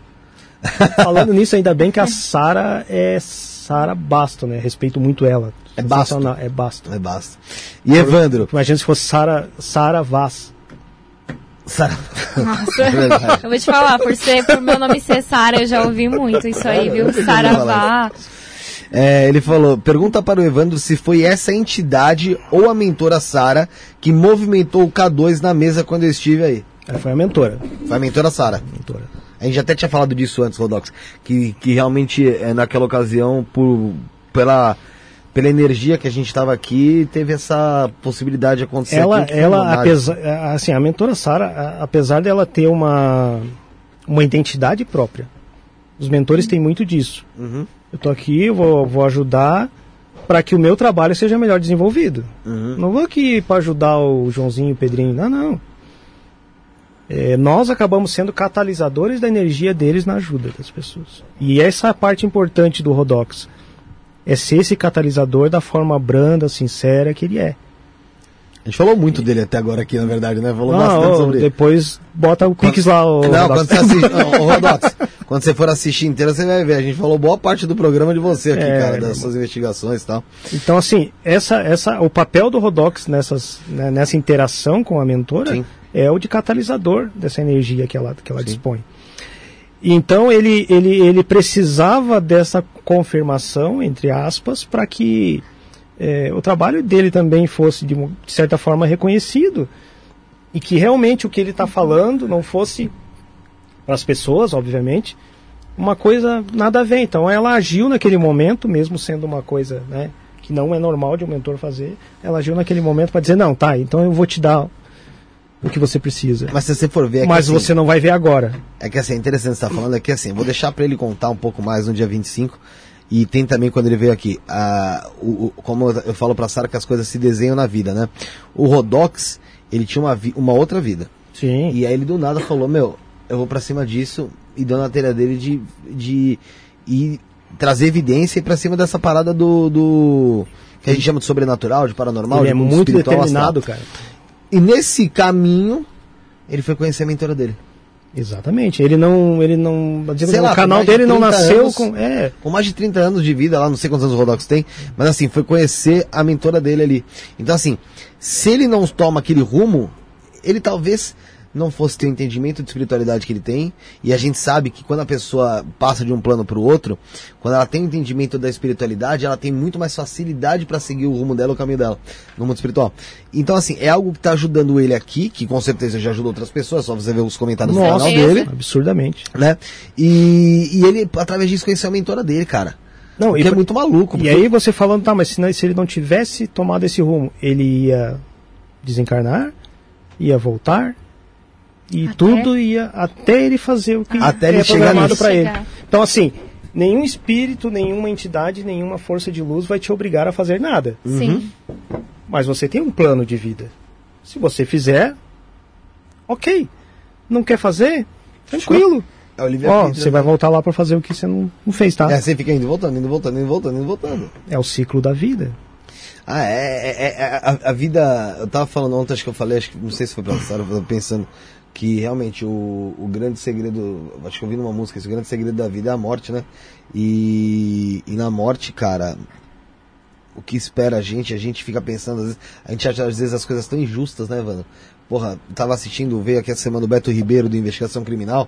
Falando 0.97 1.31
nisso, 1.31 1.55
ainda 1.55 1.73
bem 1.73 1.91
que 1.91 1.99
a 1.99 2.07
Sara 2.07 2.85
é 2.89 3.19
Sara 3.19 3.93
Basto, 3.93 4.47
né? 4.47 4.57
Respeito 4.57 4.99
muito 4.99 5.25
ela. 5.25 5.53
É 5.77 5.83
Basto. 5.83 6.15
É 6.39 6.49
Basto. 6.49 6.91
É 6.93 6.97
basta. 6.97 7.37
E 7.85 7.95
Evandro? 7.95 8.47
Imagina 8.51 8.77
se 8.77 8.83
fosse 8.83 9.01
Sara 9.01 9.49
Sara 9.59 10.01
Vaz. 10.01 10.54
Sara. 11.65 11.97
Nossa, 12.37 12.83
É 12.83 13.45
eu 13.45 13.49
vou 13.49 13.57
te 13.57 13.65
falar, 13.65 13.97
por 13.97 14.15
ser, 14.15 14.45
por 14.45 14.61
meu 14.61 14.77
nome 14.77 14.99
ser 14.99 15.23
Sara, 15.23 15.61
eu 15.61 15.67
já 15.67 15.83
ouvi 15.83 16.07
muito 16.07 16.47
isso 16.47 16.67
aí, 16.67 16.89
viu? 16.89 17.11
Saravá. 17.11 18.11
É, 18.91 19.27
ele 19.27 19.41
falou: 19.41 19.77
pergunta 19.77 20.21
para 20.21 20.39
o 20.39 20.43
Evandro 20.43 20.77
se 20.77 20.95
foi 20.95 21.23
essa 21.23 21.51
entidade 21.53 22.37
ou 22.51 22.69
a 22.69 22.73
mentora 22.73 23.19
Sara 23.19 23.67
que 23.99 24.11
movimentou 24.11 24.83
o 24.83 24.91
K2 24.91 25.41
na 25.41 25.53
mesa 25.53 25.83
quando 25.83 26.03
eu 26.03 26.11
estive 26.11 26.43
aí. 26.43 26.65
Ela 26.87 26.99
foi 26.99 27.11
a 27.11 27.15
mentora. 27.15 27.59
Foi 27.87 27.97
a 27.97 27.99
mentora 27.99 28.29
Sara. 28.29 28.61
mentora. 28.71 29.03
A 29.39 29.45
gente 29.45 29.59
até 29.59 29.75
tinha 29.75 29.89
falado 29.89 30.15
disso 30.15 30.43
antes, 30.43 30.57
Rodox, 30.57 30.93
que, 31.23 31.53
que 31.59 31.73
realmente 31.73 32.27
é, 32.27 32.53
naquela 32.53 32.85
ocasião, 32.85 33.45
por, 33.51 33.93
pela, 34.31 34.77
pela 35.35 35.49
energia 35.49 35.97
que 35.97 36.07
a 36.07 36.11
gente 36.11 36.27
estava 36.27 36.53
aqui, 36.53 37.09
teve 37.11 37.33
essa 37.33 37.91
possibilidade 38.01 38.59
de 38.59 38.63
acontecer. 38.63 38.95
Ela, 38.95 39.19
aqui, 39.19 39.33
ela 39.33 39.73
apesar, 39.73 40.17
assim, 40.53 40.71
a 40.71 40.79
mentora 40.79 41.13
Sara, 41.13 41.77
apesar 41.81 42.21
dela 42.21 42.45
ter 42.45 42.67
uma, 42.67 43.41
uma 44.07 44.23
identidade 44.23 44.85
própria, 44.85 45.27
os 45.99 46.07
mentores 46.07 46.47
têm 46.47 46.57
muito 46.57 46.85
disso. 46.85 47.25
Uhum, 47.37 47.67
Eu 47.91 47.99
tô 47.99 48.09
aqui, 48.09 48.45
eu 48.45 48.55
vou, 48.55 48.87
vou 48.87 49.03
ajudar 49.03 49.69
para 50.25 50.41
que 50.41 50.55
o 50.55 50.59
meu 50.59 50.77
trabalho 50.77 51.13
seja 51.13 51.37
melhor 51.37 51.59
desenvolvido. 51.59 52.23
uhum. 52.45 52.77
Não 52.77 52.93
vou 52.93 53.03
aqui 53.03 53.41
para 53.41 53.57
ajudar 53.57 53.99
o 53.99 54.31
Joãozinho 54.31 54.71
o 54.71 54.77
Pedrinho, 54.77 55.13
não, 55.13 55.29
não. 55.29 55.61
É, 57.09 57.35
nós 57.35 57.69
acabamos 57.69 58.11
sendo 58.11 58.31
catalisadores 58.31 59.19
da 59.19 59.27
energia 59.27 59.73
deles 59.73 60.05
na 60.05 60.13
ajuda 60.13 60.49
das 60.57 60.71
pessoas. 60.71 61.25
E 61.41 61.59
essa 61.59 61.87
é 61.87 61.89
a 61.89 61.93
parte 61.93 62.25
importante 62.25 62.81
do 62.81 62.93
Rodox. 62.93 63.49
É 64.25 64.35
ser 64.35 64.57
esse 64.57 64.75
catalisador 64.75 65.49
da 65.49 65.61
forma 65.61 65.97
branda, 65.99 66.49
sincera 66.49 67.13
que 67.13 67.25
ele 67.25 67.37
é. 67.37 67.55
A 68.63 68.67
gente 68.69 68.77
falou 68.77 68.97
muito 68.97 69.21
dele 69.21 69.41
até 69.41 69.59
agora 69.59 69.83
aqui, 69.83 69.95
na 69.95 70.05
verdade, 70.07 70.39
né? 70.41 70.51
Falou 70.51 70.73
Ah, 70.73 70.77
bastante 70.79 71.05
ó, 71.05 71.17
sobre 71.17 71.39
depois 71.39 72.01
bota 72.11 72.47
o 72.47 72.55
Pix 72.55 72.83
lá. 72.87 73.05
ô, 73.05 73.21
Não, 73.21 73.47
Rodox. 73.47 73.47
quando 73.47 73.67
você 73.67 73.73
assiste. 73.75 74.09
Não, 74.09 74.41
ô, 74.41 74.51
Rodox, 74.51 74.95
Quando 75.27 75.43
você 75.43 75.53
for 75.53 75.69
assistir 75.69 76.07
inteira, 76.07 76.33
você 76.33 76.43
vai 76.43 76.65
ver. 76.65 76.73
A 76.73 76.81
gente 76.81 76.97
falou 76.97 77.19
boa 77.19 77.37
parte 77.37 77.67
do 77.67 77.75
programa 77.75 78.11
de 78.11 78.19
você 78.19 78.53
aqui, 78.53 78.63
É, 78.63 78.79
cara, 78.79 78.99
das 78.99 79.19
suas 79.19 79.35
investigações 79.35 80.01
e 80.01 80.05
tal. 80.07 80.23
Então, 80.51 80.77
assim, 80.77 81.11
essa, 81.23 81.57
essa, 81.61 82.01
o 82.01 82.09
papel 82.09 82.49
do 82.49 82.57
Rodox 82.57 83.05
nessas, 83.05 83.59
né, 83.67 83.91
nessa 83.91 84.17
interação 84.17 84.83
com 84.83 84.99
a 84.99 85.05
mentora 85.05 85.51
Sim. 85.51 85.63
é 85.93 86.09
o 86.09 86.17
de 86.17 86.27
catalisador 86.27 87.09
dessa 87.13 87.41
energia 87.41 87.85
que 87.85 87.95
ela, 87.95 88.15
que 88.23 88.31
ela 88.31 88.41
Sim. 88.41 88.45
dispõe. 88.47 88.83
Então 89.81 90.31
ele, 90.31 90.65
ele, 90.69 91.01
ele 91.01 91.23
precisava 91.23 92.19
dessa 92.19 92.63
confirmação, 92.83 93.83
entre 93.83 94.09
aspas, 94.09 94.63
para 94.63 94.85
que 94.87 95.43
eh, 95.99 96.31
o 96.33 96.41
trabalho 96.41 96.81
dele 96.81 97.11
também 97.11 97.45
fosse, 97.47 97.85
de, 97.85 97.95
de 97.95 98.31
certa 98.31 98.57
forma, 98.57 98.85
reconhecido. 98.85 99.67
E 100.53 100.59
que 100.59 100.77
realmente 100.77 101.27
o 101.27 101.29
que 101.29 101.41
ele 101.41 101.51
está 101.51 101.67
falando 101.67 102.27
não 102.27 102.41
fosse, 102.41 102.89
para 103.85 103.93
as 103.93 104.03
pessoas, 104.03 104.53
obviamente, 104.53 105.17
uma 105.77 105.95
coisa 105.95 106.43
nada 106.53 106.79
a 106.79 106.83
ver. 106.83 106.99
Então 106.99 107.29
ela 107.29 107.53
agiu 107.53 107.89
naquele 107.89 108.17
momento, 108.17 108.67
mesmo 108.67 108.97
sendo 108.97 109.25
uma 109.25 109.41
coisa 109.41 109.83
né, 109.89 110.09
que 110.41 110.53
não 110.53 110.73
é 110.73 110.79
normal 110.79 111.17
de 111.17 111.25
um 111.25 111.27
mentor 111.27 111.57
fazer, 111.57 111.97
ela 112.23 112.39
agiu 112.39 112.55
naquele 112.55 112.81
momento 112.81 113.11
para 113.11 113.21
dizer, 113.21 113.35
não, 113.35 113.53
tá, 113.53 113.77
então 113.77 114.03
eu 114.03 114.11
vou 114.11 114.25
te 114.25 114.39
dar 114.39 114.67
o 115.65 115.69
que 115.69 115.79
você 115.79 115.99
precisa. 115.99 116.47
Mas 116.53 116.63
se 116.65 116.75
você 116.75 116.87
for 116.87 117.09
ver, 117.09 117.19
é 117.23 117.25
Mas 117.25 117.45
assim, 117.45 117.53
você 117.53 117.73
não 117.73 117.85
vai 117.85 117.99
ver 117.99 118.11
agora. 118.11 118.53
é 118.79 118.89
que 118.89 118.97
assim, 118.99 119.13
é 119.13 119.15
interessante 119.15 119.57
você 119.57 119.65
estar 119.65 119.69
falando, 119.75 119.95
é 119.95 119.99
que 119.99 120.11
assim, 120.11 120.31
vou 120.33 120.45
deixar 120.45 120.71
pra 120.71 120.85
ele 120.85 120.95
contar 120.95 121.29
um 121.29 121.35
pouco 121.35 121.61
mais 121.61 121.87
no 121.87 121.93
dia 121.93 122.07
25. 122.07 122.57
E 123.09 123.25
tem 123.25 123.45
também 123.45 123.69
quando 123.69 123.85
ele 123.85 123.97
veio 123.97 124.11
aqui, 124.11 124.39
ah, 124.47 125.09
o, 125.21 125.45
o- 125.45 125.53
como 125.57 125.91
eu 125.91 126.13
falo 126.13 126.33
pra 126.33 126.47
Sara 126.47 126.67
que 126.67 126.75
as 126.75 126.85
coisas 126.85 127.07
se 127.07 127.19
desenham 127.19 127.55
na 127.55 127.67
vida, 127.67 127.93
né? 127.93 128.09
O 128.55 128.65
Rodox, 128.65 129.39
ele 129.71 129.85
tinha 129.85 130.03
uma, 130.03 130.15
vi- 130.15 130.33
uma 130.35 130.53
outra 130.53 130.81
vida. 130.81 131.07
Sim. 131.33 131.69
E 131.71 131.85
aí 131.85 131.93
ele 131.93 132.03
do 132.05 132.17
nada 132.17 132.39
falou, 132.39 132.67
meu, 132.67 132.97
eu 133.29 133.37
vou 133.37 133.45
pra 133.45 133.59
cima 133.59 133.85
disso 133.85 134.29
e 134.57 134.65
deu 134.65 134.77
na 134.79 134.89
telha 134.89 135.13
dele 135.13 135.37
de, 135.37 135.61
de 135.91 136.39
ir 136.87 137.19
trazer 137.59 137.85
evidência 137.87 138.39
e 138.39 138.41
pra 138.41 138.57
cima 138.57 138.75
dessa 138.75 138.97
parada 138.97 139.33
do, 139.33 139.69
do 139.69 140.47
que 140.81 140.89
a 140.89 140.93
gente 140.93 141.03
chama 141.03 141.19
de 141.19 141.25
sobrenatural, 141.25 141.87
de 141.87 141.93
paranormal, 141.93 142.39
ele 142.39 142.45
de 142.47 142.51
é 142.51 142.53
muito 142.55 142.91
determinado, 142.91 143.59
astral. 143.59 143.77
cara. 143.77 143.87
E 144.55 144.59
nesse 144.61 145.09
caminho, 145.09 145.85
ele 146.47 146.61
foi 146.61 146.75
conhecer 146.75 147.03
a 147.03 147.05
mentora 147.05 147.35
dele. 147.35 147.57
Exatamente. 148.15 148.81
Ele 148.81 148.95
não. 148.95 149.43
Ele 149.43 149.57
não. 149.57 150.05
Sei 150.17 150.39
o 150.39 150.43
lá, 150.43 150.51
com 150.51 150.55
canal 150.55 150.77
mais 150.77 150.85
de 150.85 150.91
dele 150.93 151.05
não 151.05 151.17
30 151.19 151.31
nasceu 151.37 151.59
anos. 151.59 151.75
com. 151.75 151.97
É. 151.97 152.31
Com 152.41 152.49
mais 152.49 152.65
de 152.65 152.73
30 152.73 153.01
anos 153.01 153.21
de 153.21 153.33
vida 153.33 153.59
lá, 153.59 153.69
não 153.69 153.75
sei 153.75 153.89
quantos 153.89 154.05
anos 154.05 154.15
o 154.15 154.17
Rodox 154.17 154.45
tem, 154.45 154.65
mas 154.95 155.09
assim, 155.09 155.27
foi 155.27 155.43
conhecer 155.43 156.07
a 156.09 156.23
mentora 156.23 156.61
dele 156.61 156.83
ali. 156.83 157.05
Então 157.37 157.53
assim, 157.53 157.77
se 158.17 158.49
ele 158.49 158.65
não 158.65 158.87
toma 158.87 159.19
aquele 159.19 159.41
rumo, 159.41 159.91
ele 160.41 160.61
talvez 160.61 161.13
não 161.55 161.71
fosse 161.71 161.97
ter 161.97 162.05
o 162.05 162.09
entendimento 162.09 162.61
de 162.61 162.69
espiritualidade 162.69 163.25
que 163.25 163.31
ele 163.31 163.39
tem, 163.39 163.71
e 164.03 164.11
a 164.13 164.17
gente 164.17 164.37
sabe 164.37 164.69
que 164.69 164.83
quando 164.83 164.99
a 164.99 165.05
pessoa 165.05 165.65
passa 165.79 166.03
de 166.03 166.11
um 166.11 166.19
plano 166.19 166.43
para 166.43 166.59
o 166.59 166.61
outro, 166.61 166.99
quando 167.39 167.53
ela 167.55 167.65
tem 167.65 167.81
o 167.81 167.85
entendimento 167.85 168.37
da 168.37 168.49
espiritualidade, 168.49 169.25
ela 169.25 169.37
tem 169.37 169.51
muito 169.53 169.79
mais 169.79 169.95
facilidade 169.95 170.65
para 170.65 170.79
seguir 170.81 171.05
o 171.07 171.13
rumo 171.13 171.33
dela, 171.33 171.53
o 171.53 171.55
caminho 171.55 171.77
dela, 171.77 171.97
no 172.37 172.45
mundo 172.45 172.57
espiritual. 172.57 172.93
Então 173.33 173.55
assim, 173.55 173.77
é 173.79 173.87
algo 173.87 174.11
que 174.11 174.17
está 174.19 174.31
ajudando 174.33 174.79
ele 174.81 174.93
aqui, 174.93 175.29
que 175.29 175.47
com 175.47 175.61
certeza 175.61 175.97
já 175.97 176.09
ajuda 176.11 176.27
outras 176.27 176.49
pessoas, 176.49 176.83
só 176.85 176.93
você 176.93 177.13
ver 177.13 177.21
os 177.21 177.37
comentários 177.37 177.75
no 177.75 177.81
Nossa, 177.81 178.05
canal 178.05 178.11
dele, 178.27 178.41
absurdamente. 178.41 179.23
né? 179.33 179.57
E, 179.97 180.69
e 180.73 180.83
ele, 180.85 181.09
através 181.17 181.49
disso, 181.49 181.63
conheceu 181.63 181.87
a 181.87 181.91
mentora 181.91 182.21
dele, 182.23 182.45
cara. 182.45 182.75
Não, 183.17 183.37
e, 183.37 183.41
que 183.43 183.47
é 183.47 183.51
muito 183.51 183.73
maluco. 183.73 184.17
e 184.17 184.19
porque- 184.23 184.29
aí 184.29 184.47
você 184.49 184.73
falando, 184.73 185.03
tá, 185.03 185.15
mas 185.15 185.29
se, 185.29 185.39
não- 185.39 185.53
se 185.53 185.65
ele 185.65 185.73
não 185.73 185.85
tivesse 185.85 186.47
tomado 186.47 186.83
esse 186.83 187.01
rumo, 187.01 187.31
ele 187.41 187.85
ia 187.85 188.19
desencarnar, 188.83 189.53
ia 190.19 190.37
voltar, 190.37 190.95
e 191.91 192.05
Até- 192.05 192.15
tudo 192.15 192.57
ia 192.57 192.85
até 192.87 193.43
ele 193.43 193.57
fazer 193.57 193.97
o 193.97 194.05
que 194.05 194.17
Até 194.17 194.47
é 194.47 194.49
ele 194.49 194.63
chegar 194.63 194.85
programado 194.85 195.15
para 195.15 195.33
ele. 195.33 195.49
Então, 195.87 196.01
assim, 196.01 196.31
nenhum 196.73 197.03
espírito, 197.03 197.69
nenhuma 197.69 198.09
entidade, 198.09 198.63
nenhuma 198.63 198.97
força 198.97 199.31
de 199.31 199.41
luz 199.41 199.65
vai 199.65 199.79
te 199.79 199.91
obrigar 199.91 200.27
a 200.27 200.31
fazer 200.31 200.59
nada. 200.59 200.97
Sim. 201.05 201.51
Mas 202.27 202.47
você 202.47 202.67
tem 202.67 202.81
um 202.81 202.89
plano 202.91 203.25
de 203.25 203.37
vida. 203.37 203.71
Se 204.23 204.39
você 204.39 204.65
fizer, 204.65 205.15
ok. 206.27 206.67
Não 207.29 207.43
quer 207.43 207.57
fazer? 207.57 208.05
Tranquilo. 208.49 209.03
É 209.37 209.67
Ó, 209.67 209.89
você 209.89 210.09
vai 210.09 210.21
voltar 210.21 210.47
lá 210.47 210.61
para 210.63 210.71
fazer 210.71 210.95
o 210.95 211.01
que 211.01 211.13
você 211.13 211.27
não, 211.27 211.51
não 211.65 211.73
fez, 211.73 211.93
tá? 211.93 212.09
É, 212.09 212.21
você 212.21 212.35
fica 212.35 212.53
indo 212.53 212.63
e 212.63 212.65
voltando, 212.65 212.97
indo 212.97 213.07
voltando, 213.07 213.35
indo 213.37 213.45
e 213.45 213.47
voltando, 213.49 213.77
indo 213.77 213.85
voltando. 213.85 214.31
É 214.49 214.57
o 214.57 214.63
ciclo 214.63 215.01
da 215.01 215.11
vida. 215.11 215.51
Ah, 216.25 216.43
é, 216.45 216.53
é, 216.55 216.89
é- 216.89 217.15
é- 217.21 217.41
a, 217.43 217.69
a 217.69 217.73
vida. 217.73 218.37
Eu 218.39 218.47
tava 218.47 218.65
falando 218.65 218.95
ontem, 218.95 219.13
acho 219.13 219.23
que 219.23 219.29
eu 219.29 219.33
falei, 219.33 219.57
acho 219.57 219.71
que 219.71 219.77
não 219.77 219.91
sei 219.91 220.07
se 220.07 220.15
foi 220.15 220.23
pra 220.23 220.39
Sara, 220.39 220.61
eu 220.61 220.65
tava 220.67 220.81
pensando 220.83 221.27
que 221.75 221.99
realmente 221.99 222.45
o, 222.45 222.95
o 222.97 223.05
grande 223.05 223.37
segredo. 223.37 224.13
Acho 224.23 224.39
que 224.39 224.45
eu 224.45 224.49
vi 224.49 224.55
numa 224.55 224.71
música, 224.71 224.97
esse 224.97 225.09
grande 225.09 225.27
segredo 225.27 225.57
da 225.57 225.67
vida 225.67 225.89
é 225.89 225.93
a 225.93 225.97
morte, 225.97 226.31
né? 226.31 226.45
E, 226.93 228.01
e 228.07 228.15
na 228.15 228.31
morte, 228.31 228.71
cara, 228.71 229.17
o 230.33 230.41
que 230.41 230.55
espera 230.55 230.97
a 230.97 231.01
gente, 231.01 231.33
a 231.33 231.37
gente 231.37 231.65
fica 231.65 231.81
pensando, 231.81 232.19
às 232.19 232.25
vezes, 232.27 232.39
a 232.63 232.71
gente 232.71 232.87
acha 232.87 233.05
às 233.05 233.19
vezes 233.19 233.33
as 233.33 233.43
coisas 233.43 233.67
tão 233.67 233.77
injustas, 233.77 234.29
né, 234.29 234.41
Vano? 234.41 234.65
Porra, 235.09 235.37
tava 235.53 235.73
assistindo, 235.73 236.19
veio 236.21 236.39
aqui 236.39 236.49
essa 236.49 236.61
semana 236.61 236.85
o 236.85 236.87
Beto 236.87 237.11
Ribeiro 237.11 237.49
do 237.49 237.57
Investigação 237.57 238.05
Criminal. 238.05 238.47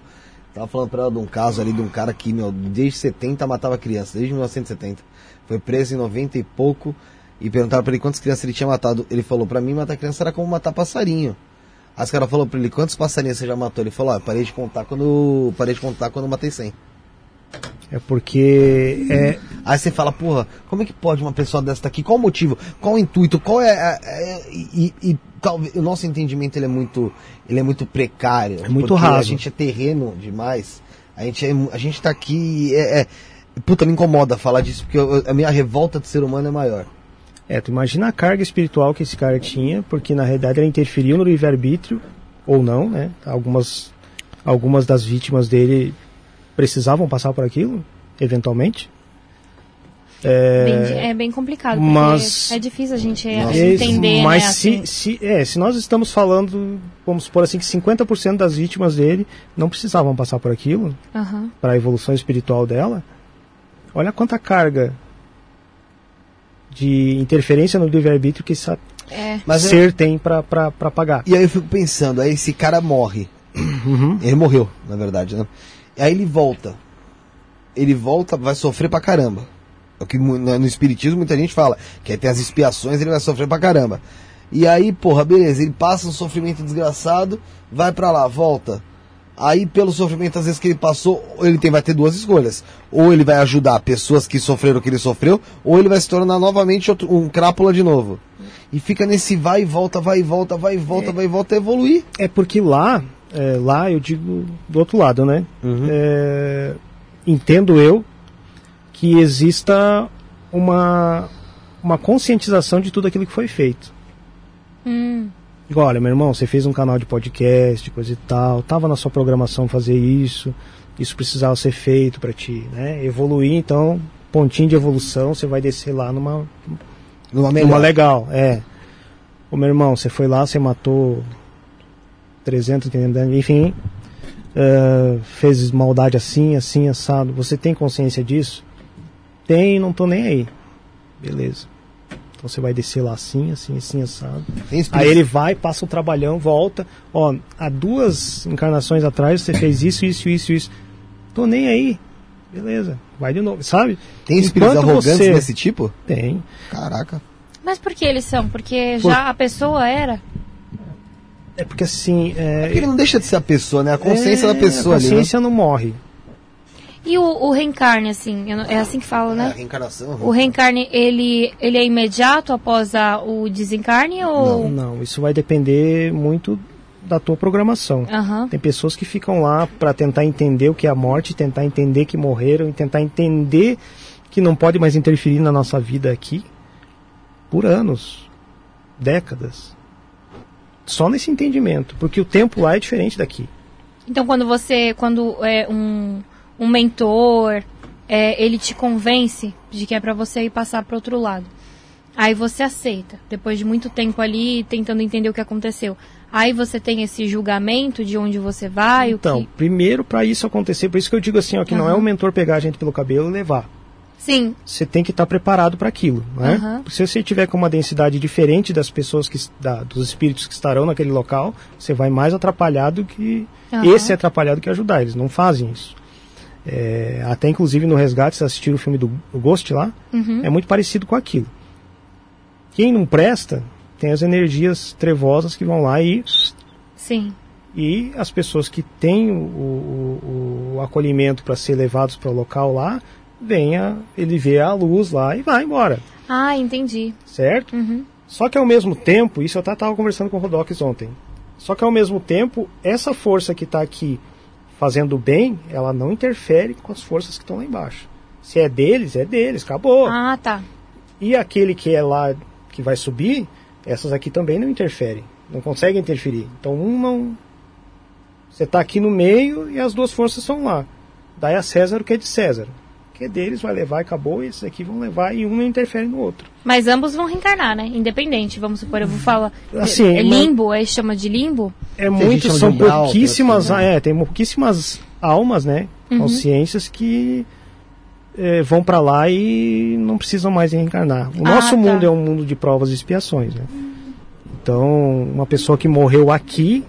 Tava 0.54 0.68
falando 0.68 0.90
pra 0.90 1.02
ela 1.02 1.12
de 1.12 1.18
um 1.18 1.26
caso 1.26 1.60
ali 1.60 1.74
de 1.74 1.82
um 1.82 1.90
cara 1.90 2.14
que, 2.14 2.32
meu, 2.32 2.50
desde 2.50 2.98
70 2.98 3.46
matava 3.46 3.78
crianças, 3.78 4.14
desde 4.14 4.32
1970. 4.32 5.04
Foi 5.46 5.60
preso 5.60 5.94
em 5.94 5.98
90 5.98 6.38
e 6.38 6.44
pouco 6.44 6.96
e 7.42 7.50
perguntaram 7.50 7.84
pra 7.84 7.92
ele 7.92 8.00
quantas 8.00 8.22
crianças 8.22 8.46
ele 8.46 8.54
tinha 8.54 8.68
matado. 8.68 9.06
Ele 9.12 9.22
falou, 9.22 9.46
pra 9.46 9.60
mim 9.60 9.74
matar 9.74 9.98
criança 9.98 10.24
era 10.24 10.32
como 10.32 10.48
matar 10.48 10.72
passarinho. 10.72 11.36
Aí 11.98 12.04
os 12.04 12.12
caras 12.12 12.30
falaram 12.30 12.48
pra 12.48 12.60
ele, 12.60 12.70
quantos 12.70 12.96
passarinhos 12.96 13.40
você 13.40 13.48
já 13.48 13.56
matou? 13.56 13.84
Ele 13.84 13.90
falou, 13.92 14.14
ó, 14.16 14.20
parei 14.20 14.44
de 14.44 14.54
contar 14.54 14.86
quando. 14.86 15.52
Parei 15.58 15.74
de 15.74 15.82
contar 15.82 16.10
quando 16.12 16.28
matei 16.28 16.52
100. 16.52 16.72
É 17.92 18.00
porque 18.00 19.08
é, 19.10 19.40
Aí 19.66 19.80
você 19.80 19.90
fala, 19.90 20.12
porra, 20.12 20.46
como 20.70 20.82
é 20.84 20.86
que 20.86 20.92
pode 20.94 21.22
uma 21.22 21.32
pessoa 21.32 21.62
dessa 21.64 21.80
estar 21.80 21.88
aqui? 21.88 22.04
Qual 22.04 22.18
o 22.18 22.22
motivo? 22.22 22.58
Qual 22.82 22.96
o 22.96 22.98
intuito? 22.98 23.40
Qual 23.40 23.62
é. 23.62 23.72
a- 23.72 24.00
é- 24.04 24.42
e, 24.52 24.94
e 25.02 25.18
talvez 25.42 25.74
o 25.74 25.82
nosso 25.82 26.06
entendimento 26.06 26.58
ele 26.58 26.66
é 26.66 26.68
muito, 26.68 27.12
ele 27.50 27.60
é 27.60 27.64
muito 27.64 27.86
precário. 27.86 28.60
É 28.64 28.70
muito 28.70 28.90
porque 28.90 29.06
A 29.06 29.10
raso. 29.10 29.30
gente 29.30 29.48
é 29.48 29.52
terreno 29.52 30.14
demais. 30.20 30.82
A 31.16 31.24
gente, 31.24 31.46
é, 31.46 31.52
a 31.72 31.78
gente 31.78 32.02
tá 32.02 32.10
aqui. 32.10 32.76
É, 32.76 33.02
é- 33.02 33.08
puta, 33.66 33.86
me 33.86 33.94
incomoda 33.94 34.38
falar 34.38 34.62
disso, 34.62 34.84
porque 34.84 34.98
eu- 35.00 35.24
a 35.26 35.34
minha 35.34 35.50
revolta 35.50 36.00
de 36.00 36.08
ser 36.08 36.24
humano 36.24 36.50
é 36.50 36.52
maior. 36.52 36.86
É, 37.50 37.62
tu 37.62 37.72
imagina 37.72 38.08
a 38.08 38.12
carga 38.12 38.44
espiritual 38.44 38.94
que 38.94 39.04
esse 39.04 39.16
cara 39.16 39.40
tinha, 39.40 39.82
porque 39.84 40.14
na 40.14 40.24
realidade 40.24 40.60
ele 40.60 40.68
interferiu 40.68 41.18
no 41.18 41.24
livre-arbítrio, 41.24 42.02
ou 42.46 42.62
não, 42.62 42.90
né? 42.90 43.12
Algumas, 43.26 43.94
algumas 44.44 44.86
das 44.86 45.04
vítimas 45.06 45.48
dele 45.48 45.94
precisavam 46.56 47.08
passar 47.08 47.32
por 47.34 47.44
aquilo, 47.46 47.84
eventualmente. 48.20 48.90
Bem 50.66 50.84
di- 50.84 50.94
É, 50.94 51.14
bem 51.14 51.32
complicado, 51.32 51.78
porque 51.78 51.92
mas- 51.94 52.52
é 52.52 52.58
difícil 52.58 52.96
a 52.96 52.98
gente 52.98 53.30
é, 53.30 53.74
entender, 53.74 54.24
Mas 54.24 54.44
né, 54.44 54.50
se, 54.52 54.70
assim. 54.70 54.86
se, 54.86 55.20
é, 55.26 55.46
se 55.46 55.60
nós 55.60 55.76
estamos 55.76 56.12
falando, 56.12 56.80
vamos 57.06 57.26
supor 57.26 57.44
assim, 57.44 57.60
que 57.60 57.66
50% 57.66 58.36
das 58.36 58.58
vítimas 58.58 58.96
dele 58.96 59.28
não 59.56 59.70
precisavam 59.70 60.16
passar 60.16 60.40
por 60.40 60.52
aquilo, 60.52 60.98
para 61.62 61.74
a 61.74 61.78
evolução 61.78 62.16
espiritual 62.16 62.66
dela, 62.66 63.04
olha 63.94 64.12
quanta 64.12 64.40
carga 64.40 64.92
de 66.78 67.16
interferência 67.18 67.80
no 67.80 67.88
livre-arbítrio 67.88 68.44
que 68.46 68.54
esse 68.54 68.70
É. 69.10 69.40
Mas 69.46 69.64
eu- 69.64 69.70
ser 69.70 69.94
tem 69.94 70.18
para 70.18 70.42
pagar. 70.94 71.24
E 71.26 71.36
aí 71.36 71.44
eu 71.44 71.50
fico 71.50 71.68
pensando, 71.68 72.22
aí 72.22 72.32
esse 72.34 72.54
cara 72.54 72.80
morre. 72.82 73.28
Uhum. 73.56 74.20
Ele 74.22 74.36
morreu, 74.36 74.70
na 74.88 74.96
verdade, 74.96 75.36
né? 75.36 75.48
Aí 75.98 76.12
ele 76.12 76.26
volta. 76.26 76.76
Ele 77.76 77.94
volta, 77.94 78.38
vai 78.38 78.54
sofrer 78.54 78.90
pra 78.90 79.00
caramba. 79.02 79.48
É 80.00 80.04
o 80.04 80.06
que 80.08 80.20
mu- 80.20 80.38
no 80.38 80.60
no 80.60 80.66
espiritismo 80.68 81.18
muita 81.18 81.36
gente 81.36 81.54
fala, 81.54 81.78
que 82.04 82.12
aí 82.12 82.18
tem 82.18 82.30
as 82.30 82.38
expiações, 82.38 83.02
ele 83.02 83.10
vai 83.10 83.20
sofrer 83.20 83.48
pra 83.48 83.58
caramba. 83.58 84.00
E 84.52 84.68
aí, 84.68 84.94
porra, 84.94 85.26
beleza, 85.26 85.62
ele 85.64 85.72
passa 85.78 86.08
um 86.08 86.12
sofrimento 86.12 86.62
desgraçado, 86.64 87.42
vai 87.72 87.92
pra 87.92 88.12
lá, 88.12 88.28
volta. 88.28 88.84
Aí, 89.38 89.68
pelo 89.68 89.92
sofrimento, 89.92 90.40
às 90.40 90.46
vezes 90.46 90.60
que 90.60 90.68
ele 90.70 90.76
passou, 90.76 91.24
ele 91.42 91.60
tem, 91.60 91.70
vai 91.70 91.82
ter 91.84 91.94
duas 91.94 92.16
escolhas. 92.16 92.64
Ou 92.92 93.14
ele 93.14 93.24
vai 93.24 93.36
ajudar 93.38 93.80
pessoas 93.82 94.26
que 94.26 94.40
sofreram 94.40 94.80
o 94.80 94.82
que 94.82 94.90
ele 94.90 94.98
sofreu, 94.98 95.40
ou 95.64 95.78
ele 95.78 95.88
vai 95.88 96.02
se 96.02 96.10
tornar 96.10 96.40
novamente 96.40 96.90
outro- 96.90 97.14
um 97.14 97.30
crápula 97.30 97.72
de 97.72 97.84
novo. 97.84 98.20
E 98.74 98.80
fica 98.80 99.06
nesse 99.06 99.36
vai 99.36 99.62
e 99.62 99.66
volta, 99.66 100.02
vai 100.02 100.20
e 100.20 100.24
volta, 100.24 100.58
vai 100.58 100.74
e 100.74 100.78
volta, 100.78 101.12
vai 101.12 101.26
e 101.26 101.28
volta, 101.28 101.54
a 101.56 101.58
evoluir. 101.58 102.04
É 102.18 102.28
porque 102.28 102.60
lá, 102.60 103.04
é, 103.32 103.58
lá 103.62 103.92
eu 103.92 104.00
digo 104.00 104.46
do 104.68 104.80
outro 104.80 104.98
lado, 104.98 105.24
né? 105.24 105.46
Uhum. 105.64 105.88
É, 105.90 106.74
entendo 107.26 107.80
eu 107.80 108.04
que 108.92 109.20
exista 109.20 110.10
uma, 110.52 111.30
uma 111.84 111.98
conscientização 111.98 112.82
de 112.82 112.90
tudo 112.92 113.08
aquilo 113.08 113.26
que 113.26 113.32
foi 113.32 113.48
feito. 113.48 113.94
Hum, 114.86 115.30
Olha, 115.76 116.00
meu 116.00 116.10
irmão, 116.10 116.34
você 116.34 116.48
fez 116.48 116.66
um 116.66 116.72
canal 116.74 116.98
de 116.98 117.06
podcast, 117.06 117.92
coisa 117.92 118.14
e 118.14 118.16
tal, 118.16 118.62
tava 118.64 118.88
na 118.88 118.96
sua 118.96 119.12
programação 119.12 119.68
fazer 119.68 119.98
isso, 119.98 120.54
isso 120.98 121.16
precisava 121.16 121.56
ser 121.58 121.72
feito 121.72 122.20
para 122.22 122.32
ti, 122.32 122.66
né? 122.72 123.04
Evoluir, 123.04 123.52
então, 123.54 124.00
pontinho 124.32 124.70
de 124.70 124.76
evolução, 124.76 125.34
você 125.34 125.46
vai 125.46 125.60
descer 125.60 125.92
lá 125.94 126.12
numa, 126.12 126.48
Numa 127.34 127.52
melhor. 127.52 127.68
numa 127.68 127.78
legal, 127.78 128.28
é. 128.32 128.62
Ô 129.52 129.58
meu 129.58 129.68
irmão, 129.68 129.96
você 129.96 130.08
foi 130.10 130.28
lá, 130.28 130.46
você 130.46 130.58
matou 130.58 131.22
300, 132.46 132.90
500, 132.90 133.34
enfim. 133.34 133.74
eh, 134.56 135.20
fez 135.24 135.70
maldade 135.72 136.16
assim, 136.18 136.56
assim, 136.56 136.88
assado. 136.88 137.32
Você 137.34 137.56
tem 137.58 137.74
consciência 137.74 138.24
disso? 138.24 138.64
Tem, 139.46 139.80
não 139.80 139.92
tô 139.94 140.08
nem 140.08 140.26
aí. 140.28 140.48
Beleza. 141.22 141.68
Então 142.38 142.48
você 142.48 142.62
vai 142.62 142.72
descer 142.74 143.02
lá 143.02 143.14
assim, 143.14 143.52
assim, 143.52 143.78
assim, 143.78 144.02
assado. 144.04 144.46
Aí 144.92 145.08
ele 145.10 145.24
vai, 145.24 145.56
passa 145.56 145.84
o 145.86 145.88
trabalhão, 145.88 146.38
volta. 146.38 146.86
Ó, 147.12 147.36
há 147.58 147.68
duas 147.68 148.46
encarnações 148.46 149.04
atrás 149.04 149.42
você 149.42 149.54
fez 149.56 149.82
isso, 149.82 150.06
isso, 150.06 150.30
isso, 150.30 150.54
isso. 150.54 150.72
Tô 151.34 151.48
nem 151.48 151.68
aí. 151.68 152.00
Beleza. 152.54 152.98
Vai 153.20 153.34
de 153.34 153.42
novo, 153.42 153.64
sabe? 153.64 153.98
Tem 154.26 154.38
espíritos 154.40 154.76
Enquanto 154.76 154.90
arrogantes 154.92 155.18
você- 155.18 155.34
desse 155.34 155.54
tipo? 155.54 155.92
Tem. 156.06 156.44
Caraca. 156.70 157.20
Mas 157.66 157.80
por 157.80 157.94
que 157.94 158.06
eles 158.06 158.24
são? 158.24 158.48
Porque 158.48 159.00
Por- 159.02 159.12
já 159.12 159.30
a 159.30 159.34
pessoa 159.34 159.88
era? 159.88 160.22
É 161.58 161.64
porque 161.66 161.84
assim. 161.84 162.36
É, 162.38 162.66
Porque 162.66 162.78
ele 162.78 162.86
não 162.88 162.96
deixa 162.96 163.20
de 163.20 163.26
ser 163.26 163.36
a 163.36 163.42
pessoa, 163.42 163.84
né? 163.84 163.94
A 163.94 163.98
consciência 163.98 164.46
é, 164.46 164.54
da 164.54 164.56
pessoa 164.60 164.96
A 164.96 164.98
ali. 164.98 165.06
né? 165.06 165.10
consciência 165.10 165.40
não 165.40 165.50
morre. 165.50 165.94
E 167.08 167.18
o, 167.18 167.24
o 167.24 167.52
reencarne, 167.52 168.10
assim, 168.10 168.54
não- 168.54 168.66
é 168.66 168.78
assim 168.78 169.00
que 169.00 169.06
fala, 169.06 169.34
Né? 169.34 169.52
É, 169.54 169.58
reencarnação. 169.58 170.18
O 170.22 170.30
reencarne, 170.30 170.90
ele, 170.92 171.54
ele 171.62 171.78
é 171.78 171.86
imediato 171.86 172.52
após 172.52 172.94
a, 172.94 173.22
o 173.22 173.50
desencarne 173.50 174.24
ou... 174.26 174.68
Não, 174.70 175.02
isso 175.02 175.22
vai 175.22 175.34
depender 175.34 176.12
muito 176.12 176.60
da 177.02 177.20
tua 177.20 177.38
programação. 177.38 178.06
Aham. 178.12 178.50
Tem 178.50 178.60
pessoas 178.60 178.96
que 178.96 179.06
ficam 179.06 179.42
lá 179.42 179.66
para 179.80 179.94
tentar 179.94 180.26
entender 180.26 180.70
o 180.70 180.74
que 180.74 180.86
é 180.86 180.90
a 180.90 180.96
morte, 180.96 181.34
tentar 181.34 181.64
entender 181.64 182.04
que 182.04 182.18
morreram, 182.18 182.68
e 182.68 182.74
tentar 182.74 183.02
entender 183.02 183.78
que 184.30 184.42
não 184.42 184.54
pode 184.56 184.78
mais 184.78 184.96
interferir 184.96 185.40
na 185.40 185.52
nossa 185.52 185.80
vida 185.80 186.12
aqui 186.12 186.44
por 187.50 187.66
anos, 187.66 188.30
décadas. 189.00 189.76
Só 190.86 191.10
nesse 191.10 191.32
entendimento, 191.32 191.96
porque 191.98 192.20
o 192.20 192.26
tempo 192.26 192.62
lá 192.62 192.76
é 192.76 192.80
diferente 192.80 193.18
daqui. 193.18 193.48
Então 194.06 194.26
quando 194.26 194.46
você, 194.46 194.94
quando 194.94 195.38
é 195.44 195.68
um, 195.70 196.22
um 196.60 196.68
mentor, 196.68 197.64
é, 198.08 198.42
ele 198.44 198.58
te 198.58 198.74
convence 198.74 199.54
de 199.70 199.86
que 199.86 199.96
é 199.96 200.00
pra 200.00 200.14
você 200.14 200.44
ir 200.44 200.50
passar 200.50 200.84
pro 200.84 200.96
outro 200.96 201.20
lado. 201.20 201.46
Aí 202.16 202.34
você 202.34 202.64
aceita, 202.64 203.20
depois 203.30 203.60
de 203.60 203.66
muito 203.66 203.90
tempo 203.90 204.20
ali 204.22 204.64
tentando 204.64 205.02
entender 205.02 205.30
o 205.30 205.34
que 205.34 205.42
aconteceu. 205.42 205.96
Aí 206.32 206.52
você 206.52 206.80
tem 206.80 207.04
esse 207.04 207.28
julgamento 207.28 208.04
de 208.04 208.18
onde 208.18 208.40
você 208.40 208.68
vai, 208.68 209.12
Então, 209.12 209.40
o 209.40 209.42
que... 209.42 209.48
primeiro 209.56 210.04
para 210.04 210.26
isso 210.26 210.48
acontecer, 210.48 210.90
por 210.90 210.98
isso 210.98 211.10
que 211.10 211.16
eu 211.16 211.20
digo 211.20 211.38
assim, 211.38 211.58
ó, 211.58 211.64
que 211.64 211.76
não 211.76 211.88
é 211.88 211.94
o 211.94 212.02
mentor 212.02 212.32
pegar 212.32 212.56
a 212.56 212.60
gente 212.60 212.78
pelo 212.78 212.92
cabelo 212.92 213.30
e 213.30 213.32
levar. 213.32 213.70
Sim, 214.18 214.56
Você 214.66 214.86
tem 214.86 215.04
que 215.04 215.12
estar 215.12 215.26
preparado 215.26 215.78
para 215.78 215.88
aquilo, 215.88 216.26
né? 216.36 216.56
Aham. 216.56 216.84
Se 216.90 217.06
você 217.06 217.24
tiver 217.24 217.48
com 217.48 217.56
uma 217.58 217.70
densidade 217.70 218.20
diferente 218.20 218.74
das 218.74 218.90
pessoas 218.90 219.30
que 219.30 219.40
da, 219.62 219.84
dos 219.84 220.06
espíritos 220.06 220.48
que 220.48 220.54
estarão 220.54 220.86
naquele 220.86 221.12
local, 221.12 221.56
você 221.80 221.94
vai 221.94 222.10
mais 222.10 222.34
atrapalhado 222.34 223.06
que 223.06 223.48
Aham. 223.72 223.86
esse 223.86 224.12
é 224.12 224.16
atrapalhado 224.16 224.60
que 224.60 224.70
ajudar. 224.70 225.02
Eles 225.02 225.16
não 225.16 225.30
fazem 225.30 225.70
isso. 225.72 225.96
É, 226.70 227.24
até 227.26 227.48
inclusive 227.48 227.86
no 227.86 227.96
resgate, 227.96 228.36
vocês 228.36 228.46
assistiram 228.52 228.76
o 228.76 228.80
filme 228.80 228.98
do 228.98 229.10
Ghost 229.34 229.74
lá, 229.74 229.94
Uhum. 230.12 230.42
é 230.44 230.50
muito 230.50 230.68
parecido 230.68 231.06
com 231.06 231.16
aquilo. 231.16 231.46
Quem 232.74 232.92
não 232.92 233.06
presta 233.06 233.64
tem 233.98 234.12
as 234.12 234.22
energias 234.22 234.94
trevosas 234.94 235.56
que 235.56 235.64
vão 235.66 235.82
lá 235.82 236.02
e 236.02 236.24
sim. 236.96 237.34
e 237.76 238.12
as 238.16 238.30
pessoas 238.30 238.68
que 238.70 238.84
têm 238.84 239.32
o, 239.32 239.36
o- 239.36 240.74
o 240.76 240.82
acolhimento 240.82 241.44
para 241.44 241.56
ser 241.56 241.76
levados 241.76 242.16
para 242.16 242.30
o 242.30 242.34
local 242.34 242.74
lá, 242.74 243.02
venha, 243.42 243.98
ele 244.18 244.38
vê 244.38 244.60
a 244.60 244.74
luz 244.74 245.12
lá 245.12 245.36
e 245.38 245.42
vai 245.42 245.64
embora, 245.64 246.00
Ah, 246.28 246.56
entendi. 246.58 247.14
certo? 247.26 247.76
Uhum. 247.76 248.04
Só 248.28 248.50
que 248.50 248.58
ao 248.58 248.66
mesmo 248.66 248.94
tempo, 248.96 249.42
isso 249.42 249.58
eu 249.58 249.62
até 249.62 249.72
estava 249.74 249.96
conversando 249.96 250.30
com 250.30 250.38
o 250.38 250.40
Rodox 250.40 250.82
ontem, 250.82 251.10
só 251.58 251.74
que 251.76 251.84
ao 251.84 251.92
mesmo 251.92 252.20
tempo, 252.20 252.68
essa 252.84 253.14
força 253.14 253.56
que 253.56 253.64
está 253.64 253.82
aqui 253.82 254.20
fazendo 254.80 255.18
bem, 255.18 255.60
ela 255.70 255.92
não 255.92 256.12
interfere 256.12 256.74
com 256.76 256.92
as 256.92 257.02
forças 257.02 257.38
que 257.38 257.44
estão 257.44 257.58
lá 257.58 257.66
embaixo. 257.66 258.08
Se 258.42 258.60
é 258.60 258.70
deles, 258.70 259.16
é 259.16 259.26
deles, 259.26 259.64
acabou. 259.64 260.08
Ah, 260.08 260.38
tá. 260.42 260.62
E 261.20 261.36
aquele 261.36 261.76
que 261.76 261.94
é 261.94 262.02
lá, 262.02 262.34
que 262.70 262.82
vai 262.82 262.96
subir, 262.96 263.48
essas 263.86 264.14
aqui 264.14 264.30
também 264.30 264.60
não 264.60 264.70
interferem. 264.70 265.24
Não 265.50 265.62
conseguem 265.62 266.00
interferir. 266.00 266.48
Então 266.60 266.74
um 266.74 267.00
não. 267.00 267.38
Você 268.50 268.64
está 268.64 268.80
aqui 268.80 269.00
no 269.00 269.10
meio 269.10 269.70
e 269.70 269.80
as 269.80 269.94
duas 269.94 270.12
forças 270.12 270.44
são 270.44 270.64
lá. 270.64 270.86
Dai 271.38 271.56
a 271.56 271.62
César 271.62 272.02
o 272.02 272.04
que 272.04 272.14
é 272.14 272.18
de 272.18 272.28
César. 272.28 272.68
Que 273.18 273.24
é 273.26 273.28
deles 273.28 273.62
vai 273.64 273.74
levar 273.74 273.98
e 273.98 274.02
acabou, 274.02 274.44
e 274.44 274.48
esses 274.48 274.64
aqui 274.64 274.84
vão 274.84 275.00
levar 275.00 275.34
e 275.36 275.44
um 275.44 275.56
não 275.56 275.64
interfere 275.64 276.06
no 276.06 276.20
outro. 276.20 276.48
Mas 276.64 276.88
ambos 276.88 277.16
vão 277.16 277.26
reencarnar, 277.26 277.76
né? 277.76 277.88
Independente, 277.88 278.60
vamos 278.60 278.80
supor, 278.82 279.02
eu 279.02 279.08
vou 279.08 279.18
falar. 279.18 279.52
Assim, 279.76 280.06
é 280.16 280.22
mas- 280.24 280.32
limbo, 280.32 280.72
aí 280.72 280.86
chama 280.86 281.16
de 281.16 281.28
limbo? 281.28 281.74
É 281.98 282.10
muito, 282.12 282.52
são 282.52 282.72
pouquíssimas, 282.76 283.72
assim, 283.72 283.82
né? 283.84 283.96
é, 283.96 284.00
tem 284.00 284.16
pouquíssimas 284.16 285.00
almas, 285.20 285.66
né? 285.66 285.88
Consciências 286.10 286.88
que 286.88 287.44
é, 288.38 288.62
vão 288.62 288.84
para 288.84 289.00
lá 289.00 289.28
e 289.28 289.98
não 289.98 290.16
precisam 290.18 290.52
mais 290.52 290.72
reencarnar. 290.72 291.32
O 291.36 291.42
Ah, 291.48 291.56
nosso 291.56 291.72
tá. 291.72 291.76
mundo 291.78 292.06
é 292.06 292.10
um 292.12 292.16
mundo 292.24 292.46
de 292.46 292.56
provas 292.56 292.92
e 292.92 292.94
expiações, 292.94 293.56
né? 293.56 293.64
Então, 294.62 295.24
uma 295.24 295.46
pessoa 295.48 295.76
que 295.76 295.88
morreu 295.88 296.30
aqui 296.32 296.84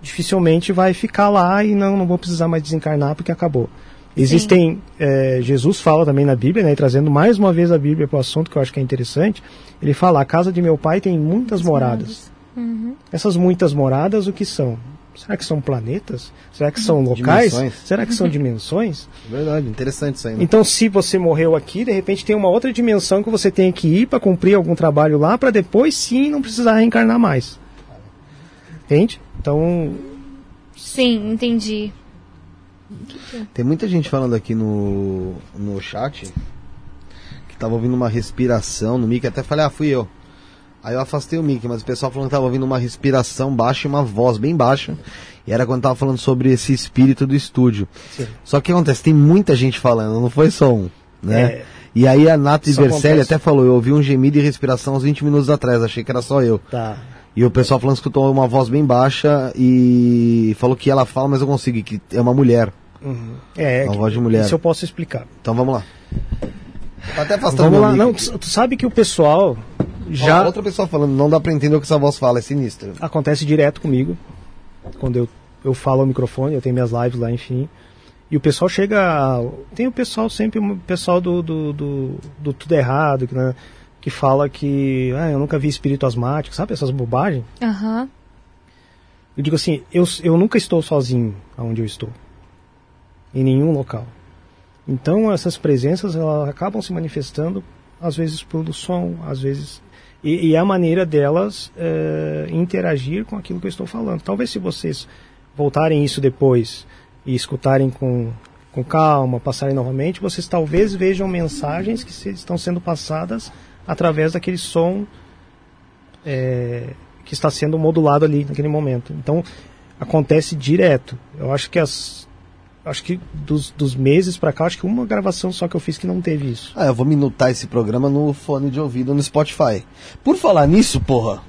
dificilmente 0.00 0.70
vai 0.72 0.92
ficar 0.94 1.28
lá 1.28 1.64
e 1.64 1.74
não, 1.74 1.96
não 1.96 2.06
vou 2.06 2.18
precisar 2.18 2.46
mais 2.46 2.62
desencarnar 2.62 3.14
porque 3.14 3.32
acabou. 3.32 3.68
Existem, 4.16 4.80
é, 4.98 5.40
Jesus 5.42 5.80
fala 5.80 6.04
também 6.04 6.24
na 6.24 6.36
Bíblia, 6.36 6.64
né, 6.64 6.72
e 6.72 6.76
trazendo 6.76 7.10
mais 7.10 7.38
uma 7.38 7.52
vez 7.52 7.72
a 7.72 7.78
Bíblia 7.78 8.06
para 8.06 8.16
o 8.16 8.20
assunto 8.20 8.48
que 8.50 8.56
eu 8.56 8.62
acho 8.62 8.72
que 8.72 8.78
é 8.78 8.82
interessante, 8.82 9.42
ele 9.82 9.92
fala: 9.92 10.20
a 10.20 10.24
casa 10.24 10.52
de 10.52 10.62
meu 10.62 10.78
pai 10.78 11.00
tem 11.00 11.18
muitas 11.18 11.62
moradas. 11.62 12.30
Uhum. 12.56 12.94
Essas 13.10 13.36
muitas 13.36 13.74
moradas, 13.74 14.28
o 14.28 14.32
que 14.32 14.44
são? 14.44 14.78
Será 15.16 15.36
que 15.36 15.44
são 15.44 15.60
planetas? 15.60 16.32
Será 16.52 16.70
que 16.70 16.80
são 16.80 17.00
locais? 17.00 17.52
Dimensões. 17.52 17.74
Será 17.84 18.06
que 18.06 18.14
são 18.14 18.28
dimensões? 18.30 19.08
Verdade, 19.30 19.68
interessante 19.68 20.16
isso 20.16 20.28
aí. 20.28 20.34
Né? 20.34 20.42
Então, 20.42 20.64
se 20.64 20.88
você 20.88 21.18
morreu 21.18 21.54
aqui, 21.54 21.84
de 21.84 21.92
repente 21.92 22.24
tem 22.24 22.34
uma 22.34 22.48
outra 22.48 22.72
dimensão 22.72 23.22
que 23.22 23.30
você 23.30 23.50
tem 23.50 23.70
que 23.70 23.86
ir 23.88 24.06
para 24.06 24.18
cumprir 24.18 24.54
algum 24.54 24.74
trabalho 24.74 25.18
lá, 25.18 25.38
para 25.38 25.50
depois 25.50 25.96
sim 25.96 26.30
não 26.30 26.42
precisar 26.42 26.76
reencarnar 26.76 27.18
mais. 27.18 27.58
Entende? 28.84 29.20
Então, 29.40 29.94
Sim, 30.76 31.32
entendi. 31.32 31.92
Tem 33.52 33.64
muita 33.64 33.88
gente 33.88 34.08
falando 34.08 34.34
aqui 34.34 34.54
no, 34.54 35.34
no 35.56 35.80
chat 35.80 36.32
que 37.48 37.56
tava 37.56 37.74
ouvindo 37.74 37.94
uma 37.94 38.08
respiração 38.08 38.98
no 38.98 39.06
mic. 39.06 39.26
Até 39.26 39.42
falei, 39.42 39.64
ah, 39.64 39.70
fui 39.70 39.88
eu. 39.88 40.08
Aí 40.82 40.94
eu 40.94 41.00
afastei 41.00 41.38
o 41.38 41.42
mic, 41.42 41.66
mas 41.66 41.80
o 41.80 41.84
pessoal 41.84 42.12
falando 42.12 42.28
que 42.28 42.32
tava 42.32 42.44
ouvindo 42.44 42.64
uma 42.64 42.78
respiração 42.78 43.54
baixa 43.54 43.86
e 43.86 43.88
uma 43.88 44.02
voz 44.02 44.36
bem 44.36 44.54
baixa. 44.54 44.96
E 45.46 45.52
era 45.52 45.64
quando 45.64 45.82
tava 45.82 45.94
falando 45.94 46.18
sobre 46.18 46.50
esse 46.50 46.72
espírito 46.72 47.26
do 47.26 47.34
estúdio. 47.34 47.88
Sim. 48.14 48.26
Só 48.44 48.58
que 48.58 48.64
o 48.64 48.66
que 48.66 48.72
acontece? 48.72 49.02
Tem 49.02 49.14
muita 49.14 49.56
gente 49.56 49.78
falando, 49.78 50.20
não 50.20 50.28
foi 50.28 50.50
só 50.50 50.74
um, 50.74 50.90
né? 51.22 51.42
É. 51.42 51.64
E 51.94 52.08
aí 52.08 52.28
a 52.28 52.36
Nath 52.36 52.66
Vercelli 52.66 53.20
até 53.20 53.38
falou, 53.38 53.64
eu 53.64 53.74
ouvi 53.74 53.92
um 53.92 54.02
gemido 54.02 54.38
e 54.38 54.42
respiração 54.42 54.96
uns 54.96 55.04
20 55.04 55.24
minutos 55.24 55.48
atrás, 55.48 55.82
achei 55.82 56.02
que 56.02 56.10
era 56.10 56.20
só 56.20 56.42
eu. 56.42 56.58
tá. 56.70 56.98
E 57.36 57.44
o 57.44 57.50
pessoal 57.50 57.80
falando 57.80 57.96
que 57.96 58.00
escutou 58.00 58.30
uma 58.30 58.46
voz 58.46 58.68
bem 58.68 58.84
baixa 58.84 59.52
e 59.56 60.54
falou 60.58 60.76
que 60.76 60.90
ela 60.90 61.04
fala, 61.04 61.28
mas 61.28 61.40
eu 61.40 61.46
consigo, 61.46 61.82
que 61.82 62.00
é 62.12 62.20
uma 62.20 62.32
mulher. 62.34 62.72
Uhum. 63.02 63.34
É, 63.56 63.82
Uma 63.84 63.92
que- 63.92 63.98
voz 63.98 64.12
de 64.12 64.20
mulher. 64.20 64.44
isso 64.44 64.54
eu 64.54 64.58
posso 64.58 64.84
explicar. 64.84 65.26
Então 65.40 65.52
vamos 65.54 65.74
lá. 65.74 65.82
Tá 67.14 67.22
até 67.22 67.34
afastando 67.34 67.70
Vamos 67.70 67.80
lá. 67.80 67.92
Não, 67.92 68.12
tu, 68.14 68.38
tu 68.38 68.46
sabe 68.46 68.76
que 68.76 68.86
o 68.86 68.90
pessoal 68.90 69.58
Já... 70.08 70.26
já 70.26 70.46
outra 70.46 70.62
pessoa 70.62 70.88
falando, 70.88 71.10
não 71.12 71.28
dá 71.28 71.38
pra 71.40 71.52
entender 71.52 71.76
o 71.76 71.80
que 71.80 71.84
essa 71.86 71.98
voz 71.98 72.16
fala, 72.18 72.38
é 72.38 72.42
sinistro. 72.42 72.92
acontece 73.00 73.44
direto 73.44 73.80
comigo. 73.80 74.16
Quando 75.00 75.16
eu, 75.16 75.28
eu 75.64 75.74
falo 75.74 76.00
ao 76.00 76.06
microfone, 76.06 76.54
eu 76.54 76.62
tenho 76.62 76.74
minhas 76.74 76.92
lives 76.92 77.18
lá, 77.18 77.30
enfim. 77.30 77.68
E 78.30 78.36
o 78.36 78.40
pessoal 78.40 78.68
chega. 78.68 79.00
a- 79.00 79.44
Tem 79.74 79.86
o 79.86 79.92
pessoal 79.92 80.30
sempre, 80.30 80.58
o 80.58 80.76
pessoal 80.86 81.20
do, 81.20 81.42
do, 81.42 81.72
do, 81.72 82.10
do 82.38 82.52
tudo 82.52 82.72
errado, 82.74 83.26
que, 83.26 83.34
né, 83.34 83.54
que 84.04 84.10
fala 84.10 84.50
que 84.50 85.14
ah, 85.16 85.30
eu 85.30 85.38
nunca 85.38 85.58
vi 85.58 85.66
espírito 85.66 86.04
asmático, 86.04 86.54
sabe? 86.54 86.74
Essas 86.74 86.90
bobagens. 86.90 87.42
Aham. 87.62 88.06
Eu 89.34 89.42
digo 89.42 89.56
assim, 89.56 89.82
eu, 89.90 90.04
eu 90.22 90.36
nunca 90.36 90.58
estou 90.58 90.82
sozinho 90.82 91.34
aonde 91.56 91.80
eu 91.80 91.86
estou. 91.86 92.10
Em 93.34 93.42
nenhum 93.42 93.72
local. 93.72 94.06
Então 94.86 95.32
essas 95.32 95.56
presenças 95.56 96.14
elas 96.14 96.50
acabam 96.50 96.82
se 96.82 96.92
manifestando, 96.92 97.64
às 97.98 98.14
vezes 98.14 98.42
pelo 98.42 98.74
som, 98.74 99.16
às 99.26 99.40
vezes. 99.40 99.80
E, 100.22 100.48
e 100.48 100.54
é 100.54 100.58
a 100.58 100.66
maneira 100.66 101.06
delas 101.06 101.72
eh, 101.74 102.46
interagir 102.50 103.24
com 103.24 103.38
aquilo 103.38 103.58
que 103.58 103.66
eu 103.66 103.70
estou 103.70 103.86
falando. 103.86 104.20
Talvez 104.20 104.50
se 104.50 104.58
vocês 104.58 105.08
voltarem 105.56 106.04
isso 106.04 106.20
depois 106.20 106.86
e 107.24 107.34
escutarem 107.34 107.88
com, 107.88 108.30
com 108.70 108.84
calma, 108.84 109.40
passarem 109.40 109.74
novamente, 109.74 110.20
vocês 110.20 110.46
talvez 110.46 110.94
vejam 110.94 111.26
mensagens 111.26 112.04
que 112.04 112.28
estão 112.28 112.58
sendo 112.58 112.82
passadas 112.82 113.50
através 113.86 114.32
daquele 114.32 114.58
som 114.58 115.06
é, 116.24 116.90
que 117.24 117.34
está 117.34 117.50
sendo 117.50 117.78
modulado 117.78 118.24
ali 118.24 118.44
naquele 118.44 118.68
momento. 118.68 119.12
Então 119.12 119.42
acontece 119.98 120.54
direto. 120.54 121.18
Eu 121.38 121.52
acho 121.52 121.70
que 121.70 121.78
as 121.78 122.28
acho 122.84 123.02
que 123.02 123.18
dos, 123.32 123.70
dos 123.70 123.94
meses 123.94 124.36
para 124.36 124.52
cá, 124.52 124.66
acho 124.66 124.78
que 124.78 124.86
uma 124.86 125.06
gravação 125.06 125.50
só 125.50 125.66
que 125.66 125.74
eu 125.74 125.80
fiz 125.80 125.96
que 125.96 126.06
não 126.06 126.20
teve 126.20 126.50
isso. 126.50 126.72
Ah, 126.76 126.86
eu 126.86 126.94
vou 126.94 127.06
minutar 127.06 127.50
esse 127.50 127.66
programa 127.66 128.10
no 128.10 128.32
fone 128.32 128.70
de 128.70 128.78
ouvido 128.78 129.14
no 129.14 129.22
Spotify. 129.22 129.84
Por 130.22 130.36
falar 130.36 130.66
nisso, 130.66 131.00
porra. 131.00 131.42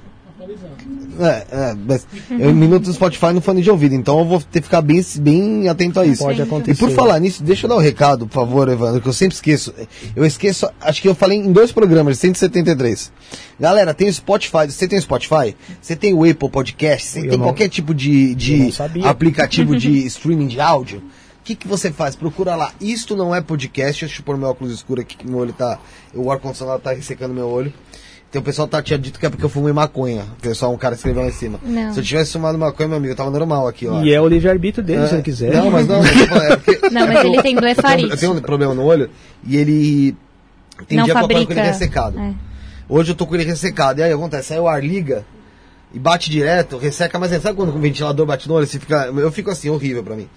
É, 1.18 1.46
é, 1.50 1.74
mas 1.74 2.06
eu 2.30 2.54
minuto 2.54 2.84
do 2.84 2.92
Spotify 2.92 3.32
no 3.32 3.40
fone 3.40 3.62
de 3.62 3.70
ouvido, 3.70 3.94
então 3.94 4.18
eu 4.18 4.24
vou 4.24 4.40
ter 4.40 4.60
que 4.60 4.66
ficar 4.66 4.82
bem, 4.82 5.02
bem 5.18 5.68
atento 5.68 5.98
a 5.98 6.06
isso. 6.06 6.22
Pode 6.22 6.40
acontecer. 6.42 6.72
E 6.84 6.86
por 6.88 6.94
falar 6.94 7.18
nisso, 7.18 7.42
deixa 7.42 7.64
eu 7.66 7.68
dar 7.68 7.76
o 7.76 7.78
um 7.78 7.82
recado, 7.82 8.26
por 8.26 8.34
favor, 8.34 8.68
Evandro, 8.68 9.00
que 9.00 9.08
eu 9.08 9.12
sempre 9.12 9.34
esqueço. 9.34 9.72
Eu 10.14 10.24
esqueço, 10.24 10.68
acho 10.80 11.00
que 11.00 11.08
eu 11.08 11.14
falei 11.14 11.38
em 11.38 11.52
dois 11.52 11.72
programas, 11.72 12.18
173. 12.18 13.10
Galera, 13.58 13.94
tem 13.94 14.08
o 14.08 14.12
Spotify, 14.12 14.66
você 14.68 14.86
tem 14.86 14.98
o 14.98 15.02
Spotify? 15.02 15.56
Você 15.80 15.96
tem 15.96 16.12
o 16.12 16.28
Apple 16.28 16.50
Podcast? 16.50 17.08
Você 17.08 17.20
Eu 17.20 17.30
tem 17.30 17.38
não- 17.38 17.46
qualquer 17.46 17.68
tipo 17.68 17.94
de, 17.94 18.34
de 18.34 18.70
aplicativo 19.04 19.76
de 19.76 20.04
streaming 20.06 20.48
de 20.48 20.60
áudio? 20.60 20.98
O 20.98 21.46
que, 21.46 21.54
que 21.54 21.68
você 21.68 21.92
faz? 21.92 22.16
Procura 22.16 22.56
lá. 22.56 22.72
Isto 22.80 23.14
não 23.14 23.32
é 23.32 23.40
podcast. 23.40 24.04
Deixa 24.04 24.20
eu 24.20 24.24
pôr 24.24 24.36
meu 24.36 24.48
óculos 24.48 24.72
escuro 24.74 25.00
aqui, 25.00 25.16
que 25.16 25.24
meu 25.26 25.38
olho 25.38 25.52
tá. 25.52 25.78
O 26.12 26.28
ar-condicionado 26.30 26.80
tá 26.80 26.92
ressecando 26.92 27.32
meu 27.32 27.46
olho. 27.46 27.72
Então 28.28 28.42
o 28.42 28.44
pessoal 28.44 28.66
tá, 28.68 28.82
tinha 28.82 28.98
dito 28.98 29.18
que 29.20 29.24
é 29.26 29.30
porque 29.30 29.44
eu 29.44 29.48
fumei 29.48 29.72
maconha. 29.72 30.24
O 30.38 30.42
pessoal, 30.42 30.72
um 30.72 30.76
cara 30.76 30.94
escreveu 30.94 31.22
lá 31.22 31.28
em 31.28 31.32
cima. 31.32 31.58
Não. 31.62 31.92
Se 31.94 32.00
eu 32.00 32.04
tivesse 32.04 32.32
fumado 32.32 32.58
maconha, 32.58 32.88
meu 32.88 32.98
amigo, 32.98 33.12
eu 33.12 33.16
tava 33.16 33.30
normal 33.30 33.66
aqui, 33.68 33.86
ó. 33.86 34.02
E 34.02 34.12
é 34.12 34.20
o 34.20 34.28
livre-arbítrio 34.28 34.84
dele, 34.84 35.06
se 35.06 35.14
ele 35.14 35.22
quiser. 35.22 35.54
Não, 35.54 35.70
mas 35.70 35.86
não, 35.86 36.04
é 36.04 36.56
porque- 36.56 36.88
Não, 36.90 37.06
mas 37.06 37.24
ele 37.24 37.42
tem 37.42 37.54
blefarite. 37.56 38.10
eu 38.10 38.16
tenho 38.16 38.32
um 38.32 38.40
problema 38.40 38.74
no 38.74 38.82
olho 38.84 39.08
e 39.46 39.56
ele. 39.56 40.16
Tem 40.88 40.98
Não 40.98 41.04
dia 41.04 41.14
que 41.14 41.18
eu 41.18 41.22
fabrica. 41.22 41.46
com 41.46 41.52
ele 41.52 41.60
ressecado. 41.68 42.18
É. 42.20 42.34
Hoje 42.88 43.12
eu 43.12 43.16
tô 43.16 43.26
com 43.26 43.34
ele 43.34 43.44
ressecado. 43.44 44.00
E 44.00 44.02
aí 44.02 44.12
acontece, 44.12 44.52
aí 44.52 44.58
o 44.60 44.68
ar 44.68 44.82
liga 44.84 45.24
e 45.94 45.98
bate 45.98 46.30
direto, 46.30 46.76
resseca, 46.78 47.18
mas 47.18 47.32
é, 47.32 47.40
sabe 47.40 47.56
quando 47.56 47.74
o 47.74 47.78
ventilador 47.78 48.26
bate 48.26 48.48
no 48.48 48.54
olho? 48.54 48.66
Você 48.66 48.78
fica, 48.78 49.06
eu 49.06 49.30
fico 49.32 49.50
assim, 49.50 49.68
horrível 49.70 50.02
pra 50.02 50.16
mim. 50.16 50.28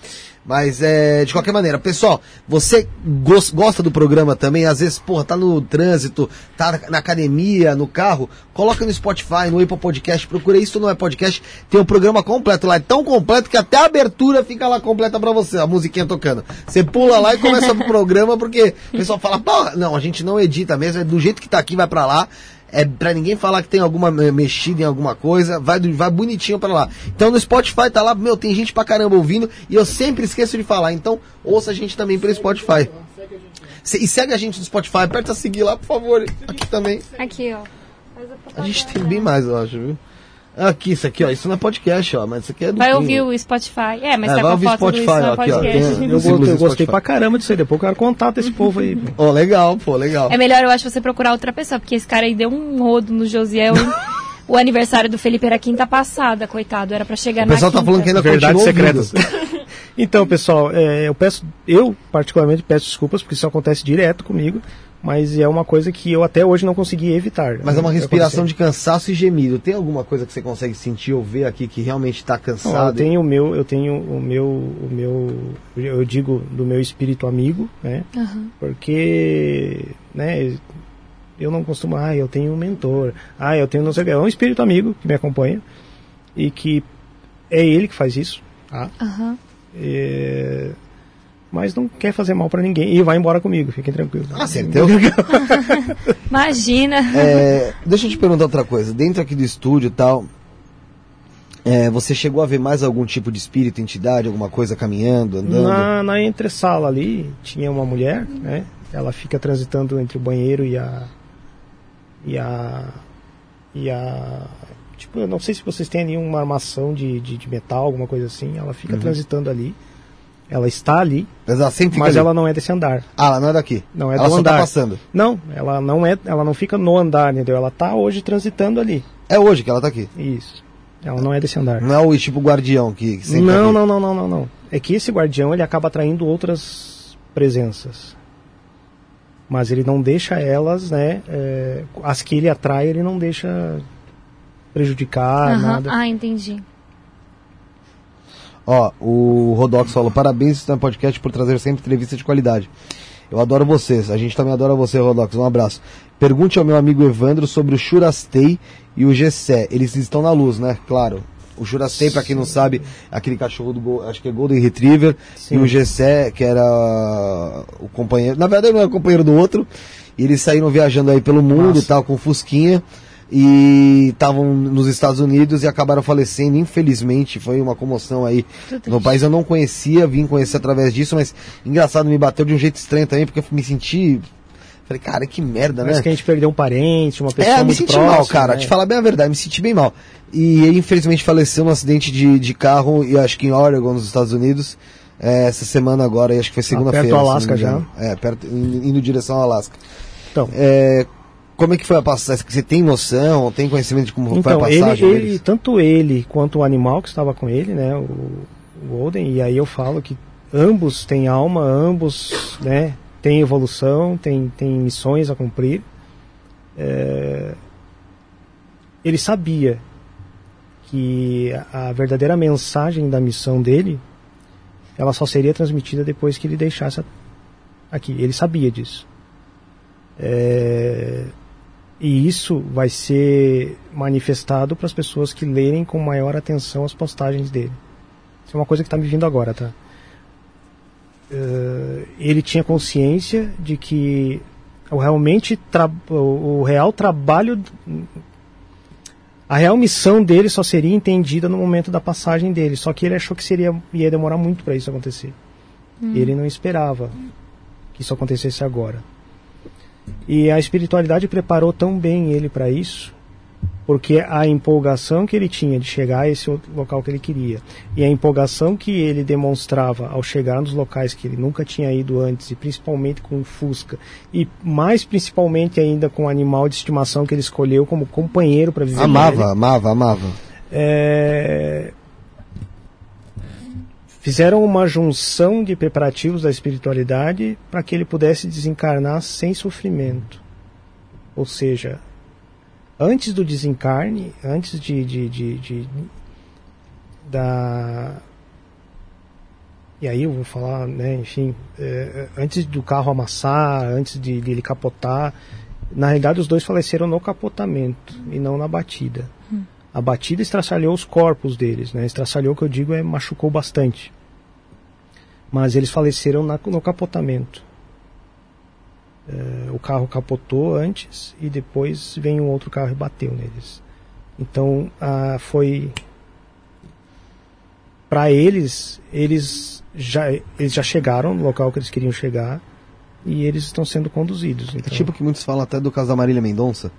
Mas 0.46 0.82
é, 0.82 1.26
de 1.26 1.34
qualquer 1.34 1.52
maneira, 1.52 1.78
pessoal, 1.78 2.22
você 2.48 2.88
gos- 3.06 3.50
gosta 3.50 3.84
do 3.84 3.92
programa 3.92 4.36
também? 4.38 4.66
Às 4.66 4.80
vezes, 4.80 4.98
porra, 4.98 5.24
tá 5.26 5.36
no 5.36 5.60
trânsito, 5.62 6.30
tá 6.56 6.80
na, 6.90 6.98
academia, 6.98 7.76
no 7.76 7.86
carro, 7.88 8.30
coloca 8.54 8.86
no 8.86 8.92
Spotify, 8.94 9.50
no 9.52 9.60
Apple 9.62 9.78
Podcast, 9.78 10.26
procura 10.28 10.58
isso 10.58 10.80
não 10.80 10.90
é 10.90 10.96
podcast, 10.96 11.44
tem 11.70 11.80
um 11.80 11.86
programa 11.86 12.24
completo 12.24 12.66
lá, 12.66 12.76
é 12.76 12.80
tão 12.80 13.04
completo 13.04 13.50
que 13.50 13.58
até 13.58 13.78
a 13.78 13.86
abertura 13.86 14.44
fica 14.44 14.68
lá 14.68 14.80
completa 14.80 15.20
pra 15.20 15.34
você, 15.34 15.58
a 15.58 15.68
musiquinha 15.68 16.06
tocando. 16.06 16.44
Você 16.66 16.84
pula 16.84 17.20
lá 17.20 17.36
e 17.36 17.38
começa 17.38 17.74
o 17.74 17.86
programa 17.86 18.38
porque 18.38 18.74
o 18.94 18.98
pessoal 18.98 19.20
fala, 19.20 19.40
porra, 19.40 19.76
não, 19.76 19.94
a 19.96 20.00
gente 20.00 20.24
não 20.24 20.40
edita 20.40 20.78
mesmo, 20.78 21.02
é 21.02 21.04
do 21.04 21.20
jeito 21.20 21.42
que 21.42 21.50
tá 21.50 21.60
aqui, 21.60 21.76
vai 21.76 21.86
pra 21.88 22.06
lá. 22.06 22.28
É 22.72 22.86
pra 22.86 23.14
ninguém 23.14 23.36
falar 23.36 23.62
que 23.64 23.68
tem 23.70 23.80
alguma 23.80 24.12
me- 24.12 24.32
mexida 24.32 24.82
em 24.82 24.86
alguma 24.86 25.16
coisa, 25.16 25.60
vai, 25.60 25.80
vai 25.80 26.10
bonitinho 26.10 26.60
pra 26.60 26.72
lá. 26.72 26.90
Então 27.08 27.32
no 27.32 27.40
Spotify 27.40 27.90
tá 27.92 28.02
lá, 28.02 28.14
meu, 28.16 28.36
tem 28.38 28.54
gente 28.54 28.72
pra 28.74 28.84
caramba 28.86 29.16
ouvindo 29.16 29.50
e 29.70 29.76
eu 29.76 29.86
sempre 29.86 30.24
esqueço 30.26 30.58
de 30.58 30.64
falar. 30.64 30.94
Então 30.94 31.20
ouça 31.44 31.72
a 31.72 31.74
gente 31.74 31.96
também 31.98 32.20
pelo 32.20 32.34
Spotify. 32.34 32.90
E 34.00 34.08
segue 34.08 34.34
a 34.34 34.38
gente 34.38 34.60
no 34.60 34.66
Spotify, 34.66 34.98
aperta 35.00 35.34
seguir 35.34 35.64
lá, 35.64 35.76
por 35.78 35.86
favor. 35.86 36.24
Aqui 36.48 36.68
também. 36.68 37.02
Aqui, 37.18 37.54
ó. 37.54 37.64
A 38.56 38.66
gente 38.66 38.86
tem 38.88 39.04
bem 39.04 39.20
mais, 39.22 39.46
eu 39.46 39.58
acho, 39.58 39.72
viu? 39.80 39.98
Aqui, 40.60 40.92
isso 40.92 41.08
aqui, 41.08 41.24
ó. 41.24 41.30
Isso 41.30 41.48
não 41.48 41.56
é 41.56 41.58
podcast, 41.58 42.18
ó, 42.18 42.28
mas 42.28 42.44
isso 42.44 42.52
aqui 42.52 42.66
é 42.66 42.72
do 42.72 42.78
Vai 42.78 42.90
Pingo. 42.90 43.00
ouvir 43.02 43.22
o 43.22 43.38
Spotify. 43.40 44.00
É, 44.02 44.18
mas 44.18 44.32
É, 44.32 44.36
tá 44.36 44.42
vai 44.42 44.58
com 44.58 44.70
a 44.70 44.78
foto 44.78 44.92
do 44.92 45.02
Spotify, 45.02 45.02
Isso 45.02 45.06
Não 45.08 45.16
é 45.16 45.32
aqui, 45.32 45.52
ó, 45.52 45.56
Podcast. 45.56 45.96
tem- 46.00 46.10
Eu, 46.10 46.20
do 46.20 46.22
gostei 46.22 46.58
Spotify. 46.58 46.86
pra 46.86 47.02
caramba 47.02 47.38
disso 47.38 47.52
aí. 47.54 47.58
Depois 47.58 47.80
eu 47.82 47.88
quero 47.88 47.96
contato 47.96 48.38
esse 48.40 48.52
povo 48.52 48.80
aí. 48.82 48.98
Ó, 49.18 49.32
legal, 49.32 49.78
pô, 49.78 49.96
legal. 49.96 50.30
É 50.32 50.38
melhor, 50.38 50.62
eu 50.64 50.70
acho, 50.70 50.90
você 50.90 51.00
procurar 51.00 51.32
outra 51.32 51.54
pessoa, 51.54 51.80
porque 51.80 51.96
esse 51.96 52.06
cara 52.08 52.26
aí 52.26 52.36
deu 52.36 52.50
um 52.50 52.78
rodo 52.84 53.14
no 53.14 53.26
Josiel. 53.26 53.74
o 54.48 54.58
aniversário 54.58 55.10
do 55.10 55.18
Felipe 55.18 55.46
era 55.46 55.58
quinta 55.60 55.86
passada, 55.88 56.48
coitado. 56.48 56.94
Era 56.94 57.06
pra 57.06 57.16
chegar 57.16 57.44
O 57.44 57.46
na 57.48 57.54
pessoal 57.54 57.72
tá 57.72 57.80
quinta. 57.80 57.86
falando 57.92 58.04
que 58.04 58.10
ainda 58.10 58.22
Verdades 58.22 58.64
continua 58.64 58.88
ouvindo. 58.90 59.04
secretas. 59.04 59.60
então, 59.98 60.26
pessoal, 60.28 60.72
é, 60.74 61.08
eu 61.08 61.14
peço, 61.16 61.46
eu 61.68 61.96
particularmente 62.12 62.64
peço 62.64 62.86
desculpas 62.86 63.22
porque 63.22 63.36
isso 63.36 63.48
acontece 63.48 63.84
direto 63.84 64.24
comigo, 64.24 64.62
mas 65.02 65.38
é 65.40 65.48
uma 65.48 65.64
coisa 65.64 65.92
que 65.92 66.12
eu 66.12 66.24
até 66.24 66.46
hoje 66.46 66.66
não 66.66 66.76
consegui 66.76 67.14
evitar. 67.14 67.60
Mas 67.64 67.78
é 67.78 67.80
uma 67.80 67.92
respiração 67.92 68.46
de 68.46 68.54
cansaço 68.54 69.12
e 69.12 69.14
gemido. 69.14 69.58
Tem 69.58 69.74
alguma 69.74 70.04
coisa 70.04 70.26
que 70.26 70.34
você 70.34 70.42
consegue 70.42 70.74
sentir 70.74 71.14
ou 71.14 71.24
ver 71.24 71.46
aqui 71.46 71.68
que 71.68 71.82
realmente 71.82 72.24
tá 72.24 72.34
Não, 72.34 72.40
eu 72.40 72.46
cansado? 72.46 72.98
tenho 72.98 73.22
o 73.22 73.24
meu, 73.24 73.56
eu 73.56 73.64
tenho 73.64 73.96
o 73.96 74.20
meu, 74.22 74.46
o 74.46 74.90
meu, 74.92 75.54
eu 75.78 76.04
digo 76.04 76.44
do 76.52 76.66
meu 76.66 76.82
espírito 76.82 77.26
amigo, 77.28 77.70
né? 77.82 78.04
Aham. 78.16 78.48
Porque, 78.60 79.86
né, 80.14 80.54
eu 81.40 81.50
não 81.50 81.64
costumo, 81.64 81.96
ah, 81.96 82.14
eu 82.16 82.28
tenho 82.28 82.52
um 82.52 82.58
mentor, 82.58 83.14
ah, 83.40 83.56
eu 83.56 83.68
tenho 83.68 83.84
não 83.84 83.94
sei 83.94 84.04
o 84.04 84.06
que, 84.06 84.12
é 84.12 84.18
um 84.18 84.28
espírito 84.28 84.62
amigo 84.62 84.94
que 85.02 85.08
me 85.08 85.14
acompanha 85.14 85.62
e 86.36 86.52
que 86.52 86.84
é 87.50 87.66
ele 87.66 87.88
que 87.88 87.96
faz 87.96 88.18
isso, 88.18 88.42
tá? 88.70 88.90
Aham. 89.02 89.38
É, 89.76 90.72
mas 91.52 91.74
não 91.74 91.88
quer 91.88 92.12
fazer 92.12 92.34
mal 92.34 92.50
pra 92.50 92.62
ninguém 92.62 92.96
e 92.96 93.02
vai 93.02 93.18
embora 93.18 93.40
comigo, 93.40 93.72
fiquem 93.72 93.94
tranquilos. 93.94 94.28
Ah, 94.34 94.46
você 94.46 94.62
entendeu? 94.62 94.88
Imagina. 96.30 96.98
É, 97.18 97.74
deixa 97.86 98.06
eu 98.06 98.12
te 98.12 98.18
perguntar 98.18 98.44
outra 98.46 98.64
coisa. 98.64 98.94
Dentro 98.94 99.22
aqui 99.22 99.36
do 99.36 99.44
estúdio 99.44 99.88
e 99.88 99.92
tal, 99.92 100.26
é, 101.66 101.90
você 101.90 102.14
chegou 102.14 102.42
a 102.42 102.46
ver 102.46 102.60
mais 102.60 102.84
algum 102.84 103.06
tipo 103.06 103.32
de 103.32 103.38
espírito, 103.38 103.82
entidade, 103.82 104.28
alguma 104.28 104.50
coisa 104.50 104.76
caminhando, 104.76 105.40
andando? 105.40 105.68
Na, 105.68 106.04
na 106.04 106.22
entresala 106.22 106.88
ali 106.88 107.32
tinha 107.44 107.72
uma 107.72 107.86
mulher, 107.86 108.26
né? 108.26 108.66
Ela 108.94 109.12
fica 109.12 109.38
transitando 109.38 110.00
entre 110.00 110.18
o 110.18 110.22
banheiro 110.22 110.64
e 110.66 110.78
a 110.78 111.04
e 112.26 112.38
a 112.38 112.86
e 113.74 113.90
a 113.90 114.48
tipo, 114.98 115.20
eu 115.20 115.28
não 115.28 115.40
sei 115.40 115.54
se 115.54 115.64
vocês 115.64 115.88
têm 115.88 116.02
ali 116.02 116.18
uma 116.18 116.40
armação 116.40 116.94
de, 116.94 117.20
de, 117.20 117.38
de 117.38 117.50
metal, 117.50 117.86
alguma 117.86 118.08
coisa 118.08 118.26
assim. 118.26 118.58
Ela 118.58 118.74
fica 118.74 118.98
transitando 118.98 119.50
ali. 119.50 119.74
Ela 120.50 120.68
está 120.68 121.00
ali, 121.00 121.28
Mas 121.48 121.60
ela 121.60 121.70
sempre 121.70 122.00
mas 122.00 122.10
ali. 122.10 122.18
ela 122.20 122.34
não 122.34 122.48
é 122.48 122.54
desse 122.54 122.72
andar. 122.72 123.04
Ah, 123.16 123.28
ela 123.28 123.40
não 123.40 123.50
é 123.50 123.54
daqui. 123.54 123.84
Não 123.94 124.12
é 124.12 124.16
ela 124.16 124.24
do 124.26 124.32
só 124.32 124.38
andar. 124.40 124.52
tá 124.54 124.58
passando. 124.60 125.00
Não, 125.14 125.40
ela 125.56 125.80
não 125.80 126.04
é, 126.06 126.18
ela 126.26 126.44
não 126.44 126.54
fica 126.56 126.76
no 126.78 126.98
andar, 126.98 127.34
entendeu? 127.34 127.56
Ela 127.56 127.70
tá 127.70 127.94
hoje 127.94 128.22
transitando 128.24 128.80
ali. 128.80 129.04
É 129.30 129.38
hoje 129.40 129.64
que 129.64 129.70
ela 129.70 129.80
tá 129.80 129.88
aqui. 129.88 130.10
Isso. 130.18 130.64
Ela 131.04 131.22
não 131.22 131.32
é 131.34 131.40
desse 131.40 131.60
andar. 131.60 131.80
Não 131.82 131.94
é 131.94 132.00
o 132.00 132.18
tipo 132.18 132.40
guardião 132.42 132.92
que, 132.92 133.18
que 133.18 133.28
sempre 133.28 133.46
tá 133.46 133.54
Não, 133.54 133.66
aqui. 133.66 133.74
não, 133.74 133.86
não, 133.88 134.00
não, 134.00 134.14
não, 134.16 134.28
não. 134.28 134.50
É 134.72 134.80
que 134.80 134.96
esse 134.96 135.12
guardião 135.12 135.54
ele 135.54 135.62
acaba 135.62 135.88
atraindo 135.88 136.26
outras 136.26 137.16
presenças. 137.34 138.18
Mas 139.48 139.72
ele 139.72 139.84
não 139.84 140.02
deixa 140.02 140.40
elas, 140.40 140.90
né? 140.92 141.22
é, 141.28 141.84
as 142.04 142.22
que 142.22 142.36
ele 142.36 142.50
atrai, 142.50 142.88
ele 142.88 143.02
não 143.04 143.18
deixa 143.18 143.80
prejudicar, 144.74 145.52
Aham. 145.54 145.62
nada. 145.62 145.90
Ah, 145.94 146.08
entendi. 146.08 146.62
Ó, 148.72 148.92
o 149.02 149.56
Rodox 149.58 149.92
falou, 149.92 150.12
parabéns 150.12 150.68
no 150.68 150.78
podcast 150.78 151.20
por 151.20 151.32
trazer 151.32 151.60
sempre 151.60 151.82
entrevista 151.82 152.16
de 152.16 152.24
qualidade. 152.24 152.70
Eu 153.32 153.40
adoro 153.40 153.66
vocês, 153.66 154.12
a 154.12 154.18
gente 154.18 154.38
também 154.38 154.54
adora 154.54 154.76
você, 154.76 155.00
Rodox, 155.00 155.36
um 155.36 155.44
abraço. 155.44 155.82
Pergunte 156.20 156.60
ao 156.60 156.64
meu 156.66 156.76
amigo 156.76 157.04
Evandro 157.04 157.48
sobre 157.48 157.74
o 157.74 157.80
Churastei 157.80 158.60
e 158.96 159.06
o 159.06 159.12
Gessé. 159.12 159.68
Eles 159.72 159.96
estão 159.96 160.22
na 160.22 160.32
luz, 160.32 160.60
né? 160.60 160.78
Claro. 160.88 161.24
O 161.58 161.66
Churastei, 161.66 162.12
pra 162.12 162.22
quem 162.22 162.36
não 162.36 162.46
sabe, 162.46 162.84
é 163.12 163.18
aquele 163.18 163.38
cachorro 163.38 163.74
do 163.74 164.04
acho 164.04 164.22
que 164.22 164.30
é 164.30 164.32
Golden 164.32 164.60
Retriever, 164.60 165.16
Sim. 165.36 165.56
e 165.56 165.58
o 165.58 165.66
Gessé, 165.66 166.30
que 166.30 166.44
era 166.44 166.64
o 167.80 167.90
companheiro, 167.90 168.38
na 168.38 168.46
verdade 168.46 168.72
não 168.72 168.82
era 168.82 168.90
companheiro 168.90 169.24
do 169.24 169.34
outro, 169.34 169.66
e 170.16 170.24
eles 170.24 170.44
saíram 170.44 170.70
viajando 170.70 171.10
aí 171.10 171.20
pelo 171.20 171.42
mundo 171.42 171.70
Massa. 171.70 171.80
e 171.80 171.86
tal, 171.86 172.04
com 172.04 172.16
Fusquinha, 172.20 172.84
e 173.32 174.10
estavam 174.10 174.54
nos 174.54 174.88
Estados 174.88 175.20
Unidos 175.20 175.64
e 175.64 175.68
acabaram 175.68 176.02
falecendo, 176.02 176.58
infelizmente, 176.58 177.40
foi 177.40 177.62
uma 177.62 177.76
comoção 177.76 178.26
aí 178.26 178.44
Tudo 178.68 178.90
no 178.90 179.00
país 179.02 179.22
eu 179.22 179.30
não 179.30 179.44
conhecia, 179.44 180.08
vim 180.08 180.26
conhecer 180.26 180.58
através 180.58 180.94
disso, 180.94 181.16
mas 181.16 181.34
engraçado, 181.66 182.10
me 182.10 182.18
bateu 182.18 182.44
de 182.46 182.54
um 182.54 182.58
jeito 182.58 182.76
estranho 182.78 183.06
também, 183.08 183.26
porque 183.26 183.40
eu 183.40 183.44
me 183.52 183.64
senti. 183.64 184.20
Falei, 184.88 185.00
cara, 185.00 185.28
que 185.28 185.40
merda, 185.40 185.84
Parece 185.84 186.00
né? 186.00 186.04
que 186.04 186.10
a 186.10 186.12
gente 186.12 186.24
perdeu 186.24 186.50
um 186.50 186.54
parente, 186.54 187.22
uma 187.22 187.32
pessoa 187.32 187.58
É, 187.58 187.64
me 187.64 187.76
senti 187.76 187.94
próxima, 187.94 188.12
mal, 188.16 188.26
cara. 188.26 188.54
né? 188.56 188.60
Te 188.62 188.66
falar 188.68 188.88
bem 188.88 188.98
a 188.98 189.02
verdade, 189.02 189.30
me 189.30 189.36
senti 189.36 189.62
bem 189.62 189.72
mal. 189.76 189.94
E 190.34 190.64
ele 190.66 190.80
infelizmente 190.80 191.24
faleceu 191.24 191.64
num 191.64 191.70
acidente 191.70 192.12
de, 192.12 192.40
de 192.40 192.54
carro, 192.56 193.04
e 193.04 193.16
acho 193.16 193.38
que 193.38 193.46
em 193.46 193.52
Oregon, 193.52 193.94
nos 193.94 194.08
Estados 194.08 194.34
Unidos, 194.34 194.76
é, 195.20 195.46
essa 195.46 195.64
semana 195.64 196.04
agora, 196.04 196.34
e 196.34 196.40
acho 196.40 196.50
que 196.50 196.56
foi 196.56 196.64
segunda-feira. 196.64 197.08
perto 197.08 197.16
do 197.24 197.30
Alasca 197.30 197.54
engano. 197.56 197.88
É, 198.00 198.16
perto, 198.16 198.48
indo, 198.48 198.88
indo 198.88 198.98
em 198.98 199.02
direção 199.02 199.36
ao 199.36 199.44
Alasca. 199.44 199.76
Então, 200.32 200.50
É, 200.54 201.06
como 201.60 201.74
é 201.74 201.78
que 201.78 201.86
foi 201.86 201.98
a 201.98 202.02
passagem? 202.02 202.46
Você 202.48 202.64
tem 202.64 202.82
noção, 202.82 203.52
tem 203.52 203.68
conhecimento 203.68 204.06
de 204.06 204.14
como 204.14 204.38
Então, 204.38 204.42
foi 204.42 204.54
a 204.54 204.72
ele, 204.72 204.80
passagem 204.80 205.10
ele, 205.10 205.20
deles? 205.20 205.42
tanto 205.42 205.78
ele 205.78 206.26
quanto 206.30 206.60
o 206.60 206.64
animal 206.64 207.02
que 207.02 207.10
estava 207.10 207.34
com 207.34 207.50
ele, 207.50 207.74
né, 207.74 207.94
o, 207.96 208.08
o 208.90 209.04
Oden, 209.04 209.30
e 209.34 209.42
aí 209.42 209.58
eu 209.58 209.66
falo 209.66 210.02
que 210.02 210.18
ambos 210.54 211.04
têm 211.04 211.28
alma, 211.28 211.62
ambos, 211.62 212.58
né, 212.62 212.96
têm 213.22 213.42
evolução, 213.42 214.16
têm, 214.16 214.50
têm 214.56 214.70
missões 214.80 215.30
a 215.30 215.36
cumprir. 215.36 215.82
É, 216.78 217.54
ele 219.04 219.18
sabia 219.18 219.80
que 220.84 221.52
a 221.74 221.92
verdadeira 221.92 222.38
mensagem 222.38 223.10
da 223.10 223.20
missão 223.20 223.62
dele, 223.62 224.00
ela 224.98 225.12
só 225.12 225.26
seria 225.26 225.54
transmitida 225.54 226.06
depois 226.06 226.38
que 226.38 226.48
ele 226.48 226.56
deixasse 226.56 227.04
aqui. 227.92 228.14
Ele 228.18 228.32
sabia 228.32 228.72
disso. 228.72 229.06
É, 230.18 231.26
e 232.00 232.28
isso 232.28 232.60
vai 232.74 232.88
ser 232.88 233.78
manifestado 233.94 234.76
para 234.76 234.86
as 234.86 234.94
pessoas 234.94 235.34
que 235.34 235.46
lerem 235.46 235.84
com 235.84 236.00
maior 236.00 236.36
atenção 236.36 236.86
as 236.86 236.94
postagens 236.94 237.52
dele. 237.52 237.72
Isso 238.46 238.56
é 238.56 238.60
uma 238.60 238.66
coisa 238.66 238.84
que 238.84 238.88
está 238.88 238.98
me 238.98 239.06
vindo 239.06 239.26
agora, 239.26 239.54
tá? 239.54 239.72
Eh, 241.32 242.06
ele 242.18 242.42
tinha 242.42 242.64
consciência 242.64 243.52
de 243.60 243.78
que 243.78 244.42
o 244.90 244.98
realmente 244.98 245.60
o, 246.10 246.64
real 246.64 246.92
trabalho 246.92 247.62
A 249.48 249.58
real 249.58 249.78
missão 249.78 250.24
dele 250.24 250.50
só 250.50 250.64
seria 250.64 250.96
entendida 250.96 251.48
no 251.48 251.58
momento 251.58 251.92
da 251.92 252.02
passagem 252.02 252.52
dele, 252.52 252.76
só 252.76 252.92
que 252.94 253.06
ele 253.06 253.16
achou 253.16 253.36
que 253.36 253.44
seria 253.44 253.76
ia 253.94 254.10
demorar 254.10 254.38
muito 254.38 254.64
para 254.64 254.76
isso 254.76 254.90
acontecer. 254.90 255.34
Ele 256.02 256.34
não 256.34 256.46
esperava 256.46 257.12
que 257.94 258.02
isso 258.02 258.14
acontecesse 258.14 258.64
agora. 258.64 259.04
E 260.28 260.52
a 260.52 260.60
espiritualidade 260.60 261.28
preparou 261.28 261.74
tão 261.74 261.98
bem 261.98 262.32
ele 262.32 262.50
para 262.50 262.70
isso, 262.70 263.14
porque 263.86 264.24
a 264.28 264.46
empolgação 264.46 265.26
que 265.26 265.36
ele 265.36 265.50
tinha 265.50 265.80
de 265.80 265.86
chegar 265.88 266.20
a 266.20 266.30
esse 266.30 266.48
outro 266.48 266.72
local 266.76 267.02
que 267.02 267.10
ele 267.10 267.18
queria, 267.18 267.60
e 267.98 268.04
a 268.04 268.08
empolgação 268.08 268.78
que 268.78 268.92
ele 268.92 269.24
demonstrava 269.24 270.10
ao 270.10 270.22
chegar 270.22 270.62
nos 270.62 270.74
locais 270.74 271.16
que 271.16 271.28
ele 271.28 271.38
nunca 271.38 271.66
tinha 271.66 271.92
ido 271.92 272.20
antes, 272.20 272.52
e 272.52 272.56
principalmente 272.56 273.22
com 273.22 273.42
o 273.42 273.44
Fusca, 273.44 273.98
e 274.32 274.48
mais 274.64 275.04
principalmente 275.04 275.80
ainda 275.80 276.08
com 276.08 276.26
o 276.26 276.30
animal 276.30 276.70
de 276.70 276.76
estimação 276.76 277.26
que 277.26 277.34
ele 277.34 277.42
escolheu 277.42 277.86
como 277.86 278.06
companheiro 278.06 278.72
para 278.72 278.86
viver 278.86 279.02
Amava, 279.02 279.42
ele. 279.42 279.52
amava, 279.52 279.90
amava. 279.90 280.28
É, 280.72 281.92
Fizeram 284.20 284.64
uma 284.64 284.86
junção 284.86 285.64
de 285.64 285.76
preparativos 285.76 286.42
da 286.42 286.50
espiritualidade 286.50 287.58
para 287.72 287.82
que 287.82 287.96
ele 287.96 288.04
pudesse 288.04 288.48
desencarnar 288.48 289.22
sem 289.22 289.54
sofrimento. 289.54 290.42
Ou 291.36 291.46
seja, 291.46 292.00
antes 293.00 293.34
do 293.34 293.46
desencarne, 293.46 294.34
antes 294.44 294.78
de, 294.80 295.06
de, 295.06 295.30
de, 295.30 295.58
de- 295.58 295.90
da 297.32 298.22
e 300.02 300.08
aí 300.08 300.24
eu 300.24 300.32
vou 300.32 300.46
falar, 300.46 300.88
né, 300.88 301.16
enfim, 301.16 301.54
é, 301.78 302.30
antes 302.38 302.66
do 302.66 302.82
carro 302.82 303.12
amassar, 303.12 303.84
antes 303.84 304.20
de, 304.20 304.40
de 304.40 304.52
ele 304.52 304.62
capotar, 304.62 305.34
na 305.92 306.08
realidade 306.08 306.40
os 306.40 306.48
dois 306.48 306.64
faleceram 306.64 307.06
no 307.06 307.20
capotamento 307.20 308.16
e 308.32 308.40
não 308.40 308.58
na 308.58 308.66
batida. 308.68 309.30
A 309.94 310.02
batida 310.02 310.42
estraçalhou 310.42 310.94
os 310.94 311.04
corpos 311.04 311.58
deles, 311.58 311.94
né? 311.94 312.06
Estraçalhou, 312.06 312.56
que 312.56 312.62
eu 312.62 312.68
digo, 312.70 312.94
é 312.94 313.02
machucou 313.02 313.50
bastante. 313.50 314.12
Mas 315.52 315.76
eles 315.76 315.90
faleceram 315.90 316.44
na- 316.44 316.60
no 316.68 316.80
capotamento. 316.80 317.64
É, 319.28 319.72
o 319.72 319.80
carro 319.80 320.08
capotou 320.08 320.76
antes 320.76 321.36
e 321.42 321.50
depois 321.50 322.16
veio 322.20 322.44
um 322.44 322.48
outro 322.48 322.70
carro 322.70 322.92
e 322.92 322.96
bateu 322.96 323.32
neles. 323.32 323.82
Então, 324.40 324.92
ah, 325.02 325.38
foi 325.40 325.92
para 328.10 328.32
eles, 328.32 329.00
eles 329.14 329.84
já 329.96 330.32
eles 330.32 330.74
já 330.74 330.82
chegaram 330.82 331.34
no 331.34 331.44
local 331.44 331.72
que 331.72 331.78
eles 331.80 331.90
queriam 331.90 332.12
chegar 332.12 332.60
e 333.26 333.44
eles 333.46 333.64
estão 333.66 333.86
sendo 333.86 334.10
conduzidos. 334.10 334.74
É 334.74 334.78
Então, 334.80 334.94
tipo 334.94 335.12
que 335.12 335.22
muitos 335.24 335.44
falam 335.44 335.62
até 335.62 335.80
do 335.80 335.92
caso 335.92 336.08
da 336.10 336.16
Marília 336.16 336.42
Mendonça, 336.42 336.92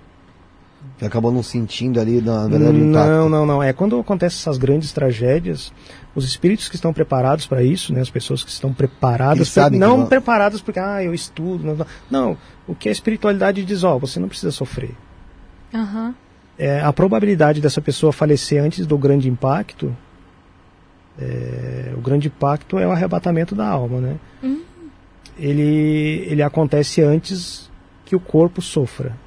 que 1.01 1.07
acabou 1.07 1.31
não 1.31 1.41
sentindo 1.41 1.99
ali, 1.99 2.21
na 2.21 2.47
verdade, 2.47 2.77
o 2.77 2.89
impacto. 2.89 3.09
Não, 3.09 3.27
não, 3.27 3.43
não. 3.43 3.63
É 3.63 3.73
quando 3.73 3.99
acontecem 3.99 4.37
essas 4.39 4.59
grandes 4.59 4.93
tragédias, 4.93 5.73
os 6.13 6.23
espíritos 6.25 6.69
que 6.69 6.75
estão 6.75 6.93
preparados 6.93 7.47
para 7.47 7.63
isso, 7.63 7.91
né, 7.91 8.01
as 8.01 8.09
pessoas 8.11 8.43
que 8.43 8.51
estão 8.51 8.71
preparadas, 8.71 9.49
pra- 9.51 9.71
não 9.71 9.97
vão- 9.97 10.05
preparadas 10.05 10.61
porque 10.61 10.79
ah, 10.79 11.03
eu 11.03 11.11
estudo, 11.11 11.63
não, 11.65 11.75
não. 11.75 11.85
não. 12.11 12.37
O 12.67 12.75
que 12.75 12.87
a 12.87 12.91
espiritualidade 12.91 13.65
diz, 13.65 13.83
ó, 13.83 13.97
você 13.97 14.19
não 14.19 14.27
precisa 14.27 14.51
sofrer. 14.51 14.91
Aham. 15.73 16.13
É, 16.59 16.79
a 16.81 16.93
probabilidade 16.93 17.59
dessa 17.61 17.81
pessoa 17.81 18.13
falecer 18.13 18.61
antes 18.63 18.85
do 18.85 18.95
grande 18.95 19.27
impacto, 19.27 19.97
é, 21.19 21.93
o 21.97 22.01
grande 22.01 22.27
impacto 22.27 22.77
é 22.77 22.85
o 22.85 22.91
arrebatamento 22.91 23.55
da 23.55 23.67
alma, 23.67 23.99
né? 23.99 24.15
Ele, 25.39 26.25
ele 26.27 26.43
acontece 26.43 27.01
antes 27.01 27.71
que 28.05 28.15
o 28.15 28.19
corpo 28.19 28.61
sofra. 28.61 29.17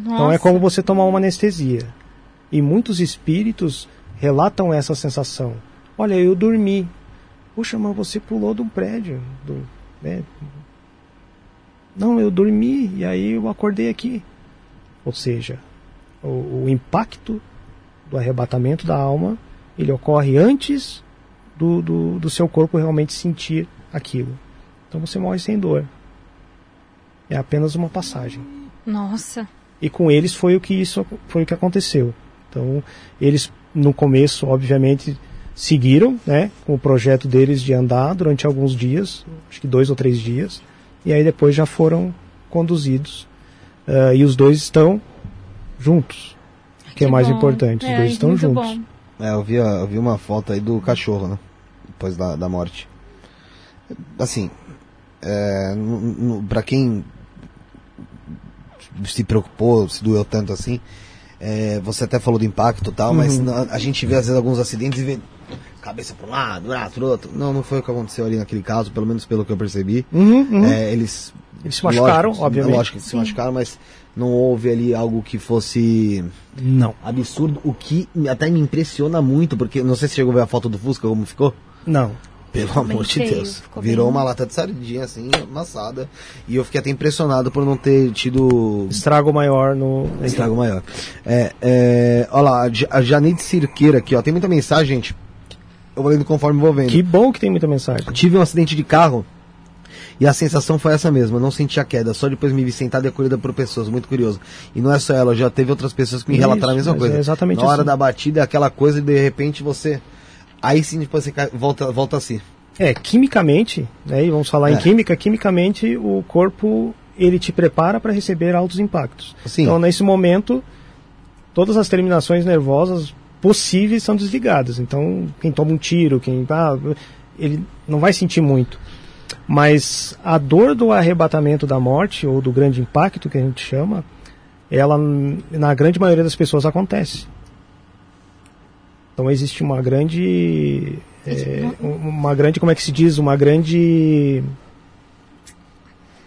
Então 0.00 0.26
é 0.28 0.32
Nossa. 0.32 0.38
como 0.38 0.58
você 0.58 0.82
tomar 0.82 1.04
uma 1.04 1.18
anestesia. 1.18 1.86
E 2.50 2.62
muitos 2.62 3.00
espíritos 3.00 3.88
relatam 4.16 4.72
essa 4.72 4.94
sensação. 4.94 5.54
Olha, 5.96 6.14
eu 6.14 6.34
dormi. 6.34 6.88
Puxa, 7.54 7.78
mas 7.78 7.94
você 7.96 8.20
pulou 8.20 8.54
de 8.54 8.62
um 8.62 8.68
prédio. 8.68 9.20
do- 9.44 9.66
né? 10.00 10.22
Não, 11.96 12.20
eu 12.20 12.30
dormi 12.30 12.92
e 12.96 13.04
aí 13.04 13.32
eu 13.32 13.48
acordei 13.48 13.88
aqui. 13.88 14.22
Ou 15.04 15.12
seja, 15.12 15.58
o, 16.22 16.64
o 16.64 16.68
impacto 16.68 17.40
do 18.10 18.16
arrebatamento 18.16 18.86
da 18.86 18.96
alma 18.96 19.36
ele 19.76 19.90
ocorre 19.92 20.36
antes 20.36 21.02
do, 21.56 21.82
do, 21.82 22.18
do 22.18 22.30
seu 22.30 22.48
corpo 22.48 22.78
realmente 22.78 23.12
sentir 23.12 23.68
aquilo. 23.92 24.38
Então 24.88 25.00
você 25.00 25.18
morre 25.18 25.38
sem 25.38 25.58
dor. 25.58 25.84
É 27.28 27.36
apenas 27.36 27.74
uma 27.74 27.88
passagem. 27.88 28.40
Nossa. 28.86 29.46
E 29.80 29.88
com 29.88 30.10
eles 30.10 30.34
foi 30.34 30.56
o 30.56 30.60
que 30.60 30.74
isso 30.74 31.06
foi 31.28 31.42
o 31.42 31.46
que 31.46 31.54
aconteceu. 31.54 32.12
Então, 32.50 32.82
eles 33.20 33.52
no 33.74 33.92
começo, 33.92 34.46
obviamente, 34.46 35.16
seguiram, 35.54 36.18
né, 36.26 36.50
com 36.66 36.74
o 36.74 36.78
projeto 36.78 37.28
deles 37.28 37.60
de 37.62 37.72
andar 37.74 38.14
durante 38.14 38.46
alguns 38.46 38.74
dias, 38.74 39.24
acho 39.50 39.60
que 39.60 39.66
dois 39.66 39.90
ou 39.90 39.96
três 39.96 40.18
dias, 40.18 40.62
e 41.04 41.12
aí 41.12 41.22
depois 41.22 41.54
já 41.54 41.66
foram 41.66 42.14
conduzidos. 42.50 43.26
Ah, 43.86 44.12
e 44.14 44.24
os 44.24 44.36
dois 44.36 44.58
estão 44.58 45.00
juntos, 45.78 46.36
que, 46.94 47.04
é 47.04 47.08
mais 47.08 47.28
bom. 47.28 47.36
importante. 47.36 47.84
Os 47.86 47.90
É, 47.90 47.96
dois 47.96 48.12
estão 48.12 48.36
juntos. 48.36 48.76
bom. 48.76 48.82
É, 49.20 49.30
eu 49.30 49.42
vi, 49.42 49.54
eu 49.54 49.86
vi 49.86 49.98
uma 49.98 50.18
foto 50.18 50.52
aí 50.52 50.60
do 50.60 50.80
cachorro, 50.80 51.28
né? 51.28 51.38
Depois 51.86 52.16
da, 52.16 52.36
da 52.36 52.48
morte. 52.48 52.88
Assim, 54.18 54.50
é, 55.22 55.74
no, 55.74 56.00
no, 56.00 56.42
pra 56.42 56.62
quem 56.62 57.04
se 59.06 59.24
preocupou, 59.24 59.88
se 59.88 60.02
doeu 60.02 60.24
tanto 60.24 60.52
assim, 60.52 60.80
é, 61.40 61.80
você 61.84 62.04
até 62.04 62.18
falou 62.18 62.38
do 62.38 62.44
impacto 62.44 62.90
e 62.90 62.94
tal, 62.94 63.14
mas 63.14 63.38
na- 63.38 63.62
a 63.70 63.78
gente 63.78 64.04
vê 64.06 64.14
às 64.16 64.26
vezes 64.26 64.36
alguns 64.36 64.58
acidentes 64.58 65.00
e 65.00 65.04
vê 65.04 65.18
cabeça 65.80 66.14
para 66.14 66.26
um 66.26 66.30
lado, 66.30 66.68
braço 66.68 66.94
pro 66.94 67.06
outro. 67.06 67.30
Não, 67.34 67.52
não 67.52 67.62
foi 67.62 67.78
o 67.78 67.82
que 67.82 67.90
aconteceu 67.90 68.26
ali 68.26 68.36
naquele 68.36 68.62
caso, 68.62 68.90
pelo 68.90 69.06
menos 69.06 69.24
pelo 69.24 69.44
que 69.44 69.52
eu 69.52 69.56
percebi. 69.56 70.04
Uhum, 70.12 70.40
uhum. 70.50 70.64
É, 70.66 70.92
eles, 70.92 71.32
Eles 71.64 71.76
se 71.76 71.84
machucaram, 71.84 72.28
lógico, 72.30 72.44
obviamente. 72.46 72.74
Lógico 72.76 72.98
que 72.98 73.02
se 73.04 73.16
machucaram, 73.16 73.52
mas 73.52 73.78
não 74.16 74.28
houve 74.32 74.70
ali 74.70 74.94
algo 74.94 75.22
que 75.22 75.38
fosse 75.38 76.24
Não. 76.60 76.94
absurdo, 77.02 77.60
o 77.64 77.72
que 77.72 78.08
até 78.28 78.50
me 78.50 78.60
impressiona 78.60 79.22
muito, 79.22 79.56
porque 79.56 79.82
não 79.82 79.94
sei 79.96 80.08
se 80.08 80.16
chegou 80.16 80.32
a 80.32 80.36
ver 80.36 80.42
a 80.42 80.46
foto 80.46 80.68
do 80.68 80.76
Fusca, 80.78 81.08
como 81.08 81.24
ficou. 81.24 81.54
Não. 81.86 82.12
Pelo 82.52 82.66
Bem 82.84 82.92
amor 82.92 83.04
de 83.04 83.18
Deus. 83.20 83.62
Virou 83.80 84.06
bem- 84.06 84.14
uma 84.16 84.24
lata 84.24 84.46
de 84.46 84.54
sardinha, 84.54 85.04
assim, 85.04 85.28
amassada. 85.42 86.08
E 86.48 86.56
eu 86.56 86.64
fiquei 86.64 86.80
até 86.80 86.88
impressionado 86.90 87.50
por 87.50 87.64
não 87.64 87.76
ter 87.76 88.10
tido 88.12 88.86
Estrago 88.90 89.32
maior 89.32 89.76
no. 89.76 90.06
estrago 90.24 90.56
maior. 90.56 90.82
É, 91.26 91.52
é, 91.60 92.28
olha 92.32 92.42
lá, 92.42 92.62
a 92.62 92.68
Ja- 92.70 92.88
a 92.90 93.02
Janite 93.02 93.42
Cirqueira 93.42 93.98
aqui, 93.98 94.14
ó. 94.16 94.22
Tem 94.22 94.32
muita 94.32 94.48
mensagem, 94.48 94.96
gente. 94.96 95.14
Eu 95.94 96.02
vou 96.02 96.10
lendo 96.10 96.24
conforme 96.24 96.60
vou 96.60 96.72
vendo. 96.72 96.88
Que 96.88 97.02
bom 97.02 97.30
que 97.32 97.38
tem 97.40 97.50
muita 97.50 97.66
mensagem. 97.66 98.06
Tive 98.12 98.38
um 98.38 98.40
acidente 98.40 98.74
de 98.74 98.82
carro 98.84 99.26
e 100.20 100.26
a 100.26 100.32
sensação 100.32 100.78
foi 100.78 100.94
essa 100.94 101.10
mesma. 101.10 101.38
Não 101.38 101.50
senti 101.50 101.78
a 101.78 101.84
queda, 101.84 102.14
só 102.14 102.28
depois 102.28 102.52
me 102.52 102.64
vi 102.64 102.72
sentado 102.72 103.04
e 103.04 103.08
acolhida 103.08 103.36
por 103.36 103.52
pessoas. 103.52 103.88
Muito 103.88 104.08
curioso. 104.08 104.40
E 104.74 104.80
não 104.80 104.92
é 104.92 104.98
só 104.98 105.12
ela, 105.12 105.34
já 105.34 105.50
teve 105.50 105.70
outras 105.70 105.92
pessoas 105.92 106.22
que 106.22 106.30
me 106.30 106.36
Isso, 106.38 106.46
relataram 106.46 106.72
a 106.72 106.76
mesma 106.76 106.94
coisa. 106.94 107.16
é 107.16 107.18
exatamente 107.18 107.58
Na 107.58 107.64
hora 107.66 107.74
assim. 107.82 107.84
da 107.86 107.96
batida 107.96 108.40
é 108.40 108.42
aquela 108.42 108.70
coisa 108.70 109.00
e 109.00 109.02
de 109.02 109.18
repente 109.20 109.62
você. 109.62 110.00
Aí 110.60 110.82
sim 110.82 110.98
depois 110.98 111.24
você 111.24 111.32
volta, 111.52 111.90
volta 111.92 112.16
a 112.16 112.20
si. 112.20 112.40
É, 112.78 112.94
quimicamente, 112.94 113.88
né, 114.06 114.24
e 114.24 114.30
vamos 114.30 114.48
falar 114.48 114.70
É. 114.70 114.74
em 114.74 114.76
química, 114.76 115.16
quimicamente 115.16 115.96
o 115.96 116.24
corpo 116.28 116.94
ele 117.18 117.38
te 117.38 117.50
prepara 117.50 117.98
para 117.98 118.12
receber 118.12 118.54
altos 118.54 118.78
impactos. 118.78 119.34
Sim. 119.44 119.62
Então, 119.62 119.78
nesse 119.78 120.04
momento, 120.04 120.62
todas 121.52 121.76
as 121.76 121.88
terminações 121.88 122.44
nervosas 122.44 123.12
possíveis 123.40 124.04
são 124.04 124.14
desligadas. 124.14 124.78
Então, 124.78 125.26
quem 125.40 125.50
toma 125.50 125.72
um 125.72 125.76
tiro, 125.76 126.20
quem 126.20 126.46
ah, 126.48 126.76
ele 127.38 127.64
não 127.86 127.98
vai 127.98 128.12
sentir 128.12 128.40
muito. 128.40 128.78
Mas 129.46 130.16
a 130.24 130.38
dor 130.38 130.74
do 130.74 130.92
arrebatamento 130.92 131.66
da 131.66 131.80
morte 131.80 132.26
ou 132.26 132.40
do 132.40 132.52
grande 132.52 132.80
impacto 132.80 133.28
que 133.28 133.38
a 133.38 133.40
gente 133.40 133.64
chama, 133.64 134.04
ela 134.70 134.96
na 135.50 135.74
grande 135.74 135.98
maioria 135.98 136.22
das 136.22 136.36
pessoas 136.36 136.64
acontece. 136.66 137.26
Então 139.18 139.28
existe 139.28 139.64
uma 139.64 139.82
grande 139.82 140.96
é, 141.26 141.68
uma 141.80 142.36
grande, 142.36 142.60
como 142.60 142.70
é 142.70 142.74
que 142.76 142.80
se 142.80 142.92
diz, 142.92 143.18
uma 143.18 143.34
grande 143.34 144.44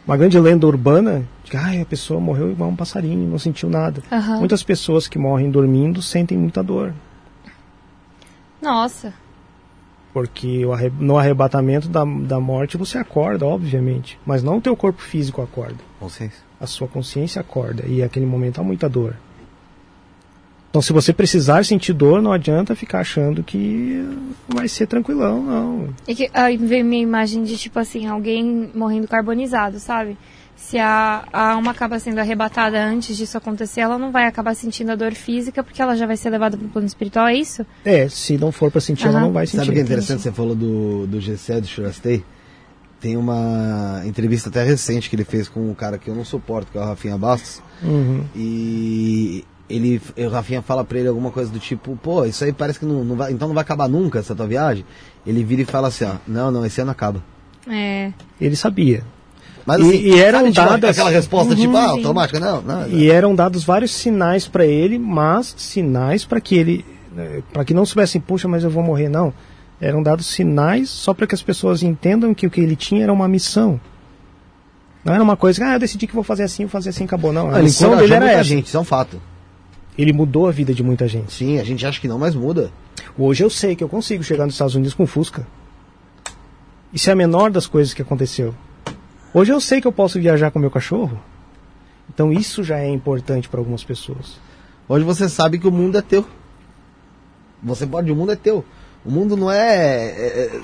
uma 0.06 0.18
grande 0.18 0.38
lenda 0.38 0.68
urbana 0.68 1.24
de 1.42 1.52
que 1.52 1.56
ah, 1.56 1.82
a 1.82 1.86
pessoa 1.86 2.20
morreu 2.20 2.52
igual 2.52 2.70
um 2.70 2.76
passarinho, 2.76 3.30
não 3.30 3.40
sentiu 3.40 3.70
nada. 3.70 4.04
Aham. 4.12 4.40
Muitas 4.40 4.62
pessoas 4.62 5.08
que 5.08 5.18
morrem 5.18 5.50
dormindo 5.50 6.02
sentem 6.02 6.38
muita 6.38 6.62
dor, 6.62 6.94
Nossa. 8.62 9.14
porque 10.12 10.64
no 11.00 11.18
arrebatamento 11.18 11.88
da, 11.88 12.04
da 12.04 12.42
morte 12.42 12.76
você 12.76 12.98
acorda, 12.98 13.46
obviamente, 13.46 14.20
mas 14.26 14.44
não 14.44 14.58
o 14.58 14.62
teu 14.62 14.76
corpo 14.76 15.02
físico 15.02 15.42
acorda, 15.42 15.78
Vocês? 16.02 16.34
a 16.60 16.68
sua 16.68 16.90
consciência 16.90 17.40
acorda 17.40 17.86
e 17.88 18.02
naquele 18.02 18.26
momento 18.26 18.60
há 18.60 18.64
muita 18.66 18.90
dor. 18.90 19.16
Então, 20.72 20.82
se 20.82 20.94
você 20.94 21.12
precisar 21.12 21.66
sentir 21.66 21.92
dor, 21.92 22.22
não 22.22 22.32
adianta 22.32 22.74
ficar 22.74 23.02
achando 23.02 23.44
que 23.44 24.04
vai 24.48 24.70
ser 24.70 24.88
tranquilão, 24.88 25.44
não. 25.44 25.90
E 26.08 26.16
que, 26.16 26.32
aí 26.34 26.56
veio 26.56 26.86
minha 26.86 27.04
imagem 27.04 27.44
de, 27.44 27.58
tipo 27.58 27.78
assim, 27.78 28.08
alguém 28.08 28.72
morrendo 28.74 29.06
carbonizado, 29.06 29.80
sabe? 29.80 30.18
se 30.62 30.78
a, 30.78 31.24
a 31.34 31.52
alma 31.54 31.72
acaba 31.72 32.00
sendo 32.00 32.20
arrebatada 32.20 32.82
antes 32.82 33.18
disso 33.18 33.38
acontecer, 33.38 33.82
ela 33.82 33.98
não 33.98 34.12
vai 34.12 34.26
acabar 34.26 34.54
sentindo 34.54 34.92
a 34.92 34.96
dor 34.96 35.14
física 35.14 35.64
porque 35.64 35.82
ela 35.82 35.96
já 35.96 36.06
vai 36.06 36.16
ser 36.16 36.30
levada 36.30 36.56
para 36.56 36.66
o 36.66 36.70
plano 36.70 36.88
espiritual, 36.88 37.28
é 37.28 37.36
isso? 37.36 37.66
É, 37.84 38.08
se 38.08 38.38
não 38.38 38.52
for 38.52 38.72
para 38.72 38.80
sentir, 38.80 39.08
ela 39.08 39.18
Aham. 39.18 39.26
não 39.26 39.34
vai 39.34 39.48
sentir. 39.48 39.58
Sabe 39.58 39.72
o 39.72 39.74
que 39.74 39.80
é 39.80 39.84
interessante? 39.84 40.22
Você 40.22 40.32
falou 40.32 40.56
do, 40.56 41.08
do 41.08 41.20
GC, 41.20 41.62
do 41.62 41.68
Churastei. 41.68 42.24
Tem 43.02 43.18
uma 43.18 44.04
entrevista 44.06 44.50
até 44.50 44.64
recente 44.64 45.10
que 45.10 45.16
ele 45.16 45.26
fez 45.26 45.50
com 45.50 45.72
um 45.72 45.74
cara 45.74 45.98
que 45.98 46.08
eu 46.08 46.16
não 46.16 46.24
suporto, 46.24 46.72
que 46.72 46.78
é 46.78 46.82
o 46.82 46.86
Rafinha 46.86 47.18
Bastos. 47.18 47.62
Uhum. 47.82 48.24
E 48.36 49.44
ele, 49.76 50.02
o 50.18 50.28
Rafinha 50.30 50.62
fala 50.62 50.84
pra 50.84 51.00
ele 51.00 51.08
alguma 51.08 51.32
coisa 51.32 51.52
do 51.52 51.60
tipo, 51.60 51.98
pô, 52.02 52.26
isso 52.26 52.44
aí 52.44 52.52
parece 52.54 52.80
que 52.80 52.86
não, 52.86 53.04
não 53.04 53.16
vai, 53.16 53.32
então 53.32 53.48
não 53.48 53.56
vai 53.56 53.62
acabar 53.64 53.88
nunca 53.88 54.20
essa 54.20 54.36
tua 54.36 54.48
viagem. 54.48 54.86
Ele 55.26 55.44
vira 55.44 55.62
e 55.62 55.66
fala 55.66 55.88
assim, 55.90 56.06
ó, 56.06 56.14
não, 56.28 56.52
não, 56.52 56.66
esse 56.66 56.82
ano 56.82 56.92
acaba. 56.92 57.24
É. 57.70 58.12
Ele 58.40 58.56
sabia. 58.56 59.04
Mas 59.66 59.80
E- 59.80 59.84
assim, 59.84 59.98
e 59.98 60.20
eram 60.20 60.40
sabe, 60.40 60.52
tipo, 60.54 60.66
dadas- 60.68 60.90
aquela 60.98 61.10
resposta 61.12 61.56
tipo, 61.56 61.70
Uhum, 61.74 61.78
ah, 61.78 61.84
sim. 61.90 61.98
automática, 61.98 62.40
não, 62.40 62.62
não. 62.62 62.88
E 62.90 63.10
eram 63.12 63.36
dados 63.36 63.64
vários 63.64 63.92
sinais 63.92 64.48
para 64.48 64.66
ele, 64.66 64.98
mas 64.98 65.54
sinais 65.58 66.26
para 66.26 66.42
que 66.42 66.56
ele, 66.56 66.84
para 67.54 67.64
que 67.64 67.74
não 67.74 67.86
soubessem, 67.86 68.20
puxa, 68.20 68.48
mas 68.48 68.64
eu 68.64 68.70
vou 68.72 68.82
morrer, 68.84 69.08
não. 69.10 69.32
Eram 69.80 70.02
dados 70.02 70.26
sinais 70.28 70.90
só 70.90 71.14
para 71.14 71.28
que 71.28 71.36
as 71.36 71.42
pessoas 71.44 71.84
entendam 71.84 72.34
que 72.34 72.48
o 72.48 72.50
que 72.52 72.62
ele 72.62 72.76
tinha 72.76 73.04
era 73.04 73.14
uma 73.14 73.28
missão. 73.28 73.80
Não 75.04 75.14
era 75.14 75.24
uma 75.24 75.36
coisa, 75.36 75.66
ah, 75.66 75.74
eu 75.74 75.80
decidi 75.80 76.06
que 76.06 76.14
vou 76.14 76.24
fazer 76.24 76.44
assim, 76.44 76.64
vou 76.66 76.70
fazer 76.72 76.90
assim, 76.90 77.06
acabou. 77.06 77.34
Não, 77.34 77.50
a 77.50 77.56
ele 77.56 77.64
missão 77.64 77.96
dele 77.98 78.14
era 78.14 78.32
essa. 78.32 78.44
gente, 78.44 78.68
isso 78.68 78.78
é 78.78 78.80
um 78.80 78.84
fato. 78.84 79.20
Ele 79.98 80.14
mudou 80.14 80.48
a 80.48 80.52
vida 80.52 80.74
de 80.74 80.84
muita 80.84 81.08
gente. 81.08 81.34
Sim, 81.34 81.60
a 81.60 81.64
gente 81.64 81.86
acha 81.86 82.00
que 82.00 82.08
não, 82.08 82.18
mas 82.18 82.36
muda. 82.36 82.72
Hoje 83.18 83.44
eu 83.44 83.50
sei 83.50 83.76
que 83.76 83.84
eu 83.84 83.90
consigo 83.90 84.24
chegar 84.24 84.46
nos 84.46 84.56
Estados 84.56 84.76
Unidos 84.76 84.94
com 84.94 85.06
Fusca. 85.06 85.46
Isso 86.94 87.10
é 87.10 87.14
a 87.14 87.16
menor 87.16 87.52
das 87.52 87.68
coisas 87.68 87.94
que 87.94 88.02
aconteceu. 88.02 88.54
Hoje 89.34 89.52
eu 89.52 89.62
sei 89.62 89.80
que 89.80 89.88
eu 89.88 89.92
posso 89.92 90.20
viajar 90.20 90.52
com 90.52 90.60
meu 90.60 90.72
cachorro. 90.72 91.20
Então 92.14 92.32
isso 92.32 92.64
já 92.64 92.80
é 92.80 92.90
importante 92.90 93.48
para 93.48 93.60
algumas 93.60 93.84
pessoas. 93.84 94.40
Hoje 94.88 95.06
você 95.06 95.30
sabe 95.30 95.58
que 95.58 95.68
o 95.68 95.72
mundo 95.72 95.98
é 95.98 96.02
teu. 96.02 96.26
Você 97.64 97.88
pode, 97.88 98.12
o 98.12 98.16
mundo 98.16 98.34
é 98.34 98.36
teu. 98.36 98.66
O 99.06 99.12
mundo 99.12 99.38
não 99.38 99.50
é, 99.50 100.06
é, 100.06 100.46
é, 100.46 100.62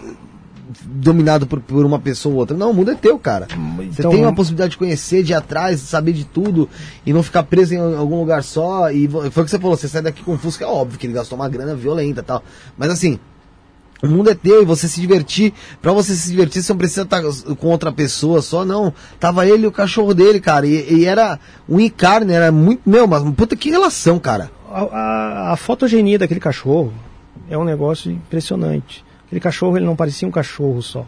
dominado 0.83 1.47
por, 1.47 1.59
por 1.59 1.85
uma 1.85 1.99
pessoa 1.99 2.33
ou 2.33 2.39
outra. 2.39 2.55
Não, 2.57 2.71
o 2.71 2.73
mundo 2.73 2.91
é 2.91 2.95
teu, 2.95 3.17
cara. 3.17 3.47
Você 3.77 3.99
Então- 4.01 4.11
tem 4.11 4.21
uma 4.21 4.33
possibilidade 4.35 4.71
de 4.71 4.77
conhecer, 4.77 5.23
de 5.23 5.31
ir 5.31 5.35
atrás, 5.35 5.79
de 5.81 5.87
saber 5.87 6.13
de 6.13 6.25
tudo 6.25 6.69
e 7.05 7.13
não 7.13 7.23
ficar 7.23 7.43
preso 7.43 7.73
em 7.73 7.95
algum 7.95 8.19
lugar 8.19 8.43
só. 8.43 8.89
E 8.91 9.07
foi 9.07 9.27
o 9.27 9.45
que 9.45 9.49
você 9.51 9.59
falou, 9.59 9.77
você 9.77 9.87
sai 9.87 10.01
daqui 10.01 10.23
com 10.23 10.37
Fusca, 10.37 10.65
é 10.65 10.67
óbvio 10.67 10.99
que 10.99 11.05
ele 11.07 11.13
gastou 11.13 11.37
uma 11.37 11.49
grana 11.49 11.75
violenta 11.75 12.21
e 12.21 12.23
tal. 12.23 12.43
Mas 12.77 12.89
assim, 12.91 13.19
o 14.03 14.07
mundo 14.07 14.29
é 14.29 14.35
teu 14.35 14.61
e 14.61 14.65
você 14.65 14.87
se 14.87 15.01
divertir. 15.01 15.53
Pra 15.81 15.91
você 15.93 16.13
se 16.13 16.29
divertir, 16.29 16.61
você 16.61 16.71
não 16.71 16.77
precisa 16.77 17.01
estar 17.03 17.21
com 17.55 17.67
outra 17.67 17.91
pessoa 17.91 18.41
só, 18.41 18.63
não. 18.65 18.93
Tava 19.19 19.47
ele 19.47 19.63
e 19.63 19.67
o 19.67 19.71
cachorro 19.71 20.13
dele, 20.13 20.39
cara. 20.39 20.67
E, 20.67 20.93
e 21.01 21.05
era 21.05 21.39
um 21.67 21.79
encarne, 21.79 22.33
era 22.33 22.51
muito. 22.51 22.81
Meu, 22.87 23.07
mas 23.07 23.23
puta 23.33 23.55
que 23.55 23.69
relação, 23.69 24.19
cara. 24.19 24.51
A, 24.69 24.81
a, 24.81 25.53
a 25.53 25.55
fotogenia 25.57 26.19
daquele 26.19 26.39
cachorro 26.41 26.93
é 27.49 27.57
um 27.57 27.63
negócio 27.63 28.11
impressionante. 28.11 29.06
Aquele 29.27 29.41
cachorro 29.41 29.77
ele 29.77 29.85
não 29.85 29.95
parecia 29.95 30.27
um 30.27 30.31
cachorro 30.31 30.81
só. 30.81 31.05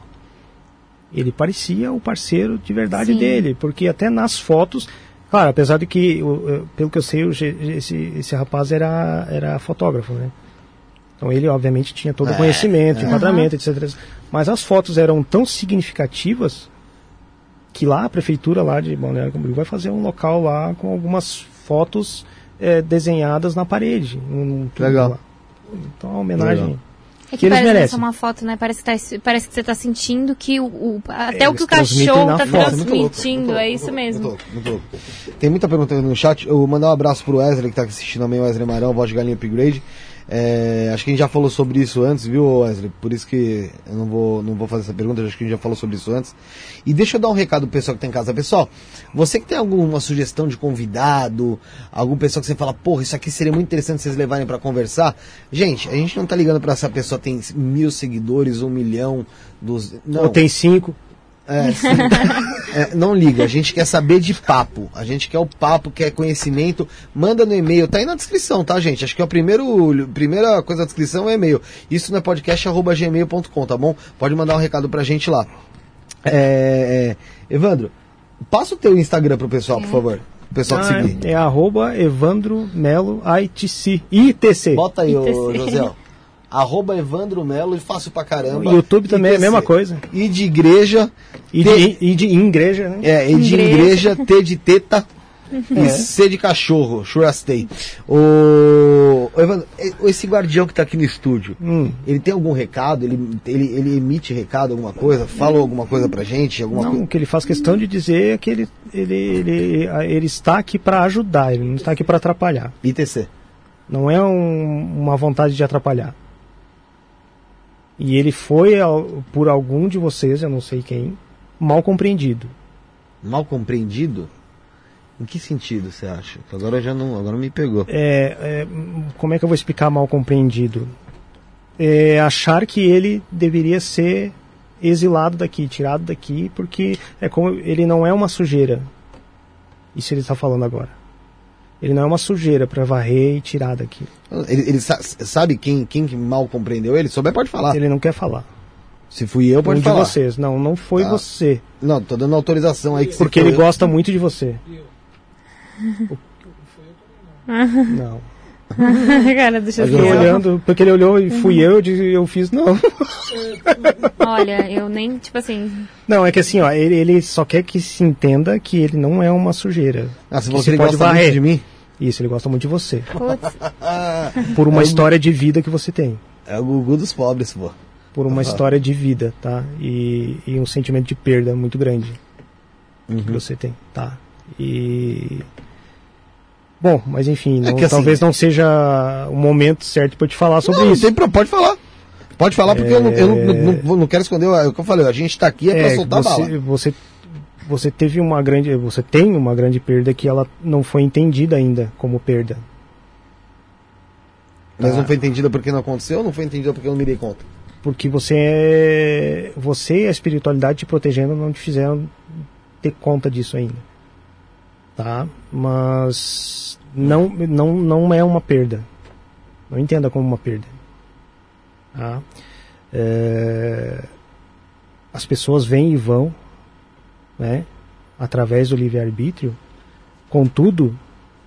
Ele 1.11 1.31
parecia 1.31 1.91
o 1.91 1.99
parceiro 1.99 2.57
de 2.57 2.71
verdade 2.71 3.13
Sim. 3.13 3.19
dele, 3.19 3.55
porque 3.59 3.87
até 3.87 4.09
nas 4.09 4.37
fotos, 4.37 4.87
claro, 5.31 5.49
apesar 5.49 5.77
de 5.79 5.87
que, 5.87 6.21
pelo 6.75 6.89
que 6.89 6.97
eu 6.99 7.01
sei, 7.01 7.27
esse, 7.27 7.95
esse 8.17 8.35
rapaz 8.35 8.71
era, 8.71 9.27
era 9.31 9.57
fotógrafo, 9.57 10.13
né? 10.13 10.29
Então 11.17 11.31
ele 11.31 11.47
obviamente 11.47 11.93
tinha 11.93 12.13
todo 12.13 12.29
o 12.29 12.33
É, 12.33 12.37
conhecimento, 12.37 13.01
é. 13.01 13.05
enquadramento, 13.05 13.55
etc. 13.55 13.91
Mas 14.31 14.47
as 14.47 14.63
fotos 14.63 14.97
eram 14.97 15.23
tão 15.23 15.45
significativas 15.45 16.69
que 17.73 17.85
lá 17.85 18.05
a 18.05 18.09
prefeitura 18.09 18.61
lá 18.61 18.79
de 18.79 18.95
Balneário 18.95 19.31
Camboriú 19.31 19.55
vai 19.55 19.65
fazer 19.65 19.89
um 19.89 20.01
local 20.01 20.43
lá 20.43 20.73
com 20.75 20.91
algumas 20.91 21.39
fotos 21.65 22.25
eh, 22.59 22.81
desenhadas 22.81 23.55
na 23.55 23.65
parede. 23.65 24.19
Legal. 24.77 25.09
lá. 25.11 25.19
Então, 25.73 26.11
a 26.11 26.19
homenagem. 26.19 26.63
Legal. 26.63 26.79
É 27.31 27.37
Que 27.37 27.37
que, 27.37 27.45
eles 27.45 27.61
merecem. 27.61 27.87
só 27.89 27.97
uma 27.97 28.11
foto, 28.11 28.43
né? 28.43 28.57
Parece 28.59 28.79
que, 28.79 28.85
tá, 28.85 29.19
parece 29.23 29.47
que 29.47 29.53
você 29.53 29.61
tá 29.63 29.75
sentindo 29.75 30.35
que 30.35 30.59
o, 30.59 30.65
o- 30.65 31.01
até 31.07 31.47
o 31.47 31.51
Eles 31.51 31.57
que 31.59 31.63
o 31.63 31.67
cachorro 31.67 32.37
tá 32.37 32.43
louco, 32.45 32.47
muito 32.47 32.51
transmitindo, 32.51 33.53
é 33.55 33.69
isso 33.69 33.91
mesmo. 33.91 34.23
Muito 34.29 34.29
louco, 34.29 34.43
muito 34.53 34.69
louco. 34.71 34.85
Tem 35.39 35.49
muita 35.49 35.69
pergunta 35.69 36.01
no 36.01 36.15
chat. 36.15 36.47
Eu 36.47 36.57
vou 36.57 36.67
mandar 36.67 36.89
um 36.89 36.91
abraço 36.93 37.23
pro 37.23 37.37
Wesley 37.37 37.69
que 37.69 37.75
tá 37.75 37.83
assistindo 37.83 38.23
também, 38.23 38.39
o 38.39 38.43
Wesley 38.43 38.65
Marão, 38.65 38.93
voz 38.93 39.09
de 39.09 39.15
galinha 39.15 39.35
upgrade. 39.35 39.81
É, 40.31 40.91
acho 40.93 41.03
que 41.03 41.09
a 41.09 41.13
gente 41.13 41.19
já 41.19 41.27
falou 41.27 41.49
sobre 41.49 41.79
isso 41.79 42.03
antes, 42.03 42.27
viu, 42.27 42.59
Wesley? 42.59 42.91
Por 43.01 43.11
isso 43.11 43.25
que 43.25 43.71
eu 43.87 43.95
não 43.95 44.05
vou, 44.05 44.43
não 44.43 44.53
vou 44.53 44.67
fazer 44.67 44.83
essa 44.83 44.93
pergunta, 44.93 45.23
acho 45.23 45.35
que 45.35 45.43
a 45.43 45.47
gente 45.47 45.55
já 45.55 45.57
falou 45.57 45.75
sobre 45.75 45.95
isso 45.95 46.11
antes. 46.11 46.35
E 46.85 46.93
deixa 46.93 47.17
eu 47.17 47.21
dar 47.21 47.29
um 47.29 47.33
recado 47.33 47.61
pro 47.61 47.71
pessoal 47.71 47.95
que 47.95 48.01
tá 48.01 48.05
em 48.05 48.11
casa. 48.11 48.31
Pessoal, 48.31 48.69
você 49.11 49.39
que 49.39 49.47
tem 49.47 49.57
alguma 49.57 49.99
sugestão 49.99 50.47
de 50.47 50.55
convidado, 50.55 51.59
algum 51.91 52.15
pessoal 52.15 52.41
que 52.41 52.47
você 52.47 52.53
fala, 52.53 52.75
porra, 52.75 53.01
isso 53.01 53.15
aqui 53.15 53.31
seria 53.31 53.51
muito 53.51 53.65
interessante 53.65 54.03
vocês 54.03 54.15
levarem 54.15 54.45
pra 54.45 54.59
conversar. 54.59 55.15
Gente, 55.51 55.89
a 55.89 55.93
gente 55.93 56.15
não 56.15 56.27
tá 56.27 56.35
ligando 56.35 56.61
pra 56.61 56.73
essa 56.73 56.89
pessoa 56.89 57.17
tem 57.17 57.41
mil 57.55 57.89
seguidores, 57.89 58.61
um 58.61 58.69
milhão, 58.69 59.25
dos. 59.59 59.95
Não. 60.05 60.23
Ou 60.23 60.29
tem 60.29 60.47
cinco. 60.47 60.93
É, 61.49 61.71
sim. 61.71 61.87
É, 62.75 62.93
não 62.95 63.15
liga, 63.15 63.43
a 63.43 63.47
gente 63.47 63.73
quer 63.73 63.83
saber 63.85 64.19
de 64.19 64.35
papo. 64.35 64.87
A 64.93 65.03
gente 65.03 65.27
quer 65.27 65.39
o 65.39 65.45
papo, 65.47 65.89
quer 65.89 66.11
conhecimento. 66.11 66.87
Manda 67.13 67.43
no 67.45 67.55
e-mail, 67.55 67.87
tá 67.87 67.97
aí 67.97 68.05
na 68.05 68.13
descrição, 68.15 68.63
tá, 68.63 68.79
gente? 68.79 69.03
Acho 69.03 69.15
que 69.15 69.21
é 69.21 69.25
a 69.25 69.27
primeiro, 69.27 70.07
primeira 70.13 70.61
coisa 70.61 70.83
da 70.83 70.85
descrição 70.85 71.27
é 71.27 71.33
e-mail. 71.33 71.59
Isso 71.89 72.11
não 72.11 72.19
é 72.19 72.21
podcast.gmail.com, 72.21 73.65
tá 73.65 73.75
bom? 73.75 73.95
Pode 74.19 74.35
mandar 74.35 74.55
um 74.55 74.59
recado 74.59 74.87
pra 74.87 75.01
gente 75.03 75.29
lá. 75.29 75.47
É, 76.23 77.15
é, 77.49 77.53
Evandro, 77.55 77.89
passa 78.51 78.75
o 78.75 78.77
teu 78.77 78.97
Instagram 78.97 79.37
pro 79.37 79.49
pessoal, 79.49 79.81
por 79.81 79.89
favor. 79.89 80.21
O 80.51 80.53
pessoal 80.53 80.81
te 80.81 80.93
Ah, 80.93 81.01
seguir. 81.03 81.27
é, 81.27 81.31
é 81.31 81.35
arroba 81.35 81.97
Evandro 81.97 82.69
Melo 82.73 83.21
ITC. 83.41 84.01
ITC. 84.11 84.75
Bota 84.75 85.03
aí, 85.03 85.15
ô, 85.15 85.51
ITC. 85.51 85.57
José. 85.57 85.91
Arroba 86.51 86.97
Evandro 86.97 87.43
Melo 87.45 87.75
e 87.75 87.79
fácil 87.79 88.09
pra 88.11 88.23
caramba. 88.25 88.69
O 88.69 88.73
YouTube 88.73 89.07
também 89.07 89.33
é 89.33 89.35
a 89.35 89.39
mesma 89.39 89.61
coisa. 89.61 89.97
E 90.11 90.27
de 90.27 90.45
igreja. 90.45 91.11
E 91.53 91.63
T- 91.63 91.75
de, 91.77 91.97
e 92.01 92.15
de 92.15 92.25
igreja, 92.27 92.89
né? 92.89 92.99
É, 93.03 93.31
E 93.31 93.35
de 93.35 93.55
igreja. 93.55 94.15
T 94.15 94.41
de 94.43 94.55
teta 94.57 95.05
e 95.51 95.89
C 95.89 96.29
de 96.29 96.37
cachorro, 96.37 97.03
churastei. 97.03 97.67
O, 98.07 99.31
o 99.35 99.41
Evandro, 99.41 99.67
esse 100.03 100.27
guardião 100.27 100.67
que 100.67 100.73
tá 100.73 100.83
aqui 100.83 100.95
no 100.97 101.03
estúdio, 101.03 101.55
Hum. 101.61 101.91
ele 102.05 102.19
tem 102.19 102.33
algum 102.33 102.51
recado? 102.51 103.03
Ele, 103.05 103.19
ele, 103.45 103.65
ele 103.75 103.97
emite 103.97 104.33
recado, 104.33 104.71
alguma 104.71 104.93
coisa? 104.93 105.25
Fala 105.25 105.57
alguma 105.57 105.85
coisa 105.85 106.07
pra 106.07 106.23
gente? 106.23 106.61
Alguma 106.63 106.83
Não, 106.83 106.89
coisa? 106.91 107.05
o 107.05 107.07
que 107.07 107.17
ele 107.17 107.25
faz 107.25 107.45
questão 107.45 107.75
de 107.77 107.87
dizer 107.87 108.33
é 108.33 108.37
que 108.37 108.49
ele, 108.49 108.67
ele, 108.93 109.13
ele, 109.15 109.87
ele 110.07 110.25
está 110.25 110.57
aqui 110.59 110.77
para 110.77 111.01
ajudar, 111.03 111.53
ele 111.53 111.63
não 111.63 111.75
está 111.75 111.91
aqui 111.93 112.03
para 112.03 112.17
atrapalhar. 112.17 112.71
ITC. 112.83 113.27
Não 113.89 114.09
é 114.09 114.21
um- 114.23 114.99
uma 115.01 115.17
vontade 115.17 115.55
de 115.55 115.63
atrapalhar. 115.63 116.13
E 117.99 118.15
ele 118.15 118.31
foi, 118.31 118.79
ao- 118.79 119.23
por 119.33 119.49
algum 119.49 119.87
de 119.87 119.97
vocês, 119.97 120.41
eu 120.41 120.49
não 120.49 120.61
sei 120.61 120.81
quem, 120.81 121.17
mal 121.59 121.83
compreendido. 121.83 122.47
Mal 123.21 123.43
compreendido? 123.43 124.29
Em 125.19 125.25
que 125.25 125.37
sentido 125.37 125.91
você 125.91 126.05
acha? 126.05 126.39
Que 126.49 126.55
Agora 126.55 126.81
já 126.81 126.93
não, 126.93 127.19
agora 127.19 127.35
me 127.35 127.49
pegou. 127.49 127.83
É, 127.89 128.37
é, 128.39 128.67
como 129.17 129.33
é 129.33 129.39
que 129.39 129.43
eu 129.43 129.49
vou 129.49 129.55
explicar 129.55 129.89
mal 129.89 130.07
compreendido? 130.07 130.87
É 131.77 132.19
achar 132.21 132.65
que 132.65 132.79
ele 132.81 133.21
deveria 133.29 133.81
ser 133.81 134.31
exilado 134.81 135.35
daqui, 135.35 135.67
tirado 135.67 136.03
daqui, 136.03 136.49
porque 136.55 136.97
é 137.19 137.27
como 137.27 137.49
ele 137.49 137.85
não 137.85 138.07
é 138.07 138.13
uma 138.13 138.29
sujeira. 138.29 138.81
Isso 139.93 140.13
ele 140.13 140.21
está 140.21 140.35
falando 140.35 140.63
agora. 140.63 140.89
Ele 141.81 141.93
não 141.93 142.01
é 142.03 142.05
uma 142.05 142.17
sujeira 142.17 142.67
para 142.67 142.83
varrer 142.83 143.37
e 143.37 143.41
tirar 143.41 143.75
daqui. 143.75 144.05
Ele, 144.47 144.61
ele 144.69 144.81
sa- 144.81 144.99
sabe 145.01 145.57
quem, 145.57 145.85
quem 145.85 146.05
que 146.05 146.15
mal 146.15 146.47
compreendeu 146.47 146.97
ele? 146.97 147.07
Se 147.07 147.13
souber, 147.15 147.31
pode 147.33 147.49
falar. 147.49 147.75
Ele 147.75 147.87
não 147.87 147.97
quer 147.99 148.11
falar. 148.11 148.43
Se 149.09 149.25
fui 149.25 149.47
eu, 149.47 149.63
pode 149.63 149.79
um 149.79 149.83
falar. 149.83 150.03
de 150.03 150.09
vocês. 150.09 150.37
Não, 150.37 150.59
não 150.59 150.75
foi 150.75 151.03
Tá. 151.03 151.09
você. 151.09 151.61
Não, 151.81 152.01
tô 152.01 152.15
dando 152.17 152.35
autorização 152.35 152.95
aí 152.95 153.07
que 153.07 153.15
Porque 153.17 153.39
ele 153.39 153.51
eu- 153.51 153.55
gosta 153.55 153.87
muito 153.87 154.11
de 154.11 154.17
você. 154.19 154.55
Não. 157.47 158.21
Cara, 159.35 159.59
deixa 159.59 159.81
eu 159.81 159.87
ver. 159.87 160.01
olhando, 160.01 160.61
porque 160.65 160.83
ele 160.83 160.91
olhou 160.91 161.19
e 161.19 161.29
fui 161.29 161.57
eu, 161.59 161.71
eu 161.73 161.81
disse- 161.81 162.03
eu 162.05 162.25
fiz, 162.27 162.51
não. 162.51 162.79
Olha, 164.19 164.69
eu 164.71 164.87
nem, 164.89 165.17
tipo 165.17 165.37
assim, 165.37 165.87
Não, 166.07 166.25
é 166.25 166.31
que 166.31 166.39
assim, 166.39 166.61
ó, 166.61 166.71
ele, 166.71 166.95
ele 166.95 167.21
só 167.21 167.43
quer 167.45 167.63
que 167.63 167.79
se 167.79 168.03
entenda 168.03 168.59
que 168.59 168.77
ele 168.77 168.97
não 168.97 169.21
é 169.23 169.31
uma 169.31 169.53
sujeira. 169.53 170.07
Ah, 170.29 170.39
você 170.41 170.51
que 170.51 170.63
que 170.63 170.69
ele 170.71 170.77
pode 170.77 170.91
gosta 170.97 171.05
muito 171.05 171.17
varrer. 171.17 171.31
de 171.33 171.39
mim? 171.39 171.61
Isso, 171.99 172.21
ele 172.21 172.29
gosta 172.29 172.47
muito 172.47 172.61
de 172.61 172.67
você. 172.67 173.03
putz, 173.11 173.57
Por 174.55 174.67
uma 174.67 174.77
É 174.81 174.83
o- 174.83 174.87
história 174.87 175.19
de 175.19 175.31
vida 175.31 175.61
que 175.61 175.69
você 175.69 175.91
tem. 175.91 176.17
é 176.47 176.57
o 176.59 176.63
Gugu 176.63 176.97
dos 176.97 177.11
pobres, 177.11 177.53
pô. 177.53 177.71
Por 178.13 178.25
uma 178.25 178.41
Aham. 178.41 178.41
história 178.41 178.79
de 178.79 178.93
vida, 178.93 179.33
tá? 179.41 179.63
E, 179.79 180.37
e 180.47 180.59
um 180.59 180.65
sentimento 180.65 181.07
de 181.07 181.15
perda 181.15 181.55
muito 181.55 181.77
grande 181.77 182.11
que 183.07 183.13
Uhum. 183.13 183.23
você 183.33 183.55
tem, 183.55 183.73
tá? 183.93 184.17
E. 184.59 185.39
Bom, 186.81 187.01
mas 187.05 187.27
enfim, 187.27 187.57
É 187.59 187.69
não- 187.71 187.75
que 187.75 187.83
assim- 187.85 187.95
talvez 187.95 188.19
não 188.19 188.31
seja 188.31 189.27
o 189.29 189.35
momento 189.35 189.83
certo 189.83 190.15
para 190.17 190.27
te 190.27 190.35
falar 190.35 190.61
sobre 190.61 190.81
não, 190.85 190.93
isso. 190.93 191.11
Pro- 191.13 191.29
pode 191.29 191.49
falar. 191.49 191.75
Pode 192.37 192.55
falar, 192.55 192.73
porque 192.73 192.93
eu, 192.93 193.01
não, 193.01 193.11
eu 193.11 193.27
não, 193.27 193.37
É. 193.37 193.81
não- 193.83 194.07
quero 194.07 194.21
esconder. 194.21 194.45
É 194.45 194.67
o 194.67 194.71
que 194.71 194.79
eu 194.79 194.85
falei, 194.85 195.05
a 195.05 195.11
gente 195.11 195.37
tá 195.37 195.47
aqui 195.47 195.69
é, 195.69 195.75
pra 195.87 195.95
soltar 195.95 196.23
você, 196.23 196.41
bala. 196.43 196.59
você 196.59 196.93
você 197.67 197.91
teve 197.91 198.19
uma 198.19 198.41
grande, 198.41 198.73
você 198.77 199.03
tem 199.03 199.35
uma 199.35 199.53
grande 199.53 199.79
perda 199.79 200.11
que 200.13 200.27
ela 200.27 200.47
não 200.63 200.81
foi 200.81 201.03
entendida 201.03 201.55
ainda 201.55 201.91
como 201.99 202.19
perda. 202.19 202.57
Mas 204.79 204.95
não 204.95 205.05
foi 205.05 205.17
entendida 205.17 205.49
porque 205.49 205.71
não 205.71 205.79
aconteceu 205.79 206.19
ou 206.19 206.23
não 206.23 206.31
foi 206.31 206.45
entendida 206.45 206.73
porque 206.73 206.87
eu 206.87 206.91
não 206.93 206.97
me 206.97 207.05
dei 207.05 207.17
conta? 207.17 207.45
Porque 207.83 208.07
você 208.09 208.35
é, 208.37 209.51
você 209.55 210.05
e 210.05 210.07
a 210.07 210.11
espiritualidade 210.11 210.79
te 210.79 210.85
protegendo 210.85 211.35
não 211.35 211.51
te 211.51 211.59
fizeram 211.59 212.09
ter 212.81 212.91
conta 212.99 213.29
disso 213.29 213.55
ainda. 213.57 213.75
Tá? 214.99 215.25
Mas 215.49 216.77
não, 216.93 217.29
não, 217.29 217.77
não 217.77 218.13
é 218.13 218.21
uma 218.21 218.41
perda. 218.41 218.83
Não 219.69 219.79
entenda 219.79 220.09
como 220.09 220.27
uma 220.27 220.37
perda. 220.37 220.67
Tá? 221.95 222.21
É, 222.91 224.03
as 225.13 225.25
pessoas 225.25 225.63
vêm 225.63 225.93
e 225.93 225.95
vão, 225.95 226.35
né? 227.37 227.65
Através 228.19 228.67
do 228.67 228.75
livre-arbítrio. 228.75 229.55
Contudo, 230.29 230.93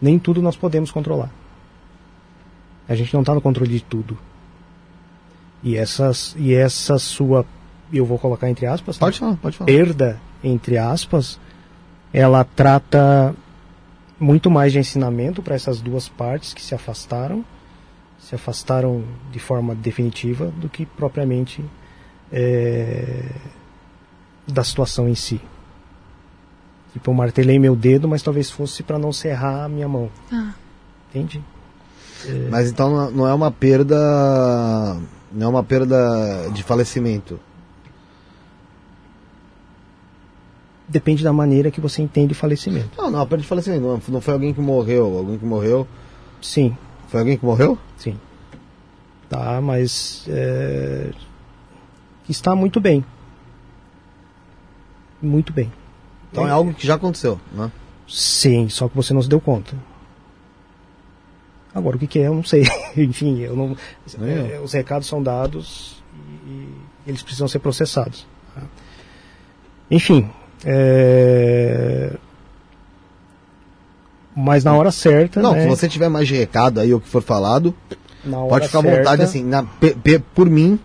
nem 0.00 0.18
tudo 0.18 0.40
nós 0.40 0.56
podemos 0.56 0.90
controlar. 0.90 1.30
A 2.88 2.94
gente 2.94 3.12
não 3.12 3.20
está 3.20 3.34
no 3.34 3.42
controle 3.42 3.70
de 3.70 3.84
tudo. 3.84 4.16
E, 5.62 5.76
essas, 5.76 6.34
e 6.38 6.54
essa 6.54 6.98
sua, 6.98 7.44
eu 7.92 8.06
vou 8.06 8.18
colocar 8.18 8.48
entre 8.48 8.64
aspas, 8.64 8.96
tá? 8.96 9.04
Pode 9.04 9.18
falar, 9.18 9.36
pode 9.36 9.58
falar. 9.58 9.66
perda, 9.66 10.18
entre 10.42 10.78
aspas, 10.78 11.38
ela 12.14 12.44
trata 12.44 13.36
muito 14.22 14.50
mais 14.50 14.72
de 14.72 14.78
ensinamento 14.78 15.42
para 15.42 15.54
essas 15.54 15.80
duas 15.80 16.08
partes 16.08 16.54
que 16.54 16.62
se 16.62 16.74
afastaram, 16.74 17.44
se 18.20 18.34
afastaram 18.34 19.02
de 19.32 19.38
forma 19.38 19.74
definitiva, 19.74 20.46
do 20.56 20.68
que 20.68 20.86
propriamente 20.86 21.64
é, 22.32 23.24
da 24.46 24.62
situação 24.62 25.08
em 25.08 25.14
si. 25.14 25.40
Tipo, 26.92 27.10
eu 27.10 27.14
martelei 27.14 27.58
meu 27.58 27.74
dedo, 27.74 28.06
mas 28.06 28.22
talvez 28.22 28.50
fosse 28.50 28.82
para 28.82 28.98
não 28.98 29.12
serrar 29.12 29.64
a 29.64 29.68
minha 29.68 29.88
mão. 29.88 30.10
Ah. 30.32 30.52
Entende? 31.10 31.42
Mas 32.50 32.70
então 32.70 32.90
não- 32.90 33.10
não 33.10 33.26
é 33.26 33.34
uma 33.34 33.50
perda. 33.50 33.96
Não 35.32 35.46
é 35.46 35.48
uma 35.48 35.64
perda 35.64 36.48
de 36.52 36.62
falecimento. 36.62 37.40
Depende 40.92 41.24
da 41.24 41.32
maneira 41.32 41.70
que 41.70 41.80
você 41.80 42.02
entende 42.02 42.34
falecimento. 42.34 42.90
Não, 42.98 43.10
não, 43.10 43.22
é 43.22 43.24
perda 43.24 43.40
de 43.40 43.48
falecimento. 43.48 43.80
Não, 43.82 44.02
não 44.08 44.20
foi 44.20 44.34
alguém 44.34 44.52
que 44.52 44.60
morreu. 44.60 45.16
Alguém 45.16 45.38
que 45.38 45.44
morreu. 45.44 45.88
Sim, 46.42 46.76
Foi 47.08 47.20
alguém 47.20 47.38
que 47.38 47.44
morreu? 47.46 47.78
Sim. 47.96 48.18
Tá, 49.30 49.58
mas 49.62 50.26
é, 50.28 51.10
está 52.28 52.54
muito 52.54 52.78
bem. 52.78 53.02
Muito 55.22 55.50
bem. 55.50 55.72
Então 56.30 56.46
é 56.46 56.50
algo 56.50 56.74
que 56.74 56.86
já 56.86 56.96
aconteceu, 56.96 57.40
né? 57.54 57.72
Sim, 58.06 58.68
só 58.68 58.86
que 58.86 58.94
você 58.94 59.14
não 59.14 59.22
se 59.22 59.28
deu 59.30 59.40
conta. 59.40 59.74
Agora 61.74 61.96
o 61.96 61.98
que, 61.98 62.06
que 62.06 62.18
é, 62.18 62.26
eu 62.26 62.34
não 62.34 62.44
sei. 62.44 62.64
Enfim, 62.98 63.38
eu 63.40 63.56
não. 63.56 63.74
Eu. 64.18 64.26
é, 64.26 64.60
os 64.60 64.74
recados 64.74 65.08
são 65.08 65.22
dados 65.22 66.02
e, 66.14 66.50
e 66.50 66.68
eles 67.06 67.22
precisam 67.22 67.48
ser 67.48 67.60
processados. 67.60 68.26
tá? 68.54 68.62
Enfim. 69.90 70.28
É, 70.64 72.12
Mas 74.34 74.64
na 74.64 74.74
hora 74.74 74.90
certa. 74.90 75.40
Não, 75.40 75.52
né, 75.52 75.62
se 75.62 75.68
você 75.68 75.88
tiver 75.88 76.08
mais 76.08 76.28
recado 76.28 76.80
aí, 76.80 76.92
o 76.94 77.00
que 77.00 77.08
for 77.08 77.22
falado, 77.22 77.74
pode 78.48 78.66
ficar 78.66 78.78
à 78.78 78.82
vontade, 78.82 79.22
assim, 79.22 79.44
na, 79.44 79.64
por 80.34 80.48
mim. 80.48 80.78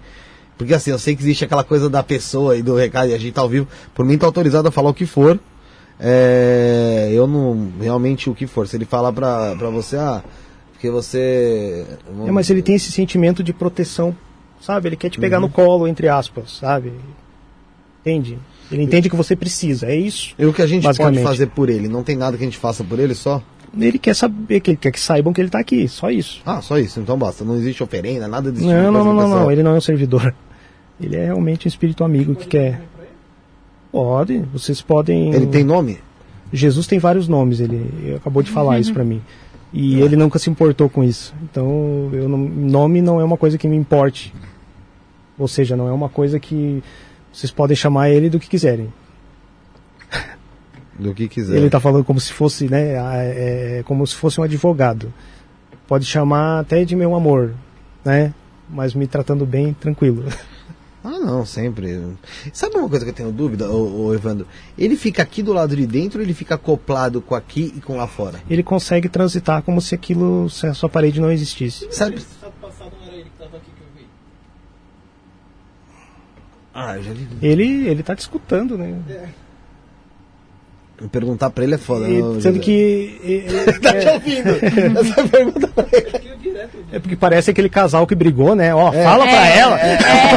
Porque 0.57 0.73
assim, 0.73 0.89
eu 0.89 0.97
sei 0.97 1.15
que 1.15 1.21
existe 1.21 1.45
aquela 1.45 1.63
coisa 1.63 1.87
da 1.87 2.01
pessoa 2.01 2.57
e 2.57 2.63
do 2.63 2.75
recado 2.75 3.09
e 3.09 3.13
a 3.13 3.17
gente 3.17 3.33
tá 3.33 3.41
ao 3.41 3.49
vivo. 3.49 3.67
Por 3.93 4.03
mim 4.03 4.17
tá 4.17 4.25
autorizado 4.25 4.67
a 4.67 4.71
falar 4.71 4.89
o 4.89 4.93
que 4.93 5.05
for. 5.05 5.39
É, 5.99 7.09
eu 7.13 7.27
não. 7.27 7.71
Realmente 7.79 8.29
o 8.29 8.35
que 8.35 8.47
for. 8.47 8.67
Se 8.67 8.75
ele 8.75 8.85
falar 8.85 9.13
pra, 9.13 9.55
pra 9.55 9.69
você, 9.69 9.97
ah, 9.97 10.23
porque 10.73 10.89
você. 10.89 11.85
É, 12.25 12.31
mas 12.31 12.49
ele 12.49 12.61
tem 12.61 12.75
esse 12.75 12.91
sentimento 12.91 13.43
de 13.43 13.53
proteção, 13.53 14.15
sabe? 14.59 14.89
Ele 14.89 14.95
quer 14.95 15.09
te 15.09 15.19
pegar 15.19 15.39
no 15.39 15.49
colo, 15.49 15.87
entre 15.87 16.07
aspas, 16.07 16.57
sabe? 16.57 16.93
Entende? 18.01 18.39
Ele 18.71 18.83
entende 18.83 19.09
que 19.09 19.15
você 19.15 19.35
precisa, 19.35 19.87
é 19.87 19.95
isso. 19.95 20.33
E 20.37 20.45
o 20.45 20.53
que 20.53 20.61
a 20.61 20.67
gente 20.67 20.83
pode 20.83 21.23
fazer 21.23 21.47
por 21.47 21.69
ele? 21.69 21.87
Não 21.87 22.03
tem 22.03 22.15
nada 22.15 22.35
que 22.37 22.43
a 22.43 22.45
gente 22.45 22.57
faça 22.57 22.83
por 22.83 22.99
ele 22.99 23.13
só? 23.15 23.41
Ele 23.77 23.99
quer 23.99 24.15
saber, 24.15 24.59
que 24.59 24.71
ele 24.71 24.77
quer 24.77 24.91
que 24.91 24.99
saibam 24.99 25.31
que 25.33 25.39
ele 25.41 25.49
tá 25.49 25.59
aqui, 25.59 25.87
só 25.87 26.09
isso. 26.09 26.41
Ah, 26.45 26.61
só 26.61 26.77
isso, 26.77 26.99
então 26.99 27.17
basta. 27.17 27.43
Não 27.45 27.55
existe 27.55 27.83
oferenda, 27.83 28.27
nada 28.27 28.51
desse 28.51 28.63
tipo 28.65 28.75
de 28.75 28.81
Não, 28.81 28.91
não, 28.91 29.01
coisa 29.01 29.05
não, 29.05 29.13
não, 29.13 29.21
não, 29.21 29.29
pessoal- 29.35 29.51
ele 29.51 29.63
não 29.63 29.71
é 29.71 29.77
um 29.77 29.81
servidor. 29.81 30.33
Ele 30.99 31.15
é 31.15 31.25
realmente 31.25 31.67
um 31.67 31.69
espírito 31.69 32.03
amigo 32.03 32.33
que 32.33 32.47
quer. 32.47 32.81
Pode, 33.91 34.39
vocês 34.51 34.81
podem. 34.81 35.31
Ele 35.31 35.45
tem 35.45 35.63
nome? 35.63 35.99
Jesus 36.51 36.87
tem 36.87 36.97
vários 36.97 37.27
nomes, 37.27 37.59
ele 37.59 38.15
acabou 38.15 38.41
de 38.41 38.49
falar 38.49 38.79
isso 38.79 38.91
pra 38.93 39.03
mim. 39.03 39.21
E 39.71 39.99
ele 40.01 40.15
nunca 40.15 40.39
se 40.39 40.49
importou 40.49 40.89
com 40.89 41.03
isso. 41.03 41.35
Então, 41.43 42.09
eu 42.13 42.27
não, 42.27 42.37
nome 42.37 42.99
não 43.01 43.21
é 43.21 43.23
uma 43.23 43.37
coisa 43.37 43.57
que 43.57 43.67
me 43.67 43.75
importe. 43.75 44.33
Ou 45.37 45.47
seja, 45.47 45.75
não 45.75 45.87
é 45.87 45.91
uma 45.91 46.09
coisa 46.09 46.39
que 46.39 46.81
vocês 47.37 47.51
podem 47.51 47.75
chamar 47.77 48.09
ele 48.09 48.31
do 48.31 48.39
que 48.39 48.49
quiserem. 48.49 48.91
Do 50.97 51.13
que 51.13 51.27
quiser. 51.27 51.55
Ele 51.57 51.69
tá 51.69 51.79
falando 51.79 52.03
como 52.03 52.19
se 52.19 52.33
fosse, 52.33 52.67
né, 52.67 52.97
a- 52.99 53.17
é, 53.23 53.83
como 53.85 54.05
se 54.07 54.15
fosse 54.15 54.41
um 54.41 54.43
advogado. 54.43 55.13
Pode 55.87 56.03
chamar 56.05 56.61
até 56.61 56.83
de 56.83 56.95
meu 56.95 57.13
amor, 57.13 57.53
né? 58.03 58.33
Mas 58.67 58.95
me 58.95 59.05
tratando 59.05 59.45
bem, 59.45 59.73
tranquilo. 59.73 60.25
Ah, 61.03 61.19
não, 61.19 61.45
sempre. 61.45 62.01
Sabe 62.51 62.75
uma 62.75 62.89
coisa 62.89 63.05
que 63.05 63.11
eu 63.11 63.15
tenho 63.15 63.31
dúvida, 63.31 63.69
ô, 63.69 64.07
ô, 64.07 64.13
Evandro? 64.15 64.47
Ele 64.77 64.97
fica 64.97 65.21
aqui 65.21 65.43
do 65.43 65.53
lado 65.53 65.75
de 65.75 65.85
dentro 65.85 66.19
ou 66.19 66.25
ele 66.25 66.33
fica 66.33 66.55
acoplado 66.55 67.21
com 67.21 67.35
aqui 67.35 67.71
e 67.77 67.79
com 67.79 67.95
lá 67.95 68.07
fora? 68.07 68.41
Ele 68.49 68.63
consegue 68.63 69.07
transitar 69.07 69.61
como 69.61 69.79
se 69.79 69.93
aquilo, 69.93 70.49
se 70.49 70.65
a 70.65 70.73
sua 70.73 70.89
parede 70.89 71.21
não 71.21 71.31
existisse. 71.31 71.87
Sabe? 71.91 72.19
Sábado 72.19 72.55
passado 72.59 72.91
não 72.99 73.07
era 73.07 73.15
ele 73.15 73.25
que 73.29 73.37
tava 73.37 73.55
aqui 73.57 73.71
que 73.71 73.81
eu 73.81 73.87
vi. 73.95 74.07
Ah, 76.79 76.95
eu 76.97 77.01
já 77.03 77.11
vi. 77.11 77.27
Ele, 77.41 77.87
ele 77.87 78.03
tá 78.03 78.15
te 78.15 78.19
escutando, 78.19 78.77
né? 78.77 78.93
Perguntar 81.11 81.49
pra 81.49 81.63
ele 81.63 81.73
é 81.73 81.77
foda, 81.77 82.07
E, 82.07 82.21
né, 82.21 82.39
sendo 82.41 82.59
que 82.59 83.17
ele- 83.23 83.47
Tá 83.81 83.93
te 83.93 84.07
ouvindo? 84.09 84.99
Essa 84.99 85.27
pergunta 85.27 85.67
pra 85.69 85.85
ele. 85.91 86.27
É 86.91 86.99
porque 86.99 87.15
parece 87.15 87.49
aquele 87.49 87.69
casal 87.69 88.05
que 88.05 88.13
brigou, 88.13 88.55
né? 88.55 88.73
Ó, 88.75 88.93
É. 88.93 89.03
fala 89.03 89.25
pra 89.25 89.47
É, 89.47 89.57
ela. 89.59 89.77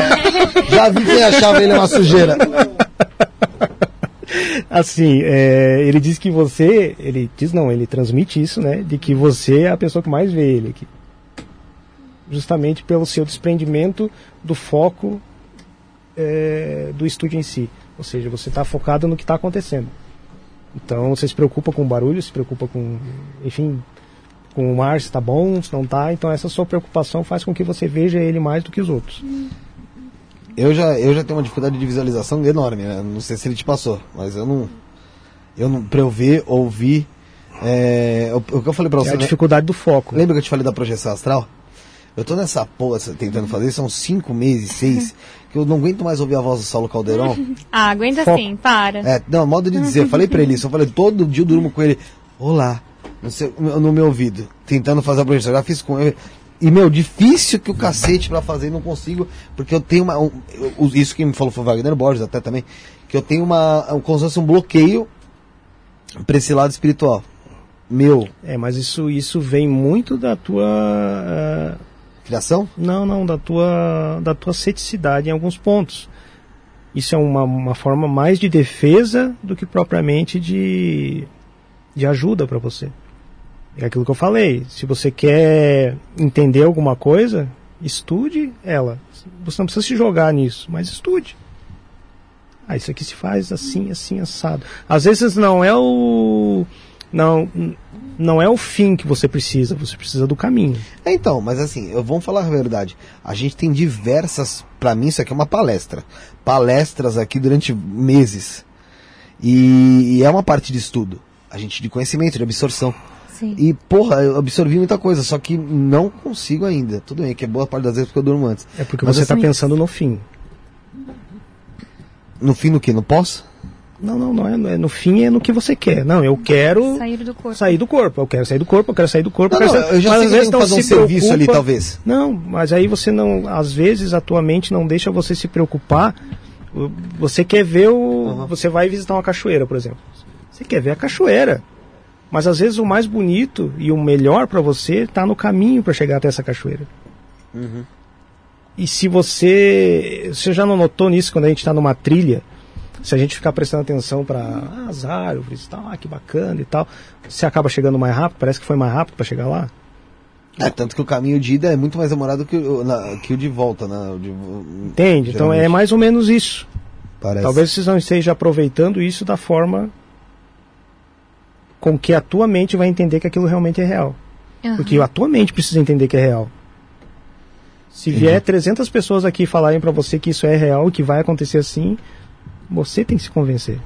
Já 0.71 0.89
vi 0.89 1.05
quem 1.05 1.23
achava 1.25 1.63
ele 1.63 1.73
uma 1.75 1.87
sujeira. 1.87 2.37
Assim, 4.69 5.21
é, 5.23 5.83
ele 5.83 5.99
diz 6.01 6.19
que 6.19 6.31
você, 6.31 6.95
ele 6.99 7.31
diz 7.37 7.53
não, 7.53 7.71
ele 7.71 7.87
transmite 7.87 8.41
isso, 8.41 8.61
né? 8.63 8.83
De 8.83 8.97
que 8.97 9.15
você 9.15 9.63
é 9.63 9.71
a 9.71 9.77
pessoa 9.77 10.03
que 10.03 10.09
mais 10.09 10.33
vê 10.33 10.53
ele 10.57 10.69
aqui. 10.71 10.87
Justamente 12.31 12.83
pelo 12.85 13.05
seu 13.05 13.25
desprendimento 13.25 14.11
do 14.45 14.55
foco 14.55 15.21
é, 16.21 16.93
do 16.95 17.07
estúdio 17.07 17.39
em 17.39 17.43
si. 17.43 17.69
Ou 17.97 18.05
seja, 18.05 18.29
você 18.31 18.49
está 18.49 18.65
focado 18.65 19.09
no 19.09 19.17
que 19.17 19.23
está 19.23 19.35
acontecendo. 19.35 19.89
Então 20.75 21.11
você 21.11 21.27
se 21.27 21.35
preocupa 21.35 21.73
com 21.73 21.83
o 21.83 21.85
barulho, 21.85 22.23
se 22.23 22.31
preocupa 22.31 22.69
com, 22.69 22.99
enfim, 23.45 23.83
com 24.55 24.77
o 24.77 24.83
ar, 24.83 25.01
se 25.01 25.07
está 25.07 25.21
bom, 25.21 25.61
se 25.63 25.73
não 25.73 25.83
está. 25.83 26.13
Então 26.13 26.31
essa 26.31 26.49
sua 26.49 26.65
preocupação 26.67 27.25
faz 27.25 27.43
com 27.45 27.53
que 27.55 27.65
você 27.65 27.89
veja 27.89 28.21
ele 28.21 28.39
mais 28.39 28.63
do 28.63 28.71
que 28.71 28.81
os 28.81 28.89
outros. 28.89 29.23
Eu 30.57 30.75
já, 30.75 30.99
eu 30.99 31.15
já 31.15 31.25
tenho 31.25 31.39
uma 31.39 31.43
dificuldade 31.43 31.79
de 31.79 31.87
visualização 31.87 32.45
enorme, 32.45 32.83
né? 32.83 33.03
Não 33.03 33.21
sei 33.21 33.37
se 33.37 33.49
ele 33.49 33.55
te 33.55 33.65
passou, 33.65 34.01
mas 34.15 34.37
eu 34.37 34.45
não. 34.47 34.69
Eu 35.57 35.69
não. 35.69 35.83
Pra 35.83 36.01
eu 36.01 36.11
ver, 36.11 36.43
ouvir. 36.47 37.07
É, 37.63 38.31
o, 38.33 38.39
o 38.59 38.63
que 38.63 38.69
eu 38.69 38.73
falei 38.73 38.89
pra 38.91 39.01
É 39.01 39.05
você. 39.05 39.11
a 39.11 39.15
né? 39.15 39.19
dificuldade 39.19 39.67
do 39.67 39.73
foco. 39.73 40.15
Lembra 40.15 40.35
que 40.35 40.39
eu 40.39 40.43
te 40.43 40.51
falei 40.51 40.65
da 40.65 40.73
projeção 40.73 41.13
astral? 41.13 41.47
Eu 42.17 42.25
tô 42.25 42.35
nessa 42.35 42.67
porra 42.67 42.99
tentando 43.17 43.47
fazer, 43.47 43.71
são 43.71 43.89
cinco 43.89 44.35
meses, 44.35 44.73
seis, 44.73 45.15
que 45.51 45.59
eu 45.59 45.65
não 45.67 45.77
aguento 45.77 46.05
mais 46.05 46.21
ouvir 46.21 46.37
a 46.37 46.41
voz 46.41 46.61
do 46.61 46.67
Saulo 46.67 46.89
Caldeirão. 46.89 47.37
Ah, 47.73 47.91
aguenta 47.91 48.25
Foco. 48.25 48.39
sim, 48.39 48.57
para. 48.57 48.99
É, 49.01 49.23
não, 49.29 49.47
modo 49.47 49.71
de 49.71 49.81
dizer, 49.81 50.01
eu 50.05 50.09
falei 50.09 50.27
pra 50.29 50.43
ele 50.43 50.55
isso, 50.55 50.67
eu 50.67 50.71
falei, 50.71 50.87
todo 50.87 51.25
dia 51.27 51.43
eu 51.43 51.47
durmo 51.47 51.71
com 51.71 51.83
ele, 51.83 51.99
olá, 52.39 52.81
no, 53.23 53.31
seu- 53.31 53.53
no 53.59 53.93
meu 53.93 54.07
ouvido, 54.07 54.47
tentando 54.67 55.03
fazer 55.03 55.23
a 55.23 55.25
projeção, 55.25 55.53
já 55.53 55.63
fiz 55.63 55.83
com 55.83 55.99
ele. 56.01 56.17
E, 56.61 56.71
meu, 56.71 56.91
difícil 56.91 57.59
que 57.59 57.71
o 57.71 57.75
cacete 57.75 58.29
pra 58.29 58.43
fazer, 58.43 58.67
e 58.67 58.71
não 58.71 58.83
consigo, 58.83 59.27
porque 59.57 59.75
eu 59.75 59.81
tenho 59.81 60.05
uma. 60.05 60.19
um- 60.19 60.31
eu- 60.53 60.91
isso 60.95 61.15
que 61.17 61.25
me 61.25 61.33
falou 61.33 61.51
foi 61.51 61.63
o 61.63 61.67
Wagner 61.67 61.95
Borges 61.97 62.23
até 62.23 62.39
também, 62.39 62.63
que 63.09 63.17
eu 63.17 63.23
tenho 63.23 63.43
uma. 63.45 63.95
um- 63.95 64.01
como 64.01 64.19
se 64.19 64.25
fosse 64.25 64.39
um 64.39 64.45
bloqueio 64.45 65.09
pra 66.27 66.37
esse 66.37 66.53
lado 66.53 66.71
espiritual. 66.71 67.23
Meu, 67.89 68.29
É, 68.45 68.57
mas 68.59 68.77
isso, 68.77 69.09
isso 69.11 69.41
vem 69.41 69.67
muito 69.67 70.17
da 70.19 70.37
tua. 70.37 70.65
ah, 70.67 71.77
criação? 72.31 72.69
não, 72.77 73.05
não, 73.05 73.27
da 73.27 73.37
tua, 73.37 74.21
da 74.23 74.35
tua 74.35 74.53
ceticidade 74.53 75.29
em 75.29 75.33
alguns 75.33 75.59
pontos. 75.59 76.09
Isso 76.95 77.15
é 77.15 77.19
uma, 77.19 77.43
uma 77.43 77.75
forma 77.75 78.09
mais 78.09 78.39
de 78.39 78.49
defesa 78.49 79.35
do 79.43 79.55
que 79.55 79.65
propriamente 79.65 80.41
de, 80.41 81.27
de 81.95 82.07
ajuda 82.07 82.47
para 82.47 82.59
você. 82.59 82.91
É 83.77 83.87
aquilo 83.87 84.05
que 84.05 84.11
eu 84.11 84.15
falei. 84.15 84.65
Se 84.69 84.87
você 84.87 85.11
quer 85.11 85.97
entender 86.19 86.65
alguma 86.65 86.97
coisa, 86.97 87.49
estude 87.81 88.53
ela. 88.65 88.99
Você 89.45 89.63
não 89.63 89.67
precisa 89.67 89.87
se 89.87 89.97
jogar 89.97 90.33
nisso, 90.33 90.69
mas 90.71 90.89
estude. 90.89 91.37
Ah, 92.67 92.77
isso 92.77 92.91
aqui 92.91 93.05
se 93.05 93.15
faz 93.15 93.53
assim, 93.53 93.91
assim, 93.91 94.21
assado. 94.21 94.65
Às 94.89 95.05
vezes 95.05 95.37
não 95.37 95.63
é 95.65 95.75
o. 95.75 96.65
Não, 97.13 97.49
não 98.19 98.41
é 98.41 98.49
o 98.49 98.57
fim 98.57 98.97
que 98.97 99.07
você 99.07 99.27
precisa, 99.27 99.75
você 99.75 99.97
precisa 99.97 100.27
do 100.27 100.37
caminho. 100.37 100.77
É, 101.05 101.13
Então, 101.13 101.41
mas 101.41 101.59
assim, 101.59 101.91
eu 101.91 102.03
vamos 102.03 102.25
falar 102.25 102.47
a 102.47 102.51
verdade. 102.51 102.97
A 103.25 103.35
gente 103.35 103.57
tem 103.57 103.73
diversas, 103.73 104.65
Pra 104.81 104.95
mim 104.95 105.09
isso 105.09 105.21
aqui 105.21 105.31
é 105.31 105.35
uma 105.35 105.45
palestra. 105.45 106.03
Palestras 106.43 107.19
aqui 107.19 107.39
durante 107.39 107.75
meses. 107.75 108.65
E, 109.43 110.17
e 110.17 110.23
é 110.23 110.31
uma 110.31 110.43
parte 110.43 110.73
de 110.73 110.79
estudo. 110.79 111.21
A 111.51 111.59
gente 111.59 111.83
de 111.83 111.91
conhecimento, 111.91 112.39
de 112.39 112.43
absorção. 112.43 112.95
Sim. 113.29 113.55
E, 113.59 113.75
porra, 113.75 114.23
eu 114.23 114.39
absorvi 114.39 114.79
muita 114.79 114.97
coisa, 114.97 115.23
só 115.23 115.39
que 115.39 115.57
não 115.57 116.09
consigo 116.09 116.65
ainda. 116.65 117.01
Tudo 117.01 117.23
bem, 117.23 117.35
que 117.35 117.45
é 117.45 117.49
boa 117.49 117.67
parte 117.67 117.85
das 117.85 117.95
vezes 117.95 118.09
porque 118.09 118.19
eu 118.21 118.23
durmo 118.23 118.47
antes. 118.47 118.67
É 118.79 118.85
porque 118.85 119.05
Mas 119.05 119.17
você 119.17 119.23
está 119.23 119.35
assim, 119.35 119.43
pensando 119.43 119.77
no 119.77 119.87
fim. 119.87 120.19
No 122.41 122.55
fim 122.55 122.73
do 122.73 122.81
que? 122.81 122.93
No 122.93 123.03
pós? 123.03 123.45
Não, 124.03 124.19
não, 124.19 124.33
não 124.33 124.49
é, 124.49 124.57
não 124.57 124.71
é 124.71 124.79
no 124.79 124.89
fim, 124.89 125.25
é 125.25 125.31
no 125.31 125.41
que 125.41 125.53
você 125.53 125.77
quer. 125.77 126.05
Não, 126.07 126.25
eu 126.25 126.35
quero 126.37 126.97
Sair 126.97 127.19
do 127.19 127.35
corpo. 127.35 127.55
sair 127.59 127.77
do 127.77 127.87
corpo. 127.87 128.21
Eu 128.23 128.27
quero 128.27 128.47
sair 128.47 128.59
do 128.59 128.65
corpo, 128.65 128.91
eu 128.91 128.95
quero 128.95 129.09
sair 129.09 129.23
do 129.23 129.31
corpo. 129.31 129.55
Não, 129.59 129.63
eu, 129.63 129.69
quero 129.71 129.81
não, 129.83 129.89
sair... 129.89 129.97
eu 129.97 130.01
já 130.01 130.11
Mas 130.11 130.19
sei 130.19 130.27
às 130.27 130.31
que 130.31 130.35
eu 130.35 130.39
vezes 130.39 130.51
não 130.53 130.61
fazer 130.61 130.75
um 130.75 130.77
se 130.77 130.83
serviço 130.85 131.27
ali, 131.27 131.45
preocupa- 131.45 131.53
talvez. 131.53 132.01
Não, 132.07 132.33
mas 132.33 132.73
aí 132.73 132.87
você 132.87 133.11
não, 133.11 133.47
às 133.47 133.73
vezes 133.73 134.15
a 134.15 134.21
tua 134.21 134.41
mente 134.41 134.73
não 134.73 134.87
deixa 134.87 135.11
você 135.11 135.35
se 135.35 135.47
preocupar. 135.47 136.15
Você 137.19 137.45
quer 137.45 137.63
ver 137.65 137.91
o, 137.91 137.97
Uhum. 137.97 138.47
você 138.47 138.69
vai 138.69 138.89
visitar 138.89 139.15
uma 139.15 139.23
cachoeira, 139.23 139.67
por 139.67 139.77
exemplo. 139.77 139.99
Você 140.51 140.65
quer 140.65 140.81
ver 140.81 140.93
a 140.93 140.97
cachoeira. 140.97 141.63
Mas 142.31 142.47
às 142.47 142.61
vezes 142.61 142.79
o 142.79 142.87
mais 142.87 143.07
bonito 143.07 143.73
e 143.77 143.91
o 143.93 143.99
melhor 144.01 144.47
para 144.47 144.61
você 144.61 144.99
está 145.03 145.27
no 145.27 145.35
caminho 145.37 145.83
para 145.83 145.93
chegar 145.93 146.19
até 146.19 146.29
essa 146.29 146.43
cachoeira. 146.45 146.87
Uhum. 147.53 147.83
E 148.79 148.87
se 148.87 149.09
você, 149.09 150.31
você 150.33 150.53
já 150.53 150.65
não 150.65 150.77
notou 150.77 151.11
nisso 151.11 151.33
quando 151.33 151.47
a 151.47 151.49
gente 151.49 151.59
está 151.59 151.75
numa 151.75 151.93
trilha, 151.95 152.41
se 153.03 153.15
a 153.15 153.19
gente 153.19 153.35
ficar 153.35 153.53
prestando 153.53 153.83
atenção 153.83 154.25
para 154.25 154.63
as 154.89 155.05
árvores, 155.05 155.67
tal, 155.67 155.89
ah, 155.91 155.97
que 155.97 156.07
bacana 156.09 156.61
e 156.61 156.65
tal, 156.65 156.87
você 157.29 157.47
acaba 157.47 157.69
chegando 157.69 157.99
mais 157.99 158.15
rápido, 158.15 158.39
parece 158.39 158.61
que 158.61 158.67
foi 158.67 158.77
mais 158.77 158.93
rápido 158.93 159.15
para 159.17 159.25
chegar 159.25 159.47
lá. 159.47 159.69
É, 160.59 160.69
tanto 160.69 160.95
que 160.95 161.01
o 161.01 161.05
caminho 161.05 161.41
de 161.41 161.55
ida 161.55 161.73
é 161.73 161.77
muito 161.77 161.97
mais 161.97 162.11
demorado 162.11 162.45
que 162.45 162.57
o, 162.57 162.85
na- 162.85 163.17
que 163.23 163.33
o 163.33 163.37
de 163.37 163.49
volta, 163.49 163.87
né? 163.89 164.11
O 164.15 164.19
de- 164.19 164.31
Entende? 164.89 165.31
Então 165.31 165.47
é 165.53 165.57
geralmente, 165.57 165.69
mais 165.73 165.93
ou 165.93 165.99
menos 165.99 166.29
isso. 166.29 166.69
Parece. 167.21 167.43
Talvez 167.45 167.71
vocês 167.71 167.87
não 167.87 167.97
estejam 167.97 168.33
aproveitando 168.33 169.01
isso 169.01 169.25
da 169.25 169.37
forma 169.37 169.89
com 171.81 171.99
que 171.99 172.13
a 172.13 172.21
tua 172.21 172.47
mente 172.47 172.77
vai 172.77 172.89
entender 172.89 173.21
que 173.21 173.27
aquilo 173.27 173.47
realmente 173.47 173.81
é 173.81 173.85
real. 173.85 174.15
Aham. 174.65 174.77
Porque 174.77 174.99
a 175.01 175.09
tua 175.09 175.29
mente 175.29 175.53
precisa 175.53 175.81
entender 175.81 176.09
que 176.09 176.17
é 176.17 176.21
real. 176.21 176.51
Se 177.91 178.11
vier 178.11 178.41
300 178.41 178.89
pessoas 178.89 179.25
aqui 179.25 179.47
falarem 179.47 179.81
pra 179.81 179.91
você 179.91 180.19
que 180.19 180.31
isso 180.31 180.47
é 180.47 180.57
real, 180.57 180.91
que 180.91 181.03
vai 181.03 181.21
acontecer 181.21 181.59
assim, 181.59 181.97
você 182.71 183.05
tem 183.05 183.17
que 183.17 183.23
se 183.25 183.31
convencer. 183.31 183.79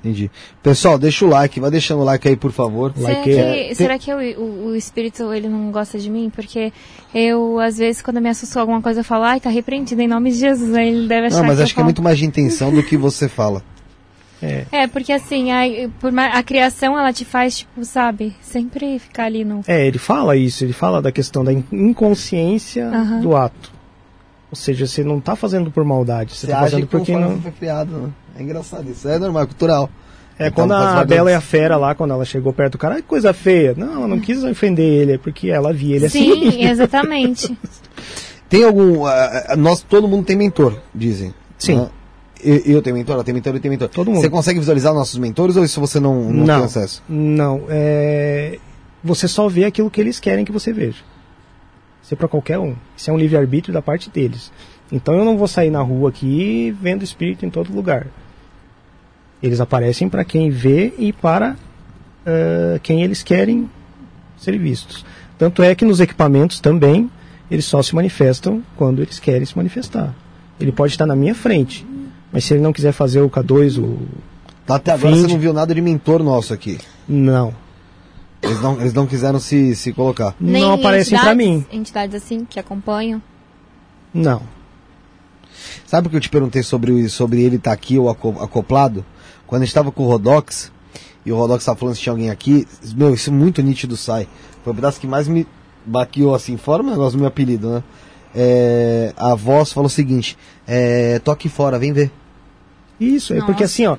Entendi. 0.00 0.30
Pessoal, 0.62 0.98
deixa 0.98 1.24
o 1.24 1.28
like, 1.28 1.58
vai 1.58 1.70
deixando 1.70 2.00
o 2.00 2.04
like 2.04 2.28
aí, 2.28 2.36
por 2.36 2.52
favor. 2.52 2.92
Será 2.96 3.08
Like 3.08 3.24
que, 3.24 3.36
é- 3.36 3.74
será 3.74 3.98
que 3.98 4.12
o, 4.12 4.18
o, 4.40 4.66
o 4.68 4.76
espírito 4.76 5.32
ele 5.32 5.48
não 5.48 5.70
gosta 5.72 5.98
de 5.98 6.08
mim? 6.08 6.30
Porque 6.32 6.72
eu, 7.14 7.58
às 7.58 7.78
vezes, 7.78 8.02
quando 8.02 8.20
me 8.20 8.28
assusto 8.28 8.54
com 8.54 8.60
alguma 8.60 8.80
coisa, 8.82 9.00
eu 9.00 9.04
falo, 9.04 9.24
ai, 9.24 9.40
tá 9.40 9.50
repreendido 9.50 10.00
em 10.00 10.06
nome 10.06 10.30
de 10.30 10.38
Jesus. 10.38 10.74
Aí 10.74 10.88
ele 10.88 11.08
deve 11.08 11.26
achar 11.28 11.38
Não, 11.38 11.46
mas 11.46 11.56
que 11.56 11.62
acho 11.64 11.72
eu 11.72 11.74
que 11.74 11.80
é 11.80 11.82
falo- 11.82 11.84
muito 11.86 12.02
mais 12.02 12.18
de 12.18 12.24
intenção 12.24 12.72
do 12.72 12.82
que 12.84 12.96
você 12.96 13.28
fala. 13.28 13.62
É. 14.40 14.66
É, 14.70 14.86
porque 14.86 15.12
assim, 15.12 15.50
a, 15.50 15.62
a 16.38 16.42
criação, 16.42 16.96
ela 16.96 17.10
te 17.12 17.24
faz, 17.24 17.58
tipo, 17.58 17.82
sabe, 17.84 18.36
sempre 18.42 18.98
ficar 18.98 19.24
ali 19.24 19.44
no... 19.44 19.62
É, 19.66 19.86
ele 19.86 19.98
fala 19.98 20.36
isso, 20.36 20.62
ele 20.62 20.74
fala 20.74 21.00
da 21.00 21.10
questão 21.10 21.42
da 21.42 21.52
in- 21.52 21.64
inconsciência 21.72 22.86
Aham. 22.86 23.20
do 23.22 23.34
ato. 23.34 23.72
Ou 24.50 24.56
seja, 24.56 24.86
você 24.86 25.02
não 25.02 25.18
está 25.18 25.34
fazendo 25.34 25.70
por 25.70 25.84
maldade, 25.84 26.34
você 26.34 26.46
está 26.46 26.60
fazendo 26.60 26.86
porque 26.86 27.16
não. 27.16 27.34
você 27.36 27.42
foi 27.42 27.52
criado, 27.52 27.90
né? 27.90 28.10
É 28.38 28.42
engraçado 28.42 28.88
isso, 28.90 29.08
é 29.08 29.18
normal, 29.18 29.42
é 29.42 29.46
cultural. 29.46 29.90
É 30.38 30.48
Então, 30.48 30.68
quando 30.68 30.72
a 30.72 31.04
Bela 31.04 31.30
e 31.30 31.34
a 31.34 31.40
Fera 31.40 31.76
lá, 31.76 31.94
quando 31.94 32.12
ela 32.12 32.24
chegou 32.24 32.52
perto 32.52 32.72
do 32.72 32.78
cara, 32.78 32.96
que 32.96 33.02
coisa 33.02 33.32
feia. 33.32 33.74
Não, 33.76 33.94
ela 33.94 34.08
não 34.08 34.20
quis 34.20 34.44
ofender 34.44 34.84
ele, 34.84 35.12
é 35.14 35.18
porque 35.18 35.48
ela 35.48 35.72
via 35.72 35.96
ele 35.96 36.08
Sim, 36.10 36.48
assim. 36.48 36.64
exatamente. 36.64 37.58
Tem 38.48 38.62
algum. 38.62 39.06
ah, 39.06 39.54
nós, 39.58 39.82
todo 39.82 40.06
mundo 40.06 40.24
tem 40.24 40.36
mentor, 40.36 40.78
dizem. 40.94 41.34
Sim. 41.58 41.76
né? 41.76 41.88
Eu, 42.44 42.56
eu 42.58 42.82
tenho 42.82 42.94
mentor, 42.94 43.14
ela 43.14 43.24
tem 43.24 43.34
mentor, 43.34 43.54
eu 43.54 43.60
tenho 43.60 43.72
mentor. 43.72 43.88
Todo 43.88 44.08
mundo. 44.08 44.20
Você 44.20 44.30
consegue 44.30 44.60
visualizar 44.60 44.94
nossos 44.94 45.18
mentores 45.18 45.56
ou 45.56 45.64
isso 45.64 45.80
você 45.80 45.98
não, 45.98 46.24
não, 46.24 46.30
tem 46.30 46.44
Não, 46.44 46.64
acesso? 46.64 47.02
não. 47.08 47.62
É... 47.68 48.58
Você 49.02 49.26
só 49.26 49.48
vê 49.48 49.64
aquilo 49.64 49.90
que 49.90 50.00
eles 50.00 50.20
querem 50.20 50.44
que 50.44 50.52
você 50.52 50.72
veja. 50.72 51.02
Isso 52.06 52.14
é 52.14 52.16
para 52.16 52.28
qualquer 52.28 52.56
um. 52.56 52.76
Isso 52.96 53.10
é 53.10 53.12
um 53.12 53.18
livre-arbítrio 53.18 53.74
da 53.74 53.82
parte 53.82 54.08
deles. 54.08 54.52
Então 54.92 55.16
eu 55.16 55.24
não 55.24 55.36
vou 55.36 55.48
sair 55.48 55.70
na 55.70 55.82
rua 55.82 56.10
aqui 56.10 56.72
vendo 56.80 57.02
espírito 57.02 57.44
em 57.44 57.50
todo 57.50 57.74
lugar. 57.74 58.06
Eles 59.42 59.60
aparecem 59.60 60.08
para 60.08 60.24
quem 60.24 60.48
vê 60.48 60.94
e 60.96 61.12
para 61.12 61.56
eh, 62.24 62.78
quem 62.80 63.02
eles 63.02 63.24
querem 63.24 63.68
ser 64.36 64.56
vistos. 64.56 65.04
Tanto 65.36 65.64
é 65.64 65.74
que 65.74 65.84
nos 65.84 65.98
equipamentos 65.98 66.60
também 66.60 67.10
eles 67.50 67.64
só 67.64 67.82
se 67.82 67.92
manifestam 67.92 68.62
quando 68.76 69.02
eles 69.02 69.18
querem 69.18 69.44
se 69.44 69.56
manifestar. 69.56 70.14
Ele 70.60 70.70
pode 70.70 70.92
estar 70.92 71.06
na 71.06 71.16
minha 71.16 71.34
frente, 71.34 71.84
mas 72.30 72.44
se 72.44 72.54
ele 72.54 72.62
não 72.62 72.72
quiser 72.72 72.92
fazer 72.92 73.20
o 73.20 73.28
K2, 73.28 73.82
o 73.82 73.98
Até 74.68 74.92
agora 74.92 75.16
você 75.16 75.26
não 75.26 75.40
viu 75.40 75.52
nada 75.52 75.74
de 75.74 75.80
mentor 75.80 76.22
nosso 76.22 76.54
aqui. 76.54 76.78
não, 77.08 77.52
Eles 78.46 78.60
não, 78.62 78.80
eles 78.80 78.92
não 78.94 79.06
quiseram 79.06 79.38
se, 79.38 79.74
se 79.74 79.92
colocar. 79.92 80.34
Nem 80.40 80.62
não 80.62 80.74
aparecem 80.74 81.18
para 81.18 81.34
mim. 81.34 81.64
Entidades 81.72 82.14
assim, 82.22 82.44
que 82.44 82.58
acompanham. 82.58 83.20
Não. 84.14 84.42
Sabe 85.86 86.06
o 86.06 86.10
que 86.10 86.16
eu 86.16 86.20
te 86.20 86.28
perguntei 86.28 86.62
sobre, 86.62 87.08
sobre 87.08 87.42
ele 87.42 87.56
estar 87.56 87.72
aqui 87.72 87.98
ou 87.98 88.08
aco- 88.08 88.36
acoplado? 88.42 89.04
Quando 89.46 89.62
a 89.62 89.64
gente 89.64 89.70
estava 89.70 89.92
com 89.92 90.04
o 90.04 90.06
Rodox, 90.08 90.72
e 91.24 91.32
o 91.32 91.36
Rodox 91.36 91.62
estava 91.62 91.78
falando 91.78 91.94
se 91.94 92.00
tinha 92.00 92.12
alguém 92.12 92.30
aqui, 92.30 92.66
meu, 92.96 93.12
isso 93.14 93.32
muito 93.32 93.62
nítido 93.62 93.96
sai. 93.96 94.28
Foi 94.64 94.72
o 94.72 94.76
pedaço 94.76 95.00
que 95.00 95.06
mais 95.06 95.28
me 95.28 95.46
baqueou 95.84 96.34
assim, 96.34 96.56
fora 96.56 96.82
o 96.82 96.86
negócio 96.86 97.12
do 97.12 97.18
meu 97.18 97.28
apelido, 97.28 97.70
né? 97.70 97.82
É, 98.34 99.12
a 99.16 99.34
voz 99.34 99.72
falou 99.72 99.86
o 99.86 99.90
seguinte: 99.90 100.36
é, 100.66 101.18
tô 101.20 101.30
aqui 101.30 101.48
fora, 101.48 101.78
vem 101.78 101.92
ver. 101.92 102.10
Isso, 102.98 103.32
é 103.32 103.36
Nossa. 103.36 103.46
porque 103.46 103.64
assim, 103.64 103.86
ó, 103.86 103.96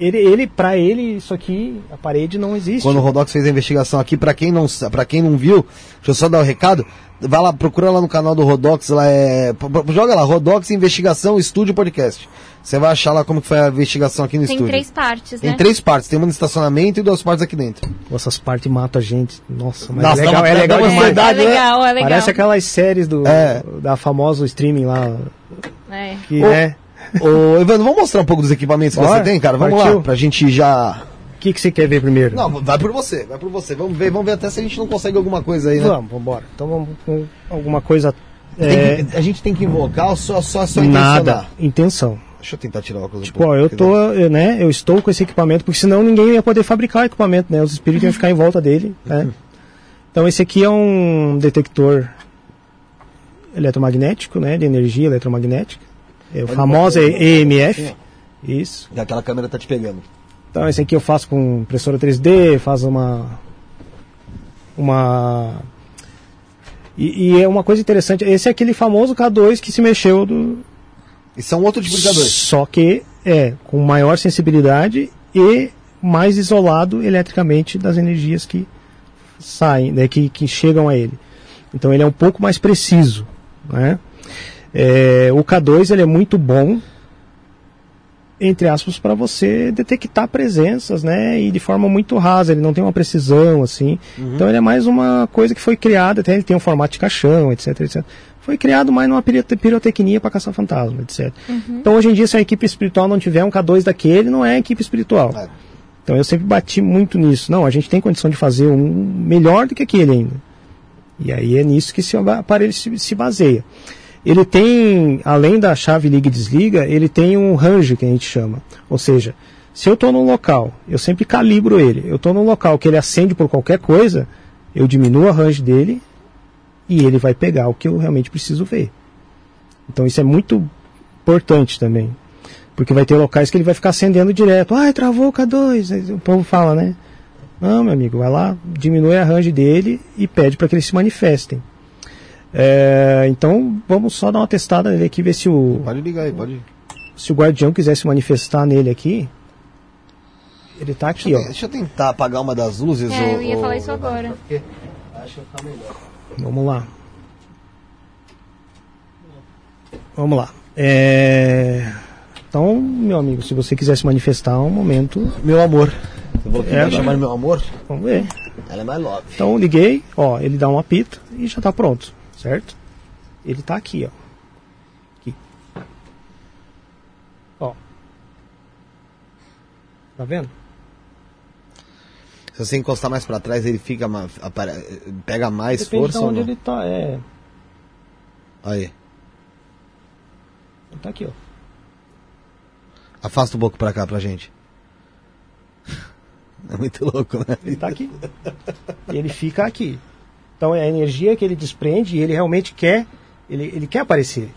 ele, 0.00 0.18
ele 0.18 0.46
para 0.46 0.76
ele 0.76 1.16
isso 1.16 1.34
aqui, 1.34 1.80
a 1.92 1.96
parede 1.96 2.38
não 2.38 2.56
existe. 2.56 2.82
Quando 2.82 2.98
o 2.98 3.00
Rodox 3.00 3.32
fez 3.32 3.44
a 3.44 3.48
investigação 3.48 3.98
aqui, 4.00 4.16
pra 4.16 4.32
quem 4.34 4.52
não, 4.52 4.66
para 4.90 5.04
quem 5.04 5.22
não 5.22 5.36
viu, 5.36 5.66
deixa 5.96 6.10
eu 6.10 6.14
só 6.14 6.28
dar 6.28 6.38
o 6.40 6.42
recado. 6.42 6.84
Vai 7.20 7.40
lá, 7.40 7.52
procura 7.52 7.90
lá 7.90 8.00
no 8.00 8.06
canal 8.06 8.32
do 8.32 8.44
Rodox, 8.44 8.90
lá 8.90 9.04
é. 9.06 9.52
Joga 9.92 10.14
lá, 10.14 10.22
Rodox 10.22 10.70
Investigação 10.70 11.36
Estúdio 11.36 11.74
Podcast. 11.74 12.28
Você 12.62 12.78
vai 12.78 12.92
achar 12.92 13.12
lá 13.12 13.24
como 13.24 13.40
que 13.40 13.46
foi 13.48 13.58
a 13.58 13.68
investigação 13.68 14.24
aqui 14.24 14.36
no 14.38 14.44
Tem 14.46 14.54
estúdio. 14.54 14.70
três 14.72 14.90
partes, 14.90 15.40
Tem 15.40 15.50
né? 15.50 15.56
três 15.56 15.80
partes, 15.80 16.08
tem 16.08 16.16
uma 16.18 16.26
no 16.26 16.30
estacionamento 16.32 17.00
e 17.00 17.02
duas 17.02 17.22
partes 17.22 17.42
aqui 17.42 17.56
dentro. 17.56 17.88
Essas 18.12 18.38
partes 18.38 18.70
matam 18.70 19.00
a 19.00 19.02
gente. 19.02 19.40
Nossa, 19.48 19.92
mas 19.92 20.02
Nossa, 20.04 20.22
é 20.22 20.26
legal, 20.26 20.46
é 20.46 20.54
legal 20.54 20.78
uma 20.78 20.88
demais. 20.88 21.02
É, 21.02 21.10
ansiedade, 21.10 21.40
é 21.40 21.44
né? 21.44 21.48
legal, 21.50 21.84
é 21.86 21.92
legal. 21.92 22.08
Parece 22.10 22.30
aquelas 22.30 22.64
séries 22.64 23.08
do, 23.08 23.26
É. 23.26 23.62
da 23.80 23.96
famosa 23.96 24.44
streaming 24.44 24.84
lá, 24.84 25.16
É. 25.90 26.16
que, 26.28 26.40
né? 26.40 26.76
Ô, 27.20 27.60
Evandro, 27.60 27.84
vamos 27.84 27.96
mostrar 28.00 28.20
um 28.20 28.24
pouco 28.24 28.42
dos 28.42 28.50
equipamentos 28.50 28.96
que 28.96 29.02
Bora, 29.04 29.18
você 29.24 29.30
tem, 29.30 29.40
cara? 29.40 29.56
Vamos 29.56 29.78
partiu. 29.78 29.96
lá, 29.96 30.02
pra 30.02 30.14
gente 30.14 30.50
já. 30.50 31.02
O 31.36 31.40
que, 31.40 31.52
que 31.52 31.60
você 31.60 31.70
quer 31.70 31.86
ver 31.86 32.00
primeiro? 32.00 32.34
Não, 32.34 32.50
vai 32.62 32.78
por 32.78 32.90
você, 32.92 33.24
vai 33.24 33.38
por 33.38 33.48
você. 33.50 33.74
Vamos 33.74 33.96
ver, 33.96 34.10
vamos 34.10 34.26
ver 34.26 34.32
até 34.32 34.50
se 34.50 34.58
a 34.58 34.62
gente 34.62 34.76
não 34.76 34.86
consegue 34.88 35.16
alguma 35.16 35.42
coisa 35.42 35.70
aí, 35.70 35.78
né? 35.78 35.84
Vamos, 35.86 36.10
vamos 36.10 36.20
embora. 36.22 36.44
Então 36.54 36.66
vamos 36.68 36.88
com 37.06 37.24
alguma 37.48 37.80
coisa. 37.80 38.12
É, 38.58 39.04
que- 39.04 39.16
a 39.16 39.20
gente 39.20 39.40
tem 39.40 39.54
que 39.54 39.64
invocar 39.64 40.08
ou 40.10 40.16
só, 40.16 40.40
só, 40.42 40.66
só 40.66 40.82
nada. 40.82 41.20
intencionar? 41.20 41.50
Intenção. 41.60 42.18
Deixa 42.40 42.54
eu 42.56 42.58
tentar 42.58 42.82
tirar 42.82 42.98
o 43.00 43.02
óculos. 43.04 43.22
um 43.22 43.24
Tipo, 43.24 43.38
pouco, 43.38 43.52
ó, 43.52 43.56
eu 43.56 43.68
tô, 43.70 43.96
eu, 44.12 44.28
né, 44.30 44.58
eu 44.60 44.68
estou 44.70 45.00
com 45.02 45.10
esse 45.10 45.22
equipamento, 45.22 45.64
porque 45.64 45.78
senão 45.78 46.02
ninguém 46.02 46.30
ia 46.34 46.42
poder 46.42 46.62
fabricar 46.62 47.02
o 47.02 47.06
equipamento, 47.06 47.52
né? 47.52 47.62
Os 47.62 47.72
espíritos 47.72 48.02
iam 48.04 48.12
ficar 48.12 48.30
em 48.30 48.34
volta 48.34 48.60
dele, 48.60 48.94
né? 49.06 49.28
Então 50.10 50.26
esse 50.26 50.42
aqui 50.42 50.62
é 50.64 50.70
um 50.70 51.36
detector 51.40 52.08
eletromagnético, 53.56 54.38
né, 54.40 54.56
de 54.58 54.64
energia 54.64 55.06
eletromagnética. 55.06 55.84
É 56.34 56.44
o 56.44 56.48
famoso 56.48 56.98
EMF. 57.00 57.94
Isso. 58.46 58.88
ó. 58.96 59.00
Aquela 59.00 59.22
câmera 59.22 59.48
tá 59.48 59.58
te 59.58 59.66
pegando. 59.66 60.02
Então 60.50 60.68
esse 60.68 60.80
aqui 60.80 60.94
eu 60.94 61.00
faço 61.00 61.28
com 61.28 61.60
impressora 61.60 61.98
3D, 61.98 62.58
faz 62.58 62.82
uma 62.82 63.38
uma 64.76 65.62
e, 66.96 67.28
e 67.28 67.42
é 67.42 67.48
uma 67.48 67.62
coisa 67.62 67.80
interessante. 67.80 68.24
Esse 68.24 68.48
é 68.48 68.50
aquele 68.50 68.72
famoso 68.72 69.14
K2 69.14 69.60
que 69.60 69.70
se 69.70 69.80
mexeu 69.80 70.26
do 70.26 70.58
Isso 71.36 71.54
é 71.54 71.58
um 71.58 71.64
outro 71.64 71.82
tipo 71.82 71.96
de 71.96 72.02
K2. 72.02 72.14
só 72.14 72.66
que 72.66 73.02
é 73.24 73.54
com 73.64 73.78
maior 73.80 74.16
sensibilidade 74.18 75.10
e 75.34 75.70
mais 76.00 76.38
isolado 76.38 77.02
eletricamente 77.02 77.76
das 77.76 77.96
energias 77.96 78.46
que 78.46 78.66
saem, 79.38 79.92
né, 79.92 80.08
que, 80.08 80.28
que 80.28 80.46
chegam 80.48 80.88
a 80.88 80.96
ele. 80.96 81.12
Então 81.74 81.92
ele 81.92 82.02
é 82.02 82.06
um 82.06 82.12
pouco 82.12 82.42
mais 82.42 82.58
preciso. 82.58 83.26
Né? 83.68 83.98
É, 84.74 85.30
o 85.32 85.42
K2 85.42 85.90
ele 85.90 86.02
é 86.02 86.06
muito 86.06 86.36
bom, 86.36 86.78
entre 88.40 88.68
aspas, 88.68 88.98
para 88.98 89.14
você 89.14 89.72
detectar 89.72 90.28
presenças, 90.28 91.02
né? 91.02 91.40
E 91.40 91.50
de 91.50 91.58
forma 91.58 91.88
muito 91.88 92.16
rasa, 92.18 92.52
ele 92.52 92.60
não 92.60 92.72
tem 92.72 92.84
uma 92.84 92.92
precisão, 92.92 93.62
assim. 93.62 93.98
Então 94.34 94.48
ele 94.48 94.58
é 94.58 94.60
mais 94.60 94.86
uma 94.86 95.28
coisa 95.32 95.54
que 95.54 95.60
foi 95.60 95.76
criada, 95.76 96.20
até 96.20 96.34
ele 96.34 96.42
tem 96.42 96.56
um 96.56 96.60
formato 96.60 96.92
de 96.92 96.98
caixão, 96.98 97.52
etc, 97.52 97.80
etc. 97.80 98.02
foi 98.40 98.56
criado 98.56 98.92
mais 98.92 99.08
numa 99.08 99.22
pirotecnia 99.22 100.20
para 100.20 100.30
caçar 100.30 100.54
fantasma, 100.54 101.02
etc. 101.02 101.32
Então 101.80 101.94
hoje 101.94 102.08
em 102.08 102.14
dia, 102.14 102.26
se 102.26 102.36
a 102.36 102.40
equipe 102.40 102.64
espiritual 102.64 103.08
não 103.08 103.18
tiver 103.18 103.44
um 103.44 103.50
K2 103.50 103.82
daquele, 103.82 104.30
não 104.30 104.44
é 104.44 104.56
equipe 104.58 104.80
espiritual. 104.80 105.32
É. 105.36 105.48
Então 106.04 106.16
eu 106.16 106.24
sempre 106.24 106.46
bati 106.46 106.80
muito 106.80 107.18
nisso. 107.18 107.52
Não, 107.52 107.66
a 107.66 107.70
gente 107.70 107.90
tem 107.90 108.00
condição 108.00 108.30
de 108.30 108.36
fazer 108.36 108.66
um 108.66 108.78
melhor 108.78 109.66
do 109.66 109.74
que 109.74 109.82
aquele 109.82 110.12
ainda. 110.12 110.48
E 111.20 111.32
aí 111.32 111.58
é 111.58 111.64
nisso 111.64 111.92
que 111.92 112.00
esse 112.00 112.16
aparelho 112.16 112.72
se, 112.72 112.96
se 112.98 113.14
baseia. 113.14 113.64
Ele 114.28 114.44
tem, 114.44 115.22
além 115.24 115.58
da 115.58 115.74
chave 115.74 116.06
liga 116.06 116.28
e 116.28 116.30
desliga, 116.30 116.84
ele 116.86 117.08
tem 117.08 117.38
um 117.38 117.54
range 117.54 117.96
que 117.96 118.04
a 118.04 118.08
gente 118.08 118.28
chama. 118.28 118.62
Ou 118.90 118.98
seja, 118.98 119.34
se 119.72 119.88
eu 119.88 119.94
estou 119.94 120.12
num 120.12 120.26
local, 120.26 120.70
eu 120.86 120.98
sempre 120.98 121.24
calibro 121.24 121.80
ele. 121.80 122.04
Eu 122.06 122.16
estou 122.16 122.34
num 122.34 122.44
local 122.44 122.78
que 122.78 122.86
ele 122.86 122.98
acende 122.98 123.34
por 123.34 123.48
qualquer 123.48 123.78
coisa, 123.78 124.28
eu 124.74 124.86
diminuo 124.86 125.28
a 125.28 125.32
range 125.32 125.62
dele 125.62 126.02
e 126.86 127.06
ele 127.06 127.16
vai 127.16 127.32
pegar 127.32 127.68
o 127.68 127.74
que 127.74 127.88
eu 127.88 127.96
realmente 127.96 128.30
preciso 128.30 128.66
ver. 128.66 128.90
Então 129.88 130.06
isso 130.06 130.20
é 130.20 130.24
muito 130.24 130.62
importante 131.22 131.80
também. 131.80 132.14
Porque 132.76 132.92
vai 132.92 133.06
ter 133.06 133.16
locais 133.16 133.50
que 133.50 133.56
ele 133.56 133.64
vai 133.64 133.72
ficar 133.72 133.88
acendendo 133.88 134.34
direto. 134.34 134.74
Ai, 134.74 134.92
travou 134.92 135.28
o 135.28 135.32
K2. 135.32 135.90
Aí 135.90 136.12
o 136.12 136.18
povo 136.18 136.44
fala, 136.44 136.74
né? 136.74 136.94
Não, 137.58 137.82
meu 137.82 137.94
amigo, 137.94 138.18
vai 138.18 138.28
lá, 138.28 138.58
diminui 138.62 139.16
a 139.16 139.24
range 139.24 139.50
dele 139.50 140.02
e 140.18 140.28
pede 140.28 140.58
para 140.58 140.68
que 140.68 140.74
eles 140.74 140.84
se 140.84 140.94
manifestem. 140.94 141.62
É, 142.52 143.26
então, 143.28 143.80
vamos 143.88 144.14
só 144.14 144.30
dar 144.30 144.40
uma 144.40 144.46
testada 144.48 144.90
nele 144.90 145.04
aqui, 145.04 145.22
ver 145.22 145.34
se 145.34 145.48
o, 145.48 145.80
Pode 145.84 146.00
ligar 146.00 146.22
aí, 146.24 146.32
pode. 146.32 146.60
se 147.16 147.30
o 147.30 147.34
guardião 147.34 147.72
quiser 147.72 147.94
se 147.96 148.06
manifestar 148.06 148.64
nele 148.66 148.88
aqui. 148.90 149.28
Ele 150.80 150.94
tá 150.94 151.08
aqui, 151.10 151.34
ó. 151.34 151.38
Deixa 151.38 151.66
eu 151.66 151.70
tentar 151.70 152.10
apagar 152.10 152.40
uma 152.40 152.54
das 152.54 152.78
luzes. 152.78 153.10
É, 153.10 153.34
eu 153.34 153.38
ô- 153.38 153.42
ia 153.42 153.56
ô- 153.56 153.60
falar 153.60 153.76
isso 153.76 153.90
agora. 153.90 154.28
Acho 155.16 155.34
que 155.40 155.46
tá 155.56 155.62
melhor. 155.62 155.96
Vamos 156.38 156.64
lá. 156.66 156.86
Vamos 160.16 160.38
lá. 160.38 160.48
É, 160.76 161.92
Então, 162.48 162.80
meu 162.80 163.18
amigo, 163.18 163.42
se 163.42 163.52
você 163.52 163.76
quiser 163.76 163.96
se 163.96 164.06
manifestar, 164.06 164.52
é 164.52 164.56
um 164.58 164.70
momento. 164.70 165.30
Meu 165.44 165.60
amor. 165.60 165.92
Eu 166.44 166.50
vou 166.50 166.64
É, 166.64 166.86
é, 166.86 166.90
chamar 166.90 167.12
de 167.14 167.20
meu 167.20 167.30
amor. 167.30 167.62
Vamos 167.88 168.04
ver. 168.04 168.24
Ela 168.70 168.80
é 168.80 168.84
mais 168.84 169.00
love. 169.02 169.22
Então, 169.34 169.58
liguei, 169.58 170.02
ó, 170.16 170.38
ele 170.40 170.56
dá 170.56 170.68
um 170.68 170.78
apito 170.78 171.20
e 171.36 171.46
já 171.46 171.60
tá 171.60 171.72
pronto, 171.72 172.12
certo? 172.38 172.76
Ele 173.44 173.62
tá 173.62 173.76
aqui, 173.76 174.06
ó. 174.06 174.10
Aqui. 175.20 175.34
Ó. 177.60 177.74
Tá 180.16 180.24
vendo? 180.24 180.48
Se 182.54 182.64
você 182.64 182.76
encostar 182.76 183.10
mais 183.10 183.24
pra 183.24 183.38
trás, 183.38 183.64
ele 183.66 183.78
fica 183.78 184.08
pega 185.26 185.50
mais 185.50 185.80
Depende 185.80 186.02
força 186.02 186.18
de 186.18 186.24
onde 186.24 186.40
não? 186.40 186.46
ele 186.46 186.56
tá, 186.56 186.84
é. 186.84 187.20
Aí. 188.62 188.92
Ele 190.90 191.00
tá 191.00 191.10
aqui, 191.10 191.26
ó. 191.26 191.30
Afasta 193.22 193.56
um 193.56 193.60
pouco 193.60 193.76
pra 193.76 193.92
cá 193.92 194.06
pra 194.06 194.18
gente. 194.18 194.52
É 196.68 196.76
muito 196.76 197.04
louco, 197.04 197.38
né? 197.38 197.56
Ele 197.64 197.76
tá 197.76 197.86
aqui. 197.86 198.10
e 199.12 199.16
ele 199.16 199.28
fica 199.28 199.64
aqui. 199.64 199.96
Então 200.58 200.74
é 200.74 200.82
a 200.82 200.86
energia 200.88 201.34
que 201.34 201.42
ele 201.44 201.56
desprende 201.56 202.16
e 202.16 202.20
ele 202.20 202.34
realmente 202.34 202.74
quer. 202.74 203.06
Ele, 203.48 203.64
ele 203.74 203.86
quer 203.86 204.00
aparecer. 204.00 204.50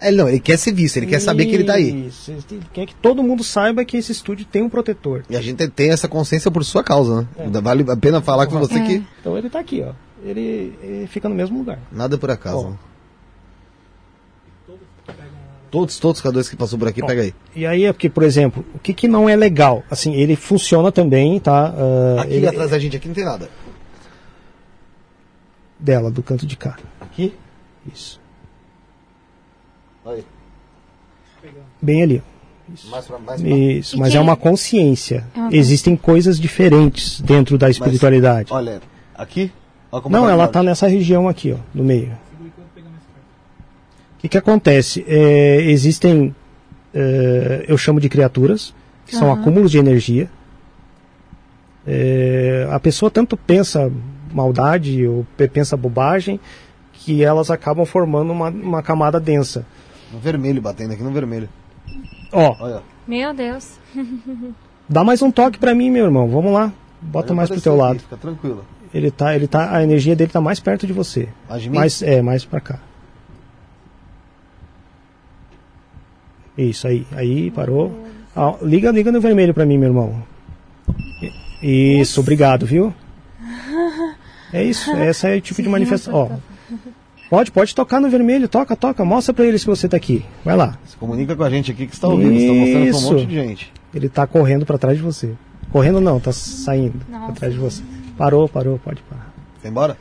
É, 0.00 0.10
não, 0.10 0.28
ele 0.28 0.40
quer 0.40 0.56
ser 0.58 0.72
visto, 0.72 0.96
ele 0.96 1.06
quer 1.06 1.20
saber 1.20 1.46
que 1.46 1.54
ele 1.54 1.64
tá 1.64 1.74
aí. 1.74 2.06
Isso, 2.08 2.30
ele 2.30 2.62
quer 2.72 2.86
que 2.86 2.94
todo 2.94 3.22
mundo 3.22 3.42
saiba 3.44 3.84
que 3.84 3.96
esse 3.96 4.12
estúdio 4.12 4.44
tem 4.44 4.62
um 4.62 4.68
protetor. 4.68 5.22
E 5.30 5.36
a 5.36 5.40
gente 5.40 5.66
tem 5.68 5.90
essa 5.90 6.08
consciência 6.08 6.50
por 6.50 6.64
sua 6.64 6.82
causa, 6.82 7.22
né? 7.22 7.28
É. 7.38 7.60
Vale 7.60 7.84
a 7.90 7.96
pena 7.96 8.20
falar 8.20 8.46
com 8.46 8.58
você 8.58 8.78
É. 8.78 8.86
que 8.86 9.02
Então 9.20 9.36
ele 9.36 9.48
tá 9.50 9.60
aqui, 9.60 9.82
ó. 9.86 9.92
Ele, 10.24 10.72
ele 10.82 11.06
fica 11.06 11.28
no 11.28 11.34
mesmo 11.34 11.58
lugar. 11.58 11.78
nada 11.92 12.16
por 12.18 12.30
acaso. 12.30 12.66
Ó. 12.66 12.70
né? 12.70 12.76
Todos, 15.70 15.98
todos 15.98 16.24
os 16.24 16.30
K2 16.32 16.48
que 16.50 16.56
passou 16.56 16.78
por 16.78 16.86
aqui, 16.86 17.02
Ó. 17.02 17.06
pega 17.06 17.22
aí. 17.22 17.34
E 17.56 17.66
aí 17.66 17.84
é 17.84 17.92
porque, 17.92 18.08
por 18.08 18.22
exemplo, 18.22 18.64
o 18.74 18.78
que, 18.78 18.94
que 18.94 19.08
não 19.08 19.28
é 19.28 19.34
legal? 19.34 19.82
Assim, 19.90 20.14
ele 20.14 20.36
funciona 20.36 20.92
também, 20.92 21.40
tá? 21.40 21.74
Ah, 21.76 22.22
Aqui 22.22 22.34
ele- 22.34 22.46
atrás 22.46 22.70
da 22.70 22.78
gente 22.78 22.96
aqui 22.96 23.08
não 23.08 23.14
tem 23.14 23.24
nada. 23.24 23.48
Dela, 25.78 26.10
do 26.10 26.22
canto 26.22 26.46
de 26.46 26.56
cá. 26.56 26.78
Aqui? 27.00 27.34
Isso. 27.92 28.20
Aí. 30.06 30.24
Bem 31.80 32.02
ali, 32.02 32.22
ó. 32.24 32.34
Mais 32.90 33.04
pra, 33.04 33.18
mais 33.18 33.40
pra. 33.40 33.50
Isso, 33.50 33.98
mas 33.98 34.14
é 34.14 34.20
uma 34.20 34.36
consciência. 34.36 35.26
É 35.34 35.38
uma 35.38 35.54
Existem 35.54 35.96
coisas 35.96 36.38
diferentes 36.38 37.20
dentro 37.20 37.58
da 37.58 37.68
espiritualidade. 37.68 38.52
Olha, 38.52 38.80
aqui. 39.14 39.52
Olha 39.92 40.02
como 40.02 40.16
Não, 40.16 40.24
tá 40.24 40.30
ela 40.32 40.44
está 40.46 40.62
nessa 40.62 40.86
região 40.86 41.28
aqui, 41.28 41.52
ó, 41.52 41.58
no 41.74 41.84
meio. 41.84 42.12
O 44.16 44.20
que, 44.24 44.28
que 44.30 44.38
acontece? 44.38 45.04
É, 45.06 45.60
existem, 45.70 46.34
é, 46.94 47.66
eu 47.68 47.76
chamo 47.76 48.00
de 48.00 48.08
criaturas, 48.08 48.74
que 49.06 49.14
são 49.14 49.30
Aham. 49.30 49.40
acúmulos 49.40 49.70
de 49.70 49.76
energia. 49.76 50.30
É, 51.86 52.66
a 52.70 52.80
pessoa 52.80 53.10
tanto 53.10 53.36
pensa 53.36 53.92
maldade 54.34 55.06
ou 55.06 55.24
pe- 55.36 55.48
pensa 55.48 55.76
bobagem 55.76 56.38
que 56.92 57.22
elas 57.24 57.50
acabam 57.50 57.86
formando 57.86 58.32
uma, 58.32 58.48
uma 58.50 58.82
camada 58.82 59.18
densa. 59.20 59.64
No 60.12 60.18
vermelho, 60.18 60.60
batendo 60.60 60.92
aqui 60.92 61.02
no 61.02 61.10
vermelho. 61.12 61.48
Ó, 62.32 62.54
Olha. 62.60 62.82
Meu 63.06 63.32
Deus. 63.34 63.78
dá 64.88 65.04
mais 65.04 65.22
um 65.22 65.30
toque 65.30 65.58
pra 65.58 65.74
mim, 65.74 65.90
meu 65.90 66.04
irmão. 66.04 66.28
Vamos 66.28 66.52
lá. 66.52 66.72
Bota 67.00 67.32
mais 67.34 67.48
pro 67.50 67.60
teu 67.60 67.72
aqui, 67.74 67.82
lado. 67.82 67.98
Fica 68.00 68.16
tranquilo. 68.16 68.64
Ele 68.92 69.10
tá, 69.10 69.34
ele 69.34 69.46
tá, 69.46 69.76
a 69.76 69.82
energia 69.82 70.14
dele 70.16 70.30
tá 70.32 70.40
mais 70.40 70.58
perto 70.60 70.86
de 70.86 70.92
você. 70.92 71.28
Mais 71.48 71.62
de 71.62 71.68
mim? 71.70 71.76
Mais, 71.76 72.02
é, 72.02 72.22
mais 72.22 72.44
pra 72.44 72.60
cá. 72.60 72.78
Isso 76.56 76.86
aí, 76.86 77.06
aí 77.12 77.50
parou. 77.50 77.92
Ah, 78.34 78.54
liga, 78.62 78.90
liga 78.90 79.10
no 79.10 79.20
vermelho 79.20 79.52
pra 79.52 79.66
mim, 79.66 79.76
meu 79.78 79.88
irmão. 79.88 80.22
Isso, 81.62 82.20
obrigado, 82.20 82.64
viu? 82.66 82.94
É 84.54 84.62
isso, 84.62 84.90
essa 84.92 85.28
é 85.28 85.36
o 85.36 85.40
tipo 85.40 85.60
de 85.62 85.68
manifestação. 85.68 86.14
Ó, 86.14 86.76
pode, 87.28 87.50
pode 87.50 87.74
tocar 87.74 88.00
no 88.00 88.08
vermelho, 88.08 88.48
toca, 88.48 88.76
toca, 88.76 89.04
mostra 89.04 89.34
pra 89.34 89.44
eles 89.44 89.62
que 89.64 89.68
você 89.70 89.88
tá 89.88 89.96
aqui. 89.96 90.24
Vai 90.44 90.56
lá. 90.56 90.78
Se 90.86 90.96
comunica 90.96 91.34
com 91.34 91.42
a 91.42 91.50
gente 91.50 91.72
aqui 91.72 91.86
que 91.86 91.94
está 91.94 92.06
ouvindo. 92.08 92.32
Estão 92.32 92.54
mostrando 92.54 92.88
pra 92.90 92.98
um 92.98 93.02
monte 93.18 93.26
de 93.26 93.34
gente. 93.34 93.72
Ele 93.92 94.08
tá 94.08 94.26
correndo 94.26 94.64
pra 94.64 94.78
trás 94.78 94.96
de 94.96 95.02
você. 95.02 95.34
Correndo 95.72 96.00
não, 96.00 96.20
tá 96.20 96.30
saindo 96.32 97.04
pra 97.04 97.18
Nossa. 97.18 97.32
trás 97.32 97.52
de 97.52 97.58
você. 97.58 97.82
Parou, 98.16 98.48
parou, 98.48 98.78
pode 98.78 99.02
parar. 99.02 99.32
Foi 99.60 99.70
embora? 99.70 99.96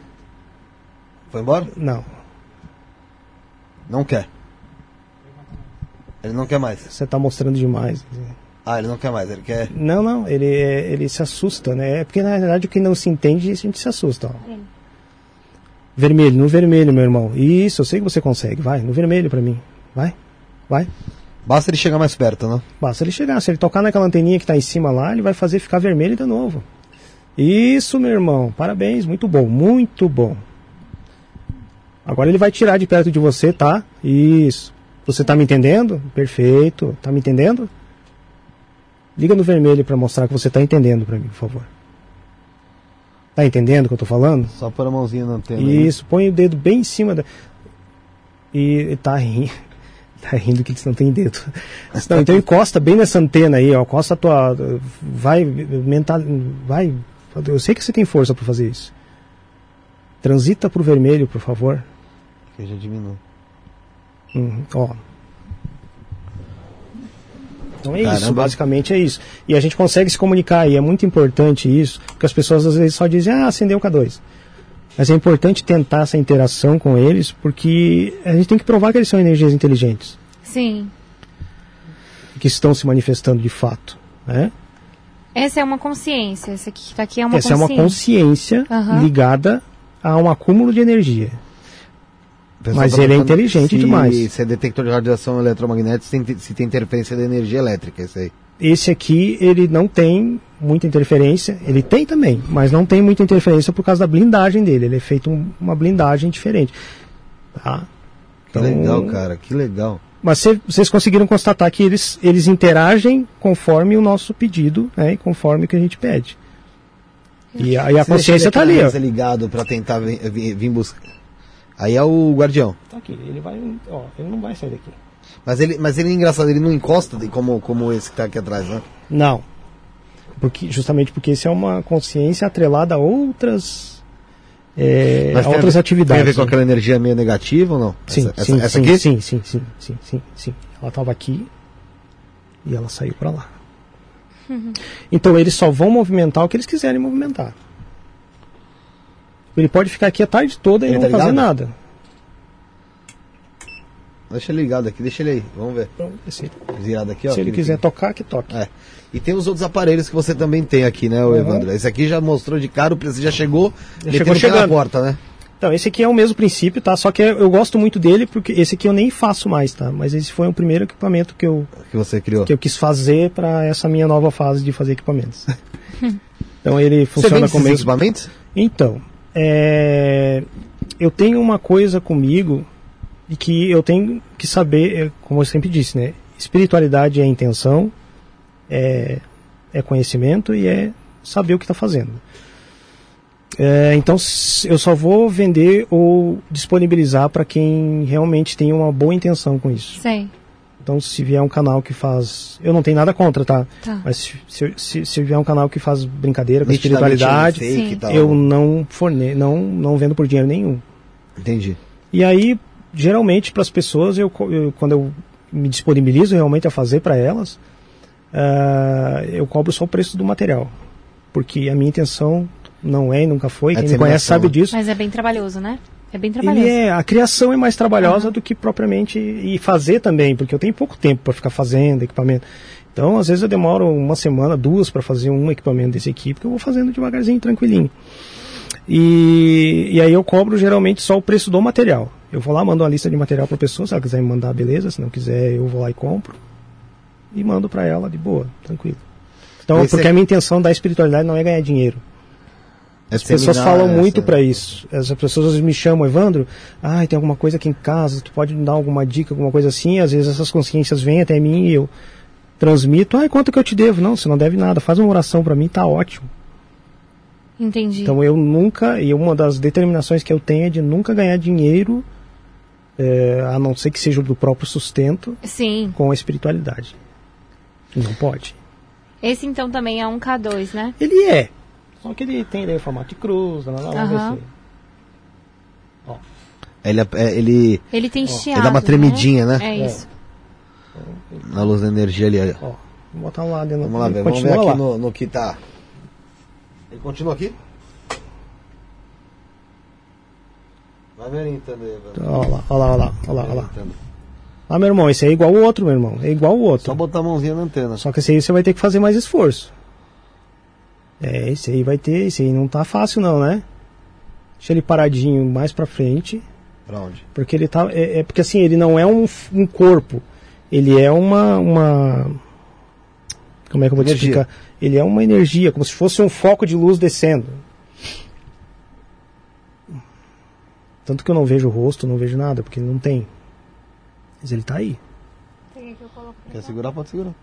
Foi 1.32 1.42
embora? 1.42 1.68
Não, 1.76 2.06
Não 3.90 4.04
quer. 4.04 4.28
Ele 6.24 6.34
não 6.34 6.46
quer 6.46 6.60
mais. 6.60 6.80
você 6.80 7.06
tá 7.08 7.18
mostrando 7.20 7.58
demais. 7.58 8.06
Ah, 8.66 8.80
ele 8.80 8.88
não 8.88 8.98
quer 8.98 9.12
mais. 9.12 9.30
Ele 9.30 9.42
quer. 9.42 9.70
Não, 9.76 10.02
não, 10.02 10.28
ele, 10.28 10.46
é- 10.46 10.92
ele 10.92 11.10
se 11.10 11.22
assusta, 11.22 11.76
né? 11.76 12.00
É 12.00 12.04
porque 12.04 12.22
na 12.24 12.38
verdade 12.40 12.66
o 12.66 12.70
que 12.70 12.80
não 12.80 12.96
se 12.96 13.10
entende, 13.10 13.52
a 13.52 13.56
gente 13.56 13.78
se 13.78 13.90
assusta. 13.90 14.28
Ó. 14.34 14.54
Vermelho, 15.96 16.38
no 16.38 16.48
vermelho, 16.48 16.92
meu 16.94 17.04
irmão. 17.04 17.32
Isso, 17.36 17.82
eu 17.82 17.86
sei 17.86 18.00
que 18.00 18.04
você 18.04 18.20
consegue. 18.22 18.62
Vai, 18.62 18.80
no 18.82 18.94
vermelho 18.94 19.30
pra 19.30 19.42
mim. 19.42 19.60
Vai, 19.94 20.14
vai. 20.70 20.88
Basta 21.46 21.70
ele 21.70 21.78
chegar 21.78 22.00
mais 22.00 22.16
perto, 22.16 22.48
né? 22.48 22.62
Basta 22.80 23.04
ele 23.04 23.12
chegar. 23.12 23.40
Se 23.42 23.52
ele 23.52 23.58
tocar 23.58 23.82
naquela 23.82 24.06
anteninha 24.06 24.40
que 24.40 24.46
tá 24.46 24.56
em 24.56 24.62
cima 24.62 24.90
lá, 24.92 25.12
ele 25.12 25.22
vai 25.22 25.34
fazer 25.34 25.60
ficar 25.60 25.78
vermelho 25.80 26.16
de 26.16 26.24
novo. 26.24 26.64
Isso, 27.38 28.00
meu 28.00 28.12
irmão. 28.12 28.54
Parabéns, 28.56 29.06
muito 29.06 29.28
bom, 29.28 29.46
muito 29.46 30.08
bom. 30.08 30.38
Agora 32.06 32.30
ele 32.30 32.38
vai 32.38 32.50
tirar 32.52 32.78
de 32.78 32.88
perto 32.88 33.12
de 33.12 33.20
você, 33.20 33.52
tá? 33.52 33.84
Isso. 34.04 34.74
Você 35.06 35.24
tá 35.24 35.36
me 35.36 35.44
entendendo? 35.44 36.02
Perfeito. 36.16 36.98
Tá 37.02 37.12
me 37.12 37.20
entendendo? 37.20 37.70
Liga 39.18 39.36
no 39.36 39.44
vermelho 39.44 39.86
pra 39.86 39.96
mostrar 39.96 40.28
que 40.28 40.34
você 40.34 40.50
tá 40.50 40.62
entendendo 40.62 41.06
pra 41.06 41.18
mim, 41.18 41.28
por 41.28 41.36
favor. 41.36 41.62
Tá 43.36 43.46
entendendo 43.46 43.86
o 43.86 43.88
que 43.90 43.94
eu 43.94 43.98
tô 43.98 44.06
falando? 44.06 44.48
Só 44.50 44.70
pôr 44.70 44.86
a 44.88 44.92
mãozinha 44.92 45.26
na 45.26 45.34
antena. 45.34 45.60
aí. 45.60 45.88
Isso, 45.88 46.06
põe 46.06 46.30
o 46.30 46.32
dedo 46.32 46.56
bem 46.56 46.80
em 46.80 46.84
cima 46.84 47.16
da. 47.16 47.24
E, 48.54 48.92
e 48.92 48.96
tá 48.98 49.16
rindo. 49.16 49.52
Tá 50.24 50.38
rindo 50.38 50.64
que 50.64 50.72
eles 50.72 50.86
não 50.86 50.94
tem 50.94 51.12
dedo. 51.12 51.38
Não, 52.10 52.22
então 52.22 52.34
encosta 52.38 52.80
bem 52.80 52.96
nessa 52.96 53.20
antena 53.20 53.58
aí, 53.58 53.76
ó. 53.76 53.82
Encosta 53.82 54.14
a 54.14 54.18
tua. 54.18 54.58
Vai. 55.02 55.44
Mental, 55.44 56.22
vai. 56.66 56.94
Eu 57.46 57.60
sei 57.60 57.76
que 57.76 57.84
você 57.84 57.92
tem 57.92 58.06
força 58.06 58.34
pra 58.34 58.46
fazer 58.46 58.70
isso. 58.70 58.94
Transita 60.22 60.70
pro 60.70 60.82
vermelho, 60.82 61.28
por 61.28 61.42
favor. 61.42 61.84
Que 62.56 62.66
já 62.66 62.74
diminui. 62.76 63.18
Uhum, 64.34 64.64
ó. 64.74 64.96
Então 67.84 67.96
é 67.96 68.02
isso, 68.02 68.12
Caramba. 68.12 68.42
basicamente 68.44 68.94
é 68.94 68.98
isso. 68.98 69.20
E 69.46 69.56
a 69.56 69.60
gente 69.60 69.76
consegue 69.76 70.10
se 70.10 70.18
comunicar, 70.18 70.68
e 70.70 70.78
é 70.78 70.82
muito 70.82 71.06
importante 71.06 71.68
isso, 71.68 72.00
porque 72.08 72.26
as 72.26 72.32
pessoas 72.32 72.66
às 72.66 72.76
vezes 72.76 72.96
só 72.96 73.08
dizem, 73.08 73.34
ah, 73.34 73.48
acendeu 73.48 73.78
o 73.78 73.82
K2. 73.82 74.20
Mas 74.98 75.10
é 75.10 75.14
importante 75.14 75.64
tentar 75.64 76.02
essa 76.04 76.18
interação 76.18 76.80
com 76.80 76.98
eles, 76.98 77.32
porque 77.32 78.14
a 78.24 78.32
gente 78.34 78.48
tem 78.48 78.58
que 78.58 78.64
provar 78.64 78.92
que 78.92 79.00
eles 79.00 79.10
são 79.10 79.20
energias 79.20 79.52
inteligentes, 79.52 80.18
Sim. 80.44 80.90
que 82.40 82.48
estão 82.48 82.74
se 82.74 82.88
manifestando 82.88 83.42
de 83.42 83.50
fato. 83.50 83.98
Né? 84.26 84.52
Essa 85.36 85.60
é 85.60 85.64
uma 85.64 85.78
consciência. 85.78 86.52
Essa 86.52 86.70
aqui 86.70 86.90
que 86.90 86.96
tá 86.96 87.04
aqui 87.04 87.20
é 87.20 87.26
uma 87.26 87.38
Essa 87.38 87.50
consciência. 87.50 87.74
é 87.74 87.76
uma 87.76 87.84
consciência 87.84 88.66
Aham. 88.70 89.02
ligada 89.02 89.64
a 90.02 90.16
um 90.18 90.30
acúmulo 90.30 90.72
de 90.72 90.80
energia. 90.80 91.32
Mas 92.74 92.94
tá 92.96 93.04
ele 93.04 93.14
é 93.14 93.18
inteligente 93.18 93.72
se, 93.72 93.78
demais. 93.78 94.32
Se 94.32 94.42
é 94.42 94.46
detector 94.46 94.86
de 94.86 94.92
radiação 94.92 95.40
eletromagnética, 95.40 96.06
se 96.06 96.24
tem, 96.24 96.38
se 96.38 96.54
tem 96.54 96.66
interferência 96.66 97.16
da 97.18 97.24
energia 97.24 97.60
elétrica, 97.60 98.04
isso 98.04 98.20
aí. 98.20 98.32
Esse 98.62 98.92
aqui, 98.92 99.38
ele 99.42 99.68
não 99.68 99.88
tem 99.88 100.40
muita 100.62 100.86
interferência. 100.88 101.58
Ele 101.68 101.82
tem 101.82 102.06
também, 102.06 102.42
mas 102.48 102.72
não 102.72 102.86
tem 102.86 103.02
muita 103.02 103.24
interferência 103.24 103.74
por 103.74 103.84
causa 103.84 104.00
da 104.02 104.08
blindagem 104.08 104.64
dele. 104.64 104.86
Ele 104.86 104.96
é 104.98 105.00
feito 105.00 105.30
um- 105.30 105.48
uma 105.60 105.76
blindagem 105.76 106.30
diferente. 106.30 106.72
Tá? 107.62 107.84
Que 108.52 108.60
legal, 108.60 109.04
cara, 109.06 109.36
que 109.36 109.54
legal. 109.54 110.00
Mas 110.22 110.40
cê- 110.40 110.60
vocês 110.66 110.90
conseguiram 110.90 111.28
constatar 111.28 111.70
que 111.70 111.84
eles, 111.84 112.18
eles 112.24 112.48
interagem 112.48 113.28
conforme 113.40 113.98
o 113.98 114.02
nosso 114.02 114.34
pedido, 114.34 114.90
né? 114.96 115.14
E 115.14 115.18
conforme 115.18 115.66
o 115.66 115.68
que 115.68 115.76
a 115.76 115.80
gente 115.80 115.98
pede. 115.98 116.38
E 117.56 117.76
a, 117.78 117.92
e 117.92 118.00
a 118.00 118.06
consciência 118.06 118.50
tá 118.50 118.64
aqui 118.64 118.72
ali, 118.80 118.84
ó. 118.84 118.98
ligado 118.98 119.50
pra 119.50 119.66
tentar 119.66 120.00
vir- 120.00 120.56
vir 120.56 120.70
buscar. 120.70 121.02
Aí 121.78 121.96
é 121.96 122.04
o 122.04 122.34
guardião. 122.36 122.76
Tá 122.90 122.98
aqui, 122.98 123.14
ele 123.14 123.40
vai, 123.40 123.60
ó, 123.90 124.04
ele 124.18 124.30
não 124.30 124.40
vai 124.40 124.56
sair 124.56 124.70
daqui. 124.72 124.92
Mas 125.46 125.60
ele, 125.60 125.78
mas 125.80 125.98
ele 125.98 126.10
é 126.10 126.12
engraçado, 126.14 126.50
ele 126.50 126.60
não 126.60 126.72
encosta 126.72 127.18
de- 127.18 127.28
como, 127.28 127.60
como 127.60 127.92
esse 127.92 128.10
que 128.12 128.18
tá 128.18 128.26
aqui 128.26 128.38
atrás, 128.38 128.68
né? 128.68 128.82
Não. 129.10 129.44
Porque, 130.40 130.70
justamente 130.72 131.12
porque 131.12 131.32
isso 131.32 131.48
é 131.48 131.52
uma 131.52 131.82
consciência 131.82 132.46
atrelada 132.48 132.96
a 132.96 132.98
outras, 132.98 134.04
é, 134.78 135.32
Mas 135.34 135.46
a 135.46 135.50
tem 135.50 135.56
outras 135.56 135.74
ver- 135.76 135.80
atividades. 135.80 136.14
Tem 136.16 136.22
a 136.22 136.26
ver 136.26 136.34
com 136.36 136.42
né? 136.42 136.48
aquela 136.48 136.62
energia 136.62 137.00
meio 137.00 137.16
negativa 137.16 137.74
ou 137.74 137.80
não? 137.80 137.96
Sim, 138.08 138.30
essa, 138.36 138.44
sim, 138.44 138.56
essa, 138.56 138.66
essa 138.66 138.70
sim, 138.80 138.82
aqui? 138.84 138.98
sim, 139.00 139.22
sim, 139.22 139.42
sim, 139.44 139.62
sim, 139.80 139.98
sim, 140.02 140.22
sim. 140.36 140.56
Ela 140.82 140.90
estava 140.90 141.12
aqui 141.12 141.48
e 142.66 142.76
ela 142.76 142.90
saiu 142.90 143.14
para 143.14 143.30
lá. 143.32 143.50
Então 145.12 145.40
eles 145.40 145.54
só 145.54 145.72
vão 145.72 145.90
movimentar 145.90 146.44
o 146.44 146.50
que 146.50 146.58
eles 146.58 146.66
quiserem 146.66 147.00
movimentar. 147.00 147.54
Ele 149.56 149.68
pode 149.68 149.90
ficar 149.90 150.08
aqui 150.08 150.24
a 150.24 150.28
tarde 150.28 150.58
toda 150.58 150.86
e 150.86 150.90
Ele 150.90 150.96
não 151.00 151.02
tá 151.04 151.10
fazer 151.12 151.30
ligado? 151.32 151.36
nada. 151.46 151.70
Deixa 154.32 154.52
ele 154.52 154.64
ligado 154.64 154.88
aqui, 154.88 155.04
deixa 155.04 155.22
ele 155.22 155.30
aí, 155.30 155.44
vamos 155.56 155.76
ver. 155.76 155.88
Então, 155.94 156.12
se, 156.28 156.50
Virado 156.80 157.12
aqui, 157.12 157.28
ó. 157.28 157.32
se 157.34 157.40
ele 157.40 157.52
quiser 157.52 157.74
aqui. 157.74 157.82
tocar, 157.84 158.14
que 158.16 158.24
toque. 158.24 158.56
É. 158.56 158.68
E 159.14 159.20
tem 159.20 159.36
os 159.36 159.46
outros 159.46 159.62
aparelhos 159.62 160.10
que 160.10 160.16
você 160.16 160.34
também 160.34 160.64
tem 160.64 160.86
aqui, 160.86 161.08
né, 161.08 161.24
o 161.24 161.30
Uhum. 161.30 161.36
Evandro? 161.38 161.72
Esse 161.72 161.86
aqui 161.86 162.08
já 162.08 162.20
mostrou 162.20 162.60
de 162.60 162.68
cara, 162.68 162.96
o 162.96 162.98
preço 162.98 163.22
já 163.22 163.30
chegou, 163.30 163.72
Já 164.04 164.12
chegou 164.12 164.34
o 164.34 164.40
pé 164.40 164.48
na 164.48 164.54
chegando. 164.56 164.70
porta, 164.70 165.02
né? 165.04 165.18
Então, 165.56 165.72
esse 165.72 165.88
aqui 165.88 166.02
é 166.02 166.08
o 166.08 166.14
mesmo 166.14 166.36
princípio, 166.36 166.82
tá? 166.82 166.98
Só 166.98 167.12
que 167.12 167.22
eu 167.22 167.48
gosto 167.48 167.78
muito 167.78 168.00
dele 168.00 168.26
porque 168.26 168.52
esse 168.54 168.74
aqui 168.74 168.88
eu 168.88 168.92
nem 168.92 169.12
faço 169.12 169.48
mais, 169.48 169.72
tá? 169.72 169.92
Mas 169.92 170.16
esse 170.16 170.32
foi 170.32 170.48
o 170.48 170.54
primeiro 170.54 170.86
equipamento 170.86 171.36
que 171.38 171.46
eu, 171.46 171.68
Que 171.92 171.96
você 171.96 172.20
criou. 172.20 172.44
que 172.44 172.52
eu 172.52 172.58
quis 172.58 172.76
fazer 172.76 173.30
para 173.30 173.64
essa 173.66 173.88
minha 173.88 174.08
nova 174.08 174.32
fase 174.32 174.64
de 174.64 174.72
fazer 174.72 174.94
equipamentos. 174.94 175.46
então 176.60 176.80
ele 176.82 177.02
Você 177.06 177.12
funciona 177.22 177.36
vende 177.42 177.52
com 177.52 177.60
o 177.60 177.62
esses 177.62 177.76
equipamentos? 177.82 178.30
Então, 178.56 179.00
é, 179.36 180.44
eu 181.00 181.10
tenho 181.10 181.40
uma 181.40 181.58
coisa 181.58 182.00
comigo 182.00 182.66
e 183.30 183.36
que 183.36 183.70
eu 183.70 183.82
tenho 183.82 184.22
que 184.38 184.46
saber, 184.46 184.98
é, 184.98 185.12
como 185.22 185.42
eu 185.42 185.46
sempre 185.46 185.70
disse, 185.70 185.98
né? 185.98 186.14
Espiritualidade 186.38 187.22
é 187.22 187.26
intenção, 187.26 187.92
é, 188.70 189.20
é 189.74 189.82
conhecimento 189.82 190.54
e 190.54 190.68
é 190.68 190.92
saber 191.24 191.54
o 191.54 191.60
que 191.60 191.64
está 191.64 191.74
fazendo. 191.74 192.12
É, 193.58 193.94
então, 193.96 194.16
eu 194.66 194.78
só 194.78 194.96
vou 194.96 195.30
vender 195.30 195.86
ou 195.90 196.40
disponibilizar 196.50 197.30
para 197.30 197.46
quem 197.46 198.04
realmente 198.04 198.58
tem 198.58 198.74
uma 198.74 198.92
boa 198.92 199.14
intenção 199.14 199.60
com 199.60 199.70
isso. 199.70 200.00
Sei. 200.02 200.28
Então, 200.84 201.00
se 201.00 201.24
vier 201.24 201.42
um 201.42 201.48
canal 201.48 201.82
que 201.82 201.94
faz. 201.94 202.60
Eu 202.62 202.74
não 202.74 202.84
tenho 202.84 202.96
nada 202.98 203.14
contra, 203.14 203.46
tá? 203.46 203.66
Tá. 203.82 204.02
Mas 204.04 204.18
se, 204.18 204.34
se, 204.50 204.74
se, 204.76 205.06
se 205.06 205.24
vier 205.24 205.40
um 205.40 205.44
canal 205.44 205.70
que 205.70 205.80
faz 205.80 206.04
brincadeira 206.04 206.66
com 206.66 206.72
espiritualidade, 206.74 207.60
fake 207.62 207.96
tal. 207.96 208.12
eu 208.12 208.36
não 208.36 208.86
forne 208.90 209.34
não 209.34 209.58
não 209.62 209.98
vendo 209.98 210.14
por 210.14 210.28
dinheiro 210.28 210.48
nenhum. 210.48 210.80
Entendi. 211.38 211.78
E 212.12 212.22
aí, 212.22 212.60
geralmente 212.94 213.54
para 213.54 213.62
as 213.62 213.70
pessoas, 213.70 214.18
eu, 214.18 214.30
eu- 214.52 214.74
quando 214.78 214.92
eu 214.92 215.12
me 215.52 215.70
disponibilizo 215.70 216.36
realmente 216.36 216.68
a 216.68 216.72
fazer 216.72 217.00
para 217.00 217.16
elas, 217.16 217.58
ah, 218.34 219.24
eu 219.32 219.46
cobro 219.48 219.72
só 219.72 219.86
o 219.86 219.88
preço 219.88 220.18
do 220.18 220.26
material, 220.26 220.70
porque 221.32 221.70
a 221.70 221.76
minha 221.76 221.88
intenção 221.90 222.48
não 222.84 223.14
é 223.14 223.24
e 223.24 223.28
nunca 223.28 223.48
foi. 223.48 223.74
É 223.74 223.82
Quem 223.82 223.90
me 223.92 223.98
conhece 223.98 224.26
sabe 224.26 224.48
né? 224.48 224.52
disso. 224.52 224.76
Mas 224.76 224.88
é 224.90 224.96
bem 224.96 225.10
trabalhoso, 225.10 225.60
né? 225.62 225.80
É 226.14 226.18
bem 226.18 226.32
trabalhoso. 226.32 226.66
Ele 226.66 226.76
é, 226.76 226.92
a 226.92 227.04
criação 227.04 227.52
é 227.52 227.58
mais 227.58 227.76
trabalhosa 227.76 228.28
Aham. 228.28 228.32
do 228.34 228.42
que 228.42 228.54
propriamente 228.54 229.18
e 229.20 229.58
fazer 229.58 230.00
também, 230.00 230.36
porque 230.36 230.54
eu 230.54 230.60
tenho 230.60 230.74
pouco 230.74 230.96
tempo 230.96 231.22
para 231.24 231.34
ficar 231.34 231.50
fazendo 231.50 232.04
equipamento. 232.04 232.46
Então, 232.94 233.18
às 233.18 233.28
vezes 233.28 233.42
eu 233.42 233.48
demoro 233.50 233.90
uma 233.90 234.16
semana, 234.16 234.56
duas 234.56 234.92
para 234.92 235.02
fazer 235.02 235.32
um 235.32 235.52
equipamento 235.52 235.92
desse 235.94 236.12
aqui, 236.12 236.34
porque 236.34 236.46
eu 236.46 236.52
vou 236.52 236.60
fazendo 236.60 236.92
devagarzinho, 236.92 237.40
tranquilinho. 237.40 237.90
E, 238.88 239.90
e 239.92 240.02
aí 240.02 240.14
eu 240.14 240.24
cobro 240.24 240.58
geralmente 240.58 241.02
só 241.02 241.18
o 241.18 241.22
preço 241.22 241.50
do 241.50 241.60
material. 241.62 242.12
Eu 242.32 242.40
vou 242.40 242.54
lá, 242.54 242.64
mando 242.64 242.84
uma 242.84 242.90
lista 242.90 243.10
de 243.10 243.16
material 243.18 243.48
para 243.48 243.56
a 243.56 243.58
pessoa, 243.58 243.88
se 243.88 243.94
ela 243.94 244.02
quiser 244.02 244.22
me 244.22 244.28
mandar, 244.28 244.54
beleza. 244.54 244.92
Se 244.92 245.02
não 245.02 245.10
quiser, 245.10 245.54
eu 245.54 245.68
vou 245.68 245.82
lá 245.82 245.90
e 245.90 245.94
compro. 245.94 246.36
E 247.36 247.44
mando 247.44 247.68
para 247.68 247.86
ela 247.86 248.10
de 248.10 248.18
boa, 248.18 248.48
tranquilo. 248.64 248.98
Então, 249.64 249.80
Esse 249.82 249.90
porque 249.92 250.08
é- 250.08 250.10
a 250.10 250.14
minha 250.14 250.24
intenção 250.24 250.62
da 250.62 250.72
espiritualidade 250.72 251.28
não 251.28 251.36
é 251.36 251.44
ganhar 251.44 251.62
dinheiro. 251.62 251.98
É 253.12 253.16
As 253.16 253.24
pessoas 253.24 253.58
falam 253.58 253.86
essa- 253.90 253.98
muito 254.02 254.22
para 254.24 254.42
isso. 254.42 254.88
As 254.92 255.12
pessoas 255.14 255.46
às 255.48 255.52
vezes 255.54 255.66
me 255.66 255.74
chamam, 255.74 256.06
Evandro, 256.08 256.48
ah, 256.82 257.06
tem 257.06 257.16
alguma 257.16 257.36
coisa 257.36 257.58
aqui 257.58 257.70
em 257.70 257.74
casa, 257.74 258.22
tu 258.22 258.32
pode 258.32 258.56
me 258.56 258.66
dar 258.66 258.72
alguma 258.72 259.06
dica, 259.06 259.34
alguma 259.34 259.52
coisa 259.52 259.68
assim? 259.68 260.00
Às 260.00 260.12
vezes 260.12 260.32
essas 260.34 260.50
consciências 260.50 261.02
vêm 261.02 261.22
até 261.22 261.40
mim 261.40 261.68
e 261.68 261.74
eu 261.74 261.88
transmito, 262.58 263.18
ah, 263.18 263.28
quanto 263.30 263.52
que 263.52 263.60
eu 263.60 263.64
te 263.64 263.76
devo? 263.76 264.02
Não, 264.02 264.16
você 264.16 264.28
não 264.28 264.38
deve 264.38 264.58
nada, 264.58 264.80
faz 264.80 264.98
uma 264.98 265.08
oração 265.10 265.44
para 265.44 265.54
mim, 265.56 265.68
tá 265.68 265.86
ótimo. 265.86 266.28
Entendi. 267.60 268.02
Então 268.02 268.24
eu 268.24 268.36
nunca, 268.36 269.00
e 269.00 269.14
uma 269.14 269.36
das 269.36 269.60
determinações 269.60 270.24
que 270.24 270.34
eu 270.34 270.40
tenho 270.40 270.66
é 270.66 270.70
de 270.70 270.82
nunca 270.82 271.14
ganhar 271.14 271.38
dinheiro, 271.38 272.04
é, 272.98 273.42
a 273.54 273.60
não 273.60 273.76
ser 273.76 273.92
que 273.92 274.00
seja 274.00 274.22
do 274.24 274.36
próprio 274.36 274.66
sustento, 274.66 275.38
Sim. 275.44 275.94
com 275.96 276.10
a 276.10 276.14
espiritualidade. 276.14 276.96
Não 277.96 278.14
pode. 278.16 278.56
Esse 279.22 279.46
então 279.46 279.70
também 279.70 280.02
é 280.02 280.08
um 280.08 280.20
K2, 280.20 280.74
né? 280.74 280.94
Ele 281.00 281.24
é. 281.26 281.50
Só 282.04 282.14
que 282.14 282.24
ele 282.24 282.44
tem 282.44 282.66
daí 282.66 282.76
o 282.76 282.80
formato 282.80 283.10
de 283.10 283.16
cruz, 283.16 283.66
lá, 283.66 283.72
lá, 283.80 283.92
vamos 284.06 284.10
ver 284.10 284.38
se- 284.38 286.20
Ele, 286.84 287.00
é- 287.00 287.38
ele 287.38 287.82
Ele 287.94 288.10
tem 288.10 288.28
chiado. 288.28 288.62
dá 288.62 288.70
uma 288.70 288.82
tremidinha, 288.82 289.46
né? 289.46 289.58
É 289.62 289.80
É. 289.80 289.86
isso. 289.88 290.08
na 291.48 291.64
luz 291.64 291.82
da 291.82 291.88
energia 291.88 292.28
ali. 292.28 292.40
olha. 292.40 292.58
Ó, 292.62 292.66
vou 293.14 293.24
botar 293.24 293.44
um 293.44 293.52
lá 293.52 293.64
dentro. 293.66 293.84
Vamos 293.86 294.00
lá 294.00 294.06
ele 294.08 294.14
ver, 294.16 294.24
vamos 294.24 294.42
ver 294.42 294.50
continua 294.50 294.72
aqui 294.72 294.80
lá. 294.80 294.86
no, 294.86 294.98
no 295.00 295.12
que 295.12 295.26
tá. 295.26 295.58
Ele 296.92 297.00
continua 297.02 297.34
aqui? 297.34 297.56
Vai 301.18 301.30
orientando 301.30 301.82
aí, 301.82 301.98
velho. 302.18 302.30
Ó 302.30 302.48
lá, 302.48 302.64
ó 302.70 302.78
lá, 302.78 302.92
ó 302.92 302.96
lá, 302.98 303.14
ó 303.28 303.34
lá, 303.34 303.46
ó 303.50 303.54
lá. 303.54 303.70
Ah, 304.70 304.78
meu 304.80 304.88
irmão, 304.88 305.10
esse 305.10 305.26
aí 305.26 305.32
é 305.32 305.34
igual 305.34 305.52
o 305.52 305.62
outro, 305.64 305.86
meu 305.86 305.94
irmão. 305.94 306.18
É 306.22 306.30
igual 306.30 306.56
o 306.58 306.62
outro. 306.62 306.86
Só 306.86 306.94
botar 306.96 307.20
a 307.20 307.24
mãozinha 307.24 307.56
na 307.56 307.62
antena. 307.64 307.98
Só 307.98 308.12
que 308.12 308.20
esse 308.20 308.32
aí 308.32 308.42
você 308.42 308.52
vai 308.52 308.62
ter 308.64 308.74
que 308.74 308.80
fazer 308.80 309.00
mais 309.00 309.16
esforço. 309.16 309.72
É, 311.24 311.50
esse 311.50 311.72
aí 311.72 311.84
vai 311.84 311.98
ter, 311.98 312.26
esse 312.28 312.44
aí 312.44 312.52
não 312.52 312.68
tá 312.68 312.84
fácil 312.84 313.22
não, 313.22 313.40
né? 313.40 313.64
Deixa 314.58 314.74
ele 314.74 314.82
paradinho 314.82 315.46
mais 315.46 315.72
pra 315.72 315.86
frente, 315.86 316.42
Pra 316.86 317.00
onde? 317.00 317.26
porque 317.34 317.56
ele 317.56 317.68
tá, 317.68 317.88
é, 317.92 318.20
é 318.20 318.24
porque 318.24 318.42
assim, 318.42 318.60
ele 318.60 318.76
não 318.78 319.00
é 319.00 319.06
um, 319.06 319.26
um 319.54 319.66
corpo, 319.66 320.22
ele 320.72 321.00
é 321.02 321.10
uma, 321.12 321.58
uma, 321.60 322.32
como 323.72 323.84
é 323.84 323.88
que 323.88 323.94
eu 323.94 323.96
vou 323.96 324.06
te 324.06 324.12
Energia. 324.12 324.30
explicar? 324.30 324.50
Ele 324.82 324.98
é 324.98 325.04
uma 325.04 325.24
energia, 325.24 325.72
como 325.72 325.86
se 325.86 325.94
fosse 325.94 326.22
um 326.22 326.28
foco 326.28 326.66
de 326.66 326.76
luz 326.76 326.98
descendo. 327.00 327.46
Tanto 331.06 331.24
que 331.24 331.32
eu 331.32 331.36
não 331.36 331.46
vejo 331.46 331.68
o 331.68 331.72
rosto, 331.72 332.08
não 332.08 332.18
vejo 332.18 332.38
nada, 332.38 332.64
porque 332.64 332.80
ele 332.80 332.88
não 332.88 332.98
tem. 332.98 333.28
Mas 334.42 334.52
ele 334.52 334.64
tá 334.64 334.76
aí. 334.76 334.98
Quer 336.52 336.62
segurar? 336.64 336.92
Pode 336.92 337.10
segurar. 337.10 337.34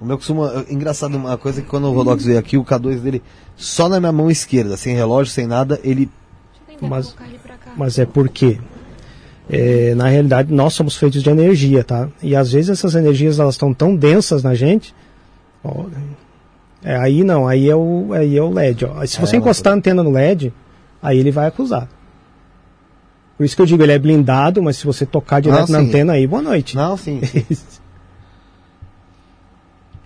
O 0.00 0.04
meu 0.04 0.16
costuma. 0.18 0.64
Engraçado, 0.68 1.16
uma 1.16 1.38
coisa 1.38 1.62
que 1.62 1.68
quando 1.68 1.84
o 1.88 1.92
Rodox 1.92 2.24
veio 2.24 2.38
aqui, 2.38 2.58
o 2.58 2.64
K2 2.64 3.00
dele 3.00 3.22
só 3.56 3.88
na 3.88 3.98
minha 3.98 4.12
mão 4.12 4.30
esquerda, 4.30 4.76
sem 4.76 4.94
relógio, 4.94 5.32
sem 5.32 5.46
nada, 5.46 5.80
ele. 5.82 6.10
Mas- 6.82 7.16
Mas 7.76 7.98
é 7.98 8.04
porque, 8.04 8.58
é, 9.48 9.94
na 9.94 10.08
realidade, 10.08 10.52
nós 10.52 10.74
somos 10.74 10.96
feitos 10.96 11.22
de 11.22 11.30
energia, 11.30 11.82
tá? 11.82 12.08
E 12.22 12.36
às 12.36 12.52
vezes 12.52 12.70
essas 12.70 12.94
energias 12.94 13.38
elas 13.38 13.54
estão 13.54 13.72
tão 13.72 13.96
densas 13.96 14.42
na 14.42 14.54
gente. 14.54 14.94
ó, 15.64 15.84
é, 16.84 16.96
aí 16.96 17.24
não, 17.24 17.48
aí 17.48 17.68
é 17.68 17.74
o, 17.74 18.12
aí 18.12 18.36
é 18.36 18.42
o 18.42 18.50
LED. 18.50 18.84
Ó. 18.84 19.04
Se 19.06 19.18
você 19.20 19.36
É, 19.36 19.38
encostar 19.38 19.72
a 19.72 19.76
antena 19.76 20.02
no 20.02 20.10
LED, 20.10 20.52
aí 21.02 21.18
ele 21.18 21.30
vai 21.30 21.46
acusar. 21.46 21.88
Por 23.36 23.44
isso 23.44 23.56
que 23.56 23.62
eu 23.62 23.66
digo, 23.66 23.82
ele 23.82 23.92
é 23.92 23.98
blindado, 23.98 24.62
mas 24.62 24.76
se 24.76 24.86
você 24.86 25.04
tocar 25.04 25.40
direto 25.40 25.70
na 25.72 25.80
sim. 25.80 25.88
antena 25.88 26.12
aí, 26.14 26.26
boa 26.26 26.42
noite. 26.42 26.76
Não, 26.76 26.96
sim. 26.96 27.20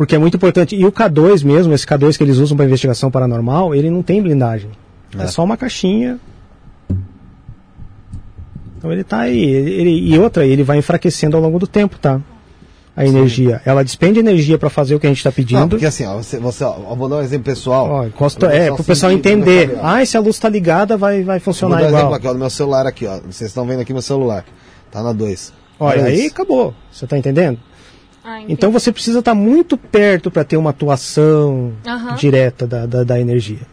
Porque 0.01 0.15
é 0.15 0.19
muito 0.19 0.35
importante. 0.39 0.75
E 0.75 0.87
o 0.87 0.91
K2 0.91 1.45
mesmo, 1.45 1.75
esse 1.75 1.85
K2 1.85 2.17
que 2.17 2.25
eles 2.25 2.39
usam 2.39 2.57
para 2.57 2.65
investigação 2.65 3.11
paranormal, 3.11 3.75
ele 3.75 3.91
não 3.91 4.03
tem 4.03 4.23
blindagem. 4.23 4.71
É, 5.19 5.25
É. 5.25 5.27
só 5.27 5.45
uma 5.45 5.59
caixinha. 5.59 6.19
Então 8.79 8.91
ele 8.91 9.05
tá 9.05 9.21
aí. 9.21 9.39
Ele, 9.39 9.71
ele- 9.71 10.15
e 10.15 10.19
outra, 10.19 10.47
ele 10.47 10.63
vai 10.63 10.79
enfraquecendo 10.79 11.37
ao 11.37 11.43
longo 11.43 11.59
do 11.59 11.67
tempo, 11.67 11.99
tá? 11.99 12.19
a 12.97 13.05
energia. 13.07 13.61
Ela 13.65 13.83
despende 13.85 14.19
energia 14.21 14.59
para 14.59 14.69
fazer 14.71 14.95
o 14.95 15.01
que 15.01 15.07
a 15.07 15.11
gente 15.11 15.19
está 15.19 15.31
pedindo. 15.31 15.61
Não, 15.61 15.69
porque 15.69 15.87
assim, 15.87 16.05
ó, 16.07 16.17
você, 16.17 16.39
você, 16.39 16.65
ó, 16.65 16.77
eu 16.91 16.97
vou 16.97 17.09
dar 17.09 17.17
um 17.17 17.21
exemplo 17.23 17.45
pessoal. 17.45 17.89
Ó, 17.89 18.07
encosta, 18.07 18.47
Pro 18.49 18.57
é, 18.57 18.71
pessoal 18.83 19.13
entender. 19.13 19.67
pro 19.69 19.77
pessoal 19.77 19.93
ó. 19.95 19.97
Ah, 19.97 20.05
se 20.07 20.17
a 20.17 20.21
luz 20.21 20.37
está 20.37 20.49
ligada, 20.49 20.97
vai, 20.97 21.23
vai 21.23 21.39
Vou 21.39 21.45
funcionar 21.45 21.77
dar 21.77 21.83
um 21.83 21.87
exemplo 21.87 22.01
igual. 22.07 22.15
aqui, 22.15 22.27
ó, 22.27 22.33
no 22.33 22.39
meu 22.39 22.51
celular 22.51 22.87
aqui, 22.87 23.07
ó. 23.07 23.21
Vocês 23.21 23.51
estão 23.51 23.67
vendo 23.67 23.81
aqui 23.81 23.93
meu 23.93 24.03
celular. 24.03 24.45
Tá 24.91 25.03
na 25.03 25.13
2. 25.13 25.53
Olha, 25.79 26.05
aí 26.05 26.27
acabou. 26.27 26.75
Você 26.91 27.07
tá 27.07 27.17
entendendo? 27.19 27.59
Ah. 28.39 28.43
Então 28.49 28.71
você 28.71 28.93
precisa 28.93 29.19
estar 29.21 29.35
muito 29.35 29.77
perto 29.77 30.31
para 30.31 30.45
ter 30.45 30.57
uma 30.57 30.71
atuação 30.71 31.73
Aham. 31.87 32.15
direta 32.17 32.67
da, 32.67 32.87
da, 32.87 33.03
da 33.05 33.21
energia. 33.21 33.67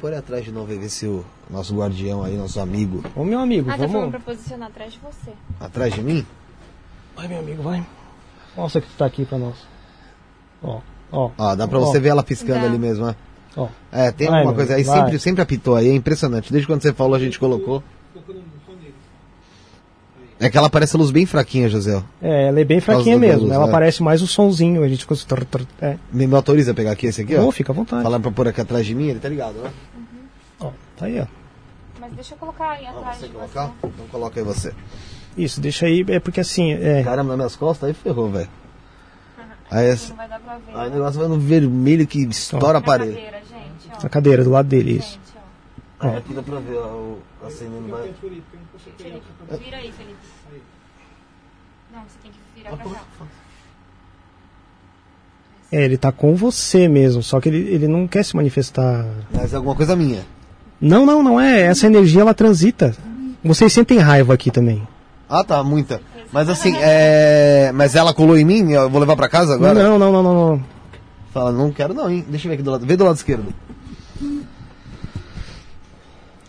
Pôr 0.00 0.12
aí 0.12 0.18
atrás 0.18 0.44
de 0.44 0.52
novo 0.52 0.70
e 0.72 0.76
ver 0.78 0.90
se 0.90 1.06
o 1.06 1.24
nosso 1.50 1.74
guardião 1.74 2.22
aí, 2.22 2.36
nosso 2.36 2.60
amigo, 2.60 3.02
Ô 3.16 3.24
meu 3.24 3.40
amigo, 3.40 3.68
Ah, 3.68 3.72
tá 3.72 3.78
falando 3.78 3.92
vamos. 3.92 4.10
pra 4.10 4.20
posicionar 4.20 4.68
atrás 4.68 4.92
de 4.92 5.00
você. 5.00 5.32
atrás 5.58 5.92
de 5.94 6.02
mim. 6.02 6.24
Vai, 7.16 7.26
meu 7.26 7.38
amigo, 7.40 7.62
vai. 7.62 7.84
Mostra 8.56 8.80
que 8.82 8.86
tu 8.86 8.94
tá 8.96 9.06
aqui 9.06 9.24
pra 9.24 9.38
nós. 9.38 9.56
Ó, 10.62 10.80
ó. 11.10 11.30
Ó, 11.36 11.54
dá 11.56 11.66
pra 11.66 11.78
Ó, 11.78 11.86
você 11.86 11.98
ver 11.98 12.10
ela 12.10 12.22
piscando 12.22 12.60
Dá. 12.60 12.66
ali 12.66 12.78
mesmo, 12.78 13.06
né? 13.06 13.16
Ó. 13.56 13.66
É, 13.90 14.12
tem 14.12 14.28
Vai, 14.28 14.38
alguma 14.40 14.54
coisa 14.54 14.74
aí, 14.74 14.84
vai. 14.84 14.98
sempre, 15.00 15.18
sempre 15.18 15.42
apitou 15.42 15.74
aí, 15.74 15.88
é 15.88 15.94
impressionante. 15.94 16.52
Desde 16.52 16.66
quando 16.66 16.82
você 16.82 16.92
falou, 16.92 17.14
a 17.14 17.18
gente 17.18 17.38
colocou. 17.38 17.82
É 20.40 20.48
que 20.48 20.56
ela 20.56 20.70
parece 20.70 20.94
a 20.94 20.98
luz 20.98 21.10
bem 21.10 21.26
fraquinha, 21.26 21.68
José. 21.68 22.00
É, 22.22 22.46
ela 22.48 22.60
é 22.60 22.64
bem 22.64 22.78
fraquinha 22.80 23.18
mesmo. 23.18 23.42
luz, 23.42 23.52
ela 23.52 23.66
né? 23.66 23.72
parece 23.72 24.02
mais 24.02 24.22
o 24.22 24.26
sonzinho. 24.26 24.84
A 24.84 24.88
gente 24.88 25.00
ficou. 25.00 25.16
trr, 25.16 25.44
trr, 25.44 25.62
É. 25.80 25.96
Me 26.12 26.26
me 26.28 26.34
autoriza 26.36 26.70
a 26.70 26.74
pegar 26.74 26.92
aqui 26.92 27.06
esse 27.06 27.22
aqui, 27.22 27.34
ó? 27.36 27.50
Fica 27.50 27.72
à 27.72 27.74
vontade. 27.74 28.02
Falando 28.04 28.22
pra 28.22 28.30
pôr 28.30 28.46
aqui 28.48 28.60
atrás 28.60 28.86
de 28.86 28.94
mim, 28.94 29.08
ele 29.08 29.18
tá 29.18 29.28
ligado, 29.28 29.54
né? 29.54 29.70
Ó, 30.60 30.70
tá 30.96 31.06
aí, 31.06 31.20
ó. 31.20 31.26
Mas 32.00 32.12
deixa 32.12 32.34
eu 32.34 32.38
colocar 32.38 32.70
aí 32.70 32.86
atrás 32.86 33.16
você 33.18 33.26
de 33.26 33.32
colocar? 33.32 33.66
você. 33.66 33.72
Então 33.88 34.06
coloca 34.12 34.38
aí 34.40 34.44
você. 34.46 34.72
Isso, 35.36 35.60
deixa 35.60 35.86
aí. 35.86 36.04
É 36.08 36.20
porque 36.20 36.40
assim. 36.40 36.72
É, 36.72 37.02
Caramba, 37.02 37.30
nas 37.30 37.36
minhas 37.36 37.56
costas, 37.56 37.88
aí 37.88 37.94
ferrou, 37.94 38.30
velho. 38.30 38.48
Aí, 39.70 39.88
Não 40.08 40.16
vai 40.16 40.28
dar 40.28 40.40
pra 40.40 40.54
ver. 40.54 40.72
aí 40.74 40.88
o 40.88 40.92
negócio 40.92 41.20
vai 41.20 41.28
no 41.28 41.38
vermelho 41.38 42.06
que 42.06 42.22
estoura 42.24 42.78
a 42.78 42.80
Na 42.80 42.86
parede. 42.86 43.12
cadeira, 43.12 43.38
gente, 43.40 43.90
ó. 44.02 44.06
a 44.06 44.08
cadeira 44.08 44.42
do 44.44 44.50
lado 44.50 44.66
dele, 44.66 44.92
isso. 44.98 45.12
Gente, 45.12 45.20
ó. 45.27 45.27
Aí 46.00 46.16
aqui 46.16 46.32
dá 46.32 46.42
pra 46.42 46.60
ver, 46.60 46.76
ó, 46.76 46.86
o 46.86 47.18
acendendo 47.44 47.88
vai. 47.88 48.02
Vira 49.58 49.76
aí, 49.78 49.92
Felipe. 49.92 50.16
Não, 51.92 52.02
você 52.02 52.18
tem 52.22 52.30
que 52.30 52.38
virar 52.54 52.76
pra 52.76 52.84
cá. 52.84 53.04
É, 55.70 55.84
ele 55.84 55.98
tá 55.98 56.12
com 56.12 56.34
você 56.34 56.88
mesmo, 56.88 57.22
só 57.22 57.40
que 57.40 57.48
ele, 57.48 57.58
ele 57.58 57.88
não 57.88 58.06
quer 58.06 58.24
se 58.24 58.34
manifestar. 58.36 59.04
Mas 59.32 59.52
é 59.52 59.56
alguma 59.56 59.74
coisa 59.74 59.96
minha. 59.96 60.24
Não, 60.80 61.04
não, 61.04 61.22
não 61.22 61.40
é. 61.40 61.62
Essa 61.62 61.86
energia 61.86 62.20
ela 62.20 62.32
transita. 62.32 62.94
Vocês 63.44 63.72
sentem 63.72 63.98
raiva 63.98 64.32
aqui 64.32 64.50
também. 64.50 64.86
Ah, 65.28 65.44
tá, 65.44 65.62
muita. 65.62 66.00
Mas 66.32 66.48
assim, 66.48 66.74
é. 66.78 67.70
Mas 67.74 67.94
ela 67.94 68.14
colou 68.14 68.38
em 68.38 68.44
mim, 68.44 68.72
eu 68.72 68.88
vou 68.88 69.00
levar 69.00 69.16
pra 69.16 69.28
casa 69.28 69.54
agora? 69.54 69.74
Não, 69.74 69.98
não, 69.98 70.12
não, 70.12 70.22
não, 70.22 70.34
não. 70.34 70.64
Fala, 71.32 71.52
não 71.52 71.70
quero 71.70 71.92
não, 71.92 72.10
hein? 72.10 72.24
Deixa 72.28 72.46
eu 72.46 72.50
ver 72.50 72.54
aqui 72.54 72.62
do 72.62 72.70
lado. 72.70 72.86
Vê 72.86 72.96
do 72.96 73.04
lado 73.04 73.16
esquerdo. 73.16 73.52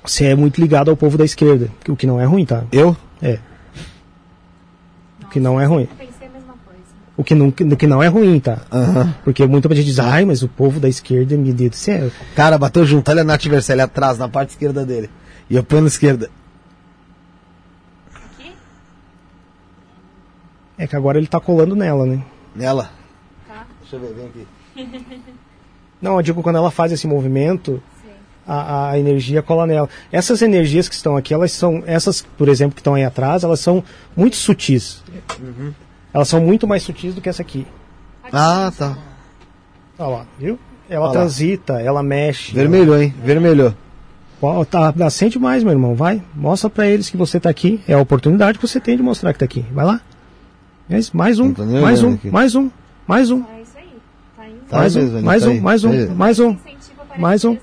Você 0.04 0.26
é 0.26 0.36
muito 0.36 0.60
ligado 0.60 0.90
ao 0.90 0.98
povo 0.98 1.18
da 1.18 1.26
esquerda, 1.26 1.70
o 1.88 1.96
que 1.96 2.08
não 2.08 2.20
é 2.20 2.26
ruim, 2.26 2.46
tá? 2.46 2.64
Eu? 2.72 2.96
É. 3.22 3.40
O 5.24 5.28
que 5.30 5.40
não 5.40 5.60
é 5.60 5.66
ruim. 5.66 5.88
Pensei 5.98 6.28
a 6.28 6.32
mesma 6.32 6.56
coisa. 6.66 6.82
O 7.16 7.24
que 7.24 7.36
não, 7.36 7.52
que 7.52 7.88
não 7.88 8.02
é 8.02 8.08
ruim, 8.08 8.40
tá? 8.40 8.62
Aham. 8.72 9.14
Porque 9.24 9.46
muita 9.46 9.74
gente 9.76 9.86
diz, 9.86 10.00
ai, 10.00 10.26
mas 10.26 10.42
o 10.42 10.48
povo 10.48 10.80
da 10.80 10.88
esquerda, 10.90 11.38
meu 11.38 11.54
Deus 11.54 11.70
do 11.72 11.76
céu. 11.76 12.12
Cara, 12.36 12.58
bateu 12.58 12.86
junto. 12.86 13.10
Olha 13.12 13.22
a 13.22 13.26
Nath 13.26 13.44
Vercelli 13.46 13.82
atrás, 13.82 14.18
na 14.18 14.28
parte 14.28 14.52
esquerda 14.52 14.86
dele. 14.86 15.10
E 15.50 15.56
eu 15.56 15.64
põe 15.64 15.82
na 15.82 15.88
esquerda. 15.88 16.30
Aqui? 18.16 18.54
É 20.78 20.88
que 20.88 20.96
agora 20.96 21.18
ele 21.18 21.28
tá 21.28 21.40
colando 21.40 21.76
nela, 21.76 22.06
né? 22.06 22.24
Nela. 22.56 22.90
Tá. 23.48 23.68
Deixa 23.82 23.98
eu 23.98 24.00
ver, 24.00 24.14
vem 24.14 24.26
aqui. 24.28 24.48
Não, 26.02 26.16
eu 26.16 26.22
digo 26.22 26.42
quando 26.42 26.56
ela 26.56 26.72
faz 26.72 26.92
esse 26.94 27.06
movimento, 27.06 27.84
Sim. 27.99 27.99
A, 28.50 28.90
a 28.92 29.00
energia 29.00 29.44
cola 29.44 29.68
nela. 29.68 29.88
Essas 30.12 30.42
energias 30.42 30.90
que 30.90 30.96
estão 30.96 31.16
aqui, 31.16 31.34
elas 31.34 31.52
são, 31.52 31.84
essas, 31.86 32.26
por 32.38 32.50
exemplo, 32.50 32.74
que 32.74 32.82
estão 32.82 32.96
aí 32.96 33.04
atrás, 33.04 33.44
elas 33.44 33.60
são 33.60 33.84
muito 34.18 34.36
sutis. 34.36 35.04
Elas 36.12 36.28
são 36.28 36.42
muito 36.42 36.68
mais 36.68 36.82
sutis 36.82 37.14
do 37.14 37.22
que 37.22 37.30
essa 37.30 37.44
aqui. 37.44 37.68
Ah, 38.34 38.72
tá. 38.76 38.98
Olha 40.00 40.10
lá, 40.10 40.26
viu? 40.40 40.58
Ela 40.90 41.02
Olha 41.02 41.08
lá. 41.08 41.20
transita, 41.20 41.80
ela 41.80 42.02
mexe. 42.02 42.54
Vermelhou, 42.54 43.00
hein? 43.00 43.14
Vermelhou. 43.24 43.76
Ó, 44.42 44.64
tá, 44.66 44.94
acende 45.06 45.38
mais, 45.38 45.64
meu 45.64 45.74
irmão, 45.74 45.94
vai. 45.94 46.24
Mostra 46.34 46.70
pra 46.70 46.88
eles 46.88 47.10
que 47.10 47.18
você 47.18 47.40
tá 47.40 47.50
aqui. 47.50 47.82
É 47.88 47.94
a 47.94 48.00
oportunidade 48.00 48.58
que 48.58 48.68
você 48.68 48.80
tem 48.80 48.98
de 48.98 49.04
mostrar 49.04 49.34
que 49.34 49.40
tá 49.40 49.46
aqui. 49.46 49.66
Vai 49.72 49.86
lá. 49.86 50.02
Mais, 50.90 51.12
mais 51.12 51.40
um, 51.40 51.54
nem 51.56 51.82
mais 51.82 52.02
um, 52.02 52.14
aqui. 52.14 52.32
mais 52.32 52.56
um, 52.56 52.72
mais 53.06 53.30
um, 53.30 53.44
É 53.56 53.62
isso 53.62 53.78
aí. 53.78 53.90
Tá 54.36 54.48
indo. 54.48 54.60
Tá 54.68 54.78
mais 54.78 54.96
mesmo, 54.96 55.18
um, 55.18 55.22
mais 55.22 55.42
tá 55.44 55.48
um, 55.48 55.52
aí. 55.52 55.60
mais 55.62 55.82
Tá 55.82 55.90
um, 55.90 56.16
mais 56.16 56.40
um. 56.40 56.50
Incentivo 56.50 57.02
aparece 57.02 57.22
Mais 57.22 57.46
um. 57.46 57.58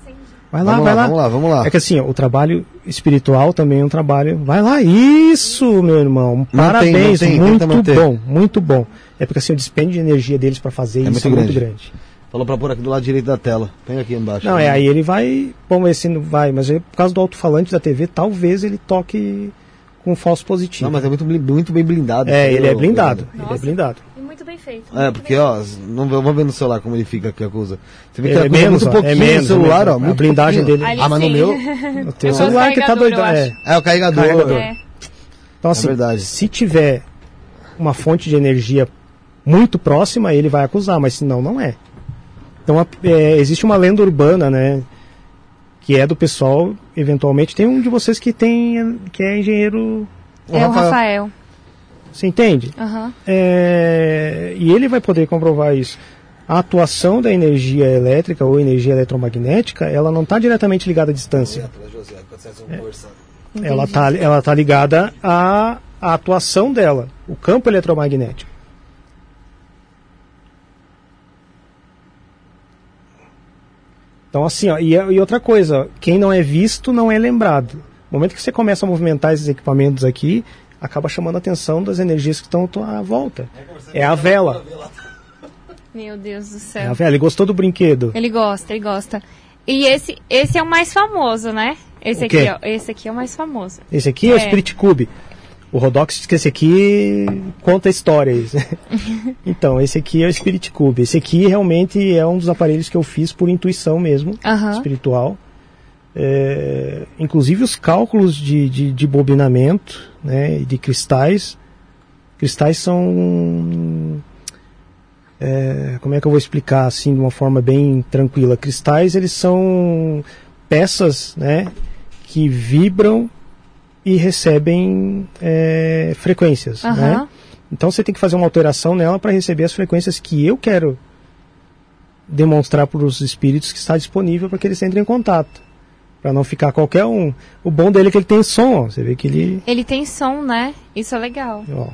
Vai 0.57 0.63
lá, 0.63 0.71
vamos 0.71 0.85
vai 0.85 0.95
lá, 0.95 1.01
lá. 1.01 1.07
vamos 1.07 1.17
lá, 1.17 1.27
vamos 1.27 1.49
lá. 1.51 1.67
É 1.67 1.69
que 1.69 1.77
assim, 1.77 1.99
ó, 1.99 2.05
o 2.07 2.13
trabalho 2.13 2.65
espiritual 2.85 3.53
também 3.53 3.81
é 3.81 3.85
um 3.85 3.89
trabalho. 3.89 4.37
Vai 4.43 4.61
lá, 4.61 4.81
isso, 4.81 5.83
meu 5.83 5.99
irmão. 5.99 6.47
Parabéns, 6.55 7.21
mantém, 7.21 7.39
tenta 7.39 7.67
muito 7.67 7.93
bom, 7.93 8.19
muito 8.25 8.61
bom. 8.61 8.85
É 9.19 9.25
porque 9.25 9.39
assim, 9.39 9.53
o 9.53 9.55
dispêndio 9.55 9.93
de 9.93 9.99
energia 9.99 10.37
deles 10.37 10.57
pra 10.57 10.71
fazer 10.71 11.01
isso 11.01 11.11
muito 11.11 11.27
é 11.27 11.29
muito 11.29 11.53
grande. 11.53 11.59
grande. 11.59 11.93
Falou 12.31 12.45
pra 12.45 12.57
pôr 12.57 12.71
aqui 12.71 12.81
do 12.81 12.89
lado 12.89 13.03
direito 13.03 13.25
da 13.25 13.37
tela. 13.37 13.69
Põe 13.85 13.99
aqui 13.99 14.13
embaixo. 14.13 14.45
Não, 14.45 14.57
é 14.57 14.69
aí 14.69 14.85
ele 14.85 15.01
vai. 15.01 15.53
Vamos 15.69 15.85
ver 15.85 15.93
se 15.93 16.09
não 16.09 16.21
vai, 16.21 16.51
mas 16.51 16.69
aí, 16.69 16.79
por 16.79 16.97
causa 16.97 17.13
do 17.13 17.21
alto-falante 17.21 17.71
da 17.71 17.79
TV, 17.79 18.07
talvez 18.07 18.63
ele 18.63 18.77
toque 18.77 19.51
com 20.03 20.15
falso 20.15 20.45
positivo. 20.45 20.85
Não, 20.85 20.91
mas 20.91 21.05
é 21.05 21.07
muito, 21.07 21.23
muito 21.23 21.71
bem 21.71 21.83
blindado. 21.83 22.29
É, 22.29 22.51
ele 22.51 22.67
é 22.67 22.73
blindado. 22.73 23.27
Ele 23.33 23.43
é 23.53 23.57
blindado. 23.57 24.06
Muito 24.37 24.45
bem 24.45 24.57
feito. 24.59 24.85
É, 24.95 25.01
muito 25.05 25.13
porque, 25.15 25.33
bem 25.33 25.39
ó, 25.41 25.63
não, 25.87 26.07
vamos 26.07 26.35
ver 26.35 26.45
no 26.45 26.51
celular 26.51 26.79
como 26.79 26.95
ele 26.95 27.03
fica 27.05 27.29
aqui, 27.29 27.43
acusa. 27.43 27.79
Você 28.13 28.21
vê 28.21 28.29
que 28.29 28.35
É 28.35 28.37
acusa 28.41 28.49
menos, 28.51 28.83
muito 28.83 28.87
ó, 28.87 28.91
pouquinho 29.01 29.11
é 29.11 29.15
menos, 29.15 29.41
no 29.41 29.47
celular, 29.47 29.87
é 29.87 29.89
ó. 29.89 29.93
menos. 29.93 30.01
Muito 30.01 30.11
A 30.11 30.17
blindagem 30.17 30.59
pouquinho. 30.63 30.77
dele- 30.77 30.91
Ali 30.91 31.01
Ah, 31.01 31.09
mas 31.09 31.21
no 31.21 31.29
meu... 31.31 31.49
O 32.07 32.11
teu 32.13 32.29
É 32.29 32.31
o 32.31 32.35
celular 32.35 32.71
que 32.71 32.81
tá 32.85 32.93
doido. 32.93 33.19
É. 33.21 33.51
É, 33.65 33.77
o 33.77 33.81
carregador. 33.81 34.23
Carregador. 34.23 34.57
É. 34.59 34.75
Então, 35.57 35.71
assim, 35.71 35.87
verdade. 35.87 36.21
se 36.21 36.47
tiver 36.47 37.01
uma 37.79 37.95
fonte 37.95 38.29
de 38.29 38.35
energia 38.35 38.87
muito 39.43 39.79
próxima, 39.79 40.31
ele 40.35 40.49
vai 40.49 40.63
acusar, 40.63 40.99
mas 40.99 41.15
senão 41.15 41.41
não 41.41 41.59
é. 41.59 41.73
Então, 42.63 42.79
a- 42.79 42.85
é, 43.03 43.37
existe 43.37 43.65
uma 43.65 43.75
lenda 43.75 44.03
urbana, 44.03 44.51
né? 44.51 44.83
Que 45.81 45.95
é 45.99 46.05
do 46.05 46.15
pessoal, 46.15 46.75
eventualmente. 46.95 47.55
Tem 47.55 47.65
um 47.65 47.81
de 47.81 47.89
vocês 47.89 48.19
que 48.19 48.31
tem, 48.31 48.99
que 49.11 49.23
é 49.23 49.39
engenheiro. 49.39 50.07
É 50.47 50.63
o 50.67 50.69
Rafael. 50.69 51.31
Você 52.17 52.25
entende? 52.25 52.73
Aham. 52.75 53.13
É, 53.27 54.55
e 54.57 54.73
ele 54.73 54.87
vai 54.87 54.99
poder 54.99 55.27
comprovar 55.27 55.77
isso. 55.77 55.99
A 56.47 56.57
atuação 56.57 57.21
da 57.21 57.31
energia 57.31 57.85
elétrica 57.85 58.43
ou 58.43 58.59
energia 58.59 58.93
eletromagnética, 58.93 59.85
ela 59.85 60.11
não 60.11 60.23
está 60.23 60.39
diretamente 60.39 60.87
ligada 60.87 61.11
à 61.11 61.13
distância. 61.13 61.69
Ela 63.61 63.83
está 63.83 64.11
ela 64.15 64.41
tá 64.41 64.51
ligada 64.51 65.13
à, 65.21 65.77
à 66.01 66.13
atuação 66.15 66.73
dela, 66.73 67.07
o 67.27 67.35
campo 67.35 67.69
eletromagnético. 67.69 68.49
Então, 74.27 74.43
assim, 74.43 74.69
ó, 74.69 74.79
e, 74.79 74.93
e 74.93 75.19
outra 75.19 75.39
coisa, 75.39 75.87
quem 75.99 76.17
não 76.17 76.33
é 76.33 76.41
visto 76.41 76.91
não 76.91 77.11
é 77.11 77.19
lembrado. 77.19 77.75
No 78.09 78.17
momento 78.17 78.33
que 78.33 78.41
você 78.41 78.51
começa 78.51 78.87
a 78.87 78.89
movimentar 78.89 79.33
esses 79.33 79.47
equipamentos 79.47 80.03
aqui, 80.03 80.43
acaba 80.81 81.09
chamando 81.09 81.35
a 81.35 81.37
atenção 81.39 81.83
das 81.83 81.99
energias 81.99 82.39
que 82.39 82.47
estão 82.47 82.69
à 82.83 83.01
volta. 83.01 83.47
É 83.93 84.03
a 84.03 84.15
vela. 84.15 84.63
Meu 85.93 86.17
Deus 86.17 86.49
do 86.49 86.57
É 86.57 86.59
céu. 86.59 86.91
a 86.91 86.93
vela. 86.93 87.11
Ele 87.11 87.17
gostou 87.17 87.45
do 87.45 87.53
brinquedo. 87.53 88.11
Ele 88.13 88.29
gosta, 88.29 88.73
ele 88.73 88.83
gosta. 88.83 89.21
E 89.65 89.85
esse, 89.85 90.17
esse 90.29 90.57
é 90.57 90.63
o 90.63 90.69
mais 90.69 90.93
famoso, 90.93 91.51
né? 91.51 91.75
Esse 92.01 92.23
O 92.23 92.25
aqui, 92.25 92.37
ó. 92.49 92.57
Esse 92.61 92.91
aqui 92.91 93.07
é 93.07 93.11
o 93.11 93.15
mais 93.15 93.35
famoso. 93.35 93.81
Esse 93.91 94.07
aqui 94.09 94.29
é, 94.29 94.33
o 94.33 94.37
É. 94.37 94.39
Spirit 94.39 94.75
Cube. 94.75 95.09
O 95.69 95.79
Rodox 95.79 96.15
diz 96.15 96.25
que 96.25 96.35
esse 96.35 96.47
aqui 96.47 97.25
conta 97.61 97.89
histórias. 97.89 98.53
então, 99.45 99.81
esse 99.81 99.97
aqui 99.97 100.23
é 100.23 100.27
o 100.27 100.33
Spirit 100.33 100.71
Cube. 100.71 101.01
Esse 101.01 101.17
aqui 101.17 101.45
realmente 101.47 102.15
é 102.15 102.25
um 102.25 102.37
dos 102.37 102.47
aparelhos 102.47 102.87
que 102.87 102.95
eu 102.95 103.03
fiz 103.03 103.33
por 103.33 103.49
intuição 103.49 103.99
mesmo, 103.99 104.35
Aham. 104.45 104.71
espiritual. 104.71 105.37
É, 106.15 107.03
inclusive 107.19 107.63
os 107.63 107.75
cálculos 107.75 108.35
de, 108.35 108.69
de, 108.69 108.91
de 108.91 109.05
bobinamento 109.05 110.09
né, 110.23 110.59
de 110.59 110.77
cristais. 110.77 111.57
Cristais 112.37 112.77
são. 112.77 114.21
é, 115.39 115.97
como 116.01 116.15
é 116.15 116.21
que 116.21 116.27
eu 116.27 116.31
vou 116.31 116.37
explicar 116.37 116.85
assim 116.85 117.13
de 117.13 117.19
uma 117.19 117.31
forma 117.31 117.61
bem 117.61 118.03
tranquila? 118.09 118.57
Cristais 118.57 119.15
eles 119.15 119.31
são 119.31 120.23
peças 120.69 121.35
né, 121.35 121.67
que 122.23 122.47
vibram 122.47 123.29
e 124.05 124.15
recebem 124.15 125.27
é, 125.41 126.13
frequências. 126.17 126.85
Aham. 126.85 126.95
Né? 126.95 127.27
Então 127.71 127.91
você 127.91 128.03
tem 128.03 128.13
que 128.13 128.19
fazer 128.19 128.35
uma 128.35 128.45
alteração 128.45 128.95
nela 128.95 129.19
para 129.19 129.31
receber 129.31 129.63
as 129.63 129.73
frequências 129.73 130.19
que 130.19 130.45
eu 130.45 130.57
quero 130.57 130.97
demonstrar 132.27 132.87
para 132.87 133.05
os 133.05 133.21
espíritos 133.21 133.71
que 133.71 133.79
está 133.79 133.97
disponível 133.97 134.49
para 134.49 134.57
que 134.57 134.67
eles 134.67 134.81
entrem 134.81 135.01
em 135.01 135.05
contato. 135.05 135.61
Pra 136.21 136.33
não 136.33 136.43
ficar 136.43 136.71
qualquer 136.71 137.05
um. 137.05 137.33
O 137.63 137.69
bom 137.71 137.91
dele 137.91 138.09
é 138.09 138.11
que 138.11 138.17
ele 138.17 138.25
tem 138.25 138.41
som, 138.43 138.73
ó. 138.73 138.81
Você 138.83 139.03
vê 139.03 139.15
que 139.15 139.27
ele. 139.27 139.63
Ele 139.67 139.83
tem 139.83 140.05
som, 140.05 140.41
né? 140.41 140.73
Isso 140.95 141.15
é 141.15 141.19
legal. 141.19 141.63
Ó. 141.71 141.87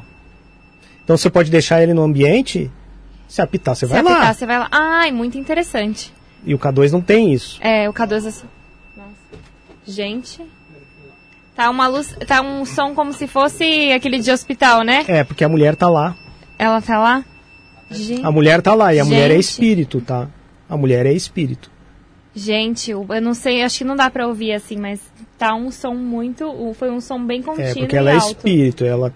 Então 1.04 1.18
você 1.18 1.30
pode 1.30 1.52
deixar 1.52 1.82
ele 1.84 1.94
no 1.94 2.02
ambiente. 2.04 2.72
Se 3.28 3.42
apitar, 3.42 3.76
você 3.76 3.86
Se 3.86 3.92
vai 3.92 4.00
apitar, 4.02 4.20
lá. 4.22 4.34
você 4.34 4.46
vai 4.46 4.60
lá. 4.60 4.68
Ai, 4.72 5.12
muito 5.12 5.38
interessante. 5.38 6.14
E 6.46 6.54
o 6.54 6.60
K2 6.60 6.92
não 6.92 7.02
tem 7.02 7.34
isso. 7.34 7.58
É, 7.62 7.90
o 7.90 7.94
K2 7.94 8.18
é. 8.28 8.46
Nossa. 8.98 9.14
Gente. 9.86 10.42
Tá 11.56 11.70
uma 11.70 11.88
luz. 11.88 12.16
Tá 12.28 12.42
um 12.42 12.66
som 12.66 12.94
como 12.96 13.12
se 13.14 13.28
fosse 13.28 13.92
aquele 13.92 14.20
de 14.20 14.32
hospital, 14.32 14.84
né? 14.84 15.04
É, 15.08 15.24
porque 15.24 15.44
a 15.44 15.50
mulher 15.50 15.76
tá 15.76 15.90
lá. 15.90 16.16
Ela 16.58 16.82
tá 16.82 16.98
lá. 17.00 17.26
Gente. 17.92 18.26
A 18.26 18.32
mulher 18.32 18.62
tá 18.62 18.74
lá. 18.74 18.94
E 18.94 19.00
a 19.00 19.06
mulher 19.06 19.30
é 19.30 19.36
Gente. 19.36 19.44
espírito, 19.44 20.02
tá? 20.02 20.28
A 20.70 20.78
mulher 20.78 21.06
é 21.06 21.12
espírito. 21.14 21.70
Gente, 22.36 22.90
eu 22.92 23.06
não 23.22 23.34
sei, 23.34 23.62
acho 23.62 23.78
que 23.80 23.84
não 23.84 23.96
dá 23.96 24.10
pra 24.10 24.28
ouvir 24.28 24.54
assim, 24.54 24.76
mas 24.78 25.00
tá 25.38 25.54
um 25.54 25.70
som 25.70 25.94
muito. 25.94 26.74
Foi 26.74 26.90
um 26.90 27.00
som 27.00 27.24
bem 27.24 27.42
contínuo 27.44 27.68
É, 27.70 27.74
porque 27.76 27.96
ela 27.96 28.12
é 28.12 28.18
espírito. 28.18 28.84
Ela, 28.84 29.14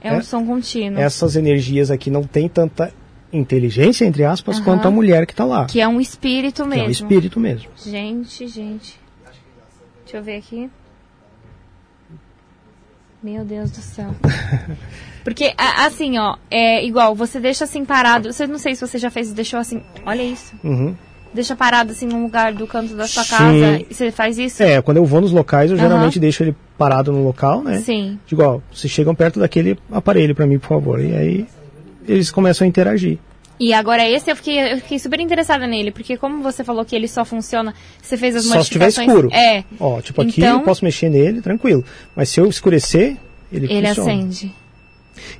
É 0.00 0.12
um 0.12 0.16
é- 0.18 0.22
som 0.22 0.46
contínuo. 0.46 1.00
essas 1.00 1.34
energias 1.34 1.90
aqui 1.90 2.08
não 2.10 2.22
tem 2.22 2.48
tanta 2.48 2.92
inteligência, 3.32 4.04
entre 4.04 4.24
aspas, 4.24 4.56
Aham. 4.56 4.64
quanto 4.64 4.86
a 4.86 4.90
mulher 4.90 5.26
que 5.26 5.34
tá 5.34 5.44
lá. 5.44 5.64
Que 5.64 5.80
é 5.80 5.88
um 5.88 6.00
espírito 6.00 6.62
Que 6.62 6.68
mesmo. 6.68 6.84
é 6.84 6.88
um 6.88 6.90
espírito 6.90 7.40
mesmo. 7.40 7.70
Gente, 7.76 8.46
gente. 8.46 9.00
Deixa 10.04 10.18
eu 10.18 10.22
ver 10.22 10.36
aqui. 10.36 10.70
Meu 13.22 13.44
Deus 13.44 13.70
do 13.70 13.80
céu. 13.80 14.14
Porque, 15.24 15.54
assim, 15.56 16.18
ó, 16.18 16.36
é 16.50 16.84
igual, 16.84 17.14
você 17.14 17.38
deixa 17.38 17.64
assim 17.64 17.84
parado. 17.84 18.32
Você 18.32 18.46
não 18.46 18.58
sei 18.58 18.74
se 18.74 18.80
você 18.86 18.98
já 18.98 19.10
fez, 19.10 19.32
deixou 19.32 19.60
assim. 19.60 19.80
Olha 20.04 20.22
isso. 20.22 20.52
Uhum. 20.64 20.96
Deixa 21.34 21.56
parado 21.56 21.92
assim 21.92 22.06
num 22.06 22.22
lugar 22.22 22.52
do 22.52 22.66
canto 22.66 22.94
da 22.94 23.06
sua 23.06 23.24
Sim. 23.24 23.30
casa. 23.30 23.80
E 23.90 23.94
você 23.94 24.10
faz 24.12 24.36
isso? 24.38 24.62
É, 24.62 24.82
quando 24.82 24.98
eu 24.98 25.04
vou 25.04 25.20
nos 25.20 25.32
locais, 25.32 25.70
eu 25.70 25.76
Aham. 25.78 25.86
geralmente 25.88 26.18
deixo 26.20 26.42
ele 26.42 26.54
parado 26.76 27.10
no 27.12 27.24
local, 27.24 27.62
né? 27.62 27.78
Sim. 27.78 28.18
Digo, 28.26 28.42
ó, 28.42 28.60
vocês 28.72 28.92
chegam 28.92 29.14
perto 29.14 29.40
daquele 29.40 29.78
aparelho 29.90 30.34
pra 30.34 30.46
mim, 30.46 30.58
por 30.58 30.68
favor. 30.68 31.00
E 31.00 31.14
aí 31.14 31.46
eles 32.06 32.30
começam 32.30 32.64
a 32.64 32.68
interagir. 32.68 33.18
E 33.60 33.72
agora 33.72 34.06
esse 34.08 34.30
eu 34.30 34.34
fiquei, 34.34 34.72
eu 34.72 34.76
fiquei 34.78 34.98
super 34.98 35.20
interessada 35.20 35.66
nele, 35.66 35.90
porque 35.92 36.16
como 36.16 36.42
você 36.42 36.64
falou 36.64 36.84
que 36.84 36.96
ele 36.96 37.06
só 37.06 37.24
funciona, 37.24 37.72
você 38.02 38.16
fez 38.16 38.34
as 38.34 38.44
Só 38.44 38.60
se 38.62 38.70
tiver 38.70 38.86
modificações. 38.86 39.08
escuro. 39.08 39.32
É. 39.32 39.64
Ó, 39.78 40.00
tipo 40.00 40.20
aqui 40.20 40.40
Então- 40.40 40.58
eu 40.58 40.64
posso 40.64 40.84
mexer 40.84 41.08
nele, 41.08 41.40
tranquilo. 41.40 41.84
Mas 42.16 42.28
se 42.28 42.40
eu 42.40 42.46
escurecer, 42.48 43.16
ele, 43.52 43.72
Ele 43.72 43.86
funciona. 43.88 44.10
acende. 44.12 44.52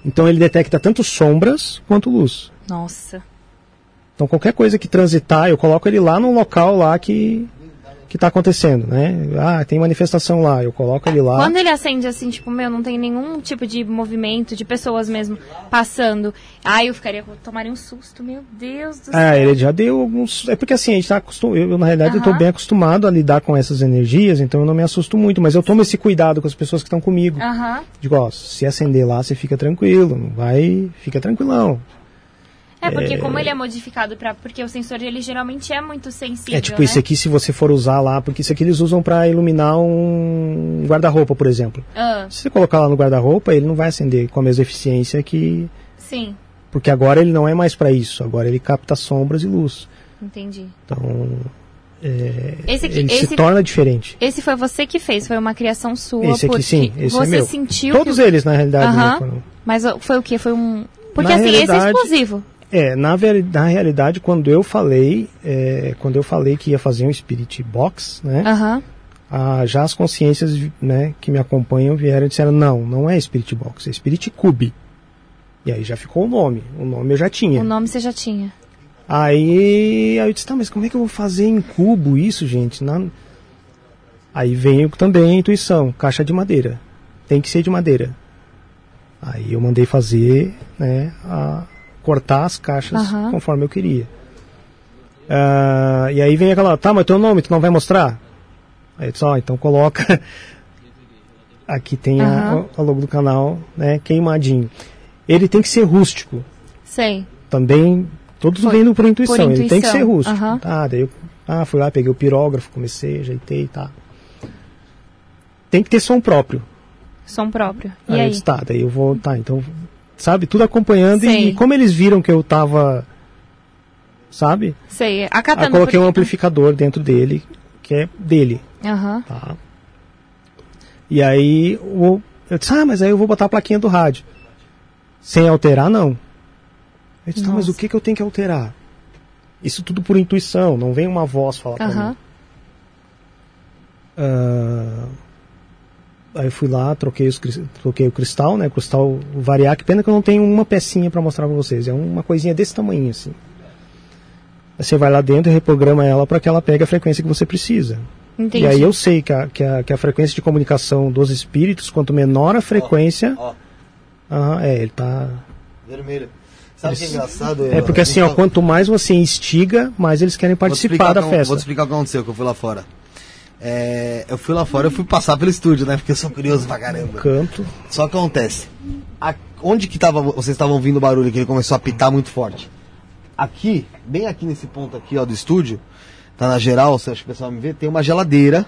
Então 0.06 0.28
ele 0.28 0.38
detecta 0.38 0.78
tanto 0.78 1.02
sombras 1.02 1.82
quanto 1.88 2.08
luz. 2.10 2.52
Nossa. 2.68 3.22
Então 4.22 4.28
qualquer 4.28 4.52
coisa 4.52 4.78
que 4.78 4.86
transitar, 4.86 5.48
eu 5.48 5.58
coloco 5.58 5.88
ele 5.88 5.98
lá 5.98 6.20
no 6.20 6.32
local 6.32 6.76
lá 6.76 6.96
que 6.96 7.48
que 8.08 8.18
tá 8.18 8.26
acontecendo, 8.26 8.86
né? 8.86 9.26
Ah, 9.40 9.64
tem 9.64 9.78
manifestação 9.80 10.42
lá, 10.42 10.62
eu 10.62 10.70
coloco 10.70 11.08
ele 11.08 11.22
lá. 11.22 11.36
Quando 11.38 11.56
ele 11.56 11.70
acende 11.70 12.06
assim, 12.06 12.28
tipo, 12.28 12.50
meu, 12.50 12.68
não 12.68 12.82
tem 12.82 12.98
nenhum 12.98 13.40
tipo 13.40 13.66
de 13.66 13.82
movimento 13.82 14.54
de 14.54 14.66
pessoas 14.66 15.08
mesmo 15.08 15.38
passando. 15.70 16.34
Ai, 16.62 16.90
eu 16.90 16.94
ficaria, 16.94 17.24
tomaria 17.42 17.72
um 17.72 17.74
susto, 17.74 18.22
meu 18.22 18.42
Deus 18.52 18.98
do 19.00 19.16
Ah, 19.16 19.32
céu. 19.32 19.36
ele 19.48 19.54
já 19.54 19.70
deu 19.70 19.98
alguns. 19.98 20.46
É 20.46 20.54
porque 20.54 20.74
assim, 20.74 20.92
a 20.92 20.96
gente 20.96 21.08
tá 21.08 21.16
acostumado. 21.16 21.56
Eu, 21.56 21.78
na 21.78 21.86
realidade, 21.86 22.16
eu 22.16 22.22
tô 22.22 22.34
bem 22.34 22.48
acostumado 22.48 23.06
a 23.06 23.10
lidar 23.10 23.40
com 23.40 23.56
essas 23.56 23.80
energias, 23.80 24.40
então 24.40 24.60
eu 24.60 24.66
não 24.66 24.74
me 24.74 24.82
assusto 24.82 25.16
muito, 25.16 25.40
mas 25.40 25.54
eu 25.54 25.62
tomo 25.62 25.80
esse 25.80 25.96
cuidado 25.96 26.42
com 26.42 26.46
as 26.46 26.54
pessoas 26.54 26.82
que 26.82 26.88
estão 26.88 27.00
comigo. 27.00 27.40
Aham. 27.40 27.80
Digo, 27.98 28.14
ó, 28.14 28.30
se 28.30 28.66
acender 28.66 29.06
lá, 29.06 29.22
você 29.22 29.34
fica 29.34 29.56
tranquilo, 29.56 30.30
vai. 30.36 30.90
Fica 31.00 31.18
tranquilão. 31.18 31.80
É, 32.82 32.90
porque 32.90 33.16
como 33.18 33.38
ele 33.38 33.48
é 33.48 33.54
modificado 33.54 34.16
para 34.16 34.34
Porque 34.34 34.62
o 34.62 34.68
sensor, 34.68 35.00
ele 35.00 35.20
geralmente 35.20 35.72
é 35.72 35.80
muito 35.80 36.10
sensível, 36.10 36.58
É 36.58 36.60
tipo 36.60 36.78
né? 36.80 36.84
esse 36.84 36.98
aqui, 36.98 37.16
se 37.16 37.28
você 37.28 37.52
for 37.52 37.70
usar 37.70 38.00
lá, 38.00 38.20
porque 38.20 38.42
isso 38.42 38.52
aqui 38.52 38.64
eles 38.64 38.80
usam 38.80 39.00
pra 39.02 39.28
iluminar 39.28 39.78
um 39.78 40.84
guarda-roupa, 40.86 41.34
por 41.34 41.46
exemplo. 41.46 41.84
Ah, 41.94 42.26
Se 42.28 42.42
você 42.42 42.50
colocar 42.50 42.80
lá 42.80 42.88
no 42.88 42.96
guarda-roupa, 42.96 43.54
ele 43.54 43.66
não 43.66 43.74
vai 43.74 43.88
acender 43.88 44.28
com 44.28 44.40
a 44.40 44.42
mesma 44.42 44.62
eficiência 44.62 45.22
que. 45.22 45.68
sim, 45.96 46.34
Porque 46.70 46.90
agora 46.90 47.20
ele 47.20 47.32
não 47.32 47.46
é 47.46 47.54
mais 47.54 47.74
pra 47.74 47.92
isso, 47.92 48.24
agora 48.24 48.48
ele 48.48 48.58
capta 48.58 48.96
sombras 48.96 49.42
e 49.42 49.46
luz. 49.46 49.88
entendi. 50.20 50.66
Então. 50.84 51.28
é, 52.02 52.54
Esse 52.66 52.86
aqui- 52.86 52.98
ele 52.98 53.12
esse- 53.12 53.26
se 53.28 53.36
torna 53.36 53.62
diferente. 53.62 54.16
Esse 54.20 54.42
foi 54.42 54.56
você 54.56 54.86
que 54.86 54.98
fez, 54.98 55.28
foi 55.28 55.38
uma 55.38 55.54
criação 55.54 55.94
sua. 55.94 56.26
Esse 56.32 56.46
aqui 56.46 56.62
sim, 56.62 56.92
esse 56.98 57.14
você 57.14 57.24
é 57.24 57.26
meu. 57.38 57.46
sentiu 57.46 57.94
Todos 57.94 58.16
que... 58.16 58.22
eles, 58.22 58.42
na 58.44 58.52
realidade. 58.52 58.86
Aham. 58.86 59.12
né, 59.12 59.18
foram- 59.18 59.42
Mas 59.64 59.84
foi 60.00 60.18
o 60.18 60.22
quê? 60.22 60.38
Foi 60.38 60.52
um... 60.52 60.84
Porque 61.14 61.30
Na 61.30 61.36
assim, 61.38 61.48
esse 61.50 61.70
é 61.70 61.76
explosivo. 61.86 62.42
É, 62.72 62.96
na, 62.96 63.14
na 63.52 63.66
realidade, 63.66 64.18
quando 64.18 64.50
eu 64.50 64.62
falei, 64.62 65.28
é, 65.44 65.94
quando 65.98 66.16
eu 66.16 66.22
falei 66.22 66.56
que 66.56 66.70
ia 66.70 66.78
fazer 66.78 67.06
um 67.06 67.12
Spirit 67.12 67.62
Box, 67.62 68.22
né? 68.24 68.42
Ah, 69.30 69.64
já 69.66 69.82
as 69.82 69.94
consciências 69.94 70.58
né, 70.80 71.14
que 71.20 71.30
me 71.30 71.38
acompanham 71.38 71.94
vieram 71.96 72.26
e 72.26 72.28
disseram, 72.28 72.52
não, 72.52 72.84
não 72.84 73.08
é 73.08 73.18
Spirit 73.20 73.54
Box, 73.54 73.88
é 73.88 73.92
Spirit 73.92 74.30
Cube. 74.30 74.72
E 75.64 75.72
aí 75.72 75.84
já 75.84 75.96
ficou 75.96 76.24
o 76.24 76.28
nome. 76.28 76.62
O 76.78 76.84
nome 76.84 77.12
eu 77.12 77.16
já 77.16 77.28
tinha. 77.30 77.60
O 77.60 77.64
nome 77.64 77.86
você 77.88 78.00
já 78.00 78.12
tinha. 78.12 78.52
Aí, 79.08 80.18
aí 80.18 80.28
eu 80.28 80.32
disse, 80.32 80.46
tá, 80.46 80.56
mas 80.56 80.70
como 80.70 80.84
é 80.86 80.88
que 80.88 80.94
eu 80.96 81.00
vou 81.00 81.08
fazer 81.08 81.46
em 81.46 81.60
cubo 81.60 82.16
isso, 82.16 82.46
gente? 82.46 82.82
Na- 82.82 83.02
Aí 84.34 84.54
veio 84.54 84.88
também 84.90 85.30
a 85.30 85.34
intuição, 85.34 85.92
caixa 85.92 86.24
de 86.24 86.32
madeira. 86.32 86.80
Tem 87.28 87.40
que 87.40 87.50
ser 87.50 87.62
de 87.62 87.68
madeira. 87.68 88.14
Aí 89.20 89.52
eu 89.52 89.60
mandei 89.60 89.84
fazer, 89.86 90.54
né, 90.78 91.12
a 91.24 91.64
cortar 92.02 92.44
as 92.44 92.58
caixas 92.58 93.00
Aham. 93.00 93.30
conforme 93.30 93.64
eu 93.64 93.68
queria. 93.68 94.06
Ah, 95.28 96.08
e 96.12 96.20
aí 96.20 96.36
vem 96.36 96.52
aquela, 96.52 96.76
tá, 96.76 96.92
mas 96.92 97.04
teu 97.04 97.18
nome 97.18 97.42
tu 97.42 97.50
não 97.50 97.60
vai 97.60 97.70
mostrar? 97.70 98.20
Aí 98.98 99.08
eu 99.08 99.12
disse, 99.12 99.24
ó, 99.24 99.36
então 99.36 99.56
coloca. 99.56 100.20
Aqui 101.66 101.96
tem 101.96 102.20
a, 102.20 102.26
Aham. 102.26 102.66
a 102.76 102.82
logo 102.82 103.00
do 103.00 103.08
canal, 103.08 103.58
né, 103.76 103.98
queimadinho. 104.02 104.68
Ele 105.28 105.48
tem 105.48 105.62
que 105.62 105.68
ser 105.68 105.84
rústico 105.84 106.44
Sei. 106.84 107.24
também 107.48 108.06
todos 108.38 108.62
vendo 108.64 108.94
por 108.94 109.06
intuição. 109.06 109.36
Por 109.36 109.52
Ele 109.52 109.60
tem 109.60 109.68
que 109.68 109.76
intuição. 109.76 109.92
ser 109.92 110.02
rústico. 110.04 110.36
Aham. 110.36 110.58
Tá, 110.58 110.86
daí 110.88 111.00
eu 111.02 111.10
ah, 111.46 111.64
fui 111.64 111.80
lá, 111.80 111.90
peguei 111.90 112.10
o 112.10 112.14
pirógrafo, 112.14 112.70
comecei, 112.70 113.20
ajeitei, 113.20 113.68
tá. 113.68 113.90
Tem 115.70 115.82
que 115.82 115.90
ter 115.90 116.00
som 116.00 116.20
próprio. 116.20 116.62
Som 117.24 117.50
próprio. 117.50 117.92
E 118.08 118.12
aí, 118.12 118.18
eu 118.18 118.24
aí? 118.24 118.30
disse, 118.30 118.44
tá, 118.44 118.62
daí 118.66 118.82
eu 118.82 118.88
vou, 118.88 119.16
tá, 119.16 119.38
então, 119.38 119.62
sabe, 120.22 120.46
tudo 120.46 120.62
acompanhando 120.62 121.22
Sei. 121.22 121.48
e 121.48 121.54
como 121.54 121.74
eles 121.74 121.92
viram 121.92 122.22
que 122.22 122.30
eu 122.30 122.44
tava, 122.44 123.04
sabe? 124.30 124.76
Sei. 124.88 125.24
Aí 125.24 125.28
Acatando. 125.32 125.66
eu 125.66 125.70
coloquei 125.72 125.98
um 125.98 126.06
amplificador 126.06 126.74
dentro 126.74 127.02
dele, 127.02 127.42
que 127.82 127.92
é 127.92 128.08
dele, 128.16 128.60
Aham. 128.84 129.22
tá? 129.22 129.56
E 131.10 131.20
aí 131.20 131.76
o, 131.82 132.22
eu 132.48 132.56
disse, 132.56 132.72
ah, 132.72 132.86
mas 132.86 133.02
aí 133.02 133.10
eu 133.10 133.18
vou 133.18 133.26
botar 133.26 133.46
a 133.46 133.48
plaquinha 133.48 133.80
do 133.80 133.88
rádio. 133.88 134.24
Sem 135.20 135.48
alterar, 135.48 135.90
não. 135.90 136.16
Eu 137.26 137.32
disse, 137.32 137.44
tá, 137.44 137.52
mas 137.52 137.68
o 137.68 137.74
que, 137.74 137.88
que 137.88 137.96
eu 137.96 138.00
tenho 138.00 138.16
que 138.16 138.22
alterar? 138.22 138.72
Isso 139.60 139.82
tudo 139.82 140.02
por 140.02 140.16
intuição, 140.16 140.76
não 140.76 140.92
vem 140.92 141.08
uma 141.08 141.26
voz 141.26 141.58
falar 141.58 141.76
pra 141.76 141.88
mim. 141.88 142.16
Ah, 144.16 145.04
aí 146.34 146.46
eu 146.46 146.52
fui 146.52 146.68
lá, 146.68 146.94
troquei, 146.94 147.28
os, 147.28 147.40
troquei 147.82 148.06
o 148.08 148.12
cristal, 148.12 148.56
né? 148.56 148.68
Cristal 148.70 149.18
variar, 149.34 149.76
que 149.76 149.84
pena 149.84 150.02
que 150.02 150.08
eu 150.08 150.14
não 150.14 150.22
tenho 150.22 150.42
uma 150.44 150.64
pecinha 150.64 151.10
pra 151.10 151.20
mostrar 151.20 151.46
pra 151.46 151.54
vocês. 151.56 151.88
É 151.88 151.92
uma 151.92 152.22
coisinha 152.22 152.54
desse 152.54 152.74
tamanho, 152.74 153.10
assim. 153.10 153.32
Aí 154.78 154.84
você 154.84 154.96
vai 154.96 155.10
lá 155.10 155.20
dentro 155.20 155.50
e 155.50 155.54
reprograma 155.54 156.04
ela 156.04 156.26
para 156.26 156.40
que 156.40 156.48
ela 156.48 156.62
pegue 156.62 156.82
a 156.84 156.86
frequência 156.86 157.22
que 157.22 157.28
você 157.28 157.44
precisa. 157.44 157.98
Entendi. 158.38 158.64
E 158.64 158.66
aí 158.66 158.80
eu 158.80 158.92
sei 158.92 159.20
que 159.22 159.32
a, 159.32 159.46
que, 159.46 159.62
a, 159.62 159.82
que 159.82 159.92
a 159.92 159.96
frequência 159.96 160.34
de 160.34 160.40
comunicação 160.42 161.10
dos 161.12 161.30
espíritos, 161.30 161.90
quanto 161.90 162.12
menor 162.12 162.56
a 162.56 162.60
frequência. 162.60 163.34
Ó, 163.38 163.52
Aham, 164.30 164.62
é, 164.62 164.76
ele 164.78 164.90
tá. 164.94 165.28
vermelho. 165.86 166.28
Sabe 166.76 166.94
o 166.94 166.98
que 166.98 167.04
é 167.04 167.08
engraçado? 167.08 167.66
É 167.66 167.80
porque 167.82 168.00
assim, 168.00 168.20
ó, 168.22 168.30
quanto 168.30 168.60
mais 168.60 168.88
você 168.88 169.14
instiga, 169.14 169.92
mais 169.96 170.20
eles 170.22 170.36
querem 170.36 170.56
participar 170.56 171.12
da 171.12 171.20
como- 171.20 171.32
festa. 171.32 171.48
Vou 171.48 171.56
te 171.56 171.60
explicar 171.60 171.84
o 171.84 171.86
que 171.86 171.92
aconteceu, 171.92 172.24
que 172.24 172.30
eu 172.30 172.34
fui 172.34 172.44
lá 172.44 172.54
fora. 172.54 172.84
É, 173.64 174.24
eu 174.28 174.36
fui 174.36 174.54
lá 174.54 174.64
fora, 174.64 174.88
eu 174.88 174.90
fui 174.90 175.04
passar 175.04 175.36
pelo 175.36 175.50
estúdio, 175.50 175.86
né? 175.86 175.96
Porque 175.96 176.10
eu 176.10 176.16
sou 176.16 176.30
curioso 176.30 176.66
pra 176.66 176.78
caramba. 176.80 177.20
Canto. 177.20 177.64
Só 177.88 178.08
que 178.08 178.16
acontece. 178.16 178.66
a- 179.20 179.34
onde 179.62 179.86
que 179.86 179.98
tava, 180.00 180.20
vocês 180.20 180.48
estavam 180.48 180.74
ouvindo 180.74 180.96
o 180.96 181.00
barulho 181.00 181.30
que 181.30 181.38
ele 181.38 181.46
começou 181.46 181.76
a 181.76 181.78
apitar 181.78 182.10
muito 182.10 182.28
forte? 182.28 182.68
Aqui, 183.38 183.86
bem 184.04 184.26
aqui 184.26 184.44
nesse 184.44 184.66
ponto 184.66 184.96
aqui, 184.96 185.16
ó, 185.16 185.24
do 185.24 185.32
estúdio, 185.32 185.78
tá 186.36 186.48
na 186.48 186.58
geral, 186.58 186.98
você 186.98 187.10
acha 187.12 187.20
que 187.22 187.30
o 187.30 187.32
pessoal 187.32 187.50
vai 187.50 187.56
me 187.60 187.62
ver, 187.62 187.74
tem 187.76 187.88
uma 187.88 188.02
geladeira 188.02 188.66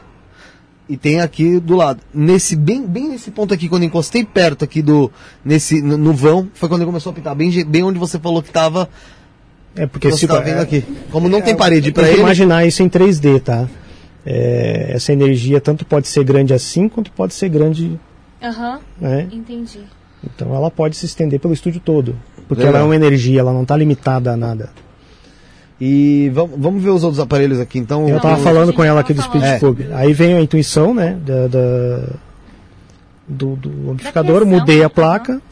e 0.89 0.97
tem 0.97 1.21
aqui 1.21 1.59
do 1.59 1.75
lado. 1.75 2.01
Nesse 2.15 2.55
bem, 2.55 2.87
bem 2.87 3.09
nesse 3.09 3.33
ponto 3.33 3.53
aqui, 3.53 3.69
quando 3.69 3.83
eu 3.83 3.89
encostei 3.89 4.25
perto 4.25 4.65
aqui 4.65 4.81
do 4.81 5.11
nesse 5.45 5.83
no, 5.83 5.97
no 5.99 6.13
vão, 6.13 6.49
foi 6.55 6.69
quando 6.69 6.83
ele 6.83 6.87
começou 6.87 7.11
a 7.11 7.13
apitar, 7.13 7.35
bem, 7.35 7.65
bem 7.65 7.83
onde 7.83 7.99
você 7.99 8.17
falou 8.21 8.41
que 8.43 8.51
tava, 8.53 8.89
É 9.75 9.87
porque 9.89 10.13
se 10.13 10.29
tá 10.29 10.39
vendo 10.39 10.61
aqui. 10.61 10.85
Como 11.11 11.29
não 11.29 11.43
tem 11.43 11.57
parede 11.57 11.91
para 11.91 12.05
para 12.05 12.13
ele, 12.13 12.21
imaginar 12.23 12.65
isso 12.65 12.81
em 12.83 12.89
3D, 12.89 13.41
tá? 13.41 13.69
É, 14.27 14.93
essa 14.95 15.13
energia 15.13 15.61
tanto 15.61 15.85
pode 15.85 16.09
ser 16.09 16.25
grande 16.25 16.55
assim 16.55 16.89
quanto 16.89 17.13
pode 17.13 17.35
ser 17.35 17.49
grande, 17.49 17.99
Aham. 18.43 18.81
né? 19.01 19.29
Entendi. 19.31 19.81
Então 20.25 20.55
ela 20.55 20.71
pode 20.71 20.97
se 20.97 21.05
estender 21.05 21.39
pelo 21.39 21.53
estúdio 21.53 21.81
todo, 21.85 22.17
porque 22.49 22.63
Legal. 22.63 22.77
ela 22.77 22.85
é 22.85 22.87
uma 22.89 22.97
energia, 22.97 23.41
ela 23.41 23.53
não 23.53 23.63
está 23.63 23.77
limitada 23.77 24.33
a 24.33 24.37
nada. 24.37 24.71
E 25.81 26.31
vamos, 26.33 26.59
vamos 26.59 26.83
ver 26.83 26.91
os 26.91 27.03
outros 27.05 27.21
aparelhos 27.21 27.59
aqui, 27.61 27.79
então. 27.79 28.09
Eu 28.09 28.21
tava 28.21 28.37
Não, 28.37 28.43
falando 28.43 28.73
com 28.73 28.83
ela 28.83 29.03
tava 29.03 29.13
aqui 29.13 29.13
do. 29.15 29.23
Spirit 29.23 29.47
É. 29.47 29.59
Cube. 29.59 29.89
Aí 29.93 30.13
vem 30.15 30.35
a 30.35 30.41
intuição, 30.41 30.95
né? 30.95 31.19
Da, 31.27 31.47
da- 31.49 32.09
do, 33.27 33.57
do 33.57 33.91
amplificador, 33.91 34.41
criação, 34.43 34.61
mudei 34.61 34.79
a 34.83 34.87
aham. 34.87 34.91
placa. 34.91 35.43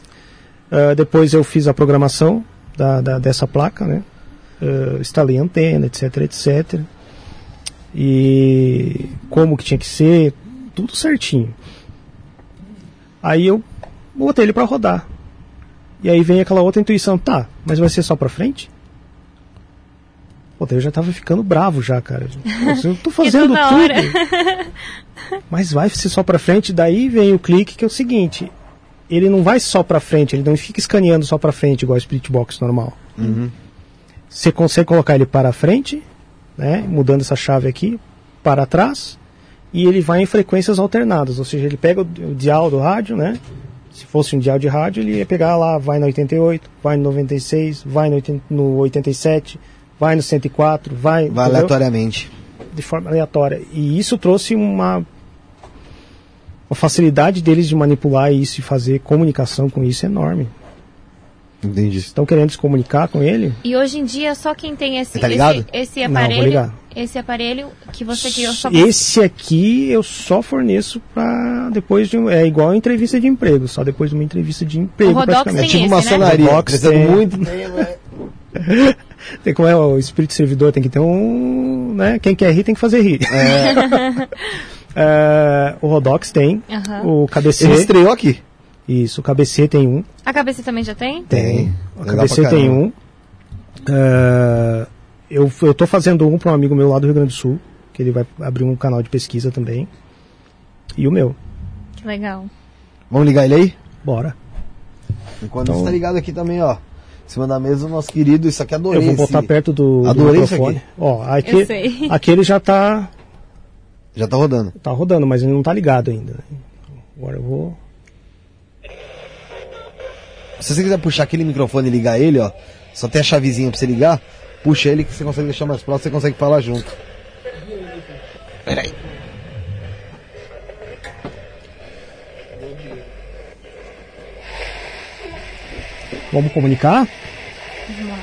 ah, 0.71 0.93
depois 0.95 1.33
eu 1.33 1.43
fiz 1.43 1.67
a 1.67 1.73
programação 1.73 2.43
da, 2.77 3.01
da- 3.01 3.19
dessa 3.19 3.45
placa, 3.45 3.85
né? 3.85 4.01
ah, 4.61 4.97
instalei 4.99 5.37
a 5.37 5.41
antena, 5.43 5.85
etc, 5.87 6.17
etc. 6.17 6.79
E 7.95 9.09
como 9.29 9.57
que 9.57 9.63
tinha 9.63 9.77
que 9.77 9.87
ser, 9.87 10.33
tudo 10.73 10.95
certinho. 10.95 11.53
Aí 13.21 13.47
eu 13.47 13.63
botei 14.13 14.45
ele 14.45 14.53
para 14.53 14.63
rodar. 14.63 15.07
E 16.03 16.09
aí 16.09 16.21
vem 16.21 16.41
aquela 16.41 16.61
outra 16.61 16.81
intuição, 16.81 17.17
tá, 17.17 17.47
mas 17.65 17.79
vai 17.79 17.87
ser 17.87 18.03
só 18.03 18.15
pra 18.15 18.27
frente? 18.27 18.69
Pô, 20.57 20.65
daí 20.65 20.77
eu 20.77 20.81
já 20.81 20.91
tava 20.91 21.11
ficando 21.11 21.41
bravo 21.41 21.81
já, 21.81 22.01
cara. 22.01 22.27
Eu 22.83 22.95
tô 22.95 23.09
fazendo 23.11 23.53
tudo. 23.53 24.71
Mas 25.49 25.71
vai 25.71 25.89
ser 25.89 26.09
só 26.09 26.21
pra 26.21 26.37
frente, 26.37 26.73
daí 26.73 27.07
vem 27.07 27.33
o 27.33 27.39
clique 27.39 27.75
que 27.75 27.83
é 27.83 27.87
o 27.87 27.89
seguinte, 27.89 28.51
ele 29.09 29.29
não 29.29 29.41
vai 29.41 29.59
só 29.59 29.81
pra 29.81 29.99
frente, 29.99 30.35
ele 30.35 30.43
não 30.43 30.57
fica 30.57 30.79
escaneando 30.79 31.25
só 31.25 31.37
pra 31.37 31.51
frente 31.51 31.83
igual 31.83 31.95
o 31.95 31.97
Split 31.97 32.29
Box 32.29 32.59
normal. 32.59 32.93
Você 34.29 34.51
consegue 34.51 34.87
colocar 34.87 35.15
ele 35.15 35.25
para 35.25 35.53
frente, 35.53 36.03
né, 36.57 36.83
mudando 36.87 37.21
essa 37.21 37.35
chave 37.35 37.67
aqui, 37.67 37.99
para 38.43 38.65
trás, 38.65 39.17
e 39.71 39.85
ele 39.87 40.01
vai 40.01 40.21
em 40.21 40.25
frequências 40.25 40.77
alternadas, 40.79 41.39
ou 41.39 41.45
seja, 41.45 41.65
ele 41.65 41.77
pega 41.77 42.01
o, 42.01 42.03
o 42.03 42.35
dial 42.35 42.69
do 42.69 42.77
rádio, 42.79 43.15
né? 43.15 43.39
Se 43.91 44.05
fosse 44.05 44.35
um 44.35 44.39
dial 44.39 44.57
de 44.59 44.67
rádio, 44.67 45.01
ele 45.01 45.17
ia 45.17 45.25
pegar 45.25 45.55
lá, 45.55 45.77
vai 45.77 45.99
no 45.99 46.05
88, 46.05 46.69
vai 46.83 46.97
no 46.97 47.03
96, 47.03 47.83
vai 47.85 48.09
no, 48.09 48.15
80 48.15 48.43
no 48.49 48.75
87, 48.77 49.59
vai 49.99 50.15
no 50.15 50.21
104, 50.21 50.95
vai, 50.95 51.01
Vai 51.01 51.27
entendeu? 51.29 51.43
aleatoriamente. 51.43 52.31
de 52.73 52.81
forma 52.81 53.09
aleatória. 53.09 53.61
E 53.71 53.97
isso 53.99 54.17
trouxe 54.17 54.55
uma, 54.55 54.97
uma 56.69 56.75
facilidade 56.75 57.41
deles 57.41 57.67
de 57.67 57.75
manipular 57.75 58.33
isso 58.33 58.59
e 58.59 58.63
fazer 58.63 58.99
comunicação 58.99 59.69
com 59.69 59.83
isso 59.83 60.05
enorme. 60.05 60.47
Entendi. 61.63 61.97
Estão 61.99 62.25
querendo 62.25 62.49
se 62.51 62.57
comunicar 62.57 63.07
com 63.07 63.21
ele? 63.23 63.53
E 63.63 63.75
hoje 63.75 63.99
em 63.99 64.05
dia, 64.05 64.35
só 64.35 64.53
quem 64.53 64.75
tem 64.75 64.99
esse, 64.99 65.19
Tá 65.19 65.27
ligado? 65.27 65.65
esse, 65.73 65.99
esse 65.99 66.07
Não, 66.07 66.13
vou 66.13 66.21
aparelho. 66.23 66.43
ligar. 66.43 66.73
esse 66.95 67.17
aparelho 67.17 67.67
que 67.91 68.03
você 68.03 68.29
criou 68.29 68.53
só 68.53 68.69
Esse 68.71 69.21
aqui 69.21 69.89
eu 69.89 70.03
só 70.03 70.41
forneço 70.41 71.01
para 71.13 71.69
depois 71.71 72.07
de 72.09 72.17
um, 72.17 72.29
é 72.29 72.45
igual 72.45 72.69
a 72.69 72.77
entrevista 72.77 73.19
de 73.19 73.27
emprego, 73.27 73.67
só 73.67 73.83
depois 73.83 74.09
de 74.09 74.15
uma 74.15 74.23
entrevista 74.23 74.63
de 74.65 74.79
emprego 74.79 75.11
O 75.11 75.15
Rodox 75.15 75.39
É 75.39 75.43
praticamente. 75.43 75.71
tem 75.73 75.81
tipo 75.83 75.95
esse, 75.99 76.09
né? 76.11 76.17
maçonaria. 76.17 76.45
Box 76.45 76.63
Precisando 76.63 76.93
tem. 76.93 77.07
muito. 77.07 77.37
Tem 79.41 79.53
como 79.53 79.67
é 79.69 79.75
o 79.75 79.97
espírito 79.97 80.33
servidor, 80.33 80.73
tem 80.73 80.83
que 80.83 80.89
ter 80.89 80.99
um, 80.99 81.93
né? 81.95 82.19
Quem 82.19 82.35
quer 82.35 82.51
rir 82.53 82.63
tem 82.65 82.75
que 82.75 82.81
fazer 82.81 83.01
rir. 83.01 83.19
É, 84.95 85.75
o 85.81 85.87
Rodox 85.87 86.31
tem, 86.31 86.61
Aham. 86.69 87.01
o 87.05 87.27
KBC, 87.27 87.65
Ele 87.65 87.73
estreou 87.75 88.11
aqui. 88.11 88.39
Isso, 88.87 89.21
o 89.21 89.23
KBC 89.23 89.67
tem 89.67 89.87
um, 89.87 90.03
A 90.25 90.33
cabeça 90.33 90.61
também 90.63 90.83
já 90.83 90.93
tem? 90.95 91.23
Tem. 91.25 91.73
O 91.95 91.99
Legal 92.01 92.15
KBC 92.17 92.35
tem 92.49 92.67
caramba. 92.67 92.73
um. 92.75 92.91
É, 93.89 94.87
eu, 95.29 95.51
eu 95.61 95.73
tô 95.73 95.87
fazendo 95.87 96.27
um 96.27 96.37
para 96.37 96.51
um 96.51 96.55
amigo 96.55 96.75
meu 96.75 96.89
lá 96.89 96.99
do 96.99 97.05
Rio 97.07 97.13
Grande 97.13 97.29
do 97.29 97.33
Sul, 97.33 97.59
que 97.93 98.01
ele 98.01 98.11
vai 98.11 98.25
abrir 98.41 98.63
um 98.63 98.75
canal 98.75 99.01
de 99.01 99.09
pesquisa 99.09 99.51
também. 99.51 99.87
E 100.97 101.07
o 101.07 101.11
meu. 101.11 101.35
Que 101.95 102.05
legal. 102.05 102.45
Vamos 103.09 103.27
ligar 103.27 103.45
ele 103.45 103.55
aí? 103.55 103.73
Bora. 104.03 104.35
Enquanto 105.41 105.69
Então- 105.69 105.79
você 105.79 105.85
tá 105.85 105.91
ligado 105.91 106.17
aqui 106.17 106.31
também, 106.31 106.61
ó. 106.61 106.73
Em 106.73 107.29
cima 107.33 107.47
da 107.47 107.59
mesa, 107.59 107.85
o 107.85 107.89
nosso 107.89 108.09
querido, 108.11 108.47
isso 108.47 108.61
aqui 108.61 108.75
adorei. 108.75 108.99
eu 109.01 109.05
vou 109.07 109.15
botar 109.15 109.39
esse- 109.39 109.47
perto 109.47 109.71
do, 109.73 110.01
do 110.03 110.09
Adorei 110.09 110.43
isso 110.43 110.53
microfone. 110.53 110.77
aqui. 110.77 110.85
Ó, 110.99 111.23
Eu 111.23 111.31
aqui, 111.33 111.65
sei. 111.65 112.07
aquele 112.09 112.43
já 112.43 112.59
tá, 112.59 113.09
Já 114.15 114.27
tá 114.27 114.35
rodando. 114.37 114.71
tá 114.83 114.91
rodando, 114.91 115.25
mas 115.25 115.41
ele 115.41 115.53
não 115.53 115.63
tá 115.63 115.73
ligado 115.73 116.11
ainda. 116.11 116.39
Agora 117.17 117.37
eu 117.37 117.41
vou. 117.41 117.77
Se 120.63 120.73
você 120.73 120.81
quiser 120.81 120.97
puxar 120.97 121.23
aquele 121.23 121.43
microfone 121.43 121.89
e 121.89 121.91
ligar 121.91 122.17
ele, 122.17 122.39
ó, 122.39 122.49
só 122.93 123.09
tem 123.09 123.19
a 123.19 123.23
chavezinha 123.23 123.69
pra 123.69 123.77
você 123.77 123.85
ligar, 123.85 124.21
puxa 124.63 124.87
ele 124.87 125.03
que 125.03 125.11
você 125.11 125.21
consegue 125.21 125.47
deixar 125.47 125.65
mais 125.65 125.83
próximo, 125.83 126.05
você 126.05 126.09
consegue 126.09 126.37
falar 126.37 126.61
junto. 126.61 126.85
Peraí. 128.63 128.93
Vamos 136.31 136.53
comunicar? 136.53 137.05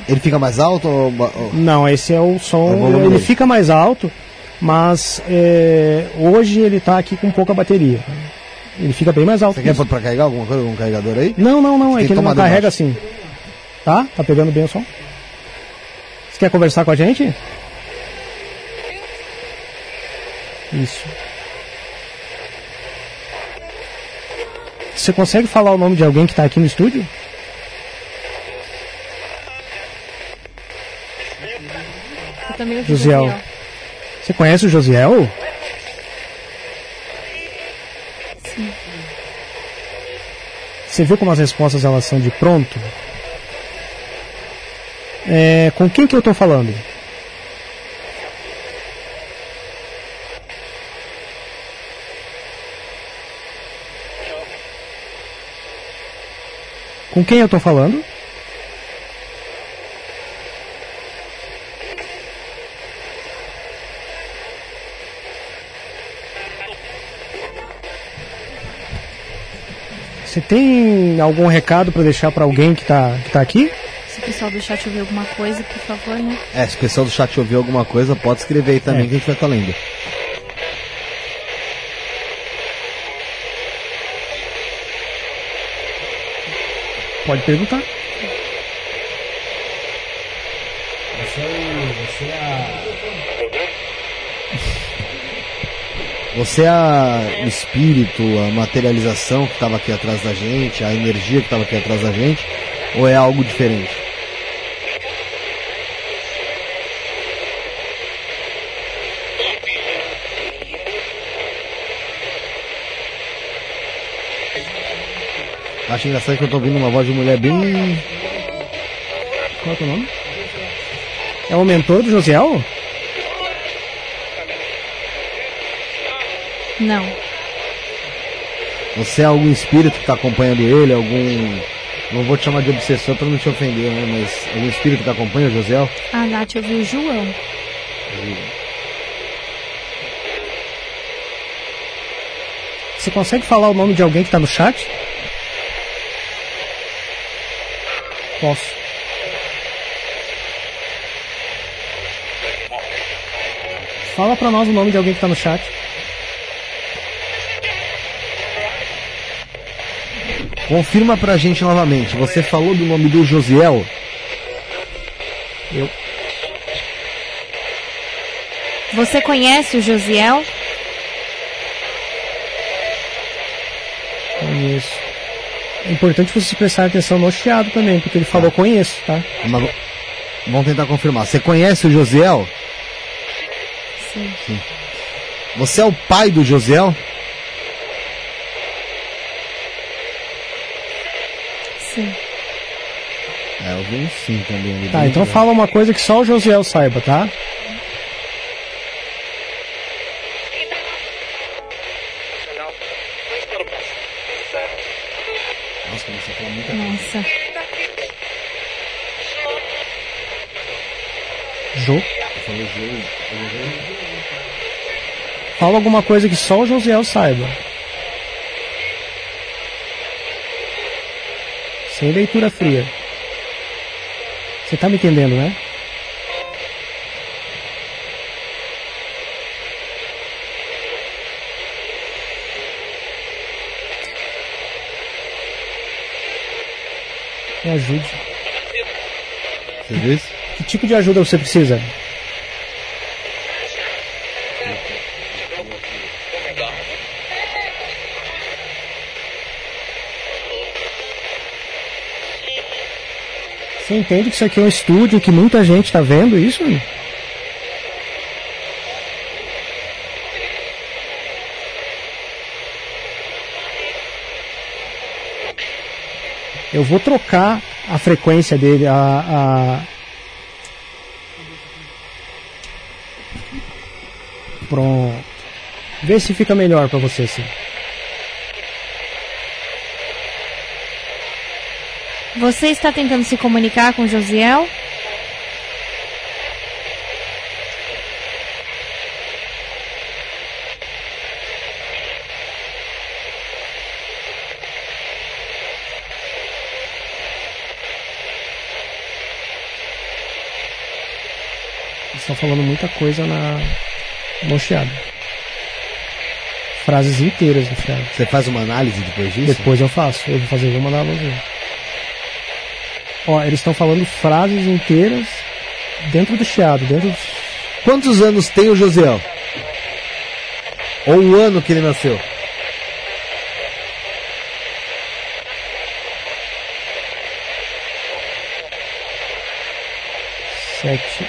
Ele 0.09 0.19
fica 0.19 0.39
mais 0.39 0.59
alto 0.59 0.89
ou... 0.89 1.12
Não, 1.52 1.86
esse 1.86 2.15
é 2.15 2.20
o 2.20 2.36
É 2.36 2.39
som. 2.39 2.73
o 2.73 2.77
volume 2.78 3.07
ele 3.09 3.19
fica 3.19 3.47
mais 3.47 3.69
alto, 3.69 4.10
mas 4.62 5.23
é, 5.28 6.07
hoje 6.19 6.60
ele 6.60 6.81
tá 6.81 6.97
aqui 6.97 7.19
com 7.19 7.31
pouca 7.31 7.52
bateria. 7.52 8.01
Ele 8.81 8.92
fica 8.94 9.12
bem 9.12 9.26
mais 9.26 9.42
alto. 9.42 9.57
Você 9.57 9.60
que 9.60 9.65
quer 9.67 9.73
isso. 9.73 9.84
pôr 9.84 9.89
pra 9.89 10.00
carregar 10.00 10.25
alguma 10.25 10.47
coisa, 10.47 10.62
algum 10.62 10.75
carregador 10.75 11.18
aí? 11.18 11.34
Não, 11.36 11.60
não, 11.60 11.76
não, 11.76 11.92
é 11.99 11.99
Tem 11.99 12.07
que 12.07 12.12
ele 12.15 12.20
não 12.23 12.34
carrega 12.34 12.59
embaixo. 12.60 12.67
assim. 12.68 12.97
Tá? 13.84 14.07
Tá 14.17 14.25
pegando 14.25 14.50
bem 14.50 14.65
o 14.65 14.68
som? 14.68 14.84
Você 16.31 16.39
quer 16.39 16.50
conversar 16.50 16.84
com 16.84 16.91
a 16.91 16.97
gente? 16.97 17.34
Isso. 20.73 21.05
Você 24.97 25.12
consegue 25.12 25.47
falar 25.47 25.73
o 25.73 25.78
nome 25.78 25.97
de 25.97 26.05
alguém 26.05 26.26
que 26.26 26.34
tá 26.34 26.44
aqui 26.44 26.59
no 26.59 26.67
estúdio? 26.67 27.07
Josiel. 32.86 33.33
Você 34.23 34.33
conhece 34.33 34.67
o 34.67 34.68
Josiel? 34.68 35.28
Você 40.86 41.05
vê 41.05 41.16
como 41.16 41.30
as 41.30 41.39
respostas 41.39 41.84
elas 41.84 42.05
são 42.05 42.20
de 42.20 42.30
pronto? 42.30 42.78
É, 45.26 45.70
com 45.76 45.89
quem 45.89 46.06
que 46.06 46.16
eu 46.16 46.22
tô 46.22 46.34
falando? 46.34 46.74
Com 57.12 57.24
quem 57.24 57.39
eu 57.39 57.48
tô 57.48 57.58
falando? 57.60 58.05
Você 70.31 70.41
tem 70.41 71.20
algum 71.20 71.49
recado 71.49 71.91
para 71.91 72.05
deixar 72.05 72.31
para 72.31 72.44
alguém 72.44 72.73
que 72.73 72.84
tá, 72.84 73.18
que 73.25 73.31
tá 73.33 73.41
aqui? 73.41 73.68
Se 74.07 74.20
o 74.20 74.23
pessoal 74.23 74.49
do 74.49 74.62
chat 74.62 74.86
ouvir 74.86 75.00
alguma 75.00 75.25
coisa, 75.25 75.60
por 75.65 75.78
favor, 75.81 76.17
né? 76.20 76.39
É, 76.55 76.65
se 76.68 76.76
o 76.76 76.78
pessoal 76.78 77.05
do 77.05 77.10
chat 77.10 77.41
ouvir 77.41 77.57
alguma 77.57 77.84
coisa, 77.84 78.15
pode 78.15 78.39
escrever 78.39 78.73
aí 78.75 78.81
também 78.81 79.07
É. 79.07 79.09
que 79.09 79.15
a 79.17 79.18
gente 79.18 79.26
vai 79.26 79.34
estar 79.34 79.47
lendo. 79.49 79.75
Pode 87.26 87.42
perguntar. 87.42 87.83
Você 96.36 96.62
é 96.62 97.42
o 97.44 97.49
espírito, 97.49 98.23
a 98.23 98.52
materialização 98.52 99.47
que 99.47 99.55
estava 99.55 99.76
aqui 99.76 99.91
atrás 99.91 100.23
da 100.23 100.33
gente, 100.33 100.84
a 100.84 100.94
energia 100.94 101.41
que 101.41 101.47
estava 101.47 101.65
aqui 101.65 101.76
atrás 101.76 102.00
da 102.02 102.12
gente, 102.12 102.47
ou 102.97 103.09
é 103.09 103.17
algo 103.17 103.42
diferente? 103.44 103.91
Acho 115.89 116.07
engraçado 116.07 116.39
que 116.39 116.44
eu 116.44 116.49
tô 116.49 116.57
ouvindo 116.59 116.78
uma 116.78 116.91
voz 116.91 117.05
de 117.05 117.12
mulher 117.12 117.36
bem. 117.39 118.00
Qual 119.65 119.73
é 119.73 119.75
o 119.75 119.76
teu 119.76 119.86
nome? 119.89 120.09
É 121.50 121.57
o 121.57 121.65
mentor 121.65 122.05
do 122.05 122.10
Josiel? 122.10 122.65
Não. 126.81 127.07
Você 128.97 129.23
é 129.23 129.26
algum 129.26 129.52
espírito 129.52 129.94
que 129.94 130.00
está 130.00 130.15
acompanhando 130.15 130.62
ele, 130.62 130.92
algum. 130.92 131.60
Não 132.12 132.25
vou 132.25 132.36
te 132.36 132.44
chamar 132.44 132.62
de 132.62 132.70
obsessor 132.70 133.17
para 133.17 133.28
não 133.28 133.39
te 133.39 133.49
ofender, 133.49 133.91
né? 133.92 134.05
Mas 134.07 134.49
algum 134.55 134.68
espírito 134.68 135.05
que 135.05 135.10
acompanha 135.10 135.49
o 135.49 135.52
Josiel? 135.52 135.89
A 136.12 136.26
Nath 136.26 136.57
ouviu 136.57 136.78
o 136.78 136.84
João. 136.84 137.34
Você 142.99 143.10
consegue 143.10 143.47
falar 143.47 143.68
o 143.68 143.75
nome 143.75 143.94
de 143.94 144.02
alguém 144.02 144.25
que 144.25 144.31
tá 144.31 144.39
no 144.39 144.47
chat? 144.47 144.86
Posso. 148.41 148.75
Fala 154.17 154.36
pra 154.36 154.50
nós 154.50 154.68
o 154.68 154.73
nome 154.73 154.91
de 154.91 154.97
alguém 154.97 155.15
que 155.15 155.20
tá 155.20 155.28
no 155.28 155.36
chat. 155.36 155.80
Confirma 160.70 161.16
pra 161.16 161.36
gente 161.36 161.65
novamente. 161.65 162.15
Você 162.15 162.44
falou 162.44 162.76
do 162.76 162.86
nome 162.86 163.08
do 163.08 163.24
Josiel? 163.24 163.84
Eu. 165.74 165.90
Você 168.94 169.20
conhece 169.20 169.78
o 169.78 169.82
Josiel? 169.82 170.44
Conheço. 174.39 174.97
É 175.86 175.90
importante 175.90 176.32
você 176.32 176.55
prestar 176.55 176.84
atenção 176.84 177.18
no 177.18 177.32
chiado 177.32 177.73
também, 177.73 177.99
porque 177.99 178.18
ele 178.18 178.24
falou 178.24 178.52
conheço, 178.52 179.02
tá? 179.05 179.20
Mas 179.49 179.70
vamos 180.47 180.66
tentar 180.66 180.86
confirmar. 180.86 181.26
Você 181.26 181.40
conhece 181.40 181.89
o 181.89 181.90
Josiel? 181.90 182.49
Sim. 184.12 184.60
Você 185.57 185.81
é 185.81 185.84
o 185.84 185.92
pai 185.92 186.31
do 186.31 186.44
Josiel? 186.44 186.94
Sim. 191.94 192.15
É, 193.64 193.72
eu 193.72 193.82
vi 193.84 193.97
um 193.97 194.08
sim 194.08 194.42
também. 194.48 194.74
ali 194.76 194.89
Tá, 194.89 195.06
então 195.06 195.26
fala 195.26 195.52
uma 195.52 195.68
coisa 195.68 195.92
que 195.92 196.00
só 196.00 196.20
o 196.20 196.24
Josiel 196.24 196.64
saiba, 196.64 197.00
tá? 197.00 197.28
Nossa, 205.90 206.05
começou 206.06 206.32
a 206.32 206.36
falar 206.36 206.50
muita 206.50 206.72
coisa. 206.72 206.84
Nossa. 206.84 207.24
Jo. 211.76 212.02
Fala 215.58 215.76
alguma 215.76 216.02
coisa 216.02 216.28
que 216.28 216.36
só 216.36 216.60
o 216.60 216.66
Josiel 216.66 217.05
saiba. 217.05 217.47
Sem 221.92 222.12
leitura 222.12 222.50
fria. 222.50 222.99
Você 224.70 224.76
tá 224.76 224.89
me 224.89 224.94
entendendo, 224.94 225.34
né? 225.34 225.52
Me 237.65 237.70
ajude. 237.73 238.05
Você 239.89 239.94
isso? 240.07 240.28
Que 240.57 240.62
tipo 240.62 240.86
de 240.86 240.94
ajuda 240.94 241.24
você 241.24 241.36
precisa? 241.36 241.82
Você 253.91 253.97
entende 253.97 254.31
que 254.31 254.36
isso 254.36 254.44
aqui 254.44 254.60
é 254.60 254.62
um 254.62 254.69
estúdio 254.69 255.20
que 255.20 255.33
muita 255.33 255.65
gente 255.65 255.86
está 255.86 256.01
vendo 256.01 256.39
isso? 256.39 256.62
Eu 266.73 266.85
vou 266.85 267.01
trocar 267.01 267.60
a 267.89 267.99
frequência 267.99 268.57
dele, 268.57 268.86
a, 268.86 268.94
a... 268.94 269.81
Pronto. 274.69 275.25
Vê 276.05 276.20
se 276.20 276.33
fica 276.33 276.55
melhor 276.55 276.89
para 276.89 277.01
você 277.01 277.25
assim. 277.25 277.43
Você 282.36 282.68
está 282.68 282.92
tentando 282.92 283.25
se 283.25 283.36
comunicar 283.36 283.92
com 283.92 284.02
o 284.02 284.09
Josiel? 284.09 284.68
Eles 302.10 302.20
estão 302.20 302.36
falando 302.36 302.62
muita 302.62 302.89
coisa 302.89 303.26
na 303.26 303.59
no 304.44 304.59
chiado. 304.59 304.91
Frases 306.84 307.20
inteiras 307.20 307.68
no 307.68 307.76
chiado. 307.76 308.07
Você 308.15 308.25
faz 308.25 308.47
uma 308.47 308.60
análise 308.60 309.00
depois 309.00 309.34
disso? 309.34 309.55
Depois 309.59 309.81
eu 309.81 309.89
faço, 309.89 310.31
eu 310.31 310.39
vou 310.39 310.49
fazer, 310.49 310.70
vou 310.70 310.81
mandar 310.81 311.05
pra 311.05 311.12
você. 311.12 311.49
Ó, 313.26 313.42
eles 313.42 313.60
estão 313.60 313.74
falando 313.74 314.05
frases 314.07 314.66
inteiras 314.66 315.26
dentro 316.12 316.36
do 316.36 316.44
chiado, 316.44 316.84
dentro 316.86 317.10
do... 317.10 317.16
Quantos 317.84 318.20
anos 318.23 318.49
tem 318.49 318.68
o 318.68 318.76
Josiel? 318.76 319.20
Ou 321.07 321.16
o 321.16 321.36
ano 321.36 321.62
que 321.62 321.73
ele 321.73 321.81
nasceu? 321.81 322.18
Sete. 330.81 331.26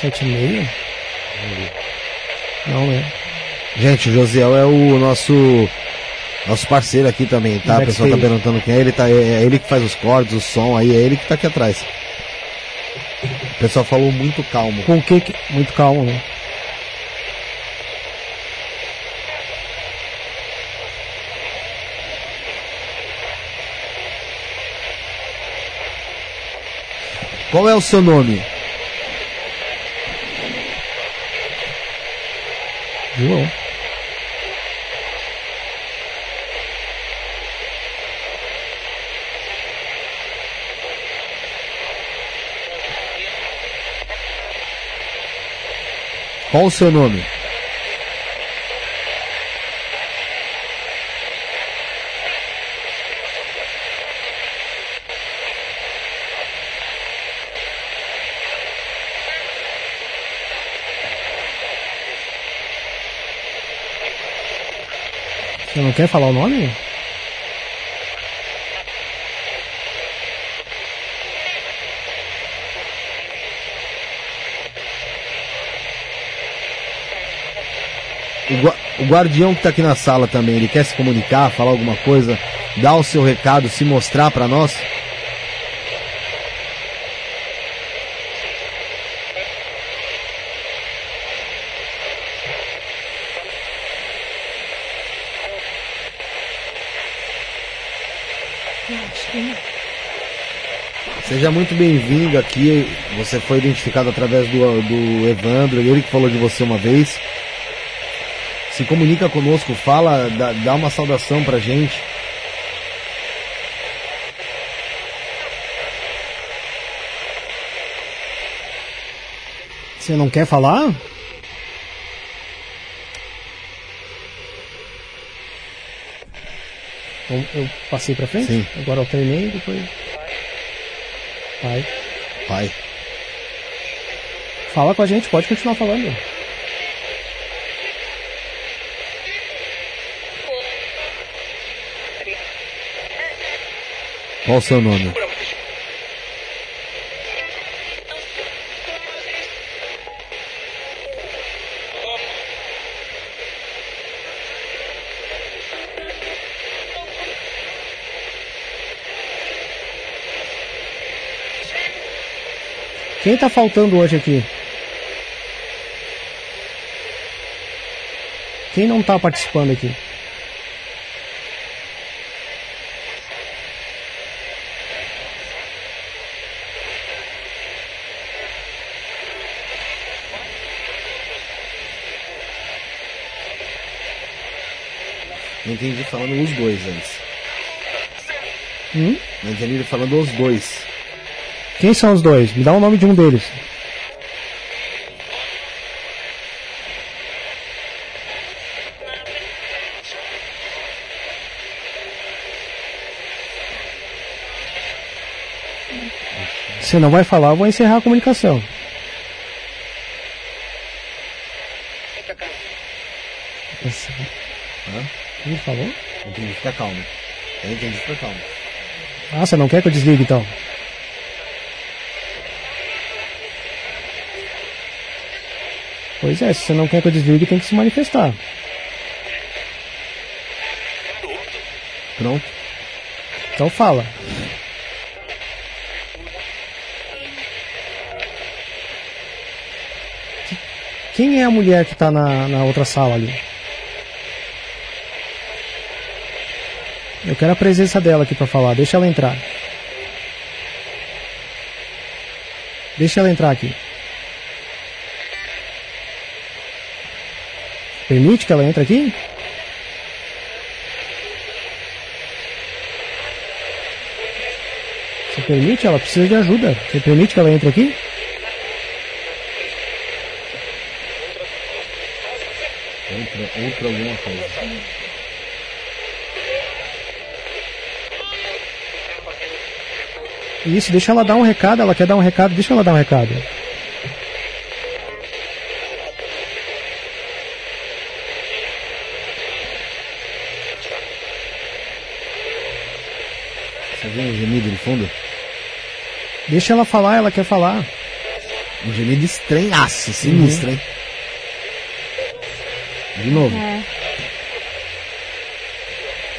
Sete 0.00 0.24
e 0.24 0.28
meio? 0.28 0.68
Não, 2.66 2.86
né? 2.86 3.12
Gente, 3.76 4.10
o 4.10 4.12
Josiel 4.12 4.56
é 4.56 4.64
o 4.64 4.98
nosso 4.98 5.32
nosso 6.46 6.66
parceiro 6.66 7.08
aqui 7.08 7.26
também, 7.26 7.58
tá? 7.60 7.76
A 7.76 7.86
pessoa 7.86 8.10
tá 8.10 8.16
perguntando 8.16 8.60
quem 8.60 8.74
é 8.74 8.78
ele, 8.78 8.92
tá? 8.92 9.08
É, 9.08 9.12
é 9.12 9.42
ele 9.42 9.58
que 9.58 9.68
faz 9.68 9.82
os 9.82 9.94
cortes, 9.94 10.34
o 10.34 10.40
som 10.40 10.76
aí, 10.76 10.94
é 10.94 11.00
ele 11.00 11.16
que 11.16 11.26
tá 11.26 11.34
aqui 11.34 11.46
atrás. 11.46 11.84
O 13.22 13.58
pessoal 13.60 13.84
falou 13.84 14.10
muito 14.10 14.42
calmo. 14.44 14.82
Com 14.82 14.98
o 14.98 15.02
que 15.02 15.20
que... 15.20 15.34
Muito 15.50 15.72
calmo, 15.72 16.04
né? 16.04 16.20
Qual 27.52 27.68
é 27.68 27.74
o 27.74 27.80
seu 27.80 28.00
nome? 28.00 28.42
João. 33.18 33.61
Qual 46.52 46.66
o 46.66 46.70
seu 46.70 46.92
nome? 46.92 47.24
Você 65.72 65.80
não 65.80 65.92
quer 65.94 66.06
falar 66.06 66.26
o 66.26 66.32
nome? 66.34 66.70
O, 78.52 79.02
o 79.04 79.06
guardião 79.06 79.54
que 79.54 79.62
tá 79.62 79.70
aqui 79.70 79.82
na 79.82 79.94
sala 79.94 80.28
também, 80.28 80.56
ele 80.56 80.68
quer 80.68 80.84
se 80.84 80.94
comunicar, 80.94 81.50
falar 81.50 81.70
alguma 81.70 81.96
coisa, 81.96 82.38
dar 82.76 82.94
o 82.94 83.02
seu 83.02 83.22
recado, 83.22 83.68
se 83.68 83.84
mostrar 83.84 84.30
pra 84.30 84.46
nós? 84.46 84.76
Seja 101.26 101.50
muito 101.50 101.74
bem-vindo 101.74 102.36
aqui. 102.36 102.86
Você 103.16 103.40
foi 103.40 103.56
identificado 103.56 104.10
através 104.10 104.46
do, 104.48 104.82
do 104.82 105.28
Evandro, 105.28 105.80
ele 105.80 106.02
que 106.02 106.10
falou 106.10 106.28
de 106.28 106.36
você 106.36 106.62
uma 106.62 106.76
vez. 106.76 107.18
Se 108.72 108.84
comunica 108.84 109.28
conosco, 109.28 109.74
fala, 109.74 110.30
dá, 110.30 110.52
dá 110.52 110.74
uma 110.74 110.88
saudação 110.88 111.44
pra 111.44 111.58
gente. 111.58 112.02
Você 119.98 120.14
não 120.14 120.30
quer 120.30 120.46
falar? 120.46 120.92
Bom, 127.28 127.44
Eu 127.54 127.70
passei 127.90 128.14
pra 128.14 128.26
frente? 128.26 128.46
Sim. 128.46 128.66
Agora 128.80 129.02
eu 129.02 129.06
treinei 129.06 129.48
depois. 129.48 129.82
Vai. 131.62 131.86
Pai. 132.48 132.72
Fala 134.74 134.94
com 134.94 135.02
a 135.02 135.06
gente, 135.06 135.28
pode 135.28 135.46
continuar 135.46 135.74
falando. 135.74 136.31
Qual 144.52 144.58
o 144.58 144.62
seu 144.62 144.82
nome? 144.82 145.10
Quem 163.22 163.38
tá 163.38 163.48
faltando 163.48 163.96
hoje 163.96 164.16
aqui? 164.16 164.44
Quem 168.74 168.86
não 168.86 169.02
tá 169.02 169.18
participando 169.18 169.70
aqui? 169.70 170.11
Não 185.72 185.76
entendi 185.76 186.04
falando 186.04 186.42
os 186.42 186.50
dois 186.50 186.86
antes. 186.86 187.10
Hum? 188.94 189.16
Não 189.42 189.52
entendi 189.52 189.82
falando 189.84 190.20
os 190.20 190.30
dois. 190.32 190.84
Quem 191.80 191.94
são 191.94 192.12
os 192.12 192.20
dois? 192.20 192.52
Me 192.52 192.62
dá 192.62 192.74
o 192.74 192.80
nome 192.80 192.98
de 192.98 193.06
um 193.06 193.14
deles. 193.14 193.42
Você 206.82 206.98
não 206.98 207.10
vai 207.10 207.24
falar, 207.24 207.52
eu 207.52 207.56
vou 207.56 207.66
encerrar 207.66 207.96
a 207.96 208.02
comunicação. 208.02 208.62
Ele 215.44 215.56
falou? 215.56 215.92
Entendi, 216.26 216.54
fica 216.54 216.72
calmo. 216.72 217.04
Eu 217.64 217.72
entendi, 217.72 217.96
fica 217.98 218.16
calmo. 218.16 218.40
Ah, 219.32 219.46
você 219.46 219.56
não 219.56 219.68
quer 219.68 219.82
que 219.82 219.88
eu 219.88 219.92
desligue 219.92 220.22
então? 220.22 220.46
Pois 226.20 226.40
é, 226.40 226.52
se 226.52 226.66
você 226.66 226.72
não 226.72 226.86
quer 226.86 227.02
que 227.02 227.08
eu 227.08 227.12
desligue, 227.12 227.46
tem 227.46 227.58
que 227.58 227.64
se 227.64 227.74
manifestar. 227.74 228.32
Pronto. 232.16 232.44
Então 233.54 233.68
fala. 233.68 234.06
Quem 241.14 241.40
é 241.40 241.44
a 241.44 241.50
mulher 241.50 241.84
que 241.84 241.94
tá 241.94 242.10
na, 242.10 242.48
na 242.48 242.64
outra 242.64 242.84
sala 242.84 243.14
ali? 243.14 243.51
Eu 247.24 247.36
quero 247.36 247.52
a 247.52 247.56
presença 247.56 248.00
dela 248.00 248.24
aqui 248.24 248.34
pra 248.34 248.46
falar. 248.46 248.74
Deixa 248.74 248.96
ela 248.96 249.06
entrar. 249.06 249.36
Deixa 252.98 253.20
ela 253.20 253.30
entrar 253.30 253.50
aqui. 253.50 253.74
Permite 258.08 258.44
que 258.44 258.52
ela 258.52 258.64
entre 258.64 258.82
aqui? 258.82 259.14
Você 265.34 265.42
permite? 265.42 265.86
Ela 265.86 265.98
precisa 265.98 266.28
de 266.28 266.34
ajuda. 266.34 266.76
Você 266.90 267.00
permite 267.00 267.34
que 267.34 267.40
ela 267.40 267.50
entre 267.50 267.68
aqui? 267.68 267.96
Outra, 273.12 273.62
outra 273.62 273.88
alguma 273.88 274.16
coisa. 274.16 275.11
Isso, 280.64 280.92
deixa 280.92 281.12
ela 281.12 281.24
dar 281.24 281.34
um 281.34 281.42
recado. 281.42 281.82
Ela 281.82 281.94
quer 281.94 282.06
dar 282.06 282.16
um 282.16 282.20
recado, 282.20 282.54
deixa 282.54 282.72
ela 282.72 282.84
dar 282.84 282.92
um 282.92 282.96
recado. 282.96 283.30
Você 294.00 294.08
viu 294.08 294.22
um 294.22 294.36
gemido 294.36 294.68
no 294.70 294.78
fundo? 294.78 295.10
Deixa 296.48 296.72
ela 296.72 296.84
falar, 296.84 297.16
ela 297.16 297.30
quer 297.30 297.44
falar. 297.44 297.84
Um 298.84 298.92
gemido 298.92 299.24
estranhaço, 299.24 300.12
sinistro, 300.12 300.70
hein? 300.70 300.80
De 303.18 303.30
novo. 303.30 303.56
É. 303.56 303.82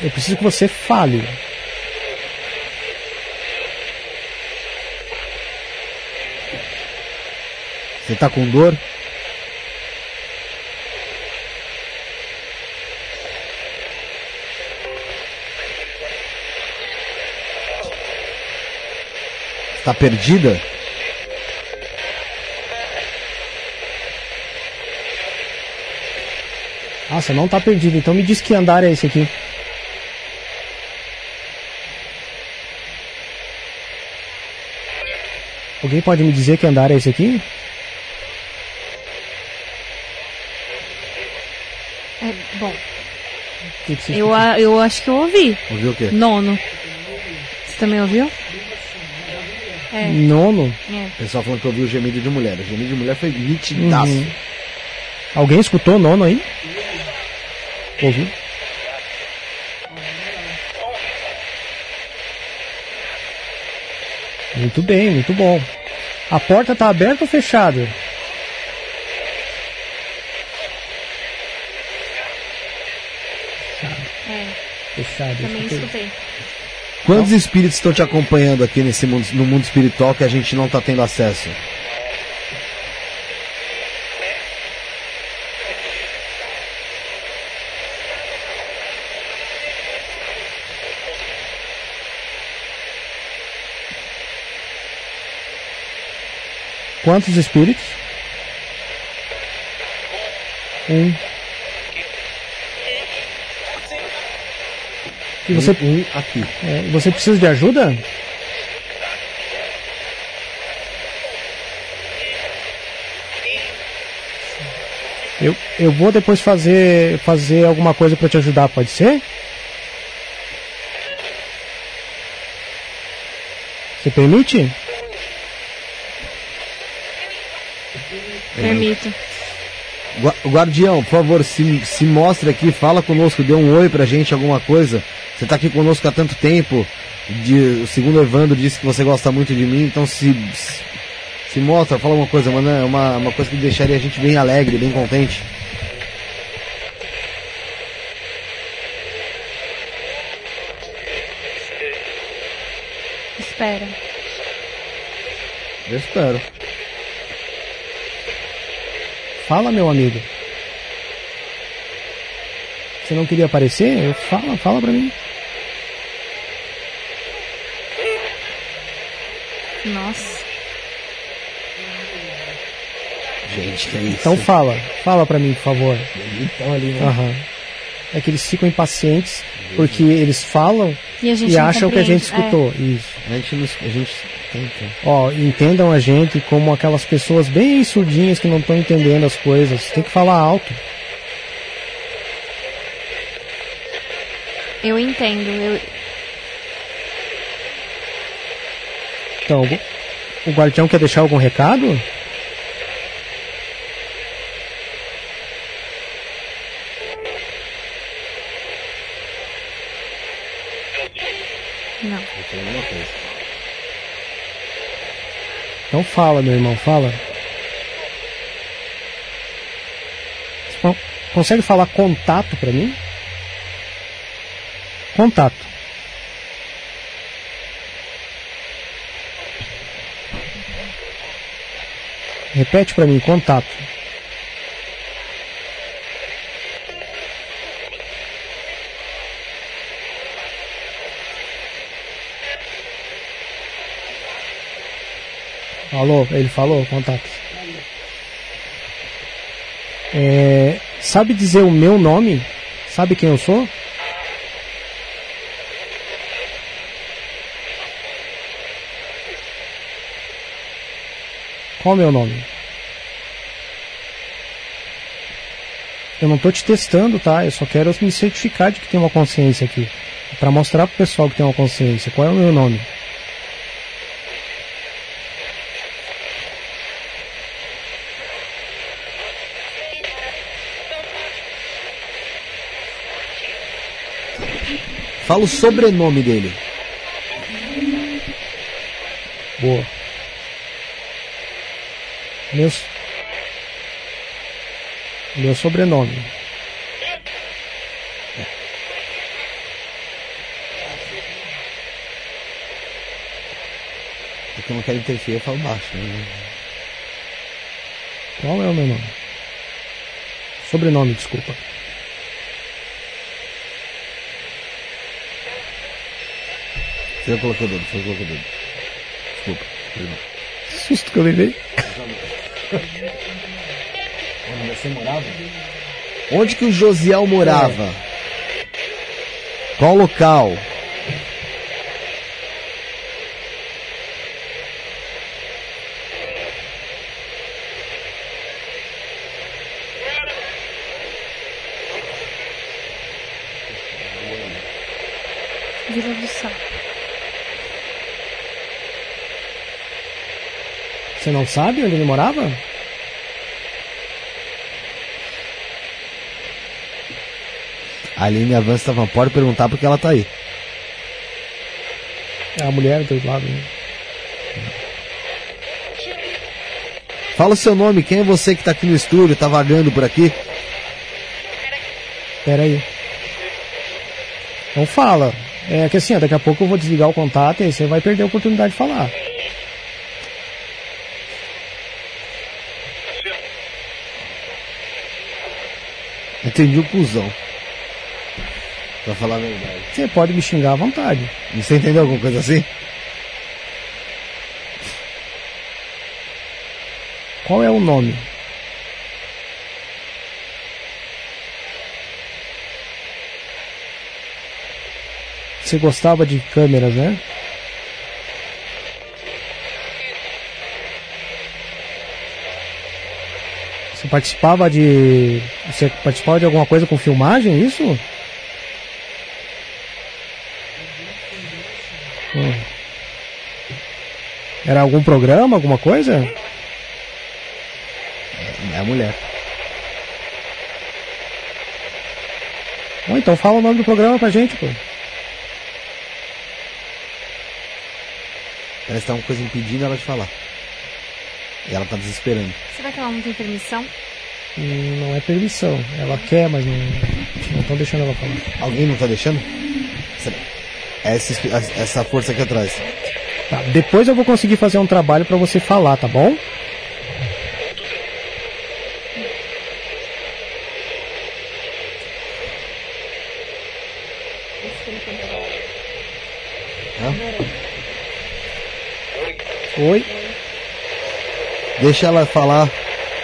Eu 0.02 0.12
preciso 0.12 0.36
que 0.36 0.44
você 0.44 0.68
fale. 0.68 1.24
Você 8.06 8.16
tá 8.16 8.30
com 8.30 8.50
dor? 8.50 8.78
Tá 19.86 19.94
perdida? 19.94 20.62
Você 27.24 27.32
não 27.32 27.48
tá 27.48 27.62
perdido, 27.62 27.98
então 27.98 28.14
me 28.14 28.22
diz 28.22 28.42
que 28.42 28.54
andar 28.54 28.84
é 28.84 28.92
esse 28.92 29.08
aqui. 29.08 29.30
Alguém 35.82 36.02
pode 36.02 36.24
me 36.24 36.34
dizer 36.34 36.58
que 36.58 36.66
andar 36.66 36.92
é 36.92 36.96
esse 36.96 37.10
aqui? 37.10 37.42
É, 42.22 42.34
bom, 42.58 42.74
O 42.74 43.73
que 43.86 43.96
que 43.96 44.18
eu, 44.18 44.34
a- 44.34 44.60
eu 44.60 44.80
acho 44.80 45.02
que 45.04 45.10
eu 45.10 45.16
ouvi. 45.16 45.58
Ouviu 45.72 45.92
o 45.92 45.96
quê? 45.96 46.10
Nono. 46.12 46.58
Você 47.68 47.76
também 47.80 48.02
ouviu? 48.02 48.32
É, 49.94 50.08
Nono? 50.08 50.74
é. 50.92 51.06
O 51.06 51.12
pessoal 51.18 51.44
falando 51.44 51.62
que 51.62 51.68
ouviu 51.68 51.84
o 51.86 51.88
gemido 51.88 52.20
de 52.20 52.30
mulher. 52.30 52.58
O 52.60 52.64
gemido 52.64 52.90
de 52.90 52.96
mulher 52.96 53.16
foi 53.16 53.30
nitidaço. 53.30 54.12
Uhum. 54.12 54.32
Alguém 55.36 55.60
escutou 55.60 56.00
nono 56.00 56.24
aí? 56.24 56.42
Ouviu? 58.02 58.28
Muito 64.56 64.82
bem, 64.82 65.10
muito 65.12 65.34
bom. 65.34 65.62
A 66.30 66.40
porta 66.40 66.76
tá 66.76 66.90
aberta 66.90 67.24
ou 67.24 67.28
fechada? 67.28 67.88
É, 74.30 74.48
Fechada. 75.04 75.36
também 75.36 75.66
escutei. 75.66 75.78
escutei. 75.78 76.12
Quantos 77.06 77.32
espíritos 77.32 77.76
estão 77.76 77.92
te 77.92 78.02
acompanhando 78.02 78.64
aqui 78.64 78.82
nesse 78.82 79.06
mundo, 79.06 79.28
no 79.34 79.46
mundo 79.46 79.64
espiritual 79.64 80.16
que 80.16 80.24
a 80.24 80.28
gente 80.28 80.56
não 80.56 80.70
tá 80.70 80.80
tendo 80.80 81.02
acesso? 81.02 81.50
Quantos 97.04 97.36
espíritos? 97.36 97.84
Um. 100.90 101.33
E 105.48 105.54
você, 105.54 105.72
Um, 105.82 105.98
um 106.00 106.06
aqui. 106.14 106.44
é, 106.64 106.82
você 106.92 107.12
precisa 107.12 107.38
de 107.38 107.48
ajuda? 107.48 107.96
Eu, 115.42 115.56
eu 115.80 115.92
vou 115.92 116.12
depois 116.12 116.40
fazer, 116.40 117.18
fazer 117.20 117.66
alguma 117.66 117.94
coisa 117.94 118.16
para 118.16 118.30
te 118.30 118.38
ajudar, 118.38 118.70
pode 118.70 118.90
ser? 118.90 119.22
Você 124.02 124.10
permite? 124.12 124.72
Permito. 128.56 129.14
Gua- 130.20 130.36
Guardião, 130.46 131.04
por 131.04 131.10
favor, 131.10 131.44
se, 131.44 131.84
se 131.86 132.06
mostre 132.06 132.50
aqui, 132.50 132.72
fala 132.72 133.02
conosco, 133.02 133.44
dê 133.44 133.54
um 133.54 133.76
oi 133.76 133.90
pra 133.90 134.06
gente, 134.06 134.34
alguma 134.34 134.60
coisa. 134.60 135.04
Você 135.38 135.46
tá 135.46 135.56
aqui 135.56 135.70
conosco 135.70 136.08
há 136.08 136.12
tanto 136.12 136.36
tempo. 136.36 136.86
De, 137.30 137.82
o 137.84 137.88
segundo 137.88 138.22
Evandro 138.22 138.56
disse 138.56 138.80
que 138.80 138.86
você 138.86 139.04
gosta 139.04 139.32
muito 139.32 139.56
de 139.56 139.66
mim, 139.66 139.84
então 139.84 140.06
se, 140.06 140.34
se, 140.54 140.84
se 141.54 141.60
mostra, 141.60 141.98
fala 141.98 142.16
uma 142.16 142.28
coisa, 142.28 142.52
mano, 142.52 142.86
uma, 142.86 143.18
uma 143.18 143.32
coisa 143.32 143.50
que 143.50 143.56
deixaria 143.56 143.96
a 143.96 144.00
gente 144.00 144.20
bem 144.20 144.36
alegre, 144.36 144.78
bem 144.78 144.92
contente. 144.92 145.42
Espera. 153.40 153.88
Eu 155.90 155.98
espero. 155.98 156.42
Fala, 159.48 159.72
meu 159.72 159.90
amigo. 159.90 160.20
Você 163.04 163.14
não 163.14 163.26
queria 163.26 163.46
aparecer? 163.46 163.98
Eu 164.00 164.14
fala, 164.14 164.58
fala 164.58 164.82
pra 164.82 164.92
mim. 164.92 165.12
Nossa. 169.86 170.44
Gente, 173.56 173.88
que 173.90 173.98
é 173.98 174.02
isso? 174.02 174.18
Então 174.20 174.38
fala, 174.38 174.76
fala 175.04 175.26
pra 175.26 175.38
mim, 175.38 175.54
por 175.54 175.62
favor. 175.64 175.98
Então 176.42 176.74
ali, 176.74 176.88
né? 176.88 177.06
Aham. 177.08 177.36
É 178.16 178.22
que 178.22 178.30
eles 178.30 178.46
ficam 178.48 178.68
impacientes 178.70 179.44
porque 179.76 180.04
eles 180.04 180.44
falam 180.44 180.96
E 181.22 181.34
e 181.34 181.58
acham 181.58 181.90
que 181.90 181.98
a 181.98 182.04
gente 182.04 182.32
compreende. 182.32 182.56
escutou. 182.56 182.74
Isso. 182.80 183.10
A 183.30 183.34
gente, 183.34 183.56
não, 183.56 183.64
a 183.82 183.90
gente 183.90 184.14
tenta. 184.52 184.86
Ó, 185.04 185.32
entendam 185.32 185.92
a 185.92 186.00
gente 186.00 186.40
como 186.42 186.72
aquelas 186.74 187.04
pessoas 187.06 187.48
bem 187.48 187.84
surdinhas 187.84 188.38
que 188.40 188.48
não 188.48 188.60
estão 188.60 188.78
entendendo 188.78 189.26
as 189.26 189.36
coisas. 189.38 189.90
Tem 189.92 190.04
que 190.04 190.12
falar 190.12 190.36
alto. 190.36 190.72
É, 194.84 194.88
eu 194.88 195.00
entendo. 195.00 195.50
Eu, 195.50 195.80
Então, 199.44 199.62
o 199.62 199.68
gu- 199.68 199.80
o 200.48 200.52
guardião 200.52 200.88
quer 200.88 201.00
deixar 201.00 201.22
algum 201.22 201.38
recado? 201.38 202.00
não. 212.04 212.20
Então 215.88 216.04
fala, 216.04 216.42
meu 216.42 216.54
irmão, 216.54 216.76
fala. 216.78 217.14
Você 220.82 220.96
consegue 221.34 221.62
falar 221.62 221.86
contato 221.88 222.56
pra 222.58 222.72
mim? 222.72 222.94
Contato. 225.16 225.73
Repete 232.54 232.94
pra 232.94 233.08
mim, 233.08 233.20
contato. 233.20 233.68
Alô, 245.92 246.28
ele 246.32 246.50
falou, 246.50 246.86
contato. 246.86 247.30
É, 250.14 250.80
sabe 251.00 251.34
dizer 251.34 251.64
o 251.64 251.72
meu 251.72 251.98
nome? 251.98 252.40
Sabe 252.88 253.16
quem 253.16 253.30
eu 253.30 253.38
sou? 253.38 253.68
Qual 261.84 261.96
é 261.96 261.96
o 261.96 262.00
meu 262.00 262.12
nome? 262.14 262.42
Eu 266.22 266.30
não 266.30 266.38
tô 266.38 266.50
te 266.50 266.64
testando, 266.64 267.20
tá? 267.20 267.44
Eu 267.44 267.52
só 267.52 267.66
quero 267.66 267.94
me 268.00 268.10
certificar 268.10 268.72
de 268.72 268.80
que 268.80 268.88
tem 268.88 268.98
uma 268.98 269.10
consciência 269.10 269.66
aqui. 269.66 269.90
Pra 270.40 270.50
mostrar 270.50 270.88
pro 270.88 270.96
pessoal 270.96 271.30
que 271.30 271.36
tem 271.36 271.46
uma 271.46 271.54
consciência. 271.54 272.10
Qual 272.12 272.26
é 272.26 272.32
o 272.32 272.34
meu 272.34 272.54
nome? 272.54 272.80
Fala 285.26 285.44
o 285.44 285.48
sobrenome 285.48 286.24
dele. 286.24 286.54
Boa. 289.60 290.03
Meu, 292.54 292.72
meu 295.38 295.56
sobrenome. 295.56 296.24
Porque 304.56 304.72
eu 304.72 304.76
não 304.76 304.84
quero 304.84 304.98
interferir, 305.00 305.38
eu 305.38 305.42
falo 305.42 305.58
baixo. 305.58 305.98
Né? 305.98 306.26
Qual 308.40 308.62
é 308.62 308.68
o 308.68 308.74
meu 308.74 308.86
nome? 308.86 309.04
Sobrenome, 310.70 311.14
desculpa. 311.16 311.56
Você 317.26 317.38
colocou 317.38 317.66
o 317.66 317.70
dedo, 317.70 317.86
você 317.86 318.04
colocou 318.04 318.26
o 318.26 318.30
dedo. 318.30 318.46
Desculpa. 319.36 319.66
perdão. 319.96 320.18
Susto 320.70 321.12
que 321.12 321.18
eu 321.18 321.24
levei. 321.24 321.56
Onde 324.52 324.70
você 324.70 324.90
morava? 324.90 325.24
Onde 326.32 326.56
que 326.56 326.66
o 326.66 326.72
Josiel 326.72 327.28
morava? 327.28 327.94
Qual 329.78 329.96
local? 329.96 330.58
Você 351.24 351.32
não 351.32 351.48
sabe 351.48 351.82
onde 351.82 351.96
ele 351.96 352.04
morava? 352.04 352.52
A 358.18 358.26
Aline 358.26 358.54
avança 358.54 358.92
Van 358.92 359.08
pode 359.08 359.32
perguntar 359.32 359.70
porque 359.70 359.86
ela 359.86 359.98
tá 359.98 360.10
aí. 360.10 360.28
É 362.60 362.66
a 362.66 362.72
mulher 362.72 363.06
do 363.06 363.26
lado. 363.26 363.46
Né? 363.46 363.64
Fala 367.38 367.54
o 367.54 367.58
seu 367.58 367.74
nome, 367.74 368.04
quem 368.04 368.20
é 368.20 368.24
você 368.24 368.54
que 368.54 368.64
tá 368.66 368.72
aqui 368.72 368.86
no 368.86 368.94
estúdio, 368.94 369.34
tá 369.34 369.48
vagando 369.48 369.94
por 369.94 370.04
aqui? 370.04 370.30
Pera 372.44 372.64
aí. 372.64 372.84
Então 374.72 374.86
fala. 374.86 375.34
É 375.70 375.88
que 375.88 375.96
assim, 375.96 376.16
ó, 376.16 376.20
daqui 376.20 376.34
a 376.34 376.40
pouco 376.40 376.66
eu 376.66 376.68
vou 376.68 376.78
desligar 376.78 377.08
o 377.08 377.14
contato 377.14 377.62
e 377.62 377.64
aí 377.64 377.72
você 377.72 377.86
vai 377.86 378.02
perder 378.02 378.24
a 378.24 378.26
oportunidade 378.26 378.72
de 378.72 378.78
falar. 378.78 379.10
Entendi 386.54 386.78
o 386.78 386.84
cuzão. 386.84 387.34
Pra 389.06 389.16
falar 389.16 389.38
a 389.38 389.40
verdade. 389.40 389.82
Você 389.92 390.08
pode 390.08 390.34
me 390.34 390.42
xingar 390.42 390.74
à 390.74 390.76
vontade. 390.76 391.28
E 391.52 391.64
Você 391.64 391.78
entendeu 391.78 392.04
alguma 392.04 392.20
coisa 392.20 392.40
assim? 392.40 392.64
Qual 397.44 397.64
é 397.64 397.72
o 397.72 397.80
nome? 397.80 398.16
Você 405.64 405.80
gostava 405.80 406.24
de 406.24 406.40
câmeras, 406.54 406.94
né? 406.94 407.20
Participava 414.14 414.70
de. 414.70 415.42
Você 415.66 415.90
participava 416.04 416.40
de 416.40 416.46
alguma 416.46 416.68
coisa 416.68 416.86
com 416.86 416.96
filmagem, 416.96 417.60
isso? 417.60 417.84
Hum. 422.36 422.54
Era 424.68 424.82
algum 424.82 425.02
programa, 425.02 425.58
alguma 425.58 425.80
coisa? 425.80 426.32
É 428.72 428.78
a 428.78 428.84
mulher. 428.84 429.16
Bom, 433.08 433.18
então 433.18 433.36
fala 433.36 433.58
o 433.58 433.62
nome 433.62 433.80
do 433.80 433.84
programa 433.84 434.20
pra 434.20 434.30
gente, 434.30 434.56
pô. 434.58 434.68
Parece 438.86 439.02
que 439.02 439.08
tá 439.08 439.14
uma 439.16 439.24
coisa 439.24 439.42
impedindo 439.42 439.84
ela 439.86 439.98
de 439.98 440.04
falar. 440.04 440.30
E 441.70 441.74
ela 441.76 441.86
tá 441.86 441.96
desesperando. 441.96 442.54
Será 442.76 442.92
que 442.92 443.00
ela 443.00 443.10
não 443.12 443.22
tem 443.22 443.34
permissão? 443.34 443.86
Hum, 444.58 445.00
Não 445.00 445.16
é 445.16 445.20
permissão. 445.22 445.80
Ela 446.00 446.18
quer, 446.18 446.48
mas 446.50 446.66
não 446.66 446.74
não 447.52 447.62
estão 447.62 447.76
deixando 447.78 448.04
ela 448.04 448.14
falar. 448.16 448.36
Alguém 448.66 448.86
não 448.88 448.96
tá 448.96 449.08
deixando? 449.08 449.40
Essa, 451.04 451.34
essa 451.76 452.04
força 452.06 452.32
aqui 452.32 452.42
atrás. 452.42 452.72
Tá, 453.50 453.62
depois 453.74 454.08
eu 454.08 454.16
vou 454.16 454.24
conseguir 454.26 454.56
fazer 454.58 454.78
um 454.78 454.88
trabalho 454.88 455.26
pra 455.26 455.38
você 455.38 455.60
falar, 455.60 455.98
tá 455.98 456.08
bom? 456.08 456.36
Hã? 467.02 467.14
Oi? 469.78 470.06
Deixa 471.80 472.08
ela 472.08 472.26
falar. 472.26 472.70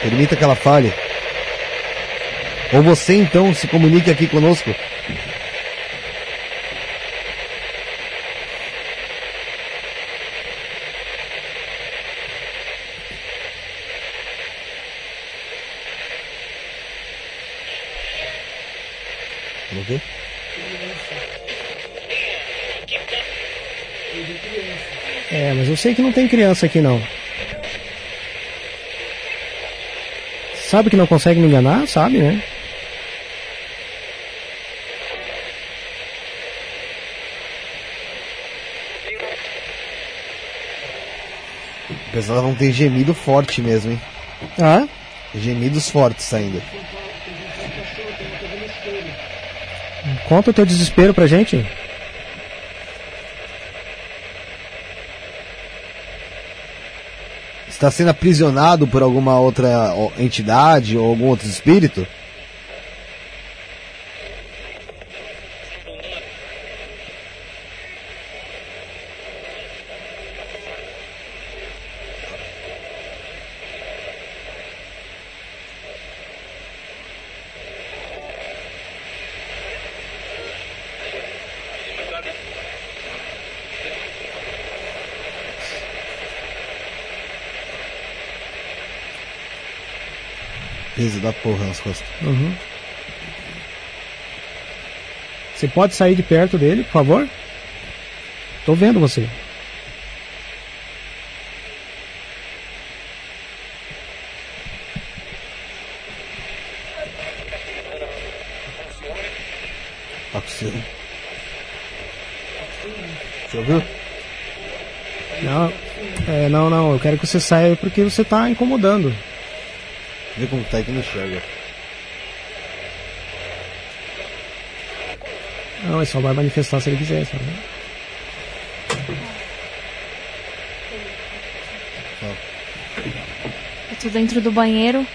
Permita 0.01 0.35
que 0.35 0.43
ela 0.43 0.55
fale. 0.55 0.93
Ou 2.73 2.83
você 2.83 3.15
então 3.15 3.53
se 3.53 3.67
comunique 3.67 4.11
aqui 4.11 4.27
conosco. 4.27 4.73
Ver? 19.89 20.01
É, 25.31 25.53
mas 25.53 25.67
eu 25.67 25.75
sei 25.75 25.95
que 25.95 26.01
não 26.01 26.11
tem 26.11 26.27
criança 26.27 26.67
aqui 26.67 26.79
não. 26.79 27.01
Sabe 30.69 30.91
que 30.91 30.95
não 30.95 31.07
consegue 31.07 31.39
me 31.39 31.47
enganar? 31.47 31.87
Sabe, 31.87 32.19
né? 32.19 32.43
Pessoal 42.11 42.43
vão 42.43 42.53
ter 42.53 42.71
gemido 42.71 43.15
forte 43.15 43.63
mesmo, 43.63 43.93
hein? 43.93 44.01
Ah? 44.61 44.87
Gemidos 45.33 45.89
fortes 45.89 46.31
ainda. 46.35 46.61
Conta 50.27 50.51
o 50.51 50.53
teu 50.53 50.67
desespero 50.67 51.15
pra 51.15 51.25
gente. 51.25 51.65
Está 57.79 57.89
sendo 57.89 58.09
aprisionado 58.09 58.85
por 58.85 59.01
alguma 59.01 59.39
outra 59.39 59.93
entidade 60.17 60.97
ou 60.97 61.11
algum 61.11 61.27
outro 61.27 61.47
espírito? 61.47 62.05
Peso 90.99 91.21
da 91.21 91.31
porra 91.31 91.65
nas 91.65 91.79
costas. 91.79 92.05
Uhum. 92.21 92.53
Você 95.55 95.65
pode 95.69 95.95
sair 95.95 96.13
de 96.13 96.21
perto 96.21 96.57
dele, 96.57 96.83
por 96.83 96.91
favor? 96.91 97.29
Tô 98.65 98.75
vendo 98.75 98.99
você. 98.99 99.25
Tá 110.33 110.41
com 110.41 110.47
você. 110.49 110.73
Você 113.47 113.57
ouviu? 113.57 113.81
Não, 115.43 115.73
é, 116.27 116.49
não, 116.49 116.69
não. 116.69 116.91
Eu 116.91 116.99
quero 116.99 117.17
que 117.17 117.25
você 117.25 117.39
saia 117.39 117.77
porque 117.77 118.03
você 118.03 118.25
tá 118.25 118.49
incomodando. 118.49 119.15
Vê 120.39 120.47
como 120.47 120.63
tá 120.63 120.77
aí 120.77 120.83
que 120.85 120.91
não 120.91 121.01
enxerga. 121.01 121.43
Não, 125.83 125.97
ele 125.97 126.05
só 126.05 126.21
vai 126.21 126.33
manifestar 126.33 126.79
se 126.79 126.89
ele 126.89 126.97
quiser, 126.97 127.25
sabe? 127.25 127.43
Eu 133.89 133.95
tô 134.01 134.07
dentro 134.07 134.39
do 134.39 134.49
banheiro, 134.49 135.05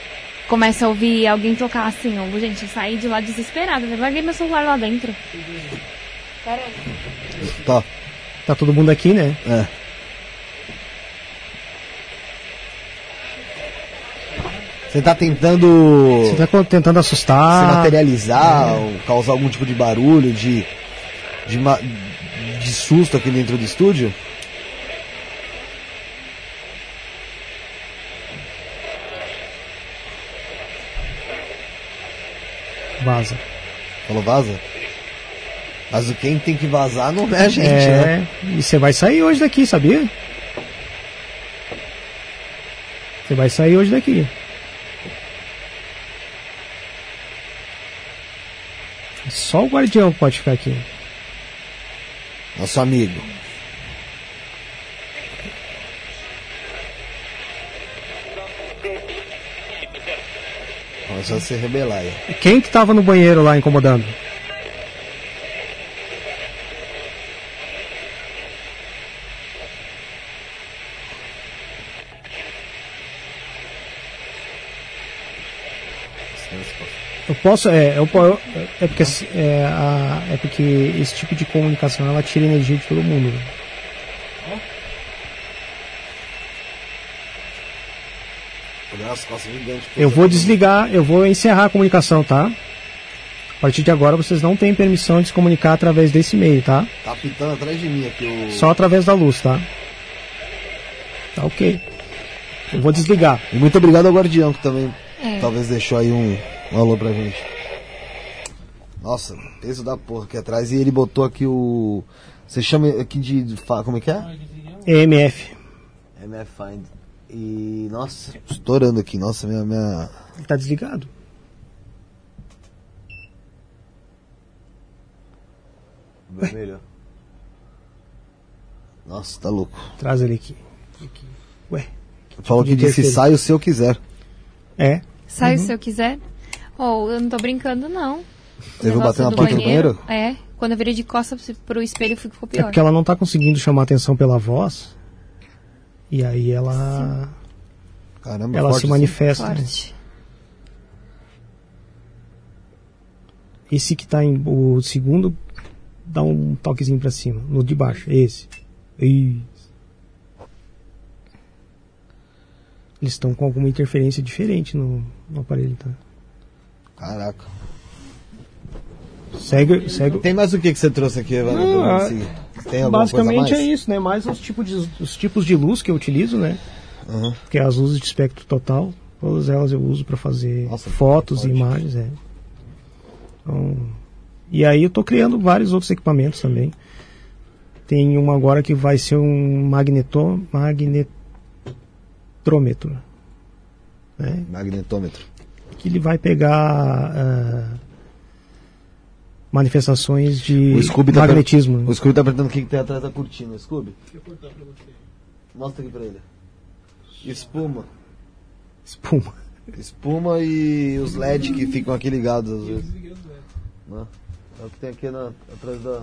começa 0.47 0.85
a 0.85 0.89
ouvir 0.91 1.27
alguém 1.27 1.55
tocar 1.55 1.86
assim, 1.86 2.19
ó. 2.19 2.39
Gente, 2.39 2.65
eu 2.65 2.69
saí 2.69 2.99
de 2.99 3.09
lá 3.09 3.20
desesperada, 3.20 3.86
eu 3.86 3.99
larguei 3.99 4.20
meu 4.20 4.35
celular 4.35 4.62
lá 4.62 4.77
dentro. 4.77 5.17
Pera 6.44 6.61
aí. 6.61 7.65
Tá. 7.65 7.83
Tá 8.47 8.55
todo 8.55 8.75
mundo 8.75 8.91
aqui, 8.91 9.15
né? 9.15 9.35
É. 9.47 9.84
Você 14.95 15.03
tá 15.03 15.13
tentando 15.13 16.23
Você 16.23 16.47
tá 16.47 16.63
tentando 16.63 16.95
se 16.95 17.01
assustar. 17.01 17.75
materializar 17.79 18.75
ou 18.75 18.93
causar 19.05 19.33
algum 19.33 19.49
tipo 19.49 19.67
de 19.67 19.75
barulho, 19.75 20.33
de, 20.33 20.65
de, 21.49 21.59
de 22.61 22.71
susto 22.71 23.17
aqui 23.17 23.29
dentro 23.29 23.59
do 23.59 23.65
estúdio? 23.65 24.15
Vaza. 33.03 33.37
Falou 34.07 34.23
vaza? 34.23 34.61
Mas 35.91 36.09
o 36.09 36.15
quem 36.15 36.39
tem 36.39 36.57
que 36.57 36.69
vazar 36.69 37.13
não 37.13 37.29
é 37.35 37.47
a 37.47 37.49
gente, 37.49 37.67
né? 37.67 38.27
é, 38.45 38.47
e 38.47 38.63
você 38.63 38.79
vai 38.79 38.93
sair 38.93 39.25
hoje 39.25 39.41
daqui, 39.41 39.67
sabia? 39.67 40.09
Você 43.27 43.35
vai 43.35 43.51
sair 43.51 43.77
hoje 43.77 43.91
daqui. 43.91 44.25
Só 49.55 49.62
o 49.62 49.68
guardião 49.68 50.12
pode 50.12 50.39
ficar 50.39 50.50
aqui. 50.50 50.76
Nosso 52.58 52.81
amigo. 52.81 53.23
Começou 61.07 61.36
a 61.36 61.41
se 61.41 61.55
rebelar 61.55 61.99
aí. 62.00 62.12
Quem 62.41 62.60
que 62.60 62.68
tava 62.68 62.92
no 62.92 63.00
banheiro 63.02 63.42
lá 63.44 63.57
incomodando? 63.57 64.05
Eu 77.28 77.34
posso, 77.36 77.68
é, 77.70 77.97
eu, 77.99 78.07
po- 78.07 78.39
é 78.81 78.86
porque 78.86 79.03
é, 79.35 79.65
a, 79.67 80.23
é 80.33 80.36
porque 80.36 80.62
esse 81.01 81.15
tipo 81.15 81.35
de 81.35 81.44
comunicação 81.44 82.07
ela 82.07 82.23
tira 82.23 82.44
energia 82.47 82.77
de 82.77 82.85
todo 82.85 83.03
mundo. 83.03 83.33
né? 83.33 83.41
Eu 89.97 90.09
vou 90.09 90.28
desligar, 90.28 90.89
eu 90.93 91.03
vou 91.03 91.27
encerrar 91.27 91.65
a 91.67 91.69
comunicação, 91.69 92.23
tá? 92.23 92.47
A 93.59 93.61
partir 93.61 93.83
de 93.83 93.91
agora 93.91 94.17
vocês 94.17 94.43
não 94.43 94.55
têm 94.57 94.75
permissão 94.75 95.20
de 95.23 95.28
se 95.28 95.33
comunicar 95.33 95.73
através 95.73 96.12
desse 96.12 96.36
meio, 96.36 96.61
tá? 96.62 96.86
Tá 97.05 97.12
apitando 97.12 97.55
atrás 97.55 97.81
de 97.81 97.89
mim 97.89 98.07
aqui 98.07 98.27
o. 98.27 98.51
Só 98.53 98.70
através 98.70 99.05
da 99.05 99.15
luz, 99.15 99.41
tá? 99.41 99.59
Tá 101.35 101.44
ok. 101.44 101.81
Eu 102.73 102.81
vou 102.81 102.93
desligar. 102.93 103.41
E 103.53 103.57
muito 103.57 103.78
obrigado 103.78 104.07
ao 104.07 104.12
guardião 104.12 104.53
que 104.53 104.62
também 104.62 104.93
É. 105.23 105.39
talvez 105.41 105.69
deixou 105.69 105.99
aí 105.99 106.11
um, 106.12 106.36
um 106.73 106.78
alô 106.78 106.97
pra 106.97 107.12
gente. 107.12 107.36
Nossa, 109.05 109.36
peso 109.60 109.84
da 109.84 109.99
porra 109.99 110.24
aqui 110.24 110.39
atrás. 110.39 110.73
E 110.73 110.76
ele 110.76 110.91
botou 110.91 111.24
aqui 111.24 111.44
o. 111.44 112.02
Você 112.49 112.62
chama 112.62 112.89
aqui 112.89 113.20
de. 113.20 113.55
como 113.84 113.99
é 113.99 114.00
que 114.00 114.10
é? 114.10 114.39
EMF. 114.86 115.55
MF 116.23 116.50
Find. 116.50 116.86
E. 117.28 117.86
Nossa, 117.91 118.33
estourando 118.49 118.99
aqui. 118.99 119.18
Nossa, 119.18 119.47
minha. 119.47 119.62
minha... 119.62 120.08
Ele 120.39 120.47
tá 120.47 120.57
desligado. 120.57 121.07
Vermelho. 126.31 126.81
Nossa, 129.07 129.39
tá 129.39 129.50
louco. 129.50 129.78
Traz 129.99 130.23
ele 130.23 130.34
aqui. 130.34 130.57
Aqui. 131.02 131.26
Ué. 131.70 131.86
Falou 132.42 132.65
que 132.65 132.74
disse 132.74 133.05
sai 133.05 133.34
o 133.34 133.39
se 133.39 133.52
eu 133.52 133.60
quiser. 133.60 134.00
É. 134.78 135.02
Sai 135.26 135.58
se 135.58 135.70
eu 135.70 135.78
quiser. 135.78 136.18
Oh, 136.78 137.10
eu 137.10 137.20
não 137.20 137.28
tô 137.28 137.36
brincando, 137.36 137.86
não. 137.86 138.24
Você 138.78 138.91
viu 138.91 138.99
Negócio 138.99 139.02
bater 139.02 139.23
na 139.31 139.36
porta 139.36 139.55
do 139.55 139.60
banheiro? 139.62 139.99
É. 140.09 140.36
Quando 140.57 140.73
eu 140.73 140.78
virei 140.78 140.94
de 140.94 141.05
costas 141.05 141.51
pro 141.67 141.83
espelho, 141.83 142.17
ficou 142.17 142.49
É 142.49 142.57
pior. 142.57 142.62
porque 142.65 142.81
ela 142.81 142.93
não 142.93 143.05
tá 143.05 143.15
conseguindo 143.17 143.59
chamar 143.59 143.83
atenção 143.83 144.17
pela 144.17 144.39
voz. 144.39 144.97
E 146.10 146.25
aí 146.25 146.51
ela. 146.51 147.28
Caramba, 148.23 148.57
Ela 148.59 148.70
forte 148.70 148.83
se 148.83 148.86
manifesta. 148.86 149.49
né? 149.49 149.57
Forte. 149.57 149.94
Esse 153.70 153.97
que 153.97 154.07
tá 154.07 154.25
em. 154.25 154.43
O 154.47 154.81
segundo 154.81 155.36
dá 156.07 156.23
um 156.23 156.55
toquezinho 156.55 156.99
pra 157.01 157.10
cima. 157.10 157.41
No 157.49 157.62
de 157.65 157.75
baixo. 157.75 158.10
Esse. 158.10 158.49
Isso. 158.99 159.73
Eles 163.02 163.15
estão 163.15 163.34
com 163.34 163.44
alguma 163.44 163.68
interferência 163.68 164.23
diferente 164.23 164.76
no, 164.76 165.05
no 165.28 165.41
aparelho, 165.43 165.76
tá? 165.76 165.91
Caraca. 166.97 167.44
Segue, 169.39 169.89
segue. 169.91 170.19
Tem 170.19 170.35
mais 170.35 170.55
o 170.55 170.59
que 170.59 170.73
que 170.73 170.79
você 170.79 170.91
trouxe 170.91 171.21
aqui, 171.21 171.35
Evandro? 171.35 171.65
Não, 171.65 171.85
ah? 171.85 172.09
Tem 172.71 172.89
Basicamente 172.91 173.55
é 173.55 173.63
isso, 173.63 173.91
né? 173.91 173.99
Mais 173.99 174.27
os 174.27 174.39
tipos, 174.39 174.67
de, 174.67 174.89
os 175.01 175.17
tipos 175.17 175.45
de 175.45 175.55
luz 175.55 175.83
que 175.83 175.91
eu 175.91 175.95
utilizo, 175.95 176.37
né? 176.37 176.59
Uhum. 177.09 177.33
Que 177.51 177.59
é 177.59 177.63
as 177.63 177.77
luzes 177.77 177.99
de 177.99 178.07
espectro 178.07 178.45
total. 178.47 178.93
Todas 179.21 179.49
elas 179.49 179.73
eu 179.73 179.81
uso 179.81 180.05
para 180.05 180.17
fazer 180.17 180.69
Nossa, 180.69 180.91
fotos 180.91 181.45
e 181.45 181.49
imagens, 181.49 181.97
é. 181.97 182.09
Então, 183.43 183.77
e 184.51 184.65
aí 184.65 184.83
eu 184.83 184.91
tô 184.91 185.05
criando 185.05 185.39
vários 185.39 185.73
outros 185.73 185.91
equipamentos 185.91 186.41
também. 186.41 186.73
Tem 187.87 188.17
uma 188.17 188.35
agora 188.35 188.63
que 188.63 188.75
vai 188.75 188.97
ser 188.97 189.17
um 189.17 189.69
magneto, 189.69 190.43
magnetrômetro. 190.51 192.97
Né? 194.19 194.43
Magnetômetro. 194.51 195.23
Que 195.79 195.89
ele 195.89 195.99
vai 195.99 196.17
pegar 196.17 197.13
ah, 197.15 197.69
manifestações 199.55 200.41
de 200.41 200.74
O 200.74 201.05
tá 201.12 201.20
magnetismo. 201.20 201.78
né? 201.78 201.84
O 201.86 201.94
Scooby 201.94 202.12
tá 202.12 202.24
perguntando 202.24 202.49
o 202.49 202.52
que, 202.52 202.62
que 202.62 202.66
tem 202.66 202.81
atrás 202.81 203.00
da 203.00 203.08
cortina. 203.08 203.57
Scooby, 203.57 203.94
mostra 205.55 205.84
aqui 205.84 205.92
pra 205.92 206.02
ele. 206.02 206.18
Espuma. 207.24 207.84
Espuma. 208.84 209.33
Espuma 209.78 210.41
e 210.41 210.99
os 210.99 211.15
LED 211.15 211.52
que 211.52 211.68
ficam 211.68 211.94
aqui 211.94 212.10
ligados 212.10 212.50
às 212.52 212.66
vezes. 212.66 212.84
Né? 213.86 214.05
É 214.60 214.66
o 214.66 214.70
que 214.70 214.76
tem 214.81 214.91
aqui 214.91 215.08
na, 215.08 215.31
atrás 215.52 215.81
da, 215.81 216.02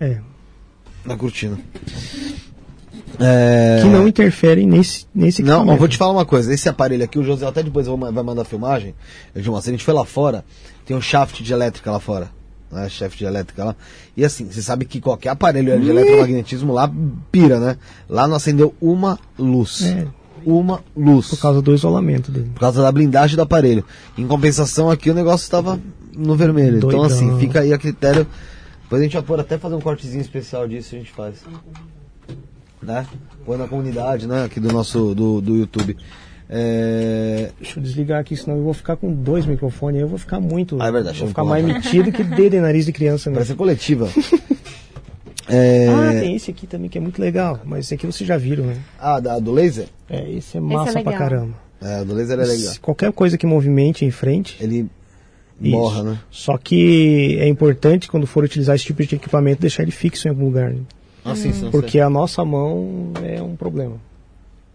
É, 0.00 0.20
da 1.04 1.14
cortina. 1.14 1.58
É... 3.20 3.80
que 3.82 3.88
não 3.88 4.08
interferem 4.08 4.66
nesse, 4.66 5.06
nesse 5.14 5.42
Não, 5.42 5.70
eu 5.70 5.76
vou 5.76 5.88
te 5.88 5.98
falar 5.98 6.12
uma 6.12 6.24
coisa. 6.24 6.52
Esse 6.52 6.70
aparelho 6.70 7.04
aqui, 7.04 7.18
o 7.18 7.22
José 7.22 7.46
até 7.46 7.62
depois 7.62 7.86
vou 7.86 7.98
vai 7.98 8.24
mandar 8.24 8.44
filmagem. 8.44 8.94
Eu 9.34 9.42
te 9.42 9.50
mostro. 9.50 9.70
A 9.70 9.72
gente 9.72 9.84
foi 9.84 9.92
lá 9.92 10.06
fora, 10.06 10.42
tem 10.86 10.96
um 10.96 11.02
shaft 11.02 11.42
de 11.42 11.52
elétrica 11.52 11.92
lá 11.92 12.00
fora. 12.00 12.37
Né? 12.70 12.88
Shaft 12.88 13.18
de 13.18 13.24
elétrica 13.24 13.64
lá. 13.64 13.76
E 14.16 14.24
assim, 14.24 14.46
você 14.50 14.62
sabe 14.62 14.84
que 14.84 15.00
qualquer 15.00 15.30
aparelho 15.30 15.80
de 15.80 15.88
eletromagnetismo 15.88 16.72
lá 16.72 16.90
pira, 17.32 17.58
né? 17.58 17.76
Lá 18.08 18.28
não 18.28 18.36
acendeu 18.36 18.74
uma 18.80 19.18
luz. 19.38 19.82
É. 19.82 20.06
Uma 20.44 20.82
luz. 20.96 21.28
Por 21.28 21.40
causa 21.40 21.60
do 21.60 21.74
isolamento 21.74 22.30
dele. 22.30 22.50
Por 22.54 22.60
causa 22.60 22.82
da 22.82 22.92
blindagem 22.92 23.36
do 23.36 23.42
aparelho. 23.42 23.84
Em 24.16 24.26
compensação, 24.26 24.90
aqui 24.90 25.10
o 25.10 25.14
negócio 25.14 25.44
estava 25.44 25.80
no 26.14 26.36
vermelho. 26.36 26.78
Então, 26.78 26.90
Doidão. 26.90 27.06
assim, 27.06 27.38
fica 27.38 27.60
aí 27.60 27.72
a 27.72 27.78
critério. 27.78 28.26
Depois 28.82 29.00
a 29.00 29.04
gente 29.04 29.14
vai 29.14 29.22
pôr 29.22 29.40
até 29.40 29.58
fazer 29.58 29.74
um 29.74 29.80
cortezinho 29.80 30.20
especial 30.20 30.66
disso, 30.66 30.94
a 30.94 30.98
gente 30.98 31.10
faz. 31.10 31.44
Né? 32.82 33.06
Põe 33.44 33.58
na 33.58 33.66
comunidade, 33.66 34.26
né? 34.26 34.44
Aqui 34.44 34.60
do 34.60 34.72
nosso 34.72 35.14
do, 35.14 35.40
do 35.40 35.56
YouTube. 35.56 35.96
É... 36.48 37.50
Deixa 37.60 37.78
eu 37.78 37.82
desligar 37.82 38.20
aqui, 38.20 38.34
senão 38.36 38.56
eu 38.56 38.64
vou 38.64 38.72
ficar 38.72 38.96
com 38.96 39.12
dois 39.12 39.44
microfones. 39.44 39.96
Aí 39.96 40.02
eu 40.02 40.08
vou 40.08 40.18
ficar 40.18 40.40
muito. 40.40 40.80
Ah, 40.80 40.88
é 40.88 40.92
verdade, 40.92 41.18
Vou 41.18 41.28
ficar 41.28 41.44
mais 41.44 41.64
metido 41.64 42.10
que 42.10 42.24
dedo 42.24 42.54
em 42.54 42.60
nariz 42.60 42.86
de 42.86 42.92
criança, 42.92 43.28
né? 43.28 43.34
Parece 43.34 43.54
coletiva. 43.54 44.08
é... 45.46 45.88
Ah, 45.88 46.20
tem 46.20 46.34
esse 46.34 46.50
aqui 46.50 46.66
também 46.66 46.88
que 46.88 46.96
é 46.96 47.00
muito 47.00 47.20
legal. 47.20 47.60
Mas 47.64 47.86
esse 47.86 47.94
aqui 47.94 48.06
vocês 48.06 48.26
já 48.26 48.38
viram, 48.38 48.64
né? 48.64 48.78
Ah, 48.98 49.20
da, 49.20 49.38
do 49.38 49.52
laser? 49.52 49.88
É, 50.08 50.30
esse 50.30 50.56
é 50.56 50.60
massa 50.60 50.92
pra 50.92 51.10
legal. 51.10 51.18
caramba. 51.18 51.54
É, 51.82 52.04
do 52.04 52.14
laser 52.14 52.38
é 52.38 52.44
legal. 52.44 52.72
Se 52.72 52.80
Qualquer 52.80 53.12
coisa 53.12 53.36
que 53.36 53.46
movimente 53.46 54.04
em 54.04 54.10
frente. 54.10 54.56
Ele 54.58 54.88
borra, 55.60 56.02
né? 56.02 56.18
Só 56.30 56.56
que 56.56 57.36
é 57.40 57.48
importante, 57.48 58.08
quando 58.08 58.26
for 58.26 58.44
utilizar 58.44 58.74
esse 58.74 58.84
tipo 58.84 59.04
de 59.04 59.16
equipamento, 59.16 59.60
deixar 59.60 59.82
ele 59.82 59.92
fixo 59.92 60.28
em 60.28 60.30
algum 60.30 60.46
lugar. 60.46 60.70
né? 60.70 60.80
Ah, 61.24 61.34
sim, 61.34 61.52
sim, 61.52 61.70
Porque 61.70 62.00
a 62.00 62.08
nossa 62.08 62.44
mão 62.44 63.12
é 63.22 63.42
um 63.42 63.54
problema. 63.54 63.96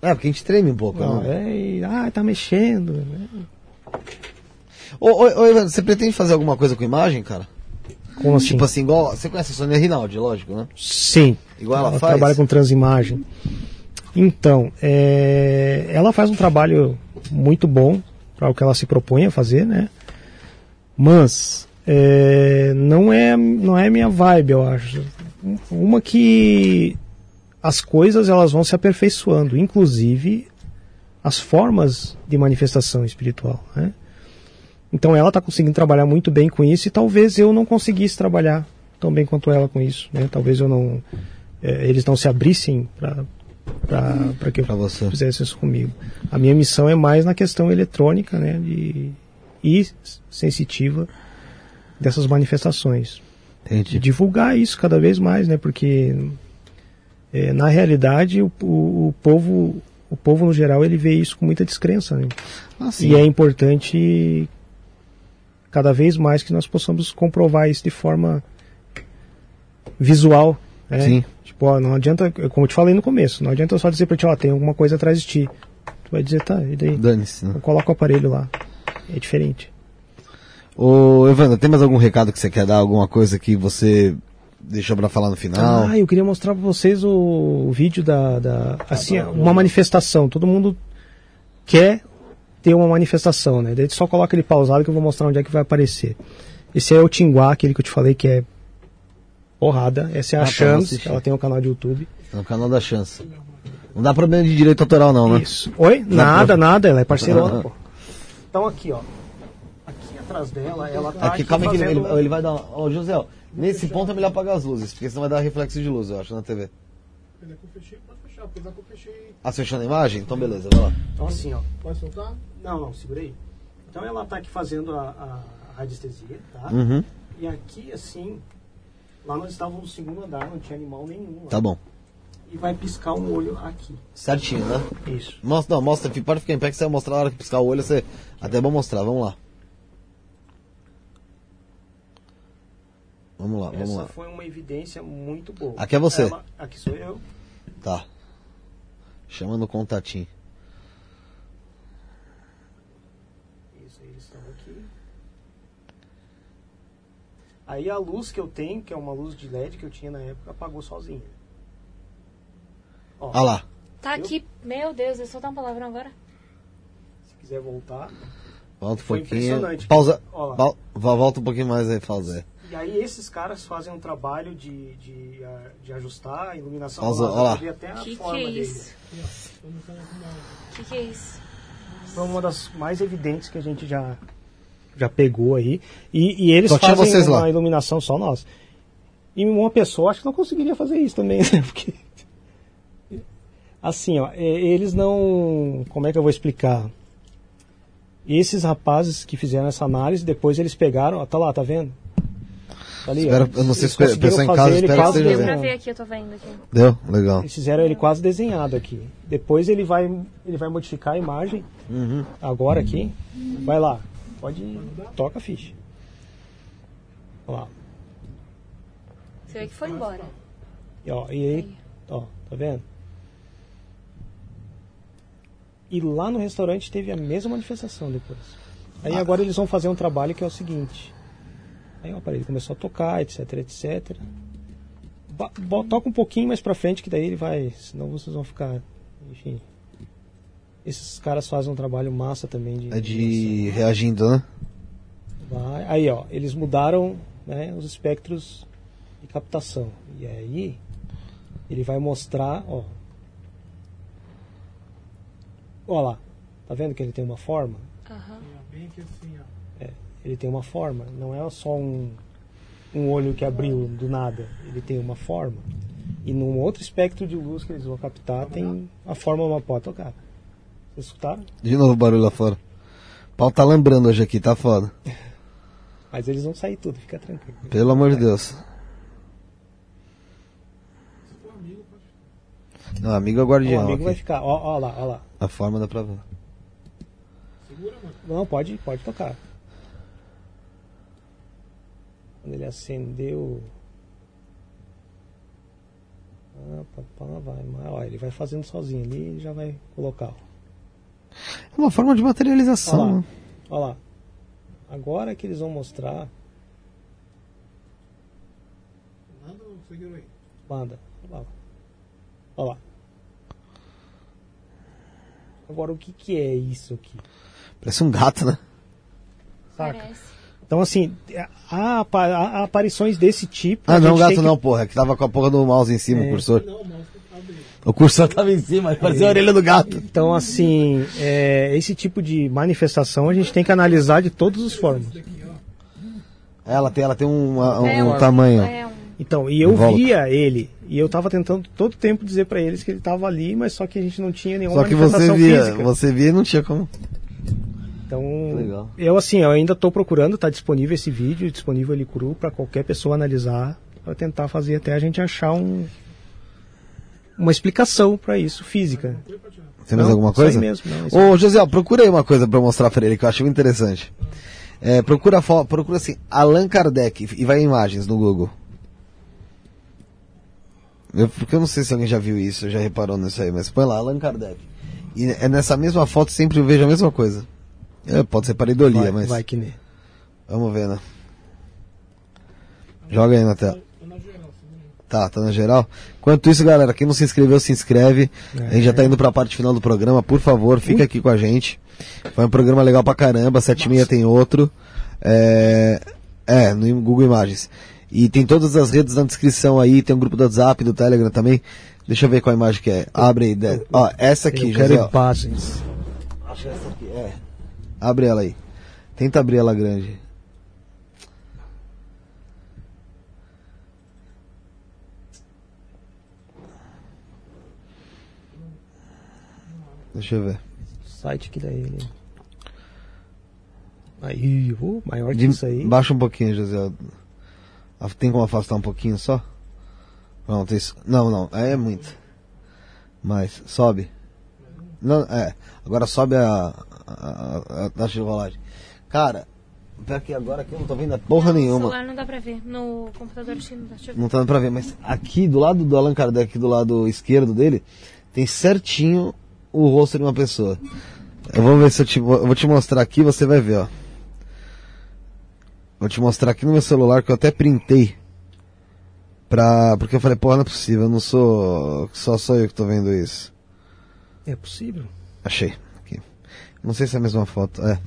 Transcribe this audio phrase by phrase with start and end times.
[0.04, 1.80] É, porque a gente treme um pouco, Não, né?
[1.80, 2.92] é, ah, tá mexendo.
[2.92, 3.28] né?
[5.00, 7.48] Ô, ô, ô, Ivan, você pretende fazer alguma coisa com imagem, cara?
[8.16, 8.48] Como assim?
[8.48, 9.16] Tipo assim, igual.
[9.16, 10.68] Você conhece a Sônia Rinaldi, lógico, né?
[10.76, 11.38] Sim.
[11.60, 12.12] Igual ela ela faz?
[12.12, 13.24] trabalha com transimagem.
[14.14, 16.98] Então, é, ela faz um trabalho
[17.32, 18.02] muito bom
[18.36, 19.88] para o que ela se propõe a fazer, né?
[20.98, 25.02] Mas é, não é não é minha vibe, eu acho.
[25.72, 26.96] Uma que
[27.64, 30.48] as coisas elas vão se aperfeiçoando, inclusive
[31.24, 33.94] as formas de manifestação espiritual, né?
[34.92, 38.68] Então ela está conseguindo trabalhar muito bem com isso e talvez eu não conseguisse trabalhar
[39.00, 40.28] tão bem quanto ela com isso, né?
[40.30, 41.02] Talvez eu não
[41.64, 43.24] eh, eles não se abrissem para
[44.38, 45.10] para que eu Pra você.
[45.10, 45.92] fizesse isso comigo.
[46.30, 48.60] A minha missão é mais na questão eletrônica, né?
[48.60, 49.10] De,
[49.64, 49.88] e
[50.30, 51.08] sensitiva
[52.00, 53.22] dessas manifestações.
[53.66, 53.98] Entendi.
[53.98, 55.56] divulgar isso cada vez mais, né?
[55.56, 56.14] Porque
[57.34, 61.46] eh, na realidade o, o, o povo o povo no geral ele vê isso com
[61.46, 62.28] muita descrença, né?
[62.80, 62.92] Ah.
[63.02, 64.48] E é importante
[65.72, 68.44] cada vez mais que nós possamos comprovar isso de forma
[70.00, 70.56] visual.
[70.88, 71.00] Né?
[71.02, 71.26] Sim.
[71.44, 74.16] Tipo, ó, não adianta, como eu te falei no começo, não adianta só dizer pra
[74.16, 75.50] ti, ó, tem alguma coisa atrás de ti.
[76.04, 76.96] Tu vai dizer, tá, e daí?
[76.96, 77.54] Dane-se, né?
[77.56, 78.48] Eu coloco o aparelho lá.
[79.14, 79.74] É diferente.
[80.76, 82.76] Ô, Evandro, tem mais algum recado que você quer dar?
[82.76, 84.16] Alguma coisa que você
[84.64, 85.88] deixou pra falar no final?
[85.88, 87.10] Ah, eu queria mostrar pra vocês o,
[87.68, 90.28] o vídeo da, da assim, uma manifestação.
[90.30, 90.76] Todo mundo
[91.66, 92.02] quer
[92.62, 93.76] ter uma manifestação, né?
[93.76, 96.16] Daí só coloca ele pausado que eu vou mostrar onde é que vai aparecer.
[96.74, 98.44] Esse é o Tinguá, aquele que eu te falei que é
[99.60, 100.10] porrada.
[100.14, 102.08] Essa é a Ah, tá, Chance, ela tem um canal de YouTube.
[102.34, 103.24] No canal da Chance.
[103.96, 105.42] Não dá problema de direito autoral, não, né?
[105.44, 105.72] Isso.
[105.78, 106.00] Oi?
[106.04, 107.72] Dá Nada, nada, ela é parceirona, pô.
[108.50, 109.00] Então aqui, ó.
[109.86, 112.54] Aqui atrás dela, ela tá Aqui, calma aí que ele, fazendo- ele, ele vai dar.
[112.54, 113.26] Ó, José, ó,
[113.56, 116.20] nesse ponto é melhor apagar as luzes, porque senão vai dar reflexo de luz, eu
[116.20, 116.70] acho, na TV.
[117.38, 118.44] Apesar que eu fechei, pode fechar.
[118.44, 119.36] Apesar que eu fechei.
[119.44, 120.22] Ah, você fechou na imagem?
[120.22, 120.94] Então beleza, vai lá.
[121.14, 121.62] Então assim, ó.
[121.82, 122.36] Pode soltar?
[122.64, 123.34] Não, não, segura aí.
[123.90, 126.70] Então ela tá aqui fazendo a, a radiestesia, tá?
[126.72, 127.04] Uhum.
[127.40, 128.42] E aqui, assim,
[129.26, 131.50] lá nós estávamos no segundo andar, não tinha animal nenhum lá.
[131.50, 131.78] Tá bom.
[132.52, 133.96] E vai piscar um olho aqui.
[134.14, 134.82] Certinho, né?
[135.08, 135.40] Isso.
[135.44, 137.60] Mostra, não, mostra, pode ficar em pé que você vai mostrar na hora que piscar
[137.60, 138.04] o olho, você.
[138.40, 139.36] Até é bom mostrar, vamos lá.
[143.44, 144.08] Vamos lá, vamos Essa lá.
[144.08, 145.74] foi uma evidência muito boa.
[145.76, 146.22] Aqui é você.
[146.24, 147.20] Ela- aqui sou eu.
[147.82, 148.06] Tá.
[149.28, 150.26] Chama no contatinho.
[153.86, 154.86] Isso, aí eles estão aqui.
[157.68, 160.10] Aí a luz que eu tenho, que é uma luz de LED que eu tinha
[160.10, 161.22] na época, apagou sozinha.
[163.20, 163.66] Ó, Olha lá.
[164.02, 164.46] Tá aqui.
[164.64, 166.14] Meu Deus, eu só dar um palavrão agora.
[167.24, 168.10] se quiser voltar.
[168.80, 169.58] Volta um Foi pouquinho.
[169.58, 169.86] impressionante.
[169.88, 170.22] Pausa.
[170.94, 172.46] Volta um pouquinho mais aí, fazer.
[172.74, 177.08] E aí esses caras fazem um trabalho de, de, ah, de ajustar a iluminação.
[177.08, 177.54] Lá, ó lá.
[177.54, 178.62] até a Que que forma é dele.
[178.62, 178.96] isso?
[180.76, 181.40] Que que é isso?
[182.08, 184.18] Foi uma das mais evidentes que a gente já,
[184.98, 185.80] já pegou aí.
[186.12, 187.50] E, e eles Só fazem vocês uma lá.
[187.50, 188.44] iluminação só nós.
[189.36, 191.62] E uma pessoa acho que não conseguiria fazer isso também, né?
[191.64, 191.94] Porque.
[193.84, 195.86] Assim, ó, é, eles não.
[195.90, 196.90] Como é que eu vou explicar?
[198.28, 201.92] Esses rapazes que fizeram essa análise, depois eles pegaram, ó, tá lá, tá vendo?
[203.08, 203.22] Ali.
[203.24, 205.24] Espero- eu não sei se o pe- conseguiram pessoal em fazer casa espera que quase
[205.24, 205.62] Deu pra vendo.
[205.62, 206.48] ver aqui, eu tô vendo aqui.
[206.72, 206.98] Deu?
[207.10, 207.40] Legal.
[207.42, 209.02] eles fizeram ele quase desenhado aqui.
[209.28, 210.06] Depois ele vai,
[210.46, 211.66] ele vai modificar a imagem.
[211.90, 212.24] Uhum.
[212.42, 213.12] Agora aqui.
[213.66, 214.00] Vai lá.
[214.40, 214.80] Pode.
[215.16, 215.74] Toca a ficha.
[217.48, 217.68] Olha lá.
[219.48, 220.22] Você vê que foi embora.
[221.06, 221.76] E, ó, e aí.
[222.10, 222.82] Ó, tá vendo?
[225.92, 228.40] E lá no restaurante teve a mesma manifestação depois.
[229.04, 231.14] Aí agora eles vão fazer um trabalho que é o seguinte.
[232.04, 234.18] Aí o aparelho começou a tocar, etc, etc.
[235.30, 237.72] Ba- bo- Toca um pouquinho mais pra frente que daí ele vai.
[237.78, 238.82] Senão vocês vão ficar.
[239.32, 239.60] Enfim.
[240.86, 242.94] Esses caras fazem um trabalho massa também de.
[242.94, 244.44] É de reagindo, né?
[245.50, 245.86] Vai.
[245.86, 247.16] Aí, ó, eles mudaram
[247.48, 248.68] né, os espectros
[249.22, 249.90] de captação.
[250.20, 250.78] E aí,
[251.70, 252.84] ele vai mostrar, ó.
[255.88, 256.20] Ó lá.
[256.68, 257.78] Tá vendo que ele tem uma forma?
[258.10, 258.40] Aham.
[258.60, 258.64] Ó.
[260.24, 261.06] Ele tem uma forma.
[261.18, 262.12] Não é só um,
[262.94, 264.48] um olho que abriu do nada.
[264.68, 265.58] Ele tem uma forma.
[266.26, 269.84] E num outro espectro de luz que eles vão captar, tem a forma uma pode
[269.84, 270.14] tocar.
[270.94, 271.44] Vocês escutaram?
[271.62, 272.58] De novo o barulho lá fora.
[273.34, 274.92] O pau tá lembrando hoje aqui, tá foda.
[276.12, 277.58] Mas eles vão sair tudo, fica tranquilo.
[277.70, 278.56] Pelo amor de Deus.
[283.02, 283.82] Não, amigo é O guardião.
[283.84, 285.22] amigo vai ficar, ó, ó lá, ó lá.
[285.40, 286.20] A forma dá pra ver.
[287.68, 288.16] Segura, mano.
[288.28, 289.36] Não, pode, pode tocar.
[292.44, 293.64] Quando ele acendeu.
[296.56, 300.28] Ah, papá, vai, mas, ó, ele vai fazendo sozinho ali e já vai colocar.
[300.28, 300.54] ó.
[301.32, 303.00] É uma forma de materialização.
[303.00, 303.24] lá, né?
[303.70, 303.98] ó lá.
[304.90, 306.28] Agora que eles vão mostrar.
[309.48, 310.24] Manda ou segura aí.
[310.70, 311.00] Manda.
[311.32, 311.46] Ó lá.
[312.58, 312.78] Ó lá.
[315.70, 317.18] Agora o que, que é isso aqui?
[317.80, 318.60] Parece um gato, né?
[319.76, 319.98] Saca?
[319.98, 320.33] Parece.
[320.74, 321.12] Então, assim,
[321.72, 323.84] há, há aparições desse tipo.
[323.92, 324.82] Ah, não, gato que- não, porra.
[324.82, 326.28] É que tava com a porra do mouse em cima, É.
[326.28, 326.64] o cursor.
[326.66, 327.56] Não, o mouse abre.
[327.86, 329.98] O cursor tava em cima, parecia a orelha do gato.
[329.98, 334.74] Então, assim, é, esse tipo de manifestação a gente tem que analisar de todas as
[334.74, 335.06] formas.
[336.66, 338.64] Ela tem, ela tem um, uma- um, É um tamanho.
[338.64, 338.90] É um.
[339.20, 339.96] Então, e eu Volta.
[339.96, 343.56] via ele, e eu tava tentando todo tempo dizer pra eles que ele tava ali,
[343.56, 345.84] mas só que a gente não tinha nenhuma Só que você via, física.
[345.84, 346.90] você via e não tinha como.
[348.14, 348.90] Então, Legal.
[348.96, 352.84] eu assim, eu ainda tô procurando, tá disponível esse vídeo, disponível ali cru pra qualquer
[352.84, 355.86] pessoa analisar, pra tentar fazer até a gente achar um
[357.36, 359.18] uma explicação pra isso física.
[359.88, 360.60] Tem mais Não, alguma isso coisa?
[360.60, 361.18] mesmo, não, isso.
[361.18, 364.14] Ô, José, procura aí uma coisa eu mostrar pra ele que eu acho interessante.
[364.80, 368.50] É, procura, procura assim, Allan Kardec e vai em imagens no Google.
[371.14, 373.70] Eu, porque eu não sei se alguém já viu isso, já reparou nisso aí, mas
[373.70, 374.58] põe lá, Allan Kardec.
[375.16, 377.46] E é nessa mesma foto sempre eu vejo a mesma coisa.
[378.08, 379.74] É, pode ser pareidolia, vai, mas vai que nem.
[380.48, 381.00] vamos ver, né?
[383.10, 383.80] Joga aí na tela.
[385.08, 385.88] Tá, tá na geral.
[386.20, 388.32] Enquanto isso, galera, quem não se inscreveu, se inscreve.
[388.58, 390.24] A gente já tá indo pra parte final do programa.
[390.24, 391.80] Por favor, fica aqui com a gente.
[392.34, 393.62] Foi um programa legal pra caramba.
[393.62, 394.72] Sete e meia tem outro.
[395.22, 396.02] É,
[396.48, 397.70] é, no Google Imagens.
[398.12, 400.02] E tem todas as redes na descrição aí.
[400.02, 401.62] Tem um grupo do WhatsApp, do Telegram também.
[402.08, 403.06] Deixa eu ver qual imagem que é.
[403.14, 403.82] Abre aí.
[403.94, 405.84] Ó, essa aqui, eu quero imagens.
[406.48, 407.43] Acho essa aqui, é.
[408.04, 408.56] Abre ela aí.
[409.16, 410.20] Tenta abrir ela grande.
[420.14, 420.60] Deixa eu ver.
[421.06, 422.10] Site que daí ele.
[424.22, 425.86] Aí, uh, maior que De- isso aí.
[425.86, 426.78] Baixa um pouquinho, José.
[428.00, 429.44] Af- Tem como afastar um pouquinho só?
[430.46, 430.96] Pronto, isso.
[431.06, 432.16] Não, não, é muito.
[433.24, 434.10] Mais, sobe.
[435.02, 435.56] Não, é.
[435.86, 436.74] Agora sobe a,
[437.18, 438.60] a, a, a taxa de rolagem.
[439.10, 439.48] Cara,
[440.06, 441.80] pior que agora aqui eu não tô vendo porra No nenhuma.
[441.80, 442.62] celular não dá pra ver.
[442.66, 443.96] No computador que não dá.
[444.16, 447.54] Não tá dando pra ver, mas aqui do lado do Allan Kardec, do lado esquerdo
[447.54, 447.84] dele,
[448.34, 449.34] tem certinho
[449.72, 450.78] o rosto de uma pessoa.
[451.54, 453.78] Eu vou ver se eu te, vou eu vou te mostrar aqui, você vai ver,
[453.80, 453.88] ó.
[456.00, 458.16] Vou te mostrar aqui no meu celular que eu até printei.
[459.48, 462.10] Pra, porque eu falei, porra, não é possível, eu não sou.
[462.12, 463.54] Só sou eu que tô vendo isso.
[464.48, 465.04] É possível.
[465.44, 465.74] Achei.
[466.84, 467.82] Não sei se é a mesma foto.
[467.82, 468.00] É.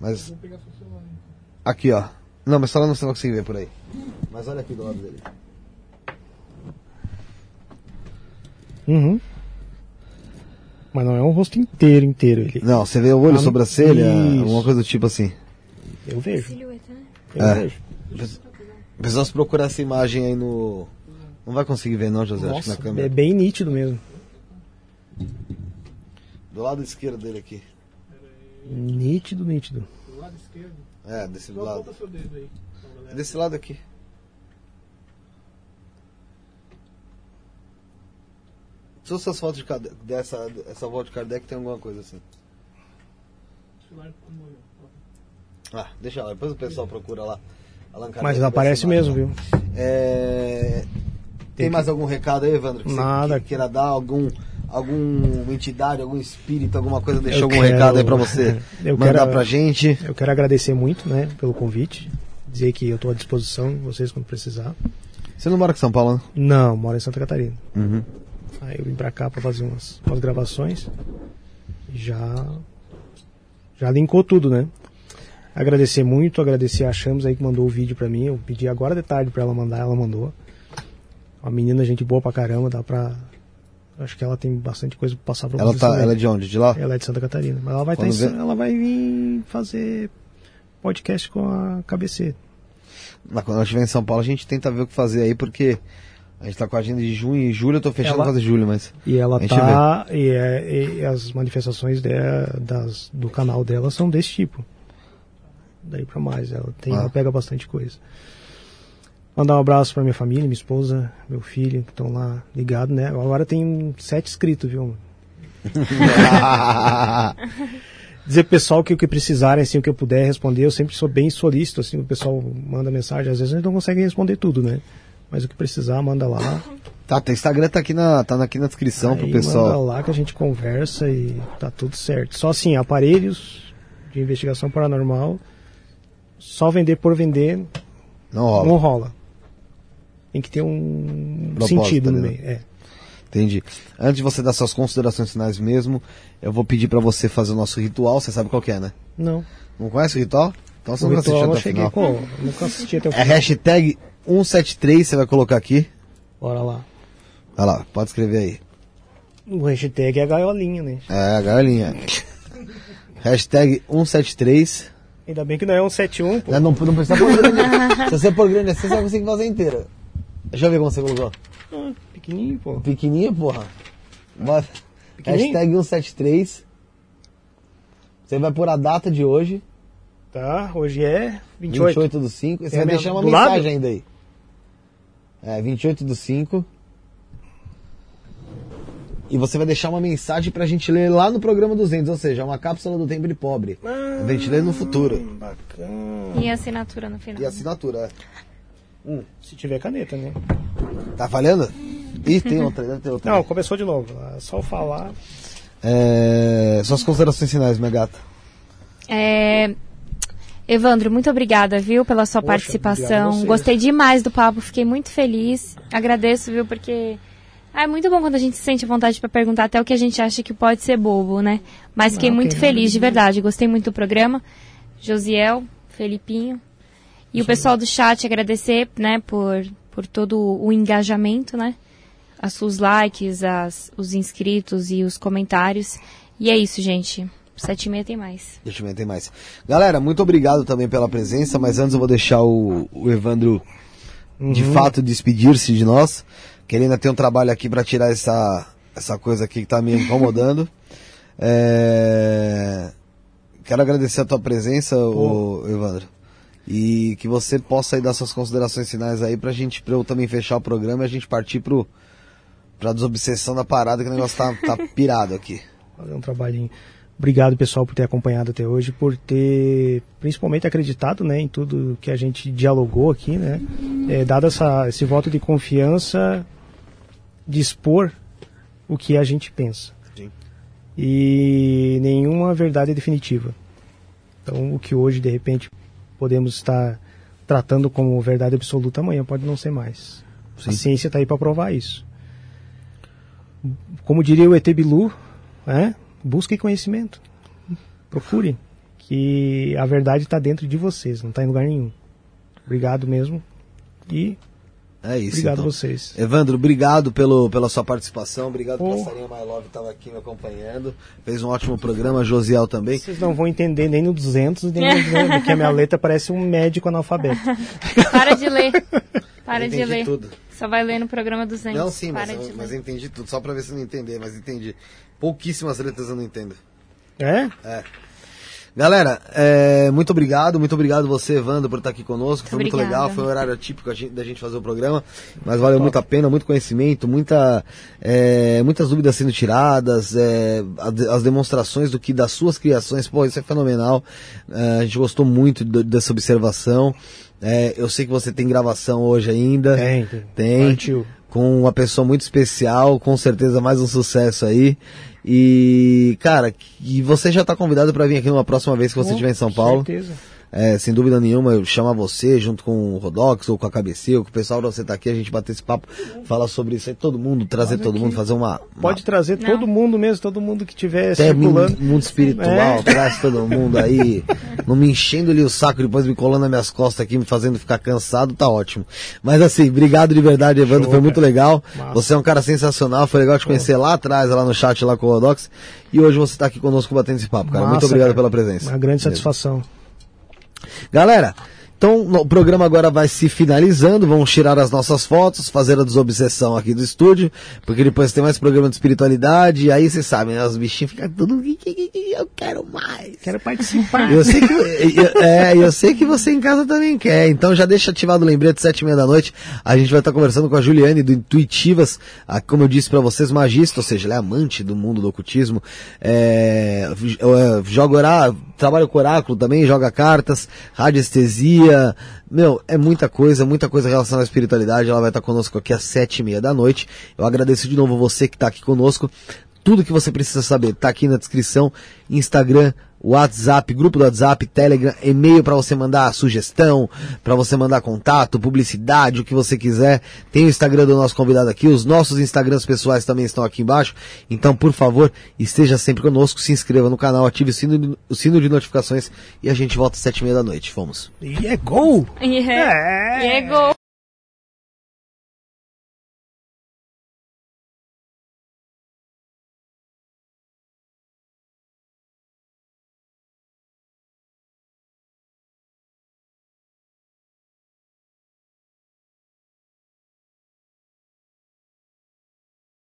[0.00, 0.28] Mas.
[0.28, 1.02] Vou pegar seu celular.
[1.02, 1.18] hein?
[1.64, 2.04] Aqui, ó.
[2.46, 3.68] Não, mas só lá não você não consegue ver por aí.
[4.30, 5.18] Mas olha aqui do lado dele.
[8.86, 9.20] Uhum.
[10.92, 12.42] Mas não é um rosto inteiro, inteiro.
[12.42, 14.38] Ele, Não, você vê o olho, Ah, sobrancelha, isso.
[14.44, 15.32] alguma coisa do tipo assim.
[16.06, 16.48] eu vejo.
[16.48, 17.02] Silhueta, né?
[17.34, 17.54] Eu É.
[17.54, 18.40] vejo.
[18.96, 20.86] Precisamos procurar essa imagem aí no.
[21.44, 23.06] Não vai conseguir ver não, José, acho que na Nossa, câmera.
[23.06, 23.98] é bem nítido mesmo.
[26.52, 27.62] Do lado esquerdo dele aqui.
[28.68, 29.86] Nítido, nítido.
[30.08, 30.74] Do lado esquerdo.
[31.06, 31.80] É, desse lado.
[31.80, 32.50] aponta seu dedo aí.
[33.14, 33.78] Desse lado aqui.
[39.04, 42.20] Todas essas fotos de Kardec, dessa essa volta de Kardec tem alguma coisa assim.
[45.72, 47.38] Ah, deixa lá, depois o pessoal procura lá.
[47.92, 49.30] Allan Kardec, Mas vai aparece mesmo, viu?
[49.76, 50.84] É...
[51.54, 52.84] Tem, Tem mais algum recado aí, Evandro?
[52.84, 53.34] Que Nada.
[53.34, 54.28] Você que- queira dar algum
[54.68, 58.96] alguma entidade, algum espírito, alguma coisa, deixar Eu algum quero- recado aí pra você Eu
[58.98, 59.98] mandar quero- pra gente.
[60.04, 62.10] Eu quero agradecer muito, né, pelo convite.
[62.52, 64.74] Dizer que eu estou à disposição de vocês quando precisar.
[65.36, 66.20] Você não mora aqui em São Paulo, né?
[66.34, 67.52] Não, moro em Santa Catarina.
[67.74, 68.02] Uhum.
[68.62, 70.88] Aí eu vim pra cá pra fazer umas, umas gravações.
[71.94, 72.46] Já.
[73.78, 74.66] Já linkou tudo, né?
[75.54, 78.24] Agradecer muito, agradecer a Chamos aí que mandou o vídeo pra mim.
[78.24, 80.32] Eu pedi agora de tarde pra ela mandar, ela mandou.
[81.42, 83.14] Uma menina, gente boa pra caramba, dá pra.
[83.98, 86.02] Acho que ela tem bastante coisa pra passar pra Ela, vocês tá, também.
[86.02, 86.48] ela é de onde?
[86.48, 86.76] De lá?
[86.78, 87.58] Ela é de Santa Catarina.
[87.62, 90.10] Mas ela vai, tá Quando em- vê- ela vai vir fazer
[90.82, 92.34] podcast com a KBC.
[93.30, 95.34] Mas quando ela estiver em São Paulo, a gente tenta ver o que fazer aí,
[95.34, 95.78] porque
[96.40, 98.40] a gente tá com a agenda de junho e julho, eu tô fechando Ela- fazer
[98.40, 98.92] julho, mas.
[99.06, 100.06] E ela tá.
[100.10, 104.62] E, é- e as manifestações dela, das, do canal dela são desse tipo.
[105.82, 106.52] Daí pra mais.
[106.52, 107.00] Ela, tem, Ah.
[107.00, 107.96] ela pega bastante coisa.
[109.36, 113.08] Mandar um abraço pra minha família, minha esposa, meu filho, que estão lá ligados, né?
[113.08, 114.96] Agora tem sete inscritos, viu?
[118.26, 120.96] Dizer pro pessoal que o que precisarem, assim, o que eu puder responder, eu sempre
[120.96, 124.36] sou bem solícito, assim, o pessoal manda mensagem, às vezes a gente não consegue responder
[124.36, 124.80] tudo, né?
[125.30, 126.60] Mas o que precisar, manda lá.
[127.06, 129.84] tá, teu Instagram tá aqui na, tá aqui na descrição Aí pro manda pessoal.
[129.84, 132.36] lá que a gente conversa e tá tudo certo.
[132.36, 133.72] Só assim, aparelhos
[134.12, 135.38] de investigação paranormal,
[136.38, 137.60] só vender por vender
[138.32, 138.66] Não rola.
[138.68, 139.15] não rola.
[140.36, 142.28] Tem que ter um Propósito, sentido no né?
[142.28, 142.40] meio.
[142.44, 142.60] É.
[143.28, 143.62] Entendi.
[143.98, 146.02] Antes de você dar suas considerações finais mesmo,
[146.42, 148.92] eu vou pedir pra você fazer o nosso ritual, você sabe qual que é, né?
[149.16, 149.42] Não.
[149.80, 150.52] Não conhece o ritual?
[150.82, 151.90] Então você O não ritual assistiu até o final.
[151.90, 153.26] Pô, nunca assisti até o É final.
[153.28, 155.86] hashtag 173, você vai colocar aqui.
[156.38, 156.84] Bora lá.
[157.56, 158.60] Vai lá, pode escrever aí.
[159.50, 160.98] O hashtag é a gaiolinha, né?
[161.08, 161.96] É, a galinha.
[163.22, 164.90] hashtag 173.
[165.26, 166.52] Ainda bem que não é um 71, pô.
[166.52, 168.04] Não, não, não precisa pôr grande.
[168.04, 169.86] Se você pôr grande assim, você vai conseguir fazer inteira.
[170.50, 171.32] Deixa eu ver como você colocou.
[171.72, 172.80] Ah, pequenininho, pô.
[172.80, 173.66] Pequenininho, porra.
[174.36, 174.68] Bota.
[175.16, 175.52] Pequenininho?
[175.52, 176.64] Hashtag 173.
[178.26, 179.62] Você vai pôr a data de hoje.
[180.32, 181.86] Tá, hoje é 28.
[182.00, 182.64] 28 do 5.
[182.64, 183.66] E você É vai deixar uma Do mensagem lado?
[183.68, 184.04] ainda aí.
[185.42, 186.64] É, 28 do 5.
[189.28, 192.44] E você vai deixar uma mensagem pra gente ler lá no programa 200, ou seja,
[192.44, 193.76] uma cápsula do tempo de pobre.
[193.84, 195.18] Ah, A gente lê no futuro.
[195.38, 196.40] Bacana.
[196.40, 197.42] E a assinatura no final.
[197.42, 198.08] E assinatura, é.
[199.40, 200.32] Se tiver caneta, né?
[201.16, 201.70] Tá falhando?
[202.26, 203.32] Ih, tem outra, deve ter outra.
[203.32, 204.06] Não, começou de novo.
[204.36, 205.12] É só falar.
[205.82, 208.18] É, suas considerações finais, minha gata.
[209.08, 209.74] É,
[210.66, 213.44] Evandro, muito obrigada, viu, pela sua Poxa, a participação.
[213.44, 215.76] Gostei demais do papo, fiquei muito feliz.
[215.92, 217.16] Agradeço, viu, porque
[217.72, 219.84] ah, é muito bom quando a gente se sente à vontade para perguntar até o
[219.84, 221.60] que a gente acha que pode ser bobo, né?
[221.94, 223.40] Mas fiquei Não, muito feliz, de verdade.
[223.40, 224.42] Gostei muito do programa.
[225.00, 226.60] Josiel, Felipinho
[227.36, 231.74] e o pessoal do chat agradecer, né, por, por todo o engajamento, né?
[232.38, 235.98] As, os likes, as, os inscritos e os comentários.
[236.40, 237.30] E é isso, gente.
[237.54, 238.60] Sete e meia tem mais.
[238.64, 239.30] Deixa eu ver, tem mais.
[239.68, 243.60] Galera, muito obrigado também pela presença, mas antes eu vou deixar o, o Evandro
[244.40, 246.24] de fato despedir-se de nós,
[246.66, 249.82] que ele ainda tem um trabalho aqui para tirar essa, essa coisa aqui que tá
[249.82, 250.68] me incomodando.
[251.38, 252.92] É,
[253.62, 256.08] quero agradecer a tua presença, ô, Evandro.
[256.66, 260.26] E que você possa aí dar suas considerações finais aí pra gente, pra eu também
[260.26, 261.86] fechar o programa e a gente partir pro,
[262.78, 265.60] pra desobsessão da parada, que o negócio tá, tá pirado aqui.
[265.96, 266.70] fazer um trabalhinho.
[267.18, 272.10] Obrigado, pessoal, por ter acompanhado até hoje, por ter principalmente acreditado né, em tudo que
[272.10, 273.60] a gente dialogou aqui, né?
[274.08, 276.44] É, dado essa, esse voto de confiança,
[277.48, 278.12] de expor
[278.86, 279.94] o que a gente pensa.
[280.14, 280.30] Sim.
[280.96, 283.54] E nenhuma verdade é definitiva.
[284.42, 285.70] Então, o que hoje, de repente,
[286.18, 287.00] podemos estar
[287.46, 290.24] tratando como verdade absoluta, amanhã pode não ser mais.
[290.58, 290.72] A Sim.
[290.72, 292.04] ciência está aí para provar isso.
[294.04, 295.12] Como diria o ET Bilu,
[295.66, 295.94] né?
[296.22, 297.20] busquem conhecimento.
[298.10, 298.58] Procurem.
[298.98, 301.92] Que a verdade está dentro de vocês, não está em lugar nenhum.
[302.64, 303.40] Obrigado mesmo.
[304.10, 304.36] E
[305.08, 305.64] É isso, obrigado então.
[305.64, 306.14] a vocês.
[306.18, 308.96] Evandro, obrigado pelo, pela sua participação, obrigado Oh.
[308.96, 310.94] Passarinho My Love estava aqui me acompanhando,
[311.24, 312.98] fez um ótimo programa, Josiel também.
[312.98, 316.32] Vocês não vão entender nem no 200, nem no 200, porque a minha letra parece
[316.32, 317.40] um médico analfabeto.
[318.10, 318.72] Para de ler.
[319.44, 320.04] Para de entendi ler.
[320.04, 320.30] tudo.
[320.50, 321.78] Só vai ler no programa 200.
[321.78, 323.82] Não, sim, mas, Para eu, mas eu entendi tudo, só pra ver se eu não
[323.82, 324.74] entender, mas entendi.
[325.20, 326.56] Pouquíssimas letras eu não entendo.
[327.18, 327.48] É?
[327.64, 327.84] É.
[328.76, 332.46] Galera, é, muito obrigado, muito obrigado você, Evandro, por estar aqui conosco.
[332.46, 333.04] Foi muito Obrigada.
[333.04, 335.02] legal, foi um horário típico a gente- da gente fazer o programa,
[335.46, 337.64] mas valeu muito a pena, muito conhecimento, muita,
[338.02, 340.62] é, muitas dúvidas sendo tiradas, é,
[341.10, 344.04] as demonstrações do que das suas criações, pô, isso é fenomenal.
[344.52, 346.94] É, a gente gostou muito do- dessa observação.
[347.40, 349.74] É, eu sei que você tem gravação hoje ainda.
[349.76, 350.76] Tem, tem.
[350.76, 351.06] Tem.
[351.30, 354.76] Com uma pessoa muito especial, com certeza mais um sucesso aí.
[355.28, 359.10] E, cara, e você já tá convidado para vir aqui numa próxima vez que você
[359.10, 359.84] Oh, estiver em São com Paulo.
[359.84, 360.12] certeza.
[360.58, 364.16] É, sem dúvida nenhuma, eu chamo você junto com o Rodox ou com a KBC,
[364.16, 365.86] ou com o pessoal pra você estar aqui, a gente bater esse papo,
[366.24, 368.04] falar sobre isso aí, todo mundo, trazer Pode todo aqui.
[368.04, 368.60] mundo, fazer uma.
[368.80, 369.50] Pode trazer Não.
[369.50, 371.76] todo mundo mesmo, todo mundo que estiver até mundo, circulando.
[371.84, 372.82] mundo espiritual, É.
[372.82, 374.24] traz todo mundo aí,
[374.66, 377.58] não me enchendo ali o saco, depois me colando nas minhas costas aqui, me fazendo
[377.58, 378.86] ficar cansado, tá ótimo.
[379.22, 381.26] Mas assim, obrigado de verdade, Evandro, Show, foi muito cara.
[381.26, 381.62] legal.
[381.76, 381.92] Massa.
[381.94, 384.96] Você é um cara sensacional, foi legal te conhecer lá atrás, lá no chat, lá
[384.96, 385.50] com o Rodox.
[385.92, 387.64] E hoje você tá aqui conosco batendo esse papo, cara.
[387.64, 388.14] muito Massa, obrigado cara.
[388.16, 388.70] pela presença.
[388.70, 389.10] Uma grande Mesmo.
[389.10, 389.62] satisfação.
[390.92, 391.34] Galera,
[391.78, 396.56] então o programa agora vai se finalizando, vamos tirar as nossas fotos, fazer a desobsessão
[396.56, 397.30] aqui do estúdio,
[397.66, 401.06] porque depois tem mais programa de espiritualidade, e aí vocês sabem, né, os bichinhos ficam
[401.10, 403.16] tudo, eu quero mais.
[403.22, 404.10] Quero participar.
[404.10, 404.52] Eu sei que,
[404.98, 408.26] eu- é, eu sei que você em casa também quer, então já deixa ativado o
[408.26, 411.12] lembrete, sete e meia da noite, a gente vai estar conversando com a Juliane do
[411.12, 415.02] Intuitivas, a- como eu disse pra vocês, magista, ou seja, ela é amante do mundo
[415.02, 415.62] do ocultismo,
[416.00, 421.94] é, é, joga orá, trabalha com oráculo também, joga cartas, radiestesia,
[422.30, 425.84] meu, é muita coisa, muita coisa relacionada à espiritualidade, ela vai estar conosco aqui às
[425.84, 429.10] sete e meia da noite, eu agradeço de novo você que está aqui conosco,
[429.62, 431.72] tudo que você precisa saber tá aqui na descrição,
[432.08, 432.72] Instagram,
[433.08, 436.90] WhatsApp, grupo do WhatsApp, Telegram, e-mail para você mandar sugestão,
[437.22, 440.00] para você mandar contato, publicidade, o que você quiser.
[440.32, 443.94] Tem o Instagram do nosso convidado aqui, os nossos Instagrams pessoais também estão aqui embaixo.
[444.28, 448.14] Então, por favor, esteja sempre conosco, se inscreva no canal, ative o sino de, o
[448.14, 449.10] sino de notificações
[449.42, 450.72] e a gente volta às sete e meia da noite.
[450.74, 451.12] Vamos.
[451.22, 452.06] E é gol!
[452.20, 453.22] E é, É.
[453.22, 453.72] e é gol.